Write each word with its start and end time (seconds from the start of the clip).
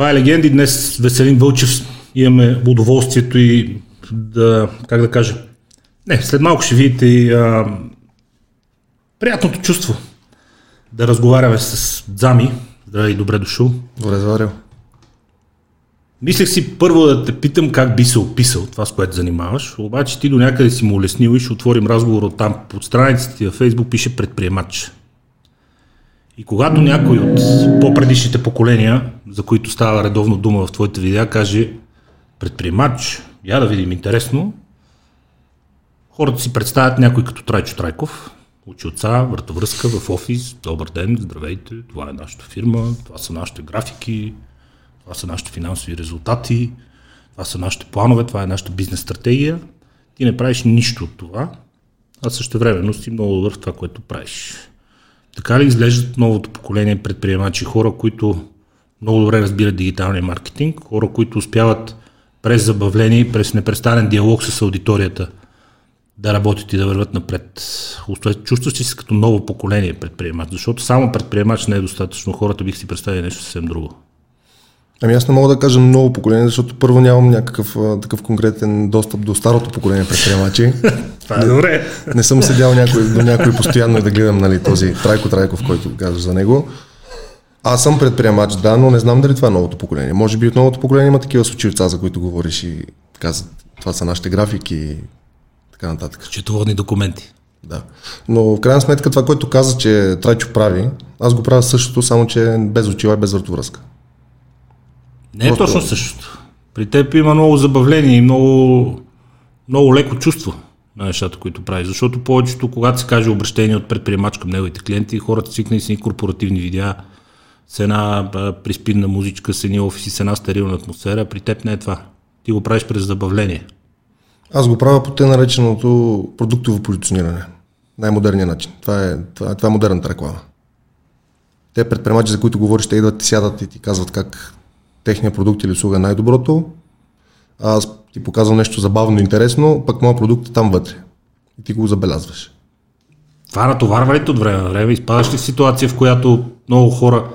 Това 0.00 0.10
е 0.10 0.14
легенди. 0.14 0.50
Днес 0.50 0.96
Веселин 0.96 1.38
Вълчев 1.38 1.70
имаме 2.14 2.62
удоволствието 2.66 3.38
и 3.38 3.76
да, 4.12 4.68
как 4.86 5.00
да 5.00 5.10
кажа, 5.10 5.34
не, 6.06 6.22
след 6.22 6.40
малко 6.40 6.62
ще 6.62 6.74
видите 6.74 7.06
и 7.06 7.32
а, 7.32 7.66
приятното 9.18 9.60
чувство 9.60 9.96
да 10.92 11.06
разговаряме 11.06 11.58
с 11.58 12.04
Дзами. 12.08 12.52
Здравей, 12.88 13.14
добре 13.14 13.38
дошъл. 13.38 13.72
Добре 14.00 14.16
заварил. 14.16 14.50
Мислех 16.22 16.48
си 16.48 16.78
първо 16.78 17.06
да 17.06 17.24
те 17.24 17.40
питам 17.40 17.72
как 17.72 17.96
би 17.96 18.04
се 18.04 18.18
описал 18.18 18.66
това, 18.66 18.86
с 18.86 18.92
което 18.92 19.16
занимаваш, 19.16 19.78
обаче 19.78 20.20
ти 20.20 20.28
до 20.28 20.38
някъде 20.38 20.70
си 20.70 20.84
му 20.84 20.94
улеснил 20.94 21.36
и 21.36 21.40
ще 21.40 21.52
отворим 21.52 21.86
разговор 21.86 22.22
от 22.22 22.36
там. 22.36 22.54
Под 22.68 22.84
страницата 22.84 23.36
ти 23.36 23.46
във 23.46 23.54
Фейсбук 23.54 23.90
пише 23.90 24.16
предприемач. 24.16 24.92
И 26.38 26.44
когато 26.44 26.80
някой 26.80 27.18
от 27.18 27.40
по-предишните 27.80 28.42
поколения, 28.42 29.10
за 29.30 29.42
които 29.42 29.70
става 29.70 30.04
редовно 30.04 30.36
дума 30.36 30.66
в 30.66 30.72
твоите 30.72 31.00
видеа, 31.00 31.30
каже 31.30 31.72
предприемач, 32.38 33.22
я 33.44 33.60
да 33.60 33.66
видим 33.66 33.92
интересно, 33.92 34.54
хората 36.10 36.40
си 36.40 36.52
представят 36.52 36.98
някой 36.98 37.24
като 37.24 37.42
Трайчо 37.42 37.76
Трайков, 37.76 38.30
учи 38.66 38.86
отца, 38.86 39.22
вратовръзка 39.22 39.88
в 39.88 40.10
офис, 40.10 40.54
добър 40.54 40.90
ден, 40.90 41.16
здравейте, 41.20 41.74
това 41.88 42.10
е 42.10 42.12
нашата 42.12 42.44
фирма, 42.44 42.94
това 43.04 43.18
са 43.18 43.32
нашите 43.32 43.62
графики, 43.62 44.34
това 45.04 45.14
са 45.14 45.26
нашите 45.26 45.50
финансови 45.50 45.96
резултати, 45.96 46.70
това 47.32 47.44
са 47.44 47.58
нашите 47.58 47.86
планове, 47.86 48.24
това 48.24 48.42
е 48.42 48.46
нашата 48.46 48.72
бизнес 48.72 49.00
стратегия. 49.00 49.60
Ти 50.14 50.24
не 50.24 50.36
правиш 50.36 50.62
нищо 50.62 51.04
от 51.04 51.16
това, 51.16 51.52
а 52.26 52.30
също 52.30 52.58
времено 52.58 52.92
си 52.92 53.10
много 53.10 53.34
добър 53.34 53.54
в 53.54 53.58
това, 53.58 53.72
което 53.72 54.00
правиш. 54.00 54.54
Така 55.36 55.60
ли 55.60 55.66
изглеждат 55.66 56.16
новото 56.16 56.50
поколение 56.50 57.02
предприемачи, 57.02 57.64
хора, 57.64 57.92
които 57.98 58.48
много 59.02 59.20
добре 59.20 59.40
разбират 59.40 59.76
дигиталния 59.76 60.22
маркетинг, 60.22 60.80
хора, 60.84 61.08
които 61.08 61.38
успяват 61.38 61.96
през 62.42 62.64
забавление 62.64 63.32
през 63.32 63.54
непрестанен 63.54 64.08
диалог 64.08 64.42
с 64.42 64.62
аудиторията 64.62 65.28
да 66.18 66.34
работят 66.34 66.72
и 66.72 66.76
да 66.76 66.86
върват 66.86 67.14
напред. 67.14 67.62
Чувстваш 68.44 68.74
се 68.74 68.96
като 68.96 69.14
ново 69.14 69.46
поколение 69.46 69.92
предприемач, 69.92 70.48
защото 70.52 70.82
само 70.82 71.12
предприемач 71.12 71.66
не 71.66 71.76
е 71.76 71.80
достатъчно. 71.80 72.32
Хората 72.32 72.64
бих 72.64 72.76
си 72.76 72.86
представили 72.86 73.22
нещо 73.22 73.42
съвсем 73.42 73.64
друго. 73.64 73.94
Ами 75.02 75.14
аз 75.14 75.28
не 75.28 75.34
мога 75.34 75.54
да 75.54 75.60
кажа 75.60 75.80
ново 75.80 76.12
поколение, 76.12 76.44
защото 76.44 76.74
първо 76.74 77.00
нямам 77.00 77.30
някакъв 77.30 77.76
такъв 78.02 78.22
конкретен 78.22 78.90
достъп 78.90 79.20
до 79.20 79.34
старото 79.34 79.70
поколение 79.70 80.04
предприемачи. 80.04 80.72
Това 81.20 81.36
е 81.36 81.46
добре. 81.46 81.86
Не, 82.14 82.22
съм 82.22 82.42
седял 82.42 82.74
някой, 82.74 83.08
до 83.08 83.22
някой 83.22 83.52
постоянно 83.52 83.98
и 83.98 84.02
да 84.02 84.10
гледам 84.10 84.38
нали, 84.38 84.62
този 84.62 84.94
Трайко 85.02 85.28
Трайков, 85.28 85.66
който 85.66 85.96
казваш 85.96 86.22
за 86.22 86.34
него. 86.34 86.68
Аз 87.64 87.82
съм 87.82 87.98
предприемач, 87.98 88.54
да, 88.54 88.76
но 88.76 88.90
не 88.90 88.98
знам 88.98 89.20
дали 89.20 89.34
това 89.34 89.48
е 89.48 89.50
новото 89.50 89.78
поколение. 89.78 90.12
Може 90.12 90.36
би 90.36 90.48
от 90.48 90.56
новото 90.56 90.80
поколение 90.80 91.08
има 91.08 91.18
такива 91.18 91.44
случивца, 91.44 91.88
за 91.88 92.00
които 92.00 92.20
говориш 92.20 92.62
и 92.62 92.84
казват, 93.18 93.64
това 93.80 93.92
са 93.92 94.04
нашите 94.04 94.30
графики 94.30 94.74
и 94.74 94.96
така 95.72 95.88
нататък. 95.88 96.24
Счетоводни 96.24 96.74
документи. 96.74 97.32
Да. 97.64 97.82
Но 98.28 98.44
в 98.44 98.60
крайна 98.60 98.80
сметка 98.80 99.10
това, 99.10 99.24
което 99.24 99.50
каза, 99.50 99.78
че 99.78 100.16
Трайчо 100.22 100.52
прави, 100.52 100.88
аз 101.20 101.34
го 101.34 101.42
правя 101.42 101.62
същото, 101.62 102.02
само 102.02 102.26
че 102.26 102.56
без 102.58 102.88
очила 102.88 103.14
и 103.14 103.16
без 103.16 103.32
вратовръзка. 103.32 103.80
Не 105.34 105.48
е 105.48 105.56
точно 105.56 105.80
същото. 105.80 106.38
При 106.74 106.86
теб 106.86 107.14
има 107.14 107.34
много 107.34 107.56
забавление 107.56 108.16
и 108.16 108.20
много, 108.20 109.00
много 109.68 109.94
леко 109.94 110.16
чувство 110.16 110.54
на 110.96 111.04
нещата, 111.04 111.38
които 111.38 111.62
прави. 111.62 111.84
Защото 111.84 112.24
повечето, 112.24 112.70
когато 112.70 113.00
се 113.00 113.06
каже 113.06 113.30
обращение 113.30 113.76
от 113.76 113.88
предприемач 113.88 114.38
към 114.38 114.50
неговите 114.50 114.80
клиенти, 114.80 115.18
хората 115.18 115.52
свикнали 115.52 115.80
с 115.80 115.84
едни 115.84 116.00
корпоративни 116.00 116.60
видеа, 116.60 116.94
с 117.70 117.80
една 117.80 118.30
приспинна 118.64 119.08
музичка, 119.08 119.54
с 119.54 119.64
едни 119.64 119.80
офиси, 119.80 120.10
с 120.10 120.20
една 120.20 120.36
стерилна 120.36 120.74
атмосфера. 120.74 121.24
При 121.24 121.40
теб 121.40 121.64
не 121.64 121.72
е 121.72 121.76
това. 121.76 122.02
Ти 122.44 122.52
го 122.52 122.60
правиш 122.60 122.86
през 122.86 123.02
забавление. 123.02 123.66
Аз 124.54 124.68
го 124.68 124.78
правя 124.78 125.02
по 125.02 125.10
те 125.10 125.26
нареченото 125.26 126.28
продуктово 126.36 126.82
позициониране. 126.82 127.44
Най-модерният 127.98 128.48
начин. 128.48 128.72
Това 128.80 129.04
е, 129.04 129.16
това, 129.34 129.54
това 129.54 129.66
е 129.66 129.72
модерната 129.72 130.08
реклама. 130.08 130.38
Те 131.74 131.88
предприемачи, 131.88 132.32
за 132.32 132.40
които 132.40 132.58
говориш, 132.58 132.86
те 132.86 132.96
идват 132.96 133.22
и 133.22 133.26
сядат 133.26 133.62
и 133.62 133.66
ти 133.66 133.78
казват 133.78 134.10
как 134.10 134.54
техния 135.04 135.32
продукт 135.32 135.64
или 135.64 135.72
услуга 135.72 135.96
е 135.96 136.00
най-доброто. 136.00 136.64
Аз 137.62 137.88
ти 138.12 138.24
показвам 138.24 138.56
нещо 138.56 138.80
забавно 138.80 139.18
и 139.18 139.22
интересно, 139.22 139.84
пък 139.86 140.02
моят 140.02 140.18
продукт 140.18 140.48
е 140.48 140.52
там 140.52 140.70
вътре. 140.70 140.94
И 141.60 141.62
ти 141.62 141.72
го 141.72 141.86
забелязваш. 141.86 142.52
Това 143.50 143.66
натоварва 143.66 144.14
ли 144.14 144.30
от 144.30 144.38
време 144.38 144.62
на 144.62 144.68
време? 144.68 144.92
Изпадаш 144.92 145.32
ли 145.32 145.36
в 145.36 145.40
ситуация, 145.40 145.88
в 145.88 145.96
която 145.96 146.44
много 146.68 146.90
хора, 146.90 147.30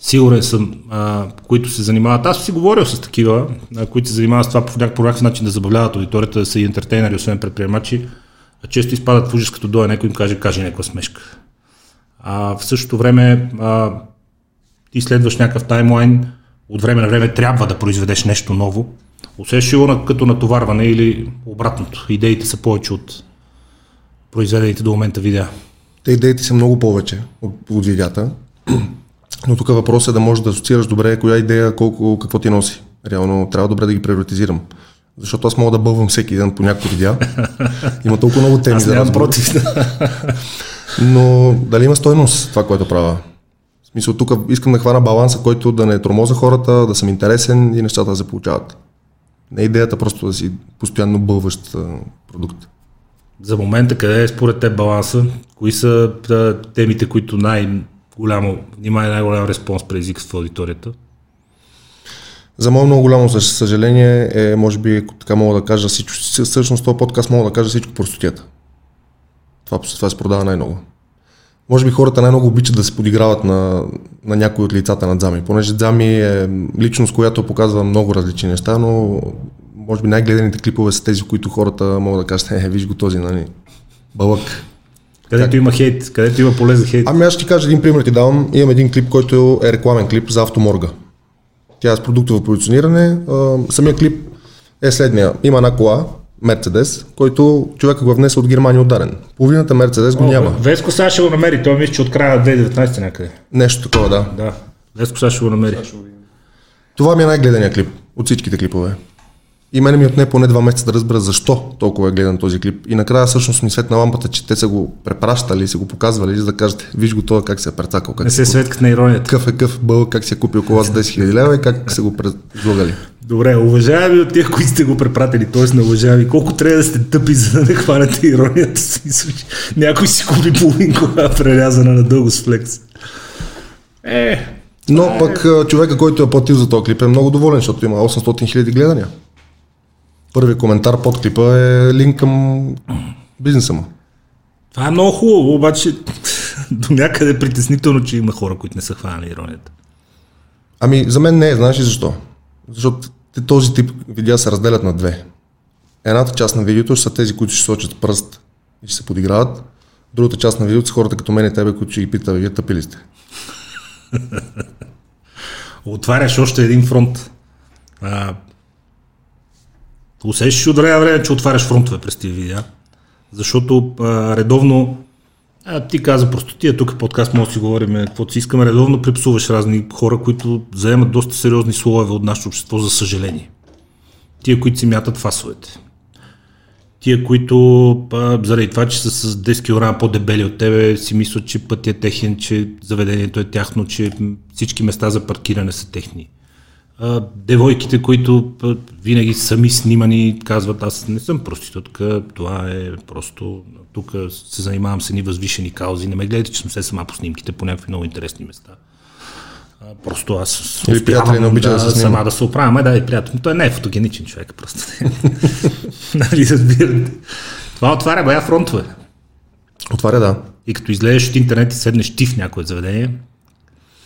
сигурен 0.00 0.42
съм, 0.42 0.74
а, 0.90 1.26
които 1.46 1.68
се 1.68 1.82
занимават. 1.82 2.26
Аз 2.26 2.44
си 2.44 2.52
говорил 2.52 2.86
с 2.86 3.00
такива, 3.00 3.46
а, 3.76 3.86
които 3.86 4.08
се 4.08 4.14
занимават 4.14 4.46
с 4.46 4.48
това 4.48 4.66
по 4.66 4.78
някакъв, 5.02 5.22
начин 5.22 5.44
да 5.44 5.50
забавляват 5.50 5.96
аудиторията, 5.96 6.38
да 6.38 6.46
са 6.46 6.60
и 6.60 6.64
ентертейнери, 6.64 7.14
освен 7.14 7.38
предприемачи, 7.38 8.08
често 8.68 8.94
изпадат 8.94 9.30
в 9.30 9.34
ужас, 9.34 9.50
като 9.50 9.68
дойде 9.68 9.88
някой 9.88 10.08
им 10.08 10.14
каже, 10.14 10.40
каже 10.40 10.62
някаква 10.62 10.84
смешка. 10.84 11.38
А 12.20 12.56
в 12.56 12.64
същото 12.64 12.98
време 12.98 13.50
а, 13.60 13.92
ти 14.90 15.00
следваш 15.00 15.36
някакъв 15.36 15.64
таймлайн, 15.64 16.26
от 16.68 16.82
време 16.82 17.02
на 17.02 17.08
време 17.08 17.34
трябва 17.34 17.66
да 17.66 17.78
произведеш 17.78 18.24
нещо 18.24 18.54
ново. 18.54 18.94
Усещаш 19.38 19.78
го 19.78 20.04
като 20.04 20.26
натоварване 20.26 20.84
или 20.84 21.30
обратното? 21.46 22.06
Идеите 22.08 22.46
са 22.46 22.56
повече 22.56 22.92
от 22.92 23.24
произведените 24.30 24.82
до 24.82 24.90
момента 24.90 25.20
видеа. 25.20 25.48
Те 26.04 26.12
идеите 26.12 26.42
са 26.42 26.54
много 26.54 26.78
повече 26.78 27.22
от, 27.42 27.54
от 27.70 27.86
видеята, 27.86 28.30
но 29.48 29.56
тук 29.56 29.68
въпросът 29.68 30.12
е 30.12 30.12
да 30.12 30.20
можеш 30.20 30.44
да 30.44 30.50
асоциираш 30.50 30.86
добре 30.86 31.18
коя 31.18 31.36
идея, 31.36 31.76
колко, 31.76 32.18
какво 32.18 32.38
ти 32.38 32.50
носи. 32.50 32.82
Реално 33.10 33.48
трябва 33.50 33.68
добре 33.68 33.86
да 33.86 33.94
ги 33.94 34.02
приоритизирам. 34.02 34.60
Защото 35.18 35.48
аз 35.48 35.56
мога 35.56 35.70
да 35.70 35.78
бълвам 35.78 36.08
всеки 36.08 36.36
ден 36.36 36.54
по 36.54 36.62
някакви 36.62 36.88
видеа. 36.88 37.16
Има 38.04 38.16
толкова 38.16 38.42
много 38.42 38.62
теми 38.62 38.76
аз 38.76 38.84
за 38.84 38.96
разговор. 38.96 39.20
против. 39.20 39.54
Но 41.02 41.54
дали 41.66 41.84
има 41.84 41.96
стойност 41.96 42.50
това, 42.50 42.66
което 42.66 42.88
правя? 42.88 43.16
В 43.82 43.86
смисъл, 43.92 44.14
тук 44.14 44.32
искам 44.48 44.72
да 44.72 44.78
хвана 44.78 45.00
баланса, 45.00 45.38
който 45.42 45.72
да 45.72 45.86
не 45.86 46.02
тормоза 46.02 46.34
хората, 46.34 46.86
да 46.86 46.94
съм 46.94 47.08
интересен 47.08 47.74
и 47.74 47.82
нещата 47.82 48.10
да 48.10 48.16
се 48.16 48.26
получават. 48.26 48.76
Не 49.50 49.62
е 49.62 49.64
идеята 49.64 49.96
просто 49.96 50.26
да 50.26 50.32
си 50.32 50.50
постоянно 50.78 51.18
бълващ 51.18 51.76
продукт. 52.32 52.68
За 53.42 53.56
момента 53.56 53.98
къде 53.98 54.22
е 54.22 54.28
според 54.28 54.60
те 54.60 54.70
баланса? 54.70 55.24
Кои 55.54 55.72
са 55.72 56.12
темите, 56.74 57.08
които 57.08 57.36
най-голямо 58.20 58.58
внимание, 58.78 59.10
най-голям 59.10 59.46
респонс 59.46 59.84
предизвикат 59.84 60.24
в 60.24 60.34
аудиторията? 60.34 60.92
За 62.58 62.70
мое 62.70 62.84
много 62.84 63.02
голямо 63.02 63.28
съжаление 63.28 64.30
е, 64.34 64.56
може 64.56 64.78
би, 64.78 65.06
така 65.20 65.36
мога 65.36 65.60
да 65.60 65.66
кажа, 65.66 65.88
всичко, 65.88 66.12
всъщност 66.44 66.84
този 66.84 66.96
подкаст 66.96 67.30
мога 67.30 67.44
да 67.44 67.52
кажа 67.52 67.68
всичко 67.68 67.92
простотията. 67.92 68.44
Това, 69.64 69.78
това 69.78 70.10
се 70.10 70.16
продава 70.16 70.44
най-много. 70.44 70.78
Може 71.68 71.84
би 71.84 71.90
хората 71.90 72.22
най-много 72.22 72.46
обичат 72.46 72.76
да 72.76 72.84
се 72.84 72.96
подиграват 72.96 73.44
на, 73.44 73.84
на 74.24 74.36
някои 74.36 74.64
от 74.64 74.72
лицата 74.72 75.06
на 75.06 75.16
Дзами, 75.16 75.42
понеже 75.42 75.74
Дзами 75.74 76.20
е 76.20 76.48
личност, 76.78 77.14
която 77.14 77.46
показва 77.46 77.84
много 77.84 78.14
различни 78.14 78.48
неща, 78.48 78.78
но 78.78 79.20
може 79.76 80.02
би 80.02 80.08
най-гледаните 80.08 80.58
клипове 80.58 80.92
са 80.92 81.04
тези, 81.04 81.22
които 81.22 81.48
хората 81.48 81.84
могат 81.84 82.20
да 82.20 82.26
кажат, 82.26 82.50
е, 82.50 82.68
виж 82.68 82.86
го 82.86 82.94
този, 82.94 83.18
нали, 83.18 83.46
бълък. 84.14 84.40
Където 85.30 85.50
как? 85.50 85.54
има 85.54 85.72
хейт, 85.72 86.12
където 86.12 86.40
има 86.40 86.52
поле 86.52 86.76
за 86.76 86.86
хейт. 86.86 87.04
Ами 87.08 87.24
аз 87.24 87.32
ще 87.32 87.42
ти 87.42 87.48
кажа 87.48 87.68
един 87.68 87.82
пример 87.82 88.02
ти 88.02 88.10
давам. 88.10 88.50
Имам 88.52 88.70
един 88.70 88.92
клип, 88.92 89.08
който 89.08 89.60
е 89.64 89.72
рекламен 89.72 90.08
клип 90.08 90.30
за 90.30 90.42
автоморга. 90.42 90.88
Тя 91.80 91.92
е 91.92 91.96
с 91.96 92.00
продуктово 92.00 92.44
позициониране. 92.44 93.18
Самия 93.70 93.94
клип 93.94 94.28
е 94.82 94.90
следния. 94.90 95.32
Има 95.42 95.56
една 95.56 95.70
кола, 95.76 96.06
Мерцедес, 96.42 97.06
който 97.16 97.68
човека 97.78 98.04
го 98.04 98.10
е 98.10 98.14
внесе 98.14 98.38
от 98.38 98.48
Германия 98.48 98.82
ударен. 98.82 99.16
Половината 99.36 99.74
Мерцедес 99.74 100.16
го 100.16 100.24
О, 100.24 100.26
няма. 100.26 100.50
Веско 100.60 100.90
сега 100.90 101.10
ще 101.10 101.22
го 101.22 101.30
намери, 101.30 101.62
той 101.62 101.78
мисля, 101.78 101.94
че 101.94 102.02
от 102.02 102.10
края 102.10 102.38
на 102.38 102.44
2019 102.46 103.00
някъде. 103.00 103.30
Нещо 103.52 103.88
такова, 103.88 104.08
да. 104.08 104.44
Да. 104.44 104.52
Веско 104.96 105.18
сега 105.18 105.30
ще 105.30 105.44
го 105.44 105.50
намери. 105.50 105.76
Това 106.96 107.16
ми 107.16 107.22
е 107.22 107.26
най-гледания 107.26 107.72
клип 107.72 107.88
от 108.16 108.26
всичките 108.26 108.58
клипове. 108.58 108.94
И 109.72 109.80
мене 109.80 109.96
ми 109.96 110.06
отне 110.06 110.26
поне 110.26 110.46
два 110.46 110.60
месеца 110.60 110.84
да 110.84 110.92
разбера 110.92 111.20
защо 111.20 111.72
толкова 111.78 112.08
е 112.08 112.12
гледан 112.12 112.38
този 112.38 112.60
клип. 112.60 112.86
И 112.88 112.94
накрая 112.94 113.26
всъщност 113.26 113.62
ми 113.62 113.70
светна 113.70 113.96
лампата, 113.96 114.28
че 114.28 114.46
те 114.46 114.56
са 114.56 114.68
го 114.68 114.96
препращали, 115.04 115.68
са 115.68 115.78
го 115.78 115.88
показвали, 115.88 116.38
за 116.38 116.44
да 116.44 116.52
кажете, 116.52 116.90
виж 116.94 117.14
го 117.14 117.22
това 117.22 117.44
как 117.44 117.60
се 117.60 117.68
е 117.68 117.72
прецакал. 117.72 118.14
Как 118.14 118.24
Не 118.24 118.30
се 118.30 118.46
светкат 118.46 118.80
на 118.80 118.88
иронията. 118.88 119.30
Къв 119.30 119.46
е 119.46 119.52
къв 119.52 119.78
бъл, 119.82 120.06
как 120.06 120.24
си 120.24 120.34
е 120.34 120.36
купил 120.36 120.62
кола 120.62 120.82
за 120.82 120.92
10 120.92 120.98
000 121.00 121.32
лева 121.32 121.54
и 121.54 121.60
как 121.60 121.92
са 121.92 122.02
го 122.02 122.16
предлагали. 122.16 122.94
Добре, 123.22 123.56
уважаеми 123.56 124.20
от 124.20 124.32
тях, 124.32 124.50
които 124.50 124.70
сте 124.70 124.84
го 124.84 124.96
препратили, 124.96 125.46
т.е. 125.46 125.76
не 125.76 125.82
уважаеми, 125.82 126.28
колко 126.28 126.52
трябва 126.52 126.76
да 126.76 126.84
сте 126.84 126.98
тъпи, 126.98 127.34
за 127.34 127.60
да 127.60 127.66
не 127.66 127.74
хванете 127.74 128.26
иронията 128.26 128.80
си. 128.80 129.02
Някой 129.76 130.06
си 130.06 130.26
купи 130.26 130.52
половин 130.52 130.94
кола, 130.94 131.30
прерязана 131.30 131.92
на 131.92 132.02
дълго 132.02 132.30
с 132.30 132.42
флекс. 132.42 132.80
Е, 134.04 134.46
но 134.88 135.04
е... 135.04 135.18
пък 135.18 135.46
човека, 135.68 135.96
който 135.96 136.22
е 136.22 136.30
платил 136.30 136.56
за 136.56 136.68
този 136.68 136.84
клип 136.84 137.02
е 137.02 137.06
много 137.06 137.30
доволен, 137.30 137.58
защото 137.58 137.84
има 137.84 137.96
800 137.96 138.20
000 138.20 138.72
гледания. 138.72 139.06
Първи 140.32 140.58
коментар 140.58 141.02
под 141.02 141.20
клипа 141.20 141.58
е 141.58 141.94
линк 141.94 142.18
към 142.18 142.74
бизнеса 143.40 143.72
му. 143.72 143.84
Това 144.74 144.86
е 144.86 144.90
много 144.90 145.12
хубаво, 145.12 145.54
обаче 145.54 145.96
до 146.70 146.94
някъде 146.94 147.30
е 147.30 147.38
притеснително, 147.38 148.04
че 148.04 148.16
има 148.16 148.32
хора, 148.32 148.58
които 148.58 148.78
не 148.78 148.82
са 148.82 148.94
хванали 148.94 149.30
иронията. 149.30 149.72
Ами, 150.80 151.04
за 151.08 151.20
мен 151.20 151.38
не 151.38 151.48
е, 151.48 151.56
знаеш 151.56 151.78
ли 151.78 151.82
защо? 151.82 152.14
Защото 152.68 153.08
този 153.46 153.74
тип 153.74 153.90
видеа 154.08 154.38
се 154.38 154.50
разделят 154.50 154.82
на 154.82 154.92
две. 154.92 155.24
Едната 156.04 156.32
част 156.32 156.56
на 156.56 156.64
видеото 156.64 156.96
ще 156.96 157.02
са 157.02 157.14
тези, 157.14 157.36
които 157.36 157.54
ще 157.54 157.64
сочат 157.64 158.00
пръст 158.00 158.40
и 158.82 158.86
ще 158.86 158.96
се 158.96 159.06
подиграват. 159.06 159.62
Другата 160.14 160.36
част 160.36 160.60
на 160.60 160.66
видеото 160.66 160.88
са 160.88 160.94
хората 160.94 161.16
като 161.16 161.32
мен 161.32 161.46
и 161.46 161.52
тебе, 161.52 161.72
които 161.72 161.92
ще 161.92 162.00
ги 162.00 162.10
питат, 162.10 162.36
вие 162.36 162.50
тъпи 162.50 162.74
ли 162.74 162.82
сте? 162.82 162.96
Отваряш 165.84 166.38
още 166.38 166.64
един 166.64 166.86
фронт. 166.86 167.30
А, 168.00 168.34
усещаш 170.24 170.66
от 170.66 170.76
време 170.76 171.00
време, 171.00 171.22
че 171.22 171.32
отваряш 171.32 171.62
фронтове 171.62 171.98
през 171.98 172.16
тия 172.16 172.32
видеа. 172.32 172.64
Защото 173.32 173.94
а, 174.00 174.36
редовно, 174.36 174.96
а, 175.64 175.80
ти 175.80 176.02
каза 176.02 176.30
просто 176.30 176.56
тия 176.56 176.76
тук 176.76 176.98
подкаст 176.98 177.34
може 177.34 177.48
да 177.48 177.52
си 177.52 177.58
говорим 177.58 177.94
каквото 177.94 178.32
си 178.32 178.38
искаме, 178.38 178.66
редовно 178.66 179.02
припсуваш 179.02 179.50
разни 179.50 179.86
хора, 179.92 180.18
които 180.18 180.62
заемат 180.74 181.10
доста 181.10 181.34
сериозни 181.34 181.72
слоеве 181.72 182.12
от 182.12 182.24
нашето 182.24 182.48
общество, 182.48 182.78
за 182.78 182.90
съжаление. 182.90 183.50
Тия, 184.44 184.60
които 184.60 184.78
си 184.78 184.86
мятат 184.86 185.16
фасовете. 185.16 185.78
Тия, 187.00 187.24
които 187.24 187.90
а, 188.12 188.38
заради 188.42 188.70
това, 188.70 188.88
че 188.88 189.00
са 189.00 189.10
с 189.10 189.36
10 189.36 189.92
кг 189.94 189.98
по-дебели 189.98 190.44
от 190.44 190.58
тебе, 190.58 190.96
си 190.96 191.14
мислят, 191.14 191.46
че 191.46 191.58
пътят 191.58 191.96
е 191.96 192.00
техен, 192.00 192.36
че 192.36 192.68
заведението 192.82 193.40
е 193.40 193.44
тяхно, 193.44 193.86
че 193.86 194.10
всички 194.54 194.82
места 194.82 195.10
за 195.10 195.26
паркиране 195.26 195.72
са 195.72 195.90
техни. 195.90 196.30
А, 197.02 197.22
девойките, 197.36 198.02
които 198.02 198.52
а, 198.62 198.76
винаги 199.02 199.34
сами 199.34 199.70
снимани, 199.70 200.40
казват, 200.44 200.82
аз 200.82 201.08
не 201.08 201.20
съм 201.20 201.38
проститутка, 201.38 202.22
това 202.34 202.70
е 202.70 202.96
просто, 203.06 203.62
тук 203.92 204.12
се 204.30 204.62
занимавам 204.62 205.00
с 205.00 205.10
едни 205.10 205.22
възвишени 205.22 205.70
каузи, 205.70 206.08
не 206.08 206.16
ме 206.16 206.26
гледайте, 206.26 206.52
че 206.52 206.60
съм 206.60 206.70
се 206.70 206.82
сама 206.82 207.04
по 207.04 207.14
снимките 207.14 207.52
по 207.52 207.64
някакви 207.64 207.86
много 207.88 208.04
интересни 208.04 208.44
места. 208.44 208.72
А, 209.80 209.84
Просто 210.04 210.34
аз 210.34 210.82
Или 210.88 211.04
приятели 211.04 211.38
не 211.38 211.46
обичат 211.46 211.72
да 211.72 211.80
се 211.80 211.90
снимат. 211.90 212.00
сама 212.00 212.24
да 212.24 212.30
се 212.30 212.44
оправя, 212.44 212.68
ама 212.68 212.82
да 212.82 212.96
и 212.96 213.06
приятел. 213.06 213.34
Той 213.42 213.54
не 213.54 213.66
е 213.66 213.70
фотогеничен 213.70 214.26
човек 214.26 214.54
просто. 214.56 214.84
нали 216.14 216.46
разбирате? 216.46 217.12
Това 217.76 217.92
отваря 217.92 218.24
бая 218.24 218.40
фронтове. 218.40 218.84
Отваря, 219.94 220.20
да. 220.20 220.42
И 220.66 220.74
като 220.74 220.92
излезеш 220.92 221.28
от 221.28 221.36
интернет 221.36 221.72
и 221.72 221.76
седнеш 221.76 222.16
ти 222.16 222.26
в 222.26 222.36
някое 222.36 222.64
заведение 222.64 223.10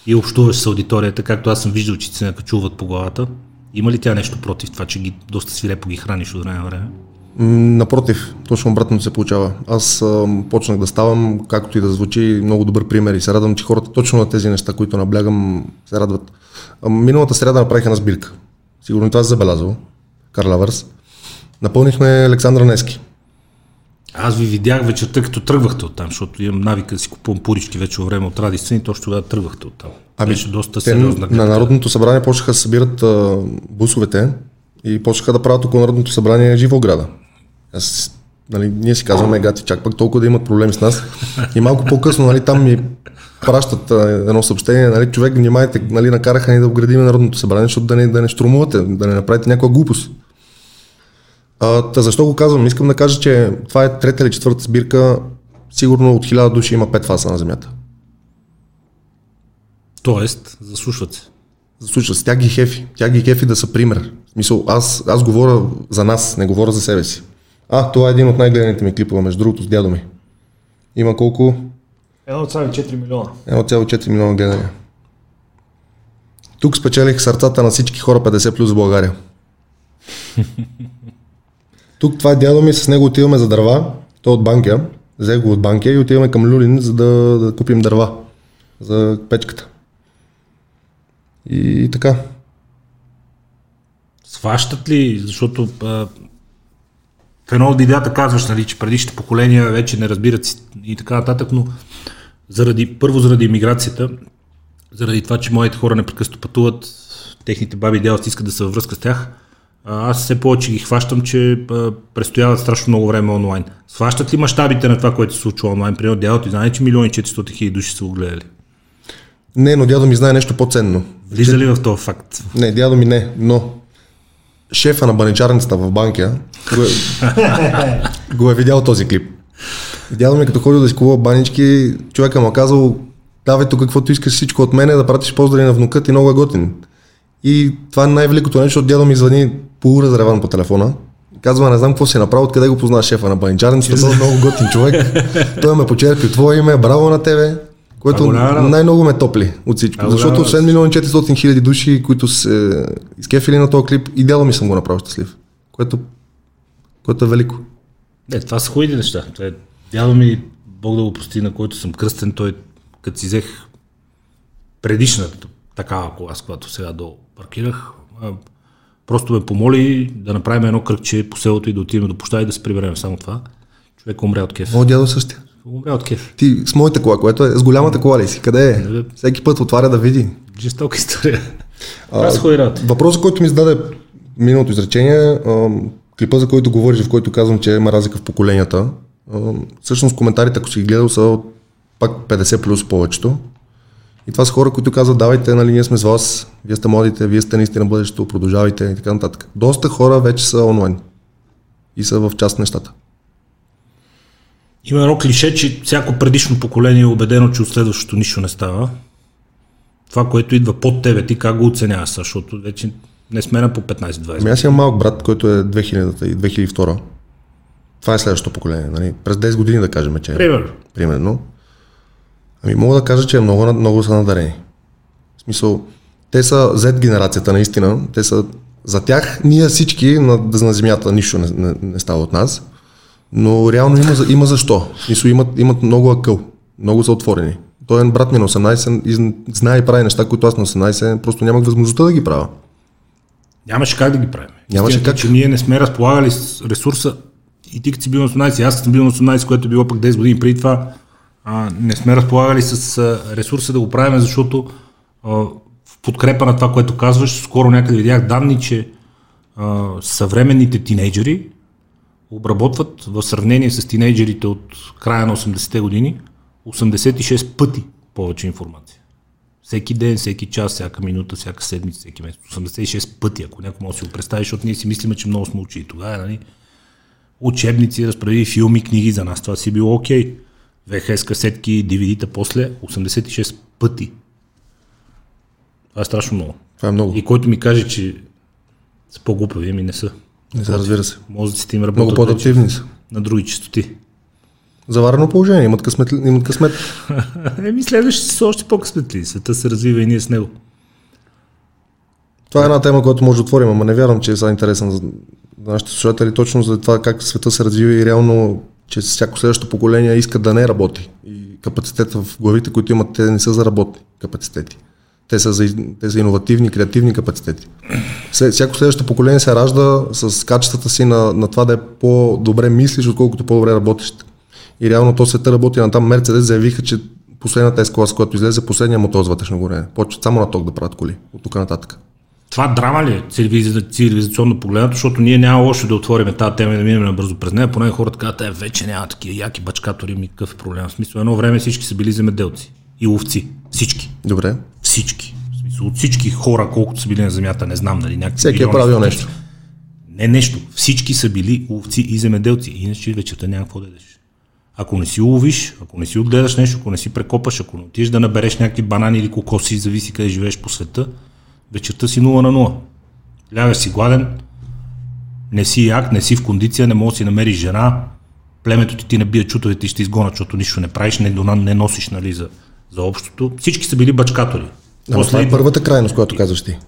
и 0.06 0.14
общуваш 0.14 0.56
с 0.56 0.66
аудиторията, 0.66 1.22
както 1.22 1.50
аз 1.50 1.62
съм 1.62 1.72
виждал, 1.72 1.96
че 1.96 2.14
се 2.14 2.24
накачуват 2.24 2.76
по 2.76 2.86
главата, 2.86 3.26
има 3.74 3.92
ли 3.92 3.98
тя 3.98 4.14
нещо 4.14 4.38
против 4.40 4.70
това, 4.70 4.86
че 4.86 4.98
ги 4.98 5.14
доста 5.30 5.52
свирепо 5.52 5.88
ги 5.88 5.96
храниш 5.96 6.34
от 6.34 6.42
време 6.42 6.58
на 6.58 6.64
време? 6.64 6.86
Напротив, 7.78 8.34
точно 8.48 8.70
обратно 8.70 9.00
се 9.00 9.10
получава. 9.10 9.52
Аз 9.68 10.02
а, 10.02 10.26
почнах 10.50 10.78
да 10.78 10.86
ставам, 10.86 11.46
както 11.48 11.78
и 11.78 11.80
да 11.80 11.88
звучи, 11.88 12.40
много 12.44 12.64
добър 12.64 12.88
пример 12.88 13.14
и 13.14 13.20
се 13.20 13.34
радвам, 13.34 13.54
че 13.54 13.64
хората 13.64 13.92
точно 13.92 14.18
на 14.18 14.28
тези 14.28 14.48
неща, 14.48 14.72
които 14.72 14.96
наблягам, 14.96 15.66
се 15.86 16.00
радват. 16.00 16.32
А, 16.82 16.88
миналата 16.88 17.34
среда 17.34 17.60
направих 17.60 17.84
една 17.84 17.96
сбирка. 17.96 18.32
Сигурно 18.82 19.10
това 19.10 19.24
си 19.24 19.28
забелязал. 19.28 19.76
Карл 20.32 20.50
Лавърс. 20.50 20.86
Напълнихме 21.62 22.06
Александър 22.06 22.62
Нески. 22.62 23.00
Аз 24.14 24.36
ви 24.36 24.46
видях 24.46 24.86
вечерта, 24.86 25.22
като 25.22 25.40
тръгвахте 25.40 25.84
оттам, 25.84 26.06
защото 26.06 26.42
имам 26.42 26.60
навика 26.60 26.94
да 26.94 26.98
си 26.98 27.08
купувам 27.08 27.42
пурички 27.42 27.78
вече 27.78 28.02
време 28.02 28.26
от 28.26 28.38
радица 28.38 28.74
и 28.74 28.80
точно 28.80 29.04
тогава 29.04 29.22
тръгвахте 29.22 29.66
оттам. 29.66 29.90
Ами, 30.16 30.28
Беше 30.28 30.50
доста 30.50 30.72
Те 30.72 30.80
сериозна 30.80 31.28
на. 31.30 31.46
Народното 31.46 31.88
събрание 31.88 32.22
почнаха 32.22 32.50
да 32.50 32.58
събират 32.58 33.02
а, 33.02 33.36
бусовете 33.70 34.28
и 34.84 35.02
почнаха 35.02 35.32
да 35.32 35.42
правят 35.42 35.64
около 35.64 35.80
Народното 35.80 36.10
събрание 36.10 36.56
живо 36.56 36.76
ограда. 36.76 37.06
Аз, 37.74 38.14
нали, 38.50 38.72
ние 38.80 38.94
си 38.94 39.04
казваме, 39.04 39.40
гати, 39.40 39.62
чак 39.62 39.84
пък 39.84 39.96
толкова 39.96 40.20
да 40.20 40.26
имат 40.26 40.44
проблеми 40.44 40.72
с 40.72 40.80
нас. 40.80 41.02
И 41.54 41.60
малко 41.60 41.84
по-късно 41.84 42.26
нали, 42.26 42.40
там 42.40 42.64
ми 42.64 42.78
пращат 43.40 43.90
а, 43.90 44.10
едно 44.10 44.42
съобщение, 44.42 44.88
нали, 44.88 45.06
човек, 45.06 45.34
внимайте, 45.34 45.82
нали, 45.90 46.10
накараха 46.10 46.52
ни 46.52 46.60
да 46.60 46.66
обградим 46.66 47.04
Народното 47.04 47.38
събрание, 47.38 47.64
защото 47.64 47.86
да 47.86 47.96
не, 47.96 48.06
да 48.06 48.22
не 48.22 48.28
штурмувате, 48.28 48.78
да 48.78 49.06
не 49.06 49.14
направите 49.14 49.48
някаква 49.48 49.68
глупост. 49.68 50.10
А, 51.64 51.92
та 51.92 52.02
защо 52.02 52.24
го 52.24 52.36
казвам? 52.36 52.66
Искам 52.66 52.88
да 52.88 52.94
кажа, 52.94 53.20
че 53.20 53.50
това 53.68 53.84
е 53.84 53.98
трета 53.98 54.22
или 54.22 54.30
четвърта 54.30 54.64
сбирка, 54.64 55.18
сигурно 55.70 56.14
от 56.14 56.26
хиляда 56.26 56.50
души 56.50 56.74
има 56.74 56.92
пет 56.92 57.04
фаса 57.04 57.30
на 57.30 57.38
земята. 57.38 57.70
Тоест, 60.02 60.58
заслушват 60.60 61.14
се. 61.14 61.22
Случва 61.80 62.14
се, 62.14 62.24
тя 62.24 62.36
ги 62.36 62.48
хефи. 62.48 62.86
Тя 62.96 63.08
ги 63.08 63.22
хефи 63.22 63.46
да 63.46 63.56
са 63.56 63.72
пример. 63.72 64.12
В 64.26 64.30
смисъл, 64.30 64.64
аз, 64.66 65.04
аз 65.08 65.22
говоря 65.22 65.62
за 65.90 66.04
нас, 66.04 66.36
не 66.36 66.46
говоря 66.46 66.72
за 66.72 66.80
себе 66.80 67.04
си. 67.04 67.22
А, 67.68 67.92
това 67.92 68.08
е 68.08 68.10
един 68.10 68.28
от 68.28 68.38
най-гледаните 68.38 68.84
ми 68.84 68.94
клипове, 68.94 69.22
между 69.22 69.38
другото, 69.38 69.62
с 69.62 69.66
дядо 69.66 69.90
ми. 69.90 70.04
Има 70.96 71.16
колко? 71.16 71.54
1,4 72.28 72.94
милиона. 72.94 73.30
1,4 73.48 74.08
милиона 74.08 74.34
гледания. 74.34 74.70
Тук 76.60 76.76
спечелих 76.76 77.20
сърцата 77.20 77.62
на 77.62 77.70
всички 77.70 77.98
хора 77.98 78.20
50 78.20 78.56
плюс 78.56 78.72
в 78.72 78.74
България. 78.74 79.12
Тук 82.04 82.18
това 82.18 82.30
е 82.30 82.36
дядо 82.36 82.62
ми, 82.62 82.72
с 82.72 82.88
него 82.88 83.04
отиваме 83.04 83.38
за 83.38 83.48
дърва. 83.48 83.92
Той 84.22 84.32
е 84.32 84.34
от 84.34 84.44
Банкия. 84.44 84.86
Взех 85.18 85.40
го 85.40 85.52
от 85.52 85.60
Банкия 85.60 85.94
и 85.94 85.98
отиваме 85.98 86.30
към 86.30 86.44
Люлин, 86.44 86.80
за 86.80 86.94
да, 86.94 87.38
да 87.38 87.56
купим 87.56 87.80
дърва 87.80 88.14
за 88.80 89.18
печката. 89.30 89.68
И 91.50 91.88
така. 91.92 92.16
Сващат 94.24 94.88
ли, 94.88 95.18
защото 95.18 95.68
а, 95.82 95.86
в 97.46 97.52
едно 97.52 97.68
от 97.68 97.78
видеята 97.78 98.14
казваш, 98.14 98.48
нали, 98.48 98.64
че 98.64 98.78
предишните 98.78 99.16
поколения 99.16 99.70
вече 99.70 100.00
не 100.00 100.08
разбират 100.08 100.46
и 100.84 100.96
така 100.96 101.14
нататък, 101.14 101.48
но 101.52 101.66
заради, 102.48 102.98
първо 102.98 103.18
заради 103.18 103.44
иммиграцията, 103.44 104.08
заради 104.92 105.22
това, 105.22 105.38
че 105.38 105.52
моите 105.52 105.78
хора 105.78 105.94
непрекъснато 105.94 106.40
пътуват, 106.40 106.86
техните 107.44 107.76
баби 107.76 107.98
и 107.98 108.00
дядовци 108.00 108.28
искат 108.28 108.46
да 108.46 108.52
са 108.52 108.64
във 108.64 108.74
връзка 108.74 108.94
с 108.94 108.98
тях, 108.98 109.28
аз 109.84 110.24
все 110.24 110.40
повече 110.40 110.70
ги 110.70 110.78
хващам, 110.78 111.20
че 111.20 111.52
а, 111.70 111.90
престояват 112.14 112.60
страшно 112.60 112.90
много 112.90 113.06
време 113.06 113.32
онлайн. 113.32 113.64
Сващат 113.88 114.32
ли 114.32 114.36
мащабите 114.36 114.88
на 114.88 114.96
това, 114.96 115.14
което 115.14 115.34
се 115.34 115.40
случва 115.40 115.68
онлайн? 115.68 115.96
Примерно 115.96 116.20
дядото 116.20 116.44
ти 116.44 116.50
знае, 116.50 116.72
че 116.72 116.82
милиони 116.82 117.10
400 117.10 117.50
хиляди 117.50 117.74
души 117.74 117.94
са 117.94 118.04
го 118.04 118.12
гледали. 118.12 118.42
Не, 119.56 119.76
но 119.76 119.86
дядо 119.86 120.06
ми 120.06 120.16
знае 120.16 120.32
нещо 120.32 120.54
по-ценно. 120.54 121.04
Влиза 121.30 121.58
ли 121.58 121.66
в 121.66 121.82
този 121.82 122.02
факт? 122.02 122.44
Не, 122.54 122.72
дядо 122.72 122.96
ми 122.96 123.04
не, 123.04 123.28
но 123.38 123.74
шефа 124.72 125.06
на 125.06 125.14
баничарницата 125.14 125.76
в 125.76 125.90
Банкия 125.90 126.32
го 126.74 126.82
е, 126.82 126.86
го 128.36 128.50
е 128.50 128.54
видял 128.54 128.84
този 128.84 129.08
клип. 129.08 129.30
Дядо 130.10 130.36
ми 130.36 130.46
като 130.46 130.60
ходил 130.60 130.80
да 130.80 130.88
си 130.88 130.94
купува 130.94 131.16
банички, 131.16 131.94
човека 132.12 132.40
му 132.40 132.48
е 132.48 132.52
казал, 132.52 132.96
давай 133.46 133.68
тук 133.68 133.80
каквото 133.80 134.12
искаш 134.12 134.32
всичко 134.32 134.62
от 134.62 134.72
мене, 134.72 134.92
да 134.92 135.06
пратиш 135.06 135.34
поздрави 135.34 135.64
на 135.64 135.72
внука 135.72 136.02
ти, 136.02 136.10
много 136.10 136.30
е 136.30 136.34
готин. 136.34 136.74
И 137.44 137.74
това 137.90 138.04
е 138.04 138.06
най-великото 138.06 138.58
нещо, 138.58 138.68
защото 138.68 138.86
дядо 138.86 139.04
ми 139.04 139.16
звъни 139.16 139.52
полуразреван 139.80 140.40
по 140.40 140.48
телефона. 140.48 140.94
Казва, 141.40 141.70
не 141.70 141.78
знам 141.78 141.90
какво 141.90 142.06
си 142.06 142.16
е 142.16 142.20
направил, 142.20 142.44
откъде 142.44 142.68
го 142.68 142.78
познава 142.78 143.02
шефа 143.02 143.28
на 143.28 143.36
баничарницата, 143.36 144.00
той 144.00 144.12
е 144.12 144.16
много 144.16 144.32
готин 144.42 144.66
човек. 144.72 145.06
Той 145.62 145.76
ме 145.76 145.86
почерпи 145.86 146.32
твое 146.32 146.56
име, 146.56 146.76
браво 146.76 147.10
на 147.10 147.22
тебе. 147.22 147.56
Което 148.00 148.32
най-много 148.32 149.04
ме 149.04 149.18
топли 149.18 149.52
от 149.66 149.76
всичко. 149.76 150.10
Защото 150.10 150.30
голяма 150.30 150.46
освен 150.46 150.64
милион 150.64 150.90
400 150.90 151.36
хиляди 151.36 151.60
души, 151.60 152.02
които 152.02 152.28
се 152.28 152.86
изкефили 153.18 153.58
на 153.58 153.70
този 153.70 153.86
клип, 153.86 154.08
и 154.16 154.24
дядо 154.24 154.44
ми 154.44 154.52
съм 154.52 154.68
го 154.68 154.74
направил 154.74 154.98
щастлив. 154.98 155.36
Което, 155.72 155.98
което 157.04 157.24
е 157.24 157.28
велико. 157.28 157.56
Не, 158.28 158.40
това 158.40 158.58
са 158.58 158.70
хубави 158.70 158.96
неща. 158.96 159.24
Това 159.34 159.46
е, 159.46 159.50
дядо 159.92 160.14
ми, 160.14 160.42
Бог 160.66 160.96
да 160.96 161.02
го 161.02 161.12
прости, 161.12 161.40
на 161.40 161.54
който 161.54 161.76
съм 161.76 161.92
кръстен, 161.92 162.32
той 162.32 162.56
като 163.02 163.18
си 163.18 163.26
взех 163.26 163.44
предишната 164.82 165.48
такава 165.76 166.16
кола, 166.16 166.34
с 166.34 166.42
която 166.42 166.70
сега 166.70 166.92
долу 166.92 167.16
паркирах, 167.36 167.90
а, 168.22 168.30
просто 169.06 169.32
ме 169.32 169.46
помоли 169.46 170.12
да 170.16 170.32
направим 170.32 170.64
едно 170.64 170.80
кръгче 170.80 171.30
по 171.30 171.38
селото 171.38 171.70
и 171.70 171.72
да 171.72 171.80
отидем 171.80 172.08
до 172.08 172.14
площада 172.14 172.42
и 172.42 172.46
да 172.46 172.52
се 172.52 172.62
приберем. 172.62 172.96
Само 172.96 173.16
това. 173.16 173.40
Човек 174.02 174.22
умря 174.22 174.42
от 174.42 174.52
кеф. 174.52 174.74
О, 174.74 174.84
дядо 174.84 175.06
същия. 175.06 175.38
Умря 175.66 175.94
от 175.94 176.04
кеф. 176.04 176.34
Ти 176.36 176.62
с 176.66 176.74
моята 176.74 177.02
кола, 177.02 177.18
което 177.18 177.44
е 177.44 177.50
с 177.50 177.62
голямата 177.62 178.00
кола 178.00 178.18
ли 178.18 178.28
си? 178.28 178.40
Къде 178.40 178.70
е? 178.70 179.02
Всеки 179.14 179.44
път 179.44 179.60
отваря 179.60 179.88
да 179.88 179.98
види. 179.98 180.28
Жестока 180.60 180.96
история. 180.96 181.40
Работи. 182.12 182.82
Въпросът, 182.86 183.22
който 183.22 183.42
ми 183.42 183.48
зададе 183.48 183.82
миналото 184.38 184.72
изречение, 184.72 185.38
а, 185.46 185.68
клипа, 186.18 186.38
за 186.38 186.48
който 186.48 186.70
говориш, 186.70 187.02
в 187.02 187.08
който 187.08 187.32
казвам, 187.32 187.58
че 187.58 187.70
има 187.70 187.92
разлика 187.92 188.18
в 188.18 188.22
поколенията, 188.22 188.88
а, 189.34 189.38
всъщност 189.82 190.16
коментарите, 190.16 190.58
ако 190.58 190.68
си 190.68 190.80
ги 190.80 190.86
гледал, 190.86 191.08
са 191.08 191.20
от 191.20 191.54
пак 191.98 192.10
50 192.28 192.62
плюс 192.62 192.88
повечето. 192.88 193.36
И 194.28 194.32
това 194.32 194.44
са 194.44 194.52
хора, 194.52 194.70
които 194.70 194.90
казват, 194.90 195.18
давайте, 195.18 195.54
нали, 195.54 195.72
ние 195.72 195.84
сме 195.84 195.96
с 195.96 196.02
вас, 196.02 196.52
вие 196.64 196.76
сте 196.76 196.88
младите, 196.88 197.26
вие 197.26 197.42
сте 197.42 197.56
наистина 197.56 197.86
бъдещето, 197.86 198.28
продължавайте 198.28 198.84
и 198.84 198.94
така 198.94 199.14
нататък. 199.14 199.48
Доста 199.56 199.88
хора 199.88 200.20
вече 200.20 200.46
са 200.48 200.64
онлайн 200.64 201.00
и 201.96 202.04
са 202.04 202.20
в 202.20 202.32
част 202.36 202.58
нещата. 202.58 202.92
Има 204.84 205.00
едно 205.00 205.18
клише, 205.18 205.54
че 205.54 205.80
всяко 205.84 206.18
предишно 206.18 206.60
поколение 206.60 207.02
е 207.02 207.06
убедено, 207.06 207.50
че 207.50 207.62
от 207.62 207.68
следващото 207.68 208.16
нищо 208.16 208.40
не 208.40 208.48
става. 208.48 208.90
Това, 210.10 210.28
което 210.28 210.54
идва 210.54 210.80
под 210.80 211.02
тебе, 211.02 211.26
ти 211.26 211.38
как 211.38 211.58
го 211.58 211.66
оценяваш, 211.66 212.14
защото 212.14 212.60
вече 212.60 212.92
не 213.30 213.42
сме 213.42 213.60
на 213.60 213.72
по 213.72 213.80
15-20. 213.80 214.40
Ами 214.40 214.50
аз 214.50 214.64
имам 214.64 214.74
малък 214.74 214.98
брат, 214.98 215.22
който 215.22 215.48
е 215.48 215.64
2000-та 215.64 216.26
и 216.26 216.36
2002 216.36 216.98
Това 218.00 218.14
е 218.14 218.18
следващото 218.18 218.52
поколение. 218.52 218.90
Нали? 218.92 219.14
През 219.24 219.36
10 219.36 219.56
години 219.56 219.78
да 219.78 219.88
кажем, 219.88 220.18
че 220.18 220.32
е. 220.32 220.36
Пример. 220.36 220.72
примерно. 220.94 221.42
Ами 222.64 222.74
мога 222.74 222.94
да 222.94 223.04
кажа, 223.04 223.26
че 223.26 223.36
е 223.36 223.40
много, 223.40 223.72
много 223.72 224.02
са 224.02 224.14
надарени. 224.14 224.52
В 225.38 225.42
смисъл, 225.42 225.86
Те 226.30 226.42
са 226.42 226.54
Z 226.74 226.98
генерацията 226.98 227.52
наистина. 227.52 228.00
Те 228.12 228.24
са 228.24 228.44
за 228.84 229.00
тях, 229.00 229.40
ние 229.44 229.68
всички 229.68 230.18
на, 230.18 230.36
на 230.62 230.72
земята 230.72 231.12
нищо 231.12 231.38
не, 231.38 231.48
не, 231.56 231.74
не 231.82 231.98
става 231.98 232.22
от 232.22 232.32
нас, 232.32 232.62
но 233.32 233.72
реално 233.72 233.96
има, 233.96 234.12
има 234.28 234.46
защо. 234.46 234.88
Мисля, 235.08 235.28
имат, 235.28 235.48
имат 235.56 235.82
много 235.82 236.10
акъл, 236.10 236.40
много 236.78 237.04
са 237.04 237.12
отворени. 237.12 237.56
Той 237.86 238.06
е 238.06 238.10
брат 238.10 238.32
ми 238.32 238.38
на 238.38 238.48
18 238.48 239.02
и 239.04 239.34
знае 239.54 239.78
и 239.78 239.82
прави 239.82 240.04
неща, 240.04 240.24
които 240.24 240.46
аз 240.46 240.56
на 240.56 240.66
18 240.66 241.20
просто 241.20 241.44
нямах 241.44 241.64
възможността 241.64 242.04
да 242.04 242.12
ги 242.12 242.24
правя. 242.24 242.48
Нямаше 243.68 243.96
как 243.96 244.12
да 244.12 244.18
ги 244.18 244.26
правим. 244.26 244.48
Нямаше 244.72 244.96
Истината, 244.96 245.10
как. 245.10 245.20
Че 245.20 245.28
ние 245.28 245.48
не 245.48 245.58
сме 245.58 245.80
разполагали 245.80 246.30
с 246.30 246.62
ресурса 246.62 247.16
и 247.72 247.80
ти 247.80 247.92
като 247.92 248.02
си 248.02 248.10
бил 248.10 248.22
на 248.22 248.28
18, 248.28 248.60
и 248.60 248.62
аз 248.62 248.74
като 248.74 248.84
съм 248.84 248.92
бил 248.92 249.04
на 249.04 249.10
18, 249.10 249.46
което 249.46 249.66
е 249.66 249.70
било 249.70 249.86
пък 249.86 249.98
10 249.98 250.16
години 250.16 250.38
преди 250.38 250.58
това, 250.58 250.88
а, 251.44 251.70
не 251.80 251.96
сме 251.96 252.16
разполагали 252.16 252.62
с 252.62 252.98
а, 252.98 253.36
ресурса 253.36 253.72
да 253.72 253.80
го 253.80 253.90
правим, 253.90 254.20
защото 254.20 254.70
а, 255.22 255.30
в 255.84 255.98
подкрепа 256.02 256.46
на 256.46 256.56
това, 256.56 256.72
което 256.72 256.96
казваш, 256.96 257.42
скоро 257.42 257.70
някъде 257.70 257.96
видях 257.96 258.26
данни, 258.26 258.60
че 258.60 258.88
а, 259.56 259.88
съвременните 260.00 260.84
тинейджери 260.84 261.48
обработват 262.30 263.04
в 263.04 263.22
сравнение 263.22 263.70
с 263.70 263.86
тинейджерите 263.86 264.46
от 264.46 264.74
края 265.00 265.26
на 265.26 265.36
80-те 265.36 265.80
години 265.80 266.20
86 266.66 267.56
пъти 267.56 267.84
повече 268.14 268.46
информация. 268.46 269.00
Всеки 269.62 269.94
ден, 269.94 270.16
всеки 270.16 270.46
час, 270.46 270.72
всяка 270.72 271.04
минута, 271.04 271.36
всяка 271.36 271.64
седмица, 271.64 272.00
всеки 272.00 272.22
месец. 272.22 272.40
86 272.52 273.18
пъти, 273.18 273.42
ако 273.42 273.62
някой 273.62 273.78
може 273.84 273.94
да 273.94 273.98
си 273.98 274.04
го 274.04 274.12
представи, 274.12 274.40
защото 274.40 274.66
ние 274.66 274.74
си 274.74 274.88
мислиме, 274.88 275.14
че 275.14 275.28
много 275.28 275.46
сме 275.46 275.60
учили 275.60 275.84
тогава, 275.84 276.18
нали? 276.18 276.38
Учебници, 277.40 278.06
разправи 278.06 278.44
филми, 278.44 278.82
книги 278.82 279.12
за 279.12 279.24
нас, 279.24 279.42
това 279.42 279.56
си 279.56 279.70
било 279.70 279.94
окей. 279.94 280.34
ВХС 280.90 281.24
касетки, 281.24 281.86
DVD-та 281.86 282.26
после 282.26 282.70
86 282.82 283.56
пъти. 283.78 284.12
Това 285.90 286.02
е 286.02 286.04
страшно 286.04 286.34
много. 286.36 286.54
Това 286.76 286.88
е 286.88 286.92
много. 286.92 287.16
И 287.16 287.24
който 287.24 287.48
ми 287.48 287.60
каже, 287.60 287.88
че 287.88 288.16
са 289.10 289.20
по-глупави, 289.20 289.70
ами 289.70 289.82
не 289.82 289.92
са. 289.92 290.12
Не 290.54 290.64
се 290.64 290.72
разбира 290.72 291.04
се. 291.04 291.16
Мозъците 291.28 291.76
им 291.76 291.84
работят 291.84 292.04
Много 292.04 292.14
по-адаптивни 292.14 292.70
са. 292.70 292.84
на 293.12 293.20
други 293.20 293.44
частоти. 293.44 293.90
Заварено 294.88 295.28
положение, 295.28 295.64
имат 295.64 295.82
късмет. 295.82 296.12
Имат 296.12 296.44
късмет. 296.44 296.72
Еми, 297.64 297.82
следващите 297.82 298.34
са 298.34 298.46
още 298.46 298.64
по-късметли. 298.64 299.24
Света 299.24 299.54
се 299.54 299.70
развива 299.70 300.02
и 300.02 300.06
ние 300.06 300.20
с 300.20 300.28
него. 300.28 300.50
Това 302.50 302.62
е 302.62 302.64
една 302.64 302.80
тема, 302.80 303.02
която 303.02 303.24
може 303.24 303.36
да 303.36 303.42
отворим, 303.42 303.68
ама 303.68 303.84
не 303.84 303.94
вярвам, 303.94 304.20
че 304.20 304.32
е 304.32 304.36
сега 304.36 304.50
интересна 304.50 304.90
за 304.90 305.00
нашите 305.66 305.90
слушатели, 305.90 306.34
точно 306.34 306.62
за 306.62 306.80
това 306.80 307.02
как 307.02 307.22
света 307.22 307.50
се 307.50 307.64
развива 307.64 307.92
и 307.92 308.06
реално, 308.06 308.62
че 308.86 309.00
всяко 309.00 309.38
следващо 309.38 309.68
поколение 309.68 310.14
иска 310.14 310.38
да 310.38 310.54
не 310.54 310.68
работи. 310.68 311.10
И 311.26 311.60
капацитета 311.62 312.22
в 312.22 312.36
главите, 312.40 312.70
които 312.70 312.92
имат, 312.92 313.08
те 313.14 313.22
не 313.22 313.38
са 313.38 313.52
за 313.52 313.64
работни 313.64 314.02
капацитети. 314.18 314.78
Те 315.28 315.38
са 315.38 315.52
за, 315.52 315.74
те 316.00 316.10
са 316.10 316.18
иновативни, 316.18 316.70
креативни 316.70 317.12
капацитети. 317.12 317.68
Всяко 318.32 318.76
следващо 318.76 319.06
поколение 319.06 319.40
се 319.40 319.54
ражда 319.54 320.02
с 320.12 320.46
качествата 320.46 320.88
си 320.88 321.04
на, 321.04 321.32
на 321.32 321.48
това 321.48 321.64
да 321.64 321.72
е 321.72 321.80
по-добре 322.00 322.70
мислиш, 322.70 323.06
отколкото 323.06 323.44
по-добре 323.44 323.72
работиш. 323.72 324.12
И 324.80 324.90
реално 324.90 325.14
то 325.14 325.26
света 325.26 325.52
работи 325.52 325.80
на 325.80 325.90
там. 325.90 326.06
Мерцедес 326.06 326.44
заявиха, 326.44 326.82
че 326.82 327.00
последната 327.40 327.84
S-клас, 327.84 328.14
която 328.14 328.36
излезе, 328.36 328.66
последния 328.66 328.98
мотор 328.98 329.24
с 329.24 329.28
вътрешно 329.28 329.58
горене. 329.58 329.86
Почват 329.94 330.22
само 330.22 330.40
на 330.40 330.50
ток 330.50 330.64
да 330.64 330.74
правят 330.74 330.94
коли. 330.94 331.16
От 331.32 331.42
тук 331.42 331.54
нататък. 331.54 331.98
Това 332.54 332.68
драма 332.68 333.04
ли 333.04 333.12
е 333.12 333.22
цивилиза- 333.30 333.90
цивилизационно 333.90 334.60
погледнато, 334.60 334.94
защото 334.94 335.20
ние 335.20 335.38
няма 335.38 335.62
лошо 335.62 335.86
да 335.86 335.94
отворим 335.94 336.34
тази 336.34 336.56
тема 336.56 336.74
и 336.74 336.76
да 336.76 336.84
минем 336.84 337.04
набързо 337.04 337.34
през 337.34 337.52
нея, 337.52 337.70
поне 337.70 337.90
хората 337.90 338.18
казват, 338.18 338.40
е, 338.40 338.50
вече 338.50 338.86
няма 338.86 339.06
такива 339.06 339.34
яки 339.34 339.60
бачкатори, 339.60 340.14
ми 340.14 340.28
какъв 340.28 340.52
е 340.52 340.56
проблем. 340.56 340.88
В 340.88 340.92
смисъл, 340.92 341.20
едно 341.20 341.36
време 341.36 341.58
всички 341.58 341.84
са 341.84 341.94
били 341.94 342.12
земеделци 342.12 342.72
и 343.00 343.06
ловци. 343.06 343.46
Всички. 343.70 344.10
Добре. 344.24 344.56
Всички. 344.82 345.34
В 345.54 345.60
смисъл, 345.60 345.86
от 345.86 345.96
всички 345.96 346.30
хора, 346.30 346.70
колкото 346.72 347.00
са 347.00 347.08
били 347.08 347.22
на 347.22 347.30
земята, 347.30 347.66
не 347.66 347.76
знам 347.76 347.98
дали 347.98 348.16
някакви. 348.16 348.38
Всеки 348.38 348.62
е 348.62 348.70
правил 348.70 349.00
нещо. 349.00 349.28
Не 350.10 350.28
нещо. 350.28 350.58
Всички 350.74 351.14
са 351.14 351.30
били 351.30 351.66
ловци 351.70 352.00
и 352.00 352.18
земеделци. 352.18 352.70
Иначе 352.70 353.12
вечерта 353.12 353.46
няма 353.46 353.64
какво 353.64 353.80
да 353.80 353.86
ядеш. 353.86 354.20
Ако 354.76 354.98
не 354.98 355.06
си 355.06 355.20
уловиш, 355.20 355.74
ако 355.82 356.00
не 356.00 356.06
си 356.06 356.18
отгледаш 356.18 356.56
нещо, 356.56 356.78
ако 356.80 356.90
не 356.90 356.96
си 356.96 357.08
прекопаш, 357.08 357.60
ако 357.60 357.76
не 357.76 357.82
отидеш 357.82 358.08
да 358.08 358.20
набереш 358.20 358.58
някакви 358.58 358.82
банани 358.82 359.18
или 359.18 359.30
кокоси, 359.30 359.78
зависи 359.78 360.12
къде 360.12 360.28
живееш 360.28 360.58
по 360.58 360.68
света, 360.68 361.06
вечерта 361.72 362.08
си 362.08 362.20
0 362.20 362.40
на 362.40 362.48
0. 362.48 362.74
Лягаш 363.56 363.76
си 363.76 363.90
гладен, 363.90 364.26
не 365.52 365.64
си 365.64 365.86
як, 365.86 366.12
не 366.12 366.20
си 366.20 366.36
в 366.36 366.44
кондиция, 366.44 366.88
не 366.88 366.94
можеш 366.94 367.12
да 367.12 367.16
си 367.16 367.24
намериш 367.24 367.56
жена, 367.56 368.04
племето 368.64 368.96
ти 368.96 369.06
ти 369.06 369.18
не 369.18 369.24
бие 369.24 369.44
чутовете 369.44 369.86
и 369.86 369.88
ще 369.88 370.02
изгонят, 370.02 370.32
защото 370.32 370.56
нищо 370.56 370.80
не 370.80 370.88
правиш, 370.88 371.18
не, 371.18 371.30
не 371.56 371.74
носиш 371.74 372.08
нали, 372.08 372.32
за, 372.32 372.48
за 372.90 373.02
общото. 373.02 373.52
Всички 373.58 373.84
са 373.84 373.96
били 373.96 374.12
бачкатори. 374.12 374.66
Ама 375.12 375.24
това 375.24 375.40
е 375.40 375.50
първата 375.50 375.82
крайност, 375.82 376.14
която 376.14 376.36
казваш 376.36 376.62
ти. 376.62 376.78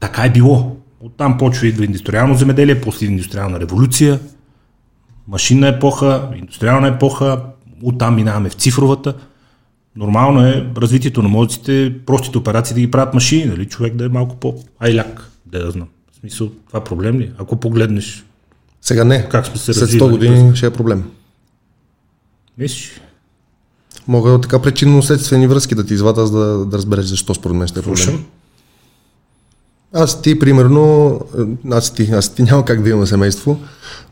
така 0.00 0.24
е 0.24 0.30
било. 0.30 0.76
Оттам 1.00 1.38
почва 1.38 1.66
идва 1.66 1.84
индустриално 1.84 2.34
земеделие, 2.34 2.80
после 2.80 3.06
индустриална 3.06 3.60
революция, 3.60 4.20
машинна 5.28 5.68
епоха, 5.68 6.28
индустриална 6.36 6.88
епоха, 6.88 7.42
оттам 7.82 8.14
минаваме 8.14 8.48
в 8.48 8.54
цифровата. 8.54 9.14
Нормално 9.96 10.46
е 10.46 10.66
развитието 10.76 11.22
на 11.22 11.28
мозъците, 11.28 11.94
простите 12.06 12.38
операции 12.38 12.74
да 12.74 12.80
ги 12.80 12.90
правят 12.90 13.14
машини, 13.14 13.44
нали? 13.44 13.66
човек 13.66 13.94
да 13.94 14.04
е 14.04 14.08
малко 14.08 14.36
по-айляк, 14.36 15.30
да 15.46 15.58
я 15.58 15.70
знам. 15.70 15.88
В 16.12 16.16
смисъл, 16.16 16.50
това 16.68 16.84
проблем 16.84 17.20
ли? 17.20 17.24
е? 17.24 17.32
Ако 17.38 17.56
погледнеш, 17.56 18.24
Сега 18.80 19.04
не. 19.04 19.28
Как 19.28 19.46
сме 19.46 19.56
се 19.56 19.74
След 19.74 19.76
100 19.76 19.82
развивали 19.82 20.10
години 20.12 20.56
ще 20.56 20.66
е 20.66 20.70
проблем. 20.70 21.04
мислиш, 22.58 23.00
Мога 24.08 24.40
така 24.40 24.58
причинно-следствени 24.58 25.46
връзки 25.46 25.74
да 25.74 25.86
ти 25.86 25.94
извада, 25.94 26.26
за 26.26 26.38
да, 26.38 26.66
да 26.66 26.76
разбереш 26.78 27.04
защо 27.04 27.34
според 27.34 27.56
мен 27.56 27.68
ще 27.68 27.80
е 27.80 27.82
проблем. 27.82 27.96
слушам. 27.96 28.24
Аз 29.94 30.22
ти, 30.22 30.38
примерно, 30.38 31.20
е, 31.38 31.42
аз 31.70 31.90
ти, 31.90 32.10
аз 32.12 32.34
ти 32.34 32.42
няма 32.42 32.64
как 32.64 32.82
да 32.82 32.90
имам 32.90 33.06
семейство, 33.06 33.58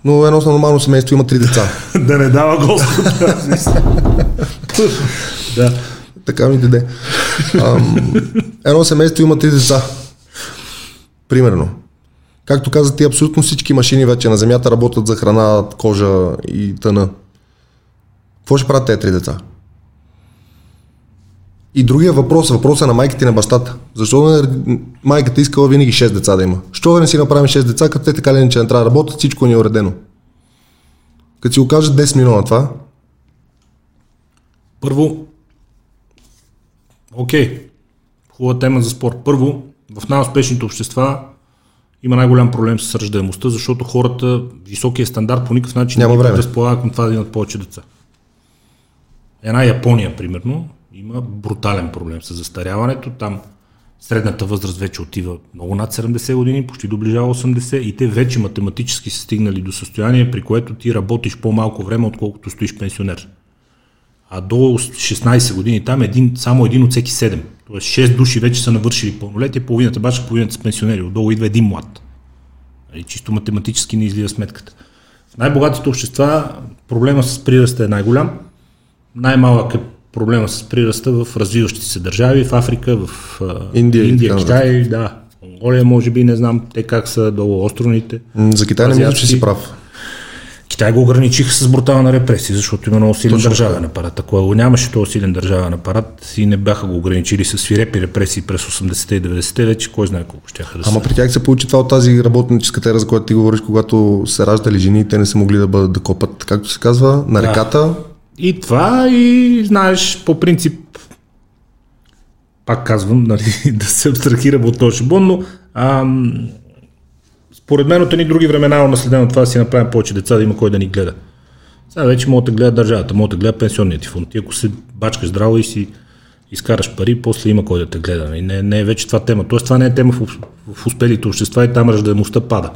но 0.04 0.26
едно 0.26 0.40
нормално 0.40 0.80
семейство 0.80 1.14
има 1.14 1.26
три 1.26 1.38
деца. 1.38 1.68
да 1.98 2.18
не 2.18 2.28
дава 2.28 2.66
Господ. 2.66 3.04
да. 5.56 5.72
така 6.24 6.48
ми 6.48 6.58
даде. 6.58 6.86
Ам, 7.60 8.14
едно 8.64 8.84
семейство 8.84 9.22
има 9.22 9.38
три 9.38 9.50
деца. 9.50 9.82
Примерно. 11.28 11.68
Както 12.44 12.70
каза 12.70 12.96
ти, 12.96 13.04
абсолютно 13.04 13.42
всички 13.42 13.72
машини 13.72 14.06
вече 14.06 14.28
на 14.28 14.36
Земята 14.36 14.70
работят 14.70 15.06
за 15.06 15.16
храна, 15.16 15.64
кожа 15.78 16.30
и 16.48 16.74
тъна. 16.80 17.08
Какво 18.38 18.56
ще 18.56 18.68
правят 18.68 18.86
тези 18.86 19.00
три 19.00 19.10
деца? 19.10 19.38
И 21.74 21.84
другия 21.84 22.12
въпрос, 22.12 22.50
въпросът 22.50 22.88
на 22.88 22.94
майката 22.94 23.24
и 23.24 23.26
на 23.26 23.32
бащата. 23.32 23.76
Защо 23.94 24.42
не, 24.42 24.78
майката 25.04 25.40
искала 25.40 25.68
винаги 25.68 25.92
6 25.92 26.10
деца 26.12 26.36
да 26.36 26.42
има? 26.42 26.60
Що 26.72 26.94
да 26.94 27.00
не 27.00 27.06
си 27.06 27.18
направим 27.18 27.46
6 27.46 27.62
деца, 27.62 27.90
като 27.90 28.04
те 28.04 28.12
така 28.12 28.30
или 28.30 28.38
иначе 28.38 28.58
не 28.58 28.68
трябва 28.68 28.84
да 28.84 28.90
работят, 28.90 29.18
всичко 29.18 29.46
ни 29.46 29.52
е 29.52 29.56
уредено. 29.56 29.92
Като 31.40 31.52
си 31.52 31.60
го 31.60 31.68
кажат 31.68 31.96
10 31.96 32.16
милиона 32.16 32.42
това, 32.42 32.68
Първо, 34.82 35.26
окей, 37.14 37.66
хубава 38.32 38.58
тема 38.58 38.82
за 38.82 38.90
спорт. 38.90 39.16
Първо, 39.24 39.62
в 39.94 40.08
най-успешните 40.08 40.64
общества 40.64 41.20
има 42.02 42.16
най-голям 42.16 42.50
проблем 42.50 42.80
с 42.80 42.94
раждаемостта, 42.94 43.48
защото 43.48 43.84
хората, 43.84 44.42
високия 44.66 45.06
стандарт 45.06 45.46
по 45.46 45.54
никакъв 45.54 45.74
начин 45.74 46.00
Няма 46.00 46.14
не 46.14 46.18
време. 46.22 46.38
разполага 46.38 46.80
към 46.80 46.90
това 46.90 47.06
да 47.06 47.14
имат 47.14 47.32
повече 47.32 47.58
деца. 47.58 47.82
Една 49.42 49.64
Япония, 49.64 50.16
примерно, 50.16 50.68
има 50.94 51.20
брутален 51.20 51.90
проблем 51.92 52.22
с 52.22 52.34
застаряването. 52.34 53.10
Там 53.10 53.40
средната 54.00 54.44
възраст 54.44 54.78
вече 54.78 55.02
отива 55.02 55.36
много 55.54 55.74
над 55.74 55.94
70 55.94 56.34
години, 56.34 56.66
почти 56.66 56.88
доближава 56.88 57.34
80 57.34 57.76
и 57.76 57.96
те 57.96 58.06
вече 58.06 58.38
математически 58.38 59.10
са 59.10 59.20
стигнали 59.20 59.62
до 59.62 59.72
състояние, 59.72 60.30
при 60.30 60.42
което 60.42 60.74
ти 60.74 60.94
работиш 60.94 61.36
по-малко 61.36 61.82
време, 61.84 62.06
отколкото 62.06 62.50
стоиш 62.50 62.78
пенсионер 62.78 63.28
а 64.34 64.40
до 64.40 64.56
16 64.56 65.54
години 65.54 65.84
там 65.84 66.02
един, 66.02 66.32
само 66.36 66.66
един 66.66 66.82
от 66.82 66.90
всеки 66.90 67.12
7. 67.12 67.38
Тоест 67.66 67.86
6 67.86 68.16
души 68.16 68.40
вече 68.40 68.62
са 68.62 68.72
навършили 68.72 69.18
пълнолетие, 69.18 69.66
половината 69.66 70.00
бачка, 70.00 70.26
половината 70.26 70.54
са 70.54 70.60
пенсионери. 70.62 71.02
Отдолу 71.02 71.30
идва 71.30 71.46
един 71.46 71.64
млад. 71.64 72.02
Нали, 72.92 73.02
чисто 73.02 73.32
математически 73.32 73.96
не 73.96 74.04
излиза 74.04 74.28
сметката. 74.28 74.74
В 75.34 75.38
най-богатите 75.38 75.88
общества 75.88 76.56
проблема 76.88 77.22
с 77.22 77.44
прираста 77.44 77.84
е 77.84 77.88
най-голям. 77.88 78.30
Най-малък 79.16 79.74
е 79.74 79.78
проблема 80.12 80.48
с 80.48 80.62
прираста 80.62 81.12
в 81.12 81.36
развиващите 81.36 81.86
се 81.86 82.00
държави, 82.00 82.44
в 82.44 82.52
Африка, 82.52 82.96
в 82.96 83.40
Индия 83.74 84.08
Индия 84.08 84.36
Китай, 84.36 84.82
да. 84.82 85.16
Монголия, 85.42 85.84
може 85.84 86.10
би, 86.10 86.24
не 86.24 86.36
знам 86.36 86.62
те 86.74 86.82
как 86.82 87.08
са 87.08 87.30
долу 87.30 87.64
островните. 87.64 88.20
за 88.36 88.66
Китай 88.66 88.88
не 88.88 88.94
мисля, 88.94 89.12
че 89.12 89.26
си 89.26 89.40
прав. 89.40 89.72
Китай 90.68 90.92
го 90.92 91.02
ограничиха 91.02 91.52
с 91.52 91.68
брутална 91.68 92.12
репресия, 92.12 92.56
защото 92.56 92.90
има 92.90 92.98
много 92.98 93.14
силен 93.14 93.36
Точно 93.36 93.50
държавен 93.50 93.84
апарат. 93.84 94.20
Ако 94.20 94.46
го 94.46 94.54
нямаше 94.54 94.92
този 94.92 95.12
силен 95.12 95.32
държавен 95.32 95.74
апарат 95.74 96.34
и 96.36 96.46
не 96.46 96.56
бяха 96.56 96.86
го 96.86 96.96
ограничили 96.96 97.44
с 97.44 97.58
свирепи 97.58 98.00
репресии 98.00 98.42
през 98.42 98.62
80-те 98.62 99.14
и 99.14 99.22
90-те, 99.22 99.66
вече 99.66 99.92
кой 99.92 100.06
знае 100.06 100.24
колко 100.24 100.48
ще 100.48 100.62
да 100.62 100.68
Ама 100.74 101.00
са. 101.00 101.02
при 101.02 101.14
тях 101.14 101.32
се 101.32 101.42
получи 101.42 101.66
това 101.66 101.78
от 101.78 101.88
тази 101.88 102.24
работническа 102.24 102.90
ера, 102.90 102.98
за 102.98 103.06
която 103.06 103.26
ти 103.26 103.34
говориш, 103.34 103.60
когато 103.60 104.22
се 104.26 104.46
раждали 104.46 104.78
жени, 104.78 105.08
те 105.08 105.18
не 105.18 105.26
са 105.26 105.38
могли 105.38 105.56
да 105.56 105.66
бъдат 105.66 105.92
да 105.92 106.00
копат, 106.00 106.44
както 106.44 106.70
се 106.70 106.80
казва, 106.80 107.24
на 107.28 107.40
Да. 107.40 107.94
И 108.38 108.60
това 108.60 109.08
и 109.08 109.64
знаеш, 109.64 110.22
по 110.24 110.40
принцип 110.40 110.98
пак 112.66 112.86
казвам, 112.86 113.24
нали, 113.24 113.42
да 113.72 113.84
се 113.84 114.08
абстрахирам 114.08 114.64
от 114.64 114.78
този 114.78 114.96
шибон, 114.98 115.26
но 115.26 115.42
ам, 115.74 116.48
според 117.54 117.86
мен 117.86 118.02
от 118.02 118.12
едни 118.12 118.24
други 118.24 118.46
времена 118.46 118.88
наследено 118.88 119.28
това 119.28 119.40
да 119.40 119.46
си 119.46 119.58
направим 119.58 119.90
повече 119.90 120.14
деца, 120.14 120.36
да 120.36 120.42
има 120.42 120.56
кой 120.56 120.70
да 120.70 120.78
ни 120.78 120.86
гледа. 120.86 121.14
Сега 121.88 122.04
вече 122.04 122.30
могат 122.30 122.44
да 122.44 122.52
гледа 122.52 122.70
държавата, 122.70 123.14
могат 123.14 123.30
да 123.30 123.36
гледа 123.36 123.58
пенсионния 123.58 123.98
ти 123.98 124.08
фонд. 124.08 124.28
Ти 124.28 124.38
ако 124.38 124.54
се 124.54 124.70
бачкаш 124.94 125.28
здраво 125.28 125.58
и 125.58 125.64
си 125.64 125.88
изкараш 126.52 126.94
пари, 126.96 127.22
после 127.22 127.50
има 127.50 127.64
кой 127.64 127.78
да 127.78 127.86
те 127.86 127.98
гледа. 127.98 128.36
И 128.36 128.42
не, 128.42 128.62
не 128.62 128.78
е 128.78 128.84
вече 128.84 129.06
това 129.06 129.20
тема. 129.20 129.44
Тоест 129.48 129.64
това 129.64 129.78
не 129.78 129.86
е 129.86 129.94
тема 129.94 130.12
в, 130.12 130.38
в 130.74 130.86
успелите 130.86 131.28
общества 131.28 131.64
и 131.64 131.72
там 131.72 131.90
ръждаемостта 131.90 132.40
пада. 132.40 132.70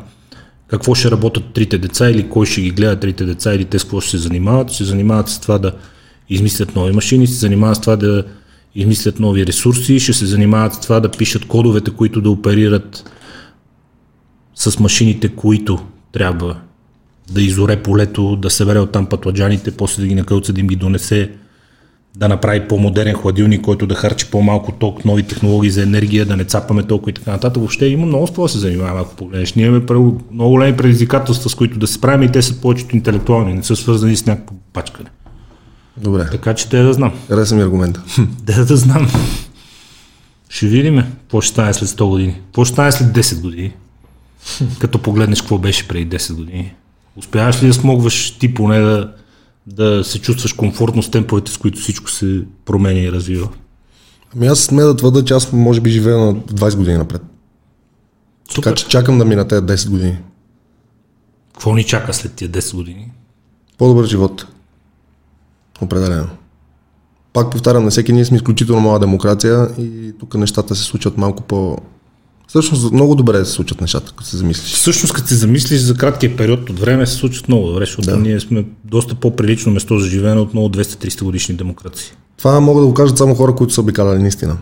Какво 0.68 0.94
ще 0.94 1.10
работят 1.10 1.44
трите 1.54 1.78
деца 1.78 2.10
или 2.10 2.28
кой 2.28 2.46
ще 2.46 2.60
ги 2.60 2.70
гледа 2.70 3.00
трите 3.00 3.24
деца 3.24 3.54
или 3.54 3.64
те 3.64 3.78
с 3.78 3.82
какво 3.82 4.00
ще 4.00 4.10
се 4.10 4.18
занимават? 4.18 4.68
Ще 4.68 4.76
се 4.76 4.84
занимават 4.84 5.28
с 5.28 5.40
това 5.40 5.58
да 5.58 5.72
измислят 6.28 6.76
нови 6.76 6.92
машини, 6.92 7.26
ще 7.26 7.34
се 7.34 7.40
занимават 7.40 7.76
с 7.76 7.80
това 7.80 7.96
да 7.96 8.24
измислят 8.74 9.20
нови 9.20 9.46
ресурси, 9.46 10.00
ще 10.00 10.12
се 10.12 10.26
занимават 10.26 10.74
с 10.74 10.80
това 10.80 11.00
да 11.00 11.10
пишат 11.10 11.44
кодовете, 11.44 11.90
които 11.90 12.20
да 12.20 12.30
оперират 12.30 13.10
с 14.54 14.78
машините, 14.78 15.28
които 15.28 15.78
трябва 16.12 16.56
да 17.30 17.42
изоре 17.42 17.82
полето, 17.82 18.36
да 18.36 18.50
събере 18.50 18.78
оттам 18.78 19.06
пътладжаните, 19.06 19.70
после 19.70 20.02
да 20.02 20.08
ги 20.08 20.14
накълца, 20.14 20.52
да 20.52 20.60
им 20.60 20.66
ги 20.66 20.76
донесе, 20.76 21.30
да 22.16 22.28
направи 22.28 22.68
по-модерен 22.68 23.14
хладилник, 23.14 23.60
който 23.60 23.86
да 23.86 23.94
харчи 23.94 24.30
по-малко 24.30 24.72
ток, 24.72 25.04
нови 25.04 25.22
технологии 25.22 25.70
за 25.70 25.82
енергия, 25.82 26.26
да 26.26 26.36
не 26.36 26.44
цапаме 26.44 26.82
толкова 26.82 27.10
и 27.10 27.14
така 27.14 27.30
нататък. 27.30 27.56
Въобще 27.56 27.86
има 27.86 28.06
много 28.06 28.26
с 28.26 28.30
това 28.30 28.44
да 28.44 28.48
се 28.48 28.58
занимаваме, 28.58 29.00
ако 29.00 29.16
погледнеш. 29.16 29.54
Ние 29.54 29.66
имаме 29.66 29.84
много 30.32 30.50
големи 30.50 30.76
предизвикателства, 30.76 31.50
с 31.50 31.54
които 31.54 31.78
да 31.78 31.86
се 31.86 31.94
справим 31.94 32.22
и 32.22 32.32
те 32.32 32.42
са 32.42 32.60
повечето 32.60 32.96
интелектуални, 32.96 33.54
не 33.54 33.62
са 33.62 33.76
свързани 33.76 34.16
с 34.16 34.26
някакво 34.26 34.54
пачкане. 34.72 35.08
Добре. 35.96 36.26
Така 36.30 36.54
че 36.54 36.68
те 36.68 36.82
да 36.82 36.92
знам. 36.92 37.12
Хареса 37.28 37.54
ми 37.54 37.62
аргумента. 37.62 38.02
Да, 38.42 38.64
да 38.64 38.76
знам. 38.76 39.08
Ще 40.48 40.66
видим 40.66 40.96
какво 40.96 41.40
ще 41.40 41.52
стане 41.52 41.74
след 41.74 41.88
100 41.88 42.08
години. 42.08 42.34
Какво 42.44 42.64
ще 42.64 42.72
стане 42.72 42.92
след 42.92 43.08
10 43.08 43.40
години? 43.40 43.72
Като 44.78 44.98
погледнеш 44.98 45.40
какво 45.40 45.58
беше 45.58 45.88
преди 45.88 46.16
10 46.16 46.34
години. 46.34 46.74
Успяваш 47.16 47.62
ли 47.62 47.66
да 47.66 47.74
смогваш 47.74 48.30
ти 48.30 48.54
поне 48.54 48.78
да, 48.78 49.12
да 49.66 50.04
се 50.04 50.20
чувстваш 50.20 50.52
комфортно 50.52 51.02
с 51.02 51.10
темповете, 51.10 51.52
с 51.52 51.58
които 51.58 51.80
всичко 51.80 52.10
се 52.10 52.44
променя 52.64 53.00
и 53.00 53.12
развива? 53.12 53.48
Ами 54.36 54.46
аз 54.46 54.60
сме 54.60 54.82
да 54.82 54.96
твърда, 54.96 55.24
че 55.24 55.34
аз 55.34 55.52
може 55.52 55.80
би 55.80 55.90
живея 55.90 56.18
на 56.18 56.34
20 56.34 56.76
години 56.76 56.98
напред. 56.98 57.22
Супер. 58.50 58.62
Така 58.62 58.74
че 58.74 58.88
чакам 58.88 59.18
да 59.18 59.24
мина 59.24 59.48
тези 59.48 59.62
10 59.62 59.90
години. 59.90 60.18
Какво 61.52 61.74
ни 61.74 61.84
чака 61.84 62.14
след 62.14 62.34
тия 62.34 62.50
10 62.50 62.74
години? 62.74 63.12
По-добър 63.78 64.04
живот. 64.04 64.46
Определено. 65.80 66.28
Пак 67.32 67.50
повтарям, 67.50 67.84
на 67.84 67.90
всеки 67.90 68.12
ние 68.12 68.24
сме 68.24 68.36
изключително 68.36 68.82
мала 68.82 68.98
демокрация 68.98 69.68
и 69.78 70.12
тук 70.20 70.34
нещата 70.34 70.74
се 70.74 70.82
случват 70.82 71.18
малко 71.18 71.42
по... 71.42 71.78
Всъщност 72.48 72.92
много 72.92 73.14
добре 73.14 73.44
се 73.44 73.52
случват 73.52 73.80
нещата, 73.80 74.12
като 74.16 74.24
се 74.24 74.36
замислиш. 74.36 74.72
Всъщност, 74.72 75.14
като 75.14 75.28
се 75.28 75.34
замислиш 75.34 75.80
за 75.80 75.94
краткия 75.96 76.36
период 76.36 76.70
от 76.70 76.80
време, 76.80 77.06
се 77.06 77.14
случват 77.14 77.48
много 77.48 77.66
добре, 77.66 77.80
защото 77.80 78.10
Да. 78.10 78.16
ние 78.16 78.40
сме 78.40 78.64
доста 78.84 79.14
по-прилично 79.14 79.72
место 79.72 79.98
за 79.98 80.08
живеене 80.08 80.40
от 80.40 80.52
много 80.52 80.68
200-300 80.68 81.24
годишни 81.24 81.54
демокрации. 81.54 82.12
Това 82.38 82.60
могат 82.60 82.82
да 82.82 82.86
го 82.86 82.94
кажат 82.94 83.18
само 83.18 83.34
хора, 83.34 83.54
които 83.54 83.74
са 83.74 83.80
обикаляли 83.80 84.18
наистина. 84.18 84.58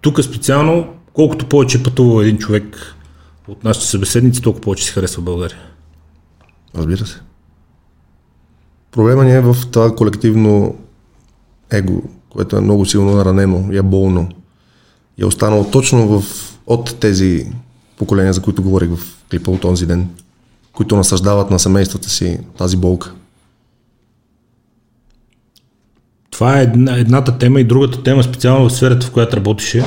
Тук 0.00 0.22
специално, 0.22 0.88
колкото 1.12 1.46
повече 1.46 1.82
пътува 1.82 2.22
един 2.22 2.38
човек 2.38 2.96
от 3.48 3.64
нашите 3.64 3.86
събеседници, 3.86 4.42
толкова 4.42 4.62
повече 4.62 4.84
си 4.84 4.90
харесва 4.90 5.22
България. 5.22 5.58
Разбира 6.76 7.06
се. 7.06 7.20
Проблема 8.92 9.24
ни 9.24 9.32
е 9.34 9.40
в 9.40 9.56
това 9.72 9.94
колективно 9.96 10.76
его, 11.70 12.02
което 12.30 12.56
е 12.56 12.60
много 12.60 12.86
силно 12.86 13.16
наранено 13.16 13.68
и 13.72 13.76
е 13.76 13.82
болно. 13.82 14.28
Е 15.18 15.24
останало 15.24 15.70
точно 15.70 16.20
в, 16.20 16.24
от 16.66 16.96
тези 17.00 17.46
поколения, 17.96 18.32
за 18.32 18.42
които 18.42 18.62
говорих 18.62 18.90
в 18.90 19.16
клипа 19.30 19.50
от 19.50 19.64
онзи 19.64 19.86
ден, 19.86 20.08
които 20.72 20.96
насъждават 20.96 21.50
на 21.50 21.58
семействата 21.58 22.08
си 22.08 22.38
тази 22.58 22.76
болка. 22.76 23.14
Това 26.30 26.60
е 26.60 26.62
една, 26.62 26.98
едната 26.98 27.38
тема 27.38 27.60
и 27.60 27.64
другата 27.64 28.02
тема, 28.02 28.22
специално 28.22 28.68
в 28.68 28.72
сферата, 28.72 29.06
в 29.06 29.10
която 29.10 29.36
работеше, 29.36 29.84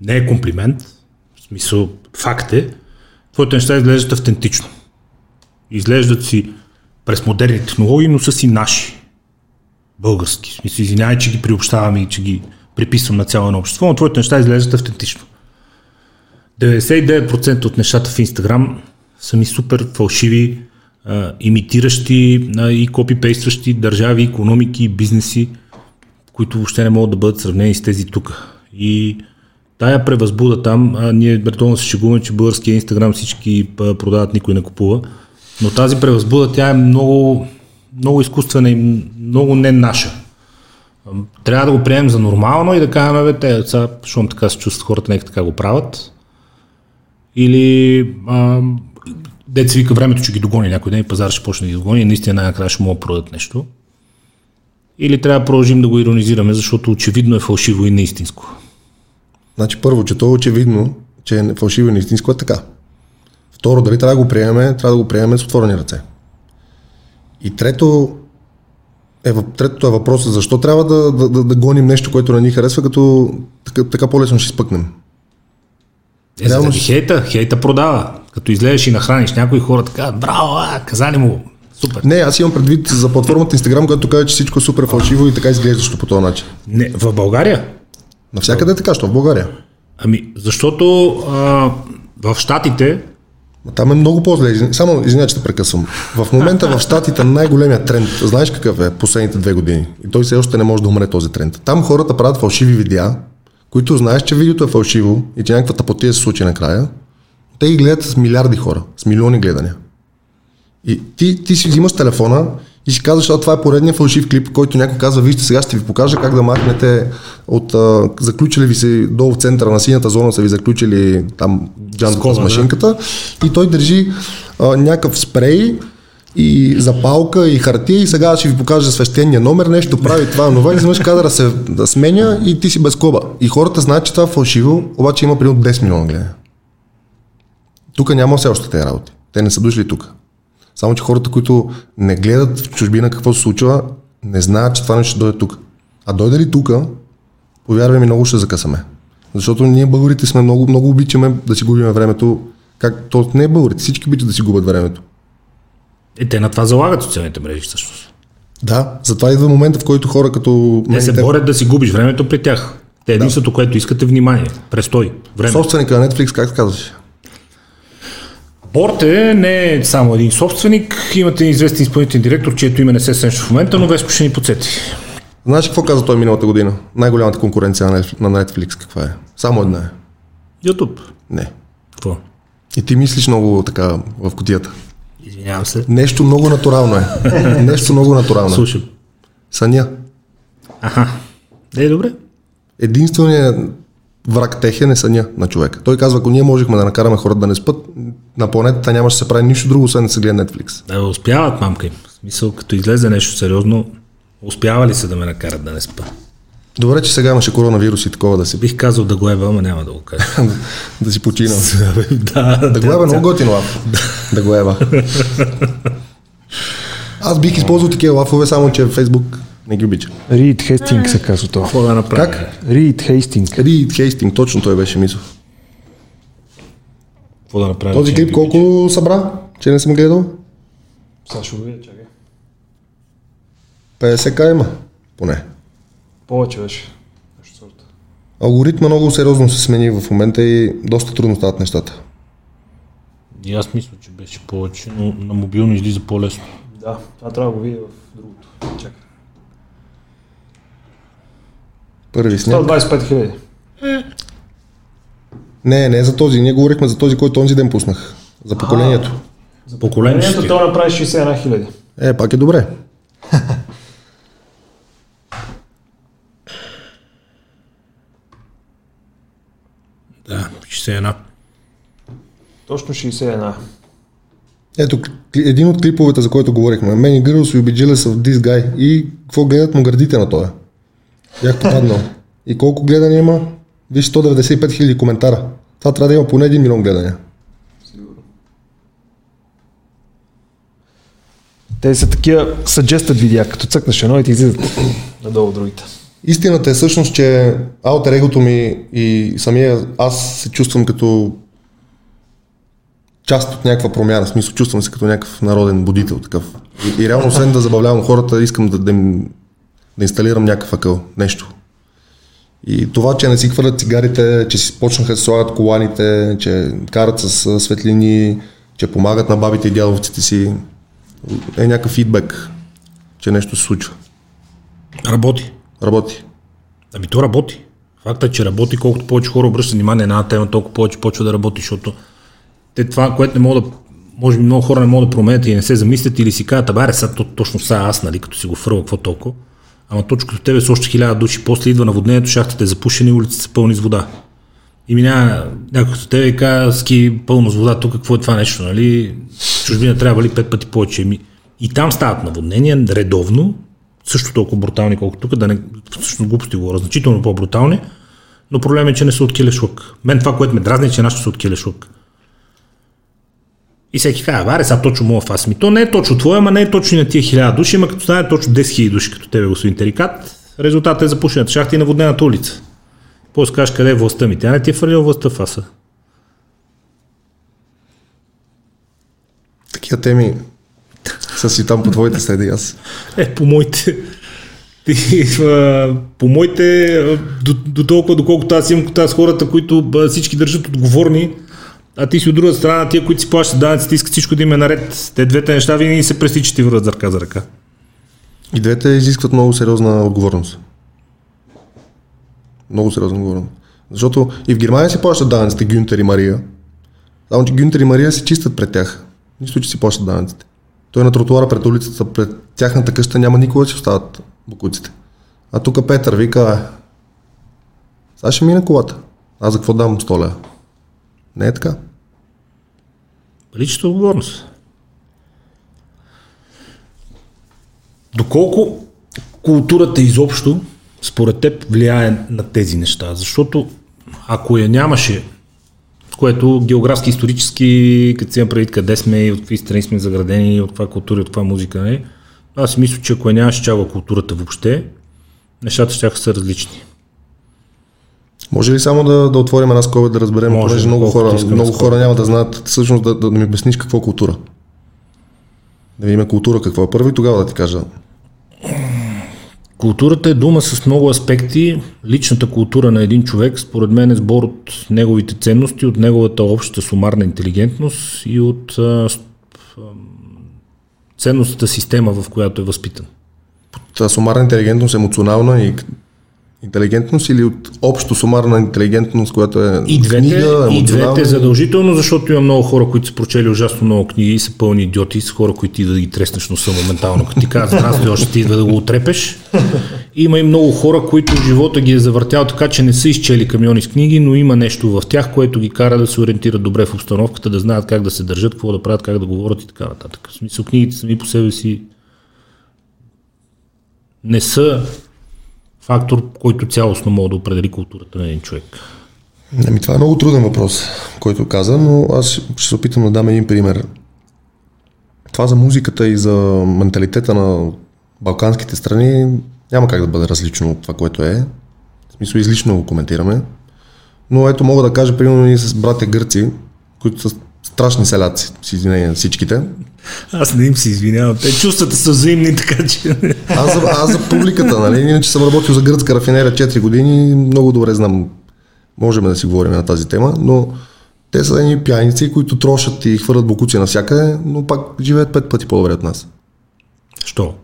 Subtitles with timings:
[0.00, 0.82] не е комплимент,
[1.36, 2.74] в смисъл факт е,
[3.32, 4.66] твоите неща изглеждат автентично.
[5.70, 6.52] Изглеждат си
[7.04, 8.94] през модерни технологии, но са си наши.
[9.98, 10.50] Български.
[10.50, 12.42] В смисъл, извинявай, че ги приобщавам и че ги
[12.76, 15.20] приписвам на цяло едно общество, но твоите неща изглеждат автентично.
[16.60, 18.82] 99% от нещата в Инстаграм
[19.20, 20.58] са ми супер фалшиви,
[21.04, 25.48] а, имитиращи а, и копипействащи държави, економики, бизнеси,
[26.32, 28.56] които въобще не могат да бъдат сравнени с тези тук.
[28.76, 29.16] И
[29.78, 34.62] тая превъзбуда там, а, ние редовно се шегуваме, че българския Инстаграм всички продават, никой не
[34.62, 35.00] купува,
[35.62, 37.46] но тази превъзбуда тя е много,
[37.98, 40.23] много изкуствена и много не наша.
[41.44, 44.58] Трябва да го приемем за нормално и да кажем, бе, те, сега, защото така се
[44.58, 46.12] чувстват хората, нека така го правят.
[47.36, 48.60] Или а,
[49.48, 52.00] деца вика времето, че ги догони някой ден и пазар ще почне да ги догони
[52.00, 53.66] и наистина най-накрая ще да продадат нещо.
[54.98, 58.56] Или трябва да продължим да го иронизираме, защото очевидно е фалшиво и неистинско.
[59.56, 62.62] Значи първо, че то е очевидно, че е фалшиво и неистинско е така.
[63.52, 66.00] Второ, дали трябва да го приемем, трябва да го приемем с отворени ръце.
[67.42, 68.16] И трето,
[69.24, 72.50] е, третото е въпросът, защо трябва да, да, да, да гоним нещо, което не ни
[72.50, 73.30] харесва, като
[73.64, 74.86] така, така по-лесно ще спъкнем.
[76.42, 78.10] Е, Реално заради хейта, хейта продава.
[78.32, 82.00] Като излезеш и нахраниш някои хора така, браво, а, казали му, супер.
[82.04, 85.34] Не, аз имам предвид за платформата Instagram, която казва, че всичко е супер фалшиво и
[85.34, 86.46] така изглеждащо по този начин.
[86.68, 87.64] Не, в България
[88.34, 89.48] Навсякъде е така, що в България.
[89.98, 91.70] Ами, защото а,
[92.22, 93.02] в Штатите,
[93.74, 94.72] Там е много по-зле.
[94.72, 95.86] Само, извиня, че те прекъсвам.
[96.16, 99.86] В момента в Штатите най-големият тренд, знаеш какъв е последните две години?
[100.06, 101.60] И той все още не може да умре този тренд.
[101.64, 103.16] Там хората правят фалшиви видеа,
[103.70, 106.88] които знаеш, че видеото е фалшиво и че някаква тъпотия се случи накрая.
[107.58, 109.74] Те ги гледат с милиарди хора, с милиони гледания.
[110.84, 112.46] И ти, ти си взимаш телефона
[112.86, 115.76] и си казваш, а това е поредният фалшив клип, който някой казва, вижте сега ще
[115.76, 117.06] ви покажа как да махнете
[117.48, 121.68] от а, заключили ви се долу в центъра на синята зона са ви заключили там
[121.96, 122.42] джанката Скола, с да.
[122.42, 122.96] машинката
[123.44, 124.12] и той държи
[124.58, 125.78] а, някакъв спрей
[126.36, 130.72] и запалка и хартия и сега ще ви покажа свещения номер, нещо прави това, но
[130.72, 133.20] и изведнъж кадъра се да сменя и ти си без коба.
[133.40, 136.34] И хората знаят, че това е фалшиво, обаче има примерно 10 милиона гледания.
[137.96, 139.12] Тук няма все още тези работи.
[139.32, 140.14] Те не са дошли тук.
[140.74, 143.82] Само, че хората, които не гледат в чужбина какво се случва,
[144.24, 145.58] не знаят, че това нещо ще дойде тук.
[146.06, 146.70] А дойде ли тук,
[147.66, 148.84] повярвай ми, много ще закъсаме.
[149.34, 152.40] Защото ние българите сме много, много обичаме да си губим времето.
[152.78, 155.02] Как, то не е българите, всички обичат да си губят времето.
[156.18, 158.12] е, те на това залагат социалните мрежи всъщност.
[158.62, 161.90] Да, затова идва момента, в който хора като Те се мен, борят да си губиш
[161.90, 162.78] времето при тях.
[163.06, 165.52] Те единството, което искат е внимание, престой, време.
[165.52, 166.92] собственика на Netflix, как се казваш?
[168.74, 173.42] Борте не е само един собственик, имате известен изпълнителен директор, чието име не се сеща
[173.42, 174.68] в момента, но Веско ще ни подсети.
[175.46, 176.72] Знаеш ли какво каза той миналата година?
[176.96, 179.08] Най-голямата конкуренция на Netflix- каква е?
[179.36, 179.88] Само една е.
[180.68, 181.00] Ютуб.
[181.30, 181.50] Не.
[181.90, 182.16] Какво?
[182.76, 184.70] И ти мислиш много така в котията.
[185.26, 185.84] Извинявам се.
[185.88, 187.04] Нещо много натурално е.
[187.62, 188.48] Нещо много натурално.
[188.50, 188.54] е.
[188.54, 188.82] Слушам.
[189.50, 189.88] Съня.
[190.80, 191.08] Аха.
[191.74, 192.12] Да е добре.
[192.80, 193.56] Единственият
[194.28, 195.80] враг техен е съня на човека.
[195.84, 197.76] Той казва, ако ние можехме да накараме хората да не спят,
[198.38, 200.86] на планетата нямаше да се прави нищо друго, освен да се гледа Netflix.
[200.86, 201.92] Да, успяват, мамка им.
[202.08, 203.86] В смисъл, като излезе нещо сериозно,
[204.42, 206.04] успява ли се да ме накарат да не спа?
[206.78, 209.62] Добре, че сега имаше коронавирус и такова да си, Бих казал да го еба, ама
[209.62, 210.24] няма да го кажа.
[211.00, 211.54] да си почина.
[212.10, 213.78] да, Да го еба много готин лаф.
[214.32, 214.76] Да го еба.
[217.20, 220.10] Аз бих използвал такива лафове, само че Фейсбук не ги обича.
[220.30, 221.64] Рид Хейстинг се казва това.
[221.64, 222.30] Какво да направя?
[222.30, 222.62] Как?
[222.68, 223.58] Рид Хейстинг.
[223.58, 225.20] Рид Хейстинг, точно той беше мисъл.
[227.42, 227.94] Какво да направя?
[227.94, 230.22] Този клип колко събра, че не съм гледал?
[231.52, 232.04] Го видя, чакай.
[234.00, 234.66] 50к има,
[235.16, 235.42] поне.
[236.26, 236.94] Повече беше.
[238.40, 242.02] Алгоритма много сериозно се смени в момента и доста трудно стават нещата.
[243.44, 246.44] И аз мисля, че беше повече, но на мобилно излиза по-лесно.
[246.80, 248.48] Да, това трябва да го видя в другото.
[248.78, 249.03] Чакай.
[252.14, 252.56] Първи сняг.
[252.56, 253.30] 125 хиляди.
[255.64, 256.40] Не, не за този.
[256.40, 258.14] Ние говорихме за този, който онзи ден пуснах.
[258.44, 259.12] За поколението.
[259.66, 261.66] За Поколението поколението той направи 61 хиляди.
[262.00, 262.66] Е, пак е добре.
[270.28, 271.14] Да, 61.
[272.66, 273.52] Точно 61.
[274.78, 274.98] Ето,
[275.36, 276.92] един от клиповете, за който говорихме.
[277.22, 278.76] Girls will be jealous of this guy.
[278.76, 280.50] И какво гледат му гърдите на този?
[281.42, 282.00] Бях попаднал.
[282.46, 283.40] И колко гледания има?
[283.90, 285.46] Виж 195 хиляди коментара.
[285.80, 287.16] Това трябва да има поне 1 милион гледания.
[291.80, 294.60] Те са такива suggested видеа, като цъкнеш едно и ти излизат
[295.24, 295.82] надолу другите.
[296.24, 301.32] Истината е всъщност, че аутер егото ми и самия аз се чувствам като
[303.26, 304.26] част от някаква промяна.
[304.26, 306.44] В смисъл, чувствам се като някакъв народен будител такъв.
[306.86, 309.30] И, и реално, освен да забавлявам хората, искам да, да, им,
[309.98, 311.54] да инсталирам някакъв акъл, нещо.
[312.66, 317.20] И това, че не си хвърлят цигарите, че си почнаха да слагат коланите, че карат
[317.20, 318.40] с светлини,
[318.76, 320.52] че помагат на бабите и дядовците си,
[321.56, 322.50] е някакъв фидбек,
[323.18, 323.94] че нещо се случва.
[325.06, 325.52] Работи.
[325.82, 326.24] Работи.
[326.94, 327.64] Ами то работи.
[328.02, 331.24] Факта е, че работи, колкото повече хора обръщат внимание на една тема, толкова повече почва
[331.24, 331.92] да работи, защото
[332.74, 333.70] те това, което не могат да
[334.18, 336.70] може би много хора не могат да променят и не се замислят или си казват,
[336.70, 339.34] абе, сега то, точно сега аз, нали, като си го фърва, какво толкова.
[339.90, 343.42] Ама точно като тебе с още хиляда души, после идва наводнението, шахтите е запушени, улиците
[343.42, 344.06] са пълни с вода.
[344.88, 348.36] И минава някой като тебе и казва, ски пълно с вода, тук какво е това
[348.36, 349.14] нещо, нали?
[349.66, 351.02] Чужбина трябва ли пет пъти повече.
[351.02, 351.18] Ами,
[351.60, 353.54] И там стават наводнения редовно,
[354.04, 355.58] също толкова брутални, колкото тук, да не,
[355.90, 357.80] всъщност глупости говоря, значително по-брутални,
[358.50, 359.94] но проблемът е, че не са от килешлък.
[360.04, 361.88] Мен това, което ме дразни, е, че нашите са от килешлък.
[363.94, 365.46] И всеки казва, аре, сега точно моя фас.
[365.46, 367.76] Ми то не е точно твоя, ама не е точно и на тия хиляда души,
[367.76, 371.76] ама като стане точно 10 000 души като тебе, господин Терикат, резултатът е запушената шахта
[371.76, 372.62] и наводнената улица.
[373.34, 374.38] После кажеш къде е властта ми.
[374.38, 375.64] Тя не ти е фалила властта в фаса.
[379.72, 380.34] Такива теми
[381.36, 382.76] са си там по твоите следи аз.
[383.16, 383.96] Е, по моите...
[384.84, 386.98] Ти, а, по моите,
[387.44, 391.30] до, до толкова, доколкото аз имам с хората, които всички държат отговорни,
[391.96, 394.52] а ти си от друга страна, тия, които си плащат данъците, искат всичко да им
[394.52, 395.12] е наред.
[395.14, 397.42] Те двете неща винаги се пресичат и върват ръка за ръка.
[398.54, 400.58] И двете изискват много сериозна отговорност.
[402.70, 403.52] Много сериозна отговорност.
[403.90, 406.40] Защото и в Германия си плащат данъците Гюнтер и Мария.
[407.28, 409.04] Само, че Гюнтер и Мария се чистят пред тях.
[409.40, 410.46] Нищо, че си плащат данъците.
[410.92, 414.90] Той е на тротуара пред улицата, пред тяхната къща няма никога, че остават букуците.
[415.52, 416.76] А тук Петър вика, «Е,
[418.16, 418.96] сега ще мине колата.
[419.40, 420.34] Аз за какво дам 100 лева?
[421.36, 421.76] Не е така.
[423.58, 424.46] Личната отговорност.
[428.16, 428.86] Доколко
[429.42, 430.60] културата изобщо,
[431.02, 433.14] според теб, влияе на тези неща?
[433.14, 433.70] Защото
[434.28, 435.24] ако я нямаше,
[436.18, 440.60] което географски, исторически, като си имам предвид къде сме и от какви страни сме заградени,
[440.60, 442.04] от каква култура от каква музика, не?
[442.56, 444.84] Аз мисля, че ако я нямаше чава културата въобще,
[445.62, 446.82] нещата ще са различни.
[448.54, 451.72] Може ли само да, да отворим една скоба да разберем, Може, понеже много хора, много
[451.72, 451.78] скоба.
[451.78, 454.36] хора няма да знаят всъщност да, да, да ми обясниш какво е култура.
[455.98, 457.80] Да видим култура какво е първо и тогава да ти кажа.
[459.78, 461.82] Културата е дума с много аспекти.
[462.06, 466.82] Личната култура на един човек, според мен, е сбор от неговите ценности, от неговата обща
[466.82, 469.08] сумарна интелигентност и от а,
[471.18, 473.06] ценностната система, в която е възпитан.
[473.96, 475.74] Та сумарна интелигентност, емоционална и
[476.64, 482.32] интелигентност или от общо сумарна интелигентност, която е И двете, книга, и двете задължително, защото
[482.32, 485.52] има много хора, които са прочели ужасно много книги и са пълни идиоти, с хора,
[485.52, 488.64] които ти да ги треснеш носа моментално, като ти казват, здрасти, още ти идва да
[488.64, 489.36] го отрепеш.
[490.16, 493.82] Има и много хора, които живота ги е завъртял така, че не са изчели камиони
[493.82, 496.94] с книги, но има нещо в тях, което ги кара да се ориентират добре в
[496.94, 499.84] обстановката, да знаят как да се държат, какво да правят, как да говорят и така
[499.84, 500.28] нататък.
[500.30, 501.82] В смисъл, книгите сами по себе си
[504.24, 504.82] не са
[505.86, 508.64] фактор, който цялостно може да определи културата на един човек.
[509.68, 510.84] Ами, това е много труден въпрос,
[511.20, 513.86] който каза, но аз ще се опитам да дам един пример.
[515.32, 516.34] Това за музиката и за
[516.66, 517.72] менталитета на
[518.20, 519.38] балканските страни
[519.72, 521.46] няма как да бъде различно от това, което е.
[522.10, 523.42] В смисъл излишно го коментираме.
[524.30, 526.50] Но ето мога да кажа, примерно ние с братя гърци,
[527.02, 529.60] които са страшни селяци, с извинение на всичките.
[530.32, 531.36] Аз не им се извинявам.
[531.36, 533.16] Те чувствата са взаимни, така че...
[533.48, 535.00] Аз за, аз за публиката, нали?
[535.00, 538.28] Иначе съм работил за гръцка рафинерия 4 години много добре знам,
[538.98, 540.68] можем да си говорим на тази тема, но
[541.30, 545.66] те са едни пияници, които трошат и хвърлят бокуци навсякъде, но пак живеят пет пъти
[545.66, 546.26] по-добре от нас.
[547.24, 547.54] Що?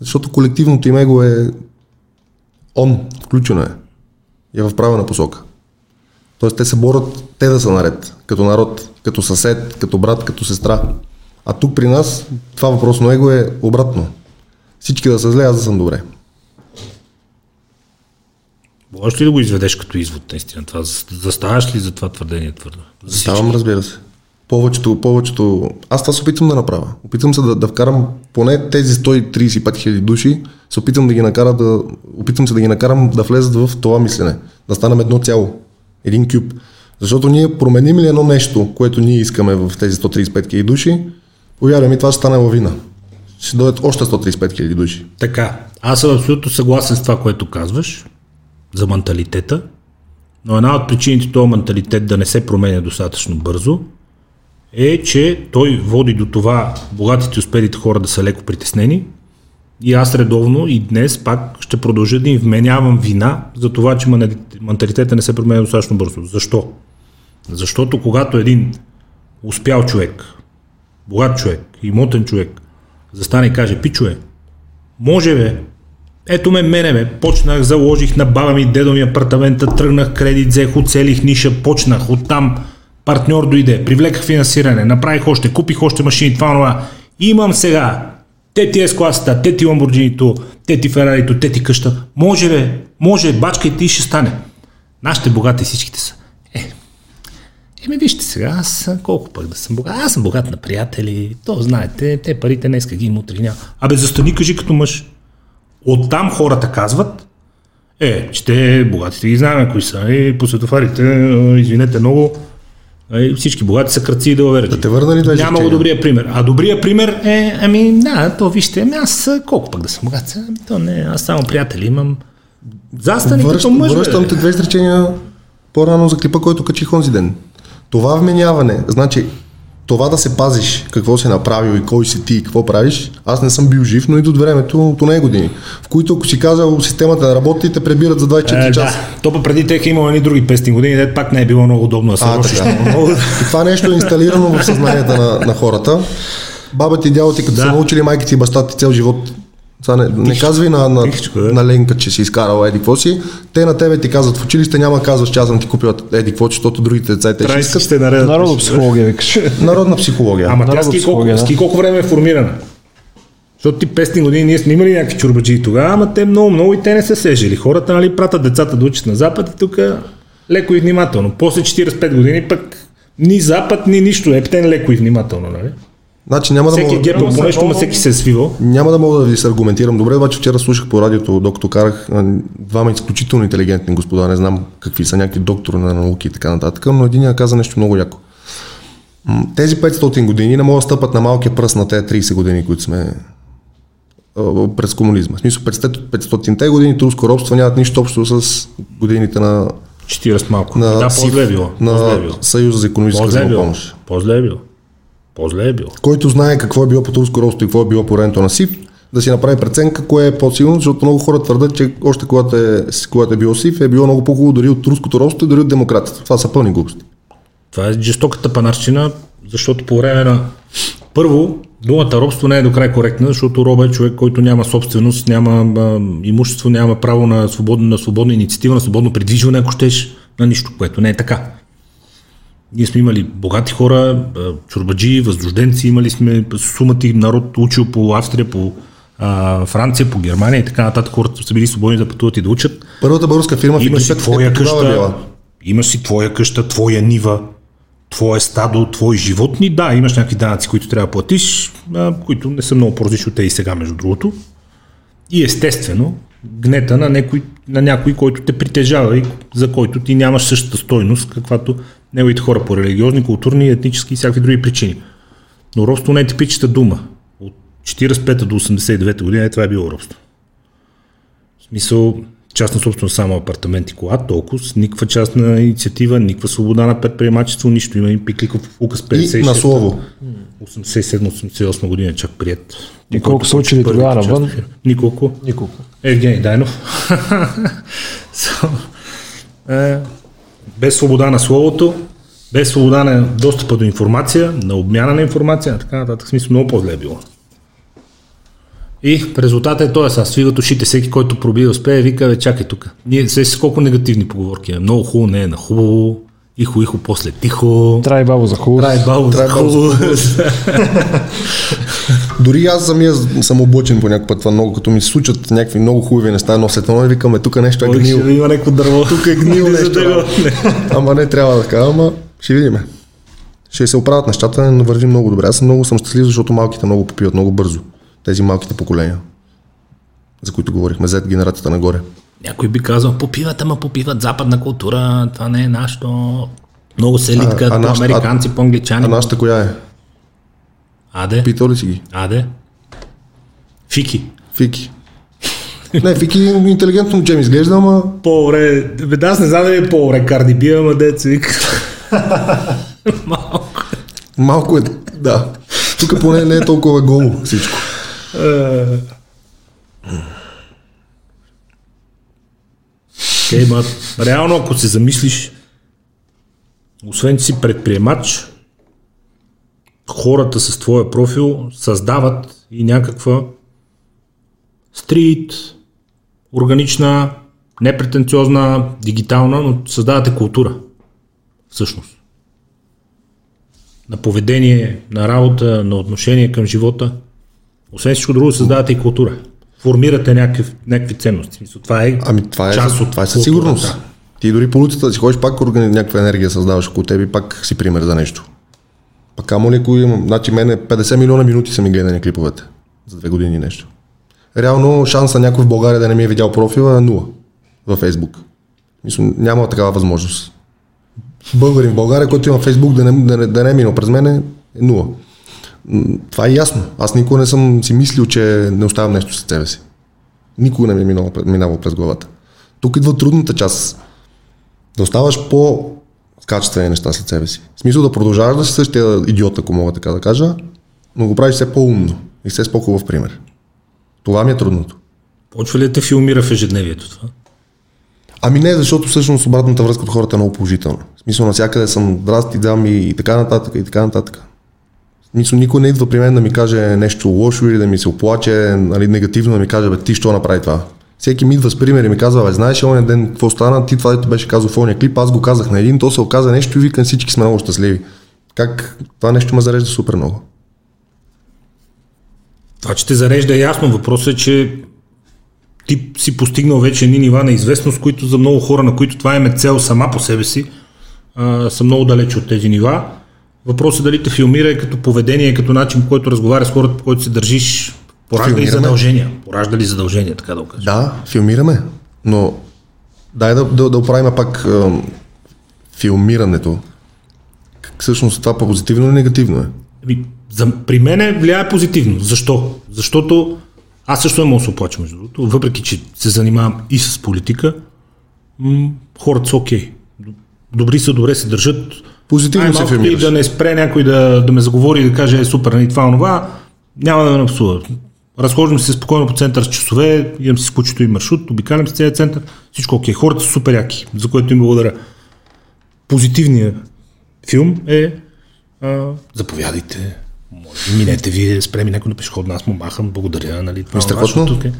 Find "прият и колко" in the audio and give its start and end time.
282.30-283.46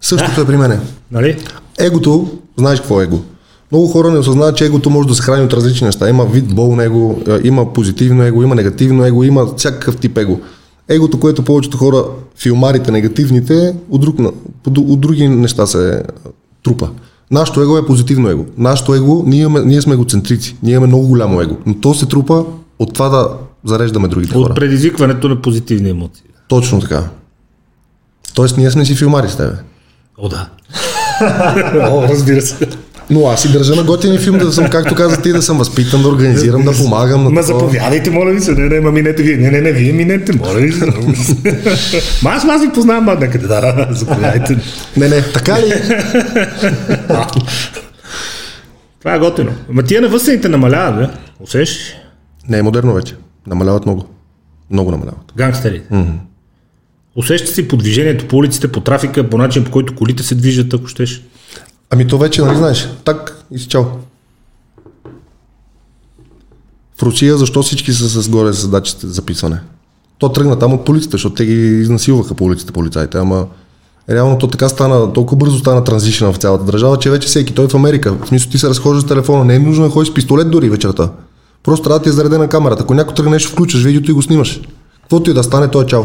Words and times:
Същото 0.00 0.40
е 0.40 0.46
при 0.46 0.56
мене. 0.56 0.80
Нали? 1.10 1.38
Егото, 1.78 2.38
знаеш 2.56 2.80
какво 2.80 3.00
е 3.00 3.04
его? 3.04 3.20
Много 3.72 3.86
хора 3.86 4.10
не 4.10 4.18
осъзнават, 4.18 4.56
че 4.56 4.64
егото 4.64 4.90
може 4.90 5.08
да 5.08 5.14
се 5.14 5.22
храни 5.22 5.44
от 5.44 5.52
различни 5.52 5.84
неща. 5.84 6.08
Има 6.08 6.24
вид 6.24 6.54
бол 6.54 6.80
его, 6.80 7.16
е, 7.28 7.38
има 7.44 7.72
позитивно 7.72 8.22
его, 8.22 8.42
има 8.42 8.54
негативно 8.54 9.04
его, 9.04 9.24
има 9.24 9.46
всякакъв 9.56 9.96
тип 9.96 10.18
его. 10.18 10.40
Егото, 10.88 11.20
което 11.20 11.42
повечето 11.42 11.76
хора, 11.76 12.04
филмарите, 12.36 12.90
негативните, 12.90 13.76
от, 13.90 14.00
друг, 14.00 14.18
от, 14.66 14.78
от 14.78 15.00
други 15.00 15.28
неща 15.28 15.66
се 15.66 15.94
е, 15.94 16.02
трупа. 16.64 16.88
Нашето 17.30 17.60
его 17.60 17.78
е 17.78 17.86
позитивно 17.86 18.28
его. 18.28 18.44
Нашето 18.58 18.94
его, 18.94 19.22
ние, 19.26 19.40
имаме, 19.40 19.60
ние 19.60 19.82
сме 19.82 19.94
егоцентрици. 19.94 20.56
Ние 20.62 20.74
имаме 20.74 20.86
много 20.86 21.06
голямо 21.06 21.40
его. 21.40 21.56
Но 21.66 21.74
то 21.74 21.94
се 21.94 22.06
трупа 22.06 22.44
от 22.78 22.94
това 22.94 23.08
да 23.08 23.28
зареждаме 23.64 24.08
другите 24.08 24.32
хора. 24.32 24.50
От 24.50 24.54
предизвикването 24.54 25.28
на 25.28 25.42
позитивни 25.42 25.90
емоции. 25.90 26.24
Точно 26.48 26.80
така. 26.80 27.04
Тоест, 28.34 28.56
ние 28.56 28.70
сме 28.70 28.84
си 28.84 28.94
филмари 28.94 29.28
с 29.28 29.36
тебе. 29.36 29.54
О, 30.18 30.28
да. 30.28 30.48
О, 31.90 32.02
разбира 32.02 32.42
се. 32.42 32.68
Но 33.12 33.26
аз 33.26 33.42
си 33.42 33.52
държа 33.52 33.74
на 33.74 33.84
готини 33.84 34.18
филм 34.18 34.38
да 34.38 34.52
съм, 34.52 34.70
както 34.70 34.94
каза 34.94 35.22
ти, 35.22 35.32
да 35.32 35.42
съм 35.42 35.58
възпитан, 35.58 36.02
да 36.02 36.08
организирам, 36.08 36.64
да 36.64 36.72
помагам. 36.72 37.24
На 37.24 37.30
Ма 37.30 37.40
такова. 37.40 37.60
заповядайте, 37.60 38.10
моля 38.10 38.30
ви 38.32 38.40
се, 38.40 38.52
не, 38.52 38.68
не, 38.68 38.80
ма 38.80 38.92
минете 38.92 39.22
вие. 39.22 39.36
Не, 39.36 39.50
не, 39.50 39.60
не, 39.60 39.72
вие 39.72 39.92
минете, 39.92 40.32
моля 40.36 40.60
ви 40.60 40.72
се. 40.72 40.86
Ма 42.22 42.30
аз, 42.30 42.44
аз 42.44 42.62
ви 42.62 42.72
познавам, 42.72 43.04
ма 43.04 43.14
някъде, 43.14 43.46
да, 43.46 43.60
да, 43.60 43.88
заповядайте. 43.90 44.58
Не, 44.96 45.08
не, 45.08 45.22
така 45.22 45.60
ли? 45.60 45.72
Това 48.98 49.14
е 49.14 49.18
готино. 49.18 49.52
Ма 49.68 49.82
тия 49.82 50.00
навъсените 50.00 50.48
намаляват, 50.48 50.96
бе. 50.96 51.14
Усещаш? 51.40 51.94
Не 52.48 52.58
е 52.58 52.62
модерно 52.62 52.94
вече. 52.94 53.14
Намаляват 53.46 53.86
много. 53.86 54.06
Много 54.70 54.90
намаляват. 54.90 55.32
Гангстерите. 55.36 55.94
Mm-hmm. 55.94 56.14
Усещаш 57.16 57.54
си 57.54 57.68
по 57.68 57.76
движението 57.76 58.28
по 58.28 58.36
улиците, 58.36 58.68
по 58.68 58.80
трафика, 58.80 59.30
по 59.30 59.38
начин 59.38 59.64
по 59.64 59.70
който 59.70 59.94
колите 59.94 60.22
се 60.22 60.34
движат, 60.34 60.74
ако 60.74 60.86
щеш. 60.86 61.22
Ами 61.92 62.06
то 62.06 62.18
вече, 62.18 62.42
нали 62.42 62.56
знаеш, 62.56 62.88
так 63.04 63.44
и 63.50 63.58
си 63.58 63.68
чао. 63.68 63.84
В 66.98 67.02
Русия 67.02 67.36
защо 67.36 67.62
всички 67.62 67.92
са 67.92 68.22
с 68.22 68.28
горе 68.28 68.52
с 68.52 68.68
датчите 68.68 69.06
за 69.06 69.12
записване? 69.12 69.60
То 70.18 70.28
тръгна 70.28 70.58
там 70.58 70.72
от 70.72 70.84
полицията, 70.84 71.14
защото 71.14 71.34
те 71.34 71.44
ги 71.44 71.80
изнасилваха 71.80 72.34
по 72.34 72.44
улиците 72.44 72.72
полицаите, 72.72 73.18
ама 73.18 73.46
реално 74.10 74.38
то 74.38 74.46
така 74.46 74.68
стана, 74.68 75.12
толкова 75.12 75.36
бързо 75.36 75.58
стана 75.58 75.84
транзишна 75.84 76.32
в 76.32 76.36
цялата 76.36 76.64
държава, 76.64 76.98
че 76.98 77.10
вече 77.10 77.28
всеки, 77.28 77.54
той 77.54 77.64
е 77.64 77.68
в 77.68 77.74
Америка. 77.74 78.12
В 78.24 78.28
смисъл 78.28 78.50
ти 78.50 78.58
се 78.58 78.68
разхождаш 78.68 79.04
с 79.04 79.06
телефона, 79.06 79.44
не 79.44 79.54
е 79.54 79.58
нужно 79.58 79.84
да 79.84 79.90
ходиш 79.90 80.10
с 80.10 80.14
пистолет 80.14 80.50
дори 80.50 80.70
вечерта. 80.70 81.10
Просто 81.62 81.82
трябва 81.82 81.98
да 81.98 82.02
ти 82.02 82.08
е 82.08 82.12
заредена 82.12 82.48
камерата. 82.48 82.82
Ако 82.82 82.94
някой 82.94 83.14
тръгне 83.14 83.38
включваш 83.38 83.84
видеото 83.84 84.10
и 84.10 84.14
го 84.14 84.22
снимаш. 84.22 84.60
Каквото 85.02 85.30
и 85.30 85.34
да 85.34 85.42
стане, 85.42 85.68
то 85.68 85.82
е 85.82 85.86
чао. 85.86 86.02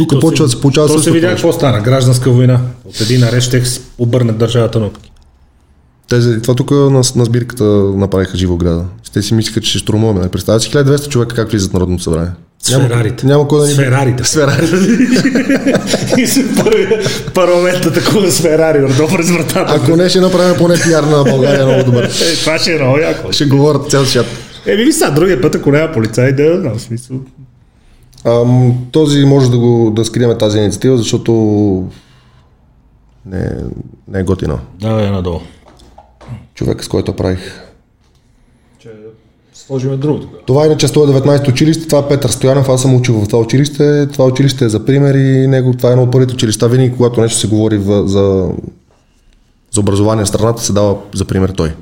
Тук 0.00 0.10
То 0.10 0.20
почва 0.20 0.44
да 0.44 0.50
се 0.50 0.60
получава 0.60 0.88
То 0.88 0.98
се 0.98 1.10
видя 1.10 1.28
какво 1.28 1.52
стана. 1.52 1.80
Гражданска 1.80 2.30
война. 2.30 2.60
От 2.84 3.00
един 3.00 3.22
арест 3.22 3.46
ще 3.46 3.64
се 3.64 3.80
обърне 3.98 4.32
държавата 4.32 4.80
на 4.80 4.90
Те, 6.08 6.40
това 6.40 6.54
тук 6.54 6.70
на, 6.70 7.02
на 7.16 7.24
сбирката 7.24 7.64
направиха 7.96 8.36
живо 8.36 8.56
града. 8.56 8.84
Те 9.12 9.22
си 9.22 9.34
мислиха, 9.34 9.60
че 9.60 9.70
ще 9.70 9.78
штурмуваме. 9.78 10.28
Представя 10.28 10.60
си 10.60 10.70
1200 10.70 11.08
човека 11.08 11.36
как 11.36 11.50
влизат 11.50 11.72
Народното 11.72 12.02
събрание. 12.02 12.30
С 12.62 12.76
Ферарите. 12.76 13.26
Няма 13.26 13.48
кой 13.48 13.60
да 13.60 13.66
ни... 13.66 13.72
С 13.72 13.76
Ферарите. 13.76 14.24
С 14.24 14.34
Ферарите. 14.34 14.76
И 16.22 16.26
се 16.26 16.44
парламента 17.34 17.92
такова 17.92 18.30
с 18.30 18.40
Ферари, 18.40 18.84
отдолу 18.84 19.08
през 19.08 19.30
вратата. 19.30 19.74
Ако 19.76 19.96
не, 19.96 20.08
ще 20.08 20.20
направим 20.20 20.56
поне 20.58 20.74
пиар 20.82 21.02
на 21.02 21.24
България 21.24 21.66
много 21.66 21.84
добър. 21.84 22.04
Е, 22.32 22.36
това 22.36 22.58
ще 22.58 22.72
е 22.72 22.78
много 22.78 22.98
яко. 22.98 23.32
Ще 23.32 23.44
говорят 23.44 23.90
цял 23.90 24.04
свят. 24.04 24.26
Е, 24.66 24.76
ви 24.76 24.92
сега, 24.92 25.10
другия 25.10 25.40
път, 25.40 25.54
ако 25.54 25.72
няма 25.72 25.92
полицай, 25.92 26.32
да, 26.32 26.70
в 26.74 26.80
смисъл. 26.80 27.16
Ам, 28.24 28.74
този 28.92 29.24
може 29.24 29.50
да 29.50 29.58
го 29.58 29.90
да 29.96 30.04
скриеме 30.04 30.38
тази 30.38 30.58
инициатива, 30.58 30.98
защото 30.98 31.32
не, 33.26 33.50
не 34.08 34.20
е 34.20 34.22
готина. 34.22 34.58
Да, 34.80 35.06
е 35.06 35.10
надолу. 35.10 35.40
Човек, 36.54 36.84
с 36.84 36.88
който 36.88 37.16
правих. 37.16 37.60
Сложиме 39.52 39.96
другото. 39.96 40.28
Това 40.46 40.62
е 40.62 40.66
иначе 40.66 40.88
119 40.88 41.48
училище, 41.48 41.86
това 41.86 41.98
е 41.98 42.08
Петър 42.08 42.30
Стоянов, 42.30 42.68
аз 42.68 42.82
съм 42.82 42.94
учил 42.94 43.20
в 43.20 43.28
това 43.28 43.38
училище. 43.38 44.08
Това 44.12 44.24
училище 44.24 44.64
е 44.64 44.68
за 44.68 44.84
пример 44.84 45.14
и 45.14 45.46
него, 45.46 45.74
това 45.76 45.88
е 45.88 45.92
едно 45.92 46.04
от 46.04 46.12
първите 46.12 46.34
училища. 46.34 46.68
Винаги, 46.68 46.96
когато 46.96 47.20
нещо 47.20 47.38
се 47.38 47.48
говори 47.48 47.78
в, 47.78 48.06
за, 48.08 48.50
за 49.70 49.80
образование 49.80 50.24
в 50.24 50.28
страната, 50.28 50.62
се 50.62 50.72
дава 50.72 50.96
за 51.14 51.24
пример 51.24 51.48
той. 51.48 51.74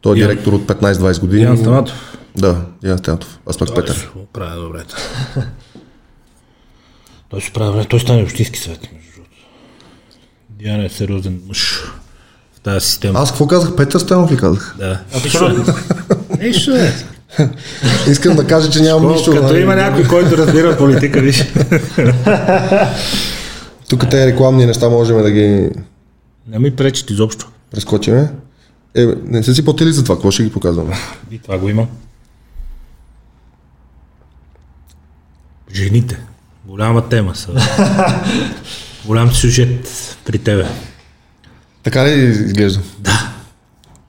Той 0.00 0.16
е 0.16 0.20
Ян. 0.20 0.28
директор 0.28 0.52
от 0.52 0.62
15-20 0.62 1.20
години. 1.20 1.42
Ян 1.42 1.58
Станатов. 1.58 2.18
Да, 2.36 2.66
Ян 2.84 2.98
Станатов. 2.98 3.38
Аз 3.46 3.58
пък 3.58 3.74
Петър. 3.74 4.10
Правя 4.32 4.60
добре. 4.60 4.84
Той 7.30 7.40
ще 7.40 7.52
прави, 7.52 7.86
той 7.86 8.00
стане 8.00 8.22
общински 8.22 8.58
съвет, 8.58 8.80
между 8.92 9.10
другото. 9.14 10.86
Е 10.86 10.88
сериозен 10.88 11.40
мъж 11.48 11.84
в 12.56 12.60
тази 12.60 12.86
система. 12.86 13.18
Аз 13.18 13.30
какво 13.30 13.46
казах? 13.46 13.76
Петър 13.76 13.98
Станов 14.00 14.32
ли 14.32 14.36
казах? 14.36 14.74
Да. 14.78 15.00
Нищо 16.40 16.76
е. 16.76 16.92
Искам 18.10 18.36
да 18.36 18.46
кажа, 18.46 18.70
че 18.70 18.80
нямам 18.80 19.12
нищо. 19.12 19.30
Като 19.30 19.56
има 19.56 19.76
някой, 19.76 20.04
който 20.04 20.36
разбира 20.36 20.76
политика, 20.76 21.20
виж. 21.20 21.44
Тук 23.88 24.10
тези 24.10 24.26
рекламни 24.26 24.66
неща 24.66 24.88
можем 24.88 25.22
да 25.22 25.30
ги 25.30 25.70
Не 26.48 26.58
ми 26.58 26.76
пречат 26.76 27.10
изобщо. 27.10 27.50
прескочиме. 27.70 28.32
Е, 28.94 29.06
не 29.24 29.42
са 29.42 29.54
си 29.54 29.64
платили 29.64 29.92
за 29.92 30.02
това, 30.02 30.14
какво 30.16 30.30
ще 30.30 30.42
ги 30.42 30.52
показваме? 30.52 30.96
И 31.30 31.38
това 31.38 31.58
го 31.58 31.68
има. 31.68 31.86
Жените. 35.74 36.18
Голяма 36.66 37.08
тема 37.08 37.34
са. 37.34 37.48
Голям 39.06 39.32
сюжет 39.32 39.90
при 40.24 40.38
тебе. 40.38 40.66
Така 41.82 42.06
ли 42.06 42.10
изглежда? 42.10 42.80
Да. 42.98 43.32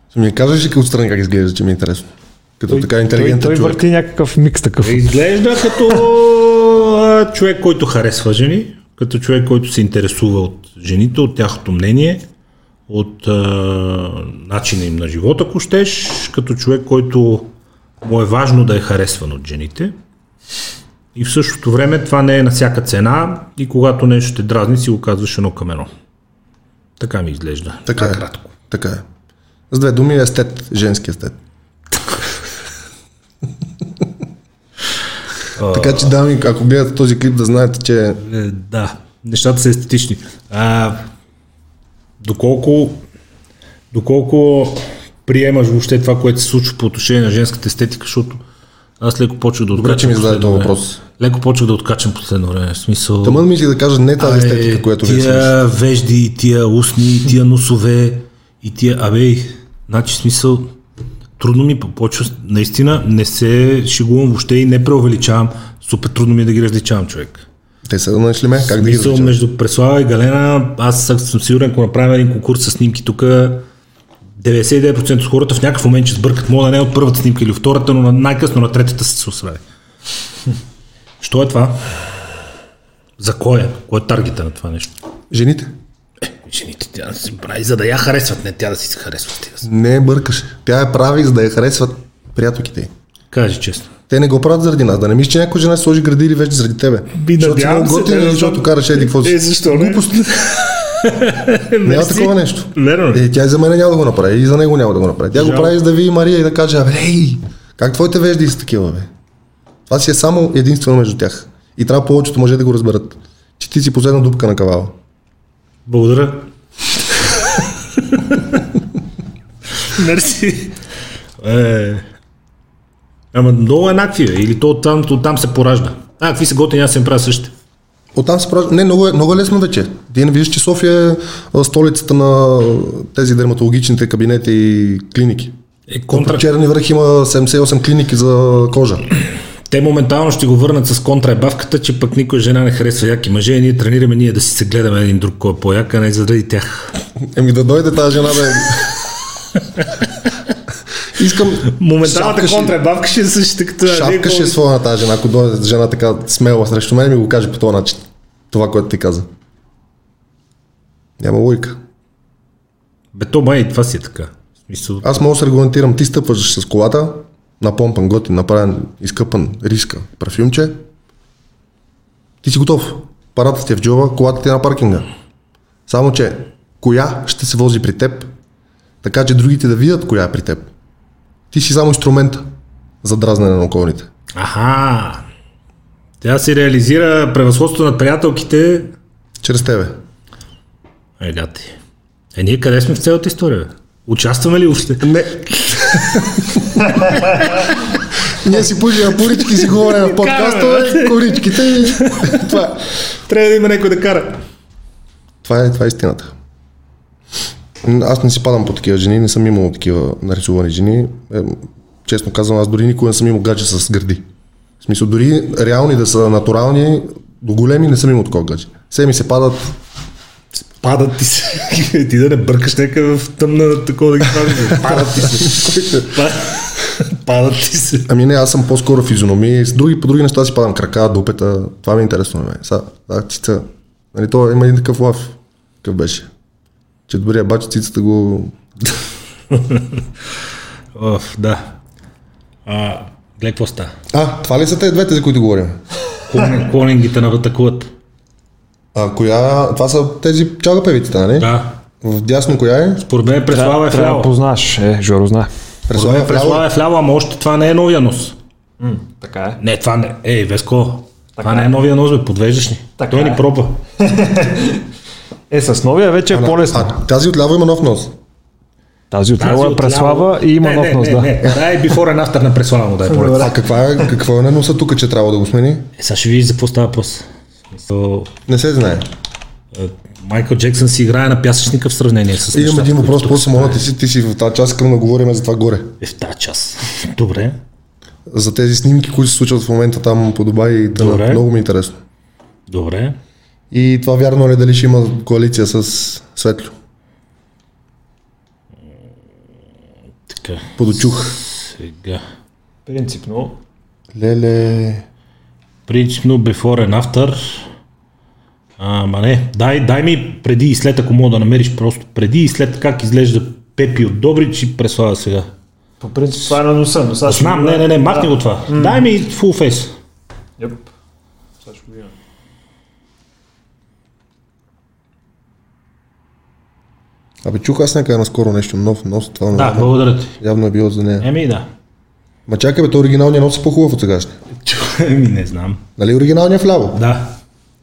Ще 0.10 0.20
ми 0.20 0.36
кажеш 0.36 0.76
ли 0.76 0.80
отстрани 0.80 1.10
как 1.10 1.20
изглежда, 1.20 1.54
че 1.54 1.64
ми 1.64 1.72
е 1.72 1.74
интересно? 1.74 2.08
Като 2.60 2.80
така 2.80 3.02
интелигентен 3.02 3.40
той, 3.40 3.50
той 3.50 3.56
човек. 3.56 3.74
върти 3.74 3.90
някакъв 3.90 4.38
микс 4.38 4.62
такъв. 4.62 4.90
Изглежда 4.90 5.56
като 5.62 5.90
човек, 7.34 7.62
който 7.62 7.86
харесва 7.86 8.34
жени, 8.34 8.76
като 8.96 9.20
човек, 9.20 9.48
който 9.48 9.72
се 9.72 9.82
интересува 9.82 10.40
от 10.42 10.68
жените, 10.86 11.22
от 11.22 11.36
тяхното 11.36 11.72
мнение, 11.72 12.22
от 12.90 13.28
а, 13.28 13.32
начина 14.48 14.86
им 14.86 14.96
на 14.96 15.08
живота, 15.08 15.46
ако 15.50 15.60
щеш, 15.60 16.10
като 16.34 16.56
човек, 16.56 16.82
който 16.86 17.46
му 18.06 18.22
е 18.22 18.26
важно 18.26 18.66
да 18.66 18.78
е 18.78 18.80
харесван 18.80 19.32
от 19.32 19.48
жените. 19.48 19.92
И 21.16 21.26
в 21.26 21.32
същото 21.32 21.72
време 21.72 22.04
това 22.04 22.22
не 22.22 22.38
е 22.38 22.44
на 22.44 22.52
всяка 22.52 22.82
цена 22.82 23.42
и 23.58 23.70
когато 23.70 24.08
нещо 24.08 24.36
те 24.36 24.44
дразни, 24.44 24.78
си 24.78 24.90
го 24.90 25.02
казваш 25.02 25.38
едно 25.38 25.52
към 25.52 25.72
едно. 25.72 25.86
Така 27.00 27.22
ми 27.22 27.32
изглежда. 27.32 27.80
Така 27.86 28.06
е. 28.06 28.12
Кратко. 28.12 28.52
Така 28.70 28.90
е. 28.90 28.98
С 29.72 29.80
две 29.80 29.92
думи 29.92 30.16
естет, 30.16 30.70
женски 30.74 31.10
естет. 31.10 31.34
така 35.74 35.96
че, 35.96 36.06
дами, 36.06 36.40
ако 36.46 36.66
гледате 36.66 36.96
този 36.96 37.20
клип, 37.20 37.36
да 37.36 37.46
знаете, 37.46 37.80
че 37.80 38.06
Е, 38.08 38.14
да, 38.52 38.98
нещата 39.26 39.62
са 39.62 39.70
естетични. 39.70 40.18
А, 40.50 40.96
доколко, 42.22 42.92
доколко 43.94 44.68
приемаш 45.26 45.68
въобще 45.68 46.02
това, 46.02 46.20
което 46.22 46.42
се 46.42 46.48
случва 46.48 46.78
по 46.78 46.86
отношение 46.86 47.22
на 47.22 47.32
женската 47.32 47.68
естетика, 47.68 48.06
защото 48.06 48.38
аз 49.02 49.22
леко 49.22 49.36
почвах 49.36 49.68
да 49.68 49.74
откачам. 49.74 49.98
че 49.98 50.08
ми 50.08 50.16
зададе 50.16 50.40
този 50.40 50.54
въпрос. 50.54 51.02
Леко 51.22 51.40
почвах 51.40 51.68
да 51.68 51.74
откачам 51.74 52.14
последно 52.14 52.48
време. 52.48 52.74
В 52.74 52.78
смисъл... 52.78 53.24
Тъмън 53.24 53.48
мисли 53.48 53.66
да 53.66 53.78
кажа 53.78 54.00
не 54.00 54.18
тази 54.18 54.38
естетика, 54.38 54.82
която 54.82 55.06
слушате. 55.06 55.24
тия 55.24 55.68
вежди, 55.68 56.34
тия 56.38 56.68
устни, 56.68 57.22
тия 57.28 57.46
носове, 57.46 58.20
и 58.64 58.72
тия... 58.72 58.98
Абе, 59.02 59.36
значи 59.90 60.16
смисъл... 60.16 60.60
Трудно 61.40 61.64
ми 61.64 61.80
почва, 61.80 62.26
наистина 62.48 63.04
не 63.08 63.26
се 63.26 63.84
шегувам 63.88 64.28
въобще 64.28 64.56
и 64.56 64.66
не 64.66 64.84
преувеличавам. 64.84 65.50
Супер 65.90 66.10
трудно 66.10 66.36
ми 66.36 66.42
е 66.42 66.46
да 66.46 66.54
ги 66.54 66.62
различавам, 66.62 67.08
човек. 67.08 67.48
Те 67.90 68.00
са 68.00 68.20
нашли 68.20 68.48
ме, 68.48 68.58
как 68.68 68.78
да 68.78 68.90
ги 68.90 68.98
Мисъл 68.98 69.12
различават? 69.12 69.26
между 69.26 69.58
Преслава 69.58 70.02
и 70.02 70.04
Галена, 70.04 70.66
аз 70.78 71.08
съм 71.08 71.20
сигурен, 71.20 71.72
ако 71.72 71.82
направим 71.82 72.14
един 72.14 72.32
конкурс 72.32 72.62
с 72.62 72.72
снимки 72.72 73.04
тук, 73.04 73.24
99% 74.42 75.16
от 75.16 75.26
хората 75.26 75.56
в 75.56 75.62
някакъв 75.62 75.86
момент 75.86 76.08
ще 76.08 76.16
сбъркат. 76.16 76.50
Мога 76.50 76.66
да 76.66 76.72
не 76.72 76.78
е 76.78 76.82
от 76.82 76.94
първата 76.94 77.20
снимка 77.20 77.44
или 77.44 77.54
втората, 77.54 77.94
но 77.94 78.02
на- 78.02 78.12
най-късно 78.12 78.62
на 78.62 78.72
третата 78.72 79.04
се 79.04 79.30
освари. 79.30 79.58
Що 81.22 81.44
е 81.44 81.48
това? 81.48 81.72
За 83.20 83.34
кой 83.34 83.60
е? 83.60 83.68
Кой 83.90 84.00
е 84.00 84.08
таргета 84.08 84.44
на 84.44 84.52
това 84.52 84.70
нещо? 84.70 84.94
Жените? 85.34 85.68
Жените, 86.54 86.90
тя 86.94 87.08
да 87.08 87.14
си 87.14 87.38
прави, 87.38 87.64
за 87.64 87.78
да 87.78 87.86
я 87.86 87.98
харесват, 87.98 88.44
не 88.44 88.52
тя 88.52 88.70
да 88.70 88.76
си 88.76 88.88
се 88.88 89.00
харесва. 89.00 89.32
Ти 89.42 89.52
да 89.52 89.60
си. 89.60 89.68
Не 89.70 90.00
бъркаш. 90.00 90.44
Тя 90.66 90.82
е 90.82 90.92
прави, 90.92 91.24
за 91.24 91.32
да 91.32 91.44
я 91.44 91.50
харесват 91.50 91.96
приятелките. 92.36 92.90
Кажи 93.30 93.60
честно. 93.60 93.86
Те 94.10 94.20
не 94.20 94.28
го 94.28 94.42
правят 94.42 94.64
заради 94.64 94.84
нас. 94.84 95.00
Да 95.00 95.08
не 95.08 95.16
мислиш, 95.16 95.32
че 95.32 95.40
някоя 95.40 95.62
жена 95.62 95.78
се 95.78 95.84
сложи 95.84 96.02
гради 96.02 96.26
или 96.26 96.36
вече 96.36 96.52
заради 96.52 96.78
тебе. 96.78 97.00
Би, 97.18 97.36
защото 97.36 97.62
си 97.62 97.68
много 97.68 97.88
се, 97.88 97.94
готин, 97.94 98.22
защото 98.22 98.64
караш 98.64 98.90
еди 98.90 99.00
какво 99.00 99.24
си. 99.24 99.34
Е, 99.34 99.38
защо 99.38 99.70
не? 99.70 99.86
Глупост. 99.86 100.12
Няма 101.80 102.08
такова 102.08 102.36
нещо. 102.36 102.66
Верно? 102.78 103.14
Е, 103.16 103.32
тя 103.32 103.46
и 103.46 103.48
за 103.48 103.60
мен 103.60 103.78
няма 103.78 103.92
да 103.92 103.98
го 103.98 104.06
направи, 104.06 104.42
и 104.42 104.46
за 104.46 104.58
него 104.58 104.78
няма 104.78 104.94
да 104.94 105.00
го 105.00 105.08
направи. 105.08 105.32
Тя 105.32 105.44
го 105.44 105.48
Жал. 105.48 105.62
прави 105.62 105.78
за 105.78 105.84
да 105.84 105.92
види 105.92 106.10
Мария 106.10 106.40
и 106.40 106.44
да 106.44 106.54
каже, 106.54 106.78
абе, 106.78 106.92
ей, 107.06 107.38
как 107.78 107.94
твоите 107.94 108.20
вежди 108.20 108.48
са 108.48 108.58
такива, 108.58 108.92
бе? 108.92 109.00
Това 109.86 110.00
си 110.00 110.12
е 110.12 110.14
само 110.14 110.52
единствено 110.56 110.98
между 110.98 111.18
тях. 111.18 111.48
И 111.78 111.86
трябва 111.86 112.06
повечето 112.06 112.40
мъже 112.40 112.58
да 112.58 112.66
го 112.66 112.74
разберат. 112.74 113.18
Че 113.60 113.70
ти 113.70 113.82
си 113.82 113.94
последна 113.94 114.20
дупка 114.20 114.48
на 114.48 114.56
кавала. 114.56 114.88
Благодаря. 115.88 116.34
Мерси. 120.06 120.72
Е, 121.46 121.94
ама 123.34 123.52
много 123.52 123.90
еднакви, 123.90 124.26
бе. 124.26 124.34
Или 124.34 124.60
то 124.60 124.70
оттам, 124.70 125.04
оттам 125.12 125.38
се 125.38 125.54
поражда. 125.54 125.94
А, 126.20 126.28
какви 126.28 126.46
са 126.46 126.56
готини, 126.56 126.82
аз 126.82 126.94
се 126.94 127.04
правя 127.04 127.20
същите. 127.20 127.52
Оттам 128.16 128.40
се 128.40 128.50
прави. 128.50 128.76
Не, 128.76 128.84
много 128.84 129.08
е, 129.08 129.14
много 129.14 129.34
е 129.34 129.38
лесно 129.38 129.60
вече. 129.60 129.86
Ти 130.14 130.26
не 130.26 130.32
виждаш, 130.32 130.54
че 130.54 130.60
София 130.60 131.16
е 131.60 131.64
столицата 131.64 132.14
на 132.14 132.60
тези 133.16 133.36
дерматологичните 133.36 134.10
кабинети 134.10 134.52
и 134.52 135.00
клиники. 135.16 135.52
Е, 135.88 136.02
Контра... 136.02 136.38
Черни 136.38 136.68
връх 136.68 136.90
има 136.90 137.02
78 137.02 137.86
клиники 137.86 138.16
за 138.16 138.66
кожа. 138.74 138.98
Те 139.70 139.82
моментално 139.82 140.32
ще 140.32 140.46
го 140.46 140.56
върнат 140.56 140.88
с 140.88 141.00
контрабавката, 141.00 141.80
че 141.80 142.00
пък 142.00 142.18
никой 142.18 142.40
жена 142.40 142.60
не 142.60 142.72
харесва 142.72 143.08
яки 143.08 143.30
мъже 143.30 143.54
и 143.54 143.62
ние 143.62 143.78
тренираме 143.78 144.16
ние 144.16 144.32
да 144.32 144.42
си 144.42 144.52
се 144.52 144.66
гледаме 144.66 145.02
един 145.02 145.20
друг 145.20 145.34
кой 145.40 145.52
е 145.52 145.56
по-як, 145.56 145.94
а 145.94 146.00
не 146.00 146.12
заради 146.12 146.48
тях. 146.48 146.94
Еми 147.38 147.52
да 147.52 147.64
дойде 147.64 147.92
тази 147.92 148.12
жена 148.12 148.30
да 148.34 148.48
е... 148.48 148.52
Искам... 151.24 151.76
Моменталната 151.80 152.48
контрабавка 152.48 153.08
ще 153.08 153.22
е 153.22 153.26
същата 153.26 153.66
като... 153.66 153.86
Е 154.44 154.48
своя 154.48 154.72
на 154.72 154.84
тази 154.84 155.04
жена, 155.04 155.14
ако 155.14 155.28
дойде 155.28 155.68
жена 155.68 155.90
така 155.90 156.14
смела 156.28 156.68
срещу 156.68 156.96
мен 156.96 157.12
и 157.12 157.16
ми 157.16 157.22
го 157.22 157.30
каже 157.30 157.52
по 157.52 157.60
този 157.60 157.74
начин. 157.74 157.98
Това, 158.52 158.72
което 158.72 158.88
ти 158.88 158.98
каза. 158.98 159.24
Няма 161.22 161.38
логика. 161.38 161.78
Бе, 163.14 163.26
то 163.26 163.42
май 163.42 163.60
и 163.60 163.70
това 163.70 163.84
си 163.84 163.98
е 163.98 164.00
така. 164.00 164.30
Смисъл, 164.66 165.02
Аз 165.04 165.22
мога 165.22 165.34
да 165.34 165.40
се 165.40 165.46
регламентирам. 165.46 165.96
Ти 165.96 166.06
стъпваш 166.06 166.60
с 166.60 166.66
колата, 166.66 167.14
напомпан, 167.62 168.10
готин, 168.10 168.36
направен, 168.36 168.86
изкъпан, 169.02 169.56
риска, 169.64 170.00
парфюмче. 170.20 170.74
Ти 172.42 172.52
си 172.52 172.60
готов. 172.60 172.94
Парата 173.36 173.66
ти 173.66 173.74
е 173.74 173.76
в 173.76 173.82
джоба, 173.82 174.16
колата 174.16 174.42
ти 174.42 174.50
е 174.50 174.52
на 174.52 174.62
паркинга. 174.62 175.04
Само, 175.88 176.12
че 176.12 176.38
коя 176.82 177.24
ще 177.28 177.46
се 177.46 177.58
вози 177.58 177.82
при 177.82 177.98
теб, 177.98 178.26
така 179.02 179.26
че 179.26 179.36
другите 179.36 179.68
да 179.68 179.76
видят 179.76 180.08
коя 180.08 180.24
е 180.24 180.32
при 180.32 180.42
теб. 180.42 180.60
Ти 181.52 181.62
си 181.62 181.74
само 181.74 181.88
инструмент 181.88 182.38
за 183.04 183.18
дразнене 183.18 183.56
на 183.56 183.64
околните. 183.64 184.04
Аха! 184.36 185.21
Тя 186.24 186.40
си 186.40 186.56
реализира 186.56 187.32
превъзходството 187.34 187.84
над 187.84 188.00
приятелките. 188.00 188.84
Чрез 189.42 189.64
тебе. 189.64 189.86
Е, 191.22 191.34
гати. 191.34 191.64
Е, 192.38 192.44
ние 192.44 192.60
къде 192.60 192.82
сме 192.82 192.96
в 192.96 193.00
цялата 193.00 193.28
история? 193.30 193.60
бе? 193.60 193.66
Участваме 194.08 194.60
ли 194.60 194.68
още? 194.68 195.06
Не. 195.06 195.24
Ние 198.46 198.64
си 198.64 198.80
пушим 198.80 199.18
порички, 199.18 199.58
си 199.58 199.68
говорим 199.68 200.04
в 200.04 200.16
подкаста, 200.16 200.90
коричките 201.08 201.62
и 201.64 201.86
това. 202.50 202.78
Трябва 203.30 203.50
да 203.50 203.56
има 203.56 203.68
някой 203.68 203.90
да 203.90 204.00
кара. 204.00 204.38
Това 205.44 205.60
е, 205.60 205.72
това 205.72 205.86
е 205.86 205.88
истината. 205.88 206.34
Аз 208.02 208.24
не 208.24 208.30
си 208.30 208.44
падам 208.44 208.66
по 208.66 208.74
такива 208.74 208.98
жени, 208.98 209.20
не 209.20 209.28
съм 209.28 209.48
имал 209.48 209.72
такива 209.72 210.14
нарисувани 210.22 210.70
жени. 210.70 211.08
Е, 211.34 211.40
честно 212.06 212.34
казвам, 212.34 212.58
аз 212.58 212.68
дори 212.68 212.86
никога 212.86 213.10
не 213.10 213.14
съм 213.14 213.28
имал 213.28 213.42
гадже 213.42 213.66
с 213.66 213.92
гърди. 213.92 214.22
В 214.82 214.84
смисъл, 214.86 215.08
дори 215.08 215.50
реални 215.60 215.96
да 215.96 216.06
са 216.06 216.30
натурални, 216.30 217.02
до 217.42 217.54
големи 217.54 217.88
не 217.88 217.98
съм 217.98 218.10
имал 218.10 218.24
такова 218.24 218.44
гадже. 218.44 218.68
Все 218.90 219.06
ми 219.06 219.14
се 219.14 219.28
падат. 219.28 219.54
Падат 220.82 221.18
ти 221.18 221.26
се. 221.26 221.44
ти 222.10 222.18
да 222.18 222.30
не 222.30 222.38
бъркаш 222.38 222.76
нека 222.76 223.18
в 223.18 223.30
тъмна 223.30 223.86
такова 223.86 224.12
да 224.12 224.18
ги 224.18 224.26
правиш. 224.34 224.82
Падат 224.82 225.14
ти 225.14 225.22
се. 225.22 226.08
Па- 226.16 226.30
Падат 227.26 227.54
ти 227.54 227.78
се. 227.78 228.06
Ами 228.10 228.26
не, 228.26 228.34
аз 228.34 228.52
съм 228.52 228.68
по-скоро 228.68 229.04
физиономия. 229.04 229.66
С 229.66 229.74
други, 229.74 230.00
по 230.02 230.08
други 230.08 230.24
неща 230.24 230.46
си 230.46 230.54
падам 230.54 230.74
крака, 230.74 231.10
дупета. 231.14 231.66
Това 231.82 231.96
ми 231.96 232.02
е 232.02 232.04
интересно 232.04 232.40
на 232.40 232.46
мен. 232.46 232.58
Са, 232.62 232.82
да, 233.10 233.22
цица. 233.22 233.62
Нали, 234.16 234.30
то 234.30 234.52
има 234.52 234.66
един 234.66 234.76
такъв 234.76 235.00
лав. 235.00 235.30
Какъв 235.76 235.96
беше? 235.96 236.28
Че 237.08 237.18
добрия 237.18 237.44
бач 237.44 237.68
цицата 237.68 238.02
го... 238.02 238.48
Оф, 241.02 241.36
да. 241.40 241.66
А, 242.66 243.00
гледай 243.42 243.52
какво 243.52 243.66
става. 243.66 243.90
А, 244.14 244.28
това 244.34 244.60
ли 244.60 244.68
са 244.68 244.80
те 244.80 244.92
двете, 244.92 245.14
за 245.14 245.22
които 245.22 245.42
говорим? 245.42 245.68
Клонинг- 246.34 246.72
Клонингите 246.72 247.22
наватакуват. 247.22 247.86
А, 248.96 249.10
коя... 249.10 249.68
Това 249.68 249.90
са 249.90 250.20
тези 250.22 250.48
чалга 250.58 250.84
певиците, 250.84 251.18
нали? 251.18 251.40
Да. 251.40 251.64
В 252.04 252.22
дясно 252.22 252.58
коя 252.58 252.78
е? 252.78 252.96
Според 253.00 253.26
мен 253.26 253.46
Преслава 253.46 253.88
е 253.88 253.90
да 253.90 253.98
вляво. 253.98 254.22
познаш. 254.22 254.78
Е, 254.78 255.00
Жоро 255.02 255.28
знае. 255.28 255.46
Преслава 255.88 256.18
е 256.18 256.28
Преслава 256.28 256.50
вляво. 256.52 256.66
е 256.66 256.70
вляво, 256.70 256.96
ама 256.96 257.14
още 257.14 257.38
това 257.38 257.58
не 257.58 257.70
е 257.70 257.74
новия 257.74 258.02
нос. 258.02 258.36
Така 259.22 259.40
е. 259.42 259.58
Не, 259.62 259.78
това 259.78 259.98
не. 259.98 260.16
Ей, 260.24 260.44
Веско, 260.46 260.76
това 260.76 261.04
Така 261.38 261.54
не 261.54 261.62
е. 261.62 261.66
е 261.66 261.70
новия 261.70 261.96
нос, 261.96 262.12
бе, 262.12 262.26
подвеждаш 262.26 262.70
ни. 262.70 262.80
Така 262.98 263.12
Той 263.12 263.24
ни 263.24 263.30
е. 263.30 263.36
пробва. 263.36 263.66
Е, 265.54 265.62
с 265.62 265.84
новия 265.84 266.12
вече 266.12 266.34
е 266.34 266.42
по-лесно. 266.42 266.80
А 266.80 267.06
тази 267.06 267.30
отляво 267.30 267.56
има 267.56 267.66
нов 267.66 267.82
нос. 267.82 268.10
Тази 269.12 269.34
отляво 269.34 269.66
е 269.66 269.76
Преслава 269.76 270.40
и 270.44 270.52
има 270.52 270.70
не, 270.70 270.76
нов 270.76 270.86
не, 270.86 270.94
нос, 270.94 271.08
не, 271.08 271.14
да. 271.14 271.22
Не, 271.22 271.42
дай 271.42 271.82
before 271.82 272.16
and 272.16 272.28
after 272.28 272.44
на 272.44 272.54
Преслава 272.54 272.90
му, 272.90 272.98
дай 272.98 273.10
по 273.10 273.22
А 273.24 273.54
каква 273.54 273.84
е, 273.84 273.98
какво 273.98 274.40
е 274.40 274.42
на 274.42 274.52
носа 274.52 274.78
тук, 274.78 274.98
че 274.98 275.10
трябва 275.10 275.32
да 275.32 275.38
го 275.38 275.46
смени? 275.46 275.70
Е, 275.70 275.78
сега 276.00 276.18
ще 276.18 276.30
видиш 276.30 276.46
за 276.46 276.54
какво 276.54 276.68
става 276.68 276.88
въпрос. 276.88 277.24
Не 278.50 278.58
се 278.58 278.74
знае. 278.74 279.00
е, 279.80 279.88
Майкъл 280.30 280.58
Джексън 280.58 280.88
си 280.88 281.04
играе 281.04 281.30
на 281.30 281.42
пясъчника 281.42 281.90
в 281.90 281.94
сравнение 281.94 282.38
с 282.38 282.60
Имам 282.60 282.80
един 282.80 282.96
въпрос, 282.96 283.44
са. 283.44 283.50
моля 283.50 283.72
ти 283.72 283.80
си, 283.80 283.98
ти 283.98 284.08
си 284.08 284.22
в 284.22 284.36
тази 284.36 284.56
част, 284.56 284.72
искам 284.72 284.92
да 284.92 284.98
говорим 284.98 285.34
за 285.34 285.42
това 285.42 285.56
горе. 285.56 285.80
Е, 286.02 286.06
в 286.06 286.16
тази 286.16 286.38
час. 286.40 286.78
Добре. 287.18 287.52
За 288.34 288.54
тези 288.54 288.76
снимки, 288.76 289.12
които 289.12 289.32
се 289.32 289.38
случват 289.38 289.64
в 289.64 289.70
момента 289.70 290.02
там 290.02 290.34
по 290.36 290.44
Дубай 290.44 290.74
и 290.74 290.94
тъна. 290.94 291.12
Добре. 291.12 291.32
Много 291.32 291.52
ми 291.52 291.58
е 291.58 291.60
интересно. 291.60 291.96
Добре. 292.70 293.14
И 293.72 294.00
това 294.02 294.16
вярно 294.16 294.50
ли 294.50 294.54
е 294.54 294.56
дали 294.56 294.74
ще 294.74 294.86
има 294.86 295.24
коалиция 295.26 295.68
с 295.68 295.84
Светло? 296.36 296.70
Така. 300.44 300.60
Подочух. 300.78 301.26
Сега. 301.78 302.20
Принципно. 302.86 303.52
Леле. 304.22 305.04
Принципно 305.88 306.40
before 306.40 306.88
and 306.88 307.04
after. 307.04 307.38
Ама 308.84 309.22
не, 309.22 309.50
дай, 309.56 309.86
дай 309.86 310.04
ми 310.04 310.40
преди 310.44 310.66
и 310.66 310.76
след, 310.76 311.00
ако 311.00 311.14
мога 311.14 311.30
да 311.30 311.40
намериш 311.40 311.76
просто 311.76 312.06
преди 312.14 312.40
и 312.40 312.48
след 312.48 312.80
как 312.80 313.04
изглежда 313.04 313.42
Пепи 313.76 314.06
от 314.06 314.22
Добрич 314.22 314.64
и 314.64 314.78
Преслава 314.78 315.16
сега. 315.16 315.44
По 316.00 316.10
принцип 316.10 316.44
това 316.44 316.60
е 316.60 316.64
на 316.64 316.74
носа, 316.74 317.04
но 317.04 317.16
сега 317.16 317.32
Знам, 317.32 317.66
не, 317.66 317.78
не, 317.78 317.88
не, 317.88 317.98
махни 317.98 318.30
го 318.30 318.38
това. 318.38 318.66
Дай 318.70 319.02
ми 319.02 319.10
full 319.20 319.70
face. 319.70 319.92
Йоп. 320.62 320.72
Сега 321.64 321.76
ще 321.76 321.86
го 321.86 321.92
видим. 321.92 322.10
Абе, 327.46 327.60
чух 327.60 327.80
аз 327.80 327.96
някъде 327.96 328.18
наскоро 328.18 328.54
нещо 328.54 328.78
нов 328.78 329.06
нос. 329.06 329.30
Това 329.30 329.52
Да, 329.52 329.72
благодаря 329.72 330.18
ти. 330.18 330.28
явно 330.44 330.68
е 330.68 330.72
било 330.72 330.90
за 330.90 331.04
нея. 331.04 331.22
Еми 331.24 331.48
да. 331.48 331.66
Ма 332.48 332.58
чакай, 332.58 332.84
бе, 332.84 332.90
то 332.90 333.00
оригиналният 333.00 333.44
нос 333.44 333.58
е 333.58 333.64
по-хубав 333.64 333.94
от 333.94 334.00
сегашния. 334.00 334.36
Еми 335.02 335.28
не 335.28 335.46
знам. 335.46 335.76
Нали 335.98 336.16
оригиналният 336.16 336.62
вляво? 336.62 336.98
Да. 337.00 337.26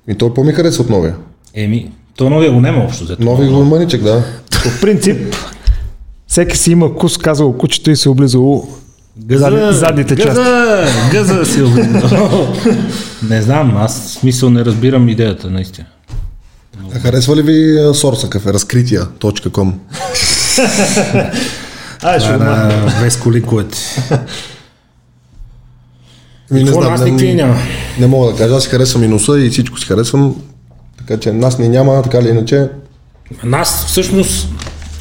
И 0.09 0.15
той 0.15 0.35
по-ми 0.35 0.53
харесва 0.53 0.85
от 0.85 0.91
новия. 0.91 1.15
Еми, 1.55 1.91
то 2.17 2.31
новия 2.31 2.53
го 2.53 2.61
няма 2.61 2.85
общо 2.85 3.05
взето. 3.05 3.23
Нови 3.23 3.49
го 3.49 3.65
мъничък, 3.65 4.03
да. 4.03 4.23
По 4.53 4.81
принцип, 4.81 5.35
всеки 6.27 6.59
си 6.59 6.71
има 6.73 6.95
кус, 6.95 7.19
казал 7.19 7.53
кучето 7.53 7.91
и 7.91 7.97
се 7.97 8.09
облизало 8.09 8.69
Гъза, 9.19 9.45
Задни- 9.45 9.73
задните 9.73 10.15
гъза, 10.17 10.87
Гъза 11.13 11.45
си 11.45 11.63
облизал. 11.63 12.49
Не 13.31 13.43
знам, 13.43 13.77
аз 13.77 14.05
смисъл 14.05 14.51
не 14.51 14.65
разбирам 14.65 15.09
идеята, 15.09 15.51
наистина. 15.51 15.87
А 16.95 16.99
харесва 16.99 17.37
ли 17.37 17.43
ви 17.43 17.79
сорса 17.95 18.31
кафе? 18.31 18.53
Разкрития.com 18.53 19.73
Ай, 22.03 22.21
ще 22.21 22.33
го 22.33 22.39
махна. 22.39 22.93
Веско 23.01 23.33
линковете. 23.33 23.79
Ми, 26.51 26.65
не, 26.65 26.73
знам, 26.73 27.17
не, 27.17 27.35
няма? 27.35 27.57
не 27.99 28.07
мога 28.07 28.33
да 28.33 28.39
кажа. 28.39 28.55
Аз 28.55 28.63
си 28.63 28.69
харесвам 28.69 29.05
и 29.05 29.09
носа 29.09 29.39
и 29.39 29.51
всичко 29.51 29.79
си 29.81 29.87
харесвам. 29.87 30.37
Така 30.99 31.21
че 31.21 31.33
нас 31.33 31.59
не 31.59 31.69
няма, 31.69 32.03
така 32.03 32.19
или 32.19 32.29
иначе. 32.29 32.69
Нас 33.45 33.87
всъщност 33.87 34.49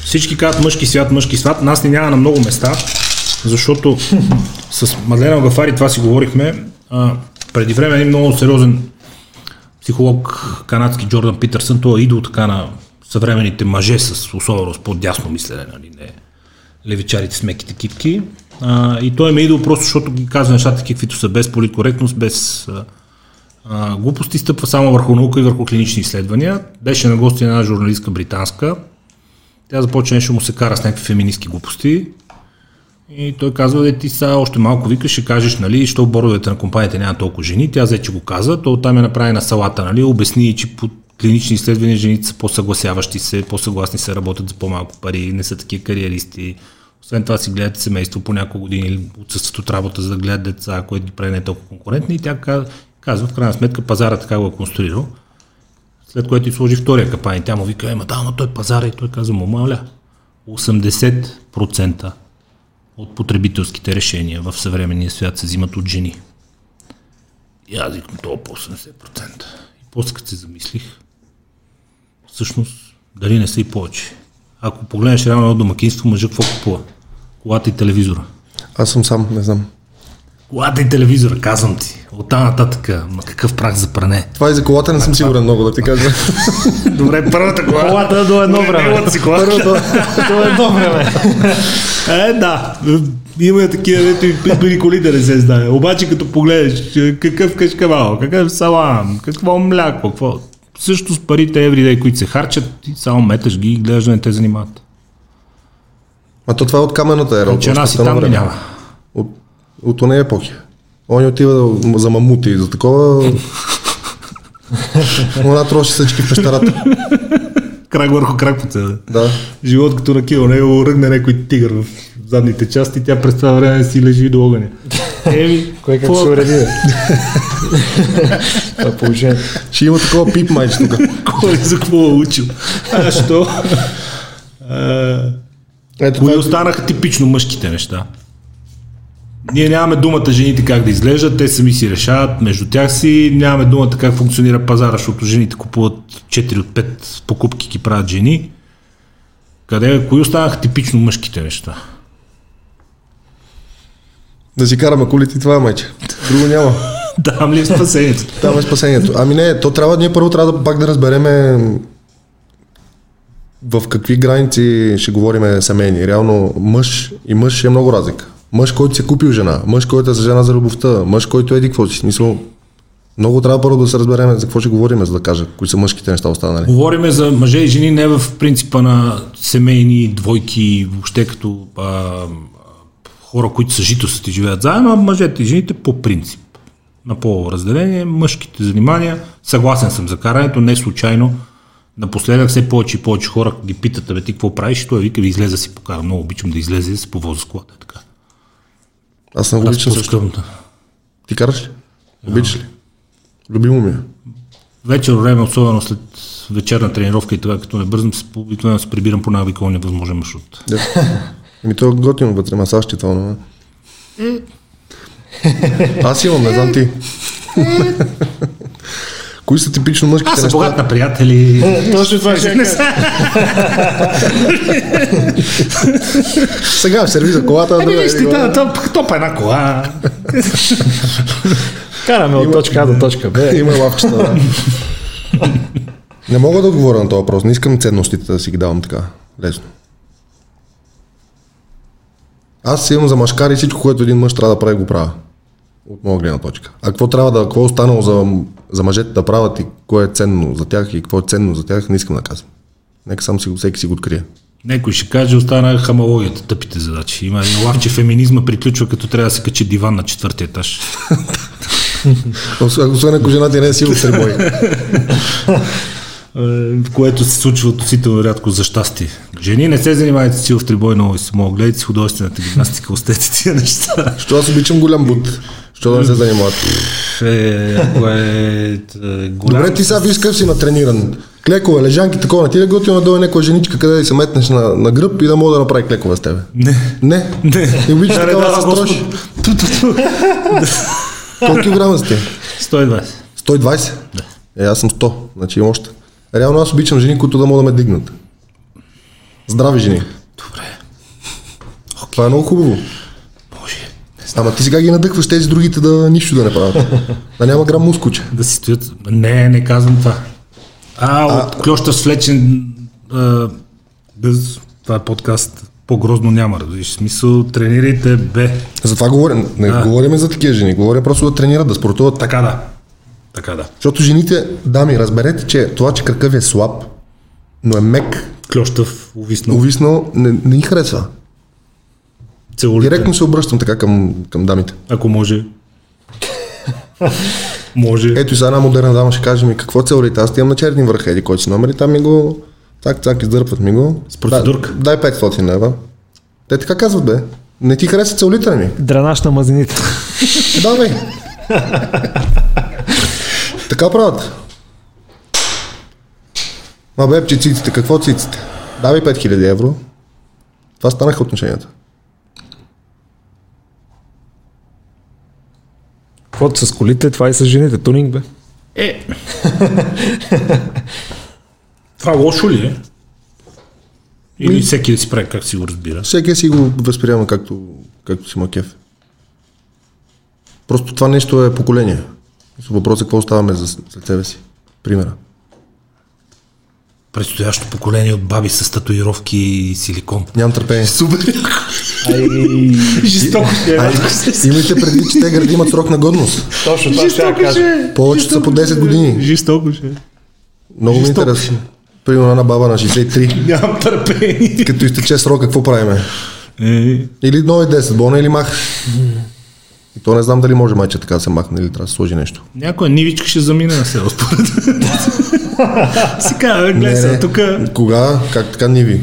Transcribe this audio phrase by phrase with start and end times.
[0.04, 1.62] всички казват мъжки свят, мъжки свят.
[1.62, 2.72] Нас ни няма на много места,
[3.44, 3.98] защото
[4.70, 6.64] с Мадлена Гафари това си говорихме.
[6.90, 7.12] А,
[7.52, 8.82] преди време един много сериозен
[9.88, 12.70] психолог канадски Джордан Питърсън, той е идол така на
[13.08, 16.10] съвременните мъже с особено с по-дясно мислене, нали, не
[16.86, 18.22] левичарите с меките китки.
[18.60, 22.68] А, и той ме идол просто, защото ги казва нещата, каквито са, без политкоректност, без
[22.68, 22.84] а,
[23.64, 26.60] а, глупости, стъпва само върху наука и върху клинични изследвания.
[26.82, 28.76] Беше на гости една журналистка британска.
[29.70, 32.06] Тя започва нещо му се кара с някакви феминистки глупости.
[33.10, 36.50] И той казва, де ти сега още малко викаш, ще кажеш, нали, що в бордовете
[36.50, 37.70] на компаниите няма толкова жени.
[37.70, 40.90] Тя взе, че го каза, то там я направи на салата, нали, обясни, че по
[41.20, 45.84] клинични изследвания жените са по-съгласяващи се, по-съгласни се работят за по-малко пари, не са такива
[45.84, 46.56] кариеристи.
[47.02, 50.84] Освен това си гледат семейство по няколко години отсъстват от работа, за да гледат деца,
[50.88, 52.14] което ги прави не толкова конкурентни.
[52.14, 52.40] И тя
[53.00, 55.08] казва, в крайна сметка, пазара така го е конструирал.
[56.08, 58.86] След което и сложи втория капан и тя му вика, ема да, но той пазара
[58.86, 59.80] и той казва, му моля,
[60.48, 62.12] 80%
[62.98, 66.20] от потребителските решения в съвременния свят се взимат от жени.
[67.68, 69.44] И аз викам, това по 80%.
[69.82, 70.82] И после като се замислих,
[72.32, 74.14] всъщност, дали не са и повече.
[74.60, 76.82] Ако погледнеш реално домакинство, мъжът какво купува?
[77.42, 78.24] Колата и телевизора.
[78.74, 79.70] Аз съм сам, не знам.
[80.48, 82.06] Колата и телевизора, казвам ти.
[82.12, 84.26] От там нататък, ма какъв прах за пране.
[84.34, 86.10] Това и за колата не съм сигурен много да ти кажа.
[86.90, 87.88] Добре, първата кола.
[87.88, 89.10] Колата до едно време.
[89.10, 89.38] Си кола.
[89.38, 89.68] Първото
[90.28, 91.12] до едно време.
[92.08, 92.74] Е, да.
[93.40, 95.68] Има и такива, дето и при колите не се знае.
[95.68, 100.34] Обаче като погледнеш какъв кашкавал, какъв салам, какво мляко, какво...
[100.78, 104.18] Също с парите everyday, които се харчат, ти само меташ ги и гледаш да не
[104.18, 104.82] те занимават.
[106.46, 107.50] А то това е от камената ера.
[107.50, 108.52] от Че нас и още там няма.
[109.14, 109.38] От,
[109.82, 110.52] от ония епохи.
[111.08, 113.32] Он отива за мамути и за такова.
[115.44, 116.84] Она троши съчки в пещерата.
[117.88, 118.96] Крак върху крак по цена.
[119.10, 119.30] Да.
[119.64, 121.84] Живот като на кило, него ръгне някой тигър в
[122.26, 124.66] задните части, тя през това време си лежи до огъня.
[125.26, 126.66] Еми, Кой как се уреди?
[128.78, 129.36] Това положение.
[129.72, 130.94] Ще има такова пип майче тук.
[131.40, 132.44] Кой за какво е учил?
[132.92, 133.46] А, що?
[136.00, 138.04] Ето Кои останаха типично мъжките неща?
[139.52, 143.64] Ние нямаме думата жените как да изглеждат, те сами си решават между тях си, нямаме
[143.64, 148.50] думата как функционира пазара, защото жените купуват 4 от 5 покупки ги правят жени.
[149.66, 151.74] Къде, кои останаха типично мъжките неща?
[154.58, 155.86] да си караме колите това е майче.
[156.30, 156.72] Друго няма.
[157.24, 158.24] Там ли е спасението?
[158.40, 159.12] Там е спасението.
[159.16, 161.58] Ами не, то трябва, ние първо трябва да пак да разбереме
[163.68, 166.06] в какви граници ще говорим семейни.
[166.06, 168.28] Реално мъж и мъж е много разлика.
[168.52, 171.54] Мъж, който си е купил жена, мъж, който е за жена за любовта, мъж, който
[171.54, 171.98] еди какво си.
[171.98, 172.38] Смисъл,
[173.18, 175.76] много трябва първо да се разбереме за какво ще говорим, за да кажа кои са
[175.76, 176.66] мъжките неща останали.
[176.66, 182.12] Говориме за мъже и жени не в принципа на семейни двойки, въобще като а,
[183.22, 186.40] хора, които съжителстват и живеят заедно, а мъжете и жените по принцип.
[187.06, 191.34] На полово разделение, мъжките занимания, съгласен съм за карането, не случайно.
[191.98, 195.28] Напоследък все повече и повече хора ги питат, бе ти какво правиш, той вика, ви
[195.28, 196.02] излезе си покара.
[196.02, 197.74] Много обичам да излезе и да се повоза с колата.
[197.76, 198.00] е Така.
[199.36, 200.30] Аз съм обичам също.
[201.26, 201.68] Ти караш ли?
[202.28, 202.66] Обичаш ли?
[203.50, 203.94] Любимо ми е.
[204.84, 205.98] Вечер време, особено след
[206.50, 210.64] вечерна тренировка и това, като не бързам, се, обикновено се прибирам по най-обикновен невъзможен маршрут.
[210.68, 210.78] Да.
[211.64, 213.36] Еми то е готино вътре, масаж ти това, но...
[216.04, 216.88] Аз имам, не знам ти.
[219.48, 220.56] Кои са типично мъжките Аз съм неща?
[220.56, 221.60] богат на приятели.
[221.92, 222.70] Точно това ще Не кажа.
[222.70, 222.84] са-
[226.72, 227.98] Сега в сервиза колата, Еми, друга.
[227.98, 228.52] виж ти, друга.
[228.52, 229.82] та- та- топа една кола.
[232.06, 233.50] Караме от точка А до точка Б.
[233.54, 234.36] Има лавчета, да.
[236.28, 237.44] Не мога да отговоря на този въпрос.
[237.44, 239.00] Не искам ценностите да си ги давам така.
[239.44, 239.64] Лесно.
[242.64, 245.10] Аз си имам за машкари всичко, което един мъж трябва да прави, го правя.
[245.86, 246.70] От моя гледна точка.
[246.82, 248.24] А какво трябва да, какво е останало за,
[248.72, 251.64] за мъжете да правят и кое е ценно за тях и какво е ценно за
[251.64, 252.50] тях, не искам да казвам.
[253.06, 254.22] Нека сам си, всеки си го открие.
[254.64, 257.26] Някой ще каже, остана хамологията, тъпите задачи.
[257.26, 260.80] Има един лав, че феминизма приключва, като трябва да се качи диван на четвъртия етаж.
[262.60, 264.36] Освен ако жена ти не е сила в трибой.
[266.36, 269.08] Е, което се случва относително рядко за щастие.
[269.40, 272.92] Жени не се занимавайте с сил в трибой много и само гледайте с художествената гимнастика,
[272.92, 274.14] остете тия неща.
[274.18, 275.40] Що аз обичам голям бут.
[275.78, 276.54] Що да не се занимават.
[277.22, 279.62] Е, ако е, е голям...
[279.62, 281.14] Добре, ти сега виж какъв си натрениран.
[281.46, 282.42] Клекове, лежанки, такова.
[282.42, 285.22] Не ти да готино да дойде някоя женичка, къде да се метнеш на, на гръб
[285.22, 286.40] и да мога да направи клекове с тебе.
[286.54, 286.76] Не.
[287.02, 287.30] Не.
[287.44, 287.84] Не.
[287.88, 289.04] И обичаш Да, такава да се строиш.
[289.44, 289.94] Ту, ту, ту.
[291.46, 292.18] Колко килограма сте?
[292.60, 293.04] 120.
[293.46, 293.92] 120?
[294.14, 294.64] Да.
[294.64, 295.12] Е, аз съм 100.
[295.36, 295.90] Значи имам още.
[296.34, 298.12] Реално аз обичам жени, които да могат да ме дигнат.
[299.48, 300.02] Здрави жени.
[300.36, 300.78] Добре.
[302.10, 302.76] Това е много хубаво.
[304.36, 306.76] Ама ти сега ги надъхваш тези другите да нищо да не правят.
[307.38, 308.22] да няма грам мускуче.
[308.32, 308.92] Да си стоят.
[309.10, 310.14] Не, не казвам това.
[310.98, 312.64] А, от клюща свлечен
[313.12, 313.48] а,
[314.16, 314.60] без...
[314.82, 315.70] Това е подкаст.
[315.86, 316.86] по-грозно няма, разбираш.
[316.86, 318.50] В смисъл, тренирайте бе.
[318.82, 319.46] Затова говорим.
[319.58, 319.82] Не А.
[319.82, 320.74] говорим за такива жени.
[320.74, 322.18] Говорим просто да тренират, да спортуват.
[322.18, 322.60] Така да.
[323.34, 323.64] Така да.
[323.74, 326.84] Защото жените, дами, разберете, че това, че кръка ви е слаб,
[327.64, 329.56] но е мек, Клющав, увиснал.
[329.56, 331.04] увиснал, не, не ни харесва.
[332.58, 332.90] Целулите.
[332.90, 334.74] Директно се обръщам така към, към дамите.
[334.88, 335.44] Ако може.
[337.76, 338.08] може.
[338.16, 340.20] Ето и сега една модерна дама ще каже ми какво целите.
[340.20, 342.40] Аз имам на черни върх, еди, който си номер и там ми го
[342.82, 344.02] цак, цак, издърпват ми го.
[344.08, 344.72] С процедурка.
[344.72, 345.72] Дай, дай 500 лева.
[346.48, 347.22] Те така казват, бе.
[347.60, 348.70] Не ти хареса целулите ми.
[348.78, 349.74] Дренаж на мазнините.
[350.56, 350.94] Е, Да, бе.
[353.70, 354.32] така правят.
[356.98, 358.38] Ма бе, че циците, какво циците?
[358.82, 359.74] Давай 5000 евро.
[360.78, 361.68] Това станаха отношенията.
[366.38, 367.78] Каквото с колите, това и с жените.
[367.78, 368.20] Тунинг, бе.
[368.74, 369.06] Е.
[371.98, 372.76] Това лошо ли е?
[374.38, 376.02] Или всеки да си прави как си го разбира?
[376.02, 377.74] Всеки си го възприема както,
[378.04, 378.76] както си макев.
[380.66, 382.02] Просто това нещо е поколение.
[382.70, 384.38] Въпросът е какво оставаме за, за себе си.
[384.82, 385.12] Примера.
[387.18, 390.24] Предстоящо поколение от баби с татуировки и силикон.
[390.36, 390.86] Нямам търпение.
[390.86, 391.34] Супер!
[392.06, 392.28] Ай,
[393.04, 393.78] Жестоко ще е.
[393.78, 393.92] Ай,
[394.44, 396.48] имайте предвид, че те гради имат срок на годност.
[396.64, 397.60] точно това ще кажа.
[397.60, 397.94] е.
[397.94, 399.16] Повечето са по 10 години.
[399.20, 399.90] Жестоко ще е.
[400.80, 401.58] Много ми е интересно.
[402.04, 403.46] Примерно една баба на 63.
[403.46, 404.64] Нямам търпение.
[404.64, 406.00] Като изтече срока, какво правиме?
[406.60, 406.66] Е,
[407.22, 408.56] Или нови 10, болна или мах.
[409.98, 411.94] И то не знам дали може майче така да се махне или трябва да се
[411.94, 412.42] сложи нещо.
[412.54, 414.46] някоя нивичка ще замине на село, според
[416.74, 417.20] гледай сега, не.
[417.20, 417.38] тук
[417.74, 418.20] Кога?
[418.32, 419.00] Как така ни ви?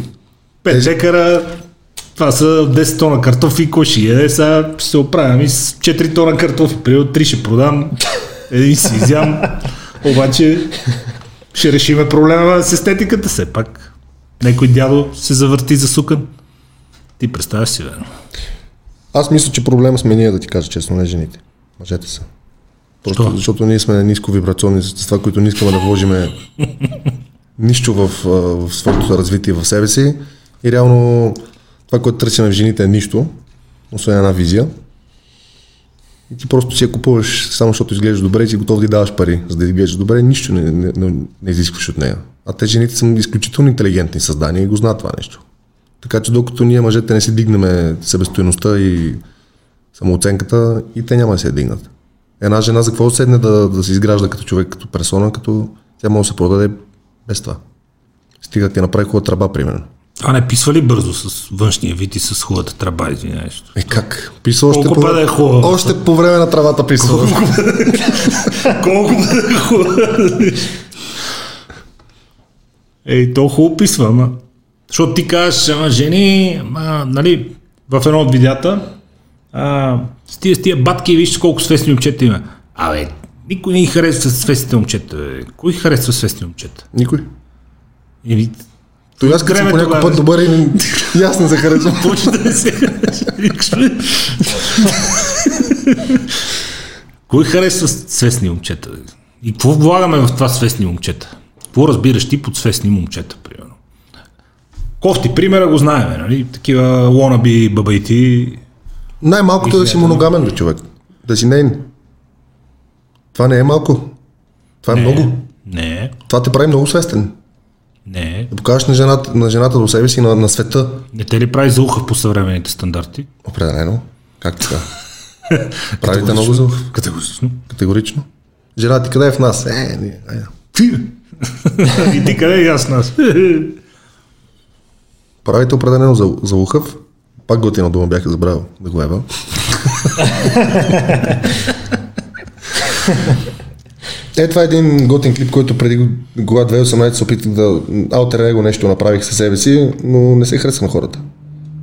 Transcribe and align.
пет 0.65 0.83
декара, 0.83 1.41
това 2.15 2.31
са 2.31 2.45
10 2.45 2.99
тона 2.99 3.21
картофи, 3.21 3.71
кой 3.71 3.85
ще 3.85 4.01
яде, 4.01 4.29
сега 4.29 4.71
ще 4.77 4.89
се 4.89 4.97
оправям 4.97 5.41
и 5.41 5.49
с 5.49 5.71
4 5.71 6.15
тона 6.15 6.37
картофи, 6.37 6.75
при 6.83 6.93
3 6.93 7.23
ще 7.23 7.43
продам, 7.43 7.91
един 8.51 8.75
си 8.75 8.95
изям, 8.95 9.41
обаче 10.05 10.67
ще 11.53 11.71
решиме 11.71 12.09
проблема 12.09 12.63
с 12.63 12.73
естетиката 12.73 13.29
все 13.29 13.45
пак. 13.45 13.93
Некой 14.43 14.67
дядо 14.67 15.09
се 15.13 15.33
завърти 15.33 15.75
за 15.75 15.87
сукан. 15.87 16.27
Ти 17.19 17.27
представяш 17.27 17.69
си, 17.69 17.83
бе. 17.83 17.89
Аз 19.15 19.31
мисля, 19.31 19.51
че 19.51 19.63
проблема 19.63 19.97
сме 19.97 20.15
ние, 20.15 20.31
да 20.31 20.39
ти 20.39 20.47
кажа 20.47 20.69
честно, 20.69 20.95
не 20.95 21.05
жените. 21.05 21.39
Мъжете 21.79 22.07
са. 22.07 22.21
Просто 23.03 23.23
Що? 23.23 23.35
защото 23.35 23.65
ние 23.65 23.79
сме 23.79 24.03
ниско 24.03 24.31
вибрационни 24.31 24.81
същества, 24.81 25.21
които 25.21 25.41
не 25.41 25.47
искаме 25.47 25.71
да 25.71 25.79
вложиме 25.79 26.33
нищо 27.59 27.93
в, 27.93 28.07
в 28.23 28.73
своето 28.73 29.17
развитие 29.17 29.53
в 29.53 29.65
себе 29.65 29.87
си. 29.87 30.15
И 30.63 30.71
реално 30.71 31.33
това, 31.87 32.01
което 32.01 32.17
търсим 32.17 32.45
в 32.45 32.51
жените 32.51 32.83
е 32.83 32.87
нищо, 32.87 33.25
освен 33.91 34.17
една 34.17 34.31
визия. 34.31 34.67
И 36.33 36.37
ти 36.37 36.47
просто 36.47 36.75
си 36.75 36.83
я 36.83 36.91
купуваш 36.91 37.49
само 37.49 37.73
защото 37.73 37.93
изглеждаш 37.93 38.21
добре 38.21 38.43
и 38.43 38.47
си 38.47 38.55
готов 38.55 38.79
да 38.79 38.85
й 38.85 38.87
даваш 38.87 39.15
пари, 39.15 39.41
за 39.49 39.57
да 39.57 39.65
изглеждаш 39.65 39.97
добре, 39.97 40.21
нищо 40.21 40.53
не, 40.53 40.71
не, 40.71 40.91
не, 40.95 41.13
не 41.41 41.51
изискваш 41.51 41.89
от 41.89 41.97
нея. 41.97 42.17
А 42.45 42.53
те 42.53 42.65
жените 42.65 42.95
са 42.95 43.05
изключително 43.05 43.69
интелигентни 43.69 44.19
създания 44.19 44.63
и 44.63 44.67
го 44.67 44.75
знаят 44.75 44.97
това 44.97 45.11
нещо. 45.17 45.44
Така 46.05 46.19
че 46.19 46.31
докато 46.31 46.63
ние 46.63 46.81
мъжете 46.81 47.13
не 47.13 47.21
си 47.21 47.35
дигнем 47.35 47.97
себестоеността 48.01 48.77
и 48.79 49.15
самооценката, 49.93 50.83
и 50.95 51.05
те 51.05 51.17
няма 51.17 51.33
да 51.33 51.39
се 51.39 51.51
дигнат. 51.51 51.89
Една 52.41 52.61
жена 52.61 52.81
за 52.81 52.91
какво 52.91 53.09
седне 53.09 53.37
да, 53.37 53.69
да 53.69 53.83
се 53.83 53.91
изгражда 53.91 54.29
като 54.29 54.43
човек, 54.43 54.67
като 54.69 54.87
персона, 54.87 55.31
като 55.31 55.69
тя 56.01 56.09
може 56.09 56.27
да 56.27 56.31
се 56.31 56.35
продаде 56.35 56.71
без 57.27 57.41
това. 57.41 57.55
Стига 58.41 58.69
ти 58.69 58.81
направи 58.81 59.05
хубава 59.05 59.23
тръба, 59.23 59.53
примерно. 59.53 59.81
А 60.23 60.33
не 60.33 60.47
писва 60.47 60.73
ли 60.73 60.81
бързо 60.81 61.13
с 61.13 61.49
външния 61.51 61.95
вид 61.95 62.15
и 62.15 62.19
с 62.19 62.43
хубавата 62.43 62.75
траба, 62.75 63.11
извинявай? 63.11 63.49
Е 63.75 63.83
как? 63.83 64.31
Писал 64.43 64.69
още 64.69 64.87
Колко 64.87 65.01
по, 65.01 65.27
хубава? 65.27 65.67
още 65.67 66.03
по 66.03 66.15
време 66.15 66.37
на 66.37 66.49
travaта 66.49 66.87
писал. 66.87 67.19
Колко 68.83 69.13
бъде 69.13 69.53
хубаво. 69.53 69.95
Ей, 73.05 73.33
то 73.33 73.47
хубаво 73.47 73.77
писва, 73.77 74.07
ама. 74.07 74.29
Защото 74.87 75.13
ти 75.13 75.27
кажеш, 75.27 75.69
ама 75.69 75.89
жени, 75.89 76.61
ама, 76.61 77.05
нали, 77.07 77.55
в 77.89 78.01
едно 78.05 78.21
от 78.21 78.31
видеята, 78.31 78.89
а, 79.53 79.97
с 80.27 80.37
тия, 80.37 80.55
с 80.55 80.61
тия 80.61 80.77
батки, 80.77 81.15
виж 81.15 81.37
колко 81.37 81.61
свестни 81.61 81.93
момчета 81.93 82.25
има. 82.25 82.41
Абе, 82.75 83.09
никой 83.49 83.73
не 83.73 83.81
ги 83.81 83.85
харесва 83.85 84.29
с 84.29 84.41
свестните 84.41 84.75
момчета. 84.75 85.15
Бе. 85.17 85.43
Кой 85.57 85.73
харесва 85.73 86.13
свестни 86.13 86.45
момчета? 86.45 86.87
Никой. 86.93 87.19
Или, 88.25 88.49
Той 89.19 89.33
аз 89.33 89.45
като 89.45 89.69
по 89.69 89.77
някой 89.77 90.01
път 90.01 90.15
добър 90.15 90.39
и, 90.39 90.45
и 90.45 91.19
не 91.39 91.49
се 91.49 91.57
харесвам. 91.57 91.95
почва 92.03 92.31
да 92.31 92.53
се 92.53 92.71
харесва. 92.71 93.91
Кой 97.27 97.43
харесва 97.43 97.87
свестни 97.87 98.49
момчета? 98.49 98.89
И 99.43 99.51
какво 99.51 99.71
влагаме 99.71 100.17
в 100.17 100.27
това 100.27 100.49
свестни 100.49 100.85
момчета? 100.85 101.37
Какво 101.63 101.87
разбираш 101.87 102.29
ти 102.29 102.41
под 102.41 102.57
свестни 102.57 102.89
момчета, 102.89 103.37
примерно? 103.43 103.74
Кофти 105.05 105.35
примера 105.35 105.67
го 105.67 105.77
знаем, 105.77 106.21
нали? 106.21 106.43
Такива 106.43 107.07
лонаби 107.07 107.69
бабайти. 107.69 108.55
Най-малкото 109.21 109.77
е 109.77 109.79
да 109.79 109.87
си 109.87 109.97
моногамен, 109.97 110.45
бе, 110.45 110.51
човек. 110.51 110.77
Да 111.27 111.37
си 111.37 111.45
нейн. 111.45 111.75
Това 113.33 113.47
не 113.47 113.59
е 113.59 113.63
малко. 113.63 114.09
Това 114.81 114.93
е 114.93 115.01
много. 115.01 115.31
Не, 115.65 116.11
Това 116.27 116.43
те 116.43 116.51
прави 116.51 116.67
много 116.67 116.87
свестен. 116.87 117.31
не. 118.07 118.47
Да 118.51 118.55
покажеш 118.55 118.87
на 118.87 118.93
жената, 118.93 119.31
на 119.35 119.49
жената 119.49 119.79
до 119.79 119.87
себе 119.87 120.09
си, 120.09 120.21
на, 120.21 120.35
на 120.35 120.49
света. 120.49 120.89
Не 121.13 121.23
те 121.23 121.39
ли 121.39 121.51
прави 121.51 121.69
за 121.69 121.81
уха 121.81 122.05
по 122.05 122.15
съвременните 122.15 122.71
стандарти? 122.71 123.25
Определено. 123.43 123.99
Как 124.39 124.59
така? 124.59 124.75
Правите 126.01 126.33
много 126.33 126.53
за 126.53 126.67
Категорично. 126.93 127.49
категорично. 127.67 128.23
Жена 128.77 129.03
ти 129.03 129.09
къде 129.09 129.27
е 129.27 129.31
в 129.31 129.39
нас? 129.39 129.65
Е, 129.65 129.97
не. 130.01 130.19
И 132.15 132.25
ти 132.25 132.37
къде 132.37 132.55
е 132.55 132.61
и 132.61 132.67
аз 132.67 132.89
нас? 132.89 133.13
Правите 135.45 135.75
определено 135.75 136.15
за, 136.15 136.35
за 136.43 136.55
ухъв. 136.55 136.97
Пак 137.47 137.59
готина 137.59 137.89
дума 137.89 138.07
бях 138.07 138.27
забравил 138.27 138.63
да 138.81 138.89
го 138.89 139.01
ева. 139.01 139.21
Е, 144.37 144.47
това 144.49 144.61
е 144.61 144.65
един 144.65 145.07
готин 145.07 145.35
клип, 145.35 145.51
който 145.51 145.77
преди 145.77 146.09
кога 146.45 146.61
2018 146.65 147.11
се 147.11 147.23
опитах 147.23 147.51
да 147.51 147.81
алтер 148.11 148.39
его 148.39 148.61
нещо 148.61 148.87
направих 148.87 149.25
със 149.25 149.37
себе 149.37 149.57
си, 149.57 149.93
но 150.03 150.35
не 150.35 150.45
се 150.45 150.57
хареса 150.57 150.85
на 150.85 150.91
хората. 150.91 151.19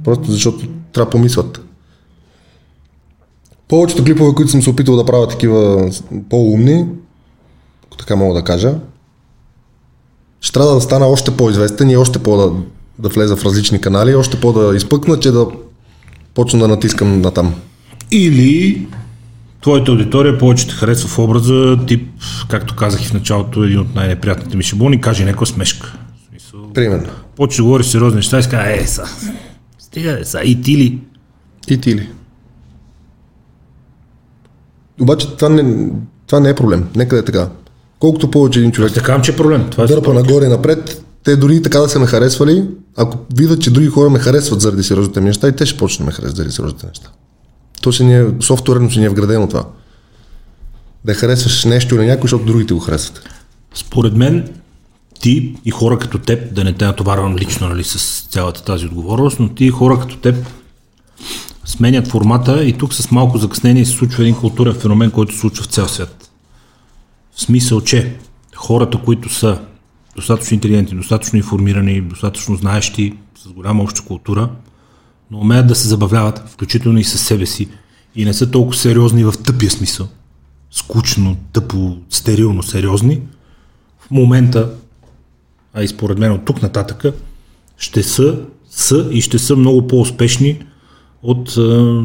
Просто 0.05 0.31
защото 0.31 0.67
трябва 0.93 1.07
да 1.07 1.11
помислят. 1.11 1.61
Повечето 3.69 4.05
клипове, 4.05 4.35
които 4.35 4.51
съм 4.51 4.63
се 4.63 4.71
опитал 4.71 4.97
да 4.97 5.05
правя 5.05 5.29
такива 5.29 5.91
по-умни, 6.31 6.87
ако 7.87 7.97
така 7.97 8.17
мога 8.17 8.35
да 8.35 8.45
кажа, 8.45 8.75
ще 10.41 10.53
трябва 10.53 10.75
да 10.75 10.81
стана 10.81 11.07
още 11.07 11.37
по-известен 11.37 11.91
и 11.91 11.97
още 11.97 12.19
по 12.19 12.53
да, 13.03 13.09
влеза 13.09 13.37
в 13.37 13.45
различни 13.45 13.81
канали, 13.81 14.15
още 14.15 14.41
по 14.41 14.53
да 14.53 14.77
изпъкна, 14.77 15.21
че 15.21 15.31
да 15.31 15.47
почна 16.35 16.59
да 16.59 16.69
натискам 16.69 17.21
натам. 17.21 17.55
Или 18.11 18.87
твоята 19.63 19.91
аудитория 19.91 20.39
повече 20.39 20.69
те 20.69 20.75
харесва 20.75 21.09
в 21.09 21.19
образа, 21.19 21.79
тип, 21.87 22.09
както 22.49 22.77
казах 22.77 23.05
и 23.05 23.09
в 23.09 23.13
началото, 23.13 23.65
един 23.65 23.81
от 23.81 23.95
най-неприятните 23.95 24.57
ми 24.57 24.63
шаблони, 24.63 25.01
каже 25.01 25.25
някаква 25.25 25.47
смешка. 25.47 25.99
Примерно. 26.75 27.09
Почва 27.37 27.57
да 27.57 27.65
говори 27.65 27.85
сериозни 27.85 28.17
неща 28.17 28.39
и 28.39 28.43
казва, 28.43 28.73
е, 28.73 28.87
са, 28.87 29.05
стига 29.79 30.17
де, 30.17 30.25
са, 30.25 30.41
и 30.45 30.63
ти 30.63 30.77
ли? 30.77 30.99
И 31.69 31.81
ти 31.81 31.95
ли? 31.95 32.09
Обаче 35.01 35.37
това 35.37 35.49
не, 35.49 35.89
това 36.27 36.41
не 36.41 36.49
е 36.49 36.55
проблем. 36.55 36.89
Нека 36.97 37.17
да 37.17 37.23
е 37.23 37.25
така. 37.25 37.49
Колкото 37.99 38.31
повече 38.31 38.59
един 38.59 38.73
човек 38.73 38.93
Така 38.95 39.23
че 39.23 39.33
е 39.33 39.37
проблем. 39.37 39.71
Това 39.71 39.85
е 39.85 39.87
дърпа 39.87 40.15
нагоре 40.15 40.45
и 40.45 40.49
напред, 40.49 41.05
те 41.25 41.37
дори 41.37 41.63
така 41.63 41.79
да 41.79 41.89
са 41.89 41.99
ме 41.99 42.07
харесвали, 42.07 42.65
ако 42.97 43.19
видят, 43.35 43.63
че 43.63 43.71
други 43.71 43.87
хора 43.87 44.11
ме 44.11 44.19
харесват 44.19 44.61
заради 44.61 44.83
сериозните 44.83 45.21
ми 45.21 45.27
неща, 45.27 45.49
и 45.49 45.57
те 45.57 45.67
ще 45.67 45.79
почнат 45.79 45.99
да 45.99 46.07
ме 46.07 46.13
харесват 46.13 46.37
заради 46.37 46.53
сериозните 46.53 46.87
неща. 46.87 47.11
То 47.83 47.93
си 47.93 48.05
ни 48.05 48.17
е, 48.17 48.27
софтуерно 48.41 48.91
си 48.91 48.99
ни 48.99 49.05
е 49.05 49.09
вградено 49.09 49.49
това. 49.49 49.65
Да 51.05 51.15
харесваш 51.15 51.65
нещо 51.65 51.95
или 51.95 52.07
някой, 52.07 52.23
защото 52.23 52.45
другите 52.45 52.75
го 52.75 52.81
харесват. 52.81 53.29
Според 53.75 54.17
мен, 54.17 54.49
ти 55.21 55.57
и 55.65 55.71
хора 55.71 55.99
като 55.99 56.19
теб, 56.19 56.55
да 56.55 56.65
не 56.65 56.73
те 56.73 56.85
натоварвам 56.85 57.37
лично 57.37 57.69
нали, 57.69 57.85
с 57.85 58.27
цялата 58.31 58.65
тази 58.65 58.87
отговорност, 58.87 59.41
но 59.41 59.49
ти 59.49 59.65
и 59.65 59.71
хора 59.71 60.01
като 60.01 60.17
теб 60.17 60.47
сменят 61.65 62.09
формата 62.09 62.65
и 62.65 62.73
тук 62.73 62.95
с 62.95 63.11
малко 63.11 63.39
закъснение 63.39 63.85
се 63.85 63.93
случва 63.93 64.23
един 64.23 64.35
културен 64.35 64.75
феномен, 64.75 65.11
който 65.11 65.33
се 65.33 65.41
случва 65.41 65.65
в 65.65 65.67
цял 65.67 65.89
свят. 65.89 66.31
В 67.35 67.41
смисъл, 67.41 67.81
че 67.81 68.17
хората, 68.57 68.99
които 69.05 69.35
са 69.35 69.59
достатъчно 70.17 70.55
интелигентни, 70.55 70.97
достатъчно 70.97 71.37
информирани, 71.37 72.01
достатъчно 72.01 72.57
знаещи, 72.57 73.15
с 73.39 73.49
голяма 73.49 73.83
обща 73.83 74.03
култура, 74.03 74.51
но 75.31 75.39
умеят 75.39 75.67
да 75.67 75.75
се 75.75 75.89
забавляват, 75.89 76.49
включително 76.49 76.99
и 76.99 77.05
със 77.05 77.21
себе 77.21 77.47
си, 77.47 77.69
и 78.15 78.25
не 78.25 78.35
са 78.35 78.51
толкова 78.51 78.77
сериозни 78.77 79.25
в 79.25 79.35
тъпия 79.45 79.71
смисъл. 79.71 80.09
Скучно, 80.71 81.37
тъпо, 81.53 81.97
стерилно 82.11 82.63
сериозни. 82.63 83.21
В 83.99 84.11
момента, 84.11 84.71
а 85.75 85.83
и 85.83 85.89
според 85.89 86.19
мен 86.19 86.33
от 86.33 86.45
тук 86.45 86.63
нататъка, 86.63 87.13
ще 87.79 88.03
са, 88.03 88.39
са 88.71 89.09
и 89.13 89.21
ще 89.21 89.39
са 89.39 89.57
много 89.57 89.87
по-успешни 89.87 90.65
от 91.23 91.57
а, 91.57 92.03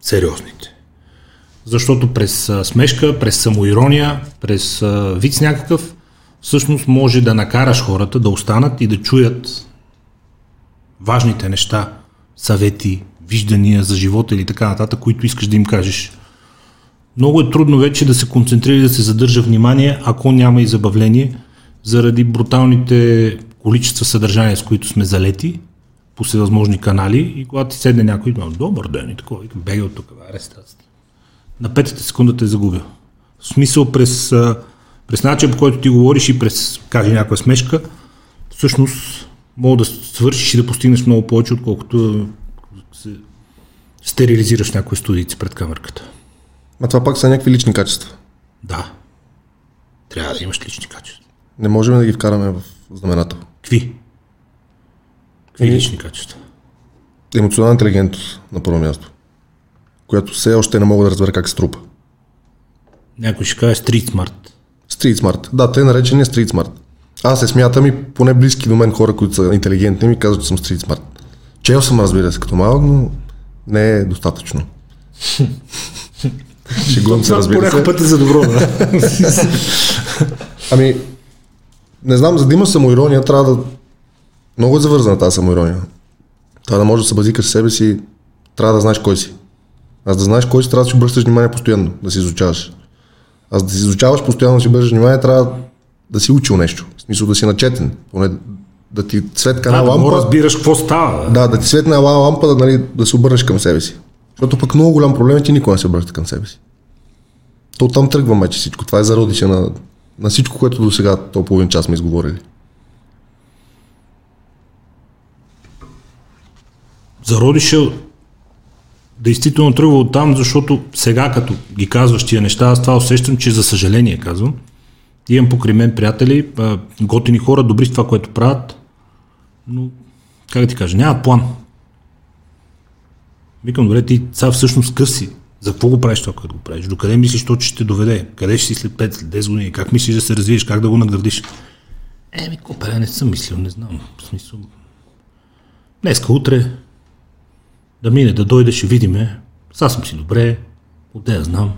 сериозните. 0.00 0.74
Защото 1.64 2.12
през 2.14 2.50
смешка, 2.62 3.18
през 3.18 3.36
самоирония, 3.36 4.20
през 4.40 4.82
а, 4.82 5.14
виц 5.16 5.40
някакъв, 5.40 5.94
всъщност 6.40 6.88
може 6.88 7.20
да 7.20 7.34
накараш 7.34 7.82
хората 7.82 8.20
да 8.20 8.28
останат 8.28 8.80
и 8.80 8.86
да 8.86 9.02
чуят 9.02 9.66
важните 11.00 11.48
неща, 11.48 11.92
съвети, 12.36 13.02
виждания 13.28 13.82
за 13.82 13.96
живота 13.96 14.34
или 14.34 14.44
така 14.44 14.68
нататък, 14.68 15.00
които 15.00 15.26
искаш 15.26 15.46
да 15.46 15.56
им 15.56 15.64
кажеш. 15.64 16.12
Много 17.16 17.40
е 17.40 17.50
трудно 17.50 17.78
вече 17.78 18.06
да 18.06 18.14
се 18.14 18.28
концентрира 18.28 18.76
и 18.76 18.80
да 18.80 18.88
се 18.88 19.02
задържа 19.02 19.42
внимание, 19.42 20.00
ако 20.04 20.32
няма 20.32 20.62
и 20.62 20.66
забавление, 20.66 21.36
заради 21.82 22.24
бруталните 22.24 23.38
количества 23.58 24.04
съдържание, 24.04 24.56
с 24.56 24.62
които 24.62 24.88
сме 24.88 25.04
залети 25.04 25.60
по 26.16 26.24
всевъзможни 26.24 26.78
канали 26.78 27.34
и 27.36 27.44
когато 27.44 27.70
ти 27.70 27.76
седне 27.76 28.02
някой, 28.02 28.34
добър 28.58 28.88
ден 28.88 29.10
и 29.10 29.16
такова, 29.16 29.44
бега 29.54 29.84
от 29.84 29.94
тук, 29.94 30.12
арестация. 30.30 30.78
На 31.60 31.74
петата 31.74 32.02
секунда 32.02 32.36
те 32.36 32.46
загубил. 32.46 32.80
В 33.40 33.46
смисъл 33.46 33.92
през, 33.92 34.34
през 35.08 35.22
начин, 35.22 35.50
по 35.50 35.56
който 35.56 35.80
ти 35.80 35.88
говориш 35.88 36.28
и 36.28 36.38
през, 36.38 36.80
каже 36.88 37.12
някоя 37.12 37.38
смешка, 37.38 37.80
всъщност 38.50 39.28
мога 39.56 39.76
да 39.76 39.84
свършиш 39.84 40.54
и 40.54 40.56
да 40.56 40.66
постигнеш 40.66 41.06
много 41.06 41.26
повече, 41.26 41.54
отколкото 41.54 42.28
се 42.92 43.10
стерилизираш 44.02 44.72
някои 44.72 44.96
студийци 44.96 45.38
пред 45.38 45.54
камерката. 45.54 46.10
А 46.82 46.88
това 46.88 47.04
пак 47.04 47.18
са 47.18 47.28
някакви 47.28 47.50
лични 47.50 47.72
качества. 47.72 48.16
Да. 48.64 48.92
Трябва 50.08 50.34
да 50.34 50.44
имаш 50.44 50.66
лични 50.66 50.86
качества. 50.86 51.24
Не 51.58 51.68
можем 51.68 51.98
да 51.98 52.04
ги 52.04 52.12
вкараме 52.12 52.50
в 52.50 52.62
знамената. 52.94 53.36
Какви? 53.62 53.92
Какви 55.46 55.72
лични 55.72 55.98
качества? 55.98 56.38
Емоционална 57.36 57.74
интелигентност 57.74 58.40
на 58.52 58.62
първо 58.62 58.78
място, 58.78 59.10
която 60.06 60.32
все 60.32 60.54
още 60.54 60.78
не 60.78 60.84
мога 60.84 61.04
да 61.04 61.10
разбера 61.10 61.32
как 61.32 61.48
се 61.48 61.56
трупа. 61.56 61.78
Някой 63.18 63.46
ще 63.46 63.56
каже 63.56 63.74
стрит 63.74 64.08
смарт. 64.08 64.57
Стрит 64.98 65.18
смарт. 65.18 65.50
Да, 65.52 65.72
те 65.72 65.84
наречени 65.84 66.24
стрит 66.24 66.48
смарт. 66.48 66.70
Аз 67.24 67.40
се 67.40 67.46
смятам 67.46 67.86
и 67.86 68.04
поне 68.04 68.34
близки 68.34 68.68
до 68.68 68.76
мен 68.76 68.92
хора, 68.92 69.16
които 69.16 69.34
са 69.34 69.50
интелигентни, 69.54 70.08
ми 70.08 70.18
казват, 70.18 70.42
че 70.42 70.48
съм 70.48 70.58
стрит 70.58 70.80
смарт. 70.80 71.02
Чел 71.62 71.82
съм, 71.82 72.00
разбира 72.00 72.32
се, 72.32 72.40
като 72.40 72.56
малък, 72.56 72.82
но 72.82 73.10
не 73.66 73.90
е 73.90 74.04
достатъчно. 74.04 74.60
Шегувам 76.88 77.24
се, 77.24 77.34
разбира 77.34 77.70
се. 77.70 77.84
път 77.84 78.00
е 78.00 78.04
за 78.04 78.18
добро, 78.18 78.40
да. 78.40 78.68
ами, 80.70 80.96
не 82.04 82.16
знам, 82.16 82.38
за 82.38 82.46
да 82.46 82.54
има 82.54 82.66
самоирония, 82.66 83.20
трябва 83.20 83.54
да... 83.54 83.62
Много 84.58 84.76
е 84.76 84.80
завързана 84.80 85.18
тази 85.18 85.34
самоирония. 85.34 85.76
Трябва 86.66 86.78
да 86.78 86.84
можеш 86.84 87.04
да 87.04 87.08
се 87.08 87.14
базикаш 87.14 87.46
себе 87.46 87.70
си, 87.70 88.00
трябва 88.56 88.74
да 88.74 88.80
знаеш 88.80 88.98
кой 88.98 89.16
си. 89.16 89.34
Аз 90.06 90.16
да 90.16 90.24
знаеш 90.24 90.46
кой 90.46 90.62
си, 90.62 90.70
трябва 90.70 90.84
да 90.84 90.90
си 90.90 90.96
обръщаш 90.96 91.24
внимание 91.24 91.50
постоянно, 91.50 91.90
да 92.02 92.10
си 92.10 92.18
изучаваш. 92.18 92.72
Аз 93.50 93.62
да 93.62 93.70
си 93.70 93.78
изучаваш 93.78 94.24
постоянно, 94.24 94.56
да 94.56 94.60
си 94.60 94.68
обръщаш 94.68 94.90
внимание, 94.90 95.20
трябва 95.20 95.52
да 96.10 96.20
си 96.20 96.32
учил 96.32 96.56
нещо. 96.56 96.86
В 96.96 97.02
смисъл 97.02 97.26
да 97.26 97.34
си 97.34 97.46
начетен. 97.46 97.96
Поне 98.10 98.30
да 98.90 99.06
ти 99.06 99.22
светка 99.34 99.68
една 99.68 99.78
Да, 99.78 99.84
да 99.84 99.90
лампа. 99.90 100.16
разбираш 100.16 100.56
какво 100.56 100.74
става. 100.74 101.30
Да, 101.30 101.48
да 101.48 101.58
ти 101.58 101.66
светне 101.66 101.96
една 101.96 102.08
лампа, 102.08 102.46
да, 102.46 102.56
нали, 102.56 102.84
да 102.94 103.06
се 103.06 103.16
обърнеш 103.16 103.44
към 103.44 103.58
себе 103.58 103.80
си. 103.80 103.96
Защото 104.30 104.58
пък 104.58 104.74
много 104.74 104.92
голям 104.92 105.14
проблем 105.14 105.36
е, 105.36 105.42
че 105.42 105.52
никой 105.52 105.72
не 105.74 105.78
се 105.78 105.86
обръща 105.86 106.12
към 106.12 106.26
себе 106.26 106.46
си. 106.46 106.58
То 107.78 107.88
там 107.88 108.10
тръгва 108.10 108.40
вече 108.40 108.58
всичко. 108.58 108.86
Това 108.86 108.98
е 108.98 109.04
зародиша 109.04 109.48
на, 109.48 109.70
на 110.18 110.28
всичко, 110.30 110.58
което 110.58 110.82
до 110.82 110.90
сега 110.90 111.16
то 111.16 111.44
половин 111.44 111.68
час 111.68 111.84
сме 111.84 111.94
изговорили. 111.94 112.38
Зародиша 117.24 117.90
действително 119.20 119.74
тръгва 119.74 119.98
от 119.98 120.12
там, 120.12 120.36
защото 120.36 120.84
сега 120.94 121.32
като 121.32 121.54
ги 121.78 121.88
казваш 121.88 122.26
тия 122.26 122.42
неща, 122.42 122.66
аз 122.66 122.82
това 122.82 122.96
усещам, 122.96 123.36
че 123.36 123.50
за 123.50 123.62
съжаление 123.62 124.18
казвам. 124.18 124.54
Имам 125.28 125.48
покрай 125.48 125.74
мен 125.74 125.94
приятели, 125.94 126.46
готини 127.00 127.38
хора, 127.38 127.62
добри 127.62 127.86
в 127.86 127.90
това, 127.90 128.06
което 128.06 128.30
правят, 128.30 128.78
но, 129.66 129.88
как 130.52 130.62
да 130.62 130.66
ти 130.66 130.74
кажа, 130.74 130.96
нямат 130.96 131.22
план. 131.22 131.42
Викам, 133.64 133.84
добре, 133.84 134.02
ти 134.02 134.22
сега 134.32 134.52
всъщност 134.52 134.94
къв 134.94 135.10
си? 135.10 135.30
За 135.60 135.72
какво 135.72 135.88
го 135.88 136.00
правиш 136.00 136.20
това, 136.20 136.32
което 136.32 136.54
го 136.54 136.60
правиш? 136.60 136.86
Докъде 136.86 137.16
мислиш, 137.16 137.44
то, 137.44 137.56
че 137.56 137.68
ще 137.68 137.84
доведе? 137.84 138.26
Къде 138.34 138.58
ще 138.58 138.66
си 138.66 138.74
след 138.74 138.92
5, 138.92 139.14
след 139.14 139.28
10 139.28 139.50
години? 139.50 139.72
Как 139.72 139.92
мислиш 139.92 140.14
да 140.14 140.20
се 140.20 140.36
развиеш? 140.36 140.64
Как 140.64 140.80
да 140.80 140.90
го 140.90 140.98
наградиш? 140.98 141.42
Еми, 142.32 142.56
копеле, 142.56 142.98
не 142.98 143.06
съм 143.06 143.30
мислил, 143.30 143.58
не 143.58 143.70
знам. 143.70 144.00
В 144.18 144.22
смисъл... 144.22 144.58
Днеска, 146.02 146.32
утре, 146.32 146.70
да 148.02 148.10
мине, 148.10 148.32
да 148.32 148.44
дойде, 148.44 148.72
ще 148.72 148.86
видиме. 148.86 149.40
Сега 149.72 149.88
съм 149.88 150.04
си 150.04 150.16
добре, 150.16 150.58
отде 151.14 151.34
я 151.34 151.44
знам. 151.44 151.72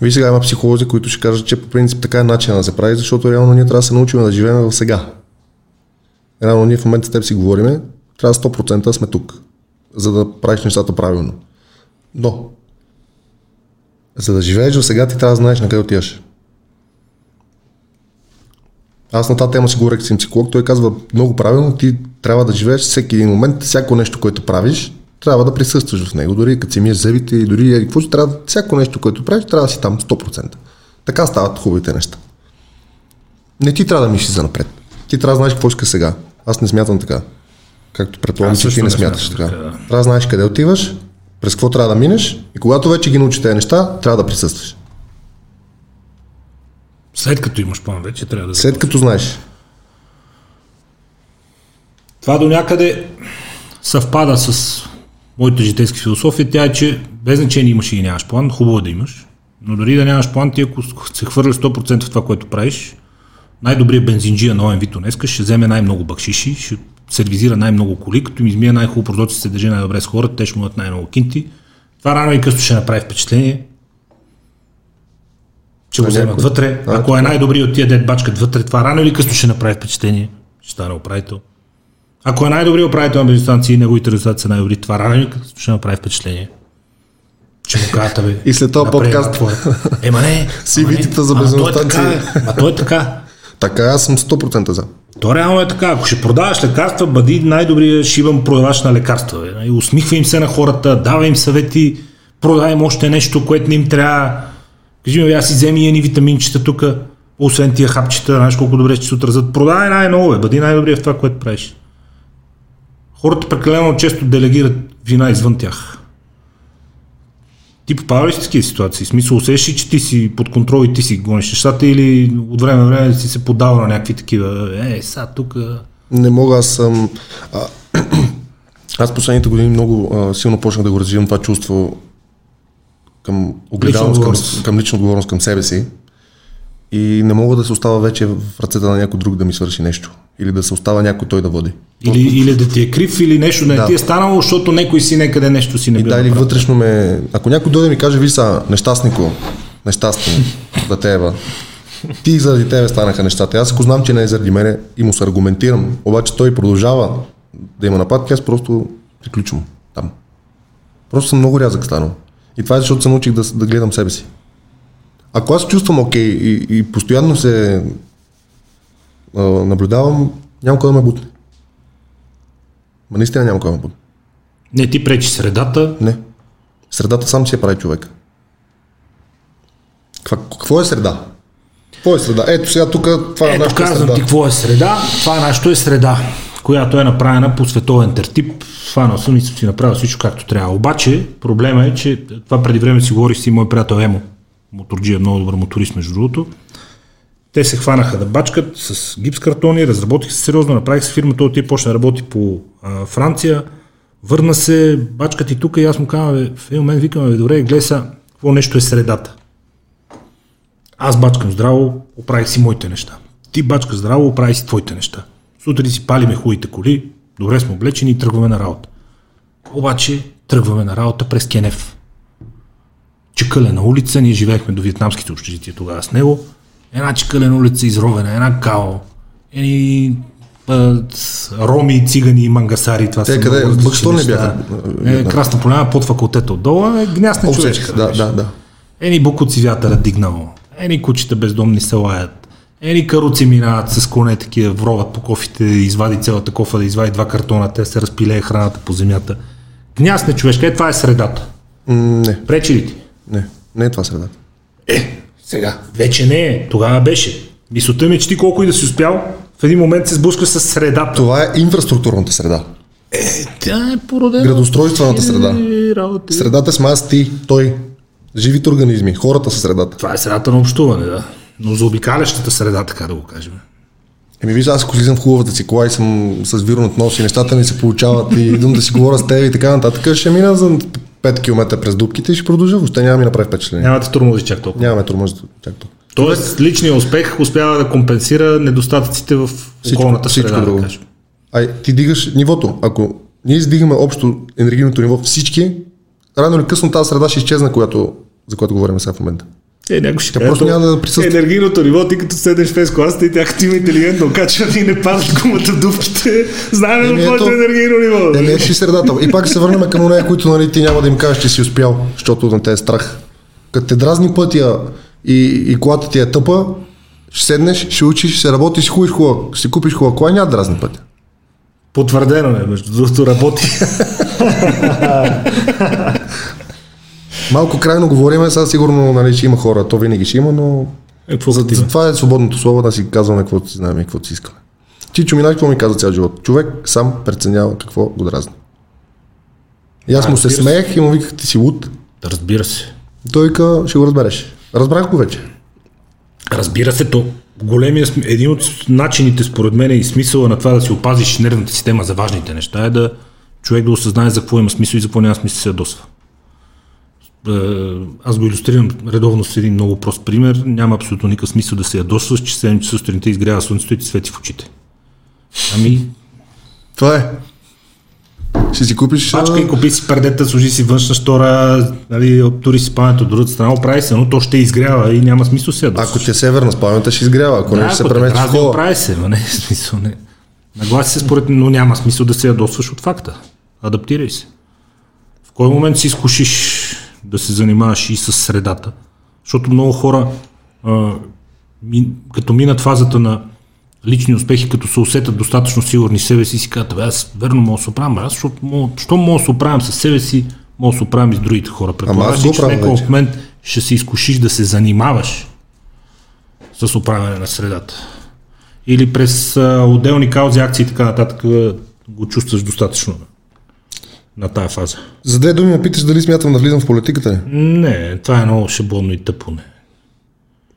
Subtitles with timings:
[0.00, 2.76] Виж сега има психолози, които ще кажат, че по принцип така е начинът да се
[2.76, 5.12] прави, защото реално ние трябва да се научим да живеем в сега.
[6.42, 7.80] Реално ние в момента с теб си говориме,
[8.18, 9.34] трябва 100% да сме тук,
[9.96, 11.32] за да правиш нещата правилно.
[12.14, 12.50] Но,
[14.16, 16.22] за да живееш в сега, ти трябва да знаеш на къде отиваш.
[19.12, 22.52] Аз на тази тема си говорих с психолог, той казва много правилно, ти трябва да
[22.52, 24.92] живееш всеки един момент, всяко нещо, което правиш,
[25.24, 26.34] трябва да присъстваш в него.
[26.34, 29.44] Дори като си миеш зъбите и дори еди какво си, трябва, всяко нещо, което правиш,
[29.44, 30.54] трябва да си там 100%.
[31.04, 32.18] Така стават хубавите неща.
[33.60, 34.66] Не ти трябва да мислиш за напред.
[35.08, 36.14] Ти трябва да знаеш какво искаш сега.
[36.46, 37.22] Аз не смятам така.
[37.92, 39.44] Както предполагам, че ти не не смяташ така.
[39.44, 39.70] така, да.
[39.70, 40.94] Трябва да знаеш къде отиваш,
[41.40, 44.76] през какво трябва да минеш и когато вече ги научиш тези неща, трябва да присъстваш.
[47.14, 48.54] След като имаш план, вече трябва да...
[48.54, 49.38] След като знаеш.
[52.20, 53.06] Това до някъде
[53.82, 54.82] съвпада с
[55.38, 56.50] моята житейска философия.
[56.50, 59.26] Тя е, че без значение имаш или нямаш план, хубаво е да имаш.
[59.62, 60.82] Но дори да нямаш план, ти ако
[61.14, 62.96] се хвърля 100% в това, което правиш,
[63.62, 66.76] най-добрият бензинджия на ОМ днеска ще вземе най-много бакшиши, ще
[67.10, 70.58] сервизира най-много коли, като им измие най-хубаво прозорци, се държи най-добре с хората, те ще
[70.58, 71.46] му дадат най-много кинти.
[71.98, 73.66] Това рано и късно ще направи впечатление,
[75.90, 76.84] че го На вземат вътре.
[76.86, 79.74] А, Ако е най-добрият от тия дед бачкат вътре, това рано или късно ще направи
[79.74, 80.30] впечатление,
[80.60, 81.40] ще стане управител.
[82.24, 85.96] Ако е най-добрият управител на бензиностанции и неговите резултати са най-добри, това рано ще направи
[85.96, 86.48] впечатление.
[87.68, 88.36] Че му казват, бе.
[88.44, 89.42] И след направи подкаст.
[90.02, 90.48] Ема не.
[90.64, 90.96] Си ама не.
[90.96, 92.00] витите за Ама той е бензиностанции.
[92.00, 92.40] така.
[92.40, 93.18] Ама той е така.
[93.60, 94.84] Така аз съм 100% за.
[95.20, 95.88] То реално е така.
[95.88, 99.40] Ако ще продаваш лекарства, бъди най-добрият шибан продавач на лекарства.
[99.40, 99.66] Бе.
[99.66, 101.96] И усмихва им се на хората, дава им съвети,
[102.40, 104.30] продай им още нещо, което не им трябва.
[105.04, 106.84] Кажи ми, аз си вземи едни витаминчета тук,
[107.38, 109.52] освен тия хапчета, знаеш колко добре ще се отразят.
[109.52, 110.38] Продавай най-ново, бе.
[110.38, 111.74] бъди най-добрият в това, което правиш.
[113.24, 115.98] Хората прекалено често делегират вина извън тях.
[117.86, 119.04] Ти попадал ли си в такива ситуации?
[119.06, 122.36] В смисъл, усещаш ли, че ти си под контрол и ти си гониш нещата или
[122.50, 125.56] от време на време си се поддава на някакви такива, е, сега тук...
[126.10, 127.10] Не мога, аз съм...
[127.52, 127.66] А,
[128.98, 131.96] аз последните години много а, силно почнах да го развивам това чувство
[133.22, 135.84] към огледалност, към, към лична отговорност към себе си.
[136.92, 139.82] И не мога да се остава вече в ръцете на някой друг да ми свърши
[139.82, 140.10] нещо.
[140.38, 141.72] Или да се остава някой той да води.
[142.02, 145.00] Или, или да ти е крив, или нещо да не ти е станало, защото някой
[145.00, 147.20] си некъде нещо си не И бил да, или вътрешно ме...
[147.32, 149.30] Ако някой дойде ми каже, ви са нещастнико,
[149.86, 150.44] нещастни,
[150.88, 151.30] да тебе,
[152.24, 153.58] ти заради тебе станаха нещата.
[153.58, 157.10] Аз ако знам, че не е заради мене и му се аргументирам, обаче той продължава
[157.80, 158.86] да има нападки, аз просто
[159.22, 159.64] приключвам
[159.94, 160.10] там.
[161.10, 162.14] Просто съм много рязък станал.
[162.58, 164.24] И това е защото се научих да, да гледам себе си.
[165.32, 167.82] Ако аз чувствам окей и, и постоянно се
[169.36, 170.32] а, наблюдавам,
[170.62, 171.26] няма кой да ме бутне.
[173.10, 173.96] Ма наистина няма кой да ме бутне.
[174.72, 175.96] Не, ти пречи средата.
[176.00, 176.16] Не.
[176.90, 178.10] Средата сам си я прави човек.
[180.24, 181.24] Каква, какво е среда?
[181.94, 182.44] Какво е среда?
[182.48, 183.04] Ето сега тук
[183.36, 184.14] това е Ето нашата казвам среда.
[184.14, 184.98] ти какво е среда.
[185.20, 186.18] Това нашето е среда,
[186.62, 188.64] която е направена по световен тертип.
[188.92, 190.74] Фанал съм и съм си направил всичко както трябва.
[190.74, 194.22] Обаче проблема е, че това преди време си говорих с и мой приятел Емо.
[194.72, 196.46] Моторджия, много добър моторист между другото.
[197.54, 201.46] Те се хванаха да бачкат с гипс картони, разработиха се сериозно, направих се фирма, той
[201.46, 203.64] отиде почна да работи по а, Франция,
[204.22, 207.62] върна се, бачкат и тук и аз му казвам, в един момент викаме, бе, добре,
[207.62, 209.36] гледай сега, какво нещо е средата.
[210.98, 213.18] Аз бачкам здраво, оправих си моите неща.
[213.52, 215.24] Ти бачка здраво, оправи си твоите неща.
[215.64, 217.08] Сутрин си палиме хубавите коли,
[217.40, 218.88] добре сме облечени и тръгваме на работа.
[219.72, 221.96] Обаче тръгваме на работа през Кенев.
[223.34, 226.46] Чекалена улица, ние живеехме до вьетнамските общежития тогава с него.
[226.94, 228.92] Една чекалена улица изровена, една као,
[229.52, 230.16] едни
[231.10, 233.56] с- роми, цигани, мангасари, това Те са къде?
[233.60, 234.26] ли неща.
[234.26, 234.54] бяха?
[235.10, 237.92] Е, Красна поляна под факултета отдолу, е гнясна Обсечих, човечка.
[237.94, 238.18] да, беше.
[238.18, 238.46] да, да.
[239.00, 240.48] Ени букуци вятъра дигнало.
[240.78, 242.48] Ени кучета бездомни се лаят.
[242.80, 247.28] Ени каруци минават с коне такива, вроват по кофите, извади цялата кофа, да извади два
[247.28, 249.36] картона, те се разпилее храната по земята.
[249.96, 251.46] Гнясна човешка, е това е средата.
[251.86, 252.94] М, не, Пречи ли ти?
[253.30, 254.36] не, не е това средата.
[254.86, 255.78] Е, сега.
[255.94, 257.48] Вече не е, тогава беше.
[257.70, 259.24] Мисълта ми е, че ти колко и да си успял,
[259.58, 261.12] в един момент се сблъскаш с средата.
[261.12, 262.64] Това е инфраструктурната среда.
[263.60, 264.44] Тя е породена.
[264.44, 265.48] Градостройствената среда.
[265.48, 266.34] Е, работи.
[266.34, 267.74] Средата сме аз, ти, той.
[268.36, 269.96] Живите организми, хората са средата.
[269.96, 271.24] Това е средата на общуване, да.
[271.60, 273.52] Но за обикалящата среда, така да го кажем.
[274.42, 277.22] Еми виж, аз ако слизам в хубавата си кола и съм с вирнат нос и
[277.22, 280.30] нещата ми се получават и идвам да си говоря с теб и така нататък, ще
[280.30, 280.78] мина за
[281.24, 282.76] 5 км през дупките и ще продължа.
[282.76, 283.86] Въобще няма да ми направи впечатление.
[283.86, 284.84] Няма да тормози чак толкова.
[284.84, 285.90] Нямаме тормоз чак тук.
[286.14, 289.50] Тоест, личният успех успява да компенсира недостатъците в
[289.94, 290.76] околната всичко среда, друго.
[290.76, 291.02] да кажем.
[291.52, 292.78] Ай, ти дигаш нивото.
[292.82, 293.14] Ако
[293.44, 295.76] ние издигаме общо енергийното ниво всички,
[296.38, 298.12] рано или късно тази среда ще изчезне, която,
[298.48, 299.44] за която говорим сега в момента.
[299.90, 301.38] Е, някой ще каже, просто то- няма да присъства.
[301.38, 305.02] Енергийното ниво, ти като седнеш в класата и тя като има интелигентно качване и не
[305.02, 307.52] падат гумата дупките, знаем на твоето ето.
[307.52, 308.38] енергийно ниво.
[308.38, 309.12] Е, не, ще средата.
[309.20, 311.60] И пак се върнем към нея, които нали, ти няма да им кажеш, че си
[311.60, 313.18] успял, защото на те е страх.
[313.72, 314.78] Като те дразни пътя
[315.24, 316.64] и, и колата ти е тъпа,
[317.30, 319.50] ще седнеш, ще учиш, ще работиш хубаво, хубаво.
[319.52, 321.00] Ще купиш хубава кола, няма дразни пътя.
[321.92, 323.64] Потвърдено е, между другото работи.
[327.52, 330.86] Малко крайно говориме, сега сигурно нали, ще има хора, то винаги ще има, но
[331.28, 334.26] Е, за, за това е свободното слово да си казваме каквото си знаем и каквото
[334.26, 334.58] си искаме.
[335.12, 336.42] Чичо Минай какво ми каза цял живот?
[336.42, 338.52] Човек сам преценява какво го дразни.
[340.08, 341.90] И аз му се смеех и му виках, ти си луд.
[342.22, 342.94] Да, разбира се.
[343.32, 344.54] Той вика, ще го разбереш.
[344.74, 345.40] Разбрах го вече.
[346.52, 347.24] Разбира се, то
[347.62, 352.04] големия, един от начините, според мен, и смисъла на това да си опазиш нервната система
[352.04, 353.10] за важните неща е да
[353.62, 356.04] човек да осъзнае за какво има смисъл и за какво няма смисъл да се ядосва.
[357.48, 357.52] Е,
[358.24, 360.62] Аз го иллюстрирам редовно с един много прост пример.
[360.66, 364.04] Няма абсолютно никакъв смисъл да се ядосваш, че 7 часа сутринта изгрява слънцето и ти
[364.04, 364.70] свети в очите.
[365.74, 366.08] Ами,
[366.96, 367.30] Това е.
[368.72, 369.32] Ще си купиш...
[369.32, 373.50] пачка и купи си пердета, служи си външна штора, нали, обтури си спането от другата
[373.50, 376.10] страна, оправи се, но то ще изгрява и няма смисъл да се ядосваш.
[376.10, 377.58] Ако ти е северна спалнята, ще изгрява.
[377.58, 378.68] Ако не, ще се премести в хола.
[378.68, 380.14] оправи се, ма не, в смисъл не.
[380.76, 383.40] Нагласи се според но няма смисъл да се ядосваш от факта.
[383.82, 384.46] Адаптирай се.
[385.44, 386.83] В кой момент си изкушиш
[387.24, 388.92] да се занимаваш и с средата?
[389.44, 390.28] Защото много хора
[390.84, 391.12] а,
[392.34, 393.42] като минат фазата на
[394.06, 397.76] лични успехи, като се усетят достатъчно сигурни себе си, си казват, «Бе, аз верно мога
[397.76, 400.46] да се оправям, аз, защото мога, що мога да се оправям с себе си,
[400.78, 401.92] мога да се оправям и с другите хора.
[401.92, 405.46] Предполагаш че в някакъв момент ще се изкушиш да се занимаваш
[406.72, 407.94] с оправяне на средата.
[408.86, 411.42] Или през а, отделни каузи, акции и така нататък
[412.08, 413.14] го чувстваш достатъчно
[414.36, 414.96] на, тая фаза.
[415.22, 417.38] За две думи ме питаш дали смятам да влизам в политиката ли?
[417.46, 419.50] Не, това е много шаблонно и тъпо.
[419.50, 419.64] Не.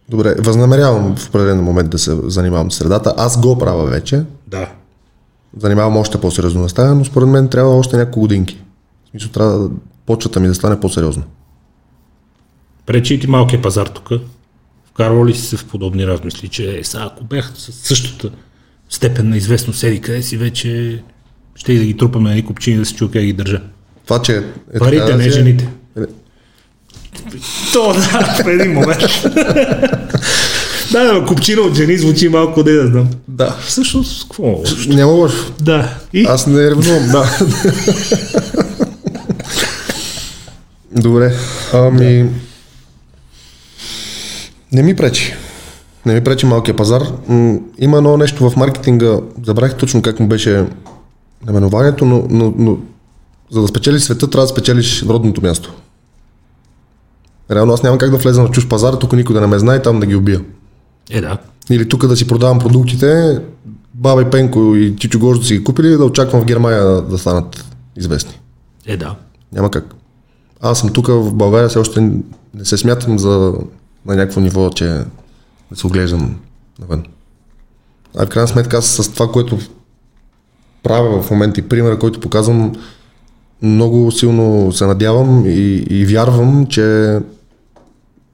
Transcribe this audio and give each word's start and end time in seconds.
Добре, 0.10 0.36
възнамерявам 0.40 1.16
в 1.16 1.30
определен 1.30 1.64
момент 1.64 1.90
да 1.90 2.00
се 2.00 2.18
занимавам 2.24 2.72
с 2.72 2.76
средата. 2.76 3.14
Аз 3.18 3.42
го 3.42 3.58
правя 3.58 3.86
вече. 3.86 4.24
Да. 4.48 4.70
Занимавам 5.58 5.98
още 5.98 6.22
по-сериозно 6.22 6.62
да 6.62 6.70
стая, 6.70 6.96
но 6.96 7.06
според 7.06 7.30
мен 7.30 7.48
трябва 7.48 7.76
още 7.76 7.98
няколко 7.98 8.20
годинки. 8.20 8.58
В 9.06 9.10
смисъл 9.10 9.30
трябва 9.30 9.60
да 9.60 9.70
почвата 10.06 10.40
ми 10.40 10.48
да 10.48 10.56
стане 10.56 10.80
по-сериозно. 10.80 11.24
Пречи 12.86 13.20
ти 13.20 13.28
малкия 13.28 13.62
пазар 13.62 13.88
тук. 13.88 14.10
Вкарвал 14.86 15.26
ли 15.26 15.36
си 15.36 15.42
се 15.42 15.58
в 15.58 15.66
подобни 15.66 16.08
размисли, 16.08 16.48
че 16.48 16.80
е, 16.80 16.84
сега, 16.84 17.04
ако 17.12 17.24
бях 17.24 17.52
с 17.56 17.72
същата 17.72 18.30
степен 18.90 19.30
на 19.30 19.38
известност, 19.38 19.80
седи 19.80 20.02
къде 20.02 20.22
си, 20.22 20.38
вече 20.38 21.04
ще 21.58 21.74
и 21.74 21.78
да 21.78 21.86
ги 21.86 21.98
трупаме 21.98 22.30
на 22.30 22.30
едни 22.30 22.46
купчини 22.46 22.78
да 22.78 22.86
се 22.86 22.96
чуя 22.96 23.12
как 23.12 23.22
ги 23.22 23.34
държа. 23.34 23.62
Това, 24.06 24.22
че 24.22 24.44
е 24.74 24.80
Парите, 24.80 25.06
така, 25.06 25.18
не 25.18 25.24
си 25.24 25.30
е- 25.30 25.32
жените. 25.32 25.70
То, 27.74 27.94
да, 27.94 28.44
в 28.44 28.48
един 28.48 28.74
момент. 28.74 29.00
да, 30.92 31.14
да, 31.14 31.26
купчина 31.28 31.62
от 31.62 31.76
жени 31.76 31.98
звучи 31.98 32.30
малко, 32.30 32.64
да 32.64 32.88
знам. 32.88 33.10
Да. 33.28 33.56
Всъщност, 33.66 34.24
какво? 34.24 34.44
е 34.44 34.52
лошо? 34.52 34.90
Няма 34.90 35.12
лошо. 35.12 35.54
Да. 35.62 35.94
И? 36.14 36.26
Аз 36.30 36.48
не 36.48 36.70
ревнувам, 36.70 37.12
да. 37.12 37.40
Добре. 40.92 41.36
Ами... 41.74 42.30
Не 44.72 44.84
ми 44.84 44.96
пречи. 44.96 45.34
Не 46.06 46.14
ми 46.14 46.24
пречи 46.24 46.46
малкия 46.46 46.76
пазар. 46.76 47.02
Има 47.80 47.98
едно 47.98 48.18
нещо 48.18 48.50
в 48.50 48.56
маркетинга, 48.56 49.20
забравих 49.46 49.76
точно 49.76 50.02
как 50.02 50.20
му 50.20 50.28
беше 50.28 50.66
наименованието, 51.46 52.06
но, 52.06 52.28
но, 52.30 52.54
но 52.58 52.78
за 53.52 53.62
да 53.62 53.68
спечелиш 53.68 54.02
света, 54.02 54.30
трябва 54.30 54.44
да 54.46 54.52
спечелиш 54.52 55.04
родното 55.04 55.42
място. 55.42 55.74
Реално 57.52 57.74
аз 57.74 57.84
нямам 57.84 58.00
как 58.00 58.12
да 58.12 58.18
влезам 58.18 58.48
в 58.48 58.52
чуж 58.52 58.68
пазар, 58.68 58.94
тук 58.94 59.14
никой 59.14 59.34
да 59.34 59.42
не 59.42 59.48
ме 59.48 59.60
знае 59.60 59.82
там 59.82 60.00
да 60.00 60.06
ги 60.06 60.16
убия. 60.16 60.42
Е, 61.10 61.22
да. 61.22 61.38
Или 61.70 61.90
тук 61.90 62.08
да 62.08 62.18
си 62.18 62.28
продавам 62.28 62.60
продуктите, 62.60 63.40
баба 63.94 64.22
и 64.22 64.30
Пенко 64.30 64.76
и 64.76 64.96
Чичо 64.96 65.20
Гож 65.20 65.40
да 65.40 65.46
си 65.46 65.58
ги 65.58 65.64
купили, 65.64 65.98
да 65.98 66.06
очаквам 66.06 66.42
в 66.42 66.46
Германия 66.46 66.84
да, 66.84 67.02
да 67.02 67.18
станат 67.18 67.66
известни. 67.98 68.40
Е, 68.86 68.98
да. 68.98 69.16
Няма 69.54 69.72
как. 69.72 69.96
Аз 70.62 70.80
съм 70.80 70.94
тук 70.94 71.08
в 71.08 71.34
България, 71.34 71.70
все 71.70 71.80
още 71.80 72.02
не 72.54 72.66
се 72.66 72.78
смятам 72.78 73.20
за 73.20 73.54
на 74.06 74.16
някакво 74.16 74.42
ниво, 74.42 74.70
че 74.70 74.86
да 75.72 75.76
се 75.76 75.88
оглеждам 75.88 76.36
навън. 76.80 77.04
А 78.18 78.26
в 78.26 78.30
крайна 78.30 78.48
сметка 78.48 78.78
аз 78.78 78.86
с 78.86 79.14
това, 79.14 79.32
което 79.32 79.60
правя 80.84 81.22
в 81.22 81.32
момента 81.32 81.60
и 81.60 81.70
примера, 81.70 82.00
който 82.00 82.20
показвам, 82.20 82.74
много 83.62 84.12
силно 84.12 84.72
се 84.72 84.86
надявам 84.86 85.46
и, 85.46 85.86
и 85.90 86.06
вярвам, 86.06 86.66
че 86.66 87.20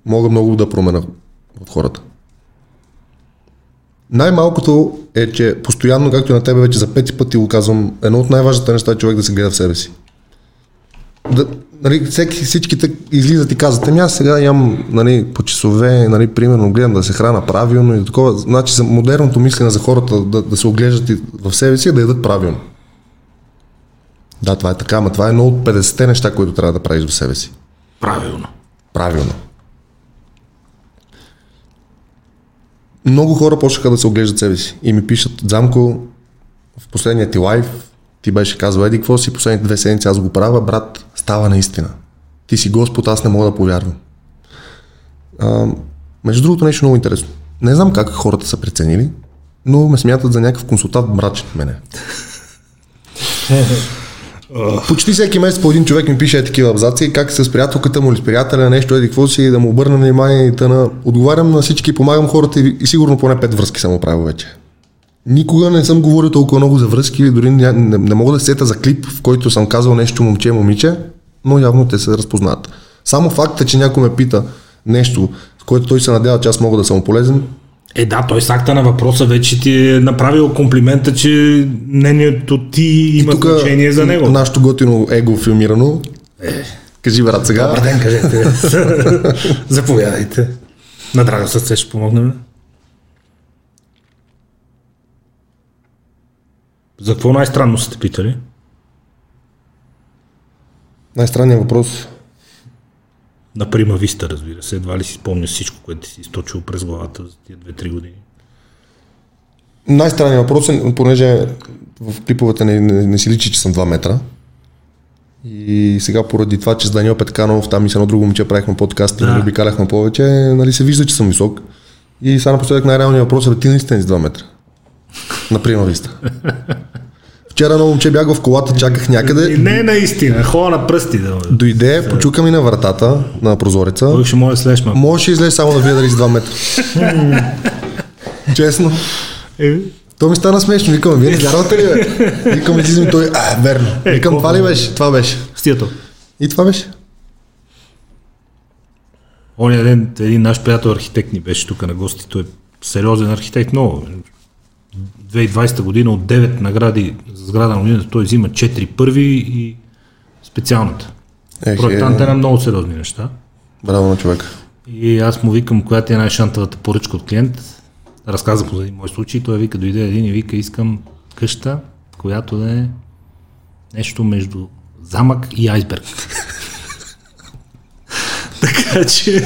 мога 0.06 0.30
много 0.30 0.56
да 0.56 0.70
променя 0.70 1.02
в 1.66 1.70
хората. 1.70 2.02
Най-малкото 4.10 5.00
е, 5.16 5.32
че 5.32 5.62
постоянно, 5.64 6.12
както 6.12 6.32
и 6.32 6.36
на 6.36 6.44
тебе 6.44 6.62
вече 6.62 6.80
за 6.80 6.94
пети 6.94 7.18
пъти 7.18 7.38
го 7.38 7.48
казвам, 7.48 7.98
едно 8.02 8.20
от 8.20 8.30
най-важните 8.30 8.72
неща 8.72 8.92
е 8.92 8.96
човек 8.96 9.16
да 9.16 9.24
се 9.24 9.34
гледа 9.34 9.52
в 9.52 9.56
себе 9.56 9.76
си. 9.76 9.92
Да, 11.32 11.48
нали, 11.84 12.06
всеки, 12.06 12.46
всички 12.46 12.78
те 12.78 12.92
излизат 13.12 13.52
и 13.52 13.56
казват, 13.56 13.88
ами 13.88 14.00
аз 14.00 14.16
сега 14.16 14.40
ям 14.40 14.86
нали, 14.90 15.26
по 15.34 15.44
часове, 15.44 16.08
нали, 16.08 16.28
примерно 16.28 16.74
гледам 16.74 16.94
да 16.94 17.04
се 17.04 17.14
храна 17.14 17.46
правилно 17.46 17.96
и 17.96 18.06
такова. 18.06 18.38
Значи 18.38 18.74
за 18.74 18.84
модерното 18.84 19.40
мислене 19.40 19.70
за 19.70 19.80
хората 19.80 20.22
да, 20.22 20.42
да 20.42 20.58
се 20.58 20.68
оглеждат 20.68 21.10
и 21.10 21.22
в 21.34 21.54
себе 21.54 21.78
си 21.78 21.90
и 21.90 21.92
да 21.92 22.02
ядат 22.02 22.22
правилно. 22.22 22.58
Да, 24.44 24.56
това 24.56 24.72
е 24.72 24.78
така, 24.78 25.02
но 25.02 25.10
това 25.10 25.28
е 25.28 25.30
едно 25.30 25.48
от 25.48 25.56
50-те 25.56 26.08
неща, 26.08 26.36
които 26.36 26.54
трябва 26.54 26.74
да 26.74 26.80
правиш 26.80 27.06
в 27.06 27.14
себе 27.14 27.36
си. 27.36 27.52
Правилно. 28.00 28.48
Правилно. 28.94 29.34
Много 33.06 33.34
хора 33.34 33.60
почнаха 33.60 33.90
да 33.90 33.98
се 33.98 34.08
оглеждат 34.08 34.40
себе 34.40 34.58
си 34.58 34.78
и 34.84 34.94
ми 34.94 35.08
пишат, 35.08 35.32
Замко, 35.46 36.00
в 36.80 36.88
последния 36.88 37.32
ти 37.32 37.38
лайф 37.38 37.93
ти 38.24 38.32
беше 38.32 38.58
казал, 38.58 38.86
еди, 38.86 38.98
какво 38.98 39.18
си 39.18 39.34
последните 39.34 39.66
две 39.66 39.78
седмици 39.78 40.08
аз 40.08 40.20
го 40.20 40.30
правя, 40.30 40.62
брат, 40.62 41.06
става 41.16 41.50
наистина. 41.50 41.90
Ти 42.48 42.58
си 42.58 42.70
Господ, 42.70 43.08
аз 43.08 43.24
не 43.24 43.30
мога 43.30 43.46
да 43.46 43.56
повярвам. 43.56 43.94
А, 45.40 45.66
между 46.24 46.44
другото 46.44 46.66
нещо 46.66 46.86
много 46.86 46.96
интересно. 46.96 47.28
Не 47.62 47.76
знам 47.76 47.94
как 47.94 48.10
хората 48.10 48.48
са 48.48 48.58
преценили, 48.58 49.10
но 49.66 49.88
ме 49.88 49.98
смятат 49.98 50.34
за 50.34 50.42
някакъв 50.42 50.66
консултант 50.66 51.16
мрачен 51.16 51.48
мене. 51.56 51.76
Почти 54.88 55.14
всеки 55.14 55.40
месец 55.40 55.62
по 55.62 55.72
един 55.72 55.86
човек 55.86 56.08
ми 56.08 56.18
пише 56.18 56.38
е 56.38 56.44
такива 56.44 56.70
абзаци, 56.70 57.14
как 57.14 57.32
с 57.32 57.52
приятелката 57.52 58.02
му 58.02 58.12
или 58.12 58.18
с 58.18 58.24
приятеля, 58.24 58.70
нещо, 58.70 58.96
еди 58.96 59.08
какво 59.08 59.28
си, 59.28 59.50
да 59.50 59.60
му 59.60 59.70
обърна 59.70 59.98
внимание 59.98 60.48
и 60.48 60.56
тъна. 60.56 60.90
Отговарям 61.06 61.52
на 61.52 61.62
всички, 61.62 61.96
помагам 61.96 62.28
хората 62.28 62.60
и, 62.60 62.78
и 62.80 62.88
сигурно 62.88 63.18
поне 63.18 63.40
пет 63.40 63.54
връзки 63.54 63.82
съм 63.82 63.94
оправил 63.94 64.24
вече. 64.24 64.48
Никога 65.26 65.70
не 65.70 65.86
съм 65.86 66.02
говорил 66.02 66.30
толкова 66.30 66.60
много 66.60 66.78
за 66.78 66.88
връзки 66.88 67.22
или 67.22 67.32
дори 67.32 67.50
не, 67.50 67.72
не, 67.74 67.98
не 67.98 68.16
мога 68.16 68.34
да 68.34 68.40
се 68.40 68.46
сета 68.46 68.66
за 68.66 68.76
клип, 68.76 69.06
в 69.06 69.22
който 69.22 69.50
съм 69.50 69.68
казал 69.68 69.96
нещо 69.96 70.24
момче, 70.24 70.52
момиче, 70.52 70.96
но 71.46 71.60
явно 71.60 71.88
те 71.88 72.00
се 72.00 72.12
разпознат. 72.12 72.70
Само 73.06 73.30
факта, 73.30 73.66
че 73.66 73.78
някой 73.78 74.04
ме 74.04 74.16
пита 74.16 74.44
нещо, 74.86 75.30
с 75.62 75.64
което 75.64 75.88
той 75.88 76.02
се 76.02 76.12
надява, 76.12 76.40
че 76.40 76.50
аз 76.50 76.60
мога 76.60 76.78
да 76.78 76.84
съм 76.84 77.04
полезен, 77.04 77.44
Е, 77.96 78.06
да, 78.06 78.26
той 78.28 78.42
с 78.42 78.50
акта 78.50 78.74
на 78.74 78.84
въпроса 78.84 79.26
вече 79.26 79.60
ти 79.60 79.90
е 79.90 80.00
направил 80.00 80.54
комплимента, 80.54 81.14
че 81.14 81.68
мнението 81.88 82.70
ти 82.70 82.84
има 83.14 83.32
тук 83.32 83.46
значение 83.46 83.92
за 83.92 84.06
него. 84.06 84.30
нашето 84.30 84.62
готино 84.62 85.08
его 85.12 85.38
филмирано. 85.38 86.02
Кажи, 87.02 87.24
брат, 87.24 87.48
сега. 87.48 87.68
Добър 87.68 87.82
ден, 87.82 88.00
кажете. 88.00 88.44
Заповядайте. 89.70 90.48
На 91.16 91.24
драго 91.26 91.48
сърце 91.48 91.76
ще 91.76 91.90
помогнем. 91.92 92.34
За 97.04 97.14
какво 97.14 97.34
най-странно 97.34 97.78
сте 97.78 97.98
питали? 97.98 98.38
Най-странният 101.16 101.62
въпрос. 101.62 102.08
На 103.56 103.70
Прима 103.70 103.98
Виста, 103.98 104.30
разбира 104.30 104.64
се. 104.64 104.76
Едва 104.76 104.98
ли 104.98 105.04
си 105.04 105.14
спомня 105.14 105.48
всичко, 105.48 105.78
което 105.86 106.08
си 106.10 106.22
източил 106.22 106.62
през 106.62 106.86
главата 106.86 107.24
за 107.24 107.36
тия 107.48 107.58
2-3 107.58 107.92
години. 107.92 108.14
Най-странният 109.88 110.42
въпрос 110.42 110.70
е, 110.70 110.96
понеже 110.96 111.48
в 112.02 112.22
клиповете 112.22 112.66
не, 112.66 112.80
не, 112.80 113.08
не 113.08 113.18
си 113.18 113.30
личи, 113.30 113.52
че 113.52 113.62
съм 113.62 113.74
2 113.74 113.86
метра. 113.86 114.20
И 115.46 115.98
сега 116.02 116.28
поради 116.28 116.60
това, 116.60 116.78
че 116.78 116.88
с 116.88 116.92
Даниел 116.92 117.18
Петканов, 117.18 117.70
там 117.70 117.86
и 117.86 117.90
с 117.90 117.96
едно 117.96 118.06
друго 118.06 118.26
момче 118.26 118.48
правихме 118.48 118.78
подкаст 118.78 119.22
и 119.22 119.24
Да. 119.24 119.34
да. 119.34 119.40
обикаляхме 119.40 119.88
повече, 119.88 120.24
нали 120.56 120.74
се 120.74 120.84
вижда, 120.84 121.06
че 121.06 121.16
съм 121.16 121.28
висок. 121.28 121.62
И 122.22 122.40
сега 122.40 122.52
напоследък 122.52 122.86
най-реалният 122.86 123.24
въпрос 123.24 123.48
е, 123.48 123.60
ти 123.60 123.68
наистина 123.68 124.02
си 124.02 124.08
2 124.08 124.18
метра. 124.18 124.44
На 125.52 125.60
Прима 125.60 125.84
Виста. 125.84 126.10
Вчера 127.52 127.74
едно 127.74 127.88
момче 127.88 128.12
бях 128.12 128.28
в 128.28 128.42
колата, 128.42 128.74
чаках 128.76 129.08
И 129.08 129.12
някъде. 129.12 129.58
не 129.58 129.84
наистина, 129.84 130.44
хора 130.44 130.78
на 130.78 130.88
пръсти 130.88 131.18
да. 131.20 131.38
Дойде, 131.52 132.08
почука 132.10 132.44
ми 132.44 132.52
на 132.52 132.62
вратата 132.62 133.24
на 133.42 133.56
прозореца. 133.58 134.06
Той 134.06 134.26
ще 134.26 134.36
може 134.36 134.56
да 134.56 134.62
слеш 134.62 134.86
малко. 134.86 135.00
Можеше 135.00 135.32
излезе 135.32 135.52
само 135.52 135.74
да 135.74 135.80
видя 135.80 135.96
дали 135.96 136.10
си 136.10 136.16
2 136.16 136.28
метра. 136.28 136.52
Честно. 138.56 138.92
Е, 139.60 139.76
То 140.20 140.30
ми 140.30 140.36
стана 140.36 140.62
смешно. 140.62 140.94
Викам, 140.94 141.20
вие 141.20 141.32
не 141.32 141.38
вярвате 141.38 141.78
ли, 141.78 141.84
бе? 141.84 142.06
Викам, 142.52 142.80
излизам 142.80 143.04
и 143.04 143.10
той, 143.12 143.30
а, 143.34 143.62
верно. 143.62 143.88
Викам, 144.06 144.38
това 144.38 144.58
ли 144.58 144.62
беше? 144.62 144.94
Това 144.94 145.12
беше. 145.12 145.38
Стието. 145.56 145.90
И 146.40 146.50
това 146.50 146.64
беше. 146.64 146.86
Оня 149.58 149.84
ден 149.84 150.10
един 150.20 150.42
наш 150.42 150.62
приятел 150.62 150.92
архитект 150.92 151.34
ни 151.34 151.40
беше 151.40 151.68
тук 151.68 151.88
на 151.88 151.94
гости. 151.94 152.28
Той 152.30 152.42
е 152.42 152.46
сериозен 152.82 153.32
архитект, 153.32 153.72
много. 153.74 154.08
2020 155.34 155.82
година 155.82 156.12
от 156.12 156.22
9 156.22 156.62
награди 156.62 157.16
за 157.34 157.46
сграда 157.46 157.76
на 157.76 157.82
годината 157.82 158.10
той 158.10 158.24
взима 158.24 158.50
4 158.50 158.88
първи 158.88 159.24
и 159.48 159.76
специалната. 160.44 161.14
Ех, 161.66 161.80
Проектант 161.80 162.22
е 162.22 162.26
на 162.26 162.34
много 162.34 162.60
сериозни 162.60 162.96
неща. 162.96 163.30
браво 163.84 164.10
на 164.10 164.18
човека. 164.18 164.46
И 164.94 165.20
аз 165.20 165.44
му 165.44 165.52
викам, 165.52 165.82
коя 165.82 166.06
ти 166.06 166.14
е 166.14 166.18
най-шантавата 166.18 166.78
поръчка 166.78 167.18
от 167.18 167.26
клиент. 167.30 167.82
Разказвам 168.28 168.70
му 168.72 168.78
за 168.78 168.84
един 168.84 168.96
мой 168.96 169.10
случай. 169.10 169.44
Той 169.44 169.58
вика, 169.58 169.78
дойде 169.78 170.02
един 170.08 170.26
и 170.26 170.32
вика, 170.32 170.56
искам 170.56 171.00
къща, 171.36 171.80
която 172.18 172.58
да 172.58 172.80
е 172.80 172.88
нещо 173.94 174.24
между 174.24 174.68
замък 175.02 175.48
и 175.58 175.68
айсберг. 175.68 176.04
Така 178.64 179.06
че 179.06 179.44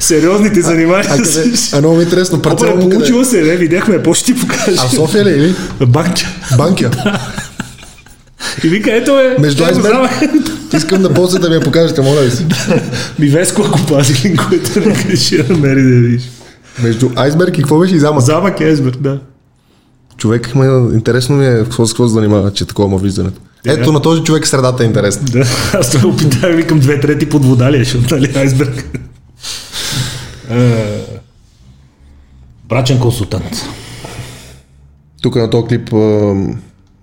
сериозните 0.00 0.62
занимания. 0.62 1.10
А 1.10 1.16
къде? 1.16 1.52
А 1.72 1.78
много 1.78 1.94
ми 1.94 2.00
е 2.00 2.04
интересно. 2.04 2.38
Опа, 2.38 2.50
Парцел 2.50 2.74
къде? 2.74 2.90
получила 2.90 3.24
се, 3.24 3.42
не, 3.42 3.56
видяхме, 3.56 4.02
по 4.02 4.14
ще 4.14 4.24
ти 4.32 4.40
покажа. 4.40 4.76
А 4.78 4.88
в 4.88 4.94
София 4.94 5.24
ли 5.24 5.30
или? 5.30 5.54
Банка. 5.86 6.22
Банкия. 6.56 6.90
И 8.64 8.68
вика, 8.68 8.96
ето 8.96 9.18
е. 9.18 9.36
Между 9.38 9.64
ето 9.64 9.72
айсберг. 9.72 10.10
Искам 10.76 11.02
да 11.02 11.14
после 11.14 11.38
да 11.38 11.48
ми 11.48 11.54
я 11.54 11.60
покажете, 11.60 12.00
моля 12.00 12.20
ви 12.20 12.30
се. 12.30 12.46
Ми 13.18 13.28
Веско, 13.28 13.62
ако 13.66 13.86
пази 13.86 14.28
линковете, 14.28 14.80
нека 14.80 15.16
ще 15.16 15.44
намери 15.48 15.82
да 15.82 16.00
видиш. 16.00 16.22
Между 16.82 17.10
айсберг 17.16 17.58
и 17.58 17.60
какво 17.60 17.78
беше 17.78 17.94
и 17.94 17.98
замък? 17.98 18.22
Замък 18.22 18.60
е 18.60 18.68
Есберг, 18.68 18.96
да. 18.96 19.18
Човек, 20.16 20.54
ма, 20.54 20.90
интересно 20.94 21.36
ми 21.36 21.46
е 21.46 21.58
какво 21.64 21.86
какво 21.86 22.06
занимава, 22.06 22.52
че 22.52 22.64
такова 22.64 22.88
му 22.88 22.98
виждането. 22.98 23.40
Ето 23.66 23.92
на 23.92 24.02
този 24.02 24.22
човек 24.22 24.46
средата 24.46 24.82
е 24.82 24.86
интересна. 24.86 25.24
Да, 25.24 25.44
аз 25.74 25.90
това 25.90 26.08
опитах, 26.08 26.56
викам 26.56 26.78
две 26.80 27.00
трети 27.00 27.28
под 27.28 27.44
вода 27.44 27.72
ли 27.72 27.76
е, 27.76 27.84
защото 27.84 28.14
нали 28.14 28.32
айсберг. 28.38 28.98
Е, 30.50 31.00
Брачен 32.64 33.00
консултант. 33.00 33.62
Тук 35.22 35.36
на 35.36 35.50
този 35.50 35.66
клип 35.66 35.92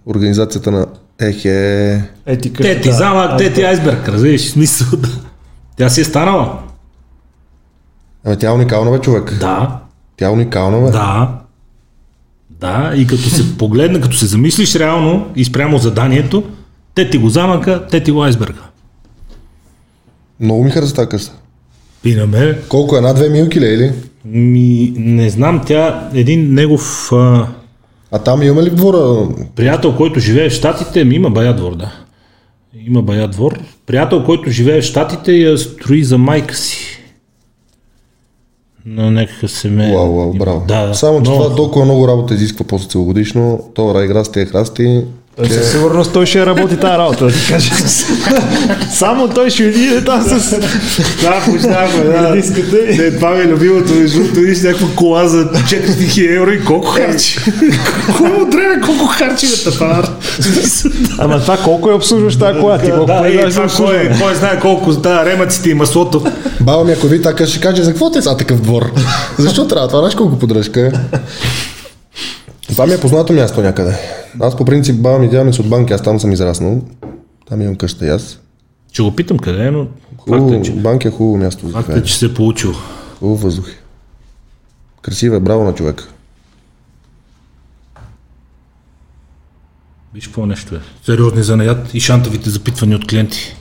организацията 0.06 0.72
на 0.72 0.86
Ехе. 1.20 2.02
Етика. 2.26 2.64
Те 2.64 2.82
ти 2.82 2.92
замък, 2.92 3.38
те 3.38 3.54
ти 3.54 3.62
айсберг, 3.62 4.10
разбираш, 4.10 4.50
смисъл 4.50 5.00
да. 5.00 5.10
Тя 5.78 5.90
си 5.90 6.02
е 6.02 6.04
станала. 6.04 6.60
Ами 8.26 8.38
тя 8.38 8.48
е 8.50 8.54
уникална 8.54 8.92
бе, 8.92 9.00
човек. 9.00 9.34
Да, 9.40 9.80
Тя 10.18 10.26
е 10.26 10.30
уникална 10.30 10.86
бе. 10.86 10.92
да. 10.92 11.30
Да, 12.60 12.94
и 12.96 13.08
като 13.08 13.22
се 13.22 13.58
погледне, 13.58 14.02
като 14.02 14.16
се 14.18 14.26
замислиш 14.26 14.76
реално 14.76 15.28
и 15.36 15.46
спрямо 15.46 15.78
заданието, 15.78 16.44
те 16.96 17.10
ти 17.10 17.18
го 17.18 17.30
замъка, 17.30 17.88
те 17.92 18.04
ти 18.04 18.12
го 18.12 18.24
айсберга. 18.24 18.62
Много 20.40 20.64
ми 20.64 20.70
хареса 20.72 20.96
тази 20.96 21.10
къса. 21.10 21.32
И 22.04 22.16
на 22.16 22.28
мен, 22.28 22.58
Колко 22.70 22.96
е? 22.96 22.98
Една-две 22.98 23.30
милки 23.30 23.62
ли 23.62 23.66
е, 23.66 23.74
или? 23.74 23.92
ми, 24.26 24.94
не 24.98 25.30
знам, 25.30 25.62
тя, 25.66 26.10
един 26.14 26.54
негов 26.54 27.12
а, 27.12 27.48
А 28.12 28.20
там 28.20 28.44
имаме 28.44 28.64
ли 28.64 28.70
двора? 28.70 29.28
приятел, 29.56 29.96
който 29.96 30.20
живее 30.20 30.50
в 30.50 30.54
Штатите, 30.54 31.04
ми 31.04 31.16
има 31.16 31.30
бая 31.30 31.56
двор, 31.56 31.76
да. 31.76 31.92
Има 32.88 33.02
бая 33.02 33.28
двор. 33.28 33.60
Приятел, 33.86 34.24
който 34.24 34.50
живее 34.50 34.82
в 34.82 34.86
Штатите, 34.86 35.32
я 35.34 35.58
строи 35.58 36.04
за 36.04 36.18
майка 36.18 36.56
си. 36.56 36.87
На 38.88 39.12
някакъв 39.12 39.52
семей. 39.52 39.96
Уау, 39.96 40.18
уау, 40.18 40.34
браво. 40.34 40.64
Да, 40.68 40.86
да. 40.88 40.94
Само, 40.94 41.24
че 41.24 41.32
Но- 41.32 41.38
това 41.38 41.56
толкова 41.56 41.86
много 41.86 42.08
работа 42.08 42.34
изисква 42.34 42.66
после 42.68 42.88
целогодишно. 42.90 43.60
То 43.74 44.04
игра 44.04 44.24
с 44.24 44.32
тези 44.32 44.46
храсти. 44.46 45.04
Той 45.38 45.50
със 45.50 45.72
сигурност 45.72 46.14
той 46.14 46.26
ще 46.26 46.46
работи 46.46 46.78
тази 46.78 46.98
работа, 46.98 47.26
да 47.26 47.32
ти 47.32 47.48
кажа. 47.50 47.72
Само 48.94 49.28
той 49.28 49.50
ще 49.50 49.68
отиде 49.68 50.06
там 50.06 50.24
с 50.24 50.50
Да, 51.22 51.42
почнахме, 51.46 52.04
да. 52.04 52.32
диската 52.36 52.78
и... 52.90 52.98
Не, 52.98 53.12
това 53.12 53.32
ми 53.32 53.42
е 53.42 53.48
любимото, 53.48 53.94
между 53.94 54.20
другото, 54.20 54.40
виж 54.40 54.62
някаква 54.62 54.88
кола 54.96 55.28
за 55.28 55.46
4000 55.46 56.36
евро 56.38 56.52
и 56.52 56.64
колко 56.64 56.88
харчи. 56.88 57.40
Кой 58.18 58.30
му 58.30 58.46
дреме, 58.46 58.82
колко 58.86 59.06
харчи 59.06 59.46
на 59.46 59.64
тафар? 59.64 60.10
Ама 61.18 61.42
това 61.42 61.58
колко 61.58 61.90
е 61.90 61.94
обслужваш 61.94 62.40
тази 62.40 62.60
кола? 62.60 62.78
Ти 62.78 62.92
колко 62.92 63.06
да, 63.06 63.28
е 63.28 63.32
за 63.32 63.38
това 63.38 63.54
кой, 63.56 63.66
обслужване? 63.66 64.20
кой 64.22 64.36
знае 64.36 64.60
колко 64.60 64.94
да, 64.94 65.26
ремъците 65.26 65.70
и 65.70 65.74
маслото. 65.74 66.26
Баба 66.62 66.84
ми, 66.84 66.92
ако 66.92 67.08
ви 67.08 67.22
така 67.22 67.48
ще 67.48 67.60
каже, 67.60 67.84
за 67.84 67.92
какво 67.92 68.12
те 68.12 68.22
са 68.22 68.38
такъв 68.38 68.62
двор? 68.62 68.92
Защо 69.40 69.68
трябва 69.68 69.88
това? 69.88 70.00
Знаеш 70.00 70.16
колко 70.16 70.40
подръжка 70.40 70.82
е? 70.82 70.92
Това 72.70 72.86
ми 72.86 72.94
е 72.94 72.98
познато 72.98 73.34
място 73.34 73.62
някъде. 73.62 73.98
Аз 74.40 74.58
по 74.58 74.66
принцип 74.66 75.02
баба 75.02 75.20
ми 75.20 75.30
дядо 75.30 75.46
ми 75.46 75.54
са 75.54 75.62
от 75.62 75.70
банки, 75.70 75.94
аз 75.94 76.04
там 76.04 76.20
съм 76.20 76.32
израснал. 76.32 76.82
Там 77.50 77.62
имам 77.62 77.76
къща 77.76 78.06
и 78.06 78.10
аз. 78.10 78.40
Ще 78.92 79.02
го 79.02 79.16
питам 79.16 79.38
къде 79.38 79.68
е, 79.68 79.72
но 79.72 79.86
факт 79.86 79.96
Хубаво, 80.18 80.54
е, 80.54 80.62
че, 80.62 80.72
банки 80.72 81.08
е 81.08 81.12
хубаво 81.12 81.38
място. 81.38 81.70
факт 81.70 81.90
е, 81.90 82.04
че 82.04 82.18
се 82.18 82.26
е 82.26 82.34
получил. 82.34 82.74
Хубаво 83.20 83.38
въздух. 83.38 83.70
е. 83.70 83.78
Красив 85.02 85.34
е, 85.34 85.40
браво 85.40 85.64
на 85.64 85.74
човек. 85.74 86.14
Виж 90.14 90.28
какво 90.28 90.46
нещо 90.46 90.76
е. 90.76 90.80
Сериозни 91.04 91.44
занаят 91.44 91.94
и 91.94 92.00
шантавите 92.00 92.50
запитвания 92.50 92.98
от 92.98 93.08
клиенти. 93.08 93.56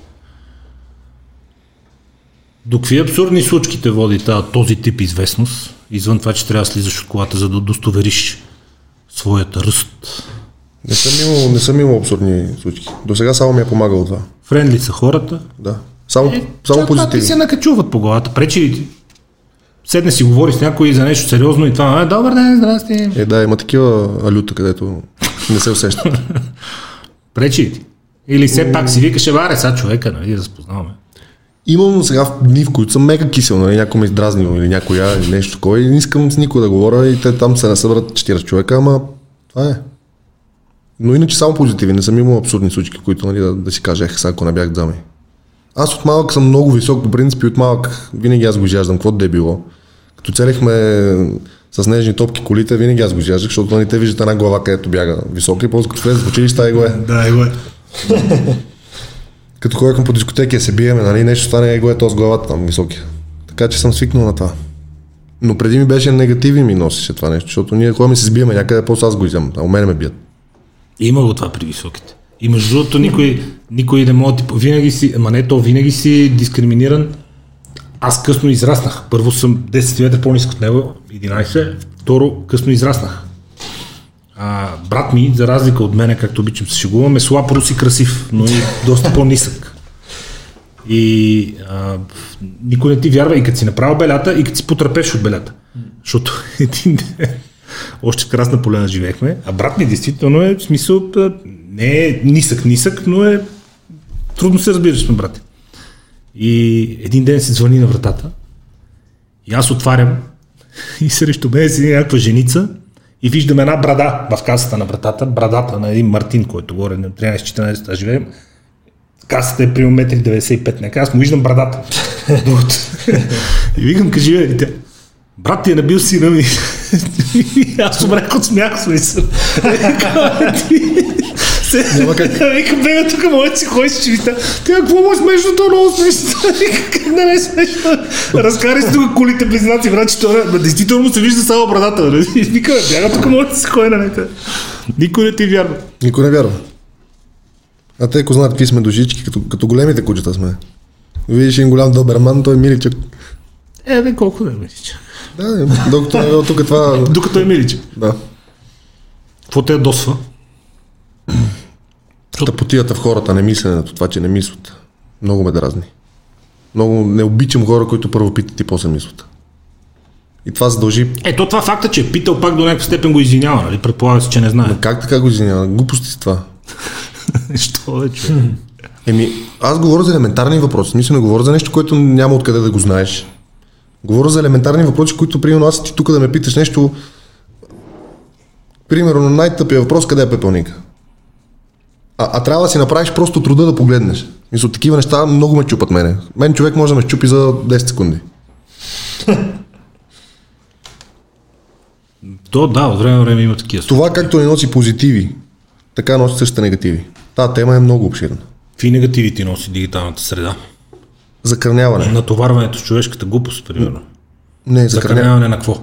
До 2.67 2.79
какви 2.79 2.99
абсурдни 2.99 3.43
случките 3.43 3.91
води 3.91 4.19
тази, 4.19 4.47
този 4.53 4.77
тип 4.77 5.01
известност, 5.01 5.75
извън 5.91 6.19
това, 6.19 6.33
че 6.33 6.47
трябва 6.47 6.63
да 6.63 6.67
слизаш 6.67 7.03
от 7.03 7.09
колата, 7.09 7.37
за 7.37 7.49
да 7.49 7.57
удостовериш 7.57 8.43
своята 9.09 9.61
ръст. 9.61 10.29
Не 10.89 10.95
съм 10.95 11.29
имал, 11.29 11.53
не 11.53 11.59
съм 11.59 11.81
имал 11.81 11.97
абсурдни 11.97 12.47
случки. 12.63 12.89
До 13.07 13.17
сега 13.17 13.35
само 13.35 13.53
ми 13.53 13.61
е 13.61 13.65
помагало 13.65 14.05
това. 14.05 14.19
Френдли 14.43 14.79
са 14.79 14.93
хората. 14.93 15.41
Да. 15.59 15.77
Само, 16.09 16.31
Е, 16.31 16.47
само 16.67 16.87
това 16.87 17.11
ти 17.11 17.21
се 17.23 17.37
накачуват 17.37 17.91
по 17.91 18.01
главата. 18.01 18.31
Пречи 18.35 18.61
ли 18.61 18.73
ти? 18.73 18.87
Седне 19.85 20.11
си 20.11 20.25
говори 20.25 20.53
с 20.53 20.61
някой 20.61 20.93
за 20.93 21.05
нещо 21.05 21.29
сериозно 21.29 21.67
и 21.67 21.73
това, 21.73 21.95
а, 21.99 22.07
добър 22.17 22.35
ден, 22.35 22.57
здрасти. 22.57 23.21
Е, 23.21 23.25
да, 23.25 23.43
има 23.43 23.57
такива 23.57 24.09
алюта, 24.25 24.55
където 24.55 25.03
не 25.51 25.61
се 25.61 25.71
усещат. 25.71 26.19
Пречи 27.35 27.63
ли 27.63 27.73
ти? 27.73 27.85
Или 28.29 28.49
все 28.49 28.73
пак 28.73 28.91
си 28.91 29.01
викаше, 29.01 29.33
варе, 29.33 29.57
сега 29.57 29.75
човека, 29.75 30.13
нали, 30.13 30.35
да 30.37 30.43
се 30.43 30.49
познаваме. 30.51 30.91
Имам 31.67 32.03
сега 32.03 32.27
дни, 32.45 32.65
в 32.65 32.71
които 32.73 32.93
съм 32.93 33.05
мега 33.05 33.31
кисел, 33.31 33.59
нали, 33.59 33.77
някой 33.77 34.01
ме 34.01 34.05
издразнил 34.07 34.57
или 34.57 34.69
някоя 34.69 35.19
или 35.19 35.31
нещо 35.31 35.53
такова 35.53 35.81
и 35.81 35.89
не 35.89 35.97
искам 35.97 36.33
с 36.33 36.37
никой 36.37 36.63
да 36.63 36.71
говоря 36.71 37.07
и 37.09 37.21
те 37.21 37.39
там 37.39 37.57
се 37.57 37.69
насъбрат 37.69 38.13
40 38.13 38.45
човека, 38.45 38.77
ама 38.77 39.01
това 39.49 39.69
е. 39.69 39.75
Но 41.01 41.15
иначе 41.15 41.39
само 41.39 41.55
позитиви, 41.55 41.93
не 41.93 42.03
съм 42.03 42.19
имал 42.19 42.39
абсурдни 42.39 42.71
случки, 42.71 42.99
които 43.05 43.27
нали, 43.27 43.39
да, 43.39 43.55
да 43.55 43.71
си 43.71 43.83
кажа, 43.83 44.05
ех, 44.05 44.19
сега 44.19 44.31
ако 44.31 44.45
не 44.45 44.53
бях 44.53 44.69
дами. 44.69 44.95
Аз 45.75 45.95
от 45.95 46.05
малък 46.05 46.33
съм 46.33 46.49
много 46.49 46.73
висок 46.73 47.03
по 47.03 47.11
принцип 47.11 47.43
и 47.43 47.47
от 47.47 47.57
малък 47.57 48.11
винаги 48.15 48.45
аз 48.45 48.59
го 48.59 48.67
изяждам, 48.67 48.97
каквото 48.97 49.17
да 49.17 49.25
е 49.25 49.29
било. 49.29 49.61
Като 50.17 50.33
целихме 50.33 50.73
с 51.73 51.87
нежни 51.87 52.17
топки 52.17 52.45
колите, 52.45 52.77
винаги 52.77 53.03
аз 53.03 53.13
го 53.13 53.19
изяждах, 53.19 53.49
защото 53.49 53.75
нали, 53.75 53.87
те 53.87 53.99
виждат 53.99 54.21
една 54.21 54.35
глава, 54.35 54.65
където 54.65 54.89
бяга 54.89 55.19
висока 55.33 55.67
и 55.67 55.69
после 55.69 55.89
като 55.89 56.03
влезе 56.03 56.25
в 56.25 56.29
училище, 56.29 56.63
ай 56.63 56.73
го 56.73 56.83
е. 56.83 56.89
Да, 56.89 57.29
его 57.29 57.43
е. 57.43 57.53
Като 59.61 59.77
ходихме 59.77 60.05
по 60.05 60.13
дискотеки, 60.13 60.61
се 60.61 60.73
биеме, 60.73 61.03
нали, 61.03 61.25
нещо 61.25 61.49
стане, 61.49 61.75
его 61.75 61.91
е 61.91 61.99
то 61.99 62.09
с 62.09 62.15
главата 62.15 62.49
там 62.49 62.67
високия. 62.67 63.03
Така 63.47 63.69
че 63.69 63.81
съм 63.81 63.93
свикнал 63.93 64.25
на 64.25 64.35
това. 64.35 64.53
Но 65.43 65.59
преди 65.59 65.79
ми 65.79 65.85
беше 65.85 66.13
негативи 66.13 66.63
ми 66.63 66.75
носеше 66.75 67.13
това 67.13 67.31
нещо, 67.31 67.49
защото 67.49 67.75
ние 67.75 67.93
ходим 67.93 68.13
и 68.13 68.17
се 68.17 68.27
сбиеме 68.27 68.55
някъде, 68.55 68.85
после 68.85 69.07
аз 69.07 69.17
го 69.17 69.27
изям, 69.27 69.53
а 69.57 69.63
у 69.63 69.69
мене 69.69 69.87
ме 69.87 69.95
бият. 69.95 70.26
Има 71.01 71.23
го 71.23 71.35
това 71.35 71.53
при 71.53 71.67
високите. 71.67 72.15
И 72.41 72.49
между 72.49 72.75
другото 72.75 72.99
никой, 72.99 73.43
никой 73.71 74.05
не 74.05 74.13
може, 74.13 74.37
тип, 74.37 74.53
винаги 74.57 74.91
си, 74.91 75.13
ама 75.17 75.31
не 75.31 75.49
то, 75.49 75.61
винаги 75.61 75.91
си 75.91 76.29
дискриминиран. 76.29 77.15
Аз 78.01 78.23
късно 78.23 78.51
израснах. 78.51 79.03
Първо 79.11 79.33
съм 79.33 79.57
10 79.57 79.81
см 79.81 80.21
по-нисък 80.21 80.53
от 80.53 80.61
него, 80.61 80.95
11. 81.13 81.75
Второ, 82.01 82.43
късно 82.47 82.73
израснах. 82.73 83.23
А, 84.37 84.69
брат 84.91 85.13
ми, 85.13 85.33
за 85.35 85.49
разлика 85.49 85.85
от 85.85 85.95
мене, 85.95 86.17
както 86.17 86.41
обичам 86.41 86.67
се 86.67 86.79
шегувам, 86.79 87.17
е 87.17 87.21
слаб, 87.21 87.51
рус 87.51 87.77
красив, 87.77 88.29
но 88.33 88.45
и 88.45 88.55
доста 88.87 89.13
по-нисък. 89.13 89.77
И 90.89 91.55
а, 91.69 91.99
никой 92.65 92.95
не 92.95 93.01
ти 93.01 93.11
вярва 93.11 93.37
и 93.37 93.43
като 93.43 93.59
си 93.59 93.65
направил 93.65 93.99
белята, 93.99 94.39
и 94.39 94.45
като 94.45 94.57
си 94.57 94.67
потърпеш 94.67 95.15
от 95.15 95.23
белята. 95.23 95.53
Защото 96.05 96.43
един 96.61 96.99
още 98.03 98.25
в 98.25 98.29
Красна 98.29 98.63
поляна 98.63 98.89
живеехме, 98.89 99.37
а 99.47 99.53
брат 99.53 99.79
ми 99.79 99.87
действително 99.87 100.43
е, 100.43 100.55
в 100.55 100.63
смисъл, 100.63 101.11
не 101.71 102.07
е 102.07 102.21
нисък-нисък, 102.25 103.07
но 103.07 103.25
е 103.25 103.41
трудно 104.39 104.59
се 104.59 104.71
разбира, 104.71 104.97
сме 104.97 105.17
брати. 105.17 105.41
И 106.35 106.83
един 107.05 107.25
ден 107.25 107.41
се 107.41 107.53
звъни 107.53 107.79
на 107.79 107.87
вратата 107.87 108.31
и 109.47 109.55
аз 109.55 109.71
отварям 109.71 110.17
и 111.01 111.11
срещу 111.11 111.51
мен 111.51 111.71
седи 111.71 111.95
някаква 111.95 112.19
женица 112.19 112.69
и 113.23 113.29
виждам 113.29 113.61
една 113.61 113.77
брада 113.77 114.21
в 114.31 114.45
касата 114.45 114.79
на 114.79 114.85
вратата, 114.85 115.27
брадата 115.27 115.81
на 115.81 115.89
един 115.89 116.07
Мартин, 116.07 116.45
който 116.45 116.75
горе 116.75 116.97
на 116.97 117.11
13-14 117.11 117.95
живеем. 117.95 118.27
Касата 119.29 119.63
е 119.63 119.75
при 119.75 119.85
1,95 119.85 120.73
м. 120.73 120.79
Нека 120.81 121.01
аз 121.01 121.15
му 121.15 121.21
виждам 121.21 121.43
брадата. 121.43 121.83
И 123.79 123.81
викам, 123.81 124.11
кажи, 124.11 124.49
бе, 124.49 124.73
брат 125.39 125.65
ти 125.65 125.73
е 125.73 125.75
набил 125.75 125.99
сина 125.99 126.31
ми. 126.31 126.45
Аз 127.79 128.05
умрях 128.05 128.35
от 128.37 128.45
смях, 128.45 128.83
смисъл. 128.83 129.25
Ти- 130.69 130.83
Няма 131.99 132.17
как. 132.17 132.33
Викам, 132.55 132.83
бега 132.83 133.09
тук, 133.11 133.25
моля 133.25 133.51
да 133.51 133.57
си 133.57 133.65
ходиш, 133.65 133.93
че 133.95 134.11
ви 134.11 134.19
та. 134.19 134.35
Тя, 134.65 134.75
какво 134.75 134.95
му 134.95 135.13
е 135.13 135.17
смешно, 135.17 135.57
то 135.57 135.65
е 135.65 135.69
много 135.69 135.91
смешно. 135.93 136.31
Как 136.93 137.03
да 137.05 137.25
не 137.25 137.33
е 137.33 137.39
смешно? 137.39 137.91
Разкарай 138.35 138.83
си 138.83 138.89
тук 138.93 139.15
колите 139.15 139.45
близнаци, 139.47 139.91
брат, 139.91 140.09
че 140.09 140.19
това, 140.19 140.45
бе, 140.45 140.59
действително 140.59 141.13
се 141.13 141.21
вижда 141.21 141.43
само 141.43 141.67
брадата. 141.67 142.03
нали? 142.03 142.23
Вика, 142.35 142.73
бяга 142.91 143.13
тук, 143.13 143.27
моля 143.27 143.45
да 143.45 143.57
си 143.57 143.67
ходи 143.67 143.89
на 143.89 143.97
нета. 143.97 144.27
Никой 144.99 145.25
не 145.25 145.37
ти 145.37 145.47
вярва. 145.47 145.75
Никой 146.03 146.25
не 146.25 146.31
вярва. 146.31 146.53
А 148.01 148.07
те, 148.07 148.19
ако 148.19 148.33
знаят 148.33 148.53
какви 148.53 148.67
сме 148.67 148.81
душички, 148.81 149.25
като, 149.25 149.43
като 149.43 149.67
големите 149.67 150.05
кучета 150.05 150.35
сме. 150.35 150.55
Видиш 151.29 151.59
един 151.59 151.71
голям 151.71 151.93
доберман, 151.93 152.43
той 152.43 152.55
е 152.55 152.59
миличък. 152.59 152.93
Е, 153.87 154.03
бе, 154.03 154.15
колко 154.15 154.45
да 154.45 154.51
е 154.51 154.55
миличък. 154.55 154.97
Да, 155.37 155.67
докато 155.91 156.19
не 156.19 156.27
е 156.27 156.43
тук 156.43 156.67
това... 156.67 157.05
Докато 157.11 157.39
е 157.39 157.45
миличък. 157.45 157.81
Да. 157.97 158.15
Какво 159.43 159.63
те 159.63 159.73
ядосва? 159.73 160.17
Тъпотията 162.47 162.95
в 162.95 162.99
хората, 162.99 163.35
не 163.35 163.43
мисленето, 163.43 163.95
това, 163.95 164.09
че 164.09 164.21
не 164.21 164.29
мислят. 164.29 164.73
Много 165.23 165.45
ме 165.45 165.53
дразни. 165.53 165.83
Много 166.75 166.93
не 166.93 167.23
обичам 167.23 167.67
хора, 167.67 167.87
които 167.87 168.11
първо 168.11 168.35
питат 168.35 168.61
и 168.61 168.65
после 168.65 168.89
мислят. 168.89 169.27
И 170.47 170.51
това 170.51 170.71
се 170.71 170.81
дължи. 170.81 171.11
Ето 171.25 171.49
това 171.49 171.63
факта, 171.63 171.89
че 171.89 172.01
е 172.01 172.13
питал 172.13 172.41
пак 172.41 172.57
до 172.57 172.65
някаква 172.65 172.85
степен 172.85 173.13
го 173.13 173.21
извинява, 173.21 173.63
нали? 173.63 173.79
Предполага 173.79 174.21
се, 174.21 174.29
че 174.29 174.41
не 174.41 174.51
знае. 174.51 174.77
Как 174.81 175.01
така 175.01 175.21
го 175.21 175.29
извинява? 175.29 175.67
Глупости 175.67 176.07
с 176.07 176.17
това. 176.17 176.43
Що 177.57 178.05
е, 178.05 178.09
човек? 178.09 178.43
Еми, 179.07 179.33
аз 179.61 179.81
говоря 179.81 180.03
за 180.03 180.11
елементарни 180.11 180.59
въпроси. 180.59 180.91
Смисъл 180.91 181.17
не 181.17 181.23
говоря 181.23 181.43
за 181.43 181.53
нещо, 181.53 181.73
което 181.73 181.95
няма 181.95 182.35
откъде 182.35 182.59
да 182.59 182.71
го 182.71 182.79
знаеш. 182.79 183.27
Говоря 184.05 184.29
за 184.29 184.41
елементарни 184.41 184.85
въпроси, 184.85 185.17
които, 185.17 185.41
примерно, 185.41 185.67
аз 185.67 185.83
ти 185.83 185.95
тук 185.95 186.13
да 186.13 186.21
ме 186.21 186.33
питаш 186.33 186.57
нещо. 186.57 186.91
Примерно, 188.89 189.31
най-тъпия 189.31 189.81
въпрос, 189.81 190.07
къде 190.07 190.23
е 190.23 190.31
пепелника? 190.31 190.75
А, 192.19 192.31
а 192.33 192.43
трябва 192.43 192.63
да 192.63 192.69
си 192.69 192.79
направиш 192.79 193.13
просто 193.13 193.43
труда 193.43 193.67
да 193.67 193.75
погледнеш. 193.75 194.27
Мисля, 194.53 194.73
такива 194.73 194.97
неща 194.97 195.27
много 195.27 195.57
ме 195.57 195.65
чупат 195.65 195.91
мене. 195.91 196.17
Мен 196.37 196.55
човек 196.55 196.77
може 196.77 196.93
да 196.93 196.97
ме 196.97 197.03
щупи 197.03 197.27
за 197.27 197.37
10 197.37 197.79
секунди. 197.79 198.19
То 202.51 202.67
да, 202.67 202.87
от 202.87 202.99
време 202.99 203.17
на 203.17 203.25
време 203.25 203.43
има 203.43 203.57
такива. 203.57 203.87
Това 203.87 204.13
както 204.13 204.39
не 204.39 204.45
носи 204.45 204.71
позитиви, 204.71 205.35
така 205.95 206.19
носи 206.19 206.39
същите 206.39 206.61
негативи. 206.61 207.05
Та 207.35 207.53
тема 207.53 207.77
е 207.77 207.81
много 207.81 208.07
обширна. 208.07 208.37
Какви 208.73 208.91
негативи 208.91 209.35
ти 209.35 209.45
носи 209.45 209.71
дигиталната 209.71 210.23
среда? 210.23 210.57
Закърняване. 211.47 212.07
Натоварването 212.07 212.79
с 212.79 212.83
човешката 212.83 213.27
глупост, 213.27 213.67
примерно. 213.67 214.01
Не, 214.67 214.89
закърняване. 214.89 214.89
Закърняване 214.89 215.49
на 215.49 215.57
какво? 215.57 215.79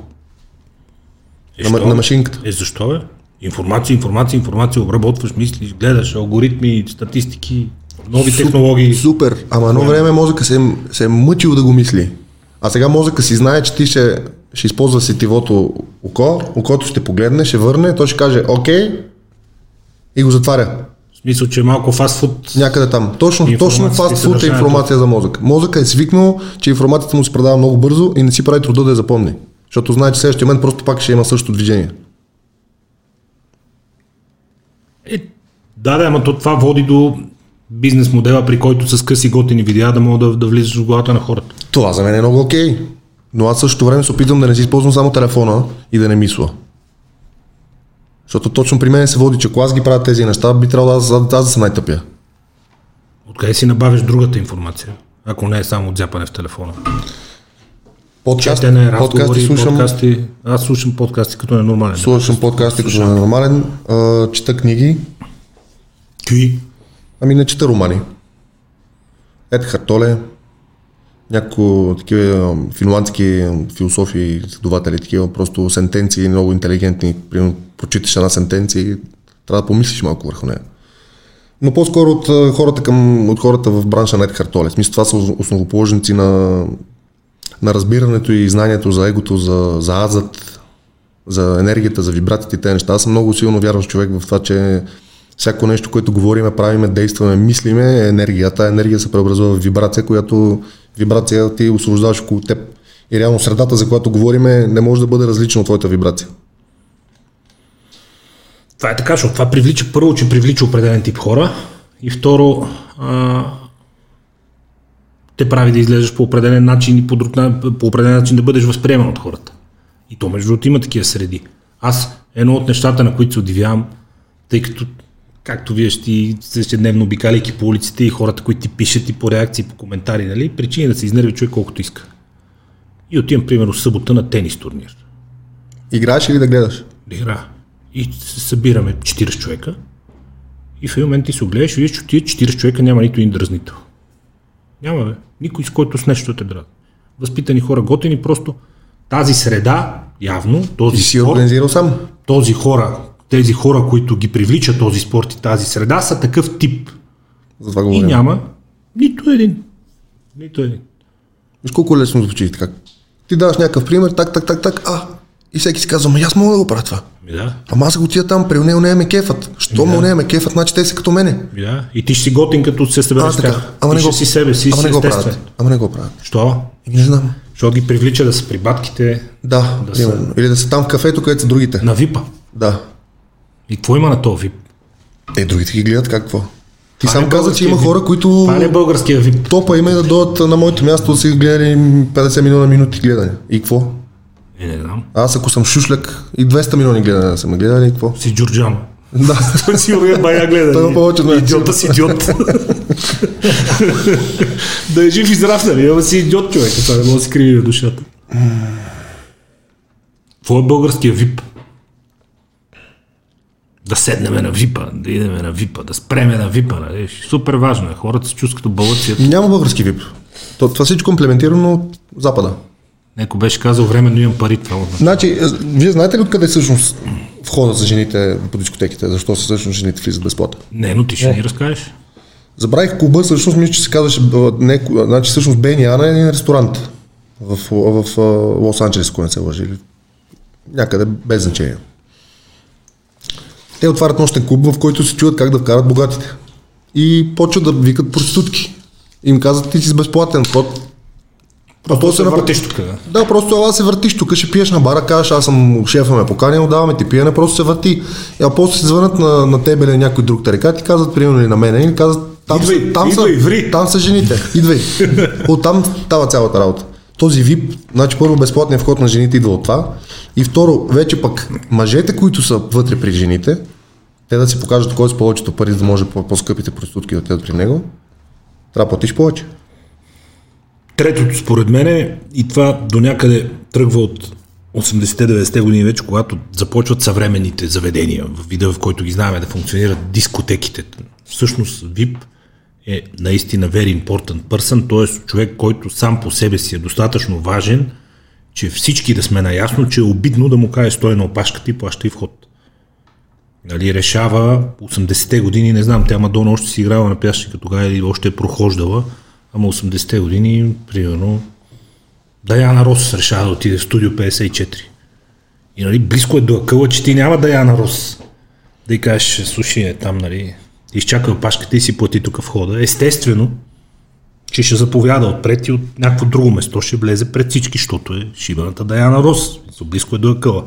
Е, 1.57 1.69
На, 1.69 1.79
на 1.79 1.95
машинката. 1.95 2.39
Е, 2.45 2.51
защо 2.51 2.95
е? 2.95 3.01
Информация, 3.41 3.93
информация, 3.95 4.37
информация, 4.37 4.81
обработваш, 4.81 5.33
мислиш, 5.35 5.73
гледаш, 5.73 6.15
алгоритми, 6.15 6.83
статистики, 6.87 7.67
нови 8.09 8.35
технологии. 8.35 8.93
Супер. 8.93 9.45
Ама 9.49 9.69
едно 9.69 9.81
време 9.81 10.11
мозъка 10.11 10.43
се, 10.43 10.55
е- 10.55 10.59
се 10.91 11.03
е 11.03 11.07
мъчил 11.07 11.55
да 11.55 11.63
го 11.63 11.73
мисли. 11.73 12.11
А 12.61 12.69
сега 12.69 12.87
мозъка 12.87 13.21
си 13.21 13.35
знае, 13.35 13.63
че 13.63 13.75
ти 13.75 13.85
ще, 13.85 14.17
ще 14.53 14.67
използва 14.67 15.01
сетивото 15.01 15.73
око, 16.03 16.41
окото 16.55 16.87
ще 16.87 17.03
погледне, 17.03 17.45
ще 17.45 17.57
върне, 17.57 17.95
той 17.95 18.07
ще 18.07 18.17
каже 18.17 18.43
окей 18.47 18.99
и 20.15 20.23
го 20.23 20.31
затваря. 20.31 20.77
Смисъл, 21.23 21.47
че 21.47 21.59
е 21.59 21.63
малко 21.63 21.91
фастфуд. 21.91 22.55
Някъде 22.55 22.89
там. 22.89 23.11
Точно, 23.19 23.57
точно 23.59 23.89
фастфуд 23.89 24.43
е 24.43 24.47
информация 24.47 24.97
за 24.97 25.07
мозък. 25.07 25.41
Мозъка 25.41 25.79
е 25.79 25.85
свикнал, 25.85 26.39
че 26.59 26.69
информацията 26.69 27.17
му 27.17 27.23
се 27.23 27.33
предава 27.33 27.57
много 27.57 27.77
бързо 27.77 28.13
и 28.17 28.23
не 28.23 28.31
си 28.31 28.43
прави 28.43 28.61
труда 28.61 28.83
да 28.83 28.89
я 28.89 28.95
запомни. 28.95 29.33
Защото 29.67 29.93
знае, 29.93 30.11
че 30.11 30.19
следващия 30.19 30.45
момент 30.45 30.61
просто 30.61 30.83
пак 30.83 31.01
ще 31.01 31.11
има 31.11 31.25
същото 31.25 31.51
движение. 31.51 31.89
Е, 35.05 35.17
да, 35.77 35.97
да, 35.97 36.05
ама 36.05 36.23
то 36.23 36.37
това 36.37 36.55
води 36.55 36.83
до 36.83 37.17
бизнес 37.69 38.13
модела, 38.13 38.45
при 38.45 38.59
който 38.59 38.97
с 38.97 39.01
къси 39.05 39.29
готини 39.29 39.63
видеа 39.63 39.91
да 39.91 39.99
мога 39.99 40.25
да, 40.25 40.37
да 40.37 40.47
влизаш 40.47 40.77
в 40.77 40.85
главата 40.85 41.13
на 41.13 41.19
хората. 41.19 41.55
Това 41.71 41.93
за 41.93 42.03
мен 42.03 42.15
е 42.15 42.21
много 42.21 42.39
окей. 42.39 42.77
Но 43.33 43.47
аз 43.47 43.59
същото 43.59 43.85
време 43.85 44.03
се 44.03 44.11
опитвам 44.11 44.39
да 44.39 44.47
не 44.47 44.55
си 44.55 44.61
използвам 44.61 44.93
само 44.93 45.11
телефона 45.11 45.63
и 45.91 45.97
да 45.97 46.09
не 46.09 46.15
мисля. 46.15 46.49
Защото 48.27 48.49
точно 48.49 48.79
при 48.79 48.89
мен 48.89 49.07
се 49.07 49.19
води, 49.19 49.37
че 49.37 49.47
ако 49.47 49.61
аз 49.61 49.73
ги 49.73 49.81
правя 49.81 50.03
тези 50.03 50.25
неща, 50.25 50.53
би 50.53 50.67
трябвало 50.67 50.91
да 50.91 50.97
аз, 50.97 51.11
аз 51.11 51.45
да 51.45 51.45
съм 51.45 51.59
най-тъпия. 51.59 52.03
Откъде 53.29 53.53
си 53.53 53.65
набавиш 53.65 54.01
другата 54.01 54.39
информация? 54.39 54.89
Ако 55.25 55.47
не 55.47 55.59
е 55.59 55.63
само 55.63 55.89
от 55.89 55.97
зяпане 55.97 56.25
в 56.25 56.31
телефона. 56.31 56.73
Подкаст, 58.23 58.61
Четене, 58.61 58.97
подкасти 58.97 59.41
слушам, 59.45 59.67
подкасти. 59.73 60.23
Аз 60.43 60.63
слушам 60.63 60.95
подкасти 60.95 61.37
като 61.37 61.55
ненормален. 61.55 61.97
слушам 61.97 62.39
подкасти 62.39 62.83
като 62.83 63.01
е 63.01 63.05
нормален, 63.05 63.63
а, 63.89 64.27
чета 64.31 64.57
книги, 64.57 64.97
Кюи. 66.29 66.59
ами 67.21 67.35
не 67.35 67.45
чета 67.45 67.67
романи. 67.67 68.01
Ед 69.51 69.63
Хартоле, 69.63 70.17
някои 71.33 71.97
такива 71.97 72.51
ам, 72.51 72.69
финландски 72.71 73.47
философи, 73.77 74.41
изследователи, 74.47 74.99
такива 74.99 75.33
просто 75.33 75.69
сентенции, 75.69 76.29
много 76.29 76.51
интелигентни. 76.51 77.15
Примерно, 77.29 77.55
прочиташ 77.77 78.15
една 78.15 78.29
сентенция 78.29 78.81
и 78.81 78.97
трябва 79.45 79.61
да 79.61 79.67
помислиш 79.67 80.03
малко 80.03 80.27
върху 80.27 80.45
нея. 80.45 80.59
Но 81.61 81.73
по-скоро 81.73 82.09
от 82.09 82.29
а, 82.29 82.51
хората, 82.51 82.83
към, 82.83 83.29
от 83.29 83.39
хората 83.39 83.71
в 83.71 83.85
бранша 83.85 84.17
на 84.17 84.23
Ед 84.23 84.31
Хартоле. 84.31 84.69
В 84.69 84.73
смисъл, 84.73 84.91
това 84.91 85.05
са 85.05 85.17
основоположници 85.17 86.13
на, 86.13 86.63
на 87.61 87.73
разбирането 87.73 88.31
и 88.31 88.49
знанието 88.49 88.91
за 88.91 89.07
егото, 89.07 89.37
за, 89.37 89.77
за 89.79 90.03
азът, 90.03 90.59
за 91.27 91.57
енергията, 91.59 92.01
за 92.01 92.11
вибрациите 92.11 92.55
и 92.55 92.61
тези 92.61 92.73
неща. 92.73 92.93
Аз 92.93 93.01
съм 93.01 93.11
много 93.11 93.33
силно 93.33 93.59
вярващ 93.59 93.89
човек 93.89 94.09
в 94.19 94.25
това, 94.25 94.39
че 94.39 94.83
всяко 95.37 95.67
нещо, 95.67 95.91
което 95.91 96.11
говориме, 96.11 96.55
правиме, 96.55 96.87
действаме, 96.87 97.35
мислиме 97.35 97.99
е 97.99 98.07
енергия. 98.07 98.51
Тая 98.51 98.69
енергия 98.69 98.99
се 98.99 99.11
преобразува 99.11 99.55
в 99.55 99.63
вибрация, 99.63 100.05
която 100.05 100.63
вибрация 100.97 101.55
ти 101.55 101.69
освобождаваш 101.69 102.21
около 102.21 102.41
теб. 102.41 102.57
И 103.11 103.19
реално 103.19 103.39
средата, 103.39 103.75
за 103.75 103.89
която 103.89 104.09
говориме, 104.09 104.67
не 104.67 104.81
може 104.81 105.01
да 105.01 105.07
бъде 105.07 105.27
различна 105.27 105.61
от 105.61 105.65
твоята 105.65 105.87
вибрация. 105.87 106.27
Това 108.77 108.91
е 108.91 108.95
така, 108.95 109.13
защото 109.13 109.33
това 109.33 109.51
привлича 109.51 109.85
първо, 109.93 110.15
че 110.15 110.29
привлича 110.29 110.65
определен 110.65 111.01
тип 111.01 111.17
хора 111.17 111.51
и 112.01 112.09
второ 112.09 112.67
а, 112.97 113.45
те 115.37 115.49
прави 115.49 115.71
да 115.71 115.79
излезеш 115.79 116.13
по 116.13 116.23
определен 116.23 116.65
начин 116.65 116.97
и 116.97 117.07
по, 117.07 117.15
друг, 117.15 117.33
по 117.79 117.87
определен 117.87 118.15
начин 118.15 118.35
да 118.35 118.43
бъдеш 118.43 118.63
възприеман 118.63 119.07
от 119.07 119.19
хората. 119.19 119.53
И 120.09 120.15
то 120.15 120.29
между 120.29 120.47
другото 120.47 120.67
има 120.67 120.79
такива 120.79 121.05
среди. 121.05 121.41
Аз 121.81 122.17
едно 122.35 122.55
от 122.55 122.67
нещата, 122.67 123.03
на 123.03 123.15
които 123.15 123.33
се 123.33 123.39
удивявам, 123.39 123.85
тъй 124.49 124.61
като 124.61 124.85
както 125.43 125.73
вие 125.73 125.89
ще 125.89 126.03
ти 126.03 126.37
ежедневно 126.57 127.03
обикаляйки 127.03 127.57
по 127.57 127.65
улиците 127.65 128.03
и 128.03 128.09
хората, 128.09 128.43
които 128.43 128.61
ти 128.61 128.69
пишат 128.69 129.09
и 129.09 129.13
по 129.13 129.31
реакции, 129.31 129.63
по 129.63 129.75
коментари, 129.75 130.25
нали, 130.25 130.49
причини 130.49 130.87
да 130.87 130.95
се 130.95 131.05
изнерви 131.05 131.31
човек 131.31 131.51
колкото 131.51 131.81
иска. 131.81 132.07
И 133.11 133.19
отивам, 133.19 133.45
примерно, 133.45 133.73
събота 133.73 134.13
на 134.13 134.29
тенис 134.29 134.57
турнир. 134.57 134.97
Играеш 135.91 136.29
или 136.29 136.39
да 136.39 136.47
гледаш? 136.47 136.83
да 137.07 137.15
игра. 137.15 137.45
И 137.93 138.03
се 138.03 138.39
събираме 138.39 138.93
40 138.93 139.39
човека. 139.39 139.75
И 140.81 140.87
в 140.87 140.97
един 140.97 141.05
момент 141.05 141.25
ти 141.25 141.33
се 141.33 141.43
огледаш 141.43 141.77
и 141.77 141.81
виждаш, 141.81 141.99
че 141.99 142.07
тия 142.07 142.21
40 142.21 142.57
човека 142.57 142.83
няма 142.83 143.01
нито 143.01 143.19
един 143.19 143.31
дразнител. 143.31 143.75
Няма, 144.83 145.05
бе. 145.05 145.15
Никой 145.41 145.65
с 145.65 145.69
който 145.69 145.97
с 145.97 146.07
нещо 146.07 146.35
те 146.35 146.43
дразни. 146.43 146.69
Възпитани 147.19 147.59
хора, 147.59 147.81
готини, 147.81 148.21
просто 148.21 148.55
тази 149.09 149.33
среда, 149.33 150.03
явно, 150.21 150.67
този 150.67 150.97
Ти 150.97 151.03
си 151.03 151.17
спорт, 151.17 151.31
организирал 151.31 151.69
сам. 151.69 151.99
този 152.25 152.53
хора, 152.53 152.97
тези 153.33 153.53
хора, 153.53 153.85
които 153.89 154.15
ги 154.17 154.27
привличат 154.27 154.79
този 154.79 154.99
спорт 154.99 155.33
и 155.33 155.41
тази 155.41 155.65
среда, 155.65 156.01
са 156.01 156.19
такъв 156.19 156.57
тип. 156.57 156.89
За 157.59 157.69
това 157.71 157.95
И 157.95 158.01
няма 158.03 158.39
нито 158.95 159.29
един. 159.29 159.63
Нито 160.39 160.61
един. 160.61 160.79
Виж 161.63 161.71
колко 161.71 161.97
лесно 161.97 162.23
звучи 162.23 162.51
така. 162.51 162.67
Ти 163.27 163.35
даваш 163.35 163.57
някакъв 163.57 163.85
пример, 163.85 164.09
так, 164.09 164.33
так, 164.33 164.45
так, 164.45 164.61
так, 164.61 164.81
а. 164.85 165.07
И 165.53 165.59
всеки 165.59 165.81
си 165.81 165.87
казва, 165.87 166.09
ама 166.09 166.19
аз 166.19 166.35
мога 166.35 166.51
да 166.51 166.57
го 166.57 166.67
правя 166.67 166.81
това. 166.81 167.01
Ми 167.25 167.31
да, 167.31 167.55
Ама 167.71 167.85
аз 167.85 167.95
ако 167.95 168.03
отида 168.03 168.27
там, 168.27 168.47
при 168.47 168.59
него 168.59 168.81
не 168.81 168.95
ме 168.95 169.07
кефът. 169.07 169.51
Що 169.57 169.85
му 169.85 170.01
не 170.01 170.15
ме 170.15 170.23
кефът, 170.23 170.53
значи 170.53 170.73
те 170.73 170.85
са 170.85 170.95
като 170.95 171.11
мене. 171.11 171.39
ми 171.53 171.61
да. 171.61 171.85
И 171.95 172.05
ти 172.05 172.13
ще 172.13 172.23
си 172.23 172.31
готин, 172.31 172.63
като 172.63 172.85
се 172.85 173.03
събереш 173.03 173.33
А, 173.33 173.41
така. 173.41 173.61
Ама 173.81 173.93
ти 173.93 173.97
не 173.97 174.03
го, 174.07 174.13
си 174.13 174.25
себе 174.25 174.53
си, 174.53 174.69
ама 174.73 174.81
си 174.81 174.87
не 174.87 174.91
го 174.91 175.01
правят. 175.01 175.39
Ама 175.57 175.69
не 175.69 175.77
го 175.77 175.91
правят. 175.91 176.11
Що? 176.23 176.61
Не 176.87 177.03
знам. 177.03 177.31
Защото 177.53 177.75
ги 177.75 177.87
привлича 177.87 178.25
да 178.25 178.33
са 178.33 178.47
при 178.47 178.57
батките 178.57 179.23
Да, 179.43 179.79
Да 179.85 179.91
примерно. 179.91 180.33
Или 180.37 180.47
да 180.47 180.55
са 180.55 180.69
там 180.69 180.83
в 180.83 180.87
кафето, 180.87 181.23
където 181.23 181.41
са 181.41 181.47
другите. 181.47 181.81
на 181.83 181.93
випа. 181.93 182.19
Да. 182.55 182.81
И 183.69 183.75
какво 183.75 183.95
има 183.95 184.09
на 184.09 184.21
този 184.21 184.41
вип? 184.41 184.53
Е, 185.37 185.45
другите 185.45 185.71
ги 185.71 185.83
гледат 185.83 186.07
как 186.09 186.21
какво? 186.21 186.41
Ти 186.99 187.07
сам 187.07 187.23
е 187.23 187.29
каза, 187.29 187.53
че 187.55 187.65
има 187.65 187.75
вип. 187.75 187.85
хора, 187.85 188.03
които 188.03 188.27
Това 188.29 188.57
не 188.57 188.65
е 188.65 188.69
българския 188.69 189.19
вип. 189.19 189.49
топа 189.49 189.77
има 189.77 189.91
и 189.91 189.93
да 189.93 190.03
дойдат 190.03 190.39
на 190.49 190.57
моето 190.57 190.85
място 190.85 191.11
да 191.11 191.17
си 191.17 191.29
гледали 191.31 191.75
50 191.75 192.41
милиона 192.41 192.67
минути 192.67 192.99
гледане. 192.99 193.31
И 193.49 193.59
какво? 193.59 193.91
Е, 194.59 194.67
не 194.67 194.77
знам. 194.77 195.03
Аз 195.13 195.35
ако 195.35 195.49
съм 195.49 195.65
шушляк 195.65 196.23
и 196.37 196.47
200 196.47 196.75
милиони 196.75 197.01
гледане 197.01 197.31
да 197.31 197.37
са 197.37 197.47
ме 197.47 197.57
гледали, 197.57 197.87
и 197.87 197.91
какво? 197.91 198.13
Си 198.15 198.35
Джорджан. 198.35 198.77
Да. 199.13 199.39
Той 199.65 199.77
сигурно 199.77 200.05
е 200.05 200.17
бая 200.17 200.47
гледа. 200.47 200.73
Той 200.73 200.93
повече 200.93 201.21
от. 201.21 201.37
Идиота 201.37 201.73
си 201.73 201.85
идиот. 201.85 202.29
да 204.89 205.05
е 205.05 205.09
жив 205.09 205.29
и 205.29 205.35
здрав, 205.35 205.65
нали? 205.65 205.87
Ама 205.87 206.01
си 206.01 206.17
идиот 206.17 206.53
човек. 206.53 206.71
Това 206.85 206.95
не 206.97 207.03
може 207.03 207.15
да 207.15 207.21
си 207.21 207.29
криви 207.29 207.61
душата. 207.61 208.03
Какво 210.35 210.59
е 210.59 210.63
българския 210.63 211.13
вип? 211.13 211.41
Да 213.85 213.95
седнем 213.95 214.33
на 214.33 214.51
випа, 214.51 214.85
да 214.93 215.11
идеме 215.11 215.41
на 215.41 215.51
випа, 215.51 215.83
да 215.83 215.93
спреме 215.93 216.37
на 216.37 216.49
випа. 216.49 216.79
Нали? 216.79 217.07
Супер 217.29 217.53
важно 217.53 217.89
е. 217.89 217.93
Хората 217.93 218.27
се 218.27 218.35
чувстват 218.35 218.57
като 218.57 218.69
бълъци. 218.69 219.15
Няма 219.19 219.49
български 219.49 219.83
вип. 219.83 220.01
То, 220.59 220.69
това 220.69 220.85
всичко 220.85 221.11
е 221.11 221.13
имплементирано 221.13 221.73
от 221.73 221.99
Запада. 222.17 222.53
Некой 223.17 223.39
беше 223.39 223.59
казал, 223.59 223.85
временно 223.85 224.19
имам 224.19 224.37
пари. 224.37 224.57
Това 224.57 224.77
означава. 224.77 224.97
Значи, 224.97 225.27
е, 225.27 225.47
вие 225.63 225.91
знаете 225.91 226.17
ли 226.17 226.21
откъде 226.21 226.47
всъщност 226.47 226.97
входа 227.45 227.73
за 227.73 227.85
жените 227.85 228.37
по 228.51 228.57
дискотеките? 228.57 229.07
Защо 229.07 229.35
се 229.35 229.43
всъщност 229.43 229.79
жените 229.79 230.01
влизат 230.01 230.23
безплатно? 230.23 230.59
Не, 230.71 230.95
но 230.95 231.07
ти 231.07 231.15
ще 231.15 231.33
ни 231.33 231.43
разкажеш. 231.43 231.93
Забравих 232.57 232.97
клуба, 232.97 233.23
всъщност 233.23 233.57
мисля, 233.57 233.73
че 233.73 233.81
се 233.81 233.89
казваше, 233.89 234.21
не, 234.59 234.81
значи 234.89 235.29
всъщност 235.31 235.59
Бени 235.59 235.85
Ана 235.85 236.07
е 236.07 236.09
един 236.09 236.29
ресторант 236.29 236.89
в, 237.41 237.57
в, 237.71 238.03
в, 238.03 238.17
а, 238.17 238.21
Лос 238.65 238.81
Анджелес, 238.81 239.09
ако 239.09 239.21
не 239.21 239.29
се 239.29 239.39
лъжи. 239.39 239.65
Някъде 240.73 241.05
без 241.05 241.43
значение. 241.43 241.75
Те 243.83 243.89
отварят 243.89 244.19
нощен 244.19 244.45
клуб, 244.45 244.65
в 244.65 244.79
който 244.79 245.03
се 245.03 245.15
чуят 245.15 245.35
как 245.35 245.49
да 245.49 245.59
вкарат 245.59 245.87
богатите. 245.87 246.25
И 246.95 247.27
почват 247.35 247.63
да 247.63 247.71
викат 247.71 248.11
проститутки. 248.11 248.75
Им 249.23 249.39
казват, 249.39 249.69
ти 249.69 249.77
си 249.77 249.89
с 249.89 249.93
безплатен 249.93 250.45
вход, 250.45 250.81
Просто 251.83 251.99
после 252.01 252.17
се 252.17 252.23
на- 252.23 252.29
въртиш 252.31 252.61
тук. 252.61 252.77
да. 252.77 252.95
Да, 253.09 253.27
просто 253.27 253.55
ела 253.55 253.73
се 253.73 253.83
въртиш, 253.83 254.17
тук 254.17 254.35
ще 254.35 254.51
пиеш 254.51 254.71
на 254.71 254.79
бара, 254.79 255.01
кажеш, 255.01 255.31
аз 255.31 255.45
съм 255.45 255.83
шефа 255.87 256.13
ме 256.13 256.25
поканил, 256.25 256.67
даваме 256.67 256.93
ти 256.93 257.05
пиене, 257.05 257.33
просто 257.33 257.55
се 257.55 257.63
върти. 257.63 257.89
И 257.89 258.01
а 258.43 258.49
после 258.49 258.79
се 258.79 258.85
звънат 258.85 259.19
на, 259.19 259.45
на 259.45 259.63
тебе 259.63 259.85
или 259.85 259.97
някой 259.97 260.23
друг 260.23 260.43
тарика, 260.43 260.69
и 260.69 260.77
ти 260.77 260.83
казват, 260.83 261.15
примерно 261.15 261.39
или 261.39 261.47
на 261.47 261.57
мене, 261.57 261.79
и 261.79 261.95
казват, 261.95 262.37
там, 262.47 262.61
Идвай, 262.61 262.75
са, 262.77 262.93
там, 262.93 263.09
идвай, 263.09 263.33
са, 263.33 263.39
ври. 263.39 263.71
там 263.71 263.87
са 263.87 263.99
жените, 263.99 264.41
идвай. 264.55 264.79
Оттам 265.47 265.83
става 266.05 266.27
цялата 266.27 266.59
работа. 266.59 266.85
Този 267.17 267.43
VIP, 267.45 267.77
значи 267.93 268.17
първо 268.19 268.35
безплатният 268.35 268.81
вход 268.81 268.99
на 268.99 269.07
жените 269.07 269.37
идва 269.37 269.51
от 269.51 269.63
това. 269.63 269.87
И 270.35 270.43
второ, 270.43 270.87
вече 270.89 271.21
пък 271.21 271.49
мъжете, 271.71 272.15
които 272.15 272.41
са 272.41 272.57
вътре 272.57 272.95
при 272.95 273.11
жените, 273.11 273.57
те 274.33 274.37
да 274.37 274.47
си 274.47 274.59
покажат 274.59 274.95
кой 274.95 275.09
с 275.09 275.17
повечето 275.17 275.51
пари, 275.51 275.71
за 275.71 275.77
да 275.77 275.83
може 275.83 276.05
по- 276.05 276.27
по-скъпите 276.27 276.71
проститутки 276.71 277.15
да 277.15 277.19
отидат 277.19 277.43
при 277.43 277.53
него, 277.53 277.81
трябва 278.73 278.85
да 278.85 278.89
платиш 278.89 279.13
повече. 279.13 279.45
Третото, 280.97 281.37
според 281.37 281.69
мен, 281.69 281.87
е, 281.87 282.17
и 282.33 282.47
това 282.47 282.79
до 282.91 282.99
някъде 282.99 283.49
тръгва 283.71 283.99
от 283.99 284.35
80-90-те 284.75 285.61
години 285.61 285.83
вече, 285.83 286.05
когато 286.05 286.37
започват 286.51 287.01
съвременните 287.01 287.67
заведения, 287.67 288.25
в 288.25 288.49
вида, 288.49 288.73
в 288.73 288.79
който 288.79 289.03
ги 289.03 289.11
знаем 289.11 289.41
да 289.41 289.47
функционират 289.47 290.11
дискотеките. 290.11 290.83
Всъщност 291.25 291.85
VIP 291.85 292.17
е 292.87 293.01
наистина 293.19 293.69
very 293.69 294.03
important 294.05 294.41
person, 294.41 294.89
т.е. 294.89 295.25
човек, 295.25 295.55
който 295.57 295.89
сам 295.89 296.19
по 296.19 296.31
себе 296.31 296.57
си 296.57 296.75
е 296.75 296.79
достатъчно 296.79 297.39
важен, 297.39 297.91
че 298.53 298.69
всички 298.69 299.13
да 299.13 299.23
сме 299.23 299.41
наясно, 299.41 299.89
че 299.89 299.99
е 299.99 300.03
обидно 300.03 300.49
да 300.49 300.57
му 300.57 300.71
каже 300.71 300.91
стой 300.91 301.15
на 301.15 301.23
опашката 301.23 301.71
и 301.71 301.77
плаща 301.77 302.07
и 302.07 302.09
вход. 302.09 302.47
Нали, 303.69 303.93
решава 303.93 304.63
80-те 304.81 305.39
години, 305.39 305.73
не 305.73 305.83
знам, 305.83 306.05
тя 306.07 306.19
Мадона 306.19 306.51
още 306.51 306.67
си 306.67 306.81
играла 306.81 307.09
на 307.09 307.19
пясъчника 307.19 307.57
тогава 307.57 307.85
или 307.85 308.01
още 308.01 308.27
е 308.27 308.35
прохождала, 308.35 309.03
ама 309.53 309.67
80-те 309.67 310.19
години, 310.19 310.75
примерно, 310.91 311.43
Даяна 312.43 312.85
Рос 312.85 313.13
решава 313.13 313.45
да 313.45 313.51
отиде 313.51 313.77
в 313.77 313.83
студио 313.83 314.09
54. 314.09 314.75
И 315.77 315.83
нали, 315.83 315.99
близко 315.99 316.37
е 316.37 316.41
до 316.41 316.55
акъла, 316.55 316.89
че 316.89 317.03
ти 317.03 317.15
няма 317.15 317.37
Даяна 317.37 317.77
Рос. 317.77 318.19
Да 318.87 318.93
й 318.93 319.01
кажеш, 319.01 319.45
слушай, 319.45 319.83
е 319.83 319.93
там, 319.93 320.17
нали, 320.17 320.55
изчакай 320.93 321.33
опашката 321.33 321.77
и 321.77 321.81
си 321.81 321.97
плати 321.97 322.19
тук 322.19 322.37
входа. 322.37 322.83
Естествено, 322.83 323.51
че 324.51 324.63
ще 324.63 324.75
заповяда 324.75 325.27
отпред 325.27 325.67
и 325.67 325.71
от 325.71 325.99
някакво 325.99 326.25
друго 326.25 326.51
место 326.51 326.81
ще 326.81 326.95
влезе 326.95 327.31
пред 327.31 327.49
всички, 327.49 327.77
защото 327.77 328.13
е 328.13 328.27
шибаната 328.35 328.83
Даяна 328.83 329.23
Рос. 329.23 329.59
Близко 329.85 330.15
е 330.15 330.19
до 330.19 330.31
акъла. 330.31 330.65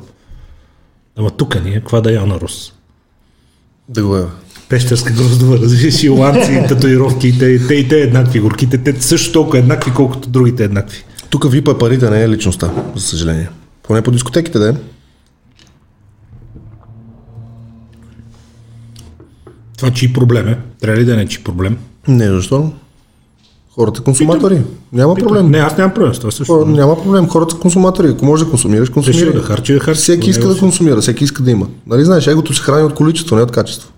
Ама 1.16 1.30
тук 1.30 1.64
ние, 1.64 1.74
каква 1.74 2.00
Даяна 2.00 2.40
Рос? 2.40 2.72
Да 3.88 4.00
е. 4.00 4.46
Пещерска 4.68 5.12
гроздова, 5.12 5.58
разбираш, 5.58 6.02
и 6.02 6.08
ланци, 6.08 6.64
татуировки, 6.68 7.28
и 7.28 7.38
те, 7.38 7.66
те 7.66 7.74
и 7.74 7.88
те 7.88 8.00
еднакви, 8.00 8.40
горките, 8.40 8.78
те 8.78 9.02
също 9.02 9.32
толкова 9.32 9.58
еднакви, 9.58 9.92
колкото 9.94 10.28
другите 10.28 10.64
еднакви. 10.64 11.04
Тук 11.30 11.50
випа 11.50 11.78
парите, 11.78 12.10
не 12.10 12.22
е 12.22 12.28
личността, 12.28 12.72
за 12.94 13.02
съжаление. 13.02 13.48
Поне 13.82 14.02
по 14.02 14.10
дискотеките 14.10 14.58
да 14.58 14.68
е. 14.68 14.72
Това 19.76 19.90
чий 19.90 20.12
проблем 20.12 20.48
е? 20.48 20.58
Трябва 20.80 21.00
ли 21.00 21.04
да 21.04 21.16
не 21.16 21.22
е 21.22 21.26
чий 21.26 21.42
проблем? 21.42 21.78
Не, 22.08 22.30
защо? 22.30 22.72
Хората 23.78 24.02
консуматори. 24.02 24.62
Няма 24.92 25.14
проблем. 25.14 25.50
Не, 25.50 25.58
аз 25.58 25.78
нямам 25.78 25.94
проблем 25.94 26.14
с 26.14 26.18
това 26.18 26.30
също. 26.30 26.52
Хора, 26.52 26.66
няма 26.66 27.02
проблем. 27.02 27.28
Хората 27.28 27.54
са 27.54 27.60
консуматори. 27.60 28.08
Ако 28.08 28.24
можеш 28.24 28.44
да 28.44 28.50
консумираш, 28.50 28.90
консумирай. 28.90 29.32
Да 29.32 29.42
харчи, 29.42 29.72
да 29.72 29.80
харчи. 29.80 30.00
Всеки 30.00 30.30
иска 30.30 30.48
да 30.48 30.58
консумира, 30.58 31.00
всеки 31.00 31.24
иска 31.24 31.42
да 31.42 31.50
има. 31.50 31.66
Нали 31.86 32.04
знаеш, 32.04 32.26
егото 32.26 32.54
се 32.54 32.62
храни 32.62 32.84
от 32.84 32.94
количество, 32.94 33.36
не 33.36 33.42
от 33.42 33.52
качество. 33.52 33.92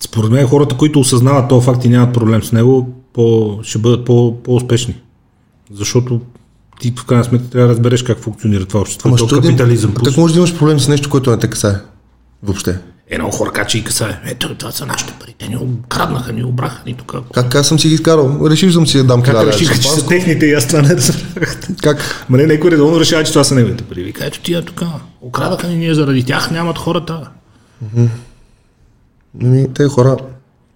Според 0.00 0.30
мен 0.30 0.46
хората, 0.46 0.76
които 0.76 1.00
осъзнават 1.00 1.48
този 1.48 1.64
факт 1.64 1.84
и 1.84 1.88
нямат 1.88 2.14
проблем 2.14 2.42
с 2.42 2.52
него, 2.52 2.88
по, 3.12 3.58
ще 3.62 3.78
бъдат 3.78 4.04
по, 4.04 4.36
по-успешни. 4.44 4.94
Защото 5.72 6.20
ти 6.80 6.92
в 6.96 7.04
крайна 7.04 7.24
сметка 7.24 7.50
трябва 7.50 7.68
да 7.68 7.74
разбереш 7.74 8.02
как 8.02 8.18
функционира 8.18 8.64
това 8.64 8.80
общество. 8.80 9.08
Ама 9.08 9.16
то 9.16 9.26
що 9.26 9.40
да 9.40 9.46
им- 9.48 9.52
капитализъм. 9.54 9.94
Как 9.94 10.16
може 10.16 10.34
да 10.34 10.38
имаш 10.38 10.58
проблем 10.58 10.80
с 10.80 10.88
нещо, 10.88 11.10
което 11.10 11.30
не 11.30 11.38
те 11.38 11.50
касае? 11.50 11.74
Въобще. 12.42 12.78
Едно 13.10 13.30
хора 13.30 13.52
кача 13.52 13.78
и 13.78 13.84
касае. 13.84 14.20
Ето, 14.24 14.54
това 14.54 14.72
са 14.72 14.86
нашите 14.86 15.12
пари. 15.20 15.34
Те 15.38 15.48
ни 15.48 15.58
краднаха, 15.88 16.32
ни 16.32 16.44
обраха, 16.44 16.82
ни 16.86 16.94
тук. 16.94 17.14
Как, 17.34 17.48
как 17.48 17.64
съм 17.64 17.78
си 17.78 17.88
ги 17.88 17.94
изкарал? 17.94 18.40
Решил 18.50 18.72
съм 18.72 18.86
си 18.86 18.96
да 18.96 19.04
дам 19.04 19.24
хиляда 19.24 19.52
решиха, 19.52 19.74
че 19.74 19.88
са 19.88 20.06
техните 20.06 20.46
и 20.46 20.54
аз 20.54 20.66
това 20.66 20.82
не 20.82 20.96
разбрах. 20.96 21.60
Как? 21.82 22.26
Ма 22.28 22.36
не, 22.36 22.46
някой 22.46 22.70
редовно 22.70 23.00
решава, 23.00 23.24
че 23.24 23.32
това 23.32 23.44
са 23.44 23.54
неговите 23.54 23.84
пари. 23.84 24.02
Вика, 24.02 24.26
ето 24.26 24.40
тия 24.40 24.64
тук, 24.64 24.82
украдаха 25.20 25.68
ни 25.68 25.76
ние 25.76 25.94
заради 25.94 26.24
тях, 26.24 26.50
нямат 26.50 26.78
хората. 26.78 27.30
Ами, 29.42 29.74
те 29.74 29.84
хора, 29.84 30.16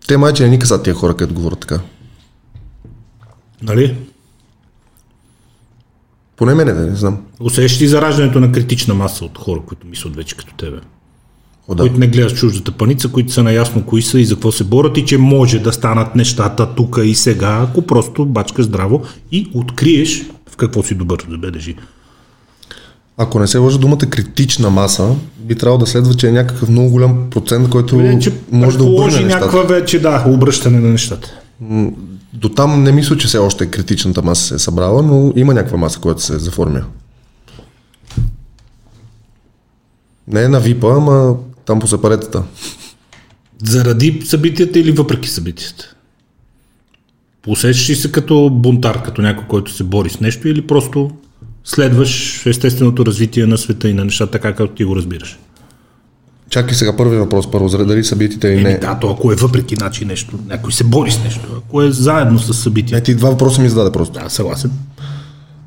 те 0.09 0.17
майче 0.17 0.43
не 0.43 0.49
ни 0.49 0.59
касат 0.59 0.85
тия 0.85 0.95
хора, 0.95 1.17
където 1.17 1.35
говорят 1.35 1.61
така. 1.61 1.81
Нали? 3.63 3.97
Поне 6.37 6.55
мене, 6.55 6.73
да 6.73 6.87
не 6.87 6.97
знам. 6.97 7.27
Усещаш 7.41 7.83
ли 7.83 7.89
зараждането 7.89 8.41
на 8.41 8.53
критична 8.53 8.95
маса 8.95 9.25
от 9.25 9.39
хора, 9.39 9.61
които 9.67 9.87
мислят 9.87 10.17
вече 10.17 10.37
като 10.37 10.55
тебе? 10.55 10.79
О, 11.69 11.75
да. 11.75 11.83
Които 11.83 11.99
не 11.99 12.07
гледат 12.07 12.37
чуждата 12.37 12.73
паница, 12.73 13.09
които 13.09 13.33
са 13.33 13.43
наясно 13.43 13.83
кои 13.83 14.03
са 14.03 14.21
и 14.21 14.25
за 14.25 14.35
какво 14.35 14.53
се 14.53 14.65
борят 14.65 14.97
и 14.97 15.05
че 15.05 15.19
може 15.19 15.59
да 15.59 15.73
станат 15.73 16.15
нещата 16.15 16.75
тук 16.75 16.99
и 17.05 17.15
сега, 17.15 17.67
ако 17.69 17.83
просто 17.83 18.27
бачкаш 18.27 18.65
здраво 18.65 19.03
и 19.33 19.51
откриеш 19.55 20.27
в 20.51 20.57
какво 20.57 20.83
си 20.83 20.95
добър 20.95 21.27
да 21.31 21.39
бъдеш. 21.39 21.75
Ако 23.17 23.39
не 23.39 23.47
се 23.47 23.59
лъжа 23.59 23.79
думата 23.79 23.99
критична 23.99 24.71
маса, 24.71 25.15
би 25.39 25.55
трябвало 25.55 25.79
да 25.79 25.87
следва, 25.87 26.15
че 26.15 26.29
е 26.29 26.33
някакъв 26.33 26.69
много 26.69 26.91
голям 26.91 27.31
процент, 27.31 27.69
който 27.69 27.97
Не, 27.97 28.19
че 28.19 28.33
може 28.53 28.79
да 28.79 28.85
обърне 28.85 29.21
нещата. 29.21 29.35
някаква 29.35 29.63
вече, 29.63 30.01
да, 30.01 30.25
обръщане 30.29 30.81
на 30.81 30.89
нещата. 30.89 31.33
До 32.33 32.49
там 32.49 32.83
не 32.83 32.93
мисля, 32.93 33.17
че 33.17 33.27
все 33.27 33.39
още 33.39 33.67
критичната 33.67 34.23
маса 34.23 34.43
се 34.47 34.55
е 34.55 34.59
събрала, 34.59 35.03
но 35.03 35.33
има 35.37 35.55
някаква 35.55 35.79
маса, 35.79 36.01
която 36.01 36.23
се 36.23 36.39
заформя. 36.39 36.83
Не 40.29 40.43
е 40.43 40.49
на 40.49 40.61
випа, 40.61 40.89
ама 40.97 41.37
там 41.67 41.81
по 41.81 41.87
сепаретата. 41.87 42.43
Заради 43.63 44.23
събитията 44.25 44.79
или 44.79 44.93
въпреки 44.93 45.29
събитията? 45.29 45.95
Усещаш 47.47 47.91
ли 47.91 47.95
се 47.95 48.13
като 48.13 48.51
бунтар, 48.51 49.03
като 49.03 49.23
някой, 49.23 49.45
който 49.49 49.73
се 49.73 49.85
бори 49.85 50.11
с 50.11 50.21
нещо 50.21 50.49
или 50.49 50.67
просто 50.67 51.11
следваш 51.65 52.47
естественото 52.47 53.07
развитие 53.07 53.47
на 53.47 53.59
света 53.59 53.89
и 53.89 53.95
на 53.95 54.05
нещата, 54.05 54.33
така 54.33 54.53
както 54.55 54.75
ти 54.75 54.85
го 54.85 54.97
разбираш? 54.97 55.39
Чакай 56.51 56.75
сега 56.75 56.97
първи 56.97 57.17
въпрос, 57.17 57.51
първо, 57.51 57.69
заради 57.69 57.89
дали 57.89 58.05
събитите 58.05 58.49
или 58.49 58.55
Еми, 58.55 58.63
не. 58.63 58.79
да, 58.79 58.99
то 58.99 59.11
ако 59.11 59.33
е 59.33 59.35
въпреки 59.35 59.77
начин 59.77 60.09
нещо, 60.09 60.39
някой 60.49 60.73
се 60.73 60.85
бори 60.85 61.11
с 61.11 61.25
нещо, 61.25 61.41
ако 61.59 61.83
е 61.83 61.91
заедно 61.91 62.39
с 62.39 62.55
събития. 62.55 62.97
Не, 62.97 63.03
ти 63.03 63.15
два 63.15 63.31
въпроса 63.31 63.63
ми 63.63 63.69
зададе 63.69 63.93
просто. 63.93 64.21
Да, 64.21 64.31
съгласен. 64.31 64.71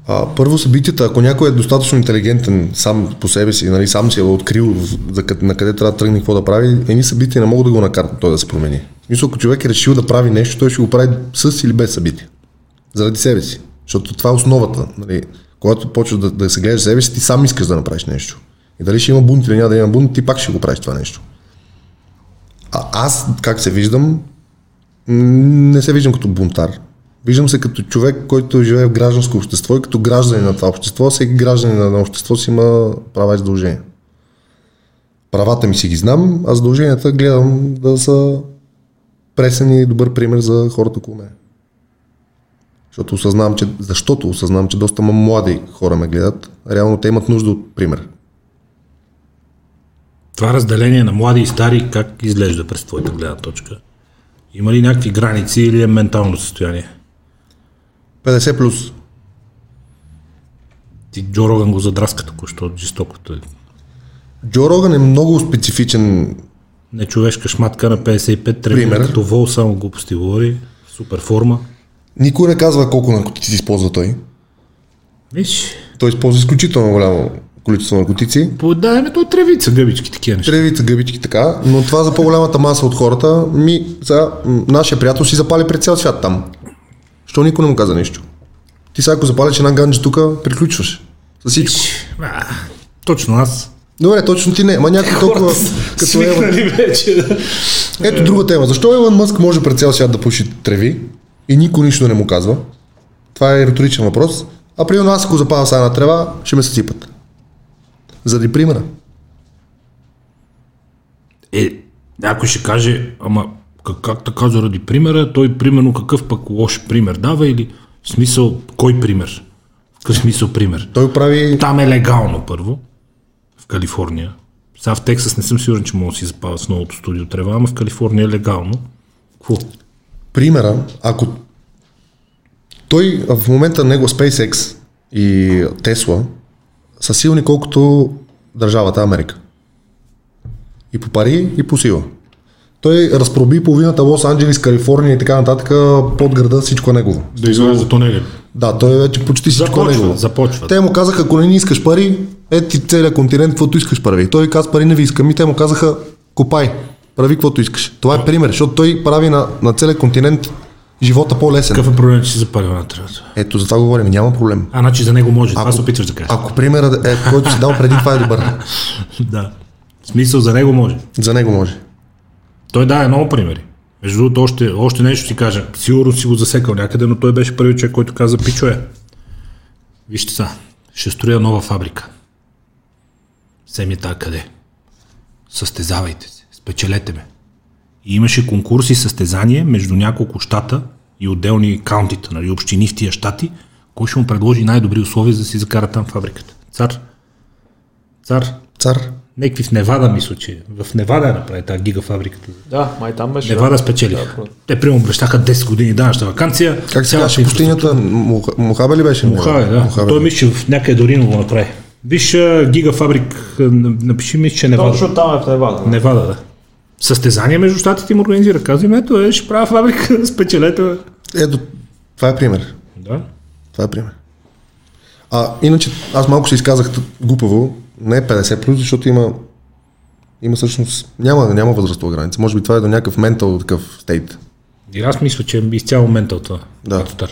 А, 0.09 0.35
първо 0.35 0.57
събитията, 0.57 1.05
ако 1.05 1.21
някой 1.21 1.49
е 1.49 1.51
достатъчно 1.51 1.97
интелигентен 1.97 2.69
сам 2.73 3.15
по 3.19 3.27
себе 3.27 3.53
си, 3.53 3.69
нали, 3.69 3.87
сам 3.87 4.11
си 4.11 4.19
е 4.19 4.23
открил 4.23 4.75
за 5.11 5.23
къде, 5.23 5.45
на 5.45 5.55
къде 5.55 5.75
трябва 5.75 5.91
да 5.91 5.97
тръгне, 5.97 6.17
какво 6.17 6.33
да 6.33 6.45
прави, 6.45 6.67
едни 6.67 7.03
събития 7.03 7.41
не 7.41 7.47
могат 7.47 7.65
да 7.65 7.71
го 7.71 7.81
накарат 7.81 8.11
той 8.21 8.31
да 8.31 8.37
се 8.37 8.47
промени. 8.47 8.81
Смисъл, 9.05 9.27
ако 9.29 9.37
човек 9.37 9.65
е 9.65 9.69
решил 9.69 9.93
да 9.93 10.07
прави 10.07 10.29
нещо, 10.29 10.57
той 10.59 10.69
ще 10.69 10.81
го 10.81 10.89
прави 10.89 11.15
с 11.33 11.63
или 11.63 11.73
без 11.73 11.93
събитие. 11.93 12.27
Заради 12.93 13.19
себе 13.19 13.41
си. 13.41 13.61
Защото 13.85 14.13
това 14.13 14.29
е 14.29 14.33
основата. 14.33 14.87
Нали. 14.97 15.23
Когато 15.59 15.93
почваш 15.93 16.19
да, 16.19 16.31
да 16.31 16.49
се 16.49 16.61
гледаш 16.61 16.81
себе 16.81 17.01
си, 17.01 17.13
ти 17.13 17.19
сам 17.19 17.45
искаш 17.45 17.67
да 17.67 17.75
направиш 17.75 18.05
нещо. 18.05 18.39
И 18.81 18.83
дали 18.83 18.99
ще 18.99 19.11
има 19.11 19.21
бунт 19.21 19.47
или 19.47 19.57
няма 19.57 19.69
да 19.69 19.77
има 19.77 19.87
бунт, 19.87 20.13
ти 20.13 20.21
пак 20.21 20.39
ще 20.39 20.51
го 20.51 20.59
правиш 20.59 20.79
това 20.79 20.93
нещо. 20.93 21.21
А 22.71 22.87
аз, 22.93 23.27
как 23.41 23.59
се 23.59 23.71
виждам, 23.71 24.19
не 25.07 25.81
се 25.81 25.93
виждам 25.93 26.13
като 26.13 26.27
бунтар. 26.27 26.71
Виждам 27.27 27.49
се 27.49 27.59
като 27.59 27.81
човек, 27.81 28.15
който 28.27 28.63
живее 28.63 28.85
в 28.85 28.91
гражданско 28.91 29.37
общество 29.37 29.77
и 29.77 29.81
като 29.81 29.99
гражданин 29.99 30.45
на 30.45 30.55
това 30.55 30.67
общество. 30.67 31.09
Всеки 31.09 31.33
гражданин 31.33 31.91
на 31.91 31.99
общество 31.99 32.35
си 32.35 32.51
има 32.51 32.95
права 33.13 33.35
и 33.35 33.37
задължения. 33.37 33.81
Правата 35.31 35.67
ми 35.67 35.75
си 35.75 35.87
ги 35.87 35.95
знам, 35.95 36.43
а 36.47 36.55
задълженията 36.55 37.11
гледам 37.11 37.73
да 37.73 37.97
са 37.97 38.41
пресен 39.35 39.79
и 39.79 39.85
добър 39.85 40.13
пример 40.13 40.39
за 40.39 40.69
хората 40.69 40.99
около 40.99 41.17
мен. 41.17 41.29
Защото 42.91 43.15
осъзнавам, 43.15 43.55
че, 43.55 43.67
защото 43.79 44.29
осъзнавам, 44.29 44.67
че 44.67 44.77
доста 44.77 45.01
млади 45.01 45.61
хора 45.71 45.95
ме 45.95 46.07
гледат. 46.07 46.51
Реално 46.71 46.97
те 46.97 47.07
имат 47.07 47.29
нужда 47.29 47.51
от 47.51 47.75
пример. 47.75 48.07
Това 50.35 50.53
разделение 50.53 51.03
на 51.03 51.11
млади 51.11 51.41
и 51.41 51.47
стари 51.47 51.89
как 51.91 52.23
изглежда 52.23 52.67
през 52.67 52.83
твоята 52.83 53.11
гледна 53.11 53.35
точка? 53.35 53.79
Има 54.53 54.73
ли 54.73 54.81
някакви 54.81 55.09
граници 55.09 55.61
или 55.61 55.81
е 55.81 55.87
ментално 55.87 56.37
състояние? 56.37 56.96
50 58.27 58.57
плюс. 58.57 58.91
Ти 61.11 61.21
Джо 61.31 61.49
Роган 61.49 61.71
го 61.71 61.79
задраска 61.79 62.25
току-що 62.25 62.71
жестокото. 62.77 63.33
е. 63.33 63.37
Джо 64.49 64.69
Роган 64.69 64.93
е 64.93 64.97
много 64.97 65.39
специфичен 65.39 66.35
Нечовешка 66.93 67.49
шматка 67.49 67.89
на 67.89 67.97
55, 67.97 68.43
Пример. 68.43 68.61
тренира 68.61 69.05
като 69.07 69.23
вол, 69.23 69.47
само 69.47 69.75
глупости 69.75 70.15
говори, 70.15 70.57
супер 70.87 71.19
форма. 71.19 71.59
Никой 72.19 72.47
не 72.47 72.55
казва 72.55 72.89
колко 72.89 73.11
наркотици 73.11 73.55
използва 73.55 73.91
той. 73.91 74.15
Виж, 75.33 75.71
Той 75.99 76.09
използва 76.09 76.39
изключително 76.39 76.91
голямо 76.91 77.31
количество 77.63 77.95
наркотици. 77.95 78.49
да, 78.75 79.01
ме, 79.01 79.13
той 79.13 79.23
е 79.23 79.29
тревица, 79.29 79.71
гъбички, 79.71 80.11
такива 80.11 80.37
неща. 80.37 80.51
Тревица, 80.51 80.83
гъбички, 80.83 81.19
така, 81.21 81.61
но 81.65 81.81
това 81.81 82.03
за 82.03 82.13
по-голямата 82.13 82.59
маса 82.59 82.85
от 82.85 82.95
хората, 82.95 83.45
ми, 83.53 83.85
за, 84.01 84.31
нашия 84.45 84.99
приятел 84.99 85.25
си 85.25 85.35
запали 85.35 85.67
пред 85.67 85.83
цял 85.83 85.97
свят 85.97 86.21
там. 86.21 86.43
Що 87.37 87.43
никой 87.43 87.65
не 87.65 87.69
му 87.69 87.75
каза 87.75 87.95
нищо? 87.95 88.21
Ти 88.93 89.01
сега 89.01 89.15
ако 89.15 89.25
запалиш 89.25 89.57
една 89.57 89.71
ганджа 89.71 90.01
тук, 90.01 90.43
приключваш. 90.43 91.03
С 91.45 91.49
всичко. 91.49 91.75
А, 92.21 92.45
точно 93.05 93.35
аз. 93.35 93.71
Добре, 93.99 94.25
точно 94.25 94.53
ти 94.53 94.63
не, 94.63 94.79
ма 94.79 94.91
някой 94.91 95.19
толкова 95.19 95.53
като. 95.97 96.05
Свикнали 96.05 96.63
вече. 96.69 97.25
Ето 98.03 98.23
друга 98.23 98.45
тема. 98.45 98.65
Защо 98.65 98.93
Елън 98.93 99.15
Мъск 99.15 99.39
може 99.39 99.63
пред 99.63 99.79
цял 99.79 99.93
свят 99.93 100.11
да 100.11 100.21
пуши 100.21 100.53
треви 100.63 100.99
и 101.49 101.57
никой 101.57 101.85
нищо 101.85 102.07
не 102.07 102.13
му 102.13 102.27
казва? 102.27 102.57
Това 103.33 103.57
е 103.57 103.65
риторичен 103.67 104.05
въпрос. 104.05 104.45
А 104.77 104.85
примерно 104.85 105.11
аз 105.11 105.25
ако 105.25 105.37
запаля 105.37 105.65
сега 105.65 105.81
на 105.81 105.93
трева, 105.93 106.33
ще 106.43 106.55
ме 106.55 106.63
съсипат. 106.63 107.09
Заради 108.25 108.51
примера. 108.51 108.81
Е, 111.51 111.69
някой 112.19 112.49
ще 112.49 112.63
каже, 112.63 113.09
ама 113.19 113.45
как, 113.87 114.01
как 114.01 114.23
така 114.23 114.49
заради 114.49 114.79
примера, 114.79 115.33
той 115.33 115.57
примерно 115.57 115.93
какъв 115.93 116.23
пък 116.27 116.49
лош 116.49 116.87
пример 116.87 117.15
дава 117.15 117.47
или 117.47 117.69
в 118.03 118.09
смисъл, 118.09 118.61
кой 118.77 118.99
пример? 118.99 119.43
В 119.93 119.97
какъв 119.99 120.17
смисъл 120.17 120.53
пример? 120.53 120.89
Той 120.93 121.13
прави... 121.13 121.57
Там 121.59 121.79
е 121.79 121.87
легално 121.87 122.45
първо, 122.45 122.79
в 123.57 123.67
Калифорния. 123.67 124.33
Сега 124.79 124.95
в 124.95 125.01
Тексас 125.01 125.37
не 125.37 125.43
съм 125.43 125.59
сигурен, 125.59 125.83
че 125.83 125.97
мога 125.97 126.11
да 126.11 126.17
си 126.17 126.25
запават 126.25 126.59
с 126.59 126.69
новото 126.69 126.95
студио 126.95 127.25
трева, 127.25 127.55
ама 127.55 127.67
в 127.67 127.73
Калифорния 127.73 128.25
е 128.25 128.29
легално. 128.29 128.73
Какво? 129.33 129.57
примера, 130.37 130.85
ако 131.03 131.27
той 132.87 133.25
в 133.29 133.47
момента 133.47 133.83
него 133.83 134.07
SpaceX 134.07 134.75
и 135.11 135.63
Тесла 135.83 136.23
са 136.99 137.13
силни 137.13 137.43
колкото 137.43 138.09
държавата 138.55 139.01
Америка. 139.01 139.39
И 140.93 140.97
по 140.97 141.09
пари, 141.09 141.53
и 141.57 141.63
по 141.63 141.77
сила. 141.77 142.03
Той 142.81 143.09
разпроби 143.13 143.63
половината 143.63 144.03
Лос 144.03 144.25
Анджелис, 144.25 144.57
Калифорния 144.57 145.15
и 145.15 145.17
така 145.17 145.35
нататък 145.35 145.67
под 146.17 146.35
града, 146.35 146.61
всичко 146.61 146.89
е 146.89 146.93
негово. 146.93 147.23
Да 147.41 147.51
изглежда 147.51 147.87
тунели. 147.87 148.23
Да, 148.55 148.77
той 148.77 148.97
вече 148.97 149.25
почти 149.25 149.49
всичко 149.49 149.65
е 149.65 149.83
Започва, 149.83 149.91
негово. 149.91 150.17
започва. 150.17 150.67
Те 150.67 150.79
му 150.79 150.93
казаха, 150.93 151.21
ако 151.21 151.37
не 151.37 151.47
ни 151.47 151.55
искаш 151.55 151.83
пари, 151.83 152.19
е 152.51 152.61
ти 152.61 152.79
целият 152.79 153.13
континент, 153.13 153.51
каквото 153.51 153.77
искаш 153.77 154.01
прави. 154.01 154.29
Той 154.29 154.49
каза, 154.49 154.71
пари 154.71 154.85
не 154.85 154.95
ви 154.95 155.03
искам. 155.03 155.29
И 155.29 155.35
те 155.35 155.45
му 155.45 155.53
казаха, 155.53 155.95
копай, 156.35 156.71
прави 157.15 157.35
каквото 157.35 157.61
искаш. 157.61 157.93
Това 158.01 158.15
е 158.15 158.25
пример, 158.25 158.47
защото 158.47 158.73
той 158.73 159.01
прави 159.03 159.29
на, 159.29 159.47
на 159.61 159.73
целият 159.73 159.99
континент 159.99 160.49
живота 161.03 161.39
по-лесен. 161.39 161.75
Какъв 161.75 161.93
е 161.93 161.95
проблем, 161.95 162.21
че 162.23 162.31
си 162.31 162.39
запалил 162.39 162.73
на 162.73 162.83
тревата? 162.83 163.23
Ето, 163.35 163.57
за 163.57 163.65
това 163.65 163.79
говорим, 163.79 164.07
няма 164.07 164.33
проблем. 164.33 164.67
А, 164.71 164.79
значи 164.79 165.03
за 165.03 165.13
него 165.13 165.31
може. 165.31 165.53
Това 165.53 165.71
се 165.71 165.81
опитваш 165.81 166.07
да 166.07 166.13
кажеш. 166.13 166.29
Ако 166.31 166.53
примерът 166.53 167.05
е, 167.05 167.17
който 167.29 167.51
си 167.51 167.59
дал 167.59 167.73
преди 167.77 167.95
това 167.99 168.13
е 168.13 168.17
добър, 168.17 168.39
Да. 169.31 169.49
В 170.03 170.07
смисъл 170.07 170.39
за 170.41 170.53
него 170.53 170.73
може. 170.73 170.97
за 171.21 171.33
него 171.33 171.51
може. 171.51 171.77
Той 172.77 172.85
даде 172.85 173.07
много 173.07 173.29
примери. 173.29 173.63
Между 174.03 174.17
другото, 174.17 174.41
още, 174.41 174.67
още 174.67 175.03
нещо 175.03 175.27
си 175.27 175.35
кажа. 175.35 175.67
Сигурно 175.75 176.11
си 176.11 176.27
го 176.27 176.35
засекал 176.35 176.75
някъде, 176.75 177.05
но 177.05 177.19
той 177.19 177.33
беше 177.33 177.55
първият 177.57 177.79
човек, 177.79 177.93
който 177.93 178.13
каза, 178.13 178.37
пичове, 178.37 178.87
вижте 180.09 180.33
са, 180.33 180.47
ще 180.93 181.11
строя 181.11 181.39
нова 181.39 181.61
фабрика. 181.61 182.09
Семията 183.67 184.15
къде? 184.15 184.49
Състезавайте 185.49 186.27
се, 186.29 186.45
спечелете 186.51 187.13
ме. 187.13 187.25
И 188.05 188.15
имаше 188.15 188.47
конкурси, 188.47 188.95
състезание 188.95 189.63
между 189.63 189.95
няколко 189.95 190.39
щата 190.39 190.81
и 191.19 191.27
отделни 191.27 191.83
каунтита, 191.83 192.29
нали, 192.33 192.51
общини 192.51 192.87
в 192.87 192.95
тия 192.95 193.11
щати, 193.11 193.51
кой 193.95 194.07
ще 194.07 194.19
му 194.19 194.27
предложи 194.27 194.63
най-добри 194.63 194.99
условия 194.99 195.33
за 195.33 195.39
да 195.39 195.45
си 195.45 195.57
закара 195.57 195.91
там 195.91 196.05
фабриката. 196.05 196.55
Цар. 196.71 196.99
Цар. 198.23 198.45
Цар. 198.79 199.11
Некви 199.37 199.63
в 199.63 199.71
Невада, 199.71 200.09
мисля, 200.09 200.35
че 200.35 200.57
в 200.77 200.93
Невада 200.93 201.29
е 201.29 201.33
направи 201.33 201.61
тази 201.61 201.79
гигафабриката. 201.79 202.47
Да, 202.65 202.91
май 202.99 203.13
там 203.13 203.33
беше. 203.33 203.49
Невада 203.49 203.77
спечелиха. 203.77 204.35
Да, 204.37 204.47
Те 204.67 204.79
примерно 204.79 204.99
обещаха 204.99 205.39
10 205.39 205.67
години 205.67 205.93
данъчна 205.93 206.27
вакансия. 206.27 206.81
Как 206.83 207.05
се 207.05 207.15
казваше 207.15 207.43
пустинята? 207.43 207.93
Муха- 207.93 208.51
Мохабе 208.57 208.97
ли 208.97 209.03
беше? 209.03 209.27
Мохаве, 209.27 209.65
да. 209.65 210.05
Той 210.07 210.19
мисля, 210.19 210.37
че 210.37 210.47
в 210.47 210.67
някъде 210.67 210.95
дори 210.95 211.17
го 211.17 211.37
направи. 211.37 211.65
Виж 212.05 212.37
гигафабрик, 212.65 213.35
напиши 213.59 214.37
ми, 214.37 214.49
че 214.51 214.67
Невада. 214.67 214.91
Точно 214.91 215.13
там 215.13 215.35
е 215.35 215.39
в 215.39 215.47
Невада. 215.47 215.81
Невада, 215.87 216.21
да. 216.21 216.37
Състезание 216.99 217.57
между 217.57 217.79
щатите 217.79 218.13
им 218.13 218.19
организира. 218.19 218.63
Казвам, 218.63 218.93
ето 218.93 219.21
е, 219.21 219.31
ще 219.31 219.47
правя 219.47 219.65
фабрика, 219.65 220.25
спечелете. 220.25 220.81
Ето, 221.35 221.59
това 222.15 222.29
е 222.29 222.35
пример. 222.35 222.73
Да. 222.97 223.19
Това 223.71 223.83
е 223.83 223.87
пример. 223.87 224.11
А, 225.31 225.51
иначе, 225.61 225.89
аз 226.13 226.27
малко 226.27 226.49
се 226.49 226.55
изказах 226.55 226.91
глупаво, 227.21 227.75
не 228.01 228.17
е 228.17 228.21
50 228.21 228.65
плюс, 228.65 228.77
защото 228.77 229.09
има 229.09 229.33
има 230.41 230.55
всъщност, 230.55 231.13
няма, 231.19 231.53
няма 231.53 231.73
възрастова 231.73 232.11
граница. 232.11 232.41
Може 232.41 232.55
би 232.55 232.63
това 232.63 232.75
е 232.75 232.79
до 232.79 232.87
някакъв 232.87 233.17
ментал 233.17 233.59
такъв 233.59 233.97
стейт. 233.99 234.37
И 234.93 235.01
аз 235.01 235.21
мисля, 235.21 235.43
че 235.43 235.57
е 235.57 235.61
изцяло 235.71 236.07
ментал 236.07 236.39
това. 236.39 236.59
Да. 236.85 237.05
Стар. 237.09 237.29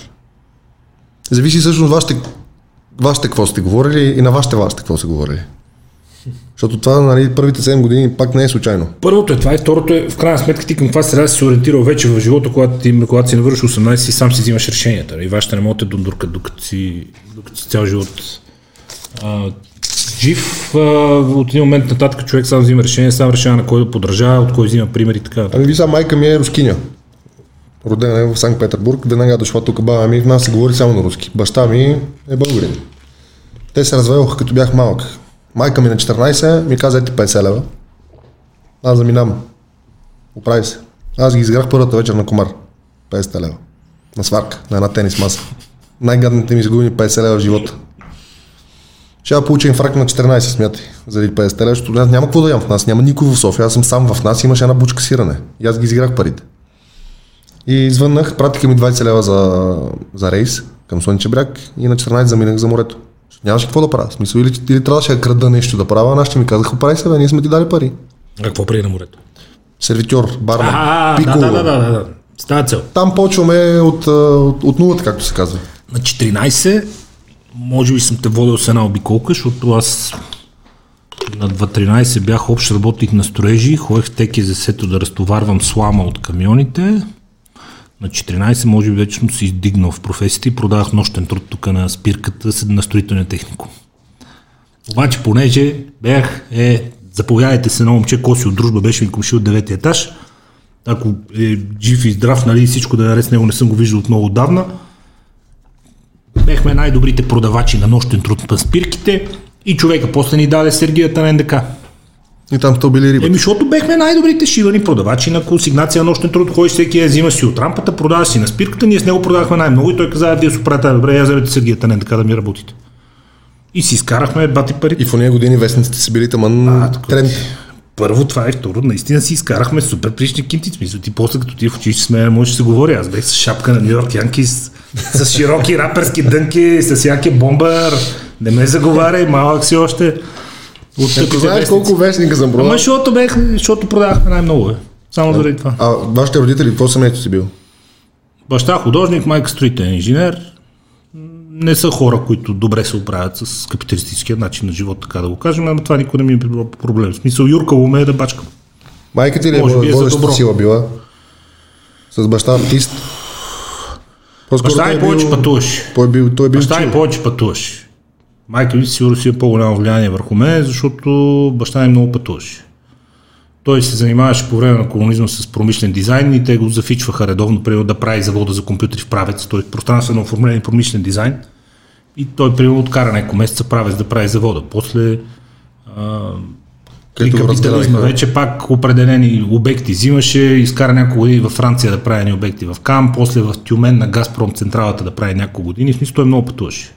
Зависи 1.31 1.59
всъщност 1.59 1.93
вашите, 1.93 2.15
вашите 3.01 3.27
какво 3.27 3.45
сте 3.45 3.61
говорили 3.61 4.19
и 4.19 4.21
на 4.21 4.31
вашите 4.31 4.55
вашите 4.55 4.79
какво 4.79 4.97
са 4.97 5.07
говорили. 5.07 5.39
Защото 6.51 6.79
това, 6.79 7.01
нали, 7.01 7.35
първите 7.35 7.61
7 7.61 7.81
години 7.81 8.13
пак 8.13 8.35
не 8.35 8.43
е 8.43 8.49
случайно. 8.49 8.87
Първото 9.01 9.33
е 9.33 9.39
това 9.39 9.53
и 9.53 9.57
второто 9.57 9.93
е, 9.93 10.09
в 10.09 10.17
крайна 10.17 10.37
сметка 10.37 10.65
ти 10.65 10.75
към 10.75 10.87
каква 10.87 11.03
среда 11.03 11.27
си 11.27 11.37
се 11.37 11.45
ориентирал 11.45 11.83
вече 11.83 12.07
в 12.07 12.19
живота, 12.19 12.51
когато, 12.53 12.77
ти, 12.77 13.05
когато 13.07 13.29
си 13.29 13.35
навършил 13.35 13.69
18 13.69 13.93
и 13.93 14.11
сам 14.11 14.31
си 14.31 14.41
взимаш 14.41 14.67
решенията. 14.67 15.23
И 15.23 15.27
вашите 15.27 15.55
не 15.55 15.61
могат 15.61 15.77
да 15.77 15.85
дундуркат, 15.85 16.31
докато 16.31 16.63
си, 16.63 17.07
докато 17.35 17.59
си 17.59 17.69
цял 17.69 17.85
живот 17.85 18.39
а, 19.23 19.51
жив. 20.25 20.75
От 20.75 21.49
един 21.49 21.61
момент 21.61 21.89
нататък 21.91 22.25
човек 22.25 22.45
сам 22.45 22.61
взима 22.61 22.83
решение, 22.83 23.11
сам 23.11 23.29
решава 23.29 23.55
на 23.57 23.65
кой 23.65 23.85
да 23.85 23.91
подражава, 23.91 24.43
от 24.43 24.53
кой 24.53 24.67
взима 24.67 24.87
пример 24.87 25.15
и 25.15 25.19
така. 25.19 25.39
нататък. 25.39 25.55
Ами 25.55 25.65
ви 25.67 25.75
сега 25.75 25.87
майка 25.87 26.15
ми 26.15 26.27
е 26.27 26.39
рускиня. 26.39 26.75
Родена 27.85 28.19
е 28.19 28.25
в 28.25 28.37
Санкт 28.37 28.59
Петербург, 28.59 29.05
веднага 29.05 29.37
дошла 29.37 29.63
тук 29.63 29.81
баба 29.81 30.07
ми, 30.07 30.21
в 30.21 30.25
нас 30.25 30.43
се 30.43 30.51
говори 30.51 30.73
само 30.73 30.93
на 30.93 31.03
руски. 31.03 31.31
Баща 31.35 31.67
ми 31.67 32.01
е 32.29 32.35
българин. 32.35 32.75
Те 33.73 33.85
се 33.85 33.97
развелоха 33.97 34.37
като 34.37 34.53
бях 34.53 34.73
малък. 34.73 35.01
Майка 35.55 35.81
ми 35.81 35.89
на 35.89 35.95
14 35.95 36.67
ми 36.67 36.77
каза, 36.77 36.97
ети 36.97 37.11
50 37.11 37.43
лева. 37.43 37.61
Аз 38.83 38.97
заминавам. 38.97 39.41
Оправи 40.35 40.65
се. 40.65 40.77
Аз 41.17 41.35
ги 41.35 41.41
изграх 41.41 41.69
първата 41.69 41.97
вечер 41.97 42.13
на 42.13 42.25
комар. 42.25 42.47
50 43.11 43.41
лева. 43.41 43.55
На 44.17 44.23
сварка, 44.23 44.61
на 44.71 44.77
една 44.77 44.89
тенис 44.89 45.19
маса. 45.19 45.39
Най-гадните 46.01 46.53
ми 46.55 46.59
изгубени 46.59 46.91
50 46.91 47.23
лева 47.23 47.37
в 47.37 47.39
живота. 47.39 47.75
Ще 49.25 49.33
я 49.33 49.45
получа 49.45 49.67
инфаркт 49.67 49.95
на 49.95 50.05
14, 50.05 50.39
смятай, 50.39 50.81
заради 51.07 51.31
50 51.31 51.61
лева, 51.61 51.69
защото 51.69 51.99
аз 51.99 52.09
няма 52.09 52.27
какво 52.27 52.41
да 52.41 52.49
ям 52.49 52.61
в 52.61 52.67
нас, 52.67 52.87
няма 52.87 53.01
никой 53.01 53.27
в 53.27 53.37
София, 53.37 53.65
аз 53.65 53.73
съм 53.73 53.83
сам 53.83 54.13
в 54.13 54.23
нас, 54.23 54.43
имаше 54.43 54.63
една 54.63 54.73
бучка 54.73 55.03
сирене. 55.03 55.37
И 55.59 55.67
аз 55.67 55.79
ги 55.79 55.85
изиграх 55.85 56.15
парите. 56.15 56.43
И 57.67 57.75
извъннах, 57.75 58.35
пратиха 58.35 58.67
ми 58.67 58.77
20 58.77 59.03
лева 59.03 59.23
за, 59.23 59.75
за 60.13 60.31
рейс 60.31 60.63
към 60.87 61.01
Слънче 61.01 61.29
бряг 61.29 61.59
и 61.77 61.87
на 61.87 61.95
14 61.95 62.23
заминах 62.23 62.57
за 62.57 62.67
морето. 62.67 62.97
Нямаше 63.43 63.65
какво 63.65 63.81
да 63.81 63.89
правя. 63.89 64.11
Смисъл, 64.11 64.39
или, 64.39 64.53
или 64.69 64.83
трябваше 64.83 65.15
да 65.15 65.21
крада 65.21 65.49
нещо 65.49 65.77
да 65.77 65.85
правя, 65.85 66.11
а 66.11 66.15
нашите 66.15 66.39
ми 66.39 66.45
казаха, 66.45 66.75
оправи 66.75 66.97
се, 66.97 67.09
бе, 67.09 67.17
ние 67.17 67.29
сме 67.29 67.41
ти 67.41 67.49
дали 67.49 67.69
пари. 67.69 67.91
А 68.39 68.43
какво 68.43 68.65
преди 68.65 68.83
на 68.83 68.89
морето? 68.89 69.19
Сервитьор, 69.79 70.37
бармен, 70.41 70.69
А, 70.73 71.15
да, 71.25 71.37
да, 71.37 71.51
да, 71.51 71.63
да, 71.63 71.79
да, 71.79 71.91
да. 71.91 72.05
С 72.37 72.45
тази 72.45 72.67
цел. 72.67 72.81
Там 72.93 73.15
почваме 73.15 73.79
от, 73.79 74.07
от, 74.07 74.63
от 74.63 74.79
нулата, 74.79 75.03
както 75.03 75.23
се 75.23 75.33
казва. 75.33 75.59
На 75.93 75.99
14, 75.99 76.85
може 77.55 77.93
би 77.93 77.99
съм 77.99 78.17
те 78.17 78.29
водил 78.29 78.57
с 78.57 78.67
една 78.67 78.85
обиколка, 78.85 79.33
защото 79.33 79.71
аз 79.71 80.13
на 81.39 81.49
2.13 81.49 82.19
бях 82.19 82.49
общ 82.49 82.71
работник 82.71 83.13
на 83.13 83.23
строежи, 83.23 83.75
ходех 83.75 84.11
теки 84.11 84.41
за 84.41 84.55
сето 84.55 84.87
да 84.87 85.01
разтоварвам 85.01 85.61
слама 85.61 86.03
от 86.03 86.21
камионите. 86.21 87.01
На 88.01 88.09
14 88.09 88.65
може 88.65 88.89
би 88.89 88.95
вече 88.95 89.19
съм 89.19 89.29
се 89.29 89.45
издигнал 89.45 89.91
в 89.91 89.99
професията 89.99 90.49
и 90.49 90.55
продавах 90.55 90.93
нощен 90.93 91.25
труд 91.25 91.43
тук 91.49 91.67
на 91.67 91.89
спирката 91.89 92.49
на 92.67 92.83
строителния 92.83 93.25
технико. 93.25 93.69
Обаче, 94.91 95.23
понеже 95.23 95.75
бях, 96.01 96.41
е, 96.51 96.91
заповядайте 97.13 97.69
се 97.69 97.83
на 97.83 97.91
момче 97.91 98.21
Коси 98.21 98.47
от 98.47 98.55
дружба, 98.55 98.81
беше 98.81 99.03
ми 99.03 99.11
комши 99.11 99.35
от 99.35 99.43
9 99.43 99.71
етаж. 99.71 100.09
Ако 100.85 101.13
е 101.39 101.57
жив 101.81 102.05
и 102.05 102.11
здрав, 102.11 102.45
нали, 102.45 102.67
всичко 102.67 102.97
да 102.97 103.05
е 103.05 103.07
наред 103.07 103.25
с 103.25 103.31
него, 103.31 103.45
не 103.45 103.51
съм 103.51 103.69
го 103.69 103.75
виждал 103.75 103.99
от 103.99 104.09
много 104.09 104.25
отдавна. 104.25 104.65
Бехме 106.45 106.73
най-добрите 106.73 107.27
продавачи 107.27 107.77
на 107.77 107.87
нощен 107.87 108.21
труд 108.21 108.51
на 108.51 108.57
спирките 108.57 109.27
и 109.65 109.77
човека 109.77 110.11
после 110.11 110.37
ни 110.37 110.47
даде 110.47 110.71
Сергията 110.71 111.21
на 111.21 111.33
НДК. 111.33 111.53
И 112.51 112.57
там 112.57 112.75
сте 112.75 112.89
били 112.89 113.13
риба. 113.13 113.25
Еми, 113.25 113.35
защото 113.35 113.65
бехме 113.65 113.97
най-добрите 113.97 114.45
шивани 114.45 114.83
продавачи 114.83 115.31
на 115.31 115.45
консигнация 115.45 116.03
на 116.03 116.09
нощен 116.09 116.29
труд. 116.29 116.51
Ходиш 116.51 116.71
всеки 116.71 116.99
я 116.99 117.07
взима 117.07 117.31
си 117.31 117.45
от 117.45 117.59
рампата, 117.59 117.95
продава 117.95 118.25
си 118.25 118.39
на 118.39 118.47
спирката, 118.47 118.87
ние 118.87 118.99
с 118.99 119.05
него 119.05 119.21
продавахме 119.21 119.57
най-много 119.57 119.91
и 119.91 119.97
той 119.97 120.09
каза, 120.09 120.37
вие 120.41 120.51
се 120.51 120.57
оправите 120.57 120.89
добре, 120.89 121.17
я 121.17 121.23
вземете 121.23 121.51
Сергията 121.51 121.87
на 121.87 121.95
НДК 121.95 122.09
да 122.09 122.23
ми 122.23 122.37
работите. 122.37 122.73
И 123.73 123.81
си 123.81 123.95
изкарахме 123.95 124.47
бати 124.47 124.73
парите. 124.73 125.03
И 125.03 125.05
в 125.05 125.13
ония 125.13 125.31
години 125.31 125.57
вестниците 125.57 125.97
са 125.97 126.11
били 126.11 126.29
таман 126.29 126.89
тренд. 127.09 127.29
Първо 127.95 128.25
това 128.25 128.47
е, 128.47 128.51
второ, 128.51 128.81
наистина 128.81 129.21
си 129.21 129.33
изкарахме 129.33 129.81
супер 129.81 130.11
прилични 130.11 130.47
кинти. 130.47 130.69
Смисъл, 130.69 130.99
ти 130.99 131.11
после 131.11 131.39
като 131.39 131.55
ти 131.55 131.69
в 131.69 131.77
училище 131.77 132.03
с 132.03 132.09
мен 132.09 132.33
може 132.33 132.51
да 132.51 132.57
се 132.57 132.63
говори. 132.63 132.93
Аз 132.93 133.09
бех 133.09 133.25
с 133.25 133.33
шапка 133.33 133.73
на 133.73 133.81
Нью 133.81 133.91
Йорк 133.91 134.15
Янкис, 134.15 134.71
с 134.95 135.25
широки 135.25 135.77
раперски 135.77 136.23
дънки, 136.23 136.81
с 136.81 137.05
яки 137.05 137.31
бомбър. 137.31 137.93
Не 138.41 138.51
ме 138.51 138.67
заговаряй, 138.67 139.25
малък 139.25 139.65
си 139.65 139.75
още. 139.75 140.07
От 140.97 141.11
Ето 141.11 141.15
тъпите 141.15 141.37
знаеш 141.37 141.59
вестници. 141.59 141.69
колко 141.69 141.95
вестника 141.95 142.35
съм 142.35 142.43
Ама 142.43 142.53
продал? 142.53 142.71
защото, 142.71 143.13
бех, 143.13 143.37
защото 143.37 143.87
продавахме 143.87 144.29
най-много. 144.29 144.65
Бе. 144.67 144.73
Само 145.11 145.33
заради 145.33 145.57
това. 145.57 145.73
А 145.79 145.89
вашите 145.89 146.39
родители, 146.39 146.69
какво 146.69 146.87
семейство 146.87 147.21
си 147.23 147.29
бил? 147.29 147.47
Баща 148.49 148.73
художник, 148.77 149.25
майка 149.25 149.49
строителен 149.49 149.93
инженер. 149.93 150.41
Не 151.51 151.75
са 151.75 151.91
хора, 151.91 152.21
които 152.27 152.53
добре 152.53 152.83
се 152.83 152.97
оправят 152.97 153.37
с 153.37 153.67
капиталистическия 153.67 154.37
начин 154.37 154.67
на 154.67 154.73
живот, 154.73 154.97
така 155.01 155.21
да 155.21 155.29
го 155.29 155.35
кажем, 155.35 155.67
ама 155.67 155.83
това 155.83 155.97
никой 155.97 156.17
не 156.17 156.23
ми 156.23 156.33
е 156.33 156.37
било 156.37 156.71
проблем. 156.71 157.13
В 157.13 157.15
смисъл, 157.15 157.45
Юрка 157.45 157.75
уме 157.75 158.01
е 158.01 158.05
да 158.05 158.13
бачкам. 158.13 158.45
Майка 159.15 159.39
ти 159.39 159.51
ли 159.51 159.57
е 159.57 159.61
Може 159.61 159.73
е 159.73 159.91
водеща 159.91 160.31
сила 160.33 160.53
била? 160.53 160.83
С 162.11 162.27
баща 162.27 162.55
артист? 162.55 162.91
По-скоро 164.49 164.73
Баща 164.75 164.87
ми 164.87 164.93
е 164.93 164.99
повече 164.99 165.29
пътуваше. 165.29 165.93
Той 165.95 166.05
е 166.05 166.09
бил, 166.09 166.29
той 166.29 166.45
е 166.45 166.49
бил 166.49 166.59
Баща 166.59 166.79
ми 166.79 166.91
повече 166.91 167.23
пътуваше. 167.23 167.89
Майка 168.49 168.77
ми 168.77 168.85
сигурно 168.85 169.15
си 169.15 169.29
е 169.29 169.33
по-голямо 169.33 169.75
влияние 169.75 170.09
върху 170.09 170.35
мен, 170.35 170.63
защото 170.63 171.51
баща 171.55 171.81
ми 171.81 171.87
много 171.87 172.11
пътуваше. 172.11 172.65
Той 173.63 173.81
се 173.81 173.95
занимаваше 173.95 174.49
по 174.49 174.57
време 174.57 174.77
на 174.77 174.89
колонизма 174.89 175.27
с 175.27 175.47
промишлен 175.47 175.91
дизайн 175.91 176.33
и 176.33 176.43
те 176.43 176.57
го 176.57 176.69
зафичваха 176.69 177.27
редовно, 177.27 177.63
примерно 177.63 177.83
да 177.83 177.93
прави 177.93 178.23
завода 178.23 178.53
за 178.53 178.65
компютри 178.65 179.01
в 179.01 179.07
правец, 179.07 179.47
т.е. 179.47 179.61
пространствено 179.71 180.21
оформление 180.21 180.59
промишлен 180.59 181.01
дизайн. 181.03 181.37
И 182.17 182.25
той, 182.25 182.55
примерно, 182.55 182.79
откара 182.79 183.13
няколко 183.13 183.35
месеца 183.35 183.63
правец 183.63 183.95
да 183.95 184.03
прави 184.03 184.27
завода. 184.27 184.61
После 184.69 185.19
при 187.15 187.31
капитализма 187.31 187.99
вече 187.99 188.33
пак 188.33 188.69
определени 188.69 189.47
обекти 189.51 189.91
взимаше, 189.91 190.39
изкара 190.39 190.93
няколко 190.93 191.19
години 191.19 191.39
във 191.39 191.51
Франция 191.51 191.91
да 191.91 192.03
прави 192.03 192.33
обекти 192.33 192.65
в 192.65 192.77
Кам, 192.83 193.11
после 193.15 193.41
в 193.41 193.53
Тюмен 193.63 193.97
на 193.97 194.07
Газпром 194.07 194.51
централата 194.51 195.03
да 195.03 195.11
прави 195.11 195.33
няколко 195.33 195.63
години. 195.63 195.93
В 195.93 195.97
смисъл 195.97 196.13
той 196.13 196.25
много 196.25 196.45
пътуваше. 196.45 196.91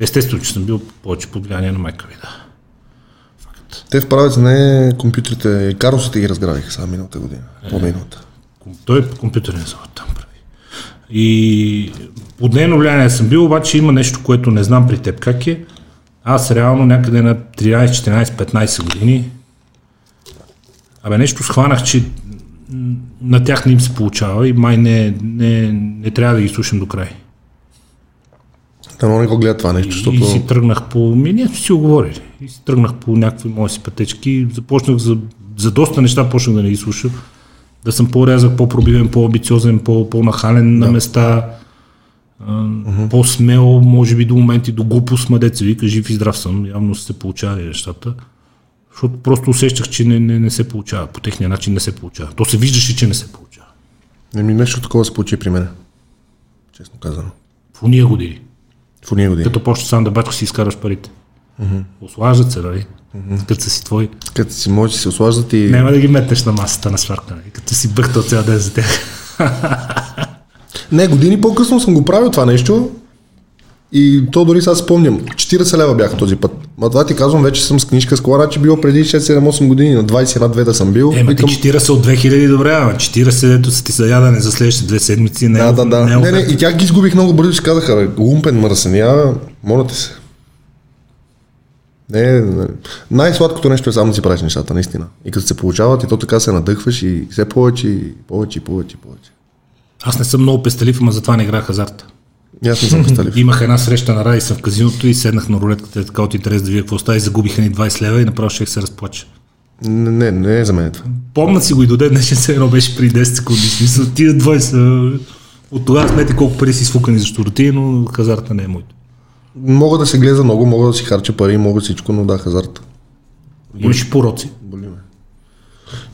Естествено, 0.00 0.42
че 0.42 0.52
съм 0.52 0.64
бил 0.64 0.80
повече 1.02 1.26
под 1.26 1.46
влияние 1.46 1.72
на 1.72 1.78
майка 1.78 2.06
ми, 2.08 2.14
да. 2.22 2.28
Те 3.90 4.00
в 4.00 4.08
правец 4.08 4.36
не 4.36 4.92
компютрите, 4.98 5.74
карусите 5.78 6.20
ги 6.20 6.28
разградиха 6.28 6.72
сега 6.72 6.86
миналата 6.86 7.18
година. 7.18 7.42
По-миналата. 7.70 8.20
Той 8.84 8.98
е 8.98 9.02
компютърен 9.20 9.60
завод 9.60 9.88
там 9.94 10.06
прави. 10.14 10.40
И 11.10 11.92
под 12.38 12.54
нейно 12.54 12.78
влияние 12.78 13.10
съм 13.10 13.28
бил, 13.28 13.44
обаче 13.44 13.78
има 13.78 13.92
нещо, 13.92 14.20
което 14.22 14.50
не 14.50 14.64
знам 14.64 14.86
при 14.86 14.98
теб 14.98 15.20
как 15.20 15.46
е. 15.46 15.60
Аз 16.24 16.50
реално 16.50 16.86
някъде 16.86 17.22
на 17.22 17.34
13, 17.34 17.86
14, 17.86 18.24
15 18.24 18.82
години 18.82 19.30
Абе 21.06 21.18
нещо 21.18 21.42
схванах, 21.42 21.82
че 21.82 22.04
на 23.22 23.44
тях 23.44 23.66
не 23.66 23.72
им 23.72 23.80
се 23.80 23.94
получава 23.94 24.48
и 24.48 24.52
май 24.52 24.76
не, 24.76 25.14
не, 25.22 25.72
не 25.72 26.10
трябва 26.10 26.34
да 26.34 26.42
ги 26.42 26.48
слушам 26.48 26.78
до 26.78 26.86
край. 26.86 27.08
Дано 29.00 29.18
не 29.20 29.26
го 29.26 29.38
гледа 29.38 29.56
това 29.56 29.72
нещо, 29.72 29.92
защото... 29.92 30.16
и 30.16 30.24
си 30.24 30.46
тръгнах 30.46 30.88
по... 30.88 31.14
Ми, 31.16 31.32
ние 31.32 31.48
си 31.48 31.72
оговорили. 31.72 32.20
И 32.40 32.48
си 32.48 32.64
тръгнах 32.64 32.94
по 32.94 33.16
някакви 33.16 33.48
мои 33.48 33.68
си 33.70 33.80
пътечки. 33.80 34.46
Започнах 34.52 34.96
за, 34.96 35.18
за 35.56 35.70
доста 35.70 36.02
неща, 36.02 36.30
почнах 36.30 36.56
да 36.56 36.62
не 36.62 36.70
ги 36.70 36.76
слушам. 36.76 37.10
Да 37.84 37.92
съм 37.92 38.10
по-рязък, 38.10 38.56
по-пробивен, 38.56 39.08
по-амбициозен, 39.08 39.78
по- 39.78 40.10
по-нахален 40.10 40.78
на 40.78 40.92
места. 40.92 41.46
а, 42.46 42.66
По-смел, 43.10 43.80
може 43.80 44.16
би 44.16 44.24
до 44.24 44.36
моменти 44.36 44.72
до 44.72 44.84
глупост, 44.84 45.30
ма 45.30 45.38
деца 45.38 45.64
вика, 45.64 45.88
жив 45.88 46.10
и 46.10 46.14
здрав 46.14 46.38
съм. 46.38 46.66
Явно 46.66 46.94
се 46.94 47.18
получавали 47.18 47.64
нещата. 47.64 48.14
Защото 48.96 49.22
просто 49.22 49.50
усещах, 49.50 49.88
че 49.88 50.04
не, 50.04 50.20
не, 50.20 50.38
не 50.38 50.50
се 50.50 50.68
получава. 50.68 51.06
По 51.06 51.20
техния 51.20 51.48
начин 51.48 51.74
не 51.74 51.80
се 51.80 51.94
получава. 51.94 52.32
То 52.32 52.44
се 52.44 52.56
виждаше, 52.56 52.96
че 52.96 53.06
не 53.06 53.14
се 53.14 53.32
получава. 53.32 53.66
Не 54.34 54.42
ми 54.42 54.54
нещо 54.54 54.80
такова 54.80 55.04
се 55.04 55.14
получи 55.14 55.36
при 55.36 55.50
мен. 55.50 55.68
Честно 56.72 56.98
казано. 56.98 57.28
В 57.74 57.82
уния 57.82 58.06
години. 58.06 58.40
В 59.04 59.12
уния 59.12 59.30
години. 59.30 59.44
Като 59.44 59.64
почнеш 59.64 59.88
сам 59.88 60.04
да 60.04 60.10
бачкаш 60.10 60.34
си 60.34 60.44
изкараш 60.44 60.76
парите. 60.76 61.10
Ослаждат 62.00 62.52
се, 62.52 62.60
нали? 62.60 62.86
Като 63.48 63.60
са 63.60 63.70
си 63.70 63.84
твои. 63.84 64.08
Като 64.34 64.52
си 64.52 64.70
може 64.70 64.92
да 64.92 64.98
се 64.98 65.08
ослаждат 65.08 65.52
и... 65.52 65.68
Няма 65.70 65.90
да 65.90 65.98
ги 65.98 66.08
метнеш 66.08 66.44
на 66.44 66.52
масата 66.52 66.90
на 66.90 66.98
сварка, 66.98 67.34
нали? 67.34 67.50
като 67.50 67.74
си 67.74 67.88
бъхтал 67.88 68.22
цял 68.22 68.42
ден 68.42 68.58
за 68.58 68.74
тях. 68.74 68.86
Не, 70.92 71.08
години 71.08 71.40
по-късно 71.40 71.80
съм 71.80 71.94
го 71.94 72.04
правил 72.04 72.30
това 72.30 72.46
нещо. 72.46 72.90
И 73.98 74.22
то 74.32 74.44
дори 74.44 74.62
сега 74.62 74.74
спомням. 74.74 75.20
40 75.20 75.78
лева 75.78 75.94
бяха 75.94 76.16
този 76.16 76.36
път. 76.36 76.52
Ма 76.78 76.90
това 76.90 77.06
ти 77.06 77.14
казвам, 77.14 77.42
вече 77.42 77.64
съм 77.64 77.80
с 77.80 77.84
книжка 77.84 78.16
с 78.16 78.20
кола, 78.20 78.48
че 78.48 78.58
било 78.58 78.80
преди 78.80 79.04
6-7-8 79.04 79.66
години. 79.66 79.94
На 79.94 80.04
21-2 80.04 80.64
да 80.64 80.74
съм 80.74 80.92
бил. 80.92 81.10
Ти 81.10 81.22
Викам, 81.22 81.48
40 81.48 81.88
от 81.90 82.06
2000 82.06 82.48
добре, 82.48 82.72
ама 82.72 82.92
40 82.92 83.48
дето 83.48 83.70
са 83.70 83.84
ти 83.84 83.92
за 83.92 84.06
ядане 84.06 84.40
за 84.40 84.52
следващите 84.52 84.86
две 84.86 84.98
седмици. 84.98 85.48
Не, 85.48 85.58
е- 85.58 85.62
Да, 85.62 85.72
да, 85.72 85.84
да. 85.84 86.04
Не, 86.04 86.12
е 86.12 86.16
Не, 86.16 86.32
не, 86.32 86.38
и 86.38 86.56
тях 86.56 86.76
ги 86.76 86.84
изгубих 86.84 87.14
много 87.14 87.32
бързо, 87.32 87.52
че 87.52 87.62
казаха, 87.62 88.08
лумпен 88.18 88.60
мръсеня, 88.60 89.34
моля 89.64 89.86
те 89.86 89.94
се. 89.94 90.10
Не, 92.10 92.40
не. 92.40 92.66
най-сладкото 93.10 93.68
нещо 93.68 93.90
е 93.90 93.92
само 93.92 94.10
да 94.10 94.14
си 94.14 94.22
правиш 94.22 94.42
нещата, 94.42 94.74
наистина. 94.74 95.06
И 95.24 95.30
като 95.30 95.46
се 95.46 95.54
получават, 95.54 96.02
и 96.02 96.06
то 96.06 96.16
така 96.16 96.40
се 96.40 96.52
надъхваш 96.52 97.02
и 97.02 97.28
все 97.30 97.44
повече, 97.44 97.88
и 97.88 98.12
повече, 98.28 98.58
и 98.58 98.62
повече, 98.62 98.96
и 98.96 99.06
повече. 99.06 99.30
Аз 100.02 100.18
не 100.18 100.24
съм 100.24 100.42
много 100.42 100.62
пестелив, 100.62 100.98
ама 101.00 101.12
затова 101.12 101.36
не 101.36 101.42
играх 101.42 101.64
хазарт. 101.64 102.06
Аз 102.64 102.82
не 102.82 102.88
съм 102.88 103.04
песталив. 103.04 103.36
Имах 103.36 103.60
една 103.60 103.78
среща 103.78 104.14
на 104.14 104.24
Радисън 104.24 104.56
в 104.56 104.62
казиното 104.62 105.06
и 105.06 105.14
седнах 105.14 105.48
на 105.48 105.60
рулетката, 105.60 106.04
така 106.04 106.22
от 106.22 106.34
интерес 106.34 106.62
да 106.62 106.70
видя 106.70 106.82
какво 106.82 106.98
става 106.98 107.16
и 107.16 107.20
загубиха 107.20 107.62
ни 107.62 107.72
20 107.72 108.02
лева 108.02 108.22
и 108.22 108.24
направо 108.24 108.50
ще 108.50 108.66
се 108.66 108.82
разплача. 108.82 109.26
Не, 109.84 110.10
не, 110.10 110.30
не 110.30 110.60
е 110.60 110.64
за 110.64 110.72
мен 110.72 110.90
това. 110.90 111.06
Помна 111.34 111.60
си 111.60 111.74
го 111.74 111.82
и 111.82 111.86
до 111.86 111.96
ден 111.96 112.08
днешен 112.08 112.36
се 112.36 112.52
едно 112.52 112.68
беше 112.68 112.96
при 112.96 113.10
10 113.10 113.22
секунди. 113.24 113.60
Смисъл, 113.60 114.06
тия 114.06 114.34
20 114.34 115.20
от 115.70 115.84
тогава 115.84 116.08
смети 116.08 116.36
колко 116.36 116.56
пари 116.56 116.72
си 116.72 116.84
свукани 116.84 117.18
за 117.18 117.26
щуротии, 117.26 117.72
но 117.72 118.04
хазарта 118.04 118.54
не 118.54 118.62
е 118.62 118.68
моето. 118.68 118.94
Мога 119.56 119.98
да 119.98 120.06
се 120.06 120.18
гледа 120.18 120.44
много, 120.44 120.66
мога 120.66 120.86
да 120.86 120.92
си 120.92 121.04
харча 121.04 121.36
пари, 121.36 121.56
мога 121.56 121.80
всичко, 121.80 122.12
но 122.12 122.24
да, 122.24 122.38
хазарт. 122.38 122.80
Имаш 123.78 124.02
и 124.02 124.10
пороци. 124.10 124.50
Боли 124.62 124.86
ме. 124.86 124.96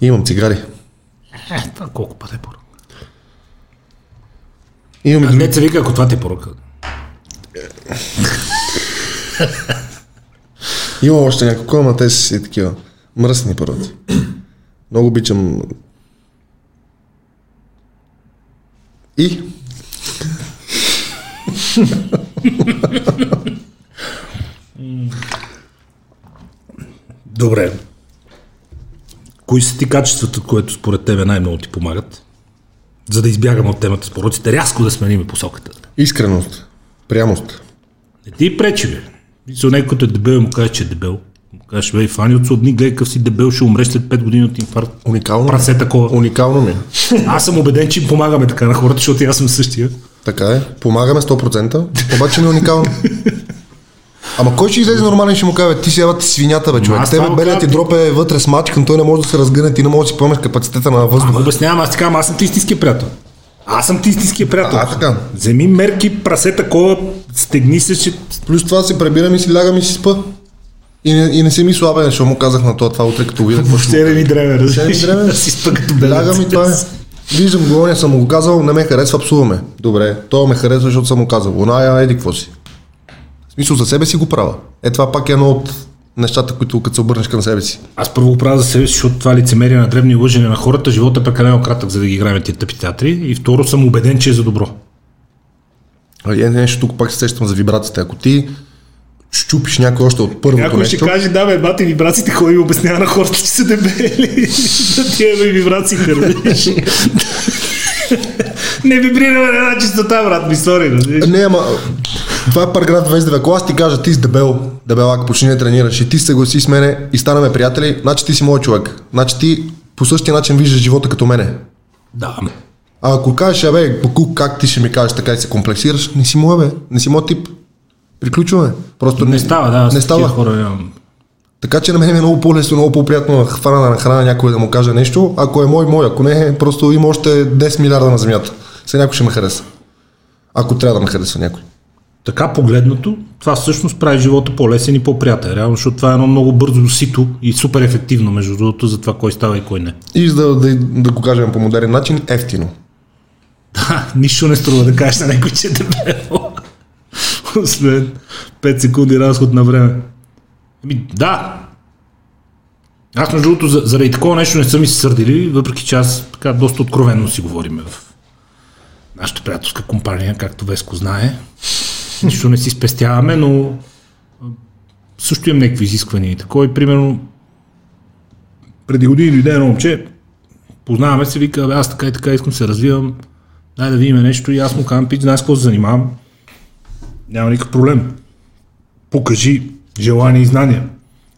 Имам 0.00 0.24
цигари. 0.24 0.54
Е, 1.50 1.70
това 1.74 1.86
колко 1.86 2.18
пъти 2.18 2.34
е 2.34 2.38
порок. 2.38 2.61
Имам 5.04 5.22
и 5.22 5.26
А 5.26 5.30
други. 5.30 5.46
деца 5.46 5.60
вика, 5.60 5.78
ако 5.78 5.92
това 5.92 6.08
ти 6.08 6.14
е 6.14 6.20
порока. 6.20 6.50
Имам 11.02 11.24
още 11.24 11.44
няколко, 11.44 11.76
ама 11.76 11.96
те 11.96 12.10
са 12.10 12.22
си 12.22 12.42
такива. 12.42 12.74
Мръсни 13.16 13.54
първата. 13.54 13.92
Много 14.90 15.06
обичам. 15.06 15.62
И? 19.18 19.42
Добре. 27.26 27.72
Кои 29.46 29.62
са 29.62 29.78
ти 29.78 29.88
качествата, 29.88 30.40
които 30.40 30.72
според 30.72 31.04
тебе 31.04 31.24
най-много 31.24 31.58
ти 31.58 31.68
помагат? 31.68 32.22
За 33.12 33.22
да 33.22 33.28
избягаме 33.28 33.70
от 33.70 33.80
темата 33.80 34.06
с 34.06 34.10
пороците, 34.10 34.52
рязко 34.52 34.82
да 34.84 34.90
сменим 34.90 35.26
посоката. 35.26 35.70
Искреност. 35.98 36.66
Прямост. 37.08 37.62
Не 38.26 38.32
ти 38.32 38.56
пречи, 38.56 38.88
бе. 38.88 39.00
Мисля, 39.48 39.70
някой 39.70 39.88
като 39.88 40.04
е 40.04 40.08
дебел, 40.08 40.40
му 40.40 40.50
кажеш, 40.50 40.70
че 40.70 40.82
е 40.82 40.86
дебел. 40.86 41.18
Му 41.52 41.60
кажеш, 41.70 41.92
бе, 41.92 42.08
фани 42.08 42.34
от 42.34 42.60
дни, 42.60 42.72
гледай 42.72 42.90
какъв 42.90 43.08
си 43.08 43.18
дебел, 43.18 43.50
ще 43.50 43.64
умреш 43.64 43.88
след 43.88 44.02
5 44.02 44.22
години 44.22 44.44
от 44.44 44.58
инфаркт. 44.58 44.92
Уникално. 45.04 45.44
ми. 45.44 45.50
Прасе 45.50 45.78
такова. 45.78 46.16
Уникално 46.16 46.60
ми. 46.60 46.70
е. 46.70 46.74
Аз 47.26 47.44
съм 47.44 47.58
убеден, 47.58 47.88
че 47.88 48.00
им 48.00 48.08
помагаме 48.08 48.46
така 48.46 48.66
на 48.66 48.74
хората, 48.74 48.96
защото 48.96 49.24
аз 49.24 49.36
съм 49.36 49.48
същия. 49.48 49.90
Така 50.24 50.44
е. 50.44 50.60
Помагаме 50.80 51.20
100%, 51.20 52.14
обаче 52.16 52.40
ми 52.40 52.46
е 52.46 52.50
уникално. 52.50 52.84
Ама 54.38 54.56
кой 54.56 54.68
ще 54.68 54.80
излезе 54.80 55.02
нормален 55.02 55.36
ще 55.36 55.44
му 55.44 55.54
каже, 55.54 55.80
ти 55.80 55.90
си 55.90 56.00
ева 56.00 56.18
ти 56.18 56.26
свинята, 56.26 56.72
бе, 56.72 56.80
човек. 56.80 57.10
Тебе 57.10 57.30
белият 57.36 57.60
ти 57.60 57.66
дроп 57.66 57.92
е 57.92 58.10
вътре 58.10 58.40
с 58.40 58.46
мачкан, 58.46 58.84
той 58.84 58.96
не 58.96 59.02
може 59.02 59.22
да 59.22 59.28
се 59.28 59.38
разгъне, 59.38 59.74
ти 59.74 59.82
не 59.82 59.88
можеш 59.88 60.10
да 60.10 60.14
си 60.14 60.18
поемеш 60.18 60.38
капацитета 60.38 60.90
на 60.90 61.06
въздуха. 61.06 61.40
Обяснявам, 61.40 61.80
аз 61.80 61.90
ти 61.90 61.96
казвам, 61.96 62.16
аз 62.16 62.26
съм 62.26 62.36
ти 62.36 62.44
истинския 62.44 62.80
приятел. 62.80 63.08
Аз 63.66 63.86
съм 63.86 64.02
ти 64.02 64.08
истинския 64.08 64.48
приятел. 64.48 64.78
А, 64.78 64.88
така. 64.88 65.16
Вземи 65.34 65.66
мерки, 65.66 66.24
прасе 66.24 66.56
такова, 66.56 66.96
стегни 67.34 67.80
се, 67.80 67.98
че 67.98 68.12
Плюс 68.46 68.64
това 68.64 68.82
си 68.82 68.98
пребирам 68.98 69.34
и 69.34 69.38
си 69.38 69.54
лягам 69.54 69.76
и 69.76 69.82
си 69.82 69.92
спа. 69.92 70.14
И 71.04 71.14
не, 71.14 71.30
и 71.32 71.42
не 71.42 71.50
си 71.50 71.64
ми 71.64 71.74
слабен, 71.74 72.04
защото 72.04 72.26
му 72.26 72.38
казах 72.38 72.62
на 72.62 72.76
това, 72.76 72.90
това 72.90 73.04
утре 73.04 73.26
като 73.26 73.46
видя. 73.46 73.62
въобще 73.62 74.04
не 74.04 74.10
ми 74.10 74.24
дреме, 74.24 74.58
разбираш. 74.58 75.00
Да 75.00 75.34
си 75.34 75.50
спа 75.50 75.74
като. 75.74 75.94
Лягам 76.10 76.42
и 76.42 76.48
това 76.48 76.66
е. 76.66 76.72
Виждам 77.36 77.64
го, 77.64 77.86
не 77.86 77.96
съм 77.96 78.10
му 78.10 78.18
го 78.18 78.28
казал, 78.28 78.62
не 78.62 78.72
ме 78.72 78.84
харесва, 78.84 79.18
псуваме. 79.18 79.58
Добре, 79.80 80.16
то 80.28 80.46
ме 80.46 80.54
харесва, 80.54 80.84
защото 80.84 81.06
съм 81.06 81.18
му 81.18 81.28
казал. 81.28 81.60
Оная, 81.60 82.02
еди, 82.02 82.14
какво 82.14 82.32
си. 82.32 82.50
В 83.52 83.54
смисъл, 83.54 83.76
за 83.76 83.86
себе 83.86 84.06
си 84.06 84.16
го 84.16 84.28
правя. 84.28 84.54
Е, 84.82 84.90
това 84.90 85.12
пак 85.12 85.28
е 85.28 85.32
едно 85.32 85.50
от 85.50 85.74
нещата, 86.16 86.54
които 86.54 86.82
като 86.82 86.94
се 86.94 87.00
обърнеш 87.00 87.28
към 87.28 87.42
себе 87.42 87.60
си. 87.60 87.80
Аз 87.96 88.14
първо 88.14 88.28
го 88.28 88.38
правя 88.38 88.58
за 88.58 88.64
себе 88.64 88.86
си, 88.86 88.92
защото 88.92 89.18
това 89.18 89.36
лицемерие 89.36 89.76
на 89.76 89.88
древни 89.88 90.14
лъжене 90.14 90.48
на 90.48 90.56
хората, 90.56 90.90
живота 90.90 91.20
е 91.20 91.24
прекалено 91.24 91.62
кратък, 91.62 91.90
за 91.90 92.00
да 92.00 92.06
ги 92.06 92.14
играем 92.14 92.42
тия 92.42 92.56
тъпи 92.56 92.78
театри. 92.78 93.10
И 93.10 93.34
второ 93.34 93.64
съм 93.64 93.86
убеден, 93.86 94.18
че 94.18 94.30
е 94.30 94.32
за 94.32 94.42
добро. 94.42 94.70
А 96.24 96.32
е 96.32 96.50
нещо 96.50 96.86
тук 96.86 96.98
пак 96.98 97.12
се 97.12 97.18
сещам 97.18 97.46
за 97.46 97.54
вибрациите. 97.54 98.00
Ако 98.00 98.16
ти 98.16 98.48
щупиш 99.32 99.78
някой 99.78 100.06
още 100.06 100.22
от 100.22 100.42
първото 100.42 100.62
Някой 100.62 100.84
ще 100.84 100.94
нещо, 100.94 101.06
каже, 101.06 101.28
да, 101.28 101.46
бе, 101.46 101.58
бати 101.58 101.84
вибрациите, 101.84 102.34
кой 102.34 102.52
ми 102.52 102.58
обяснява 102.58 102.98
на 102.98 103.06
хората, 103.06 103.34
че 103.34 103.46
са 103.46 103.64
дебели. 103.64 104.46
да 104.96 105.10
тия 105.16 105.36
бе 105.36 105.52
вибрации 105.52 105.98
хървиш. 105.98 106.66
не 108.84 109.00
вибрираме 109.00 109.58
на 109.58 109.78
чистота, 109.80 110.24
брат 110.24 110.48
ми, 110.48 110.56
сори. 110.56 110.90
разбираш. 110.90 111.28
Не, 111.28 111.38
ама 111.38 111.58
това 112.50 112.62
е 112.62 112.72
параграф 112.72 113.08
29. 113.08 113.36
Ако 113.36 113.52
аз 113.52 113.66
ти 113.66 113.74
кажа, 113.74 114.02
ти 114.02 114.14
си 114.14 114.20
дебел, 114.20 114.58
дебелак, 114.86 115.26
почни 115.26 115.48
да 115.48 115.58
тренираш 115.58 116.00
и 116.00 116.08
ти 116.08 116.18
се 116.18 116.26
съгласи 116.26 116.60
с 116.60 116.68
мене 116.68 116.98
и 117.12 117.18
станаме 117.18 117.52
приятели, 117.52 117.98
значи 118.02 118.24
ти 118.24 118.34
си 118.34 118.44
мой 118.44 118.60
човек. 118.60 119.02
Значи 119.12 119.38
ти 119.38 119.64
по 119.96 120.04
същия 120.04 120.34
начин 120.34 120.56
виждаш 120.56 120.80
живота 120.80 121.08
като 121.08 121.26
мене. 121.26 121.54
Да, 122.14 122.36
А 123.02 123.14
ако 123.14 123.34
кажеш, 123.34 123.64
абе, 123.64 124.00
Бакук, 124.02 124.34
как 124.34 124.58
ти 124.60 124.66
ще 124.66 124.80
ми 124.80 124.92
кажеш 124.92 125.12
така 125.12 125.32
и 125.32 125.36
се 125.36 125.48
комплексираш, 125.48 126.14
не 126.14 126.24
си 126.24 126.36
моя, 126.36 126.58
бе, 126.58 126.74
не 126.90 127.00
си 127.00 127.08
моят 127.08 127.26
тип. 127.26 127.48
Приключваме. 128.20 128.72
Просто 128.98 129.24
Не 129.24 129.38
става, 129.38 129.70
да. 129.70 129.94
Не 129.94 130.00
става. 130.00 130.28
Хора, 130.28 130.50
нямам. 130.50 130.92
Така 131.60 131.80
че 131.80 131.92
на 131.92 131.98
мен 131.98 132.16
е 132.16 132.20
много 132.20 132.40
по-лесно, 132.40 132.76
много 132.76 132.92
по-приятно 132.92 133.38
да 133.38 133.50
хвана 133.50 133.90
на 133.90 133.96
храна 133.96 134.22
някой 134.22 134.52
да 134.52 134.58
му 134.58 134.70
каже 134.70 134.92
нещо. 134.92 135.34
Ако 135.36 135.62
е 135.62 135.66
мой, 135.66 135.86
мой. 135.86 136.06
Ако 136.06 136.22
не 136.22 136.46
е, 136.46 136.58
просто 136.58 136.92
има 136.92 137.08
още 137.08 137.28
10 137.28 137.80
милиарда 137.80 138.10
на 138.10 138.18
земята. 138.18 138.52
Сега 138.86 139.02
някой 139.02 139.14
ще 139.14 139.24
ме 139.24 139.30
хареса. 139.30 139.62
Ако 140.54 140.74
трябва 140.74 140.94
да 140.94 141.04
ме 141.04 141.10
харесва 141.10 141.40
някой. 141.40 141.62
Така 142.24 142.52
погледнато, 142.52 143.16
това 143.38 143.56
всъщност 143.56 143.98
прави 143.98 144.18
живота 144.18 144.56
по-лесен 144.56 144.94
и 144.94 145.00
по-приятен. 145.00 145.52
Реално, 145.52 145.76
защото 145.76 145.96
това 145.96 146.10
е 146.10 146.14
едно 146.14 146.26
много 146.26 146.52
бързо 146.52 146.88
сито 146.88 147.28
и 147.42 147.52
супер 147.52 147.82
ефективно, 147.82 148.30
между 148.30 148.56
другото, 148.56 148.86
за 148.86 149.00
това 149.00 149.18
кой 149.18 149.32
става 149.32 149.58
и 149.58 149.64
кой 149.64 149.80
не. 149.80 149.94
И 150.14 150.28
за 150.28 150.36
да, 150.36 150.54
да, 150.56 150.74
да 150.76 151.10
го 151.10 151.22
кажем 151.22 151.52
по 151.52 151.58
модерен 151.58 151.90
начин, 151.90 152.20
ефтино. 152.28 152.70
Да, 153.74 154.12
нищо 154.16 154.48
не 154.48 154.56
струва 154.56 154.84
да 154.84 154.96
кажеш 154.96 155.20
на 155.20 155.26
някой, 155.26 155.50
че 155.50 155.66
е 155.66 155.70
дебело. 155.70 156.52
Освен 157.62 158.12
5 158.62 158.78
секунди 158.78 159.18
разход 159.20 159.52
на 159.54 159.64
време. 159.64 159.94
Ами, 160.84 161.06
да. 161.14 161.58
Аз, 163.16 163.32
между 163.32 163.48
другото, 163.48 163.68
за- 163.68 163.82
заради 163.84 164.10
такова 164.10 164.36
нещо 164.36 164.58
не 164.58 164.64
са 164.64 164.78
ми 164.78 164.86
се 164.86 164.94
сърдили, 165.00 165.48
въпреки 165.48 165.84
че 165.84 165.96
аз 165.96 166.26
така 166.32 166.52
доста 166.52 166.82
откровенно 166.82 167.28
си 167.28 167.40
говорим 167.40 167.80
в 167.86 168.12
нашата 169.20 169.42
приятелска 169.42 169.82
компания, 169.82 170.34
както 170.38 170.64
Веско 170.64 170.96
знае. 170.96 171.38
Нищо 172.22 172.48
не 172.48 172.56
си 172.56 172.70
спестяваме, 172.70 173.36
но 173.36 173.78
също 175.18 175.50
имам 175.50 175.62
някакви 175.62 175.84
изисквания 175.84 176.32
и 176.32 176.36
такова. 176.36 176.74
Примерно 176.74 177.20
преди 178.86 179.06
години 179.06 179.30
дойде 179.30 179.50
едно 179.50 179.66
момче, 179.66 180.06
познаваме 180.84 181.24
се, 181.24 181.38
вика, 181.38 181.64
«Абе, 181.64 181.74
аз 181.74 181.90
така 181.90 182.06
и 182.06 182.12
така 182.12 182.32
искам 182.32 182.50
да 182.50 182.56
се 182.56 182.68
развивам, 182.68 183.14
дай 183.76 183.90
да 183.90 183.96
видим 183.96 184.16
нещо 184.16 184.52
и 184.52 184.58
аз 184.58 184.76
му 184.76 184.84
казвам, 184.84 185.08
пич, 185.08 185.20
знаеш 185.20 185.40
какво 185.40 185.56
се 185.56 185.62
занимавам? 185.62 186.10
Няма 187.28 187.50
никакъв 187.50 187.72
проблем. 187.72 188.12
Покажи 189.10 189.62
желание 190.00 190.42
и 190.42 190.46
знания. 190.46 190.88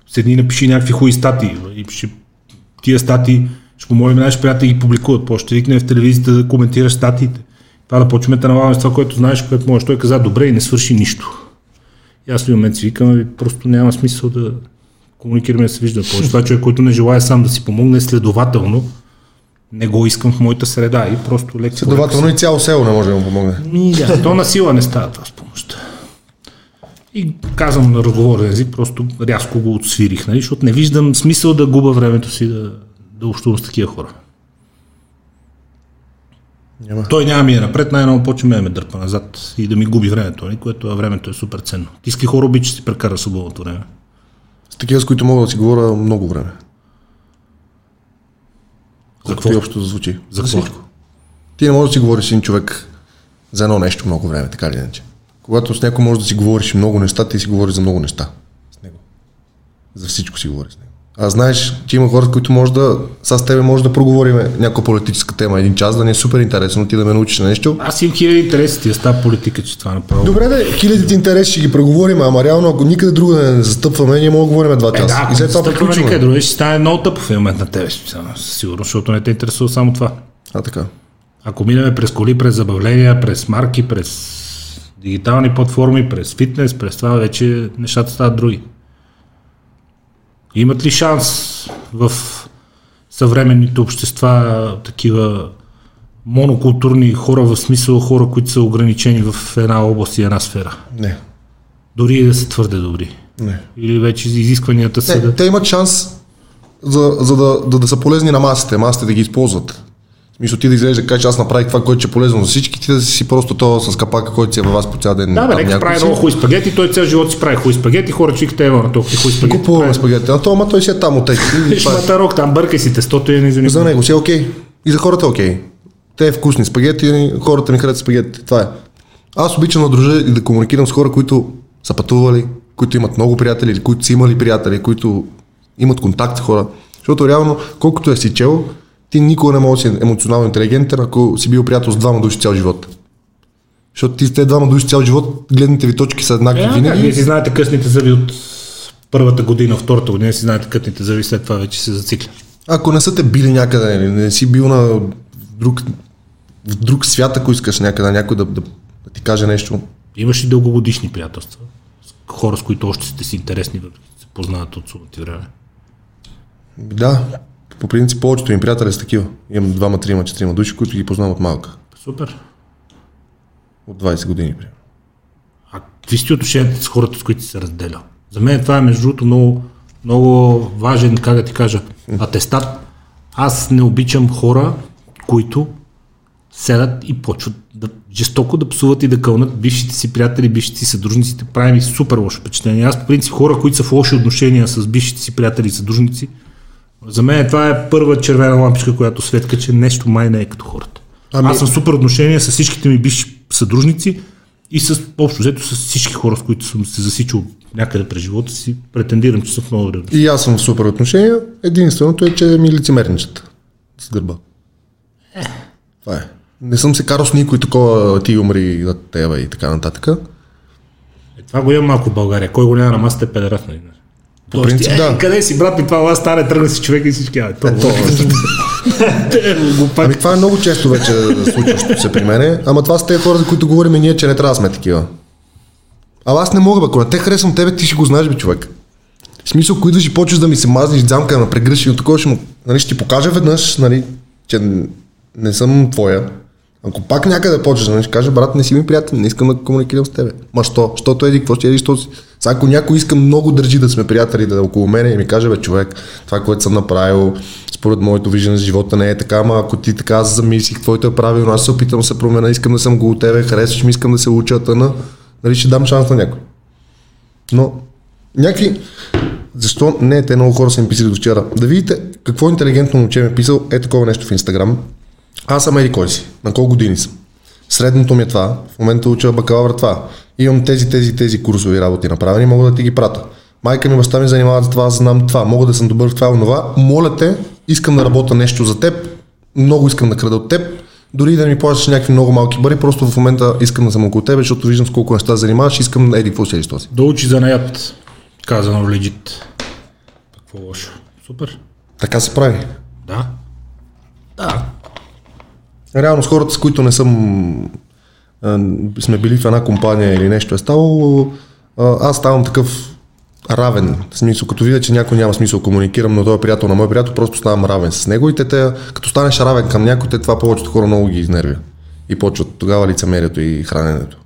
Седни 0.06 0.32
и 0.32 0.36
напиши 0.36 0.69
някакви 0.69 0.93
хубави 0.93 1.12
статии. 1.12 1.56
И 1.74 1.85
ще, 1.89 2.09
тия 2.82 2.98
статии 2.98 3.48
ще 3.78 3.89
помолим 3.89 4.16
наши 4.16 4.40
приятели 4.40 4.69
да 4.69 4.74
ги 4.74 4.81
публикуват. 4.81 5.27
После 5.27 5.47
ще 5.47 5.55
викнем 5.55 5.81
в 5.81 5.86
телевизията 5.86 6.32
да 6.32 6.48
коментираш 6.48 6.93
статиите. 6.93 7.40
Това 7.89 7.98
да 7.98 8.09
почваме 8.09 8.36
да 8.36 8.48
налагаме 8.48 8.74
с 8.74 8.78
това, 8.78 8.94
което 8.94 9.16
знаеш, 9.16 9.43
което 9.43 9.70
можеш. 9.70 9.86
Той 9.86 9.98
каза, 9.98 10.19
добре 10.19 10.47
и 10.47 10.52
не 10.52 10.61
свърши 10.61 10.94
нищо. 10.94 11.39
И 12.28 12.32
аз 12.32 12.44
в 12.44 12.48
момент 12.48 12.77
си 12.77 12.86
викам, 12.86 13.11
«Ами, 13.11 13.27
просто 13.36 13.69
няма 13.69 13.93
смисъл 13.93 14.31
да 14.31 14.52
комуникираме 15.19 15.65
да 15.65 15.69
се 15.69 15.81
вижда 15.81 16.02
повече. 16.11 16.28
Това 16.28 16.44
човек, 16.44 16.62
който 16.62 16.82
не 16.82 16.90
желая 16.90 17.20
сам 17.20 17.43
да 17.43 17.48
си 17.48 17.65
помогне, 17.65 18.01
следователно 18.01 18.85
не 19.73 19.86
го 19.86 20.06
искам 20.06 20.32
в 20.32 20.40
моята 20.40 20.66
среда 20.66 21.09
и 21.09 21.28
просто 21.28 21.61
лекция. 21.61 21.78
Следователно 21.78 22.28
и 22.28 22.36
цяло 22.36 22.61
село 22.61 22.85
не 22.85 22.90
може 22.90 23.09
да 23.09 23.16
му 23.16 23.24
помогне. 23.24 23.56
Ми, 23.73 23.93
да, 23.93 24.23
то 24.23 24.35
на 24.35 24.44
сила 24.44 24.73
не 24.73 24.82
става 24.82 25.11
това 25.11 25.24
с 25.24 25.32
помощта. 25.32 25.77
И 27.15 27.32
казвам 27.56 27.93
на 27.93 28.05
разговорен 28.05 28.51
език, 28.51 28.69
просто 28.73 29.06
рязко 29.28 29.61
го 29.61 29.74
отсвирих, 29.74 30.27
нали, 30.27 30.40
защото 30.40 30.65
не 30.65 30.73
виждам 30.73 31.15
смисъл 31.15 31.55
да 31.55 31.66
губа 31.66 31.90
времето 31.90 32.31
си 32.31 32.48
да, 32.48 32.73
да 33.20 33.27
общувам 33.27 33.59
с 33.59 33.62
такива 33.62 33.93
хора. 33.93 34.09
Няма. 36.89 37.09
Той 37.09 37.24
няма 37.24 37.43
ми 37.43 37.55
е 37.55 37.61
напред, 37.61 37.93
най-ново 37.93 38.23
почне 38.23 38.48
ме 38.48 38.61
ме 38.61 38.70
дърпа 38.70 38.98
назад 38.98 39.55
и 39.59 39.69
да 39.69 39.77
ми 39.77 39.85
губи 39.85 40.11
времето, 40.11 40.44
нали, 40.44 40.56
което 40.56 40.97
времето 40.97 41.31
е 41.31 41.32
супер 41.32 41.59
ценно. 41.59 41.86
Ти 42.02 42.11
ски 42.11 42.27
хора 42.27 42.47
обичаш 42.47 42.70
да 42.70 42.77
си 42.77 42.85
прекара 42.85 43.19
свободното 43.19 43.62
време. 43.62 43.81
С 44.70 44.77
такива, 44.77 45.01
с 45.01 45.05
които 45.05 45.24
мога 45.24 45.44
да 45.44 45.51
си 45.51 45.56
говоря 45.56 45.93
много 45.93 46.28
време. 46.28 46.52
За 49.27 49.32
и 49.32 49.36
какво? 49.36 49.59
общо 49.59 49.78
да 49.78 49.85
звучи. 49.85 50.19
За 50.31 50.43
какво? 50.43 50.59
всичко. 50.59 50.85
Ти 51.56 51.65
не 51.65 51.73
можеш 51.73 51.90
да 51.90 51.93
си 51.93 51.98
говориш 51.98 52.24
с 52.24 52.28
един 52.28 52.43
човек 52.43 52.89
за 53.52 53.65
едно 53.65 53.78
нещо 53.78 54.06
много 54.06 54.28
време, 54.28 54.51
така 54.51 54.66
или 54.66 54.77
иначе. 54.77 55.02
Когато 55.43 55.74
с 55.74 55.82
някой 55.82 56.05
можеш 56.05 56.23
да 56.23 56.28
си 56.28 56.35
говориш 56.35 56.74
много 56.74 57.01
неща, 57.01 57.28
ти 57.28 57.39
си 57.39 57.47
говориш 57.47 57.74
за 57.74 57.81
много 57.81 58.01
неща 58.01 58.31
с 58.70 58.82
него. 58.82 58.97
За 59.94 60.09
всичко 60.09 60.39
си 60.39 60.48
говориш 60.48 60.73
с 60.73 60.78
него. 60.78 60.84
А 61.19 61.31
знаеш, 61.31 61.74
че 61.86 61.97
има 61.97 62.09
хора, 62.09 62.27
които 62.27 62.53
може 62.53 62.73
да, 62.73 62.99
с 63.23 63.45
тебе 63.45 63.61
може 63.61 63.82
да 63.82 63.93
проговорим 63.93 64.36
някаква 64.59 64.85
политическа 64.85 65.36
тема 65.36 65.61
един 65.61 65.74
час, 65.74 65.97
да 65.97 66.05
ни 66.05 66.11
е 66.11 66.15
супер 66.15 66.41
интересно, 66.41 66.89
ти 66.89 66.97
да 66.97 67.05
ме 67.05 67.12
научиш 67.12 67.39
на 67.39 67.49
нещо. 67.49 67.77
Аз 67.81 68.03
имам 68.03 68.15
хиляди 68.15 68.39
интереси, 68.39 68.81
ти 68.81 68.95
става 68.95 69.23
политика, 69.23 69.62
че 69.62 69.78
това 69.78 69.95
направо. 69.95 70.24
Добре, 70.24 70.49
да, 70.49 70.65
хилядите 70.65 71.15
интереси 71.15 71.51
ще 71.51 71.61
ги 71.61 71.73
преговорим, 71.73 72.23
ама 72.23 72.45
реално, 72.45 72.69
ако 72.69 72.85
никъде 72.85 73.12
друго 73.12 73.32
не 73.32 73.62
застъпваме, 73.62 74.20
ние 74.20 74.31
можем 74.31 74.43
да 74.43 74.49
говорим 74.49 74.78
два 74.78 74.89
Е, 74.89 74.93
часа. 74.93 75.07
да, 75.07 75.28
и 75.32 75.36
след 75.36 75.49
това 75.49 75.61
стъпваме 75.61 75.73
никъде 75.81 75.95
приключваме. 75.97 76.19
другаде, 76.19 76.41
ще 76.41 76.53
стане 76.53 76.78
много 76.78 77.03
тъпо 77.03 77.20
в 77.20 77.31
момент 77.31 77.59
на 77.59 77.66
тебе, 77.66 77.89
сигурно, 78.36 78.85
защото 78.85 79.12
не 79.12 79.20
те 79.20 79.31
интересува 79.31 79.69
само 79.70 79.93
това. 79.93 80.12
А, 80.55 80.62
така. 80.62 80.85
Ако 81.45 81.65
минеме 81.65 81.95
през 81.95 82.11
коли, 82.11 82.39
през 82.39 82.55
забавления, 82.55 83.20
през 83.20 83.49
марки, 83.49 83.82
през 83.82 84.31
дигитални 84.99 85.51
платформи, 85.51 86.09
през 86.09 86.35
фитнес, 86.35 86.74
през 86.74 86.97
това 86.97 87.09
вече 87.11 87.69
нещата 87.78 88.11
стават 88.11 88.36
други. 88.36 88.61
Имат 90.55 90.85
ли 90.85 90.90
шанс 90.90 91.51
в 91.93 92.12
съвременните 93.10 93.81
общества 93.81 94.78
такива 94.85 95.48
монокултурни 96.26 97.12
хора, 97.12 97.43
в 97.43 97.56
смисъл 97.56 98.01
хора, 98.01 98.28
които 98.32 98.51
са 98.51 98.60
ограничени 98.60 99.22
в 99.22 99.56
една 99.56 99.85
област 99.85 100.18
и 100.18 100.22
една 100.22 100.40
сфера? 100.40 100.76
Не. 100.98 101.16
Дори 101.97 102.14
и 102.14 102.24
да 102.24 102.35
са 102.35 102.48
твърде 102.48 102.76
добри. 102.76 103.16
Не. 103.40 103.60
Или 103.76 103.98
вече 103.98 104.28
изискванията 104.28 105.02
са 105.02 105.14
Не, 105.14 105.20
да... 105.20 105.35
те 105.35 105.44
имат 105.44 105.64
шанс 105.64 106.16
за, 106.82 107.16
за 107.20 107.36
да, 107.36 107.60
да, 107.66 107.78
да, 107.78 107.89
са 107.89 108.01
полезни 108.01 108.31
на 108.31 108.40
масите, 108.40 108.76
масите 108.76 109.06
да 109.06 109.14
ги 109.14 109.20
използват. 109.20 109.85
Смисъл 110.36 110.59
ти 110.59 110.69
да 110.69 110.74
излезеш 110.74 110.97
да 110.97 111.06
кажеш, 111.06 111.24
аз 111.24 111.39
направих 111.39 111.66
това, 111.69 111.85
което 111.85 112.09
е 112.09 112.11
полезно 112.11 112.44
за 112.44 112.51
всички, 112.51 112.81
ти 112.81 112.93
да 112.93 113.01
си 113.01 113.28
просто 113.28 113.55
то 113.55 113.81
с 113.81 113.97
капака, 113.97 114.32
който 114.32 114.55
си 114.55 114.61
е 114.61 114.62
във 114.62 114.73
вас 114.73 114.90
по 114.90 114.98
цял 114.98 115.15
ден. 115.15 115.35
Да, 115.35 115.47
бе, 115.47 115.55
нека 115.55 115.81
прави 115.81 115.97
много 115.98 116.15
хубави 116.15 116.39
спагети, 116.39 116.74
той 116.74 116.90
цял 116.90 117.05
живот 117.05 117.31
си 117.31 117.40
прави 117.40 117.56
хубави 117.56 117.74
спагети, 117.74 118.12
хора 118.12 118.35
чуйте, 118.35 118.66
ева 118.66 118.82
на 118.82 118.93
толкова 118.93 119.16
хубави 119.16 119.36
спагети. 119.36 119.59
Купуваме 119.59 119.94
спагети. 119.94 120.31
А 120.31 120.39
то, 120.39 120.52
ама 120.52 120.69
той 120.69 120.82
си 120.82 120.90
е 120.90 120.98
там 121.01 121.16
от 121.16 121.27
тези. 121.27 121.40
Шматарок, 121.81 122.35
там 122.36 122.55
бъркай 122.55 122.78
си 122.78 122.93
тестото 122.93 123.32
и 123.32 123.40
не 123.40 123.51
За 123.51 123.55
занимава. 123.55 123.85
него 123.85 124.02
си 124.02 124.12
е 124.12 124.15
окей. 124.15 124.47
И 124.86 124.93
за 124.93 124.98
хората 124.98 125.27
е 125.27 125.28
окей. 125.28 125.61
Те 126.16 126.27
е 126.27 126.32
вкусни 126.32 126.65
спагети, 126.65 127.32
хората 127.40 127.73
ми 127.73 127.78
харесват 127.78 127.98
спагети. 127.98 128.44
Това 128.44 128.61
е. 128.61 128.66
Аз 129.36 129.59
обичам 129.59 129.82
да 129.82 129.89
дружа 129.89 130.16
и 130.16 130.23
да 130.24 130.44
комуникирам 130.44 130.86
с 130.86 130.93
хора, 130.93 131.12
които 131.12 131.52
са 131.85 131.94
пътували, 131.94 132.44
които 132.77 132.97
имат 132.97 133.16
много 133.16 133.36
приятели, 133.36 133.70
или 133.70 133.81
които 133.81 134.05
са 134.06 134.12
имали 134.12 134.39
приятели, 134.39 134.82
които 134.82 135.24
имат 135.78 136.01
контакт 136.01 136.39
с 136.39 136.40
хора. 136.40 136.66
Защото 136.98 137.28
реално, 137.28 137.56
колкото 137.78 138.11
е 138.11 138.16
си 138.16 138.35
чел, 138.35 138.65
ти 139.15 139.20
никога 139.20 139.53
не 139.53 139.59
можеш 139.59 139.82
да 139.82 139.91
си 139.91 140.03
емоционално 140.03 140.47
интелигентен, 140.47 141.01
ако 141.01 141.39
си 141.39 141.49
бил 141.49 141.65
приятел 141.65 141.93
с 141.93 141.97
двама 141.97 142.20
души 142.20 142.41
цял 142.41 142.55
живот. 142.55 142.97
Защото 143.95 144.15
ти 144.15 144.27
с 144.27 144.32
тези 144.32 144.47
двама 144.47 144.69
души 144.69 144.89
цял 144.89 145.03
живот, 145.03 145.47
гледните 145.53 145.86
ви 145.86 145.97
точки 145.97 146.24
са 146.24 146.35
еднакви 146.35 146.62
Е, 146.62 146.70
винаги. 146.70 147.03
Вие 147.03 147.12
си 147.12 147.23
знаете 147.23 147.51
късните 147.51 147.89
зъби 147.89 148.12
от 148.12 148.32
първата 149.11 149.43
година, 149.43 149.77
втората 149.77 150.12
година 150.12 150.32
си 150.32 150.41
знаете 150.41 150.69
късните 150.69 151.05
зъби, 151.05 151.24
след 151.24 151.43
това 151.43 151.57
вече 151.57 151.82
се 151.82 151.93
зацикля. 151.93 152.28
Ако 152.69 152.93
не 152.93 153.01
са 153.01 153.15
те 153.15 153.23
били 153.23 153.53
някъде, 153.53 153.95
или 153.95 154.09
не 154.09 154.31
си 154.31 154.47
бил 154.47 154.69
на 154.69 155.01
друг, 155.59 155.82
в 156.69 156.74
друг 156.74 157.07
свят, 157.07 157.36
ако 157.36 157.53
искаш 157.53 157.81
някъде, 157.81 158.12
някой 158.12 158.36
да, 158.36 158.45
да, 158.45 158.61
да 159.05 159.11
ти 159.12 159.20
каже 159.20 159.47
нещо. 159.47 159.81
Имаш 160.16 160.45
и 160.45 160.49
дългогодишни 160.49 161.09
приятелства. 161.09 161.61
С 162.07 162.15
Хора, 162.27 162.57
с 162.57 162.62
които 162.62 162.89
още 162.89 163.07
сте 163.07 163.24
си 163.24 163.36
интересни, 163.36 163.78
въпреки 163.78 164.07
се 164.19 164.27
познават 164.35 164.77
от 164.77 164.89
сумати 164.89 165.20
време. 165.20 165.47
Да, 166.78 167.24
по 167.80 167.88
принцип 167.88 168.20
повечето 168.20 168.52
им 168.52 168.60
приятели 168.60 168.92
са 168.92 168.98
такива. 168.98 169.26
Имам 169.51 169.72
двама, 169.72 170.01
трима, 170.01 170.24
четирима 170.24 170.55
души, 170.55 170.76
които 170.76 170.96
ги 170.96 171.06
познавам 171.06 171.32
от 171.32 171.40
малка. 171.40 171.76
Супер. 171.96 172.38
От 173.86 174.02
20 174.02 174.26
години, 174.26 174.55
примерно. 174.55 174.76
А 175.72 175.80
какви 175.80 176.18
сте 176.18 176.32
отношенията 176.32 176.82
с 176.82 176.88
хората, 176.88 177.18
с 177.18 177.22
които 177.22 177.42
се 177.42 177.60
разделя? 177.60 178.02
За 178.30 178.40
мен 178.40 178.62
това 178.62 178.78
е 178.78 178.80
между 178.80 179.02
другото 179.02 179.24
много, 179.24 179.62
много 180.05 180.59
важен, 180.78 181.16
как 181.16 181.34
да 181.34 181.44
ти 181.44 181.52
кажа, 181.52 181.82
атестат. 182.18 182.64
Аз 183.34 183.70
не 183.70 183.82
обичам 183.82 184.28
хора, 184.28 184.74
които 185.26 185.66
седат 186.52 187.09
и 187.09 187.22
почват 187.22 187.55
да 187.74 187.88
жестоко 188.12 188.56
да 188.56 188.68
псуват 188.68 189.02
и 189.02 189.09
да 189.09 189.20
кълнат 189.20 189.60
бившите 189.60 189.94
си 189.94 190.12
приятели, 190.12 190.48
бившите 190.48 190.78
си 190.78 190.86
съдружниците, 190.86 191.44
прави 191.44 191.72
ми 191.72 191.80
супер 191.80 192.16
лошо 192.18 192.40
впечатление. 192.40 192.84
Аз 192.84 193.01
по 193.01 193.06
принцип 193.06 193.32
хора, 193.32 193.59
които 193.60 193.76
са 193.76 193.82
в 193.82 193.92
лоши 193.92 194.14
отношения 194.14 194.68
с 194.68 194.86
бившите 194.86 195.20
си 195.20 195.36
приятели 195.36 195.66
и 195.66 195.70
съдружници, 195.70 196.28
за 197.06 197.22
мен 197.22 197.47
това 197.47 197.68
е 197.68 197.90
първа 197.90 198.20
червена 198.20 198.55
лампичка, 198.55 198.97
която 198.97 199.22
светка, 199.22 199.59
че 199.59 199.72
нещо 199.72 200.09
май 200.09 200.31
не 200.31 200.40
е 200.40 200.44
като 200.44 200.64
хората. 200.64 201.01
Ами-. 201.32 201.51
Аз 201.51 201.59
съм 201.59 201.68
супер 201.68 201.93
отношения 201.93 202.40
с 202.40 202.51
всичките 202.51 202.89
ми 202.89 202.98
бивши 202.98 203.39
съдружници 203.51 204.20
и 204.70 204.81
с 204.81 205.01
общо 205.18 205.43
взето 205.43 205.62
с 205.62 205.74
всички 205.74 206.12
хора, 206.12 206.36
с 206.36 206.43
които 206.43 206.66
съм 206.66 206.85
се 206.85 207.02
засичал 207.02 207.44
някъде 207.74 208.09
през 208.09 208.22
живота 208.22 208.52
си, 208.52 208.76
претендирам, 208.93 209.43
че 209.43 209.55
съм 209.55 209.64
в 209.64 209.70
много 209.70 209.90
добре. 209.90 210.16
И 210.16 210.26
аз 210.26 210.44
съм 210.44 210.56
в 210.56 210.60
супер 210.60 210.85
отношения. 210.85 211.40
Единственото 211.62 212.24
е, 212.24 212.35
че 212.35 212.44
ми 212.44 212.72
лицемерничат 212.72 213.51
с 213.98 214.10
гърба. 214.10 214.35
Това 216.05 216.16
е. 216.16 216.28
Не 216.60 216.76
съм 216.76 216.94
се 216.94 217.06
карал 217.06 217.26
с 217.26 217.35
никой 217.35 217.60
такова, 217.60 218.22
ти 218.22 218.39
умри 218.39 218.78
да 218.78 218.94
тебе 218.94 219.39
и 219.39 219.48
така 219.48 219.70
нататък. 219.70 220.06
Е, 221.39 221.43
това 221.43 221.62
го 221.62 221.72
има 221.72 221.82
малко 221.82 222.10
в 222.10 222.14
България. 222.14 222.52
Кой 222.52 222.64
го 222.64 222.76
няма 222.76 222.90
на 222.90 222.98
масата 222.98 223.24
е 223.24 223.28
педерас, 223.28 223.66
нали? 223.68 223.81
По 224.51 224.62
принцип, 224.62 224.93
е, 224.93 224.97
да. 224.97 225.19
Къде 225.19 225.43
си, 225.43 225.59
брат 225.59 225.79
ми, 225.79 225.85
това 225.85 225.99
ела 225.99 226.16
стане, 226.16 226.49
тръгна 226.49 226.69
си 226.69 226.81
човек 226.81 227.05
и 227.05 227.12
всички. 227.12 227.39
А, 227.39 227.55
то, 227.61 227.69
Ето, 227.69 228.29
Те, 229.31 229.57
глупак. 229.77 230.05
Ами 230.05 230.15
това 230.15 230.33
е 230.33 230.37
много 230.37 230.61
често 230.61 230.89
вече 230.89 231.12
случващо 231.53 232.01
се 232.01 232.12
при 232.12 232.25
мене, 232.25 232.61
ама 232.66 232.83
това 232.83 232.99
са 232.99 233.07
тези 233.07 233.23
хора, 233.23 233.39
за 233.39 233.47
които 233.47 233.69
говорим 233.69 233.95
и 233.95 234.01
ние, 234.01 234.16
че 234.16 234.27
не 234.27 234.35
трябва 234.35 234.49
да 234.49 234.55
сме 234.55 234.69
такива. 234.69 235.05
А 236.25 236.43
аз 236.43 236.53
не 236.53 236.61
мога, 236.61 236.81
бе, 236.81 236.87
ако 236.87 236.99
не 236.99 237.05
те 237.05 237.19
харесвам 237.19 237.55
тебе, 237.55 237.77
ти 237.77 237.87
ще 237.87 237.97
го 237.97 238.05
знаеш, 238.05 238.29
бе, 238.29 238.35
човек. 238.35 238.69
В 239.45 239.49
смисъл, 239.49 239.77
ако 239.79 239.89
идваш 239.89 240.07
и 240.07 240.15
почваш 240.15 240.39
да 240.39 240.49
ми 240.49 240.57
се 240.57 240.66
мазниш 240.66 241.03
дзамка 241.03 241.39
на 241.39 241.51
прегръщи, 241.51 241.91
от 241.91 241.97
такова 241.97 242.19
ще 242.19 242.29
му, 242.29 242.39
нали, 242.66 242.79
ще 242.79 242.89
ти 242.89 242.97
покажа 242.97 243.31
веднъж, 243.31 243.77
нали, 243.77 244.05
че 244.47 244.61
не 245.39 245.53
съм 245.53 245.91
твоя. 245.91 246.29
Ако 246.89 247.01
пак 247.01 247.27
някъде 247.27 247.62
почнеш, 247.62 247.89
нали, 247.89 248.03
ще 248.03 248.11
кажа, 248.11 248.31
брат, 248.31 248.55
не 248.55 248.65
си 248.65 248.75
ми 248.75 248.87
приятел, 248.87 249.19
не 249.19 249.27
искам 249.27 249.49
да 249.49 249.55
комуникирам 249.55 250.07
с 250.07 250.11
тебе. 250.11 250.31
Ма 250.55 250.65
що? 250.65 250.93
Щото 250.97 251.27
еди, 251.27 251.39
какво 251.39 251.55
ще 251.55 251.69
еди, 251.69 251.79
що 251.79 251.97
си? 251.97 252.09
Сега, 252.45 252.57
ако 252.57 252.66
някой 252.66 252.97
иска 252.97 253.15
много 253.15 253.53
държи 253.53 253.79
да 253.79 253.89
сме 253.89 254.07
приятели, 254.07 254.47
да 254.47 254.57
е 254.57 254.59
около 254.59 254.87
мене 254.87 255.09
и 255.09 255.16
ми 255.16 255.27
каже, 255.27 255.49
бе, 255.49 255.57
човек, 255.57 255.95
това, 256.27 256.41
което 256.41 256.62
съм 256.62 256.75
направил, 256.75 257.35
според 257.75 258.01
моето 258.01 258.31
виждане 258.31 258.57
за 258.57 258.65
живота 258.65 258.97
не 258.97 259.11
е 259.11 259.16
така, 259.16 259.37
ама 259.37 259.59
ако 259.59 259.77
ти 259.77 259.95
така 259.95 260.25
замислих, 260.25 260.81
твоето 260.81 261.07
е 261.07 261.15
правилно, 261.15 261.53
аз 261.53 261.65
се 261.65 261.71
опитам 261.71 262.01
да 262.01 262.07
се 262.07 262.19
променя, 262.19 262.51
искам 262.51 262.73
да 262.73 262.79
съм 262.79 262.99
го 262.99 263.11
от 263.11 263.21
тебе, 263.21 263.43
харесваш 263.43 263.85
ми, 263.85 263.91
искам 263.91 264.12
да 264.12 264.19
се 264.19 264.31
уча, 264.31 264.65
тъна, 264.65 264.93
нали, 265.45 265.55
ще 265.55 265.69
дам 265.69 265.87
шанс 265.87 266.11
на 266.11 266.16
някой. 266.16 266.39
Но 267.53 267.73
някакви... 268.37 268.81
Защо 269.57 269.97
не, 270.01 270.23
те 270.23 270.37
много 270.37 270.53
хора 270.53 270.71
са 270.71 270.83
ми 270.83 270.89
писали 270.89 271.09
до 271.09 271.15
вчера. 271.15 271.45
Да 271.57 271.66
видите 271.66 272.01
какво 272.25 272.49
интелигентно 272.49 273.01
момче 273.01 273.21
ми 273.21 273.27
е 273.27 273.35
писал 273.35 273.62
е 273.71 273.81
такова 273.81 274.07
нещо 274.07 274.27
в 274.27 274.31
Инстаграм. 274.31 274.79
Аз 275.47 275.65
съм 275.65 275.79
еди 275.79 275.93
кой 275.93 276.09
си, 276.09 276.27
на 276.45 276.53
колко 276.53 276.71
години 276.71 276.97
съм. 276.97 277.12
Средното 277.74 278.14
ми 278.14 278.22
е 278.22 278.26
това, 278.26 278.56
в 278.74 278.78
момента 278.78 279.09
уча 279.09 279.32
бакалавър 279.32 279.70
това. 279.70 280.02
Имам 280.38 280.64
тези, 280.64 280.90
тези, 280.90 281.16
тези 281.16 281.42
курсови 281.42 281.80
работи 281.80 282.09
направени, 282.09 282.46
мога 282.46 282.70
да 282.70 282.76
ти 282.76 282.82
ги 282.82 282.94
пратя. 282.94 283.22
Майка 283.64 283.88
ми, 283.88 283.96
баща 283.96 284.20
ми 284.20 284.28
занимават 284.28 284.64
с 284.64 284.70
това, 284.70 284.84
аз 284.84 284.96
знам 284.96 285.26
това, 285.26 285.44
мога 285.44 285.66
да 285.66 285.74
съм 285.74 285.88
добър 285.88 286.10
в 286.10 286.14
това, 286.14 286.28
онова. 286.28 286.72
Моля 286.76 287.16
те, 287.16 287.36
искам 287.68 287.96
да 287.96 288.05
работя 288.05 288.34
нещо 288.34 288.64
за 288.64 288.80
теб, 288.80 289.09
много 289.56 289.86
искам 289.86 290.10
да 290.10 290.16
крада 290.16 290.36
от 290.36 290.48
теб, 290.48 290.82
дори 291.14 291.32
и 291.32 291.36
да 291.36 291.46
ми 291.46 291.59
плащаш 291.59 291.86
някакви 291.86 292.12
много 292.12 292.32
малки 292.32 292.62
пари, 292.62 292.76
просто 292.76 293.06
в 293.06 293.16
момента 293.16 293.55
искам 293.60 293.86
да 293.86 293.92
съм 293.92 294.05
около 294.05 294.24
тебе, 294.24 294.42
защото 294.42 294.66
виждам 294.66 294.86
с 294.86 294.90
колко 294.90 295.12
неща 295.12 295.36
занимаваш, 295.36 295.80
искам 295.80 296.14
еди 296.14 296.30
какво 296.30 296.44
си 296.44 296.56
еди 296.56 296.68
този. 296.68 296.88
Да 296.92 297.02
учи 297.02 297.26
за 297.26 297.40
наят. 297.40 297.94
Казано 298.46 298.90
легит. 298.90 299.46
Какво 300.36 300.59
лошо. 300.66 300.90
Супер. 301.26 301.59
Така 301.98 302.20
се 302.20 302.34
прави. 302.34 302.66
Да. 303.06 303.26
Да. 304.36 304.64
Реално 305.97 306.23
с 306.23 306.27
хората, 306.27 306.55
с 306.55 306.59
които 306.59 306.83
не 306.83 306.93
съм 306.93 307.71
сме 309.01 309.19
били 309.19 309.37
в 309.37 309.45
една 309.45 309.65
компания 309.65 310.15
или 310.15 310.29
нещо 310.29 310.55
е 310.55 310.59
ставало, 310.59 311.33
аз 311.79 312.16
ставам 312.16 312.45
такъв 312.45 312.97
равен. 313.51 313.97
Смисъл, 314.11 314.49
като 314.49 314.65
видя, 314.65 314.81
че 314.81 314.93
някой 314.93 315.19
няма 315.19 315.35
смисъл 315.35 315.62
комуникирам, 315.62 316.15
но 316.15 316.25
той 316.25 316.35
е 316.35 316.41
приятел 316.41 316.69
на 316.69 316.75
мой 316.75 316.89
приятел, 316.89 317.15
просто 317.15 317.39
ставам 317.39 317.65
равен 317.65 317.93
с 317.93 318.07
него 318.07 318.29
и 318.29 318.35
те, 318.35 318.49
те 318.49 318.73
като 318.95 319.09
станеш 319.09 319.41
равен 319.41 319.69
към 319.69 319.85
някой, 319.85 320.09
те 320.09 320.19
това 320.19 320.39
повечето 320.39 320.71
хора 320.71 320.87
много 320.87 321.09
ги 321.09 321.21
изнервя. 321.21 321.57
И 322.09 322.16
почват 322.16 322.49
тогава 322.59 322.89
лицемерието 322.89 323.41
и 323.41 323.62
храненето. 323.62 324.16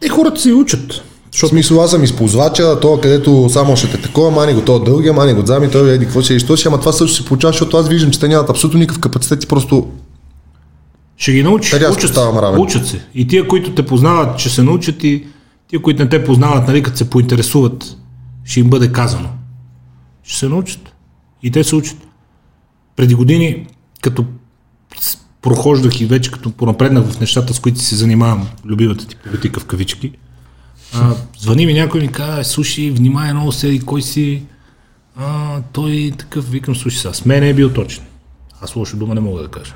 Те 0.00 0.08
хората 0.08 0.40
се 0.40 0.48
и 0.48 0.52
учат. 0.52 1.02
В 1.34 1.48
смисъл, 1.48 1.82
аз 1.82 1.90
съм 1.90 2.04
използвача, 2.04 2.80
то 2.80 3.00
където 3.00 3.48
само 3.48 3.76
ще 3.76 3.90
те 3.90 4.00
такова, 4.00 4.30
мани 4.30 4.54
го 4.54 4.60
то 4.62 4.78
дългия, 4.78 5.12
мани 5.12 5.34
го 5.34 5.46
зами, 5.46 5.70
той 5.70 5.90
еди 5.90 6.04
какво 6.04 6.22
си, 6.22 6.34
и 6.34 6.38
що 6.38 6.56
си, 6.56 6.68
ама 6.68 6.80
това 6.80 6.92
също 6.92 7.16
се 7.16 7.24
получава, 7.24 7.52
защото 7.52 7.76
аз 7.76 7.88
виждам, 7.88 8.10
че 8.10 8.20
те 8.20 8.28
нямат 8.28 8.50
абсолютно 8.50 8.80
никакъв 8.80 9.00
капацитет 9.00 9.44
и 9.44 9.46
просто 9.46 9.88
Ще 11.16 11.32
ги 11.32 11.42
научиш. 11.42 11.72
Рязко 11.72 11.98
Учат 11.98 12.10
ставам 12.10 12.38
равен. 12.38 12.60
Учат 12.60 12.86
се. 12.86 13.04
И 13.14 13.26
тия, 13.26 13.48
които 13.48 13.74
те 13.74 13.86
познават, 13.86 14.38
ще 14.38 14.48
се 14.48 14.62
научат 14.62 15.04
и 15.04 15.26
тия, 15.68 15.82
които 15.82 16.02
не 16.02 16.08
те 16.08 16.24
познават, 16.24 16.68
нали, 16.68 16.82
като 16.82 16.96
се 16.96 17.10
поинтересуват, 17.10 17.96
ще 18.44 18.60
им 18.60 18.70
бъде 18.70 18.92
казано. 18.92 19.28
Ще 20.22 20.38
се 20.38 20.48
научат. 20.48 20.92
И 21.42 21.50
те 21.50 21.64
се 21.64 21.76
учат. 21.76 21.96
Преди 22.96 23.14
години, 23.14 23.66
като 24.02 24.24
прохождах 25.42 26.00
и 26.00 26.06
вече 26.06 26.30
като 26.30 26.50
понапреднах 26.50 27.04
в 27.04 27.20
нещата, 27.20 27.54
с 27.54 27.60
които 27.60 27.80
се 27.80 27.96
занимавам, 27.96 28.48
любимата 28.64 29.06
ти 29.06 29.16
политика 29.16 29.60
в 29.60 29.64
кавички, 29.64 30.12
а, 30.94 31.14
звъни 31.38 31.66
ми 31.66 31.74
някой 31.74 32.00
и 32.00 32.06
ми 32.06 32.12
казва, 32.12 32.44
слушай, 32.44 32.90
внимай 32.90 33.32
много 33.32 33.52
седи, 33.52 33.80
кой 33.80 34.02
си, 34.02 34.42
а, 35.16 35.60
той 35.72 36.12
такъв, 36.18 36.50
викам, 36.50 36.76
слушай 36.76 37.00
сега, 37.00 37.14
с 37.14 37.24
мен 37.24 37.44
е 37.44 37.54
бил 37.54 37.72
точен. 37.72 38.04
Аз 38.60 38.76
лошо 38.76 38.96
дума 38.96 39.14
не 39.14 39.20
мога 39.20 39.42
да 39.42 39.48
кажа. 39.48 39.74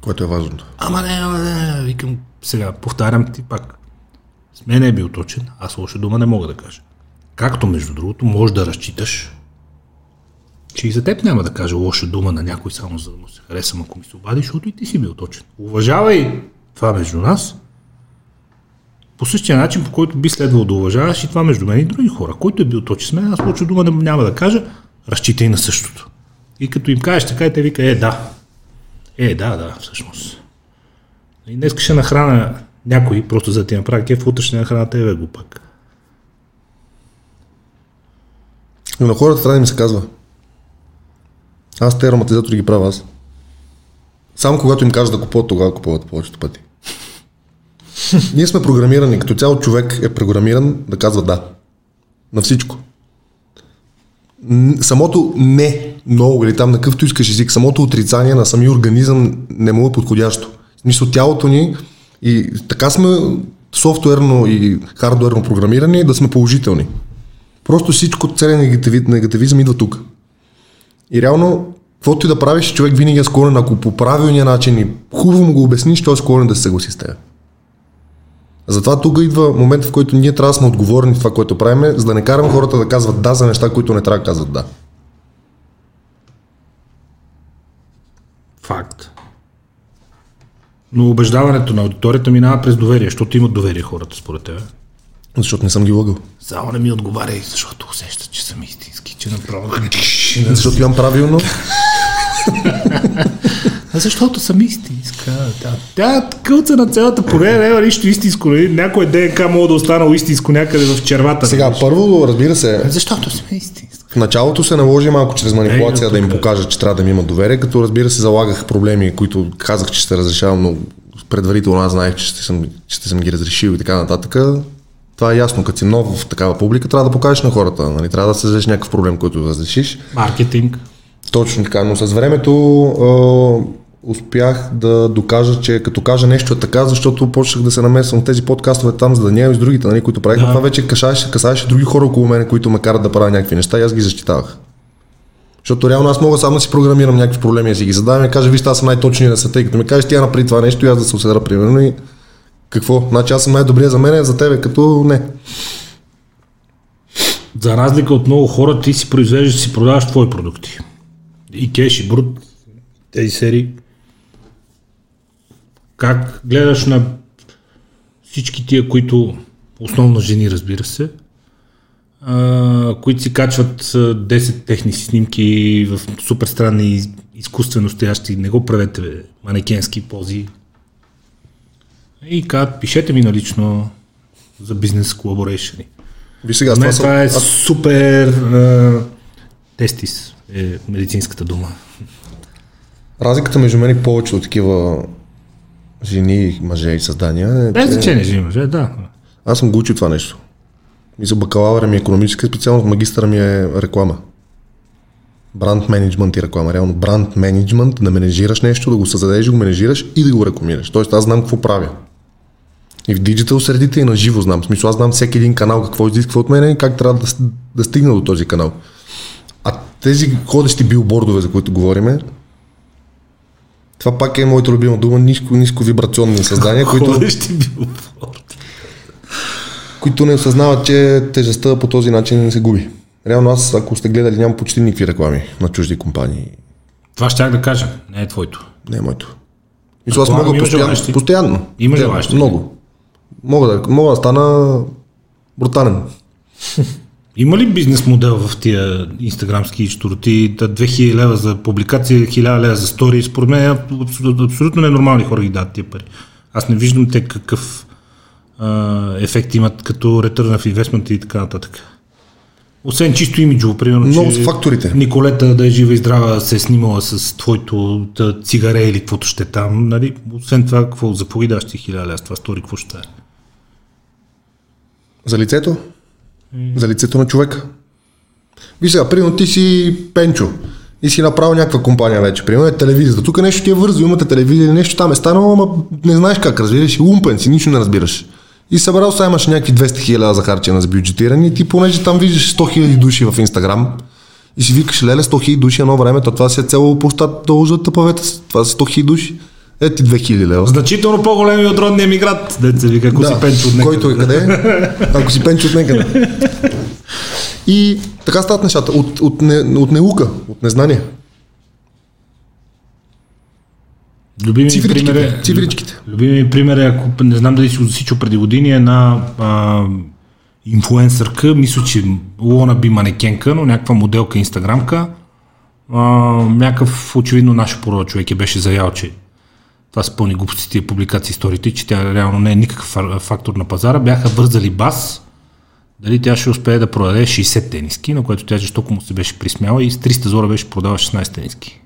което 0.00 0.24
е 0.24 0.26
важното. 0.26 0.66
Ама 0.78 1.02
не, 1.02 1.08
ама 1.08 1.38
не, 1.38 1.84
викам, 1.84 2.16
сега, 2.42 2.72
повтарям 2.72 3.32
ти 3.32 3.42
пак. 3.42 3.78
С 4.54 4.66
мен 4.66 4.82
е 4.82 4.92
бил 4.92 5.08
точен, 5.08 5.46
аз 5.60 5.78
лоша 5.78 5.98
дума 5.98 6.18
не 6.18 6.26
мога 6.26 6.46
да 6.46 6.54
кажа. 6.54 6.82
Както, 7.34 7.66
между 7.66 7.94
другото, 7.94 8.24
можеш 8.24 8.54
да 8.54 8.66
разчиташ, 8.66 9.32
че 10.74 10.88
и 10.88 10.92
за 10.92 11.04
теб 11.04 11.24
няма 11.24 11.42
да 11.42 11.54
кажа 11.54 11.76
лоша 11.76 12.06
дума 12.06 12.32
на 12.32 12.42
някой 12.42 12.70
само 12.70 12.98
за 12.98 13.10
да 13.10 13.16
му 13.16 13.28
се 13.28 13.40
харесам, 13.48 13.82
ако 13.82 13.98
ми 13.98 14.04
се 14.04 14.16
обади, 14.16 14.40
защото 14.40 14.68
и 14.68 14.72
ти 14.72 14.86
си 14.86 14.98
бил 14.98 15.14
точен. 15.14 15.44
Уважавай 15.58 16.42
това 16.74 16.92
между 16.92 17.20
нас, 17.20 17.56
по 19.18 19.26
същия 19.26 19.58
начин, 19.58 19.84
по 19.84 19.90
който 19.90 20.16
би 20.16 20.28
следвало 20.28 20.64
да 20.64 20.74
уважаваш 20.74 21.24
и 21.24 21.28
това 21.28 21.44
между 21.44 21.66
мен 21.66 21.78
и 21.78 21.84
други 21.84 22.08
хора. 22.08 22.34
Който 22.40 22.62
е 22.62 22.66
бил 22.66 22.80
точен 22.80 23.08
с 23.08 23.12
мен, 23.12 23.32
аз 23.32 23.46
лоша 23.46 23.64
дума 23.64 23.84
няма 23.84 24.22
да 24.24 24.34
кажа, 24.34 24.64
разчитай 25.08 25.48
на 25.48 25.58
същото. 25.58 26.10
И 26.60 26.70
като 26.70 26.90
им 26.90 27.00
кажеш 27.00 27.28
така, 27.28 27.46
и 27.46 27.52
те 27.52 27.62
вика, 27.62 27.82
е, 27.82 27.94
да. 27.94 28.30
Е, 29.18 29.34
да, 29.34 29.56
да, 29.56 29.76
всъщност. 29.80 30.42
И 31.46 31.56
днес 31.56 31.78
ще 31.78 31.94
нахрана 31.94 32.54
някой, 32.86 33.28
просто 33.28 33.52
за 33.52 33.60
да 33.60 33.66
ти 33.66 33.76
направи 33.76 34.04
кеф, 34.04 34.26
утре 34.26 34.42
ще 34.42 34.56
нахрана 34.56 34.90
тебе, 34.90 35.14
глупак. 35.14 35.60
Но 39.00 39.06
на 39.06 39.14
хората 39.14 39.42
трябва 39.42 39.52
да 39.52 39.58
им 39.58 39.66
се 39.66 39.76
казва. 39.76 40.02
Аз 41.80 41.98
те 41.98 42.08
ароматизатори 42.08 42.56
ги 42.56 42.66
правя 42.66 42.88
аз. 42.88 43.04
Само 44.36 44.58
когато 44.58 44.84
им 44.84 44.90
кажа 44.90 45.12
да 45.12 45.20
купуват, 45.20 45.46
тогава 45.48 45.74
купуват 45.74 46.06
повечето 46.06 46.38
пъти. 46.38 46.60
Ние 48.34 48.46
сме 48.46 48.62
програмирани, 48.62 49.18
като 49.18 49.34
цяло 49.34 49.60
човек 49.60 50.00
е 50.02 50.08
програмиран 50.08 50.76
да 50.88 50.96
казва 50.96 51.22
да. 51.22 51.42
На 52.32 52.42
всичко. 52.42 52.78
Самото 54.80 55.32
не, 55.36 55.94
много 56.06 56.44
или 56.44 56.56
там 56.56 56.70
на 56.70 56.76
какъвто 56.76 57.04
искаш 57.04 57.30
език, 57.30 57.52
самото 57.52 57.82
отрицание 57.82 58.34
на 58.34 58.46
самия 58.46 58.72
организъм 58.72 59.36
не 59.50 59.72
му 59.72 59.88
е 59.88 59.92
подходящо. 59.92 60.50
Смисъл 60.82 61.10
тялото 61.10 61.48
ни 61.48 61.76
и 62.22 62.50
така 62.68 62.90
сме 62.90 63.18
софтуерно 63.72 64.46
и 64.46 64.80
хардуерно 64.96 65.42
програмирани 65.42 66.04
да 66.04 66.14
сме 66.14 66.30
положителни. 66.30 66.86
Просто 67.64 67.92
всичко, 67.92 68.34
целият 68.34 68.60
негативи, 68.60 69.04
негативизъм 69.08 69.60
идва 69.60 69.74
тук. 69.74 70.00
И 71.10 71.22
реално, 71.22 71.74
каквото 71.94 72.26
и 72.26 72.28
да 72.28 72.38
правиш, 72.38 72.74
човек 72.74 72.96
винаги 72.96 73.18
е 73.18 73.24
склонен, 73.24 73.56
ако 73.56 73.76
по 73.76 73.96
правилния 73.96 74.44
начин 74.44 74.78
и 74.78 74.86
хубаво 75.14 75.44
му 75.44 75.52
го 75.52 75.62
обясниш, 75.62 76.02
той 76.02 76.14
е 76.14 76.16
склонен 76.16 76.46
да 76.46 76.54
се 76.54 76.62
съгласи 76.62 76.90
с 76.90 76.96
теб. 76.96 77.25
Затова 78.66 79.00
тук 79.00 79.18
идва 79.20 79.52
момент, 79.52 79.84
в 79.84 79.92
който 79.92 80.16
ние 80.16 80.34
трябва 80.34 80.50
да 80.50 80.54
сме 80.54 80.66
отговорни 80.66 81.14
в 81.14 81.18
това, 81.18 81.34
което 81.34 81.58
правим, 81.58 81.98
за 81.98 82.04
да 82.04 82.14
не 82.14 82.24
караме 82.24 82.48
хората 82.48 82.78
да 82.78 82.88
казват 82.88 83.22
да 83.22 83.34
за 83.34 83.46
неща, 83.46 83.70
които 83.70 83.94
не 83.94 84.00
трябва 84.00 84.18
да 84.18 84.24
казват 84.24 84.52
да. 84.52 84.64
Факт. 88.62 89.10
Но 90.92 91.10
убеждаването 91.10 91.74
на 91.74 91.82
аудиторията 91.82 92.30
минава 92.30 92.62
през 92.62 92.76
доверие, 92.76 93.06
защото 93.06 93.36
имат 93.36 93.52
доверие 93.52 93.82
хората, 93.82 94.16
според 94.16 94.42
тебе. 94.42 94.60
Защото 95.36 95.64
не 95.64 95.70
съм 95.70 95.84
ги 95.84 95.92
лъгал. 95.92 96.16
Само 96.40 96.72
не 96.72 96.78
ми 96.78 96.92
отговаряй, 96.92 97.40
защото 97.40 97.86
усещат, 97.90 98.30
че 98.30 98.44
съм 98.44 98.62
истински, 98.62 99.16
че 99.18 99.30
направо... 99.30 99.70
Защото 100.46 100.78
имам 100.78 100.94
правилно. 100.94 101.38
А 103.96 103.98
защото 103.98 104.40
съм 104.40 104.60
истинска. 104.60 105.32
Тя, 105.62 105.70
тя 105.94 106.28
кълца 106.42 106.76
на 106.76 106.86
цялата 106.86 107.22
поне 107.22 107.58
няма 107.58 107.80
нищо 107.80 108.08
истинско. 108.08 108.48
Нали? 108.48 108.68
Някой 108.68 109.06
ДНК 109.06 109.48
мога 109.48 109.68
да 109.68 109.74
останало 109.74 110.14
истинско 110.14 110.52
някъде 110.52 110.84
в 110.84 111.04
червата. 111.04 111.46
Сега, 111.46 111.72
първо, 111.80 112.28
разбира 112.28 112.56
се, 112.56 112.82
Защото 112.88 113.30
сме 113.30 113.56
истинска. 113.56 114.04
В 114.10 114.16
началото 114.16 114.64
се 114.64 114.76
наложи 114.76 115.10
малко 115.10 115.34
чрез 115.34 115.54
манипулация 115.54 116.04
Ей, 116.04 116.10
да 116.10 116.18
им 116.18 116.24
е. 116.24 116.28
покажа, 116.28 116.64
че 116.64 116.78
трябва 116.78 116.94
да 116.94 117.02
ми 117.04 117.10
имат 117.10 117.26
доверие, 117.26 117.60
като 117.60 117.82
разбира 117.82 118.10
се 118.10 118.20
залагах 118.20 118.64
проблеми, 118.64 119.16
които 119.16 119.46
казах, 119.58 119.90
че 119.90 120.00
ще 120.00 120.16
разрешавам, 120.16 120.62
но 120.62 120.74
предварително 121.30 121.80
аз 121.80 121.92
знаех, 121.92 122.14
че 122.14 122.26
ще 122.26 122.42
съм, 122.42 122.64
че 122.88 122.96
ще 122.96 123.08
съм 123.08 123.20
ги 123.20 123.32
разрешил 123.32 123.70
и 123.70 123.78
така 123.78 123.96
нататък. 123.96 124.36
Това 125.16 125.32
е 125.32 125.36
ясно, 125.36 125.64
като 125.64 125.78
си 125.78 125.84
нов 125.84 126.20
в 126.20 126.26
такава 126.26 126.58
публика, 126.58 126.88
трябва 126.88 127.04
да 127.04 127.10
покажеш 127.10 127.42
на 127.42 127.50
хората. 127.50 127.90
Нали? 127.90 128.08
Трябва 128.08 128.32
да 128.32 128.38
създадеш 128.38 128.66
някакъв 128.66 128.90
проблем, 128.90 129.16
който 129.16 129.42
да 129.42 129.48
разрешиш. 129.48 129.98
Маркетинг. 130.14 130.78
Точно 131.36 131.64
така, 131.64 131.84
но 131.84 131.96
с 131.96 132.12
времето 132.12 132.82
а, 132.82 134.10
успях 134.10 134.70
да 134.72 135.08
докажа, 135.08 135.60
че 135.60 135.82
като 135.82 136.00
кажа 136.00 136.26
нещо 136.26 136.52
е 136.52 136.58
така, 136.58 136.84
защото 136.84 137.32
почнах 137.32 137.64
да 137.64 137.70
се 137.70 137.82
намесвам 137.82 138.24
тези 138.24 138.42
подкастове 138.42 138.92
там 138.92 139.16
с 139.16 139.20
Даниел 139.20 139.50
и 139.50 139.54
с 139.54 139.58
другите, 139.58 139.88
нали, 139.88 140.00
които 140.00 140.20
правиха. 140.20 140.46
Да. 140.46 140.48
Това 140.48 140.60
вече 140.60 140.86
касаеше, 140.86 141.30
касаеше 141.30 141.68
други 141.68 141.84
хора 141.84 142.04
около 142.04 142.28
мен, 142.28 142.48
които 142.48 142.70
ме 142.70 142.78
карат 142.78 143.02
да 143.02 143.12
правя 143.12 143.30
някакви 143.30 143.56
неща 143.56 143.78
и 143.78 143.82
аз 143.82 143.94
ги 143.94 144.00
защитавах. 144.00 144.56
Защото 145.64 145.90
реално 145.90 146.08
аз 146.08 146.20
мога 146.20 146.38
само 146.38 146.54
да 146.54 146.60
си 146.60 146.70
програмирам 146.70 147.16
някакви 147.16 147.40
проблеми, 147.40 147.70
да 147.70 147.76
си 147.76 147.84
ги 147.84 147.92
задавам 147.92 148.24
и 148.24 148.26
да 148.26 148.32
кажа, 148.32 148.50
вижте, 148.50 148.68
аз 148.68 148.78
съм 148.78 148.86
най-точният 148.86 149.30
на 149.30 149.36
света, 149.36 149.60
и 149.60 149.64
като 149.64 149.78
ми 149.78 149.86
кажеш, 149.86 150.04
тя 150.04 150.20
направи 150.20 150.46
това 150.46 150.60
нещо 150.60 150.86
и 150.86 150.88
аз 150.88 150.98
да 150.98 151.04
се 151.04 151.16
уседра 151.16 151.40
примерно 151.40 151.80
и 151.80 151.94
какво? 152.70 153.08
Значи 153.10 153.32
аз 153.32 153.44
съм 153.44 153.52
най-добрия 153.52 153.90
за 153.90 153.98
мен, 153.98 154.24
за 154.24 154.36
тебе 154.36 154.60
като 154.60 155.04
не. 155.04 155.22
За 157.60 157.76
разлика 157.76 158.14
от 158.14 158.26
много 158.26 158.46
хора, 158.46 158.80
ти 158.80 158.92
си 158.92 159.10
произвеждаш, 159.10 159.60
си 159.60 159.72
продаваш 159.72 160.06
твои 160.06 160.30
продукти. 160.30 160.78
И 161.56 161.72
Кеш 161.72 162.00
и 162.00 162.08
Брут, 162.08 162.40
тези 163.10 163.30
серии. 163.30 163.68
Как 165.96 166.40
гледаш 166.44 166.86
на 166.86 167.06
всички 168.30 168.66
тия, 168.66 168.88
които, 168.88 169.38
основно 169.80 170.20
жени 170.20 170.50
разбира 170.50 170.84
се, 170.84 171.10
а, 172.20 172.94
които 173.02 173.22
си 173.22 173.32
качват 173.32 173.80
а, 173.80 174.14
10 174.26 174.64
техни 174.64 174.92
снимки 174.92 175.84
в 175.90 176.00
супер 176.22 176.46
странни 176.46 177.02
изкуствено 177.34 177.88
стоящи, 177.88 178.36
не 178.36 178.48
го 178.48 178.64
правете, 178.66 179.00
бе, 179.00 179.22
манекенски 179.44 180.02
пози. 180.02 180.46
И 182.28 182.48
казват, 182.48 182.80
пишете 182.80 183.12
ми 183.12 183.20
налично 183.20 183.90
за 184.62 184.74
бизнес 184.74 185.14
колаборейшени. 185.14 185.86
Виж 186.44 186.56
сега, 186.56 186.74
това, 186.74 186.90
това 186.90 187.22
е 187.22 187.28
са, 187.28 187.40
супер 187.40 188.28
а, 188.28 189.04
тестис 189.76 190.35
е 190.54 190.78
медицинската 190.88 191.44
дума. 191.44 191.68
разликата 193.22 193.58
между 193.58 193.78
мен 193.78 193.90
и 193.90 194.02
повече 194.02 194.36
от 194.36 194.42
такива 194.42 195.04
жени, 196.04 196.60
мъже 196.62 196.90
и 196.90 197.00
създания 197.00 197.68
е, 197.68 197.72
Без 197.72 197.84
че 197.84 197.92
значение, 197.92 198.24
че 198.24 198.36
имаш, 198.36 198.56
е, 198.56 198.66
да. 198.66 198.90
аз 199.44 199.58
съм 199.58 199.72
го 199.72 199.78
учил 199.78 199.94
това 199.94 200.08
нещо. 200.08 200.38
И 201.22 201.26
за 201.26 201.34
бакалавъра 201.34 201.86
ми 201.86 201.96
е 201.96 201.98
економическа 201.98 202.46
специалност, 202.46 202.86
магистъра 202.86 203.26
ми 203.26 203.38
е 203.38 203.68
реклама. 203.82 204.18
Бранд 205.54 205.88
менеджмент 205.88 206.36
и 206.36 206.42
реклама. 206.42 206.74
Реално 206.74 206.94
бранд 206.94 207.36
менеджмент, 207.36 207.94
да 208.00 208.10
менежираш 208.10 208.60
нещо, 208.60 208.90
да 208.90 208.96
го 208.96 209.06
създадеш, 209.06 209.46
да 209.46 209.52
го 209.52 209.56
менежираш 209.56 210.06
и 210.16 210.24
да 210.24 210.36
го 210.36 210.46
рекламираш. 210.46 210.90
Тоест 210.90 211.12
аз 211.12 211.24
знам 211.24 211.40
какво 211.40 211.60
правя. 211.60 211.88
И 213.08 213.14
в 213.14 213.18
диджитал 213.18 213.60
средите 213.60 214.00
и 214.00 214.04
на 214.04 214.16
живо 214.16 214.40
знам. 214.40 214.62
В 214.62 214.66
смисъл 214.66 214.90
аз 214.90 214.96
знам 214.96 215.12
всеки 215.12 215.38
един 215.38 215.54
канал 215.54 215.82
какво 215.82 216.08
изисква 216.08 216.40
от 216.40 216.48
мен 216.48 216.70
и 216.70 216.78
как 216.78 216.96
трябва 216.96 217.20
да, 217.20 217.26
да 217.74 217.84
стигна 217.84 218.14
до 218.14 218.24
този 218.24 218.46
канал. 218.46 218.72
Тези 220.06 220.36
ходещи 220.46 220.84
билбордове, 220.84 221.40
за 221.40 221.50
които 221.50 221.72
говориме, 221.72 222.18
това 223.98 224.18
пак 224.18 224.38
е 224.38 224.44
моята 224.44 224.70
любима 224.70 224.96
дума, 224.96 225.18
ниско, 225.18 225.56
ниско 225.56 225.84
вибрационни 225.84 226.44
създания, 226.44 226.86
които, 226.90 227.20
които 230.00 230.26
не 230.26 230.34
осъзнават, 230.34 230.86
че 230.86 231.22
тежестта 231.32 231.78
по 231.78 231.86
този 231.86 232.10
начин 232.10 232.52
се 232.52 232.60
губи. 232.60 232.88
Реално 233.26 233.50
аз, 233.50 233.74
ако 233.74 233.96
сте 233.96 234.08
гледали, 234.08 234.36
нямам 234.36 234.56
почти 234.56 234.80
никакви 234.80 235.06
реклами 235.06 235.42
на 235.60 235.68
чужди 235.68 235.98
компании. 235.98 236.50
Това 237.14 237.30
щях 237.30 237.50
да 237.50 237.62
кажа, 237.62 237.88
не 238.10 238.22
е 238.22 238.28
твоето. 238.28 238.66
Не 238.88 238.96
е 238.96 239.00
моето. 239.00 239.36
Мисля, 240.06 240.22
аз 240.22 240.28
мога 240.28 240.44
постоянно. 240.44 240.68
желаещи? 240.68 241.12
Постоянно. 241.12 241.66
Има 241.78 241.96
желаещи? 241.96 242.34
Много. 242.34 242.76
Мога 243.44 243.66
да, 243.66 243.88
мога 243.88 244.10
да 244.10 244.16
стана 244.16 244.78
брутален. 245.58 246.02
Има 247.36 247.58
ли 247.58 247.66
бизнес 247.66 248.06
модел 248.06 248.48
в 248.48 248.56
тия 248.56 249.08
инстаграмски 249.20 249.88
штороти? 249.88 250.54
Да 250.58 250.68
2000 250.68 251.14
лева 251.14 251.36
за 251.36 251.56
публикация, 251.56 252.20
1000 252.20 252.60
лева 252.60 252.76
за 252.76 252.86
стори? 252.86 253.22
Според 253.22 253.48
мен 253.48 253.62
е 253.64 253.78
абсолютно, 254.02 254.44
абсолютно 254.44 254.82
ненормални 254.82 255.24
хора 255.24 255.42
ги 255.42 255.48
дадат 255.48 255.72
тия 255.72 255.84
пари. 255.84 256.04
Аз 256.52 256.68
не 256.68 256.76
виждам 256.76 257.10
те 257.10 257.24
какъв 257.24 257.86
а, 258.58 259.14
ефект 259.18 259.54
имат 259.54 259.82
като 259.82 260.08
return 260.08 260.58
of 260.58 260.74
investment 260.74 261.10
и 261.10 261.20
така 261.20 261.40
нататък. 261.40 261.82
Освен 262.84 263.14
чисто 263.14 263.40
имиджово, 263.40 263.76
примерно, 263.76 264.06
Много 264.06 264.32
че 264.32 264.42
факторите. 264.42 264.92
Николета 264.94 265.54
да 265.54 265.66
е 265.66 265.70
жива 265.70 265.92
и 265.92 265.96
здрава 265.96 266.40
се 266.40 266.56
е 266.56 266.58
снимала 266.58 267.02
с 267.02 267.36
твоето 267.36 268.06
да, 268.14 268.40
цигаре 268.40 268.82
или 268.82 269.00
каквото 269.00 269.26
ще 269.26 269.42
е 269.42 269.46
там. 269.46 269.88
Нали? 269.88 270.14
Освен 270.32 270.66
това, 270.66 270.84
какво 270.84 271.12
за 271.12 271.24
какво 271.24 271.40
ги 271.40 271.48
даш 271.48 271.64
ти 271.64 271.78
1000 271.78 272.06
лева 272.06 272.18
с 272.18 272.20
това 272.20 272.36
стори, 272.36 272.60
какво 272.60 272.76
ще 272.76 272.96
е? 272.96 273.00
За 275.26 275.38
лицето? 275.38 275.76
За 276.76 276.88
лицето 276.88 277.18
на 277.18 277.26
човека. 277.26 277.64
Виж 278.82 278.92
сега, 278.92 279.08
примерно 279.08 279.36
ти 279.36 279.46
си 279.46 279.96
Пенчо 280.14 280.48
и 281.02 281.10
си 281.10 281.22
направил 281.22 281.54
някаква 281.54 281.82
компания 281.82 282.20
вече. 282.20 282.44
Примерно 282.44 282.66
е 282.66 282.76
телевизията. 282.76 283.22
Тук 283.22 283.42
нещо 283.42 283.62
ти 283.62 283.70
е 283.70 283.74
вързо, 283.74 284.04
имате 284.04 284.24
телевизия 284.24 284.64
или 284.64 284.72
нещо 284.72 284.96
там 284.96 285.12
е 285.12 285.14
станало, 285.14 285.52
ама 285.52 285.68
не 286.04 286.16
знаеш 286.16 286.38
как 286.38 286.60
разбираш. 286.60 286.96
И 286.96 287.02
лумпен 287.02 287.38
си, 287.38 287.50
нищо 287.50 287.70
не 287.70 287.78
разбираш. 287.78 288.26
И 288.70 288.78
събрал 288.78 289.12
сега 289.12 289.26
имаш 289.26 289.46
някакви 289.46 289.74
200 289.74 289.98
хиляди 289.98 290.34
за 290.34 290.42
харчена 290.42 290.80
за 290.80 290.88
бюджетиране 290.88 291.46
и 291.46 291.54
ти 291.54 291.64
понеже 291.64 292.02
там 292.02 292.18
виждаш 292.18 292.56
100 292.56 292.72
хиляди 292.72 292.96
души 292.96 293.24
в 293.24 293.34
Инстаграм 293.38 293.92
и 294.56 294.62
си 294.62 294.72
викаш, 294.72 295.02
леле, 295.02 295.22
100 295.22 295.42
хиляди 295.42 295.60
души 295.60 295.82
едно 295.82 295.96
време, 295.96 296.20
то 296.20 296.30
това 296.30 296.48
си 296.48 296.60
е 296.60 296.62
цяло 296.62 296.98
площад 296.98 297.46
тъпавете. 297.84 298.26
си. 298.26 298.40
Това 298.48 298.64
са 298.64 298.76
100 298.76 298.88
хиляди 298.88 299.06
души. 299.06 299.40
Е 299.80 299.94
ти 299.94 300.04
2 300.04 300.18
хиляди 300.18 300.46
лева. 300.46 300.66
Значително 300.66 301.22
по-големи 301.22 301.66
от 301.66 301.78
родния 301.78 302.08
ми 302.08 302.18
град, 302.18 302.58
деца 302.60 302.86
вика, 302.86 303.08
ако 303.08 303.24
си 303.24 303.32
пенчо 303.40 303.68
от 303.68 303.74
някъде. 303.74 304.00
Който 304.00 304.10
е 304.10 304.16
къде? 304.16 304.62
Ако 305.14 305.30
си 305.30 305.44
пенчо 305.44 305.66
от 305.66 305.74
някъде. 305.74 306.30
И 307.66 307.98
така 308.24 308.42
стават 308.42 308.62
нещата. 308.62 308.92
От, 308.92 309.20
от, 309.20 309.42
не, 309.42 309.78
от 309.78 309.92
неука, 309.92 310.28
от 310.48 310.62
незнание. 310.62 311.00
Любими 314.46 314.70
Цифричките, 314.70 315.12
пример 315.12 315.28
е, 315.28 315.42
цифричките. 315.42 315.98
Любими 316.08 316.42
ми 316.42 316.50
пример 316.50 316.76
е, 316.76 316.86
ако 316.86 317.24
не 317.24 317.36
знам 317.36 317.54
дали 317.54 317.68
си 317.68 317.78
го 317.78 317.84
засичал 317.84 318.18
преди 318.18 318.36
години, 318.36 318.72
една 318.72 319.22
а, 319.38 319.82
инфуенсърка, 320.66 321.54
мисля, 321.54 321.84
че 321.84 322.04
лона 322.40 322.74
би 322.74 322.88
манекенка, 322.88 323.54
но 323.54 323.66
някаква 323.66 323.94
моделка 323.94 324.38
инстаграмка, 324.38 325.08
а, 325.92 326.00
някакъв 326.42 327.16
очевидно 327.16 327.54
наш 327.54 327.80
порода 327.80 328.04
човек 328.04 328.30
я 328.30 328.36
беше 328.36 328.58
заял, 328.58 328.90
че 328.90 329.10
това 329.96 330.02
са 330.02 330.16
пълни 330.16 330.34
глупости 330.34 330.70
тия 330.70 330.86
публикации, 330.86 331.30
историите, 331.30 331.74
че 331.74 331.86
тя 331.86 332.14
реално 332.14 332.38
не 332.38 332.52
е 332.52 332.56
никакъв 332.56 332.94
фа- 332.94 333.18
фактор 333.18 333.56
на 333.56 333.64
пазара. 333.64 333.98
Бяха 333.98 334.28
вързали 334.28 334.70
бас, 334.70 335.26
дали 336.00 336.22
тя 336.22 336.36
ще 336.36 336.50
успее 336.50 336.78
да 336.78 336.90
продаде 336.90 337.26
60 337.26 337.70
тениски, 337.70 338.14
на 338.14 338.22
което 338.22 338.46
тя 338.46 338.58
жестоко 338.58 338.94
му 338.94 339.00
се 339.00 339.14
беше 339.14 339.38
присмяла 339.38 339.84
и 339.84 339.90
с 339.90 339.98
300 339.98 340.28
зора 340.28 340.48
беше 340.48 340.70
продава 340.70 340.98
16 340.98 341.34
тениски. 341.34 341.80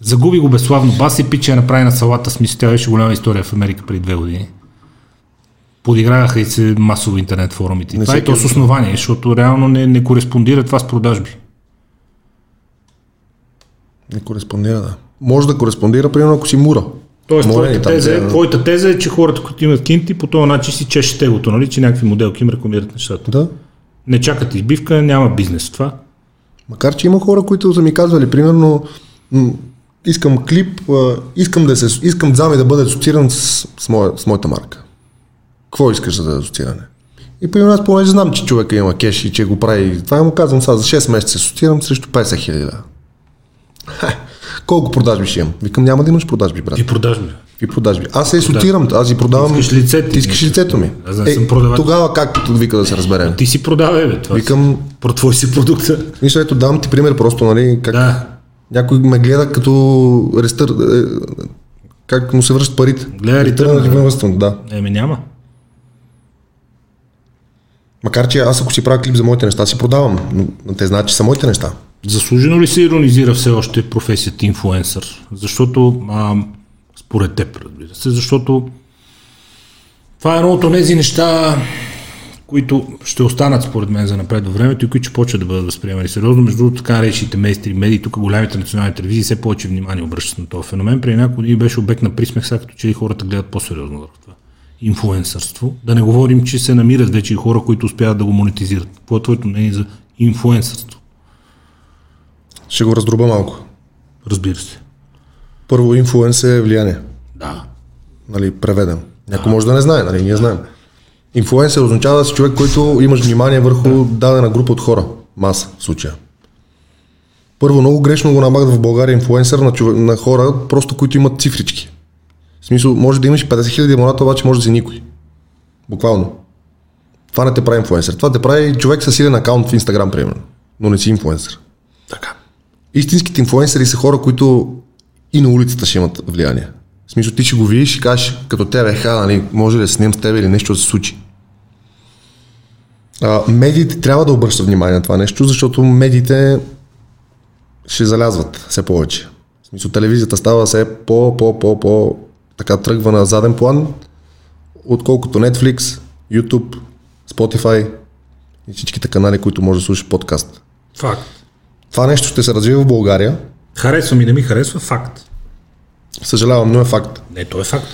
Загуби 0.00 0.38
го 0.38 0.48
безславно 0.48 0.92
бас 0.92 1.18
и 1.18 1.30
пича 1.30 1.56
направи 1.56 1.84
на 1.84 1.92
салата, 1.92 2.30
смисъл 2.30 2.58
тя 2.58 2.70
беше 2.70 2.90
голяма 2.90 3.12
история 3.12 3.44
в 3.44 3.52
Америка 3.52 3.86
преди 3.86 4.00
две 4.00 4.14
години. 4.14 4.48
Подиграваха 5.82 6.40
и 6.40 6.44
се 6.44 6.74
масово 6.78 7.18
интернет 7.18 7.52
форумите. 7.52 7.96
И 7.96 7.98
Не 7.98 8.04
това 8.04 8.16
е 8.16 8.24
то 8.24 8.36
с 8.36 8.44
основание, 8.44 8.90
защото 8.90 9.36
реално 9.36 9.68
не, 9.68 9.86
не 9.86 10.04
кореспондира 10.04 10.64
това 10.64 10.78
с 10.78 10.88
продажби. 10.88 11.36
Не 14.14 14.20
кореспондира, 14.20 14.80
да. 14.80 14.96
Може 15.24 15.46
да 15.46 15.58
кореспондира, 15.58 16.12
примерно, 16.12 16.34
ако 16.34 16.48
си 16.48 16.56
мура. 16.56 16.84
Тоест, 17.26 17.48
Море 17.48 17.66
твоята 17.66 17.88
теза, 17.88 18.14
е, 18.14 18.20
да. 18.20 18.28
твоята 18.28 18.64
теза 18.64 18.90
е, 18.90 18.98
че 18.98 19.08
хората, 19.08 19.42
които 19.42 19.64
имат 19.64 19.82
кинти, 19.82 20.14
по 20.14 20.26
този 20.26 20.48
начин 20.48 20.74
си 20.74 20.84
чеше 20.84 21.18
тегото, 21.18 21.50
нали? 21.50 21.68
че 21.68 21.80
някакви 21.80 22.06
моделки 22.06 22.44
им 22.44 22.50
рекламират 22.50 22.92
нещата. 22.92 23.30
Да. 23.30 23.48
Не 24.06 24.20
чакат 24.20 24.54
избивка, 24.54 25.02
няма 25.02 25.34
бизнес 25.34 25.70
това. 25.70 25.92
Макар, 26.68 26.96
че 26.96 27.06
има 27.06 27.20
хора, 27.20 27.42
които 27.42 27.74
са 27.74 27.82
ми 27.82 27.94
казвали, 27.94 28.30
примерно, 28.30 28.84
искам 30.06 30.44
клип, 30.46 30.80
искам 31.36 31.66
да 31.66 31.76
се, 31.76 32.06
искам 32.06 32.32
Дзами 32.32 32.56
да 32.56 32.64
бъде 32.64 32.82
асоцииран 32.82 33.30
с, 33.30 33.68
с, 33.78 33.88
моя, 33.88 34.12
с 34.16 34.26
моята 34.26 34.48
марка. 34.48 34.82
Какво 35.64 35.90
искаш 35.90 36.16
за 36.16 36.24
да 36.24 36.36
е 36.36 36.38
асоцииране? 36.38 36.82
И 37.40 37.50
примерно 37.50 37.72
аз 37.72 37.84
понеже 37.84 38.10
знам, 38.10 38.32
че 38.32 38.46
човека 38.46 38.76
има 38.76 38.94
кеш 38.94 39.24
и 39.24 39.32
че 39.32 39.44
го 39.44 39.60
прави. 39.60 40.02
Това 40.04 40.22
му 40.22 40.30
казвам 40.30 40.62
сега, 40.62 40.76
за 40.76 40.84
6 40.84 41.10
месеца 41.10 41.38
се 41.38 41.44
асоциирам 41.44 41.82
срещу 41.82 42.08
50 42.08 42.36
хиляди. 42.36 42.66
Колко 44.66 44.90
продажби 44.90 45.26
ще 45.26 45.40
имам? 45.40 45.52
Викам, 45.62 45.84
няма 45.84 46.04
да 46.04 46.10
имаш 46.10 46.26
продажби, 46.26 46.62
брат. 46.62 46.78
И 46.78 46.86
продажби. 46.86 47.28
Какви 47.50 47.66
продажби? 47.66 48.06
Аз 48.12 48.30
се 48.30 48.36
асоциирам, 48.36 48.88
аз 48.92 49.08
си 49.08 49.16
продавам. 49.16 49.58
Искаш 49.58 49.72
лицето. 49.78 50.10
Ти 50.10 50.18
искаш 50.18 50.42
лицето 50.42 50.78
ми. 50.78 50.90
Аз 51.06 51.18
не 51.18 51.34
съм 51.34 51.46
продавач. 51.46 51.76
тогава 51.76 52.12
как 52.12 52.38
вика 52.50 52.76
да 52.76 52.86
се 52.86 52.96
разберем? 52.96 53.34
Ти 53.36 53.46
си 53.46 53.62
продавай, 53.62 54.06
бе. 54.06 54.22
Това 54.22 54.36
Викам, 54.36 54.76
Про 55.00 55.12
твой 55.12 55.34
си 55.34 55.50
продукта. 55.52 55.98
мисля, 56.22 56.40
ето 56.40 56.54
дам 56.54 56.80
ти 56.80 56.88
пример 56.88 57.16
просто, 57.16 57.44
нали, 57.44 57.78
как 57.82 57.92
Да. 57.94 58.26
някой 58.70 58.98
ме 58.98 59.18
гледа 59.18 59.52
като 59.52 60.32
рестър, 60.38 60.68
е, 60.68 61.02
как 62.06 62.32
му 62.34 62.42
се 62.42 62.52
връщат 62.52 62.76
парите. 62.76 63.06
Гледа 63.18 63.74
на 63.74 63.86
инвестмент, 63.86 64.38
да. 64.38 64.56
Еми 64.70 64.90
няма. 64.90 65.18
Макар, 68.04 68.28
че 68.28 68.38
аз 68.38 68.62
ако 68.62 68.72
си 68.72 68.84
правя 68.84 68.98
клип 68.98 69.16
за 69.16 69.22
моите 69.24 69.46
неща, 69.46 69.66
си 69.66 69.78
продавам. 69.78 70.18
Но 70.66 70.74
те 70.74 70.86
знаят, 70.86 71.08
че 71.08 71.14
са 71.16 71.24
моите 71.24 71.46
неща. 71.46 71.72
Заслужено 72.06 72.60
ли 72.60 72.66
се 72.66 72.82
иронизира 72.82 73.34
все 73.34 73.50
още 73.50 73.90
професията 73.90 74.46
инфлуенсър? 74.46 75.26
Защото, 75.32 76.02
а, 76.10 76.36
според 76.96 77.34
теб, 77.34 77.56
разбира 77.56 77.94
се, 77.94 78.10
защото 78.10 78.68
това 80.18 80.34
е 80.34 80.38
едно 80.38 80.52
от 80.52 80.72
тези 80.72 80.94
неща, 80.94 81.56
които 82.46 82.86
ще 83.04 83.22
останат 83.22 83.62
според 83.62 83.90
мен 83.90 84.06
за 84.06 84.16
напред 84.16 84.44
във 84.44 84.54
времето 84.54 84.84
и 84.84 84.90
които 84.90 85.04
ще 85.04 85.12
почват 85.12 85.40
да 85.40 85.46
бъдат 85.46 85.64
възприемани 85.64 86.08
сериозно. 86.08 86.42
Между 86.42 86.58
другото, 86.58 86.82
така 86.82 86.96
наречените 86.96 87.36
мейстри 87.36 87.74
медии, 87.74 88.02
тук 88.02 88.18
голямите 88.18 88.58
национални 88.58 88.94
телевизии 88.94 89.22
все 89.22 89.40
повече 89.40 89.68
внимание 89.68 90.04
обръщат 90.04 90.38
на 90.38 90.46
този 90.46 90.68
феномен. 90.68 91.00
При 91.00 91.16
няколко 91.16 91.36
години 91.36 91.56
беше 91.56 91.80
обект 91.80 92.02
на 92.02 92.10
присмех, 92.10 92.46
сега 92.46 92.58
като 92.58 92.74
че 92.74 92.88
ли 92.88 92.92
хората 92.92 93.24
гледат 93.24 93.46
по-сериозно 93.46 94.00
върху 94.00 94.18
това. 94.22 94.34
Инфлуенсърство. 94.80 95.76
Да 95.84 95.94
не 95.94 96.02
говорим, 96.02 96.44
че 96.44 96.58
се 96.58 96.74
намират 96.74 97.12
вече 97.12 97.32
и 97.32 97.36
хора, 97.36 97.60
които 97.66 97.86
успяват 97.86 98.18
да 98.18 98.24
го 98.24 98.32
монетизират. 98.32 98.88
Какво 98.96 99.16
е 99.16 99.22
твоето 99.22 99.48
мнение 99.48 99.72
за 99.72 99.84
инфлуенсърство? 100.18 100.93
Ще 102.68 102.84
го 102.84 102.96
раздроба 102.96 103.26
малко. 103.26 103.58
Разбира 104.30 104.56
се. 104.56 104.78
Първо, 105.68 105.94
инфлуенс 105.94 106.44
е 106.44 106.60
влияние. 106.60 106.98
Да. 107.36 107.64
Нали, 108.28 108.50
преведен. 108.50 109.00
Някой 109.28 109.52
може 109.52 109.66
да 109.66 109.72
не 109.72 109.80
знае, 109.80 110.02
нали, 110.02 110.22
ние 110.22 110.36
знаем. 110.36 110.58
Инфлуенсър 111.34 111.80
означава 111.80 112.18
да 112.18 112.24
си 112.24 112.34
човек, 112.34 112.54
който 112.56 112.98
имаш 113.00 113.24
внимание 113.24 113.60
върху 113.60 114.04
дадена 114.04 114.50
група 114.50 114.72
от 114.72 114.80
хора. 114.80 115.04
Маса 115.36 115.68
в 115.78 115.84
случая. 115.84 116.14
Първо, 117.58 117.80
много 117.80 118.00
грешно 118.00 118.34
го 118.34 118.40
намагат 118.40 118.68
в 118.68 118.80
България 118.80 119.12
инфлуенсър 119.12 119.58
на, 119.58 119.72
човек, 119.72 119.96
на 119.96 120.16
хора, 120.16 120.54
просто 120.68 120.96
които 120.96 121.16
имат 121.16 121.40
цифрички. 121.40 121.90
В 122.60 122.66
смисъл, 122.66 122.94
може 122.94 123.20
да 123.20 123.26
имаш 123.26 123.46
50 123.48 123.60
000 123.60 123.94
абоната, 123.94 124.24
обаче 124.24 124.46
може 124.46 124.60
да 124.60 124.64
си 124.64 124.70
никой. 124.70 125.02
Буквално. 125.88 126.36
Това 127.32 127.44
не 127.44 127.54
те 127.54 127.64
прави 127.64 127.78
инфлуенсър. 127.78 128.14
Това 128.14 128.32
те 128.32 128.42
прави 128.42 128.74
човек 128.74 129.02
с 129.02 129.12
силен 129.12 129.34
акаунт 129.34 129.68
в 129.68 129.72
Инстаграм, 129.72 130.10
примерно. 130.10 130.42
Но 130.80 130.90
не 130.90 130.98
си 130.98 131.10
инфлуенсър. 131.10 131.60
Така. 132.10 132.34
Истинските 132.94 133.40
инфлуенсъри 133.40 133.86
са 133.86 133.96
хора, 133.96 134.20
които 134.20 134.76
и 135.32 135.40
на 135.40 135.48
улицата 135.48 135.86
ще 135.86 135.98
имат 135.98 136.20
влияние. 136.26 136.68
В 137.06 137.12
смисъл, 137.12 137.34
ти 137.34 137.44
ще 137.44 137.56
го 137.56 137.66
видиш 137.66 137.96
и 137.96 138.00
кажеш, 138.00 138.38
като 138.48 138.64
тебе, 138.64 138.94
ха, 138.94 139.12
нали, 139.12 139.44
може 139.52 139.76
ли 139.76 139.80
да 139.80 139.88
снимам 139.88 140.14
с 140.14 140.16
тебе 140.16 140.38
или 140.38 140.48
нещо 140.48 140.72
да 140.72 140.78
се 140.78 140.84
случи. 140.84 141.18
А, 143.22 143.42
медиите 143.48 144.00
трябва 144.00 144.24
да 144.24 144.32
обръщат 144.32 144.66
внимание 144.66 144.94
на 144.94 145.02
това 145.02 145.16
нещо, 145.16 145.44
защото 145.44 145.84
медиите 145.84 146.58
ще 147.86 148.04
залязват 148.04 148.56
все 148.56 148.82
повече. 148.82 149.28
В 149.62 149.66
смисъл, 149.66 149.90
телевизията 149.90 150.36
става 150.36 150.66
все 150.66 150.98
по, 151.06 151.36
по, 151.36 151.58
по, 151.58 151.80
по, 151.80 152.16
така 152.56 152.76
тръгва 152.76 153.12
на 153.12 153.26
заден 153.26 153.54
план, 153.54 153.86
отколкото 154.84 155.38
Netflix, 155.38 156.00
YouTube, 156.32 156.78
Spotify 157.30 157.90
и 158.68 158.72
всичките 158.72 159.08
канали, 159.08 159.38
които 159.38 159.62
може 159.62 159.80
да 159.80 159.86
слушаш 159.86 160.08
подкаст. 160.08 160.62
Факт. 160.98 161.43
Това 161.94 162.06
нещо 162.06 162.28
ще 162.28 162.42
се 162.42 162.54
развива 162.54 162.82
в 162.82 162.86
България. 162.86 163.38
Харесва 163.74 164.16
ми, 164.16 164.24
не 164.24 164.32
ми 164.32 164.42
харесва, 164.42 164.80
факт. 164.80 165.30
Съжалявам, 166.22 166.72
но 166.72 166.80
е 166.80 166.84
факт. 166.84 167.22
Не, 167.36 167.44
то 167.44 167.60
е 167.60 167.64
факт. 167.64 167.86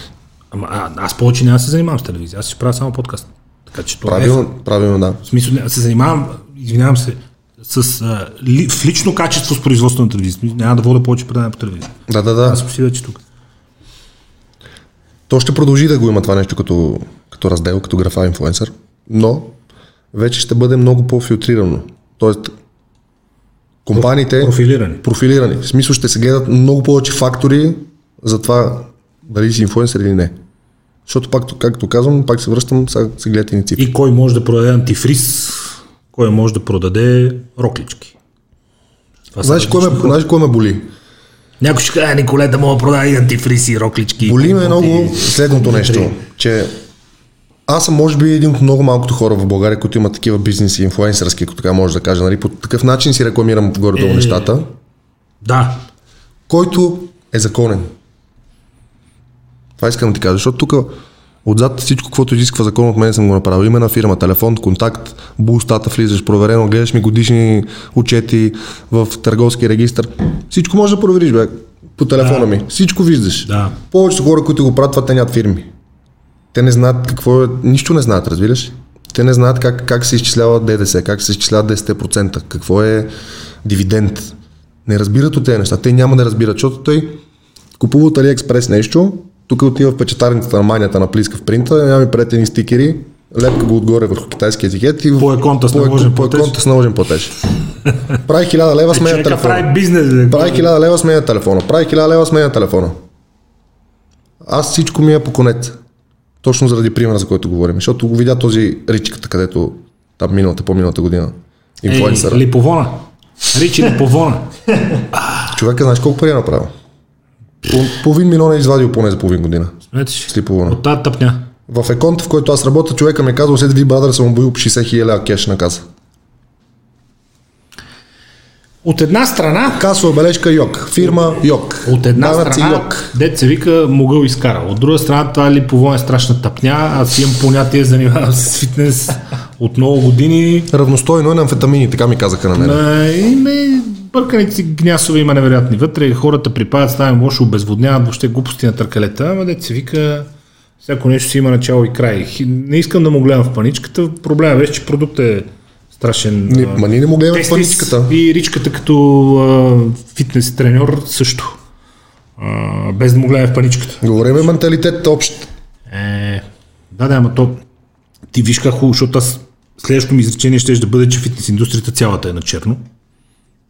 Ама 0.51 0.69
а, 0.71 0.91
аз 0.97 1.17
повече 1.17 1.45
няма 1.45 1.59
се 1.59 1.71
занимавам 1.71 1.99
с 2.01 2.03
телевизия, 2.03 2.41
аз 2.41 2.47
ще 2.47 2.59
правя 2.59 2.73
само 2.73 2.93
подкаст. 2.93 3.29
Така 3.67 3.83
че 3.83 4.01
това 4.01 4.17
е 4.17 4.21
Правилно, 4.21 4.49
факт. 4.49 4.65
правилно, 4.65 5.01
да. 5.01 5.15
В 5.23 5.27
смисъл, 5.27 5.55
не, 5.55 5.69
се 5.69 5.81
занимавам, 5.81 6.29
извинявам 6.57 6.97
се, 6.97 7.17
с, 7.63 8.03
а, 8.03 8.29
ли, 8.43 8.69
в 8.69 8.85
лично 8.85 9.15
качество 9.15 9.55
с 9.55 9.63
производство 9.63 10.03
на 10.03 10.09
телевизия. 10.09 10.55
Няма 10.55 10.77
да 10.77 10.83
водя 10.83 11.03
повече 11.03 11.27
предания 11.27 11.51
по 11.51 11.59
телевизия. 11.59 11.91
Да, 12.11 12.23
да, 12.23 12.35
да. 12.35 12.43
Аз 12.43 12.59
съм 12.59 12.71
си 12.71 12.83
вече 12.83 13.03
тук. 13.03 13.21
То 15.29 15.41
ще 15.41 15.55
продължи 15.55 15.89
да 15.89 15.99
го 15.99 16.09
има 16.09 16.23
това 16.23 16.35
нещо 16.35 16.57
като, 16.57 16.99
като 17.31 17.51
раздел, 17.51 17.81
като 17.81 17.97
графа 17.97 18.27
инфлуенсър, 18.27 18.73
но 19.11 19.43
вече 20.15 20.41
ще 20.41 20.55
бъде 20.55 20.77
много 20.77 21.07
по-филтрирано. 21.07 21.81
Тоест, 22.19 22.41
компаниите 23.95 24.41
Профилирани. 24.45 24.95
профилирани. 24.95 25.55
В 25.55 25.69
смисъл 25.69 25.95
ще 25.95 26.09
се 26.09 26.19
гледат 26.19 26.49
много 26.49 26.83
повече 26.83 27.13
фактори 27.13 27.75
за 28.23 28.43
това 28.43 28.83
дали 29.23 29.53
си 29.53 29.63
инфлуенсър 29.63 30.01
или 30.01 30.15
не. 30.15 30.31
Защото 31.07 31.29
пак, 31.29 31.45
както 31.59 31.87
казвам, 31.89 32.27
пак 32.27 32.41
се 32.41 32.51
връщам, 32.51 32.89
сега 32.89 33.09
се 33.19 33.31
гледат 33.31 33.53
и 33.53 33.63
цифри. 33.63 33.83
И 33.83 33.93
кой 33.93 34.11
може 34.11 34.35
да 34.35 34.45
продаде 34.45 34.71
антифриз, 34.71 35.51
кой 36.13 36.31
може 36.31 36.55
да 36.55 36.61
продаде 36.61 37.37
роклички. 37.59 38.17
Това 39.31 39.43
Знаеш 39.43 39.67
кой, 39.67 39.91
ме, 39.91 39.99
знаеш 40.01 40.25
кой 40.25 40.41
ме 40.41 40.47
боли? 40.49 40.81
Някой 41.63 41.83
ще 41.83 41.93
каже, 41.93 42.15
Николе, 42.15 42.49
да 42.49 42.59
мога 42.59 42.75
да 42.75 42.79
продаде 42.79 43.17
антифриз 43.17 43.69
и 43.69 43.81
роклички. 43.81 44.29
Боли 44.29 44.55
ме 44.55 44.67
много 44.67 45.13
следното 45.17 45.73
нещо, 45.73 46.11
че 46.37 46.67
аз 47.77 47.85
съм 47.85 47.95
може 47.95 48.17
би 48.17 48.33
един 48.33 48.51
от 48.51 48.61
много 48.63 48.83
малкото 48.83 49.15
хора 49.15 49.35
в 49.35 49.47
България, 49.47 49.81
които 49.81 49.99
имат 49.99 50.13
такива 50.13 50.39
бизнеси, 50.39 50.83
инфлуенсърски, 50.83 51.45
ако 51.45 51.55
така 51.55 51.73
може 51.73 51.95
да 51.95 52.01
кажа. 52.01 52.25
Нали? 52.25 52.37
По 52.41 52.49
такъв 52.49 52.85
начин 52.85 53.15
си 53.15 53.25
рекламирам 53.25 53.73
горе-долу 53.73 54.11
Е. 54.13 54.15
нещата, 54.15 54.61
Да. 55.43 55.75
който 56.49 56.99
е 57.33 57.39
законен. 57.39 57.81
Това 59.77 59.89
искам 59.89 60.09
да 60.11 60.15
ти 60.15 60.21
кажа, 60.21 60.33
защото 60.35 60.67
тук 60.67 60.75
отзад 61.47 61.81
всичко, 61.81 62.09
каквото 62.09 62.35
изисква 62.35 62.65
закон 62.65 62.89
от 62.89 62.97
мен 62.97 63.15
съм 63.15 63.29
го 63.29 63.35
направил. 63.35 63.67
Име 63.67 63.79
на 63.79 63.89
фирма, 63.89 64.17
телефон, 64.19 64.57
контакт, 64.57 65.15
булстата 65.39 65.91
влизаш, 65.91 66.25
проверено, 66.25 66.69
гледаш 66.69 66.95
ми 66.95 67.01
годишни 67.01 67.65
отчети 67.95 68.53
в 68.93 69.09
търговски 69.23 69.69
регистр. 69.69 70.03
Всичко 70.51 70.77
може 70.77 70.95
да 70.95 71.01
провериш, 71.01 71.33
бе, 71.33 71.49
по 71.97 72.05
телефона 72.05 72.47
ми. 72.47 72.63
Всичко 72.69 73.03
виждаш. 73.03 73.47
Да. 73.47 73.71
Повечето 73.91 74.25
хора, 74.25 74.45
които 74.45 74.65
го 74.65 74.75
правят, 74.75 74.93
това 74.93 75.05
те 75.07 75.15
нямат 75.15 75.31
фирми. 75.31 75.65
Те 76.53 76.63
не 76.63 76.71
знаят 76.71 77.07
какво 77.07 77.45
е, 77.45 77.47
нищо 77.63 77.95
не 77.95 78.03
знаят, 78.03 78.29
разбираш? 78.29 78.69
ли? 78.69 78.73
Те 79.15 79.25
не 79.25 79.33
знаят 79.33 79.59
как, 79.59 79.87
как 79.87 80.05
се 80.05 80.17
изчислява 80.17 80.61
ДДС, 80.61 81.03
как 81.03 81.23
се 81.23 81.33
изчисляват 81.33 81.79
10%, 81.79 82.43
какво 82.49 82.83
е 82.83 83.09
дивиденд. 83.65 84.23
Не 84.89 84.99
разбират 84.99 85.37
от 85.37 85.45
тези 85.45 85.59
неща. 85.59 85.77
Те 85.77 85.93
няма 85.93 86.17
да 86.17 86.25
разбират, 86.25 86.55
защото 86.55 86.79
той 86.79 87.19
купува 87.79 88.07
от 88.07 88.19
Алиекспрес 88.19 88.69
нещо, 88.69 89.13
тук 89.49 89.63
отива 89.63 89.91
в 89.91 89.97
печатарницата 89.97 90.57
на 90.57 90.63
манията 90.63 91.01
на 91.01 91.07
Плиска 91.07 91.37
в 91.37 91.43
принта, 91.43 91.87
няма 91.87 92.01
ми 92.05 92.11
пред 92.11 92.33
едни 92.33 92.47
стикери, 92.47 92.97
лепка 93.43 93.65
го 93.65 93.77
отгоре 93.77 94.07
върху 94.07 94.29
китайски 94.29 94.67
етикет 94.67 95.05
и 95.05 95.19
По 95.19 95.33
еконта 95.33 95.69
с 95.69 95.73
по, 95.73 95.79
наложен 95.79 96.11
по 96.11 96.17
платеж. 96.17 96.41
еконта 96.41 96.61
с 96.61 96.67
наложен 96.67 96.93
платеж. 96.93 97.31
Прави 98.27 98.47
1000 98.47 98.77
лева 98.77 98.95
сменя 98.95 99.23
телефона. 99.23 99.55
прави 99.55 99.75
бизнес. 99.75 100.31
Прави 100.31 100.51
1000 100.51 100.81
лева 100.81 100.99
сменя 100.99 101.21
телефона. 101.25 101.61
Прави 101.69 101.85
1000 101.85 102.09
лева 102.09 102.27
сменя 102.27 102.53
телефона. 102.53 102.91
Аз 104.47 104.71
всичко 104.71 105.03
ми 105.03 105.15
е 105.15 105.19
по 105.19 105.33
конец. 105.33 105.73
Точно 106.43 106.69
заради 106.69 106.91
примера, 106.91 107.19
за 107.19 107.27
който 107.27 107.49
говорим. 107.51 107.75
Защото 107.75 108.09
го 108.09 108.17
видя 108.17 108.35
този 108.39 108.79
ричката, 108.89 109.29
където 109.29 109.73
там 110.19 110.35
миналата, 110.35 110.63
по-миналата 110.63 111.03
година. 111.03 111.33
Инфлуенсъра. 111.83 112.35
Ей, 112.35 112.41
Липовона. 112.41 112.89
Ричи 113.61 113.83
Липовона. 113.83 114.39
Човека, 115.57 115.83
знаеш 115.85 116.01
колко 116.01 116.19
пари 116.19 116.31
е 116.31 116.35
направил? 116.35 116.67
Пол- 117.63 118.03
Половин 118.03 118.29
милион 118.29 118.53
е 118.53 118.57
извадил 118.57 118.93
поне 118.93 119.11
за 119.11 119.19
половин 119.19 119.43
година. 119.43 119.67
Смете 119.91 120.13
си. 120.13 120.31
С 120.31 120.37
Липовона. 120.37 120.71
От 120.71 120.83
тази 120.83 121.03
тъпня. 121.03 121.39
В 121.69 121.91
еконта, 121.91 122.25
в 122.25 122.29
който 122.29 122.53
аз 122.53 122.67
работя, 122.67 122.95
човека 122.95 123.23
ми 123.23 123.31
е 123.31 123.35
казал, 123.35 123.57
след 123.57 123.73
ви 123.73 123.85
брадър 123.85 124.13
съм 124.13 124.27
обоил 124.27 124.53
по 124.53 124.61
60 124.61 124.85
хиляди 124.85 125.25
кеш 125.25 125.47
на 125.47 125.59
каса. 125.59 125.83
От 128.85 129.01
една 129.01 129.27
страна, 129.27 129.79
Касова 129.81 130.13
бележка 130.13 130.53
Йок. 130.53 130.89
Фирма 130.93 131.35
Йок. 131.45 131.87
от 131.93 132.07
една 132.07 132.31
Данъци 132.33 132.53
страна, 132.53 132.75
Йок. 132.75 133.13
дет 133.19 133.39
се 133.39 133.47
вика, 133.47 133.87
могъл 133.89 134.25
изкара. 134.25 134.63
От 134.69 134.81
друга 134.81 134.99
страна, 134.99 135.33
това 135.33 135.53
Липовон 135.53 135.95
е 135.95 135.99
страшна 135.99 136.43
тъпня. 136.43 136.91
Аз 136.95 137.19
имам 137.19 137.35
понятие, 137.41 137.85
занимавам 137.85 138.33
се 138.33 138.51
с 138.51 138.59
фитнес 138.59 139.11
от 139.61 139.77
много 139.77 140.01
години. 140.01 140.63
Равностойно 140.75 141.33
е 141.33 141.35
на 141.35 141.43
амфетамини, 141.43 141.91
така 141.91 142.07
ми 142.07 142.17
казаха 142.17 142.49
на 142.49 142.59
мен. 142.59 142.71
И 143.33 143.37
ме, 143.37 143.83
бърканици 144.13 144.63
гнясове 144.63 145.19
има 145.19 145.35
невероятни 145.35 145.77
вътре. 145.77 146.15
Хората 146.15 146.55
припадат, 146.55 146.91
ставим 146.91 147.23
лошо, 147.23 147.43
обезводняват 147.43 148.03
въобще 148.03 148.29
глупости 148.29 148.67
на 148.67 148.73
търкалета. 148.73 149.29
Ама 149.31 149.45
дет 149.45 149.63
се 149.63 149.75
вика, 149.75 150.25
всяко 150.81 151.09
нещо 151.09 151.31
си 151.31 151.39
има 151.39 151.51
начало 151.51 151.85
и 151.85 151.93
край. 151.93 152.27
Не 152.47 152.77
искам 152.77 153.03
да 153.03 153.11
му 153.11 153.21
гледам 153.21 153.45
в 153.45 153.53
паничката. 153.55 154.09
Проблема 154.23 154.57
беше, 154.57 154.73
че 154.73 154.87
продуктът 154.87 155.27
е 155.27 155.43
страшен. 156.01 156.65
А, 156.65 156.79
ма 156.79 156.89
ние 156.89 157.01
не 157.01 157.07
му 157.07 157.17
гледаме 157.17 157.45
паничката. 157.51 158.05
И 158.11 158.35
ричката 158.35 158.73
като 158.73 158.95
а, 159.37 160.15
фитнес 160.17 160.57
треньор 160.57 161.03
също. 161.07 161.59
А, 162.39 162.93
без 162.93 163.13
да 163.13 163.19
му 163.19 163.29
гледаме 163.29 163.53
в 163.53 163.55
паничката. 163.55 164.07
Говориме 164.07 164.43
менталитет 164.43 165.07
общ. 165.07 165.33
Е, 165.93 166.41
да, 166.93 167.09
да, 167.09 167.15
ама 167.15 167.35
то 167.35 167.57
ти 168.33 168.43
виж 168.43 168.59
как 168.59 168.73
хубаво, 168.73 168.93
защото 168.93 169.19
аз 169.19 169.41
следващото 169.79 170.15
ми 170.15 170.21
изречение 170.21 170.59
ще 170.59 170.73
да 170.73 170.87
бъде, 170.87 171.09
че 171.09 171.19
фитнес 171.19 171.49
индустрията 171.49 171.91
цялата 171.91 172.29
е 172.29 172.33
на 172.33 172.43
черно. 172.43 172.77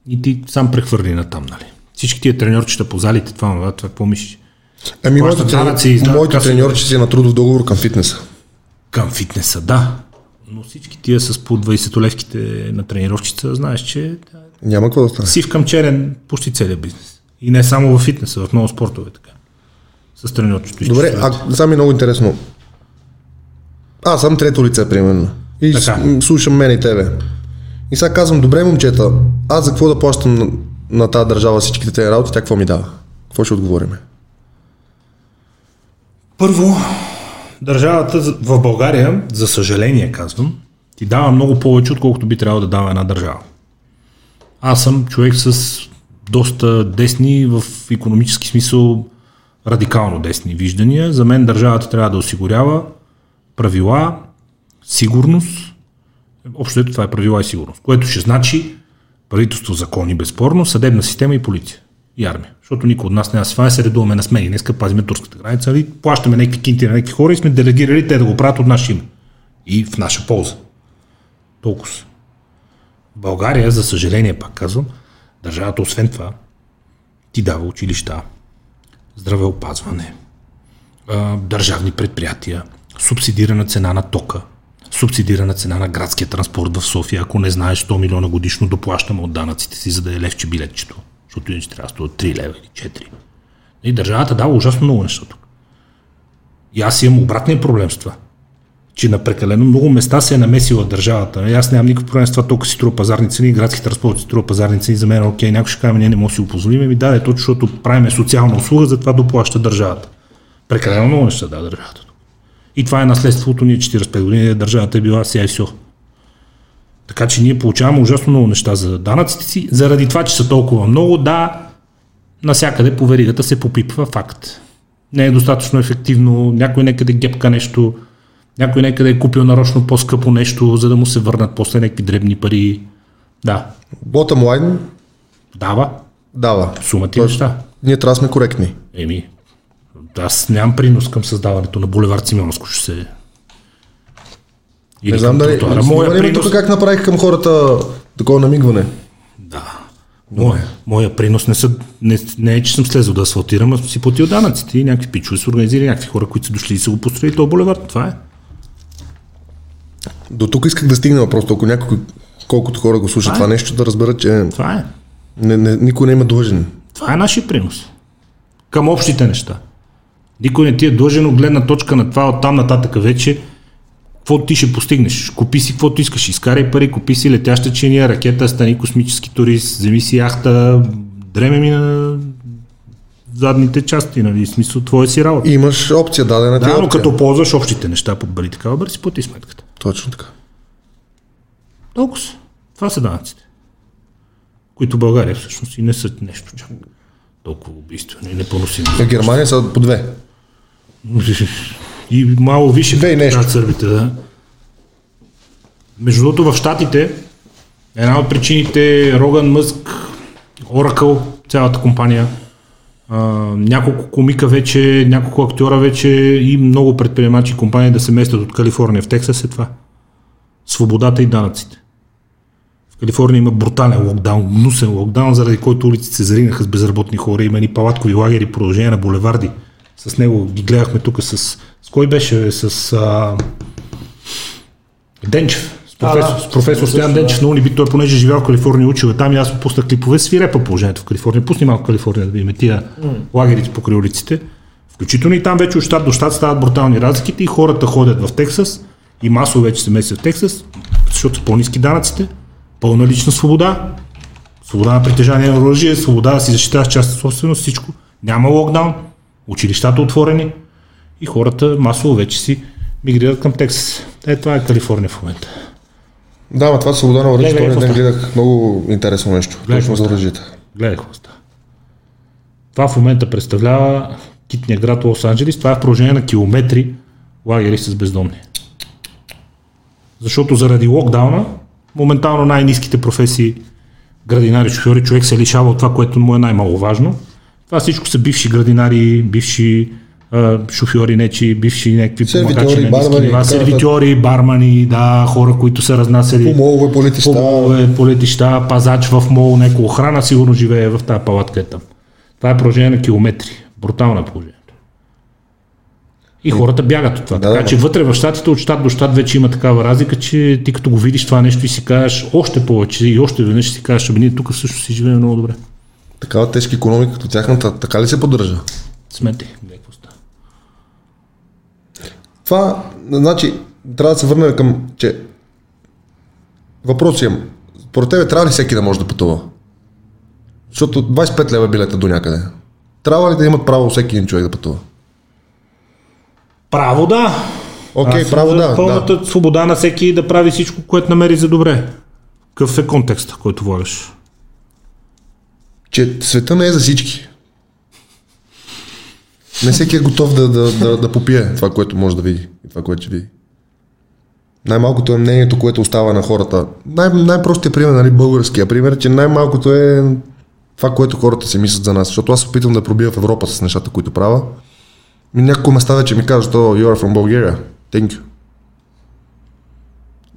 И 0.09 0.23
ти 0.23 0.43
сам 0.49 0.71
прехвърли 0.71 1.15
на 1.15 1.25
там, 1.25 1.47
нали? 1.51 1.65
Всички 1.95 2.21
тия 2.21 2.39
треньорчета 2.39 2.85
по 2.85 2.99
залите, 2.99 3.35
това, 3.35 3.55
това, 3.55 3.73
това 3.73 3.89
какво 3.89 4.07
мислиш? 4.07 4.39
Ами 5.05 5.21
касови 5.21 5.51
треньорче 6.43 6.87
си 6.87 6.95
е 6.95 6.99
на 6.99 7.09
трудов 7.09 7.33
договор 7.35 7.65
към 7.65 7.77
фитнеса. 7.77 8.21
Към 8.91 9.11
фитнеса, 9.11 9.61
да. 9.61 9.97
Но 10.53 10.63
всички 10.63 10.99
тия 10.99 11.21
с 11.21 11.39
по 11.39 11.59
20-левките 11.59 12.73
на 12.73 12.83
тренировчица, 12.83 13.55
знаеш, 13.55 13.81
че 13.81 14.19
Няма 14.63 14.87
какво 14.87 15.03
да 15.03 15.09
стане. 15.09 15.27
сив 15.29 15.49
към 15.49 15.65
черен 15.65 16.17
почти 16.29 16.53
целият 16.53 16.81
бизнес. 16.81 17.21
И 17.41 17.51
не 17.51 17.65
само 17.65 17.99
в 17.99 18.03
фитнеса, 18.03 18.47
в 18.47 18.53
много 18.53 18.69
спортове 18.69 19.11
така. 19.11 19.31
С 20.17 20.33
треньорчето. 20.35 20.85
Добре, 20.85 21.15
а 21.21 21.51
сега 21.51 21.67
ми 21.67 21.73
е 21.73 21.77
много 21.77 21.91
интересно. 21.93 22.39
Аз 24.05 24.21
съм 24.21 24.37
трето 24.37 24.65
лице, 24.65 24.89
примерно. 24.89 25.31
И 25.63 25.73
Така. 25.73 26.21
слушам 26.21 26.55
мен 26.55 26.71
и 26.71 26.81
тебе. 26.81 27.11
И 27.91 27.97
сега 27.97 28.15
казвам, 28.15 28.41
добре, 28.41 28.65
момчета, 28.65 29.11
аз 29.49 29.65
за 29.65 29.71
какво 29.71 29.89
да 29.89 29.99
плащам 29.99 30.35
на, 30.35 30.49
на 30.91 31.11
тази 31.11 31.29
държава 31.29 31.61
всичките 31.61 31.93
тези 31.93 32.11
работи, 32.11 32.33
тя 32.33 32.41
какво 32.41 32.57
ми 32.57 32.65
дава? 32.65 32.85
Какво 33.29 33.45
ще 33.45 33.55
отговориме? 33.55 33.97
Първо, 36.39 36.77
държавата 37.63 38.21
в 38.21 38.61
България, 38.61 39.23
за 39.33 39.47
съжаление 39.47 40.13
казвам, 40.13 40.59
ти 40.97 41.07
дава 41.07 41.33
много 41.33 41.61
повече, 41.61 41.93
отколкото 41.93 42.27
би 42.27 42.37
трябвало 42.37 42.61
да 42.61 42.69
дава 42.69 42.91
една 42.91 43.05
държава. 43.05 43.39
Аз 44.63 44.85
съм 44.85 45.07
човек 45.07 45.35
с 45.35 45.79
доста 46.31 46.85
десни, 46.85 47.47
в 47.47 47.63
економически 47.91 48.49
смисъл 48.49 49.07
радикално 49.67 50.19
десни 50.19 50.55
виждания. 50.55 51.13
За 51.13 51.25
мен 51.25 51.47
държавата 51.47 51.91
трябва 51.91 52.11
да 52.11 52.17
осигурява 52.17 52.83
правила, 53.57 54.17
сигурност. 54.85 55.75
Общо 56.55 56.81
ето 56.81 56.93
това 56.93 57.05
е 57.05 57.11
правила 57.11 57.41
и 57.41 57.45
сигурност, 57.45 57.81
което 57.83 58.07
ще 58.07 58.21
значи 58.21 58.75
правителство, 59.29 59.75
закони, 59.75 60.15
безспорно, 60.15 60.67
съдебна 60.67 61.03
система 61.03 61.35
и 61.35 61.39
полиция 61.39 61.79
и 62.21 62.25
армия. 62.25 62.53
Защото 62.63 62.87
никой 62.87 63.07
от 63.07 63.13
нас 63.13 63.33
няма 63.33 63.45
да 63.65 63.71
се 63.71 63.85
редуваме 63.85 64.15
на 64.15 64.23
смени. 64.23 64.49
Днеска 64.49 64.73
пазиме 64.73 65.03
турската 65.03 65.39
граница, 65.39 65.71
нали? 65.71 65.91
плащаме 65.91 66.37
някакви 66.37 66.63
кинти 66.63 66.87
на 66.87 66.93
някакви 66.93 67.13
хора 67.13 67.33
и 67.33 67.37
сме 67.37 67.51
делегирали 67.51 68.09
те 68.09 68.19
да 68.19 68.25
го 68.25 68.37
правят 68.37 68.59
от 68.59 68.67
наше 68.67 68.93
име. 68.93 69.03
И 69.67 69.85
в 69.85 69.99
наша 69.99 70.27
полза. 70.27 70.55
Толкова. 71.61 71.93
България, 73.17 73.71
за 73.71 73.83
съжаление, 73.83 74.39
пак 74.39 74.53
казвам, 74.55 74.87
Държавата, 75.43 75.83
освен 75.83 76.09
това, 76.09 76.33
ти 77.33 77.43
дава 77.43 77.67
училища, 77.67 78.23
здравеопазване, 79.17 80.15
държавни 81.37 81.91
предприятия, 81.91 82.63
субсидирана 82.99 83.65
цена 83.65 83.93
на 83.93 84.03
тока, 84.03 84.41
субсидирана 84.91 85.55
цена 85.55 85.79
на 85.79 85.89
градския 85.89 86.29
транспорт 86.29 86.77
в 86.77 86.85
София. 86.85 87.23
Ако 87.23 87.39
не 87.39 87.51
знаеш, 87.51 87.87
100 87.87 87.99
милиона 87.99 88.29
годишно 88.29 88.69
доплащаме 88.69 89.21
от 89.21 89.33
данъците 89.33 89.77
си, 89.77 89.91
за 89.91 90.03
да 90.03 90.17
е 90.17 90.21
левче 90.21 90.47
билетчето. 90.47 90.97
Защото 91.31 91.53
иначе 91.53 91.69
трябва 91.69 91.83
да 91.83 91.89
струва 91.89 92.09
3 92.09 92.37
лева 92.37 92.55
или 92.63 92.91
4. 92.91 93.05
И 93.85 93.93
държавата 93.93 94.35
дава 94.35 94.55
ужасно 94.55 94.85
много 94.85 95.03
неща 95.03 95.27
тук. 95.29 95.39
И 96.75 96.83
аз 96.83 97.03
имам 97.03 97.19
обратния 97.19 97.61
проблем 97.61 97.91
с 97.91 97.97
това. 97.97 98.13
Че 98.95 99.09
на 99.09 99.25
прекалено 99.25 99.65
много 99.65 99.89
места 99.89 100.21
се 100.21 100.35
е 100.35 100.39
намесила 100.39 100.85
държавата. 100.85 101.51
И 101.51 101.55
аз 101.55 101.73
нямам 101.73 101.87
никакъв 101.87 102.07
проблем 102.07 102.27
с 102.27 102.31
това, 102.31 102.47
толкова 102.47 102.67
си 102.67 102.75
струва 102.75 102.97
пазарни 102.97 103.31
цени, 103.31 103.53
градски 103.53 103.83
транспорт 103.83 104.19
си 104.19 104.25
струва 104.25 104.47
пазарни 104.47 104.81
цени. 104.81 104.97
За 104.97 105.07
мен, 105.07 105.27
окей, 105.27 105.53
някой 105.53 105.71
ще 105.71 105.81
каже, 105.81 105.99
ние 105.99 106.09
не 106.09 106.17
можем 106.17 106.29
да 106.29 106.35
си 106.35 106.41
го 106.41 106.49
позволим. 106.49 106.89
Ми 106.89 106.95
да, 106.95 107.17
е 107.17 107.21
точно, 107.21 107.37
защото 107.37 107.83
правиме 107.83 108.11
социална 108.11 108.57
услуга, 108.57 108.87
затова 108.87 109.13
доплаща 109.13 109.59
държавата. 109.59 110.09
Прекалено 110.69 111.09
много 111.09 111.25
неща 111.25 111.47
да 111.47 111.63
държавата. 111.63 112.01
И 112.77 112.85
това 112.85 113.03
е 113.03 113.07
наследството 113.07 113.65
ни 113.65 113.77
45 113.77 114.23
години, 114.23 114.55
държавата 114.55 114.99
е 114.99 115.01
била 115.01 115.25
все. 115.25 115.49
Така 117.11 117.27
че 117.29 117.43
ние 117.43 117.59
получаваме 117.59 118.01
ужасно 118.01 118.31
много 118.31 118.47
неща 118.47 118.75
за 118.75 118.99
данъците 118.99 119.45
си. 119.45 119.69
Заради 119.73 120.09
това, 120.09 120.25
че 120.25 120.37
са 120.37 120.49
толкова 120.49 120.87
много, 120.87 121.19
да, 121.19 121.61
насякъде 122.45 122.97
по 122.97 123.07
веригата 123.07 123.43
се 123.43 123.61
попипва 123.61 124.07
факт. 124.07 124.61
Не 125.13 125.27
е 125.27 125.31
достатъчно 125.31 125.79
ефективно, 125.79 126.53
някой 126.53 126.83
некъде 126.85 127.13
гепка 127.13 127.51
нещо, 127.51 127.95
някой 128.59 128.83
некъде 128.83 129.11
е 129.11 129.19
купил 129.19 129.45
нарочно 129.45 129.87
по-скъпо 129.87 130.31
нещо, 130.31 130.77
за 130.77 130.89
да 130.89 130.97
му 130.97 131.07
се 131.07 131.21
върнат 131.21 131.55
после 131.55 131.81
някакви 131.81 132.03
дребни 132.03 132.37
пари. 132.37 132.81
Да, 133.45 133.67
Bottom 134.09 134.35
line 134.35 134.77
дава 135.57 135.91
дава. 136.35 136.73
сумата 136.83 137.07
и 137.07 137.11
Тоест, 137.11 137.31
неща. 137.33 137.59
Ние 137.83 137.97
трябва 137.97 138.13
да 138.13 138.19
сме 138.19 138.29
коректни. 138.29 138.75
Еми, 138.95 139.29
аз 140.19 140.49
нямам 140.49 140.77
принос 140.77 141.11
към 141.11 141.25
създаването 141.25 141.81
на 141.81 141.87
булевард 141.87 142.27
Симеонско 142.27 142.67
шосе. 142.67 143.07
Или 145.03 145.13
Не 145.13 145.19
знам 145.19 145.39
дали. 145.39 145.61
Моя 145.85 146.19
принос... 146.19 146.45
тук 146.45 146.53
как 146.53 146.69
направих 146.69 147.05
към 147.05 147.19
хората 147.19 147.79
такова 148.19 148.41
намигване. 148.41 148.85
Да. 149.39 149.79
Моя, 150.37 150.65
моя 150.87 151.17
принос 151.17 151.49
не, 151.49 151.55
са, 151.55 151.71
не, 152.03 152.19
не 152.39 152.55
е, 152.55 152.63
че 152.63 152.75
съм 152.75 152.87
слезал 152.87 153.15
да 153.15 153.21
асфалтирам, 153.21 153.73
а 153.73 153.79
съм 153.79 153.89
си 153.89 153.99
платил 154.01 154.27
данъците 154.27 154.79
и 154.79 154.85
някакви 154.85 155.11
пичове 155.11 155.39
са 155.39 155.51
организирали, 155.51 155.89
някакви 155.89 156.09
хора, 156.09 156.27
които 156.27 156.47
са 156.47 156.53
дошли 156.53 156.75
и 156.75 156.79
са 156.79 156.91
го 156.91 156.97
построили 156.97 157.37
този 157.37 157.49
булевард. 157.49 157.89
Това 157.89 158.07
е. 158.07 158.13
До 160.31 160.47
тук 160.47 160.67
исках 160.67 160.89
да 160.89 160.97
стигна 160.97 161.31
просто, 161.31 161.55
ако 161.55 161.67
някой, 161.67 161.99
колкото 162.49 162.81
хора 162.81 162.99
го 162.99 163.09
слушат 163.09 163.31
А, 163.31 163.35
е. 163.35 163.39
това 163.39 163.47
нещо, 163.47 163.75
да 163.75 163.87
разберат, 163.87 164.21
че 164.21 164.45
Това 164.51 164.73
е. 164.75 164.85
не, 165.47 165.57
не, 165.57 165.77
никой 165.77 166.07
не 166.07 166.13
има 166.13 166.25
длъжен. 166.25 166.67
Това 166.95 167.13
е 167.13 167.17
нашия 167.17 167.47
принос. 167.47 167.87
Към 168.71 168.89
общите 168.89 169.27
неща. 169.27 169.59
Никой 170.41 170.71
не 170.71 170.77
ти 170.77 170.87
е 170.87 170.91
длъжен 170.91 171.27
от 171.27 171.35
гледна 171.35 171.67
точка 171.67 171.97
на 171.97 172.11
това, 172.11 172.29
оттам 172.29 172.55
нататък 172.55 173.03
вече 173.03 173.41
какво 174.31 174.47
ти 174.47 174.57
ще 174.57 174.73
постигнеш. 174.73 175.31
Купи 175.31 175.61
си 175.61 175.73
каквото 175.73 176.01
искаш, 176.01 176.29
изкарай 176.29 176.71
пари, 176.71 176.91
купи 176.91 177.15
си 177.15 177.31
летяща 177.31 177.73
чиния, 177.73 178.09
ракета, 178.09 178.49
стани 178.49 178.79
космически 178.79 179.31
турист, 179.31 179.79
вземи 179.79 180.01
си 180.01 180.17
яхта, 180.17 180.83
дреме 181.35 181.59
ми 181.59 181.71
на 181.71 182.17
задните 183.35 183.83
части, 183.83 184.23
нали, 184.23 184.47
смисъл, 184.47 184.83
твоя 184.83 185.09
си 185.09 185.25
работа. 185.25 185.51
Имаш 185.51 185.91
опция, 185.91 186.25
дадена 186.25 186.61
ти 186.61 186.67
Да, 186.67 186.79
е 186.79 186.81
но 186.81 186.89
като 186.89 187.17
ползваш 187.17 187.55
общите 187.55 187.89
неща 187.89 188.15
по 188.15 188.27
пари, 188.27 188.51
такава 188.51 188.77
бър 188.77 188.89
си 188.89 189.03
плати 189.03 189.23
сметката. 189.23 189.65
Точно 189.79 190.11
така. 190.11 190.27
Толкова 191.95 192.21
са. 192.21 192.33
Това 192.75 192.91
са 192.91 193.01
данъците. 193.01 193.43
Които 194.75 194.97
в 194.97 195.01
България 195.01 195.35
всъщност 195.35 195.79
и 195.79 195.83
не 195.83 195.93
са 195.93 196.11
нещо 196.23 196.53
чак 196.57 196.69
толкова 197.43 197.79
убийствено 197.79 198.31
и 198.31 198.35
непоносимо. 198.35 198.87
В 198.91 199.07
Германия 199.07 199.47
са 199.47 199.73
по 199.75 199.81
две. 199.81 200.05
И 202.11 202.37
мало 202.41 202.73
висше 202.73 203.17
нещо. 203.17 203.39
над 203.39 203.51
сърбите, 203.51 203.87
да. 203.87 204.11
Между 206.01 206.23
другото 206.23 206.53
в 206.53 206.57
Штатите 206.57 207.11
една 207.97 208.19
от 208.19 208.29
причините 208.29 209.13
Роган 209.19 209.51
Мъск, 209.51 209.91
Oracle, 210.65 211.19
цялата 211.49 211.81
компания, 211.81 212.27
а, 213.09 213.19
няколко 213.57 214.11
комика 214.11 214.49
вече, 214.49 215.07
няколко 215.09 215.43
актьора 215.43 215.79
вече 215.79 216.09
и 216.43 216.57
много 216.57 216.97
предприемачи 216.97 217.57
компании 217.57 217.91
да 217.91 218.01
се 218.01 218.13
местят 218.13 218.41
от 218.41 218.53
Калифорния 218.53 219.03
в 219.03 219.09
Тексас 219.09 219.45
е 219.45 219.49
това. 219.49 219.69
Свободата 220.67 221.23
и 221.23 221.27
данъците. 221.27 221.77
В 222.91 222.97
Калифорния 222.97 223.39
има 223.39 223.51
брутален 223.51 224.09
локдаун, 224.09 224.47
гнусен 224.49 224.91
локдаун, 224.91 225.35
заради 225.35 225.57
който 225.57 225.87
улиците 225.87 226.17
се 226.17 226.25
заринаха 226.25 226.63
с 226.63 226.67
безработни 226.67 227.19
хора. 227.19 227.45
Има 227.45 227.61
ни 227.61 227.69
палаткови 227.69 228.15
лагери, 228.15 228.53
продължение 228.53 228.91
на 228.91 228.97
булеварди. 228.97 229.51
С 230.07 230.19
него 230.19 230.45
ги 230.45 230.63
гледахме 230.63 231.01
тук 231.01 231.23
с... 231.23 231.37
С 231.83 231.91
кой 231.91 232.07
беше? 232.07 232.53
С 232.53 232.93
а... 232.93 233.37
Денчев. 235.29 235.79
С 235.89 235.97
професор, 235.97 236.35
да. 236.35 236.41
с 236.41 236.51
професор 236.51 236.87
Стоян 236.87 237.15
Денчев 237.15 237.43
на 237.43 237.49
Униби. 237.49 237.75
Той 237.75 237.87
понеже 237.87 238.17
е 238.17 238.19
живял 238.19 238.41
в 238.41 238.45
Калифорния, 238.45 238.89
учил 238.89 239.09
е 239.09 239.17
там 239.17 239.33
и 239.33 239.37
аз 239.37 239.53
му 239.53 239.61
пуснах 239.61 239.87
клипове, 239.87 240.19
свирепа 240.19 240.65
положението 240.65 241.03
в 241.03 241.05
Калифорния. 241.05 241.45
Пусни 241.45 241.67
малко 241.67 241.85
Калифорния 241.85 242.27
да 242.27 242.33
видим 242.33 242.55
тия 242.55 242.83
лагерите 243.35 243.71
покрай 243.71 243.97
улиците. 243.97 244.41
Включително 244.89 245.37
и 245.37 245.43
там 245.43 245.59
вече 245.59 245.79
от 245.79 245.85
щат 245.85 246.05
до 246.05 246.13
щат 246.13 246.33
стават 246.33 246.61
брутални 246.61 247.01
разликите 247.01 247.45
и 247.45 247.47
хората 247.47 247.87
ходят 247.87 248.29
в 248.29 248.33
Тексас 248.33 248.85
и 249.23 249.31
масово 249.31 249.65
вече 249.65 249.83
се 249.83 249.91
месят 249.91 250.19
в 250.19 250.23
Тексас, 250.23 250.65
защото 251.11 251.39
са 251.39 251.45
по-низки 251.45 251.79
данъците, 251.79 252.29
пълна 252.81 253.07
лична 253.07 253.33
свобода, 253.33 253.95
свобода 254.65 254.93
на 254.95 255.03
притежание 255.03 255.51
на 255.51 255.59
оръжие, 255.59 255.97
свобода 255.97 256.35
да 256.35 256.41
си 256.41 256.53
защитаваш 256.53 256.89
частна 256.89 257.15
собственост, 257.15 257.61
всичко. 257.61 257.93
Няма 258.23 258.49
локдаун, 258.49 258.95
училищата 259.47 260.03
отворени 260.03 260.53
и 261.21 261.27
хората 261.27 261.77
масово 261.79 262.15
вече 262.15 262.41
си 262.41 262.63
мигрират 263.05 263.41
към 263.41 263.53
Тексас. 263.53 264.07
Е, 264.27 264.37
това 264.37 264.55
е 264.55 264.65
Калифорния 264.65 265.09
в 265.09 265.23
момента. 265.23 265.49
Да, 266.51 266.73
ма 266.73 266.79
това 266.79 266.93
свобода 266.93 267.23
на 267.23 267.33
оръжие, 267.33 267.53
Гледай, 267.53 267.75
този 267.75 267.87
ден 267.87 267.95
гледах 267.95 268.35
много 268.35 268.87
интересно 268.89 269.33
нещо. 269.33 269.59
Гледай, 269.67 269.81
Точно 269.81 269.97
за 269.97 270.05
оръжията. 270.05 270.53
Гледай 270.77 270.97
какво 270.97 271.15
става. 271.15 271.37
Това 272.73 272.89
в 272.89 272.97
момента 272.97 273.31
представлява 273.31 274.17
китния 274.49 274.79
град 274.79 275.05
Лос-Анджелис. 275.05 275.59
Това 275.59 275.71
е 275.71 275.75
в 275.75 275.81
продължение 275.81 276.13
на 276.13 276.27
километри 276.27 276.95
лагери 277.47 277.79
с 277.79 277.95
бездомни. 277.95 278.41
Защото 280.21 280.55
заради 280.57 280.87
локдауна, 280.87 281.45
моментално 281.95 282.45
най-низките 282.45 283.01
професии 283.01 283.55
градинари, 284.27 284.71
шофьори, 284.71 285.03
човек 285.03 285.25
се 285.25 285.39
лишава 285.39 285.71
от 285.71 285.79
това, 285.79 285.95
което 285.95 286.21
му 286.21 286.35
е 286.35 286.39
най-маловажно. 286.39 287.19
Това 287.71 287.81
всичко 287.81 288.09
са 288.09 288.19
бивши 288.19 288.49
градинари, 288.49 289.23
бивши 289.23 289.89
шофьори, 290.71 291.17
нечи, 291.17 291.55
бивши 291.55 291.93
някакви 291.93 292.27
Сервитьори, 292.27 292.91
бармани, 292.91 293.27
нива, 293.27 293.45
сервитьори, 293.45 294.17
бармани, 294.17 294.87
да, 294.87 295.25
хора, 295.29 295.57
които 295.61 295.83
са 295.83 295.99
разнасяли 295.99 296.45
По 296.45 296.59
молове, 296.59 296.93
по 296.93 297.05
летища. 297.05 297.33
Помолове, 297.33 297.95
по 297.97 298.09
летища, 298.09 298.67
пазач 298.69 299.07
в 299.07 299.23
мол, 299.31 299.57
някоя 299.57 299.85
охрана 299.85 300.23
сигурно 300.23 300.55
живее 300.55 300.89
в 300.89 300.99
тази 300.99 301.21
палатка 301.25 301.61
е 301.61 301.63
там. 301.63 301.81
Това 302.37 302.51
е 302.51 302.57
продължение 302.57 302.91
на 302.91 303.03
километри. 303.03 303.51
Брутално 303.79 304.21
е 304.21 304.25
положението. 304.25 304.75
И 306.45 306.51
хората 306.51 306.83
бягат 306.83 307.19
от 307.19 307.25
това. 307.25 307.39
Да, 307.39 307.49
така 307.49 307.63
да, 307.63 307.69
че 307.69 307.77
вътре 307.77 308.03
в 308.03 308.15
щатите, 308.15 308.51
от 308.51 308.59
щат 308.59 308.83
до 308.83 308.89
щат 308.89 309.15
вече 309.15 309.39
има 309.39 309.51
такава 309.51 309.85
разлика, 309.85 310.17
че 310.17 310.63
ти 310.65 310.73
като 310.73 310.91
го 310.91 310.97
видиш 310.97 311.27
това 311.27 311.43
нещо 311.43 311.67
и 311.67 311.69
си 311.69 311.85
кажеш 311.85 312.27
още 312.33 312.67
повече 312.67 313.07
и 313.07 313.19
още 313.19 313.45
веднъж 313.45 313.71
си 313.71 313.83
кажеш, 313.83 314.11
ами 314.11 314.21
ние 314.21 314.35
тук 314.35 314.53
всъщност 314.53 314.85
си 314.85 314.93
живеем 314.93 315.17
много 315.17 315.37
добре. 315.37 315.53
Такава 316.21 316.51
тежка 316.51 316.77
економика 316.77 317.13
като 317.13 317.29
тяхната, 317.29 317.79
така 317.79 318.03
ли 318.03 318.09
се 318.09 318.21
поддържа? 318.21 318.61
Смети, 319.11 319.57
какво 319.71 319.93
става. 319.93 320.15
Това, 322.45 322.83
значи, 323.11 323.55
трябва 323.97 324.15
да 324.15 324.21
се 324.21 324.27
върнем 324.27 324.57
към, 324.57 324.91
че 324.97 325.21
въпрос 326.85 327.23
имам. 327.23 327.43
Според 327.83 328.09
тебе 328.09 328.29
трябва 328.29 328.47
ли 328.47 328.51
всеки 328.51 328.75
да 328.75 328.83
може 328.83 328.99
да 328.99 329.07
пътува? 329.07 329.41
Защото 330.71 331.03
25 331.03 331.53
лева 331.53 331.65
е 331.65 331.69
билета 331.69 331.97
до 331.97 332.09
някъде. 332.09 332.43
Трябва 333.03 333.33
ли 333.33 333.37
да 333.37 333.47
имат 333.47 333.67
право 333.67 333.91
всеки 333.91 334.17
един 334.17 334.27
човек 334.27 334.45
да 334.45 334.51
пътува? 334.51 334.79
Право 336.71 337.07
да. 337.07 337.35
Окей, 337.95 338.23
съм 338.23 338.31
право 338.31 338.55
да. 338.55 338.77
Пълната 338.77 339.19
да. 339.19 339.27
свобода 339.27 339.67
на 339.67 339.75
всеки 339.75 340.15
да 340.15 340.29
прави 340.29 340.51
всичко, 340.51 340.83
което 340.83 341.11
намери 341.11 341.37
за 341.37 341.49
добре. 341.49 341.89
Какъв 342.55 342.79
е 342.79 342.87
контекста, 342.87 343.37
който 343.43 343.65
влагаш? 343.65 344.13
Че 345.91 346.17
света 346.21 346.57
не 346.57 346.67
е 346.67 346.73
за 346.73 346.79
всички. 346.79 347.29
Не 349.65 349.73
всеки 349.73 349.97
е 349.97 350.01
готов 350.01 350.35
да, 350.35 350.49
да, 350.49 350.73
да, 350.73 350.97
да 350.97 351.13
попие 351.13 351.55
това, 351.55 351.71
което 351.71 351.97
може 351.97 352.17
да 352.17 352.23
види 352.23 352.49
и 352.67 352.69
това, 352.69 352.83
което 352.83 353.03
ще 353.03 353.11
види. 353.11 353.27
Най-малкото 354.67 355.13
е 355.13 355.19
мнението, 355.19 355.59
което 355.59 355.81
остава 355.81 356.13
на 356.13 356.23
хората. 356.23 356.67
Най- 356.87 357.09
най-простият 357.09 357.75
пример, 357.75 357.93
нали, 357.93 358.11
българския 358.11 358.67
пример, 358.67 358.99
че 358.99 359.09
най-малкото 359.09 359.75
е 359.75 360.17
това, 360.77 360.95
което 360.95 361.17
хората 361.17 361.47
си 361.47 361.59
мислят 361.59 361.85
за 361.85 361.93
нас. 361.93 362.09
Защото 362.09 362.33
аз 362.33 362.41
се 362.41 362.49
опитвам 362.49 362.73
да 362.73 362.83
пробия 362.83 363.11
в 363.11 363.17
Европа 363.17 363.47
с 363.47 363.63
нещата, 363.63 363.91
които 363.91 364.11
правя. 364.11 364.43
Няколко 365.35 365.73
места 365.73 365.95
вече 365.95 366.15
ми 366.15 366.27
казват, 366.27 366.55
oh, 366.55 366.85
you 366.85 366.95
are 366.95 367.03
from 367.03 367.13
Bulgaria. 367.15 367.57
Thank 367.93 368.09
you. 368.09 368.21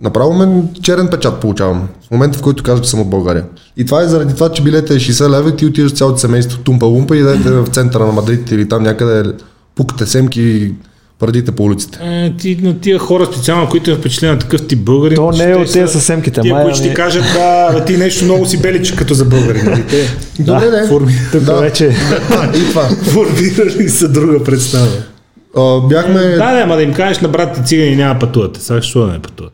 Направо 0.03 0.33
мен 0.33 0.67
черен 0.81 1.07
печат 1.07 1.39
получавам. 1.39 1.87
В 2.07 2.11
момента, 2.11 2.37
в 2.37 2.41
който 2.41 2.63
кажа, 2.63 2.81
че 2.81 2.89
съм 2.89 3.01
от 3.01 3.09
България. 3.09 3.43
И 3.77 3.85
това 3.85 4.01
е 4.01 4.07
заради 4.07 4.33
това, 4.33 4.51
че 4.51 4.61
билета 4.63 4.93
е 4.93 4.97
60 4.97 5.29
лева 5.29 5.49
и 5.49 5.55
ти 5.55 5.65
отиваш 5.65 5.93
цялото 5.93 6.17
семейство 6.17 6.59
тумпа-лумпа 6.59 7.15
и 7.15 7.21
дадете 7.21 7.51
в 7.51 7.67
центъра 7.67 8.05
на 8.05 8.11
Мадрид 8.11 8.51
или 8.51 8.69
там 8.69 8.83
някъде 8.83 9.31
пукате 9.75 10.05
семки 10.05 10.41
и 10.41 10.73
прадите 11.19 11.51
по 11.51 11.63
улиците. 11.63 11.99
Е, 12.01 12.33
ти, 12.37 12.57
на 12.61 12.79
тия 12.79 12.99
хора 12.99 13.25
специално, 13.25 13.69
които 13.69 13.89
имат 13.89 13.99
впечатление 13.99 14.33
на 14.33 14.39
такъв 14.39 14.67
тип 14.67 14.79
българин. 14.79 15.15
То 15.15 15.29
не 15.29 15.35
ще 15.35 15.51
е 15.51 15.55
от 15.55 15.67
са- 15.67 15.73
тези 15.73 15.93
със 15.93 16.03
семките, 16.03 16.41
Тия, 16.41 16.53
май, 16.53 16.63
които 16.63 16.77
ще 16.77 16.87
ти 16.89 16.93
кажат, 16.93 17.23
да, 17.33 17.71
бе, 17.73 17.85
ти 17.85 17.97
нещо 17.97 18.25
много 18.25 18.45
си 18.45 18.61
беличе 18.61 18.95
като 18.95 19.13
за 19.13 19.25
българин. 19.25 19.65
Нали? 19.65 19.83
Те 19.87 20.09
Добре, 20.39 20.65
да. 20.67 20.87
форми... 20.87 21.13
Тук 21.31 21.41
Да. 21.41 21.55
вече 21.55 21.85
И 22.55 22.69
това. 22.69 22.83
формирали 22.83 23.89
са 23.89 24.09
друга 24.09 24.43
представа. 24.43 24.87
А, 25.57 25.79
бяхме... 25.79 26.21
Да, 26.21 26.51
да, 26.51 26.61
ама 26.61 26.75
да 26.75 26.83
им 26.83 26.93
кажеш 26.93 27.21
на 27.21 27.27
брат 27.27 27.55
ти 27.55 27.63
цигани 27.63 27.95
няма 27.95 28.19
пътувате. 28.19 28.59
Сега 28.59 28.81
що 28.81 28.99
да 28.99 29.11
не 29.11 29.19
пътуват? 29.19 29.53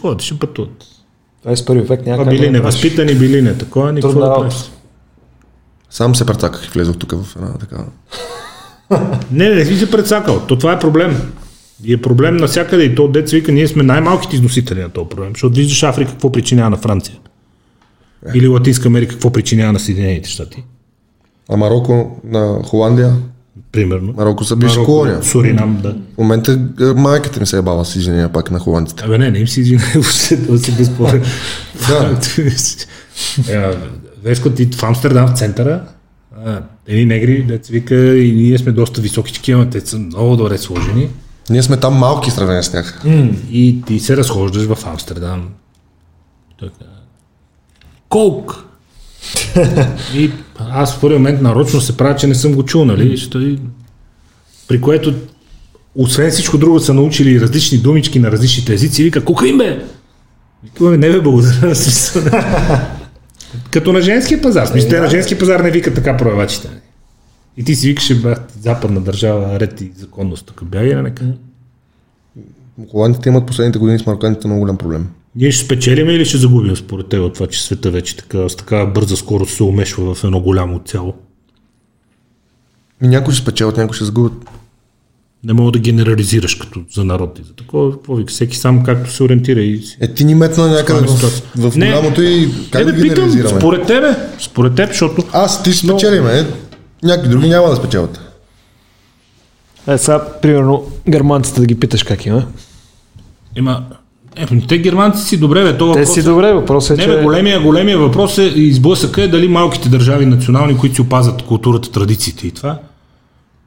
Ходят, 0.00 0.22
ще 0.22 0.38
пътуват. 0.38 0.84
21 1.46 1.82
век 1.82 2.06
някак. 2.06 2.28
били 2.28 2.38
да 2.38 2.52
направиш. 2.52 2.52
невъзпитани, 2.52 3.14
били 3.14 3.42
не 3.42 3.58
такова, 3.58 3.92
никакво 3.92 4.12
Трудна 4.12 4.28
да 4.28 4.34
правиш. 4.34 4.54
Сам 5.90 6.14
се 6.14 6.26
прецаках 6.26 6.66
и 6.66 6.70
влезох 6.70 6.96
тук 6.96 7.12
в 7.12 7.36
една 7.36 7.58
така. 7.58 7.84
Не, 9.30 9.48
не 9.48 9.64
си 9.64 9.76
се 9.76 9.90
прецакал. 9.90 10.40
То 10.48 10.58
това 10.58 10.72
е 10.72 10.78
проблем. 10.78 11.32
И 11.84 11.92
е 11.92 12.02
проблем 12.02 12.36
навсякъде 12.36 12.84
и 12.84 12.94
то 12.94 13.08
деца 13.08 13.36
вика, 13.36 13.52
ние 13.52 13.68
сме 13.68 13.82
най-малките 13.82 14.36
износители 14.36 14.80
на 14.80 14.88
този 14.88 15.08
проблем, 15.08 15.30
защото 15.34 15.54
виждаш 15.54 15.82
Африка 15.82 16.10
какво 16.10 16.32
причинява 16.32 16.70
на 16.70 16.76
Франция. 16.76 17.16
Или 18.34 18.48
Латинска 18.48 18.88
Америка 18.88 19.12
какво 19.12 19.30
причинява 19.32 19.72
на 19.72 19.80
Съединените 19.80 20.28
щати. 20.28 20.64
А 21.50 21.56
Марокко 21.56 22.20
на 22.24 22.62
Холандия. 22.64 23.16
Примерно. 23.72 24.14
Марокко 24.16 24.44
са 24.44 24.56
бивша 24.56 24.84
колония. 24.84 25.22
Суринам, 25.22 25.78
да. 25.82 25.96
В 26.14 26.18
момента 26.18 26.58
майката 26.96 27.40
ми 27.40 27.46
се 27.46 27.58
е 27.58 27.62
бала 27.62 27.84
с 27.84 27.96
извинения 27.96 28.32
пак 28.32 28.50
на 28.50 28.58
холандците. 28.58 29.04
Абе 29.04 29.18
не, 29.18 29.30
не 29.30 29.38
им 29.38 29.48
си 29.48 29.60
извинявай, 29.60 29.92
въобще 29.94 30.36
да 30.36 30.58
си 30.58 30.76
безспорен. 30.76 31.24
Да. 31.88 32.20
Веско, 34.22 34.50
ти 34.50 34.66
в 34.66 34.82
Амстердам, 34.82 35.28
в 35.28 35.38
центъра, 35.38 35.82
едни 36.86 37.04
негри, 37.04 37.42
деца 37.42 37.72
вика, 37.72 38.16
и 38.16 38.32
ние 38.32 38.58
сме 38.58 38.72
доста 38.72 39.00
високи 39.00 39.34
такива, 39.34 39.70
те 39.70 39.80
са 39.80 39.98
много 39.98 40.36
добре 40.36 40.58
сложени. 40.58 41.08
Ние 41.50 41.62
сме 41.62 41.76
там 41.76 41.94
малки 41.94 42.30
в 42.30 42.32
сравнение 42.32 42.62
с 42.62 42.70
тях. 42.70 43.02
И 43.50 43.82
ти 43.86 44.00
се 44.00 44.16
разхождаш 44.16 44.64
в 44.64 44.86
Амстердам. 44.86 45.48
Така. 46.60 46.90
Колк! 48.08 48.64
и 50.14 50.30
аз 50.70 50.96
в 50.96 51.00
първи 51.00 51.14
момент 51.14 51.42
нарочно 51.42 51.80
се 51.80 51.96
правя, 51.96 52.16
че 52.16 52.26
не 52.26 52.34
съм 52.34 52.54
го 52.54 52.64
чул, 52.64 52.84
нали? 52.84 53.28
И... 53.34 53.58
При 54.68 54.80
което, 54.80 55.14
освен 55.94 56.30
всичко 56.30 56.58
друго, 56.58 56.80
са 56.80 56.94
научили 56.94 57.40
различни 57.40 57.78
думички 57.78 58.18
на 58.18 58.30
различните 58.32 58.74
езици 58.74 59.02
и 59.02 59.04
вика, 59.04 59.24
кокаин 59.24 59.58
бе! 59.58 59.84
Викаме, 60.64 60.96
не 60.96 61.10
бе, 61.10 61.20
благодаря. 61.20 61.74
Като 63.70 63.92
на 63.92 64.00
женския 64.00 64.42
пазар. 64.42 64.66
Смисъл, 64.66 64.90
те 64.90 65.00
на 65.00 65.10
женския 65.10 65.38
пазар 65.38 65.60
не 65.60 65.70
викат 65.70 65.94
така 65.94 66.16
проявачите. 66.16 66.68
нали? 66.68 66.80
И 67.56 67.64
ти 67.64 67.74
си 67.74 67.88
викаш, 67.88 68.22
бе, 68.22 68.34
западна 68.60 69.00
държава, 69.00 69.60
ред 69.60 69.80
и 69.80 69.92
законност. 69.96 70.46
Тук 70.46 70.64
бягай 70.64 70.94
на 70.94 71.02
нека. 71.02 71.24
Холандите 72.90 73.28
имат 73.28 73.46
последните 73.46 73.78
години 73.78 73.98
с 73.98 74.06
мароканите 74.06 74.46
много 74.46 74.60
голям 74.60 74.76
проблем. 74.76 75.08
Ние 75.36 75.50
ще 75.50 75.64
спечелим 75.64 76.10
или 76.10 76.24
ще 76.24 76.38
загубим 76.38 76.76
според 76.76 77.08
теб 77.08 77.20
от 77.20 77.34
това, 77.34 77.46
че 77.46 77.62
света 77.62 77.90
вече 77.90 78.16
така, 78.16 78.48
с 78.48 78.56
такава 78.56 78.86
бърза 78.86 79.16
скорост 79.16 79.54
се 79.54 79.62
умешва 79.62 80.14
в 80.14 80.24
едно 80.24 80.40
голямо 80.40 80.78
цяло? 80.84 81.14
И 83.02 83.08
някои 83.08 83.34
ще 83.34 83.42
спечелят, 83.42 83.76
някои 83.76 83.96
ще 83.96 84.04
загубят. 84.04 84.32
Не 85.44 85.52
мога 85.52 85.72
да 85.72 85.78
генерализираш 85.78 86.54
като 86.54 86.80
за 86.94 87.04
народ 87.04 87.38
и 87.38 87.42
за 87.42 87.52
такова. 87.52 87.92
Какво? 87.92 88.26
Всеки 88.26 88.56
сам 88.56 88.82
както 88.84 89.12
се 89.12 89.22
ориентира 89.22 89.60
и. 89.60 89.82
Е, 90.00 90.14
ти 90.14 90.24
ни 90.24 90.34
метна 90.34 90.68
някъде 90.68 91.06
в, 91.06 91.10
ситуация. 91.10 91.42
в 91.56 91.76
Не. 91.76 91.86
голямото 91.86 92.22
и 92.22 92.48
как 92.70 92.82
Е, 92.82 92.84
да 92.84 92.92
да 92.92 93.02
питам, 93.02 93.14
генерализираме? 93.14 93.60
според 93.60 93.86
тебе, 93.86 94.16
според 94.38 94.74
теб, 94.74 94.88
защото 94.88 95.22
Аз, 95.32 95.62
ти 95.62 95.72
ще 95.72 95.86
спечелим, 95.86 96.26
е. 96.26 96.46
Някакви 97.02 97.30
други 97.30 97.48
няма 97.48 97.68
да 97.68 97.76
спечелят. 97.76 98.20
Е, 99.88 99.98
сега, 99.98 100.24
примерно, 100.42 100.86
германците 101.08 101.60
да 101.60 101.66
ги 101.66 101.80
питаш 101.80 102.02
как 102.02 102.26
има. 102.26 102.46
има... 103.56 103.86
Е, 104.36 104.46
те 104.68 104.78
германци 104.78 105.24
си 105.24 105.36
добре, 105.36 105.62
бе, 105.64 105.78
това 105.78 105.94
Те 105.94 106.06
си 106.06 106.22
добре, 106.22 106.52
въпросът 106.52 106.98
е, 106.98 107.00
Не, 107.00 107.06
бе, 107.06 107.18
че... 107.18 107.22
големия, 107.22 107.60
големия 107.60 107.98
въпрос 107.98 108.38
е 108.38 108.42
и 108.42 108.72
сблъсъка 108.72 109.22
е 109.22 109.28
дали 109.28 109.48
малките 109.48 109.88
държави 109.88 110.26
национални, 110.26 110.78
които 110.78 110.94
си 110.94 111.00
опазват 111.02 111.42
културата, 111.42 111.90
традициите 111.90 112.46
и 112.46 112.50
това, 112.50 112.78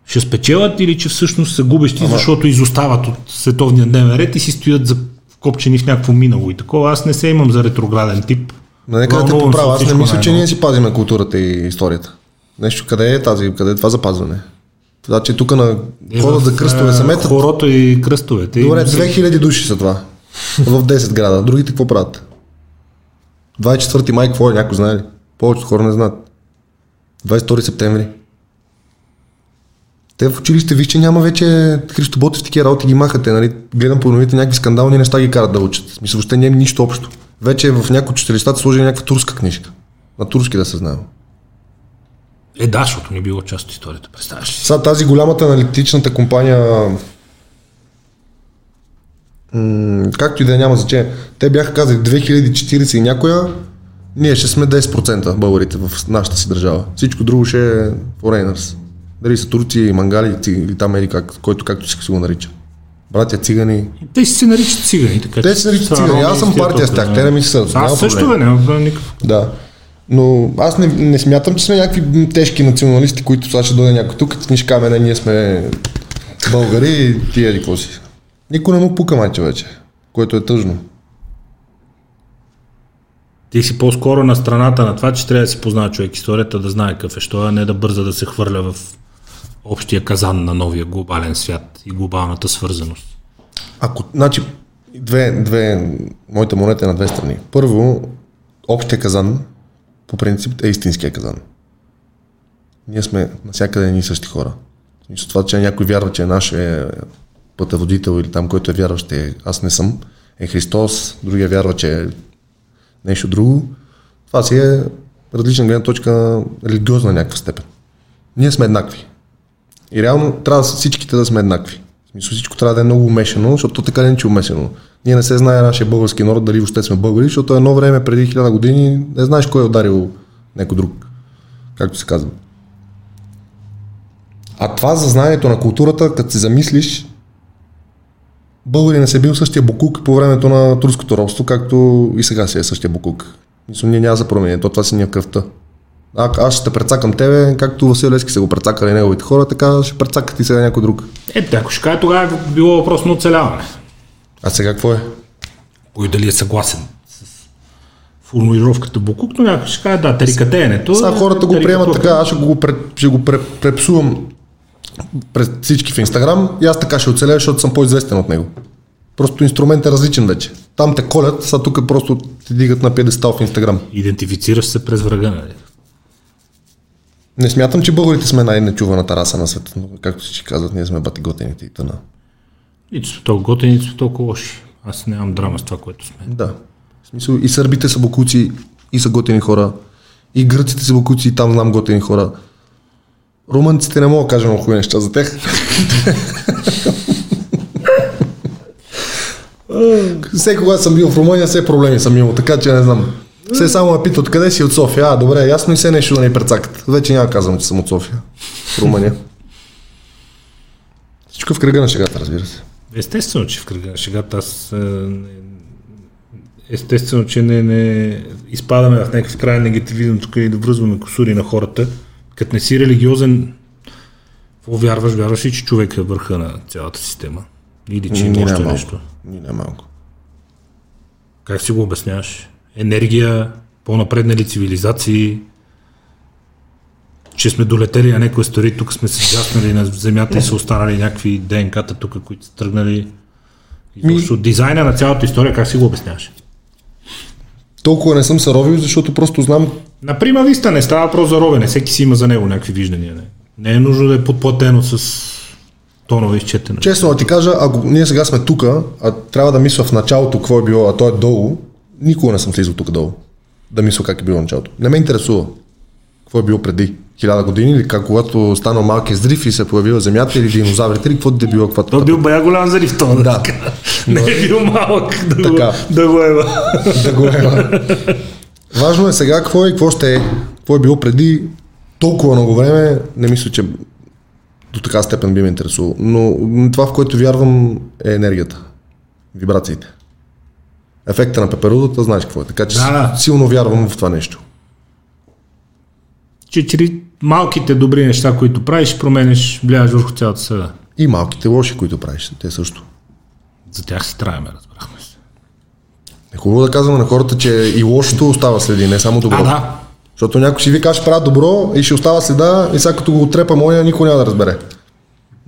ще 0.06 0.19
спечелят 0.19 0.80
или 0.80 0.98
че 0.98 1.10
всъщност 1.10 1.56
са 1.56 1.64
губещи, 1.64 2.07
защото 2.07 2.48
изостават 2.48 3.07
от 3.07 3.15
световния 3.27 3.85
дневен 3.85 4.15
ред 4.15 4.35
и 4.35 4.40
си 4.40 4.52
стоят 4.52 4.88
за 4.88 4.98
вкопчени 5.30 5.77
в 5.77 5.85
някакво 5.85 6.14
минало 6.14 6.52
и 6.52 6.53
такова. 6.53 6.91
Аз 6.91 7.06
не 7.06 7.14
се 7.14 7.27
имам 7.27 7.52
за 7.52 7.64
ретрограден 7.64 8.22
тип. 8.22 8.53
Но 8.88 8.98
нека 8.98 9.18
да 9.18 9.26
те 9.26 9.31
поправя, 9.31 9.76
аз 9.76 9.85
не 9.85 9.94
мисля, 9.94 10.19
че 10.19 10.31
ние 10.31 10.48
си 10.48 10.60
пазиме 10.60 10.94
културата 10.94 11.40
и 11.40 11.68
историята. 11.68 12.14
Нещо, 12.60 12.85
къде 12.88 13.14
е 13.14 13.22
тази, 13.22 13.53
къде 13.57 13.72
е 13.72 13.76
това 13.76 13.90
запазване? 13.90 14.35
Това, 15.02 15.23
че 15.23 15.34
тук 15.35 15.56
на 15.56 15.76
ходят 16.22 16.44
за 16.44 16.56
кръстове 16.56 16.90
Е, 16.90 16.94
се 16.94 17.03
метат. 17.03 17.26
Хорото 17.26 17.68
и 17.68 18.02
кръстовете. 18.02 18.61
Добре, 18.61 18.81
И- 18.81 18.85
2000 18.85 19.40
души 19.40 19.68
са 19.68 19.77
това. 19.77 19.98
В 20.60 20.84
10 20.84 21.14
града. 21.14 21.43
Другите 21.43 21.72
какво 21.72 21.88
правят? 21.88 22.23
24 23.61 24.11
май 24.11 24.27
какво 24.27 24.51
е? 24.51 24.53
Някой 24.53 24.76
знае 24.76 24.95
ли? 24.95 25.01
Повечето 25.38 25.68
хора 25.68 25.84
не 25.84 25.91
знаят. 25.91 26.31
22 27.27 27.60
септември. 27.60 28.07
Те 30.18 30.30
в 30.30 30.39
училище 30.39 30.76
виж, 30.76 30.88
че 30.88 30.99
няма 30.99 31.22
вече 31.22 31.80
Христо 31.91 32.19
Ботев 32.19 32.43
такива 32.43 32.65
работи 32.65 32.88
ги 32.88 32.93
махате, 32.93 33.31
нали? 33.31 33.55
Гледам 33.76 33.99
по 33.99 34.11
новите 34.11 34.35
някакви 34.35 34.55
скандални 34.55 34.97
неща 34.97 35.19
ги 35.19 35.31
карат 35.31 35.51
да 35.51 35.60
учат. 35.60 35.89
Смисъл, 35.89 36.18
въобще 36.18 36.38
няма 36.38 36.55
нищо 36.55 36.84
общо. 36.84 37.10
Вече 37.41 37.72
в 37.72 37.89
някои 37.89 38.11
училищата 38.11 38.60
сложили 38.60 38.84
някаква 38.84 39.05
турска 39.05 39.35
книжка. 39.35 39.72
На 40.19 40.30
турски 40.30 40.57
да 40.57 40.65
се 40.65 40.77
знае. 40.77 40.95
Е, 42.60 42.68
да, 42.68 42.84
защото 42.84 43.14
не 43.14 43.22
било 43.22 43.41
част 43.41 43.65
от 43.65 43.72
историята. 43.72 44.10
Представяш 44.14 44.49
ли? 44.49 44.65
Сега 44.65 44.81
тази 44.81 45.05
голямата 45.05 45.45
аналитичната 45.45 46.14
компания, 46.14 46.89
м- 49.53 50.11
както 50.19 50.43
и 50.43 50.45
да 50.45 50.55
е, 50.55 50.57
няма 50.57 50.75
значение, 50.75 51.11
те 51.39 51.49
бяха 51.49 51.73
казали 51.73 51.97
2040 51.97 52.97
и 52.97 53.01
някоя, 53.01 53.41
ние 54.15 54.35
ще 54.35 54.47
сме 54.47 54.65
10% 54.65 55.35
българите 55.35 55.77
в 55.77 55.91
нашата 56.07 56.38
си 56.38 56.49
държава. 56.49 56.84
Всичко 56.95 57.23
друго 57.23 57.45
ще 57.45 57.57
е 57.57 57.89
foreigners. 58.23 58.75
Дали 59.21 59.38
са 59.38 59.49
турци, 59.49 59.91
мангали 59.93 60.35
или 60.47 60.75
там 60.75 60.95
или 60.95 61.07
как, 61.07 61.34
който 61.41 61.65
както 61.65 61.89
си 61.89 62.11
го 62.11 62.19
нарича. 62.19 62.49
Братя 63.11 63.38
цигани. 63.38 63.85
Те 64.13 64.25
си 64.25 64.34
се 64.34 64.45
наричат 64.45 64.80
цигани. 64.80 65.21
Така, 65.21 65.41
Те 65.41 65.55
се 65.55 65.67
наричат 65.67 65.88
са 65.88 65.95
цигани. 65.95 66.21
Аз 66.21 66.39
съм 66.39 66.53
тия 66.53 66.63
партия 66.63 66.88
с 66.88 66.93
тях. 66.93 67.13
Те 67.13 67.23
не 67.23 67.31
ми 67.31 67.41
сърдат. 67.41 67.75
Аз 67.75 67.99
също 67.99 68.30
бе, 68.30 68.38
няма 68.38 68.80
никакъв. 68.80 69.13
Да. 69.23 69.49
Но 70.09 70.51
аз 70.57 70.77
не, 70.77 70.88
не 70.88 71.19
смятам, 71.19 71.55
че 71.55 71.65
сме 71.65 71.75
някакви 71.75 72.30
тежки 72.30 72.63
националисти, 72.63 73.23
които 73.23 73.47
сега 73.49 73.63
ще 73.63 73.75
дойде 73.75 73.93
някой 73.93 74.17
тук 74.17 74.38
и 74.51 74.57
ще 74.57 74.67
кажем, 74.67 74.91
не, 74.91 74.99
ние 74.99 75.15
сме 75.15 75.63
българи 76.51 76.89
и 76.89 77.31
ти 77.31 77.45
еди 77.45 77.57
какво 77.57 77.77
си. 77.77 77.99
Никой 78.52 78.78
не 78.78 78.86
му 78.86 78.95
пука 78.95 79.15
майче 79.15 79.41
вече, 79.41 79.65
което 80.14 80.36
е 80.36 80.45
тъжно. 80.45 80.78
Ти 83.49 83.64
си 83.64 83.78
по-скоро 83.78 84.24
на 84.24 84.36
страната 84.36 84.86
на 84.86 84.95
това, 84.95 85.14
че 85.14 85.28
трябва 85.28 85.41
да 85.41 85.48
си 85.48 85.61
познава 85.61 85.91
човек 85.91 86.15
историята, 86.15 86.60
да 86.60 86.70
знае 86.70 86.94
какъв 86.94 87.18
е, 87.18 87.20
що 87.20 87.41
а 87.41 87.52
не 87.52 87.65
да 87.65 87.74
бърза 87.74 88.03
да 88.03 88.14
се 88.14 88.26
хвърля 88.26 88.74
в 88.74 88.98
общия 89.65 90.06
казан 90.06 90.45
на 90.45 90.53
новия 90.53 90.86
глобален 90.86 91.36
свят 91.36 91.82
и 91.86 91.90
глобалната 91.90 92.49
свързаност. 92.49 93.18
Ако, 93.80 94.03
значи, 94.14 94.41
две, 94.95 95.32
две, 95.32 95.91
моята 96.30 96.56
монета 96.56 96.86
е 96.86 96.88
на 96.88 96.95
две 96.95 97.07
страни. 97.07 97.38
Първо, 97.52 98.10
общия 98.68 98.99
казан, 98.99 99.40
по 100.07 100.18
принцип, 100.18 100.64
е 100.64 100.68
истинския 100.68 101.11
казан. 101.11 101.36
Ние 102.88 103.02
сме 103.02 103.32
навсякъде 103.45 103.88
едни 103.88 103.99
и 103.99 104.03
същи 104.03 104.28
хора. 104.28 104.53
И 105.10 105.18
с 105.18 105.28
това, 105.28 105.45
че 105.45 105.60
някой 105.60 105.86
вярва, 105.86 106.11
че 106.11 106.24
е 106.24 106.26
наш 106.26 106.52
е 106.52 106.88
пътеводител 107.57 108.19
или 108.19 108.31
там, 108.31 108.47
който 108.47 108.71
е 108.71 108.73
вярващ, 108.73 109.11
е, 109.11 109.35
аз 109.45 109.63
не 109.63 109.69
съм, 109.69 109.99
е 110.39 110.47
Христос, 110.47 111.17
другия 111.23 111.47
вярва, 111.47 111.73
че 111.75 112.01
е 112.01 112.07
нещо 113.05 113.27
друго. 113.27 113.67
Това 114.27 114.43
си 114.43 114.57
е 114.57 114.84
различна 115.35 115.65
гледна 115.65 115.84
точка, 115.84 116.43
религиозна 116.65 117.13
на 117.13 117.13
някаква 117.13 117.38
степен. 117.38 117.65
Ние 118.38 118.51
сме 118.51 118.65
еднакви. 118.65 119.07
И 119.91 120.03
реално 120.03 120.31
трябва 120.31 120.63
всичките 120.63 121.15
да 121.15 121.25
сме 121.25 121.39
еднакви. 121.39 121.81
В 122.05 122.11
смисъл 122.11 122.31
всичко 122.31 122.57
трябва 122.57 122.75
да 122.75 122.81
е 122.81 122.84
много 122.84 123.05
умешано, 123.05 123.51
защото 123.51 123.73
то 123.73 123.81
така 123.81 124.01
не 124.01 124.09
е, 124.09 124.15
че 124.15 124.27
умесено. 124.27 124.69
Ние 125.05 125.15
не 125.15 125.23
се 125.23 125.38
знае 125.38 125.61
нашия 125.61 125.88
български 125.88 126.23
народ 126.23 126.45
дали 126.45 126.59
въобще 126.59 126.84
сме 126.84 126.95
българи, 126.95 127.25
защото 127.25 127.55
едно 127.55 127.75
време 127.75 128.03
преди 128.03 128.25
хиляда 128.25 128.51
години 128.51 129.05
не 129.15 129.25
знаеш 129.25 129.47
кой 129.47 129.61
е 129.61 129.65
ударил 129.65 130.09
някой 130.55 130.77
друг, 130.77 131.07
както 131.75 131.97
се 131.97 132.05
казва. 132.05 132.30
А 134.59 134.75
това 134.75 134.95
за 134.95 135.09
знанието 135.09 135.49
на 135.49 135.59
културата, 135.59 136.15
като 136.15 136.31
се 136.31 136.38
замислиш, 136.38 137.07
българин 138.65 139.07
се 139.07 139.18
е 139.18 139.19
бил 139.19 139.35
същия 139.35 139.61
букук 139.61 140.03
по 140.03 140.15
времето 140.15 140.49
на 140.49 140.80
турското 140.80 141.18
робство, 141.18 141.44
както 141.44 142.10
и 142.18 142.23
сега 142.23 142.48
си 142.48 142.60
е 142.60 142.64
същия 142.64 142.90
букук. 142.90 143.35
Мисля, 143.69 143.88
ние 143.88 143.99
няма 143.99 144.14
да 144.14 144.18
се 144.18 144.27
промени, 144.27 144.61
то 144.61 144.69
това 144.69 144.84
си 144.84 144.95
ни 144.95 145.02
е 145.02 145.06
в 145.06 145.10
кръвта. 145.10 145.44
А, 146.18 146.30
аз 146.38 146.53
ще 146.53 146.64
те 146.64 146.69
прецакам 146.69 147.14
тебе, 147.14 147.56
както 147.57 147.88
Васил 147.88 148.11
Лески 148.11 148.31
са 148.31 148.41
го 148.41 148.49
прецакали 148.49 148.94
неговите 148.94 149.23
хора, 149.23 149.48
така 149.48 149.84
ще 149.84 149.98
прецакат 149.98 150.40
и 150.40 150.44
сега 150.44 150.60
някой 150.60 150.84
друг. 150.84 151.03
Е, 151.35 151.56
ако 151.56 151.72
ще 151.72 151.81
кажа, 151.81 151.99
тогава 151.99 152.23
е 152.23 152.52
било 152.53 152.77
въпрос 152.77 153.06
на 153.06 153.11
оцеляване. 153.11 153.64
А 154.44 154.49
сега 154.49 154.73
какво 154.73 154.94
е? 154.94 154.99
кой 155.94 156.07
дали 156.07 156.27
е 156.27 156.31
съгласен 156.31 156.80
с 157.07 157.26
формулировката 158.23 158.99
Букук, 158.99 159.31
но 159.38 159.44
някой 159.44 159.68
ще 159.68 159.84
каже, 159.84 160.02
да, 160.02 160.18
тарикатеенето. 160.18 160.95
Сега 160.95 161.11
хората 161.11 161.45
го 161.45 161.53
приемат 161.53 161.94
така, 161.94 162.10
аз 162.10 162.27
ще 162.27 162.35
го, 162.35 162.56
пред, 162.56 162.76
ще 162.95 163.07
го 163.07 163.26
пре, 163.26 163.40
препсувам 163.61 164.26
през 165.34 165.52
всички 165.61 165.94
в 165.94 165.98
Инстаграм 165.98 166.49
и 166.61 166.65
аз 166.65 166.80
така 166.80 166.99
ще 166.99 167.10
оцеля, 167.10 167.34
защото 167.34 167.60
съм 167.60 167.74
по-известен 167.74 168.18
от 168.18 168.30
него. 168.30 168.45
Просто 169.18 169.44
инструмент 169.44 169.86
е 169.86 169.91
различен 169.91 170.28
вече. 170.28 170.52
Там 170.76 170.95
те 170.95 171.03
колят, 171.07 171.44
са 171.44 171.64
тук 171.64 171.88
просто 171.88 172.18
ти 172.48 172.53
дигат 172.53 172.84
на 172.84 172.95
педестал 172.95 173.38
в 173.38 173.41
Инстаграм. 173.41 173.80
Идентифицираш 173.94 174.65
се 174.65 174.86
през 174.86 175.02
врага, 175.02 175.30
нали? 175.30 175.53
Не 177.38 177.49
смятам, 177.49 177.82
че 177.82 177.91
българите 177.91 178.28
сме 178.28 178.44
най-нечуваната 178.44 179.15
раса 179.15 179.38
на 179.38 179.48
света, 179.48 179.74
но 179.76 179.88
както 180.02 180.24
всички 180.24 180.45
казват, 180.45 180.74
ние 180.74 180.86
сме 180.86 180.99
батиготените 180.99 181.65
и 181.65 181.70
тъна. 181.70 181.94
Нито 182.91 183.24
толкова 183.24 183.56
готини, 183.56 183.72
нито 183.72 183.98
толкова 183.98 184.24
лоши. 184.24 184.64
Аз 184.86 185.07
нямам 185.07 185.34
драма 185.34 185.60
с 185.60 185.64
това, 185.64 185.78
което 185.78 186.06
сме. 186.06 186.18
Да. 186.28 186.53
В 187.03 187.07
смисъл 187.07 187.34
и 187.41 187.49
сърбите 187.49 187.90
са 187.90 187.99
бокуци 187.99 188.52
и 188.91 188.99
са 188.99 189.10
готини 189.10 189.40
хора. 189.40 189.72
И 190.36 190.45
гръците 190.45 190.84
са 190.84 190.94
бокуци 190.94 191.28
и 191.28 191.36
там 191.36 191.52
знам 191.52 191.72
готини 191.72 191.99
хора. 191.99 192.32
Румънците 193.53 193.99
не 193.99 194.07
мога 194.07 194.24
да 194.24 194.28
кажа 194.28 194.48
много 194.48 194.61
хубави 194.61 194.78
неща 194.78 194.99
за 194.99 195.11
тях. 195.11 195.38
Все 200.38 200.56
когато 200.56 200.84
съм 200.84 200.95
бил 200.95 201.10
в 201.10 201.18
Румъния, 201.18 201.48
все 201.48 201.65
проблеми 201.65 201.99
съм 201.99 202.18
имал, 202.18 202.34
така 202.34 202.60
че 202.60 202.74
не 202.74 202.84
знам. 202.84 203.14
Все 203.53 203.70
само 203.70 203.91
ме 203.91 204.03
питат 204.03 204.30
къде 204.30 204.52
си 204.52 204.64
от 204.64 204.74
София. 204.74 205.06
А, 205.07 205.15
добре, 205.15 205.48
ясно 205.48 205.74
и 205.74 205.78
все 205.78 205.91
нещо 205.91 206.15
да 206.15 206.22
ни 206.22 206.34
прецакат. 206.34 206.84
Вече 206.88 207.14
няма 207.14 207.30
казвам, 207.30 207.57
че 207.57 207.65
съм 207.68 207.80
от 207.80 207.88
София. 207.88 208.22
В 208.65 208.80
Румъния. 208.82 209.15
Всичко 211.32 211.53
в 211.53 211.60
кръга 211.60 211.82
на 211.82 211.88
шегата, 211.88 212.20
разбира 212.20 212.45
се. 212.45 212.61
Естествено, 212.95 213.48
че 213.48 213.60
в 213.60 213.65
кръга 213.65 213.90
на 213.91 213.98
шегата 213.98 214.38
аз 214.38 214.72
е, 214.72 214.76
не- 214.76 215.28
естествено, 216.70 217.26
че 217.26 217.41
не, 217.41 217.64
не 217.64 218.24
изпадаме 218.52 218.98
в 219.06 219.14
някакъв 219.14 219.38
крайен 219.38 219.64
негативизъм 219.64 220.20
тук 220.20 220.36
и 220.36 220.49
да 220.49 220.57
връзваме 220.57 220.99
косури 220.99 221.34
на 221.34 221.44
хората. 221.44 221.88
Като 222.35 222.53
не 222.53 222.60
си 222.60 222.80
религиозен, 222.80 223.53
какво 224.55 224.77
вярваш? 224.77 225.14
Вярваш 225.14 225.45
ли, 225.45 225.51
че 225.51 225.65
човек 225.65 225.97
е 225.97 226.01
върха 226.01 226.38
на 226.38 226.60
цялата 226.68 226.99
система? 226.99 227.43
Или 227.89 228.10
че 228.10 228.26
има 228.26 228.38
Ни 228.38 228.43
още 228.43 228.53
не 228.53 228.60
малко. 228.60 228.72
нещо? 228.73 228.99
Ни 229.26 229.39
не 229.39 229.51
малко. 229.51 229.85
Как 231.43 231.61
си 231.61 231.72
го 231.72 231.81
обясняваш? 231.81 232.49
Енергия, 232.76 233.51
по-напреднали 233.84 234.47
цивилизации, 234.47 235.39
че 237.35 237.49
сме 237.49 237.65
долетели 237.65 238.11
на 238.11 238.19
някои 238.19 238.43
стори, 238.43 238.77
тук 238.77 238.93
сме 238.93 239.07
се 239.07 239.38
гаснали 239.38 239.73
на 239.73 239.85
земята 239.85 240.38
и 240.38 240.41
са 240.41 240.55
останали 240.55 240.97
някакви 240.97 241.39
ДНК-та 241.39 241.93
тук, 241.93 242.23
които 242.23 242.45
са 242.45 242.55
тръгнали. 242.55 243.07
Изобщо 243.95 244.38
дизайна 244.38 244.84
на 244.84 244.93
цялата 244.93 245.26
история, 245.26 245.53
как 245.53 245.68
си 245.68 245.77
го 245.77 245.85
обясняваш? 245.85 246.31
Толкова 247.84 248.15
не 248.15 248.23
съм 248.23 248.39
се 248.39 248.53
ровил, 248.53 248.77
защото 248.77 249.14
просто 249.14 249.41
знам 249.41 249.72
На 250.03 250.19
прима 250.19 250.43
виста 250.43 250.72
не 250.72 250.81
става 250.81 251.05
въпрос 251.05 251.30
за 251.30 251.41
ровене, 251.41 251.68
всеки 251.68 251.91
си 251.91 252.03
има 252.03 252.15
за 252.15 252.27
него 252.27 252.45
някакви 252.45 252.73
виждания. 252.73 253.14
Не, 253.14 253.22
не 253.57 253.76
е 253.76 253.80
нужно 253.80 254.07
да 254.07 254.15
е 254.15 254.23
подплатено 254.23 254.81
с 254.81 255.23
тонове 256.07 256.38
изчетено. 256.38 256.80
Честно 256.80 257.10
да 257.10 257.18
ти 257.18 257.26
кажа, 257.26 257.53
ако 257.60 257.81
ние 257.85 258.05
сега 258.05 258.26
сме 258.26 258.39
тук, 258.39 258.64
а 259.01 259.11
трябва 259.31 259.51
да 259.51 259.60
мисля 259.60 259.84
в 259.84 259.91
началото 259.91 260.38
какво 260.38 260.60
е 260.60 260.64
било, 260.64 260.89
а 260.89 260.97
то 260.97 261.07
е 261.07 261.11
долу, 261.11 261.57
никога 262.01 262.34
не 262.34 262.39
съм 262.39 262.53
слизал 262.53 262.73
тук 262.73 262.91
долу. 262.91 263.11
Да 263.72 263.81
мисля 263.81 264.03
как 264.03 264.22
е 264.22 264.23
било 264.23 264.41
началото. 264.41 264.72
Не 264.80 264.89
ме 264.89 264.97
интересува. 264.97 265.45
Какво 266.23 266.39
е 266.39 266.43
било 266.43 266.61
преди 266.61 266.93
хиляда 267.23 267.43
години 267.43 267.71
или 267.71 267.87
как 267.87 268.05
когато 268.05 268.55
станал 268.55 268.83
малкият 268.83 269.21
зрив 269.21 269.45
и 269.45 269.51
се 269.51 269.67
появила 269.67 269.99
земята 269.99 270.39
или 270.39 270.47
динозаврите 270.47 271.09
или 271.09 271.15
каквото 271.15 271.37
да 271.37 271.47
било. 271.47 271.67
Каквото 271.67 271.89
Той 271.89 272.05
бил 272.05 272.17
бая 272.17 272.41
голям 272.41 272.69
за 272.69 272.79
това. 272.97 273.15
Да. 273.23 273.43
Не 274.07 274.21
е 274.21 274.47
бил 274.47 274.59
малък 274.59 275.25
да, 275.27 275.35
го, 275.35 275.55
Така. 275.57 275.71
да 275.91 276.07
го 276.07 276.23
ева. 276.23 276.45
да 277.03 277.13
го 277.13 277.25
е. 277.27 277.69
Важно 278.75 279.07
е 279.07 279.13
сега 279.13 279.37
какво 279.43 279.65
е 279.65 279.67
и 279.67 279.71
какво 279.71 279.91
ще 279.91 280.15
е. 280.15 280.19
Какво 280.57 280.75
е 280.75 280.79
било 280.79 280.99
преди 280.99 281.43
толкова 281.99 282.35
много 282.35 282.55
време, 282.55 282.99
не 283.17 283.27
мисля, 283.27 283.51
че 283.51 283.63
до 284.73 284.79
така 284.83 285.03
степен 285.03 285.33
би 285.33 285.41
ме 285.41 285.47
интересувало. 285.47 285.95
Но 285.99 286.37
това, 286.71 286.87
в 286.87 286.93
което 286.93 287.17
вярвам, 287.17 287.79
е 288.05 288.13
енергията. 288.13 288.61
Вибрациите. 289.35 289.87
Ефекта 291.07 291.41
на 291.41 291.49
пеперудата, 291.49 292.03
знаеш 292.03 292.23
какво 292.23 292.41
е. 292.41 292.45
Така 292.45 292.65
че 292.65 292.77
Да, 292.77 292.91
да. 292.91 293.17
силно 293.17 293.47
вярвам 293.47 293.89
в 293.89 293.95
това 293.97 294.09
нещо. 294.09 294.39
Че 296.49 296.67
чрез 296.67 296.89
малките 297.23 297.75
добри 297.75 298.05
неща, 298.05 298.37
които 298.37 298.65
правиш, 298.65 298.97
променеш, 298.97 299.61
влияеш 299.63 299.91
върху 299.91 300.11
цялата 300.11 300.39
среда. 300.39 300.69
И 300.97 301.07
малките 301.07 301.47
лоши, 301.47 301.77
които 301.77 301.97
правиш, 301.97 302.31
те 302.39 302.51
също. 302.51 302.83
За 303.71 303.83
тях 303.83 304.05
си 304.05 304.17
траеме, 304.17 304.47
разбрахме 304.55 304.99
се. 304.99 305.17
Е 306.33 306.37
хубаво 306.37 306.61
да 306.61 306.71
казваме 306.71 306.97
на 306.97 307.05
хората, 307.05 307.37
че 307.37 307.73
и 307.75 307.83
лошото 307.83 308.29
остава 308.29 308.59
следи, 308.59 308.87
не 308.87 308.99
само 308.99 309.19
добро. 309.19 309.37
А, 309.39 309.43
да. 309.43 309.71
Защото 310.15 310.39
някой 310.39 310.61
си 310.61 310.71
вика, 310.71 310.89
аз 310.89 310.95
ще 310.95 311.05
правя 311.05 311.21
добро 311.21 311.71
и 311.75 311.83
ще 311.83 311.93
остава 311.93 312.21
следа 312.21 312.69
и 312.73 312.79
сега 312.79 312.95
като 312.95 313.11
го 313.11 313.23
отрепа 313.23 313.55
моя, 313.55 313.83
никой 313.83 314.09
няма 314.09 314.19
да 314.19 314.25
разбере. 314.25 314.57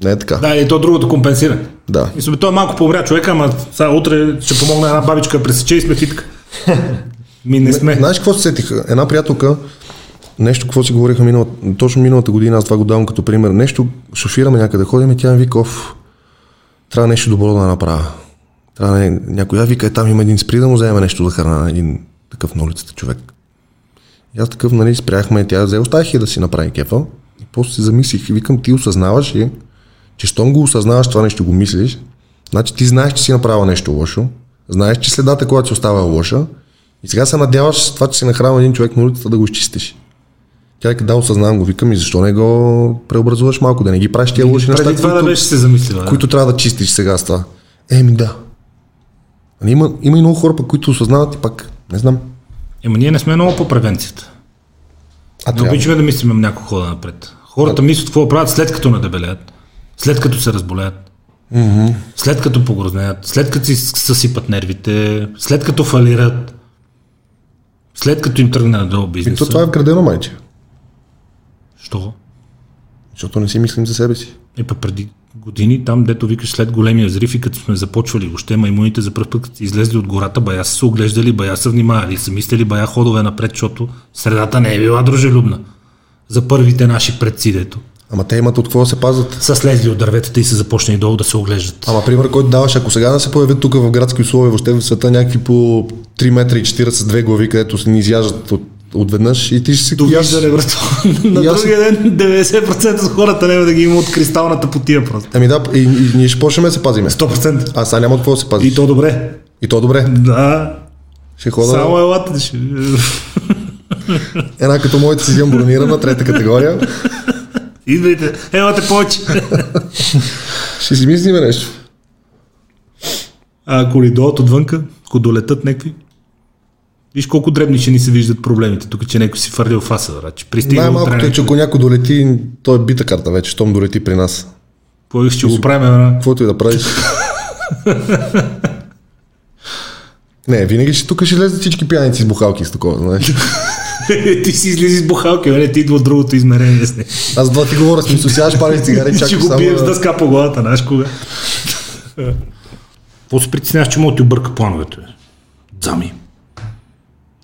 Не 0.04 0.12
е 0.12 0.20
така. 0.20 0.36
Да, 0.36 0.56
и 0.56 0.68
то 0.68 0.80
другото 0.80 1.10
компенсира. 1.10 1.58
Да. 1.90 2.10
Мисля, 2.16 2.32
бе, 2.32 2.38
той 2.38 2.50
е 2.50 2.54
малко 2.54 2.76
повря 2.76 3.04
човека, 3.04 3.32
ама 3.32 3.54
сега 3.72 3.90
утре 3.90 4.42
ще 4.42 4.60
помогне 4.60 4.88
една 4.88 5.02
бабичка 5.02 5.44
пресече 5.44 5.76
и 5.76 5.82
сме 5.82 5.96
фитка. 5.96 6.26
Ми 7.46 7.60
не 7.60 7.74
сме. 7.74 7.96
Знаеш 7.96 8.18
какво 8.18 8.34
се 8.34 8.42
сетиха? 8.42 8.86
Една 8.88 9.08
приятелка, 9.08 9.56
нещо, 10.40 10.66
какво 10.66 10.84
си 10.84 10.94
говориха 10.94 11.24
миналата, 11.24 11.52
точно 11.78 12.02
миналата 12.02 12.32
година, 12.32 12.58
аз 12.58 12.64
това 12.64 12.78
го 12.78 12.84
давам 12.84 13.06
като 13.06 13.26
пример. 13.26 13.50
Нещо, 13.50 13.88
шофираме 14.14 14.58
някъде, 14.58 14.84
ходим 14.84 15.12
и 15.12 15.18
тя 15.18 15.32
ми 15.32 15.38
вика, 15.38 15.60
оф, 15.60 15.96
трябва 16.90 17.08
нещо 17.08 17.30
добро 17.30 17.54
да 17.54 17.60
направя. 17.60 18.06
Трябва 18.78 18.98
да, 18.98 19.12
някой 19.28 19.60
я 19.60 19.66
вика, 19.66 19.86
е, 19.86 19.90
там 19.90 20.08
има 20.08 20.22
един 20.22 20.38
спри 20.38 20.60
да 20.60 20.68
му 20.68 20.76
вземе 20.76 21.02
нещо 21.02 21.30
за 21.30 21.36
храна 21.36 21.58
на 21.58 21.70
един 21.70 22.00
такъв 22.32 22.56
на 22.56 22.64
улицата 22.64 22.94
човек. 22.94 23.18
И 24.38 24.42
аз 24.42 24.50
такъв, 24.50 24.72
нали, 24.72 24.96
спряхме, 24.96 25.48
тя 25.48 25.66
взе, 25.66 25.80
оставих 25.80 26.14
я 26.14 26.20
да 26.20 26.28
си 26.28 26.40
направи 26.40 26.72
кефа. 26.72 27.02
И 27.42 27.46
после 27.52 27.72
си 27.72 27.82
замислих 27.82 28.30
и 28.30 28.34
викам, 28.34 28.62
ти 28.62 28.74
осъзнаваш 28.74 29.36
ли, 29.36 29.52
че 30.18 30.28
щом 30.28 30.54
го 30.54 30.62
осъзнаваш 30.62 31.08
това 31.08 31.22
нещо, 31.22 31.46
го 31.46 31.54
мислиш, 31.54 32.00
значи 32.52 32.76
ти 32.76 32.86
знаеш, 32.86 33.14
че 33.14 33.24
си 33.24 33.32
направила 33.32 33.66
нещо 33.66 33.92
лошо, 33.92 34.28
знаеш, 34.70 34.98
че 34.98 35.12
следата, 35.12 35.48
която 35.48 35.68
си 35.68 35.74
остава 35.74 36.00
е 36.00 36.04
лоша 36.04 36.46
и 37.04 37.08
сега 37.08 37.26
се 37.26 37.38
надяваш 37.38 37.84
с 37.84 37.96
това, 37.96 38.08
че 38.08 38.20
си 38.20 38.26
нахранил 38.26 38.60
един 38.60 38.74
човек 38.74 38.98
на 38.98 39.04
улицата 39.04 39.30
да 39.30 39.38
го 39.38 39.46
изчистиш. 39.46 39.96
Тя 40.80 40.90
вика, 40.90 41.04
да, 41.04 41.16
осъзнавам 41.16 41.58
го, 41.60 41.66
викам 41.66 41.92
и 41.92 41.98
защо 41.98 42.22
не 42.22 42.34
го 42.34 43.02
преобразуваш 43.08 43.62
малко, 43.62 43.84
да 43.84 43.92
не 43.92 44.00
ги 44.00 44.12
правиш 44.12 44.32
тия 44.32 44.46
лоши 44.46 44.70
неща, 44.70 44.84
това 44.96 45.10
да 45.10 45.14
които, 45.14 45.26
беше 45.26 45.44
се 45.44 45.58
замислила. 45.58 46.04
да. 46.04 46.10
които 46.10 46.28
трябва 46.28 46.52
да 46.52 46.58
чистиш 46.58 46.90
сега 46.90 47.18
с 47.18 47.24
това. 47.24 47.44
Еми 47.92 48.12
да. 48.16 48.36
Ами 49.62 49.72
има, 49.72 49.92
има 50.02 50.18
и 50.18 50.22
много 50.22 50.36
хора, 50.36 50.56
пък, 50.56 50.68
които 50.68 50.92
осъзнават 50.92 51.36
и 51.36 51.38
пак, 51.38 51.72
не 51.92 51.98
знам. 52.00 52.18
Ема 52.84 52.98
ние 52.98 53.12
не 53.12 53.20
сме 53.20 53.36
много 53.36 53.56
по 53.56 53.68
превенцията. 53.68 54.32
А 55.46 55.52
Не 55.52 55.58
трябва. 55.58 55.74
обичаме 55.74 55.96
да 55.96 56.04
мислим 56.04 56.42
няколко 56.42 56.70
хода 56.70 56.86
напред. 56.86 57.32
Хората 57.46 57.82
мислят 57.82 58.06
какво 58.06 58.28
правят 58.28 58.50
след 58.50 58.72
като 58.72 58.90
надебелеят, 58.90 59.54
след 59.98 60.20
като 60.20 60.40
се 60.40 60.54
разболеят, 60.54 61.12
mm-hmm. 61.56 61.94
след 62.16 62.42
като 62.42 62.66
погрознеят, 62.66 63.18
след 63.26 63.50
като 63.50 63.66
си 63.66 63.76
съсипат 63.76 64.50
нервите, 64.50 65.28
след 65.38 65.64
като 65.64 65.84
фалират, 65.84 66.56
след 67.96 68.22
като 68.22 68.42
им 68.42 68.52
тръгне 68.52 68.78
надолу 68.78 69.08
И 69.08 69.12
бизнеса. 69.12 69.44
то 69.46 69.50
това 69.50 69.62
е 69.62 69.66
вградено, 69.66 70.02
майче. 70.02 70.36
Що? 71.86 72.14
Защото 73.12 73.40
не 73.40 73.48
си 73.48 73.60
мислим 73.60 73.88
за 73.88 73.94
себе 73.94 74.16
си. 74.16 74.34
Е, 74.58 74.64
па 74.64 74.76
преди 74.76 75.10
години, 75.36 75.86
там 75.86 76.04
дето 76.04 76.28
викаш 76.28 76.52
след 76.52 76.72
големия 76.72 77.08
взрив 77.08 77.36
и 77.36 77.42
като 77.42 77.60
сме 77.60 77.76
започвали, 77.76 78.28
въобще 78.28 78.58
маймуните 78.58 79.02
за 79.02 79.12
пръв 79.12 79.28
път 79.28 79.60
излезли 79.60 79.98
от 79.98 80.08
гората, 80.08 80.42
бая 80.42 80.66
са 80.66 80.76
се 80.76 80.86
оглеждали, 80.86 81.32
бая 81.32 81.58
са 81.58 81.70
внимавали, 81.70 82.18
са 82.18 82.32
мислили 82.32 82.66
бая 82.66 82.86
ходове 82.86 83.24
напред, 83.24 83.52
защото 83.52 83.88
средата 84.14 84.60
не 84.62 84.76
е 84.76 84.80
била 84.80 85.04
дружелюбна. 85.04 85.60
За 86.28 86.48
първите 86.48 86.88
наши 86.88 87.20
предци, 87.20 87.52
дето 87.52 87.80
Ама 88.12 88.24
те 88.24 88.36
имат 88.36 88.58
от 88.58 88.66
какво 88.66 88.80
да 88.80 88.86
се 88.86 89.00
пазят. 89.00 89.38
са 89.44 89.56
слезли 89.56 89.90
от 89.90 89.98
дърветата 89.98 90.40
и 90.40 90.44
са 90.44 90.56
започнали 90.56 90.98
долу 90.98 91.18
да 91.18 91.24
се 91.24 91.38
оглеждат. 91.38 91.86
Ама 91.88 92.06
пример, 92.06 92.30
който 92.30 92.50
даваш, 92.50 92.76
ако 92.76 92.92
сега 92.92 93.10
да 93.10 93.20
се 93.20 93.32
появят 93.32 93.60
тук 93.60 93.74
в 93.74 93.92
градски 93.92 94.22
условия, 94.22 94.50
въобще 94.50 94.74
в 94.74 94.82
света 94.82 95.12
някакви 95.12 95.38
по 95.38 95.88
3 96.20 96.30
метра 96.30 96.58
и 96.58 96.64
40 96.64 96.90
с 96.90 97.06
две 97.06 97.24
глави, 97.24 97.50
където 97.50 97.78
се 97.78 97.90
ни 97.90 98.00
изяждат 98.00 98.52
от, 98.52 98.62
отведнъж 98.96 99.52
и 99.52 99.64
ти 99.64 99.76
ще 99.76 99.86
си 99.86 99.96
Довиждане, 99.96 100.50
брато. 100.50 100.78
На 101.24 101.44
И 101.44 101.48
аз- 101.48 101.62
другия 101.62 101.80
ден 101.80 102.18
90% 102.18 103.06
от 103.06 103.12
хората 103.12 103.48
няма 103.48 103.66
да 103.66 103.74
ги 103.74 103.84
има 103.84 103.96
от 103.96 104.12
кристалната 104.12 104.72
потия 104.72 105.06
просто. 105.06 105.30
Ами 105.34 105.48
да, 105.48 105.64
и, 105.74 105.80
и, 105.80 105.88
ние 106.16 106.28
ще 106.28 106.40
почнем 106.40 106.66
да 106.66 106.72
се 106.72 106.84
пазиме. 106.84 107.10
100%. 107.10 107.72
А 107.76 107.86
сега 107.86 108.00
няма 108.00 108.16
от 108.16 108.22
какво 108.22 108.32
да 108.32 108.38
се 108.38 108.50
пазиш. 108.50 108.72
И 108.72 108.76
то 108.76 108.88
добре. 108.88 109.30
и 109.62 109.68
то 109.68 109.82
добре. 109.82 110.06
Да. 110.10 110.74
Ще 111.38 111.52
хода. 111.52 111.72
Само 111.72 111.98
елата 111.98 112.40
ще... 112.40 112.58
Една 114.60 114.80
като 114.80 115.00
моята 115.00 115.24
си 115.26 115.32
взимам 115.32 115.52
бронирана, 115.52 116.00
трета 116.00 116.24
категория. 116.24 116.80
Идвайте, 117.88 118.34
елате 118.52 118.88
повече. 118.88 119.20
Ще 120.80 120.96
си 120.96 121.08
мислиме 121.08 121.42
нещо. 121.42 121.68
А 123.66 123.84
дойдат 123.86 124.40
отвънка, 124.40 124.82
ако 125.08 125.20
долетат 125.20 125.66
някакви, 125.66 125.94
виж 127.16 127.28
колко 127.28 127.52
дребни 127.52 127.78
ще 127.78 127.92
ни 127.92 128.00
се 128.00 128.12
виждат 128.12 128.42
проблемите, 128.42 128.88
тук 128.88 129.08
че 129.08 129.20
някой 129.20 129.40
си 129.40 129.52
фърлил 129.52 129.82
фаса, 129.82 130.12
брат, 130.22 130.36
че 130.36 130.46
пристига 130.46 130.82
Най-малкото 130.82 131.26
е, 131.26 131.32
че 131.32 131.42
ако 131.42 131.56
някой 131.56 131.80
долети, 131.80 132.38
то 132.64 132.76
е 132.76 132.80
бита 132.80 133.04
карта 133.04 133.32
вече, 133.32 133.52
щом 133.52 133.74
долети 133.74 134.00
при 134.00 134.16
нас. 134.16 134.48
Какво 135.04 135.30
ще 135.30 135.48
го 135.48 135.62
правим, 135.62 136.10
бе? 136.10 136.14
Каквото 136.14 136.44
и 136.44 136.46
да 136.46 136.58
правиш. 136.58 136.84
Не, 140.48 140.66
винаги 140.66 140.94
ще 140.94 141.08
тук 141.08 141.24
ще 141.24 141.38
лезат 141.38 141.62
всички 141.62 141.88
пияници 141.88 142.22
с 142.22 142.26
бухалки 142.26 142.66
с 142.66 142.72
такова, 142.72 142.98
знаеш. 142.98 143.34
ти 144.44 144.52
си 144.52 144.70
излизи 144.70 144.98
с 144.98 145.08
бухалки, 145.08 145.50
не 145.50 145.72
ти 145.72 145.80
идва 145.80 145.96
от 145.96 146.04
другото 146.04 146.36
измерение 146.36 146.86
с 146.86 146.96
нея. 146.96 147.08
Аз 147.38 147.50
два 147.50 147.66
ти 147.66 147.76
говоря, 147.76 148.02
смисъл, 148.02 148.32
сядаш 148.32 148.60
пали 148.60 148.84
цигари, 148.84 149.10
Ще 149.16 149.20
чакаш 149.20 149.40
го 149.40 149.48
само... 149.48 149.58
бием 149.58 149.78
с 149.78 149.84
дъска 149.84 150.18
по 150.18 150.28
главата, 150.28 150.62
знаеш 150.62 150.82
кога. 150.82 151.06
Какво 153.22 153.40
се 153.40 153.52
притесняваш, 153.52 153.88
че 153.88 154.00
мога 154.00 154.12
да 154.12 154.16
ти 154.16 154.22
обърка 154.22 154.56
плановете? 154.56 154.98
бе? 154.98 155.04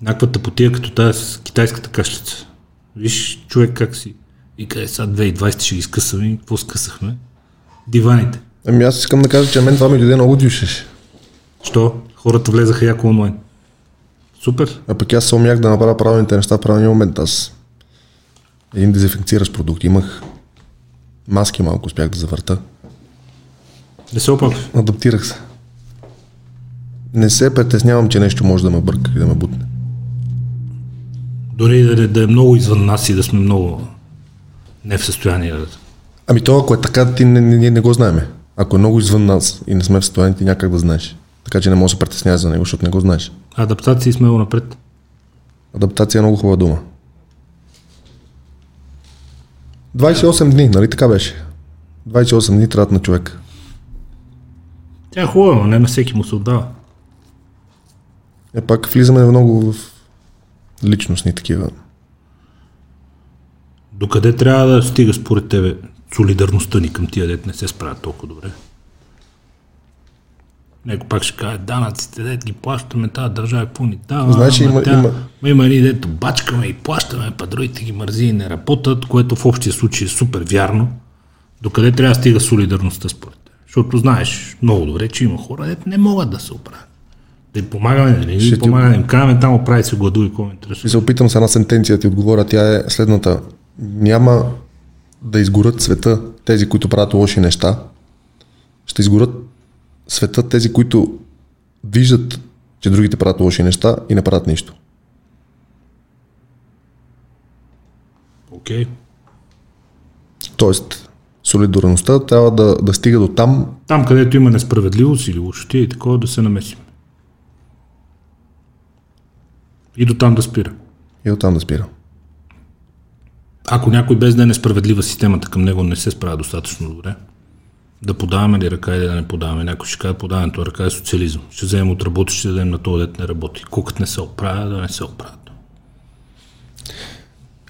Някаква 0.02 0.26
тъпотия 0.26 0.72
като 0.72 0.90
тази 0.90 1.24
с 1.24 1.40
китайската 1.44 1.90
кашлица. 1.90 2.46
Виж 2.96 3.46
човек 3.48 3.70
как 3.74 3.96
си. 3.96 4.14
И 4.58 4.66
къде 4.66 4.88
сега 4.88 5.08
2020 5.08 5.60
ще 5.60 5.74
ги 5.74 5.82
скъсаме 5.82 6.26
и 6.26 6.38
какво 6.38 6.56
скъсахме? 6.56 7.16
Диваните. 7.88 8.40
Ами 8.66 8.84
аз 8.84 8.98
искам 8.98 9.22
да 9.22 9.28
кажа, 9.28 9.50
че 9.50 9.60
мен 9.60 9.74
това 9.74 9.88
ми 9.88 9.98
дойде 9.98 10.14
много 10.14 10.36
дюшеш. 10.36 10.86
Що? 11.62 12.00
Хората 12.14 12.50
влезаха 12.50 12.84
яко 12.84 13.06
онлайн. 13.06 13.34
Супер. 14.42 14.80
А 14.88 14.94
пък 14.94 15.12
аз 15.12 15.24
се 15.24 15.34
умях 15.34 15.60
да 15.60 15.70
направя 15.70 15.96
правилните 15.96 16.36
неща 16.36 16.56
в 16.56 16.60
правилния 16.60 16.90
момент. 16.90 17.18
Аз 17.18 17.54
един 18.74 18.92
дезинфекциращ 18.92 19.52
продукт 19.52 19.84
имах. 19.84 20.22
Маски 21.28 21.62
малко 21.62 21.86
успях 21.86 22.08
да 22.08 22.18
завърта. 22.18 22.58
Не 24.14 24.20
се 24.20 24.30
опаквай. 24.30 24.62
Адаптирах 24.74 25.26
се. 25.26 25.34
Не 27.14 27.30
се 27.30 27.54
притеснявам, 27.54 28.08
че 28.08 28.20
нещо 28.20 28.44
може 28.44 28.64
да 28.64 28.70
ме 28.70 28.80
бърка 28.80 29.10
и 29.16 29.18
да 29.18 29.26
ме 29.26 29.34
бутне. 29.34 29.66
Дори 31.62 31.82
да, 31.82 32.08
да 32.08 32.22
е 32.22 32.26
много 32.26 32.56
извън 32.56 32.86
нас 32.86 33.08
и 33.08 33.14
да 33.14 33.22
сме 33.22 33.38
много 33.38 33.86
не 34.84 34.98
в 34.98 35.04
състояние. 35.04 35.54
Ами 36.26 36.40
то, 36.40 36.58
ако 36.58 36.74
е 36.74 36.80
така, 36.80 37.14
ти 37.14 37.24
не, 37.24 37.40
не, 37.40 37.70
не, 37.70 37.80
го 37.80 37.92
знаеме. 37.92 38.28
Ако 38.56 38.76
е 38.76 38.78
много 38.78 38.98
извън 38.98 39.26
нас 39.26 39.62
и 39.66 39.74
не 39.74 39.84
сме 39.84 40.00
в 40.00 40.04
състояние, 40.04 40.36
ти 40.36 40.44
някак 40.44 40.70
да 40.70 40.78
знаеш. 40.78 41.16
Така 41.44 41.60
че 41.60 41.70
не 41.70 41.76
можеш 41.76 41.94
да 41.94 41.96
се 41.96 41.98
притесняваш 41.98 42.40
за 42.40 42.48
него, 42.50 42.64
защото 42.64 42.84
не 42.84 42.90
го 42.90 43.00
знаеш. 43.00 43.32
Адаптации 43.54 44.12
сме 44.12 44.28
напред. 44.28 44.76
Адаптация 45.76 46.18
е 46.18 46.22
много 46.22 46.36
хубава 46.36 46.56
дума. 46.56 46.78
28 49.96 50.50
дни, 50.50 50.68
нали 50.68 50.90
така 50.90 51.08
беше? 51.08 51.34
28 52.08 52.56
дни 52.56 52.68
трябват 52.68 52.92
на 52.92 52.98
човек. 52.98 53.38
Тя 55.10 55.22
е 55.22 55.26
хубава, 55.26 55.54
но 55.54 55.64
не 55.64 55.78
на 55.78 55.86
всеки 55.86 56.14
му 56.14 56.24
се 56.24 56.34
отдава. 56.34 56.66
Е, 58.54 58.60
пак 58.60 58.86
влизаме 58.86 59.24
много 59.24 59.72
в 59.72 59.91
личностни 60.84 61.34
такива. 61.34 61.68
Докъде 63.92 64.36
трябва 64.36 64.66
да 64.66 64.82
стига 64.82 65.14
според 65.14 65.48
тебе 65.48 65.76
солидарността 66.16 66.80
ни 66.80 66.92
към 66.92 67.06
тия 67.06 67.26
дет 67.26 67.46
не 67.46 67.52
се 67.52 67.68
справят 67.68 68.00
толкова 68.02 68.34
добре? 68.34 68.50
Него 70.86 71.06
пак 71.08 71.22
ще 71.22 71.36
каже, 71.36 71.58
данъците, 71.58 72.22
дет 72.22 72.44
ги 72.44 72.52
плащаме, 72.52 73.08
тази 73.08 73.34
държава 73.34 73.66
какво 73.66 73.84
ни 73.86 73.98
дава. 74.08 74.34
Ама 74.34 74.50
има- 74.60 74.82
тя, 74.82 74.92
има- 74.92 75.12
Ма 75.42 75.48
има 75.48 75.64
едни, 75.66 75.80
дето 75.80 76.08
бачкаме 76.08 76.66
и 76.66 76.74
плащаме, 76.74 77.30
па 77.38 77.46
другите 77.46 77.84
ги 77.84 77.92
мързи 77.92 78.24
и 78.24 78.32
не 78.32 78.50
работят, 78.50 79.06
което 79.06 79.36
в 79.36 79.46
общия 79.46 79.72
случай 79.72 80.04
е 80.04 80.10
супер 80.10 80.44
вярно. 80.50 80.88
Докъде 81.62 81.92
трябва 81.92 82.14
да 82.14 82.20
стига 82.20 82.40
солидарността 82.40 83.08
според 83.08 83.38
теб? 83.38 83.52
Защото 83.66 83.98
знаеш 83.98 84.56
много 84.62 84.86
добре, 84.86 85.08
че 85.08 85.24
има 85.24 85.38
хора, 85.38 85.66
дето 85.66 85.88
не 85.88 85.98
могат 85.98 86.30
да 86.30 86.40
се 86.40 86.52
оправят. 86.54 86.88
Да 87.52 87.58
им 87.58 87.70
помагаме, 87.70 88.10
да 88.12 88.26
не 88.26 88.40
Ще 88.40 88.54
им 88.54 88.60
помагаме, 88.60 88.90
да 88.90 88.96
им 88.96 89.06
казваме, 89.06 89.40
там 89.40 89.54
оправи 89.54 89.84
се 89.84 89.96
гладуй, 89.96 90.28
какво 90.28 90.44
ме 90.44 90.52
интересува. 90.52 90.88
Се 90.88 90.98
опитам 90.98 91.28
с 91.28 91.34
една 91.34 91.48
сентенция 91.48 91.96
да 91.96 92.00
ти 92.00 92.06
отговоря. 92.06 92.44
Тя 92.44 92.76
е 92.76 92.82
следната. 92.88 93.40
Няма 93.78 94.44
да 95.22 95.40
изгорят 95.40 95.80
света 95.80 96.20
тези, 96.44 96.68
които 96.68 96.88
правят 96.88 97.14
лоши 97.14 97.40
неща. 97.40 97.78
Ще 98.86 99.02
изгорят 99.02 99.30
света 100.08 100.48
тези, 100.48 100.72
които 100.72 101.18
виждат, 101.84 102.40
че 102.80 102.90
другите 102.90 103.16
правят 103.16 103.40
лоши 103.40 103.62
неща 103.62 103.96
и 104.08 104.14
не 104.14 104.22
правят 104.22 104.46
нищо. 104.46 104.74
Окей. 108.50 108.86
Тоест, 110.56 111.10
солидарността 111.42 112.26
трябва 112.26 112.50
да, 112.50 112.76
да 112.82 112.94
стига 112.94 113.18
до 113.18 113.28
там, 113.28 113.66
Там, 113.86 114.04
където 114.04 114.36
има 114.36 114.50
несправедливост 114.50 115.28
или 115.28 115.38
лошотия 115.38 115.82
и 115.82 115.88
такова, 115.88 116.18
да 116.18 116.26
се 116.26 116.42
намесим. 116.42 116.78
И 119.96 120.06
до 120.06 120.14
там 120.14 120.34
да 120.34 120.42
спира. 120.42 120.72
и 121.26 121.30
до 121.30 121.36
там 121.36 121.54
да 121.54 121.60
спира. 121.60 121.86
Ако 123.68 123.90
някой 123.90 124.16
без 124.16 124.34
да 124.34 124.42
е 124.42 124.46
несправедлива 124.46 125.02
системата 125.02 125.48
към 125.48 125.62
него 125.62 125.82
не 125.82 125.96
се 125.96 126.10
справя 126.10 126.36
достатъчно 126.36 126.88
добре, 126.88 127.14
да 128.02 128.14
подаваме 128.14 128.58
ли 128.58 128.70
ръка 128.70 128.96
или 128.96 129.06
да 129.06 129.14
не 129.14 129.28
подаваме. 129.28 129.64
Някой 129.64 129.86
ще 129.86 129.98
каже, 129.98 130.14
подаването 130.14 130.66
ръка 130.66 130.84
е 130.84 130.90
социализъм. 130.90 131.42
Ще 131.50 131.66
вземем 131.66 131.90
от 131.90 132.02
работи, 132.02 132.34
ще 132.34 132.48
дадем 132.48 132.70
на 132.70 132.78
този 132.78 133.06
дет 133.06 133.18
не 133.18 133.28
работи. 133.28 133.64
Кукът 133.70 134.00
не 134.00 134.06
се 134.06 134.20
оправя, 134.20 134.68
да 134.68 134.80
не 134.80 134.88
се 134.88 135.04
оправят. 135.04 135.50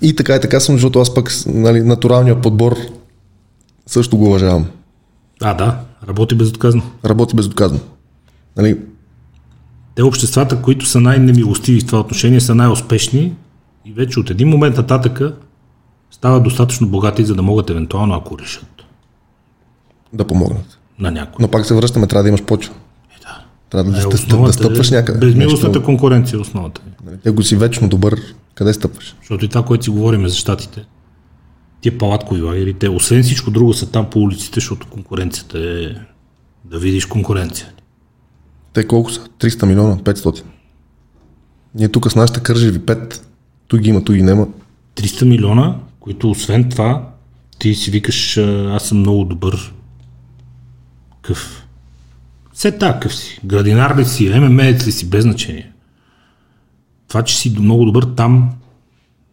И 0.03 0.17
така 0.17 0.37
и 0.37 0.41
така 0.41 0.61
съм, 0.61 0.75
защото 0.75 1.01
аз 1.01 1.15
пък 1.15 1.31
нали, 1.47 1.81
натуралния 1.81 2.41
подбор 2.41 2.77
също 3.87 4.17
го 4.17 4.27
уважавам. 4.27 4.67
А, 5.43 5.55
да, 5.55 5.81
работи 6.09 6.35
безотказно. 6.35 6.83
Работи 7.05 7.37
безотказно. 7.37 7.81
Нали, 8.57 8.79
Те 9.95 10.03
обществата, 10.03 10.63
които 10.63 10.87
са 10.87 11.01
най-немилостиви 11.01 11.81
в 11.81 11.87
това 11.87 12.01
отношение, 12.01 12.41
са 12.41 12.55
най-успешни 12.55 13.33
и 13.85 13.93
вече 13.93 14.21
от 14.21 14.31
един 14.31 14.49
момент 14.49 14.77
нататъка 14.77 15.35
стават 16.11 16.43
достатъчно 16.43 16.89
богати, 16.89 17.25
за 17.25 17.35
да 17.35 17.43
могат 17.43 17.71
евентуално, 17.71 18.15
ако 18.15 18.39
решат 18.39 18.67
да 20.13 20.27
помогнат. 20.27 20.79
на 20.99 21.11
някой. 21.11 21.43
Но 21.43 21.49
пак 21.49 21.67
се 21.67 21.75
връщаме, 21.75 22.07
трябва 22.07 22.23
да 22.23 22.29
имаш 22.29 22.43
почва. 22.43 22.75
Е, 23.11 23.21
да. 23.21 23.45
Трябва 23.71 23.91
да, 23.93 23.99
Е, 23.99 24.03
да, 24.03 24.37
да, 24.37 24.53
стъпваш 24.53 24.91
е 24.91 24.95
някъде. 24.95 25.19
Безмилостната 25.19 25.69
Нещо- 25.69 25.85
конкуренция 25.85 26.37
е 26.37 26.41
основата. 26.41 26.81
Нали, 27.07 27.19
Ти 27.19 27.29
ако 27.29 27.43
си 27.43 27.57
вечно 27.57 27.89
добър, 27.89 28.21
къде 28.55 28.73
стъпваш? 28.73 29.17
Защото 29.21 29.45
и 29.45 29.49
това, 29.49 29.65
което 29.65 29.85
си 29.85 29.91
говорим 29.91 30.29
за 30.29 30.37
щатите, 30.37 30.85
тия 31.81 31.99
палаткови 31.99 32.43
лагери, 32.43 32.75
те 32.75 32.89
освен 32.89 33.23
всичко 33.23 33.51
друго 33.51 33.73
са 33.75 33.91
там 33.91 34.11
по 34.11 34.19
улиците, 34.19 34.55
защото 34.55 34.87
конкуренцията 34.91 35.59
е 35.59 35.87
да 36.65 36.79
видиш 36.79 37.07
конкуренция. 37.07 37.69
Те 38.73 38.87
колко 38.87 39.11
са? 39.11 39.21
300 39.21 39.67
милиона, 39.67 39.97
500. 39.97 40.43
Ние 41.75 41.89
тук 41.89 42.11
с 42.11 42.17
нашите 42.17 42.41
кържеви 42.41 42.81
5. 42.81 43.23
Той 43.69 43.81
ги 43.81 43.91
има, 43.91 44.05
той 44.05 44.17
ги 44.17 44.23
нема. 44.23 44.47
300 44.97 45.25
милиона, 45.25 45.77
които 46.01 46.31
освен 46.31 46.69
това, 46.69 47.09
ти 47.59 47.75
си 47.75 47.91
викаш, 47.91 48.37
аз 48.37 48.85
съм 48.85 48.99
много 48.99 49.25
добър. 49.25 49.75
Къв. 51.23 51.67
Все 52.53 52.79
такъв 52.79 53.17
си. 53.17 53.41
Градинар 53.45 53.97
ли 53.99 54.05
си, 54.05 54.29
ММЕ 54.29 54.73
ли 54.73 54.93
си, 54.93 55.11
без 55.11 55.23
значение. 55.23 55.73
Това, 57.09 57.23
че 57.23 57.39
си 57.39 57.57
много 57.61 57.85
добър 57.85 58.07
там, 58.17 58.51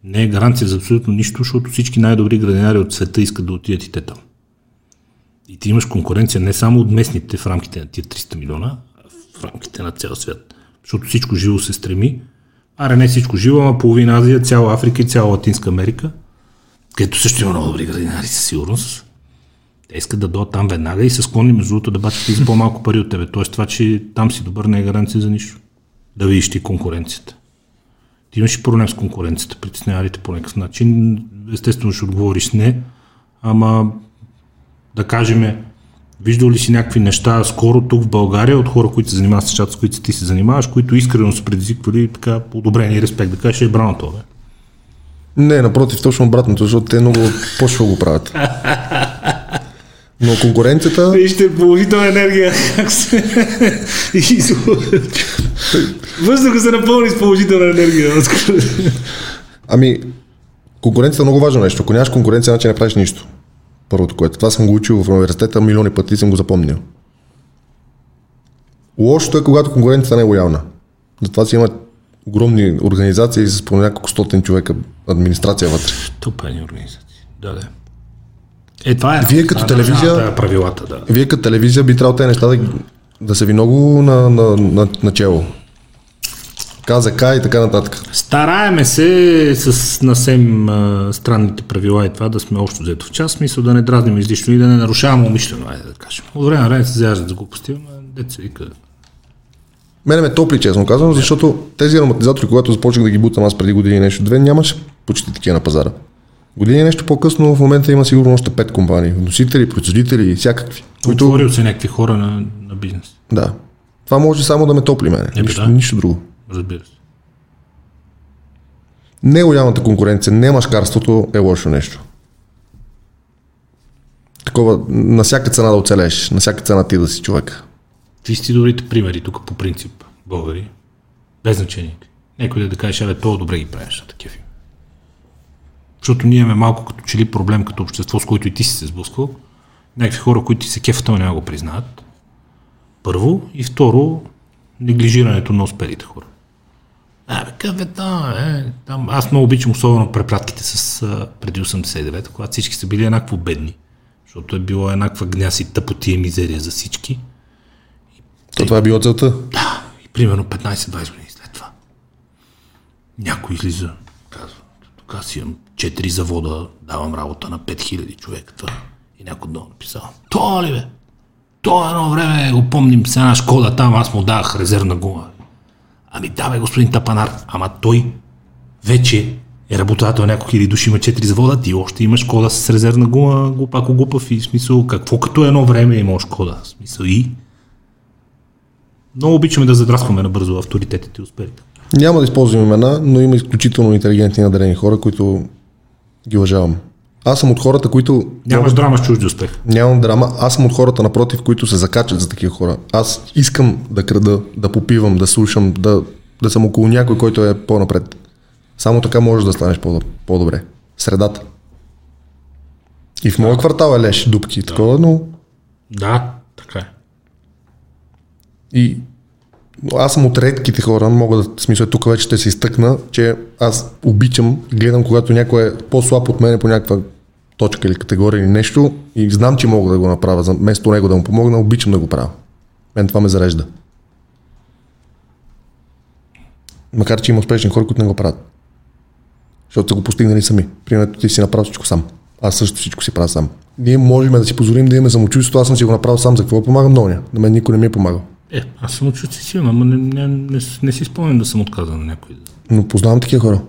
не 0.04 0.22
е 0.22 0.28
гаранция 0.28 0.68
за 0.68 0.76
абсолютно 0.76 1.12
нищо, 1.12 1.38
защото 1.38 1.70
всички 1.70 2.00
най-добри 2.00 2.38
градинари 2.38 2.78
от 2.78 2.92
света 2.92 3.20
искат 3.20 3.46
да 3.46 3.52
отидат 3.52 3.84
и 3.84 3.92
те 3.92 4.00
там. 4.00 4.16
И 5.48 5.56
ти 5.56 5.70
имаш 5.70 5.84
конкуренция 5.84 6.40
не 6.40 6.52
само 6.52 6.80
от 6.80 6.90
местните 6.90 7.36
в 7.36 7.46
рамките 7.46 7.80
на 7.80 7.86
тия 7.86 8.04
300 8.04 8.36
милиона, 8.36 8.78
в 9.40 9.44
рамките 9.44 9.82
на 9.82 9.90
цял 9.90 10.14
свят. 10.14 10.54
Защото 10.84 11.06
всичко 11.06 11.36
живо 11.36 11.58
се 11.58 11.72
стреми. 11.72 12.20
Аре 12.76 12.96
не 12.96 13.08
всичко 13.08 13.36
живо, 13.36 13.60
ама 13.60 13.78
половина 13.78 14.18
Азия, 14.18 14.40
цяла 14.40 14.74
Африка 14.74 15.02
и 15.02 15.08
цяла 15.08 15.30
Латинска 15.30 15.68
Америка, 15.68 16.10
където 16.96 17.20
също 17.20 17.42
има 17.42 17.50
много 17.50 17.66
добри 17.66 17.86
градинари 17.86 18.26
със 18.26 18.44
сигурност. 18.44 19.06
Те 19.88 19.98
искат 19.98 20.20
да 20.20 20.28
дойдат 20.28 20.52
там 20.52 20.68
веднага 20.68 21.04
и 21.04 21.10
са 21.10 21.22
склонни 21.22 21.52
между 21.52 21.68
другото 21.68 21.90
да 21.90 21.98
бачат 21.98 22.28
и 22.28 22.32
за 22.32 22.44
по-малко 22.44 22.82
пари 22.82 22.98
от 22.98 23.08
тебе. 23.08 23.26
Тоест 23.26 23.52
това, 23.52 23.66
че 23.66 24.04
там 24.14 24.30
си 24.30 24.44
добър 24.44 24.64
не 24.64 24.80
е 24.80 24.82
гаранция 24.82 25.20
за 25.20 25.30
нищо. 25.30 25.60
Да 26.16 26.26
видиш 26.26 26.50
ти 26.50 26.62
конкуренцията. 26.62 27.36
Ти 28.30 28.38
имаш 28.38 28.54
и 28.54 28.62
проблем 28.62 28.88
с 28.88 28.94
конкуренцията, 28.94 29.56
притеснява 29.60 30.04
ли 30.04 30.10
те 30.10 30.20
по 30.20 30.32
някакъв 30.32 30.56
начин. 30.56 31.18
Естествено 31.52 31.92
ще 31.92 32.04
отговориш 32.04 32.52
не, 32.52 32.80
ама 33.42 33.92
да 34.94 35.04
кажем, 35.04 35.64
виждал 36.24 36.50
ли 36.50 36.58
си 36.58 36.72
някакви 36.72 37.00
неща 37.00 37.44
скоро 37.44 37.80
тук 37.80 38.02
в 38.02 38.08
България 38.08 38.58
от 38.58 38.68
хора, 38.68 38.88
които 38.88 39.10
се 39.10 39.16
занимават 39.16 39.44
с 39.44 39.46
нещата, 39.46 39.72
с 39.72 39.76
които 39.76 40.00
ти 40.00 40.12
се 40.12 40.24
занимаваш, 40.24 40.66
които 40.66 40.96
искрено 40.96 41.32
са 41.32 41.42
предизвиквали 41.42 42.08
така 42.08 42.40
одобрение 42.54 42.98
и 42.98 43.02
респект, 43.02 43.30
да 43.30 43.36
кажеш, 43.36 43.60
е 43.60 43.68
браво 43.68 43.94
това, 43.98 44.12
бе. 44.12 44.18
Не, 45.36 45.62
напротив, 45.62 46.02
точно 46.02 46.26
обратното, 46.26 46.64
защото 46.64 46.86
те 46.86 47.00
много 47.00 47.20
по-шо 47.58 47.86
го 47.86 47.98
правят. 47.98 48.34
Но 50.20 50.36
конкуренцията, 50.40 51.10
Вижте 51.10 51.56
положителна 51.56 52.06
енергия, 52.06 52.52
как 52.76 52.92
се... 52.92 53.24
Въздуха 56.22 56.60
се 56.60 56.70
напълни 56.70 57.10
с 57.10 57.18
положителна 57.18 57.70
енергия. 57.70 58.12
ами, 59.68 59.98
конкуренцията 60.80 61.22
е 61.22 61.24
много 61.24 61.40
важно 61.40 61.60
нещо. 61.60 61.82
Ако 61.82 61.92
нямаш 61.92 62.08
конкуренция, 62.08 62.52
значи 62.52 62.68
не 62.68 62.74
правиш 62.74 62.94
нищо. 62.94 63.26
Първото, 63.90 64.16
което. 64.16 64.38
Това 64.38 64.50
съм 64.50 64.66
го 64.66 64.74
учил 64.74 65.02
в 65.02 65.08
университета 65.08 65.60
милиони 65.60 65.90
пъти 65.90 66.16
съм 66.16 66.30
го 66.30 66.36
запомнил. 66.36 66.76
Лошото 68.98 69.38
е, 69.38 69.44
когато 69.44 69.72
конкуренцията 69.72 70.16
не 70.16 70.22
е 70.22 70.24
лоялна. 70.24 70.60
Затова 71.22 71.44
си 71.46 71.54
има 71.56 71.68
огромни 72.26 72.78
организации 72.82 73.46
с 73.46 73.64
по 73.64 73.76
няколко 73.76 74.10
стотин 74.10 74.42
човека 74.42 74.74
администрация 75.08 75.68
вътре. 75.70 75.92
Тупени 76.20 76.62
организации. 76.62 77.26
Да, 77.42 77.52
да. 77.54 77.60
Е, 78.84 78.94
това 78.94 79.18
е. 79.18 79.22
Вие 79.28 79.46
като 79.46 79.64
е 79.64 79.66
телевизия- 79.66 80.14
държавата, 80.14 80.34
правилата, 80.34 80.86
да. 80.86 81.02
Вие 81.08 81.28
като 81.28 81.42
телевизия 81.42 81.84
би 81.84 81.96
трябвало 81.96 82.16
тези 82.16 82.26
неща 82.28 82.46
да, 82.46 82.58
да 83.20 83.34
са 83.34 83.44
ви 83.44 83.52
много 83.52 84.02
на, 84.02 84.30
на, 84.30 84.56
на, 84.56 84.88
начало. 85.02 85.44
КЗК 86.86 87.22
и 87.38 87.42
така 87.42 87.60
нататък. 87.60 88.02
Стараеме 88.12 88.84
се 88.84 89.54
с 89.56 90.02
насем 90.02 90.68
а, 90.68 91.08
странните 91.12 91.62
правила 91.62 92.06
и 92.06 92.08
това 92.08 92.28
да 92.28 92.40
сме 92.40 92.58
общо 92.58 92.82
взето 92.82 93.06
в 93.06 93.10
час, 93.10 93.32
смисъл 93.32 93.64
да 93.64 93.74
не 93.74 93.82
дразним 93.82 94.18
излишно 94.18 94.54
и 94.54 94.58
да 94.58 94.66
не 94.66 94.76
нарушаваме 94.76 95.26
умишлено, 95.26 95.66
айде 95.68 95.82
да 95.82 95.94
кажем. 95.94 96.24
От 96.34 96.46
време 96.46 96.62
на 96.62 96.68
време 96.68 96.84
се 96.84 96.98
заяждат 96.98 97.28
за 97.28 97.34
глупости, 97.34 97.72
но 97.72 98.22
деца 98.22 98.42
вика. 98.42 98.64
Мене 100.06 100.22
ме 100.22 100.34
топли, 100.34 100.60
честно 100.60 100.86
казвам, 100.86 101.14
защото 101.14 101.58
тези 101.76 101.96
ароматизатори, 101.96 102.46
когато 102.46 102.72
започнах 102.72 103.04
да 103.04 103.10
ги 103.10 103.18
бутам 103.18 103.44
аз 103.44 103.58
преди 103.58 103.72
години 103.72 104.00
нещо, 104.00 104.24
две, 104.24 104.38
нямаше 104.38 104.74
почти 105.06 105.32
такива 105.32 105.54
на 105.54 105.60
пазара. 105.60 105.90
Години 106.56 106.82
нещо 106.82 107.06
по-късно, 107.06 107.54
в 107.54 107.60
момента 107.60 107.92
има 107.92 108.04
сигурно 108.04 108.32
още 108.34 108.50
пет 108.50 108.72
компании. 108.72 109.10
Вносители, 109.10 109.68
производители 109.68 110.30
и 110.30 110.34
всякакви. 110.34 110.84
Които... 111.04 111.24
Отворил 111.24 111.50
се 111.50 111.62
някакви 111.62 111.88
хора 111.88 112.16
на, 112.16 112.42
на 112.68 112.74
бизнес. 112.74 113.14
Да. 113.32 113.52
Това 114.04 114.18
може 114.18 114.44
само 114.44 114.66
да 114.66 114.74
ме 114.74 114.80
топли 114.80 115.10
мене. 115.10 115.26
Нищо, 115.42 115.60
да. 115.60 115.68
нищо 115.68 115.96
друго. 115.96 116.22
Разбира 116.50 116.84
се. 116.84 116.92
Неголямата 119.22 119.82
конкуренция, 119.82 120.32
не 120.32 120.52
машкарството 120.52 121.28
е 121.34 121.38
лошо 121.38 121.68
нещо. 121.68 122.02
Такова, 124.44 124.80
на 124.88 125.22
всяка 125.22 125.50
цена 125.50 125.68
да 125.68 125.76
оцелеш, 125.76 126.30
на 126.30 126.40
всяка 126.40 126.62
цена 126.62 126.88
ти 126.88 126.98
да 126.98 127.08
си 127.08 127.22
човек. 127.22 127.64
Ти 128.22 128.34
си 128.34 128.52
добрите 128.52 128.88
примери 128.88 129.20
тук 129.20 129.46
по 129.46 129.54
принцип, 129.54 130.04
българи. 130.26 130.70
Без 131.44 131.56
значение. 131.56 131.96
Някой 132.38 132.62
да, 132.62 132.68
да 132.68 132.76
кажеш, 132.76 133.00
абе, 133.00 133.14
то 133.14 133.36
добре 133.36 133.58
ги 133.58 133.66
правиш 133.66 134.00
на 134.00 134.06
такива. 134.06 134.34
Защото 135.98 136.26
ние 136.26 136.38
имаме 136.38 136.54
малко 136.54 136.84
като 136.84 137.04
че 137.04 137.18
ли 137.18 137.30
проблем 137.30 137.64
като 137.64 137.82
общество, 137.82 138.20
с 138.20 138.24
който 138.24 138.48
и 138.48 138.54
ти 138.54 138.64
си 138.64 138.74
се 138.74 138.86
сблъсквал. 138.86 139.34
Някакви 139.96 140.18
хора, 140.18 140.44
които 140.44 140.60
ти 140.60 140.68
се 140.68 140.80
кефат, 140.80 141.08
но 141.08 141.18
няма 141.18 141.34
го 141.34 141.44
признаят. 141.44 142.04
Първо. 143.02 143.50
И 143.54 143.64
второ, 143.64 144.22
неглижирането 144.80 145.52
на 145.52 145.64
успелите 145.64 146.04
хора. 146.04 146.26
Абе, 147.32 147.50
къде 147.58 147.84
там, 147.84 148.30
е, 148.30 148.72
там. 148.86 149.08
Аз 149.10 149.30
много 149.30 149.44
обичам 149.44 149.72
особено 149.72 150.12
препратките 150.12 150.62
с 150.62 151.02
а, 151.02 151.28
преди 151.40 151.62
89 151.62 152.28
когато 152.28 152.52
всички 152.52 152.74
са 152.74 152.86
били 152.86 153.04
еднакво 153.04 153.36
бедни. 153.36 153.76
Защото 154.26 154.56
е 154.56 154.58
било 154.58 154.90
еднаква 154.90 155.26
гняз 155.26 155.60
и 155.60 155.72
тъпоти 155.72 156.12
и 156.12 156.18
мизерия 156.18 156.60
за 156.60 156.70
всички. 156.70 157.20
То 158.56 158.64
това 158.66 158.78
е 158.78 158.82
било 158.82 159.00
целта. 159.00 159.30
Да, 159.30 159.82
и 160.04 160.08
примерно 160.08 160.44
15-20 160.44 160.90
години 160.90 161.26
след 161.28 161.52
това. 161.52 161.70
Някой 163.18 163.56
излиза, 163.56 163.90
казва, 164.30 164.56
тук 164.96 165.14
аз 165.14 165.36
имам 165.36 165.56
4 165.74 166.08
завода, 166.08 166.68
давам 166.82 167.14
работа 167.14 167.48
на 167.48 167.58
5000 167.58 168.16
човека. 168.16 168.54
Това. 168.54 168.72
И 169.18 169.24
някой 169.24 169.52
долу 169.52 169.68
написал, 169.68 170.02
то 170.30 170.62
ли 170.62 170.72
бе? 170.72 170.84
То 171.62 171.88
едно 171.88 172.10
време 172.10 172.52
го 172.52 172.70
помним 172.70 173.06
с 173.06 173.16
една 173.16 173.34
шкода 173.34 173.76
там, 173.76 173.94
аз 173.94 174.14
му 174.14 174.22
давах 174.22 174.60
резервна 174.60 174.96
гума. 174.96 175.30
Ами 176.10 176.28
да 176.28 176.50
бе, 176.50 176.58
господин 176.58 176.90
Тапанар, 176.90 177.30
ама 177.48 177.70
той 177.80 178.12
вече 178.84 179.34
е 179.70 179.78
работодател 179.78 180.26
няколко 180.26 180.50
хиляди 180.50 180.66
души, 180.66 180.90
има 180.90 180.98
4 180.98 181.24
завода, 181.24 181.60
ти 181.60 181.74
още 181.74 182.04
имаш 182.04 182.24
кода 182.24 182.50
с 182.50 182.70
резервна 182.70 183.06
гума, 183.06 183.50
глупако 183.50 183.94
глупав 183.94 184.30
и 184.30 184.40
смисъл, 184.40 184.86
какво 184.86 185.20
като 185.20 185.44
едно 185.44 185.64
време 185.64 185.96
имаш 185.96 186.24
кода, 186.24 186.58
смисъл 186.64 187.04
и 187.04 187.30
много 189.16 189.34
обичаме 189.34 189.66
да 189.66 189.74
задраскваме 189.74 190.22
набързо 190.22 190.58
авторитетите 190.58 191.20
и 191.20 191.22
успехите. 191.22 191.62
Няма 191.92 192.18
да 192.20 192.24
използвам 192.24 192.64
имена, 192.64 193.00
но 193.02 193.20
има 193.20 193.36
изключително 193.36 193.94
интелигентни 193.94 194.42
надарени 194.42 194.74
хора, 194.74 195.00
които 195.00 195.48
ги 196.28 196.36
уважавам. 196.36 196.76
Аз 197.24 197.40
съм 197.40 197.50
от 197.50 197.60
хората, 197.60 197.88
които... 197.88 198.24
Нямаш 198.46 198.72
драма 198.72 198.98
с 198.98 199.02
чужди 199.02 199.26
успех. 199.26 199.50
Нямам 199.66 200.00
драма. 200.00 200.32
Аз 200.38 200.54
съм 200.54 200.66
от 200.66 200.72
хората, 200.72 201.02
напротив, 201.02 201.42
които 201.42 201.66
се 201.66 201.76
закачат 201.76 202.20
за 202.20 202.28
такива 202.28 202.54
хора. 202.54 202.76
Аз 202.92 203.22
искам 203.34 203.78
да 203.90 204.06
крада, 204.06 204.40
да 204.56 204.72
попивам, 204.72 205.16
да 205.16 205.26
слушам, 205.26 205.72
да, 205.78 206.02
да 206.42 206.50
съм 206.50 206.64
около 206.66 206.88
някой, 206.88 207.18
който 207.18 207.44
е 207.44 207.66
по-напред. 207.66 208.16
Само 208.78 209.00
така 209.00 209.20
можеш 209.20 209.44
да 209.44 209.52
станеш 209.52 209.78
по- 209.78 210.00
по-добре. 210.26 210.64
Средата. 210.96 211.40
И 213.24 213.30
в 213.30 213.38
моя 213.38 213.56
квартал 213.56 213.94
е 213.96 214.00
леш, 214.00 214.24
дупки 214.28 214.60
и 214.60 214.62
такова, 214.62 214.98
но 214.98 215.20
Да, 215.90 216.30
така 216.56 216.78
е. 216.78 216.88
И 218.72 218.96
аз 219.96 220.14
съм 220.14 220.26
от 220.26 220.38
редките 220.38 220.82
хора, 220.82 221.08
мога 221.08 221.36
да, 221.36 221.42
в 221.42 221.60
смисъл 221.60 221.86
тук 221.86 222.04
вече 222.04 222.22
ще 222.22 222.38
се 222.38 222.48
изтъкна, 222.48 222.96
че 223.10 223.34
аз 223.60 223.90
обичам, 224.04 224.62
гледам 224.72 225.04
когато 225.04 225.32
някой 225.32 225.68
е 225.68 225.76
по-слаб 225.76 226.28
от 226.28 226.40
мен 226.40 226.58
по 226.58 226.68
някаква 226.68 226.98
точка 227.60 227.88
или 227.88 227.94
категория 227.94 228.40
или 228.40 228.48
нещо 228.48 228.94
и 229.14 229.30
знам, 229.30 229.56
че 229.56 229.66
мога 229.66 229.92
да 229.92 229.98
го 229.98 230.08
направя, 230.08 230.42
вместо 230.42 230.90
него 230.90 231.08
да 231.08 231.16
му 231.16 231.24
помогна, 231.24 231.58
обичам 231.58 231.92
да 231.92 231.98
го 231.98 232.06
правя. 232.06 232.28
Мен 232.96 233.08
това 233.08 233.20
ме 233.20 233.28
зарежда. 233.28 233.66
Макар, 236.92 237.20
че 237.20 237.32
има 237.32 237.38
успешни 237.38 237.70
хора, 237.70 237.86
които 237.86 238.02
не 238.02 238.08
го 238.08 238.14
правят. 238.14 238.46
Защото 239.68 239.88
са 239.88 239.94
го 239.94 240.04
постигнали 240.04 240.42
сами. 240.42 240.66
Примерно 240.84 241.12
ти 241.12 241.28
си 241.28 241.40
направил 241.40 241.64
всичко 241.64 241.86
сам. 241.86 242.04
Аз 242.42 242.54
също 242.54 242.76
всичко 242.76 243.04
си 243.04 243.10
правя 243.10 243.28
сам. 243.28 243.48
Ние 243.78 243.98
можем 243.98 244.32
да 244.32 244.44
си 244.44 244.56
позволим 244.56 244.86
да 244.86 244.96
имаме 244.96 245.10
самочувствието, 245.10 245.58
аз 245.58 245.66
съм 245.66 245.76
си 245.76 245.84
го 245.84 245.92
направил 245.92 246.18
сам, 246.18 246.36
за 246.36 246.42
какво 246.42 246.62
помагам 246.62 246.90
много. 246.90 247.08
На 247.08 247.40
мен 247.40 247.52
никой 247.52 247.72
не 247.72 247.78
ми 247.78 247.86
е 247.86 247.92
помагал. 247.92 248.22
Е, 248.52 248.60
аз 248.80 248.92
съм 248.92 249.08
от 249.08 249.16
си 249.16 249.44
силна, 249.44 249.70
ама 249.70 249.84
не, 249.84 249.96
не, 249.96 250.26
не, 250.26 250.60
не, 250.82 250.92
си 250.92 251.04
спомням 251.04 251.38
да 251.38 251.44
съм 251.44 251.60
отказан 251.60 251.98
на 251.98 252.04
някой. 252.04 252.36
Но 252.70 252.88
познавам 252.88 253.20
такива 253.20 253.40
хора, 253.40 253.60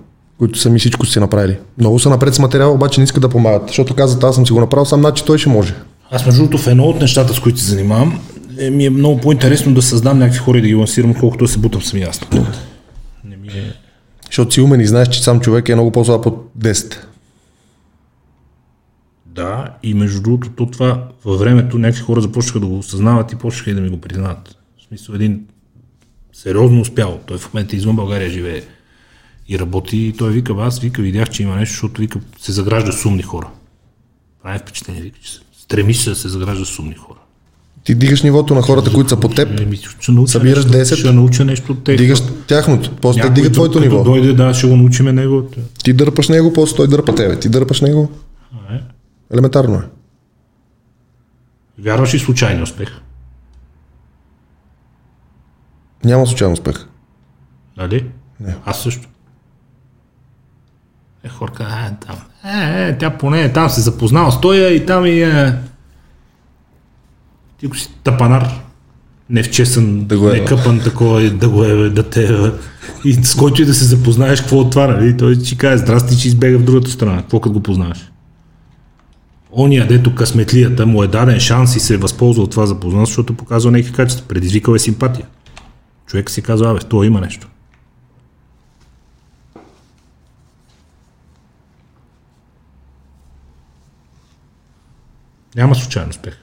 които 0.42 0.60
сами 0.60 0.80
всичко 0.80 1.06
си 1.06 1.20
направили. 1.20 1.58
Много 1.78 2.00
са 2.00 2.10
напред 2.10 2.36
с 2.36 2.40
материал, 2.40 2.74
обаче 2.74 3.00
не 3.00 3.04
искат 3.04 3.22
да 3.22 3.30
помагат, 3.30 3.68
защото 3.68 3.96
казват, 3.96 4.24
аз 4.24 4.36
съм 4.36 4.46
си 4.46 4.54
го 4.54 4.60
направил 4.60 4.86
сам, 4.86 5.00
значи 5.00 5.26
той 5.26 5.38
ще 5.38 5.50
може. 5.50 5.76
Аз 6.12 6.26
между 6.26 6.42
другото 6.42 6.58
в 6.58 6.68
едно 6.68 6.84
от 6.84 7.02
нещата, 7.02 7.34
с 7.34 7.40
които 7.40 7.60
се 7.60 7.66
занимавам, 7.66 8.20
е, 8.60 8.70
ми 8.70 8.86
е 8.86 8.90
много 8.90 9.22
по-интересно 9.22 9.74
да 9.74 9.82
създам 9.82 10.20
някакви 10.20 10.40
хора 10.40 10.58
и 10.58 10.62
да 10.62 10.68
ги 10.68 10.76
лансирам, 10.76 11.14
колкото 11.14 11.46
да 11.46 11.52
се 11.52 11.58
бутам 11.58 11.82
сами 11.82 12.04
аз. 12.04 12.22
Не 13.24 13.38
ми 13.38 13.48
е... 13.48 13.74
Защото 14.26 14.54
си 14.54 14.62
умен 14.62 14.82
и 14.82 14.88
знаеш, 14.88 15.08
че 15.08 15.24
сам 15.24 15.40
човек 15.40 15.70
е 15.70 15.76
много 15.76 15.92
по-слаб 15.92 16.26
от 16.26 16.52
10. 16.60 16.96
Да, 19.26 19.68
и 19.84 19.94
между 19.94 20.22
другото, 20.22 20.50
то 20.50 20.66
това 20.66 21.08
във 21.26 21.40
времето 21.40 21.78
някакви 21.78 22.02
хора 22.02 22.22
започнаха 22.22 22.60
да 22.60 22.66
го 22.66 22.78
осъзнават 22.78 23.32
и 23.32 23.36
почнаха 23.36 23.72
и 23.72 23.74
да 23.74 23.82
ми 23.82 23.90
го 23.90 24.02
признават. 24.02 24.58
В 24.80 24.88
смисъл 24.88 25.14
един 25.14 25.46
сериозно 26.34 26.82
успял. 26.82 27.20
Той 27.26 27.38
в 27.38 27.54
момента 27.54 27.76
извън 27.76 27.96
България 27.96 28.30
живее 28.30 28.62
и 29.52 29.60
работи. 29.60 29.98
И 29.98 30.14
той 30.14 30.32
вика, 30.32 30.54
«Бе, 30.54 30.62
аз 30.62 30.80
вика, 30.80 31.02
видях, 31.02 31.30
че 31.30 31.44
има 31.44 31.56
нещо, 31.56 31.74
защото 31.74 32.02
вика, 32.02 32.20
се 32.40 32.52
загражда 32.52 32.92
с 32.92 33.06
умни 33.06 33.22
хора. 33.22 33.50
Прави 34.44 34.60
впечатление, 34.60 35.02
вика, 35.02 35.20
че 35.20 35.32
стремиш 35.58 35.98
се 35.98 36.10
да 36.10 36.16
се 36.16 36.30
загражда 36.30 36.66
с 36.66 36.80
умни 36.80 36.96
хора. 36.96 37.18
Ти 37.84 37.96
дигаш 37.96 38.24
нивото 38.24 38.56
на 38.56 38.62
хората, 38.62 38.94
които 38.94 39.10
са 39.10 39.20
по 39.20 39.30
теб, 39.30 39.50
Събираш 40.26 40.66
нещо, 40.66 40.78
10, 40.78 40.96
ще 40.96 41.12
науча 41.12 41.46
нещо 41.46 41.72
от 41.72 41.84
тях. 41.84 41.98
дигаш 41.98 42.22
тяхното, 42.48 42.96
после 43.02 43.22
те 43.22 43.28
Някой 43.28 43.36
дига 43.36 43.50
друг, 43.50 43.54
твоето 43.54 43.80
ниво. 43.80 44.04
Дойде, 44.04 44.34
да, 44.34 44.54
ще 44.54 44.68
го 44.68 44.76
научиме 44.76 45.14
него. 45.14 45.50
Ти 45.84 45.94
дърпаш 45.94 46.30
него, 46.30 46.54
после 46.54 46.76
той 46.76 46.88
дърпа 46.88 47.16
тебе. 47.16 47.40
Ти 47.40 47.50
дърпаш 47.50 47.82
него. 47.82 48.12
А, 48.70 48.76
е. 48.76 48.82
Елементарно 49.34 49.76
е. 49.76 49.84
Вярваш 51.80 52.14
и 52.14 52.18
в 52.18 52.22
случайния 52.22 52.64
успех. 52.64 52.90
Няма 56.04 56.28
случайен 56.28 56.54
успех. 56.54 56.88
Нали? 57.78 58.06
Не. 58.40 58.56
Аз 58.66 58.84
също. 58.84 59.11
Е, 61.24 61.30
хорка, 61.30 61.64
е, 61.64 62.06
там. 62.06 62.16
Е, 62.46 62.90
е, 62.90 62.98
тя 62.98 63.10
поне 63.10 63.42
е 63.42 63.54
там 63.54 63.70
се 63.70 63.82
запознава 63.82 64.32
с 64.32 64.42
той 64.42 64.58
и 64.58 64.86
там 64.86 65.06
и 65.06 65.22
е... 65.22 65.56
Ти 67.58 67.70
си 67.76 67.90
тапанар, 68.04 68.50
невчесен, 69.30 70.06
Да 70.06 70.18
го 70.18 70.30
е, 70.30 70.34
не 70.34 70.40
бе. 70.40 70.46
къпан 70.46 70.80
такова, 70.80 71.30
да 71.30 71.50
го 71.50 71.64
е, 71.64 71.90
да 71.90 72.10
те 72.10 72.52
и 73.06 73.14
с 73.14 73.36
който 73.36 73.62
и 73.62 73.66
да 73.66 73.74
се 73.74 73.86
запознаеш, 73.86 74.42
какво 74.42 74.58
от 74.58 74.72
това, 74.72 74.88
нали? 74.88 75.18
Той 75.18 75.36
ще 75.36 75.58
каже, 75.58 75.78
здрасти, 75.78 76.18
че 76.18 76.28
избега 76.28 76.58
в 76.58 76.64
другата 76.64 76.92
страна. 76.92 77.22
Какво 77.22 77.40
като 77.40 77.54
го 77.54 77.64
познаваш? 77.64 78.12
Ония, 79.52 79.88
дето 79.88 80.16
късметлията 80.16 80.86
му 80.86 81.04
е 81.04 81.08
даден 81.08 81.40
шанс 81.40 81.76
и 81.76 81.80
се 81.80 81.94
е 81.94 81.98
възползвал 81.98 82.44
от 82.44 82.52
това 82.52 82.66
запознат, 82.66 83.06
защото 83.06 83.34
показва 83.34 83.72
някакви 83.72 83.94
качества. 83.94 84.28
Предизвикал 84.28 84.74
е 84.74 84.80
симпатия. 84.80 85.26
Човек 86.08 86.30
си 86.30 86.42
казва, 86.42 86.72
абе, 86.72 86.80
това 86.80 87.06
има 87.06 87.22
нещо. 87.22 87.48
Няма 95.56 95.76
случайен 95.76 96.10
успех. 96.10 96.38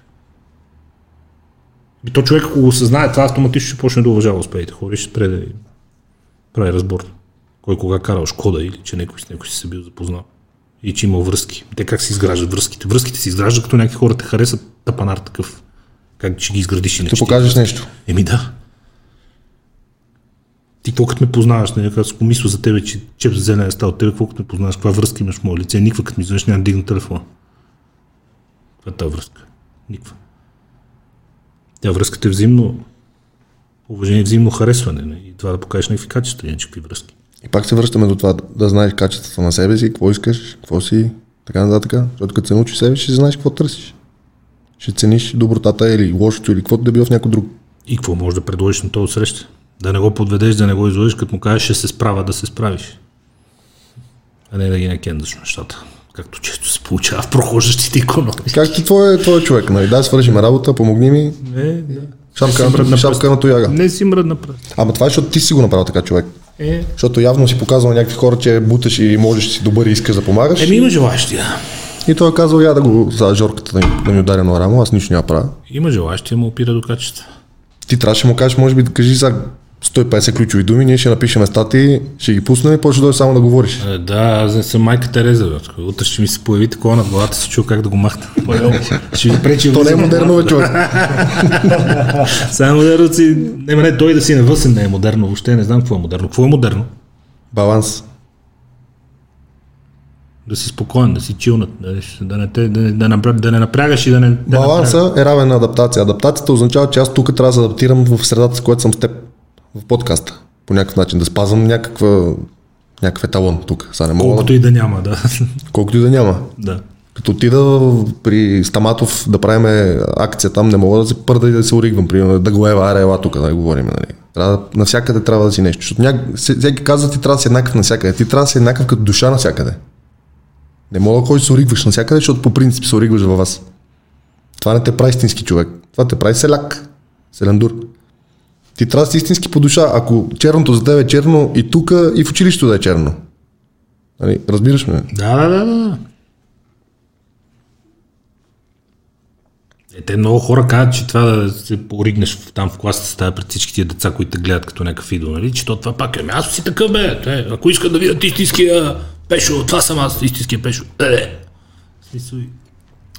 И 2.07 2.11
то 2.11 2.23
човек, 2.23 2.45
ако 2.45 2.61
го 2.61 2.69
осъзнае, 2.69 3.13
това 3.13 3.25
автоматично 3.25 3.69
ще 3.69 3.79
почне 3.79 4.03
да 4.03 4.09
уважава 4.09 4.39
успехите 4.39 4.73
хора 4.73 4.95
и 4.95 4.97
ще 4.97 5.11
спре 5.11 5.29
да 5.29 5.43
прави 6.53 6.73
разбор. 6.73 7.05
Кой 7.63 7.79
кога 7.79 7.99
карал 7.99 8.27
Шкода 8.27 8.65
или 8.65 8.81
че 8.85 8.97
някой 8.97 9.21
с 9.21 9.29
някой 9.29 9.49
си 9.49 9.57
се 9.57 9.69
бил 9.69 9.83
запознал. 9.83 10.25
И 10.83 10.95
че 10.95 11.07
има 11.07 11.21
връзки. 11.21 11.65
Те 11.77 11.85
как 11.85 12.03
се 12.03 12.13
изграждат 12.13 12.53
връзките? 12.53 12.89
Връзките 12.89 13.19
се 13.19 13.29
изграждат, 13.29 13.65
като 13.65 13.77
някакви 13.77 13.97
хора 13.97 14.15
те 14.15 14.25
харесат 14.25 14.61
тапанар 14.85 15.17
такъв. 15.17 15.63
Как 16.19 16.41
ще 16.41 16.53
ги 16.53 16.59
изградиш 16.59 17.01
и 17.01 17.03
не 17.03 17.09
Ще 17.09 17.19
покажеш 17.19 17.55
нещо. 17.55 17.87
Еми 18.07 18.25
да. 18.25 18.53
Ти 20.83 20.91
какво 20.91 21.07
като 21.07 21.25
ме 21.25 21.33
познаваш, 21.33 21.73
нали, 21.73 21.93
аз 21.97 22.21
мисля 22.21 22.49
за 22.49 22.63
тебе, 22.63 22.85
че 22.85 23.01
чеп 23.19 23.35
зелен 23.35 23.67
е 23.67 23.71
стал 23.71 23.93
тебе, 23.93 24.11
какво 24.11 24.27
като 24.27 24.43
ме 24.43 24.49
познаваш, 24.49 24.77
каква 24.77 24.91
връзка 24.91 25.23
имаш 25.23 25.39
в 25.39 25.45
мое 25.45 25.59
лице, 25.59 25.81
никаква 25.81 26.05
като 26.05 26.21
ми 26.21 26.23
изведнъж 26.23 26.45
няма 26.45 26.59
да 26.59 26.65
дигна 26.65 26.85
телефона. 26.85 27.21
Каква 28.79 28.93
е 28.93 28.95
тази 28.95 29.15
връзка? 29.15 29.45
Никаква. 29.91 30.15
Тя 31.81 31.93
връзката 31.93 32.29
е 32.29 32.31
взаимно 32.31 32.85
уважение 33.89 34.23
взаимно 34.23 34.51
харесване. 34.51 35.03
не? 35.03 35.15
И 35.15 35.35
това 35.37 35.53
да 35.53 35.61
покажеш 35.61 35.89
някакви 35.89 36.09
качества, 36.09 36.49
иначе 36.49 36.67
какви 36.67 36.81
връзки. 36.81 37.17
И 37.45 37.49
пак 37.49 37.67
се 37.67 37.75
връщаме 37.75 38.07
до 38.07 38.17
това 38.17 38.35
да 38.57 38.69
знаеш 38.69 38.95
качеството 38.95 39.43
на 39.43 39.53
себе 39.53 39.79
си, 39.79 39.89
какво 39.89 40.11
искаш, 40.11 40.55
какво 40.55 40.81
си, 40.81 41.11
така 41.45 41.67
нататък. 41.67 42.03
Защото 42.11 42.35
като 42.35 42.49
се 42.49 42.55
научиш 42.55 42.77
себе 42.77 42.97
ще 42.97 43.13
знаеш 43.13 43.37
какво 43.37 43.51
търсиш. 43.51 43.95
Ще 44.79 44.93
цениш 44.93 45.33
добротата 45.33 45.95
или 45.95 46.13
лошото 46.13 46.53
или 46.53 46.61
каквото 46.61 46.85
да 46.85 46.93
било 46.93 47.05
в 47.05 47.11
някой 47.11 47.31
друг. 47.31 47.47
И 47.87 47.97
какво 47.97 48.15
можеш 48.15 48.35
да 48.35 48.45
предложиш 48.45 48.83
на 48.83 48.91
този 48.91 49.13
среща? 49.13 49.49
Да 49.83 49.93
не 49.93 49.99
го 49.99 50.15
подведеш, 50.15 50.55
да 50.55 50.67
не 50.67 50.75
го 50.75 50.89
изложиш, 50.89 51.15
като 51.15 51.35
му 51.35 51.41
кажеш, 51.41 51.63
ще 51.63 51.75
се 51.75 51.89
справя 51.89 52.25
да 52.25 52.33
се 52.33 52.47
справиш. 52.47 52.99
А 54.53 54.59
не 54.59 54.69
да 54.69 54.79
ги 54.79 54.89
накендаш 54.89 55.35
нещата. 55.35 55.85
Както 56.19 56.41
често 56.41 56.69
се 56.71 56.81
получава 56.81 57.23
в 57.23 57.29
прохождащите 57.31 57.99
икономики. 57.99 58.53
Както 58.55 58.83
твой, 58.83 59.19
твой 59.19 59.43
човек, 59.43 59.71
нали? 59.71 59.89
Да, 59.89 60.03
свършим 60.03 60.37
работа, 60.37 60.75
помогни 60.75 61.11
ми. 61.11 61.33
Не, 61.55 61.73
да. 61.73 62.01
Шапка, 62.35 62.85
на, 62.85 62.97
шапка 62.97 63.31
на 63.31 63.41
тояга. 63.41 63.69
Не 63.69 63.89
си 63.89 64.05
мръдна 64.05 64.35
пръст. 64.35 64.75
Ама 64.77 64.93
това 64.93 65.07
е, 65.07 65.09
защото 65.09 65.29
ти 65.29 65.41
си 65.41 65.55
го 65.55 65.63
направил 65.63 65.85
така 65.85 66.03
човек. 66.03 66.27
Е, 66.59 66.85
Защото 66.93 67.21
явно 67.21 67.49
си 67.49 67.59
показал 67.59 67.93
някакви 67.93 68.17
хора, 68.17 68.39
че 68.39 68.61
буташ 68.61 68.99
и 68.99 69.17
можеш 69.17 69.49
си 69.49 69.63
добър 69.63 69.87
и 69.87 69.91
искаш 69.91 70.17
да 70.17 70.23
помагаш. 70.25 70.63
еми 70.63 70.77
има 70.77 70.91
желащи, 70.91 71.37
да. 71.37 71.57
И 72.09 72.15
той 72.15 72.31
е 72.31 72.35
казал, 72.35 72.61
я 72.61 72.75
да 72.75 72.81
го 72.83 73.11
за 73.11 73.35
жорката 73.35 73.73
да 73.73 73.87
ми, 73.87 73.93
да 74.05 74.11
ми 74.13 74.21
ударя 74.21 74.45
на 74.45 74.61
рамо, 74.61 74.83
аз 74.83 74.93
нищо 74.93 75.13
няма 75.13 75.27
правя. 75.27 75.49
Има 75.71 75.91
желащи, 75.91 76.35
ама 76.35 76.47
опира 76.47 76.73
до 76.75 76.81
качество. 76.83 77.25
Ти 77.87 77.97
трябваше 77.99 78.23
да 78.23 78.29
му 78.29 78.37
кажеш, 78.37 78.59
може 78.59 78.75
би 78.75 78.83
да 78.83 78.93
кажи 78.93 79.15
за 79.15 79.35
150 79.85 80.37
ключови 80.37 80.63
думи, 80.65 80.85
ние 80.85 80.99
ще 80.99 81.09
напишем 81.09 81.47
статии, 81.47 82.01
ще 82.19 82.33
ги 82.33 82.41
пуснем 82.41 82.75
и 82.75 82.79
после 82.79 83.01
дойде 83.01 83.17
само 83.17 83.35
да 83.35 83.41
говориш. 83.41 83.85
Е, 83.87 83.99
да, 83.99 84.43
аз 84.45 84.55
не 84.55 84.63
съм 84.63 84.83
майка 84.83 85.13
Тереза. 85.13 85.47
бе. 85.47 85.83
Утре 85.83 86.05
ще 86.05 86.23
ми 86.23 86.29
се 86.29 86.39
появи 86.39 86.69
такова 86.69 86.97
над 86.97 87.09
главата, 87.09 87.37
се 87.37 87.49
чува 87.49 87.67
как 87.67 87.83
да 87.83 87.89
го 87.89 87.97
махна. 87.97 88.27
ще 89.13 89.29
ви 89.29 89.43
пречи. 89.43 89.73
То 89.73 89.85
не 89.85 89.91
е 89.91 89.97
модерно, 89.97 90.37
бе, 90.37 90.45
човек. 90.45 90.71
Само 92.51 92.77
модерно 92.77 93.13
си... 93.15 93.37
Не, 93.67 93.75
не, 93.75 93.97
той 93.97 94.15
да 94.15 94.21
си 94.21 94.35
навъсен 94.35 94.73
не 94.75 94.85
е 94.85 94.89
модерно. 94.89 95.27
Въобще 95.27 95.57
не 95.57 95.65
знам 95.65 95.81
какво 95.81 95.95
е 95.95 95.99
модерно. 95.99 96.29
Какво 96.29 96.45
е 96.45 96.49
модерно? 96.49 96.85
Баланс. 97.53 98.05
Да 100.49 100.57
си 100.57 100.69
спокоен, 100.69 101.15
да 101.15 101.21
си 101.21 101.33
чилнат, 101.33 101.71
да, 101.81 101.95
да, 102.21 102.37
не, 102.37 102.47
те, 102.47 102.69
да, 102.69 102.81
не- 102.81 102.93
да, 102.93 103.05
напря- 103.07 103.33
да 103.33 103.53
не 103.53 103.59
напрягаш 103.59 104.07
и 104.07 104.11
да 104.11 104.21
не... 104.21 104.31
Да 104.31 104.37
Баланса 104.59 105.13
е 105.17 105.25
равен 105.25 105.49
на 105.49 105.55
адаптация. 105.57 106.03
Адаптацията 106.03 106.53
означава, 106.53 106.91
че 106.91 107.01
аз 107.01 107.15
тук 107.15 107.37
трябва 107.37 107.49
да 107.49 107.53
се 107.53 107.61
адаптирам 107.61 108.05
в 108.05 108.27
средата, 108.27 108.57
с 108.57 108.61
която 108.61 108.83
съм 108.83 108.95
с 108.95 108.97
теб. 108.97 109.11
В 109.75 109.85
подкаста. 109.85 110.41
По 110.67 110.75
някакъв 110.75 110.97
начин. 110.97 111.19
Да 111.19 111.25
спазвам 111.25 111.65
някаква, 111.65 112.33
някакъв 113.03 113.25
еталон 113.25 113.63
тук. 113.67 113.89
Сега 113.93 114.07
не 114.07 114.13
мога 114.13 114.29
Колкото 114.29 114.47
да... 114.47 114.55
и 114.55 114.61
да 114.61 114.71
няма, 114.71 115.03
да. 115.03 115.23
Колкото 115.73 115.97
и 115.97 116.01
да 116.01 116.11
няма. 116.11 116.41
да. 116.59 116.81
Като 117.15 117.31
отида 117.31 117.81
при 118.23 118.65
Стаматов 118.65 119.31
да 119.31 119.39
правим 119.39 119.99
акция 120.17 120.51
там, 120.51 120.69
не 120.69 120.77
мога 120.77 120.99
да 120.99 121.07
се 121.07 121.15
пърда 121.17 121.49
и 121.49 121.53
да 121.53 121.63
се 121.65 121.75
оригвам. 121.75 122.09
Примерно 122.09 122.39
да 122.39 122.51
го 122.51 122.69
ева, 122.69 122.91
аре, 122.91 123.01
ела 123.01 123.21
тук 123.21 123.41
да 123.41 123.55
говорим. 123.55 123.87
Нали. 123.87 124.19
Трябва, 124.35 124.63
навсякъде 124.75 125.25
трябва 125.25 125.45
да 125.45 125.53
си 125.53 125.63
нещо. 125.63 125.81
Защото 125.81 126.03
се- 126.37 126.59
всеки 126.59 126.85
казва, 126.85 127.11
ти 127.11 127.21
трябва 127.21 127.37
да 127.37 127.43
си 127.43 127.49
еднакъв 127.49 127.75
навсякъде. 127.75 128.13
Ти 128.13 128.29
трябва 128.29 128.45
да 128.45 128.51
си 128.51 128.59
еднакъв 128.59 128.87
като 128.87 129.03
душа 129.03 129.31
навсякъде. 129.31 129.73
Не 130.93 130.99
мога 130.99 131.21
да 131.21 131.27
ходиш 131.27 131.43
се 131.45 131.53
оригваш 131.53 131.85
навсякъде, 131.85 132.19
защото 132.19 132.43
по 132.43 132.51
принцип 132.51 132.85
се 132.85 132.97
оригваш 132.97 133.23
във 133.23 133.39
вас. 133.39 133.61
Това 134.61 134.75
не 134.75 134.81
те 134.81 134.97
прави 134.97 135.11
истински 135.11 135.45
човек. 135.45 135.69
Това 135.93 136.09
те 136.09 136.17
прави 136.17 136.35
селяк. 136.35 136.89
Селендур. 137.33 137.75
Ти 138.79 138.87
трябва 138.87 139.05
да 139.05 139.11
си 139.11 139.17
истински 139.17 139.49
по 139.49 139.61
душа. 139.61 139.91
Ако 139.95 140.29
черното 140.39 140.75
за 140.75 140.85
теб 140.85 141.01
е 141.01 141.07
черно 141.07 141.53
и 141.57 141.71
тук, 141.71 141.93
и 142.15 142.25
в 142.25 142.31
училището 142.31 142.67
да 142.67 142.75
е 142.75 142.79
черно. 142.79 143.15
Нали, 144.21 144.41
разбираш 144.49 144.87
ме? 144.87 145.03
Да, 145.13 145.49
да, 145.49 145.65
да. 145.65 145.99
Е, 149.97 150.01
те 150.01 150.17
много 150.17 150.39
хора 150.39 150.67
казват, 150.67 150.95
че 150.95 151.07
това 151.07 151.21
да 151.21 151.51
се 151.51 151.89
поригнеш 151.89 152.37
там 152.37 152.71
в 152.71 152.79
класата 152.79 153.07
стая 153.07 153.35
пред 153.35 153.51
всички 153.51 153.75
тия 153.75 153.85
деца, 153.85 154.11
които 154.11 154.31
те 154.31 154.39
гледат 154.39 154.67
като 154.67 154.85
някакъв 154.85 155.13
идол, 155.13 155.31
нали? 155.31 155.53
Че 155.53 155.65
то 155.65 155.77
това 155.77 155.97
пак 155.97 156.17
е, 156.17 156.21
ами 156.21 156.31
аз 156.33 156.55
си 156.55 156.65
такъв 156.65 156.93
бе, 156.93 157.21
те, 157.21 157.47
ако 157.51 157.71
искат 157.71 157.93
да 157.93 157.99
видят 157.99 158.25
истинския 158.25 158.97
пешо, 159.29 159.67
това 159.67 159.81
съм 159.81 159.99
аз, 159.99 160.23
истинския 160.23 160.63
пешо. 160.63 160.85
Е, 161.01 161.39
смисъл, 162.11 162.39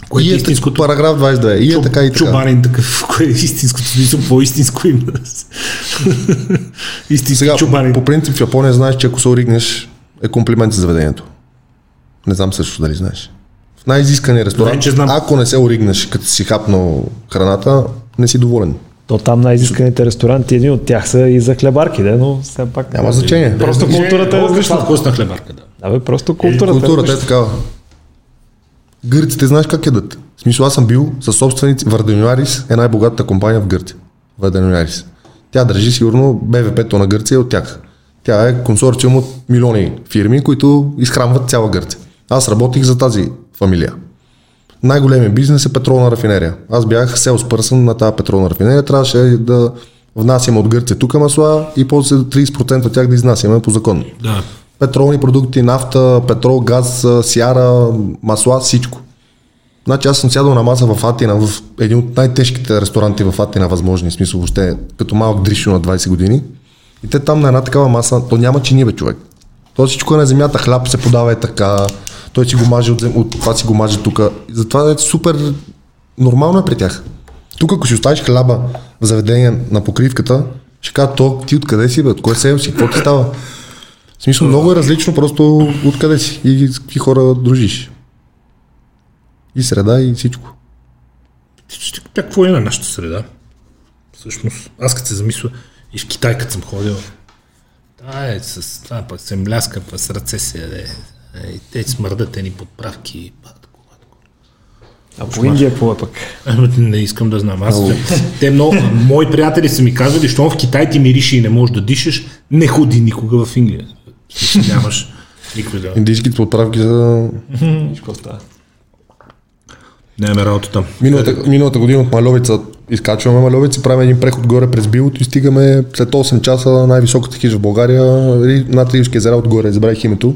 кое 0.09 0.23
е 0.23 0.25
И 0.25 0.33
е 0.33 0.35
истинското? 0.35 0.81
Параграф 0.81 1.19
22. 1.19 1.57
И 1.57 1.73
е 1.73 1.81
така 1.81 2.03
и 2.03 2.07
така. 2.07 2.17
Чубанин 2.17 2.61
такъв, 2.61 3.05
кое 3.15 3.25
е 3.25 3.29
истинското, 3.29 3.87
смисъл 3.87 4.19
по-истинско 4.29 4.87
има. 4.87 5.01
Истински 7.09 7.35
Сега, 7.35 7.55
чубанин. 7.55 7.93
по 7.93 8.05
принцип 8.05 8.35
в 8.35 8.41
Япония 8.41 8.73
знаеш, 8.73 8.95
че 8.95 9.07
ако 9.07 9.19
се 9.19 9.27
оригнеш, 9.29 9.89
е 10.23 10.27
комплимент 10.27 10.73
за 10.73 10.81
заведението. 10.81 11.23
Не 12.27 12.33
знам 12.33 12.53
също 12.53 12.81
дали 12.81 12.93
знаеш. 12.93 13.31
В 13.83 13.87
най-изискания 13.87 14.45
ресторант, 14.45 14.81
че 14.81 14.91
знам. 14.91 15.09
ако 15.09 15.35
не 15.35 15.45
се 15.45 15.57
оригнеш, 15.57 16.05
като 16.05 16.25
си 16.25 16.43
хапнал 16.43 17.05
храната, 17.33 17.83
не 18.19 18.27
си 18.27 18.37
доволен. 18.37 18.75
То 19.07 19.17
там 19.17 19.41
най-изисканите 19.41 20.05
ресторанти, 20.05 20.55
един 20.55 20.71
от 20.71 20.85
тях 20.85 21.09
са 21.09 21.19
и 21.19 21.39
за 21.41 21.55
хлебарки, 21.55 22.03
да, 22.03 22.17
но 22.17 22.39
все 22.43 22.65
пак. 22.65 22.93
Няма 22.93 23.11
значение. 23.11 23.57
Просто 23.57 23.87
културата 23.87 24.37
е 24.37 24.41
различна. 24.41 24.77
вкусна 24.77 25.11
хлебарка, 25.11 25.53
да. 25.53 25.61
Да, 25.81 25.89
бе, 25.89 25.99
просто 25.99 26.37
културата. 26.37 26.79
Културата 26.79 27.13
е 27.13 27.19
такава. 27.19 27.47
Гърците 29.05 29.47
знаеш 29.47 29.67
как 29.67 29.85
ядат? 29.85 30.17
В 30.37 30.41
смисъл 30.41 30.65
аз 30.65 30.73
съм 30.73 30.85
бил 30.87 31.11
със 31.21 31.35
собственици. 31.35 31.85
Варденюарис 31.85 32.65
е 32.69 32.75
най-богатата 32.75 33.23
компания 33.23 33.61
в 33.61 33.67
Гърция. 33.67 33.97
Варденюарис. 34.39 35.05
Тя 35.51 35.65
държи 35.65 35.91
сигурно 35.91 36.39
БВП-то 36.43 36.97
на 36.97 37.07
Гърция 37.07 37.35
е 37.35 37.39
от 37.39 37.49
тях. 37.49 37.79
Тя 38.23 38.47
е 38.47 38.63
консорциум 38.63 39.17
от 39.17 39.25
милиони 39.49 39.93
фирми, 40.09 40.43
които 40.43 40.93
изхранват 40.97 41.49
цяла 41.49 41.69
Гърция. 41.69 41.99
Аз 42.29 42.49
работих 42.49 42.83
за 42.83 42.97
тази 42.97 43.31
фамилия. 43.57 43.93
Най-големият 44.83 45.35
бизнес 45.35 45.65
е 45.65 45.73
петролна 45.73 46.11
рафинерия. 46.11 46.55
Аз 46.71 46.85
бях 46.85 47.19
селс 47.19 47.49
пърсън 47.49 47.83
на 47.83 47.93
тази 47.93 48.15
петролна 48.15 48.49
рафинерия. 48.49 48.83
Трябваше 48.83 49.17
да 49.17 49.71
внасяме 50.15 50.59
от 50.59 50.67
Гърция 50.67 50.97
тук 50.97 51.13
масла 51.13 51.67
и 51.75 51.87
после 51.87 52.15
30% 52.15 52.85
от 52.85 52.93
тях 52.93 53.07
да 53.07 53.15
изнасяме 53.15 53.61
по 53.61 53.71
закон 53.71 54.05
Да. 54.23 54.43
Петролни 54.79 55.19
продукти, 55.19 55.61
нафта, 55.61 56.21
петрол, 56.27 56.59
газ, 56.59 57.07
сяра, 57.21 57.87
масла, 58.23 58.59
всичко. 58.59 59.01
Значи 59.85 60.07
аз 60.07 60.17
съм 60.17 60.31
сядал 60.31 60.53
на 60.53 60.63
маса 60.63 60.85
в 60.85 61.05
Атина, 61.05 61.35
в 61.35 61.49
един 61.79 61.97
от 61.97 62.17
най-тежките 62.17 62.81
ресторанти 62.81 63.23
в 63.23 63.39
Атина, 63.39 63.67
възможни, 63.67 64.11
смисъл 64.11 64.39
въобще, 64.39 64.77
като 64.97 65.15
малък 65.15 65.41
дришо 65.41 65.71
на 65.71 65.81
20 65.81 66.09
години. 66.09 66.43
И 67.03 67.07
те 67.07 67.19
там 67.19 67.39
на 67.39 67.47
една 67.47 67.61
такава 67.61 67.89
маса, 67.89 68.21
то 68.29 68.37
няма 68.37 68.61
чини, 68.61 68.85
бе, 68.85 68.91
човек. 68.91 69.17
То 69.75 69.87
всичко 69.87 70.13
е 70.13 70.17
на 70.17 70.25
земята, 70.25 70.57
хляб 70.57 70.87
се 70.87 70.97
подава 70.97 71.31
е 71.31 71.35
така, 71.35 71.87
той 72.33 72.45
си 72.45 72.55
го 72.55 72.65
маже 72.65 72.91
от, 72.91 73.01
от 73.01 73.31
това 73.31 73.55
си 73.55 73.65
го 73.65 73.73
маже 73.73 73.99
тук. 74.03 74.21
Затова 74.53 74.91
е 74.91 74.97
супер 74.97 75.53
нормално 76.17 76.59
е 76.59 76.65
при 76.65 76.75
тях. 76.75 77.03
Тук, 77.59 77.73
ако 77.73 77.87
си 77.87 77.93
оставиш 77.93 78.23
хляба 78.23 78.59
в 79.01 79.05
заведение 79.05 79.59
на 79.71 79.83
покривката, 79.83 80.43
ще 80.81 80.93
кажа, 80.93 81.11
то 81.17 81.41
ти 81.47 81.55
откъде 81.55 81.89
си, 81.89 82.03
бе, 82.03 82.09
от 82.09 82.21
кое 82.21 82.35
сел 82.35 82.59
си, 82.59 82.69
какво 82.69 82.89
ти 82.89 82.99
става? 82.99 83.25
В 84.19 84.23
смисъл 84.23 84.47
много 84.47 84.71
е 84.71 84.75
различно 84.75 85.15
просто 85.15 85.73
откъде 85.85 86.19
си 86.19 86.41
и 86.43 86.67
с 86.67 86.79
какви 86.79 86.99
хора 86.99 87.35
дружиш. 87.35 87.91
И 89.55 89.63
среда 89.63 90.01
и 90.01 90.13
всичко. 90.13 90.55
Какво 92.15 92.45
е 92.45 92.49
на 92.49 92.61
нашата 92.61 92.87
среда? 92.87 93.23
Всъщност, 94.17 94.71
аз 94.81 94.95
като 94.95 95.07
се 95.07 95.15
замисля, 95.15 95.49
и 95.93 95.99
в 95.99 96.07
Китай 96.07 96.37
като 96.37 96.51
съм 96.51 96.61
ходил, 96.61 96.95
да, 98.01 98.35
е, 98.35 98.39
с 98.39 98.83
това 98.83 99.01
пък 99.01 99.21
се 99.21 99.35
мляска, 99.35 99.81
пък 99.81 99.99
с 99.99 100.09
ръце 100.09 100.39
се 100.39 100.61
яде. 100.61 100.85
Е, 101.35 101.51
и 101.51 101.59
те 101.71 101.83
смърдат 101.83 102.37
едни 102.37 102.51
подправки. 102.51 103.31
Батко, 103.43 103.79
батко. 103.91 104.17
А 105.19 105.29
по 105.29 105.45
Индия 105.45 105.69
какво 105.69 105.91
е 105.91 105.97
пък? 105.97 106.11
Не 106.77 106.97
искам 106.97 107.29
да 107.29 107.39
знам. 107.39 107.63
Аз, 107.63 107.81
те 108.39 108.51
много, 108.51 108.75
мои 108.93 109.31
приятели 109.31 109.69
са 109.69 109.81
ми 109.81 109.93
казали, 109.93 110.29
що 110.29 110.49
в 110.49 110.57
Китай 110.57 110.89
ти 110.89 110.99
мирише 110.99 111.37
и 111.37 111.41
не 111.41 111.49
можеш 111.49 111.73
да 111.73 111.81
дишаш, 111.81 112.25
не 112.51 112.67
ходи 112.67 113.01
никога 113.01 113.45
в 113.45 113.57
Инглия. 113.57 113.87
Нямаш 114.67 115.13
никой 115.55 115.79
да... 115.79 115.93
Индийските 115.95 116.35
подправки 116.35 116.79
за... 116.79 117.27
Какво 117.95 118.13
става? 118.13 118.39
Нямаме 120.19 120.45
работа 120.45 120.71
там. 120.71 120.85
Миналата, 121.01 121.35
миналата 121.47 121.79
година 121.79 121.99
от 121.99 122.11
Маловица 122.11 122.59
изкачваме 122.89 123.39
Маловица, 123.39 123.81
правим 123.81 124.01
един 124.01 124.19
преход 124.19 124.47
горе 124.47 124.71
през 124.71 124.87
Билото 124.87 125.21
и 125.21 125.25
стигаме 125.25 125.83
след 125.93 126.09
8 126.09 126.41
часа 126.41 126.69
на 126.69 126.87
най-високата 126.87 127.37
хижа 127.37 127.57
в 127.57 127.61
България, 127.61 128.03
Ри- 128.03 128.69
над 128.69 128.93
Ривски 128.93 129.17
езера 129.17 129.35
отгоре, 129.35 129.71
забравих 129.71 130.03
името, 130.03 130.35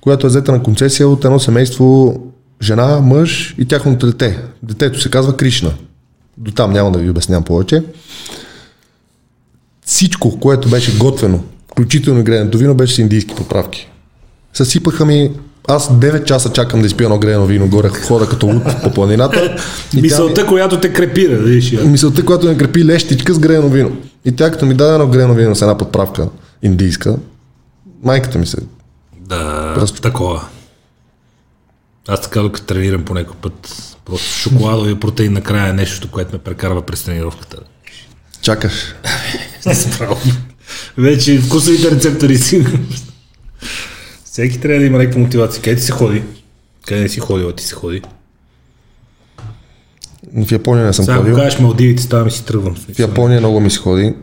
която 0.00 0.26
е 0.26 0.30
взета 0.30 0.52
на 0.52 0.62
концесия 0.62 1.08
от 1.08 1.24
едно 1.24 1.38
семейство 1.40 2.20
жена, 2.62 3.00
мъж 3.00 3.54
и 3.58 3.64
тяхното 3.64 4.06
дете. 4.06 4.38
Детето 4.62 5.00
се 5.00 5.10
казва 5.10 5.36
Кришна. 5.36 5.70
До 6.38 6.50
там 6.50 6.72
няма 6.72 6.90
да 6.92 6.98
ви 6.98 7.10
обяснявам 7.10 7.44
повече. 7.44 7.82
Всичко, 9.86 10.40
което 10.40 10.68
беше 10.68 10.98
готвено, 10.98 11.44
включително 11.76 12.20
и 12.20 12.24
греното 12.24 12.58
вино, 12.58 12.74
беше 12.74 12.94
с 12.94 12.98
индийски 12.98 13.34
поправки. 13.34 13.88
Съсипаха 14.52 15.04
ми 15.04 15.30
аз 15.68 15.88
9 15.90 16.24
часа 16.24 16.52
чакам 16.52 16.80
да 16.80 16.86
изпия 16.86 17.04
едно 17.04 17.18
грено 17.18 17.46
вино 17.46 17.68
горе, 17.68 17.88
хора 17.88 18.28
като 18.28 18.46
луд 18.46 18.62
по 18.82 18.90
планината. 18.90 19.56
И 19.96 20.00
Мисълта, 20.02 20.46
която 20.46 20.80
те 20.80 20.92
крепира, 20.92 21.36
да 21.36 21.42
видиш. 21.42 21.72
ми, 21.72 21.88
мисълта, 21.88 22.24
която 22.24 22.46
ме 22.46 22.56
крепи 22.56 22.84
лещичка 22.84 23.34
с 23.34 23.38
грено 23.38 23.68
вино. 23.68 23.96
И 24.24 24.36
тя 24.36 24.50
като 24.50 24.66
ми 24.66 24.74
даде 24.74 24.94
едно 24.94 25.06
грено 25.06 25.34
вино 25.34 25.54
с 25.54 25.62
една 25.62 25.78
подправка 25.78 26.28
индийска, 26.62 27.16
майката 28.02 28.38
ми 28.38 28.46
се... 28.46 28.56
Да, 29.20 29.72
Просто- 29.74 30.00
такова. 30.00 30.44
Аз 32.08 32.20
така 32.20 32.40
докато 32.40 32.66
тренирам 32.66 33.04
по 33.04 33.14
някой 33.14 33.36
път, 33.42 33.72
просто 34.04 34.26
шоколадовия 34.38 35.00
протеин 35.00 35.32
накрая 35.32 35.70
е 35.70 35.72
нещо, 35.72 36.10
което 36.10 36.32
ме 36.32 36.38
прекарва 36.38 36.82
през 36.82 37.02
тренировката. 37.02 37.56
Чакаш. 38.42 38.94
Справо. 39.74 40.16
Вече 40.98 41.38
вкусовите 41.38 41.90
рецептори 41.90 42.38
си. 42.38 42.66
Всеки 44.24 44.60
трябва 44.60 44.80
да 44.80 44.86
има 44.86 44.98
някаква 44.98 45.20
мотивация. 45.20 45.62
Къде 45.62 45.76
ти 45.76 45.82
се 45.82 45.92
ходи? 45.92 46.22
Къде 46.86 47.00
не 47.00 47.08
си 47.08 47.20
ходила, 47.20 47.52
ти 47.52 47.64
се 47.64 47.74
ходи? 47.74 48.02
В 50.36 50.52
Япония 50.52 50.86
не 50.86 50.92
съм 50.92 51.04
Сега, 51.04 51.16
ходил. 51.18 51.34
кажеш 51.36 51.58
Малдивите, 51.60 52.02
ставам 52.02 52.28
и 52.28 52.30
си 52.30 52.44
тръгвам. 52.44 52.74
в. 52.74 52.98
Япония 52.98 53.40
много 53.40 53.60
ми 53.60 53.70
се 53.70 53.78
ходи. 53.78 54.14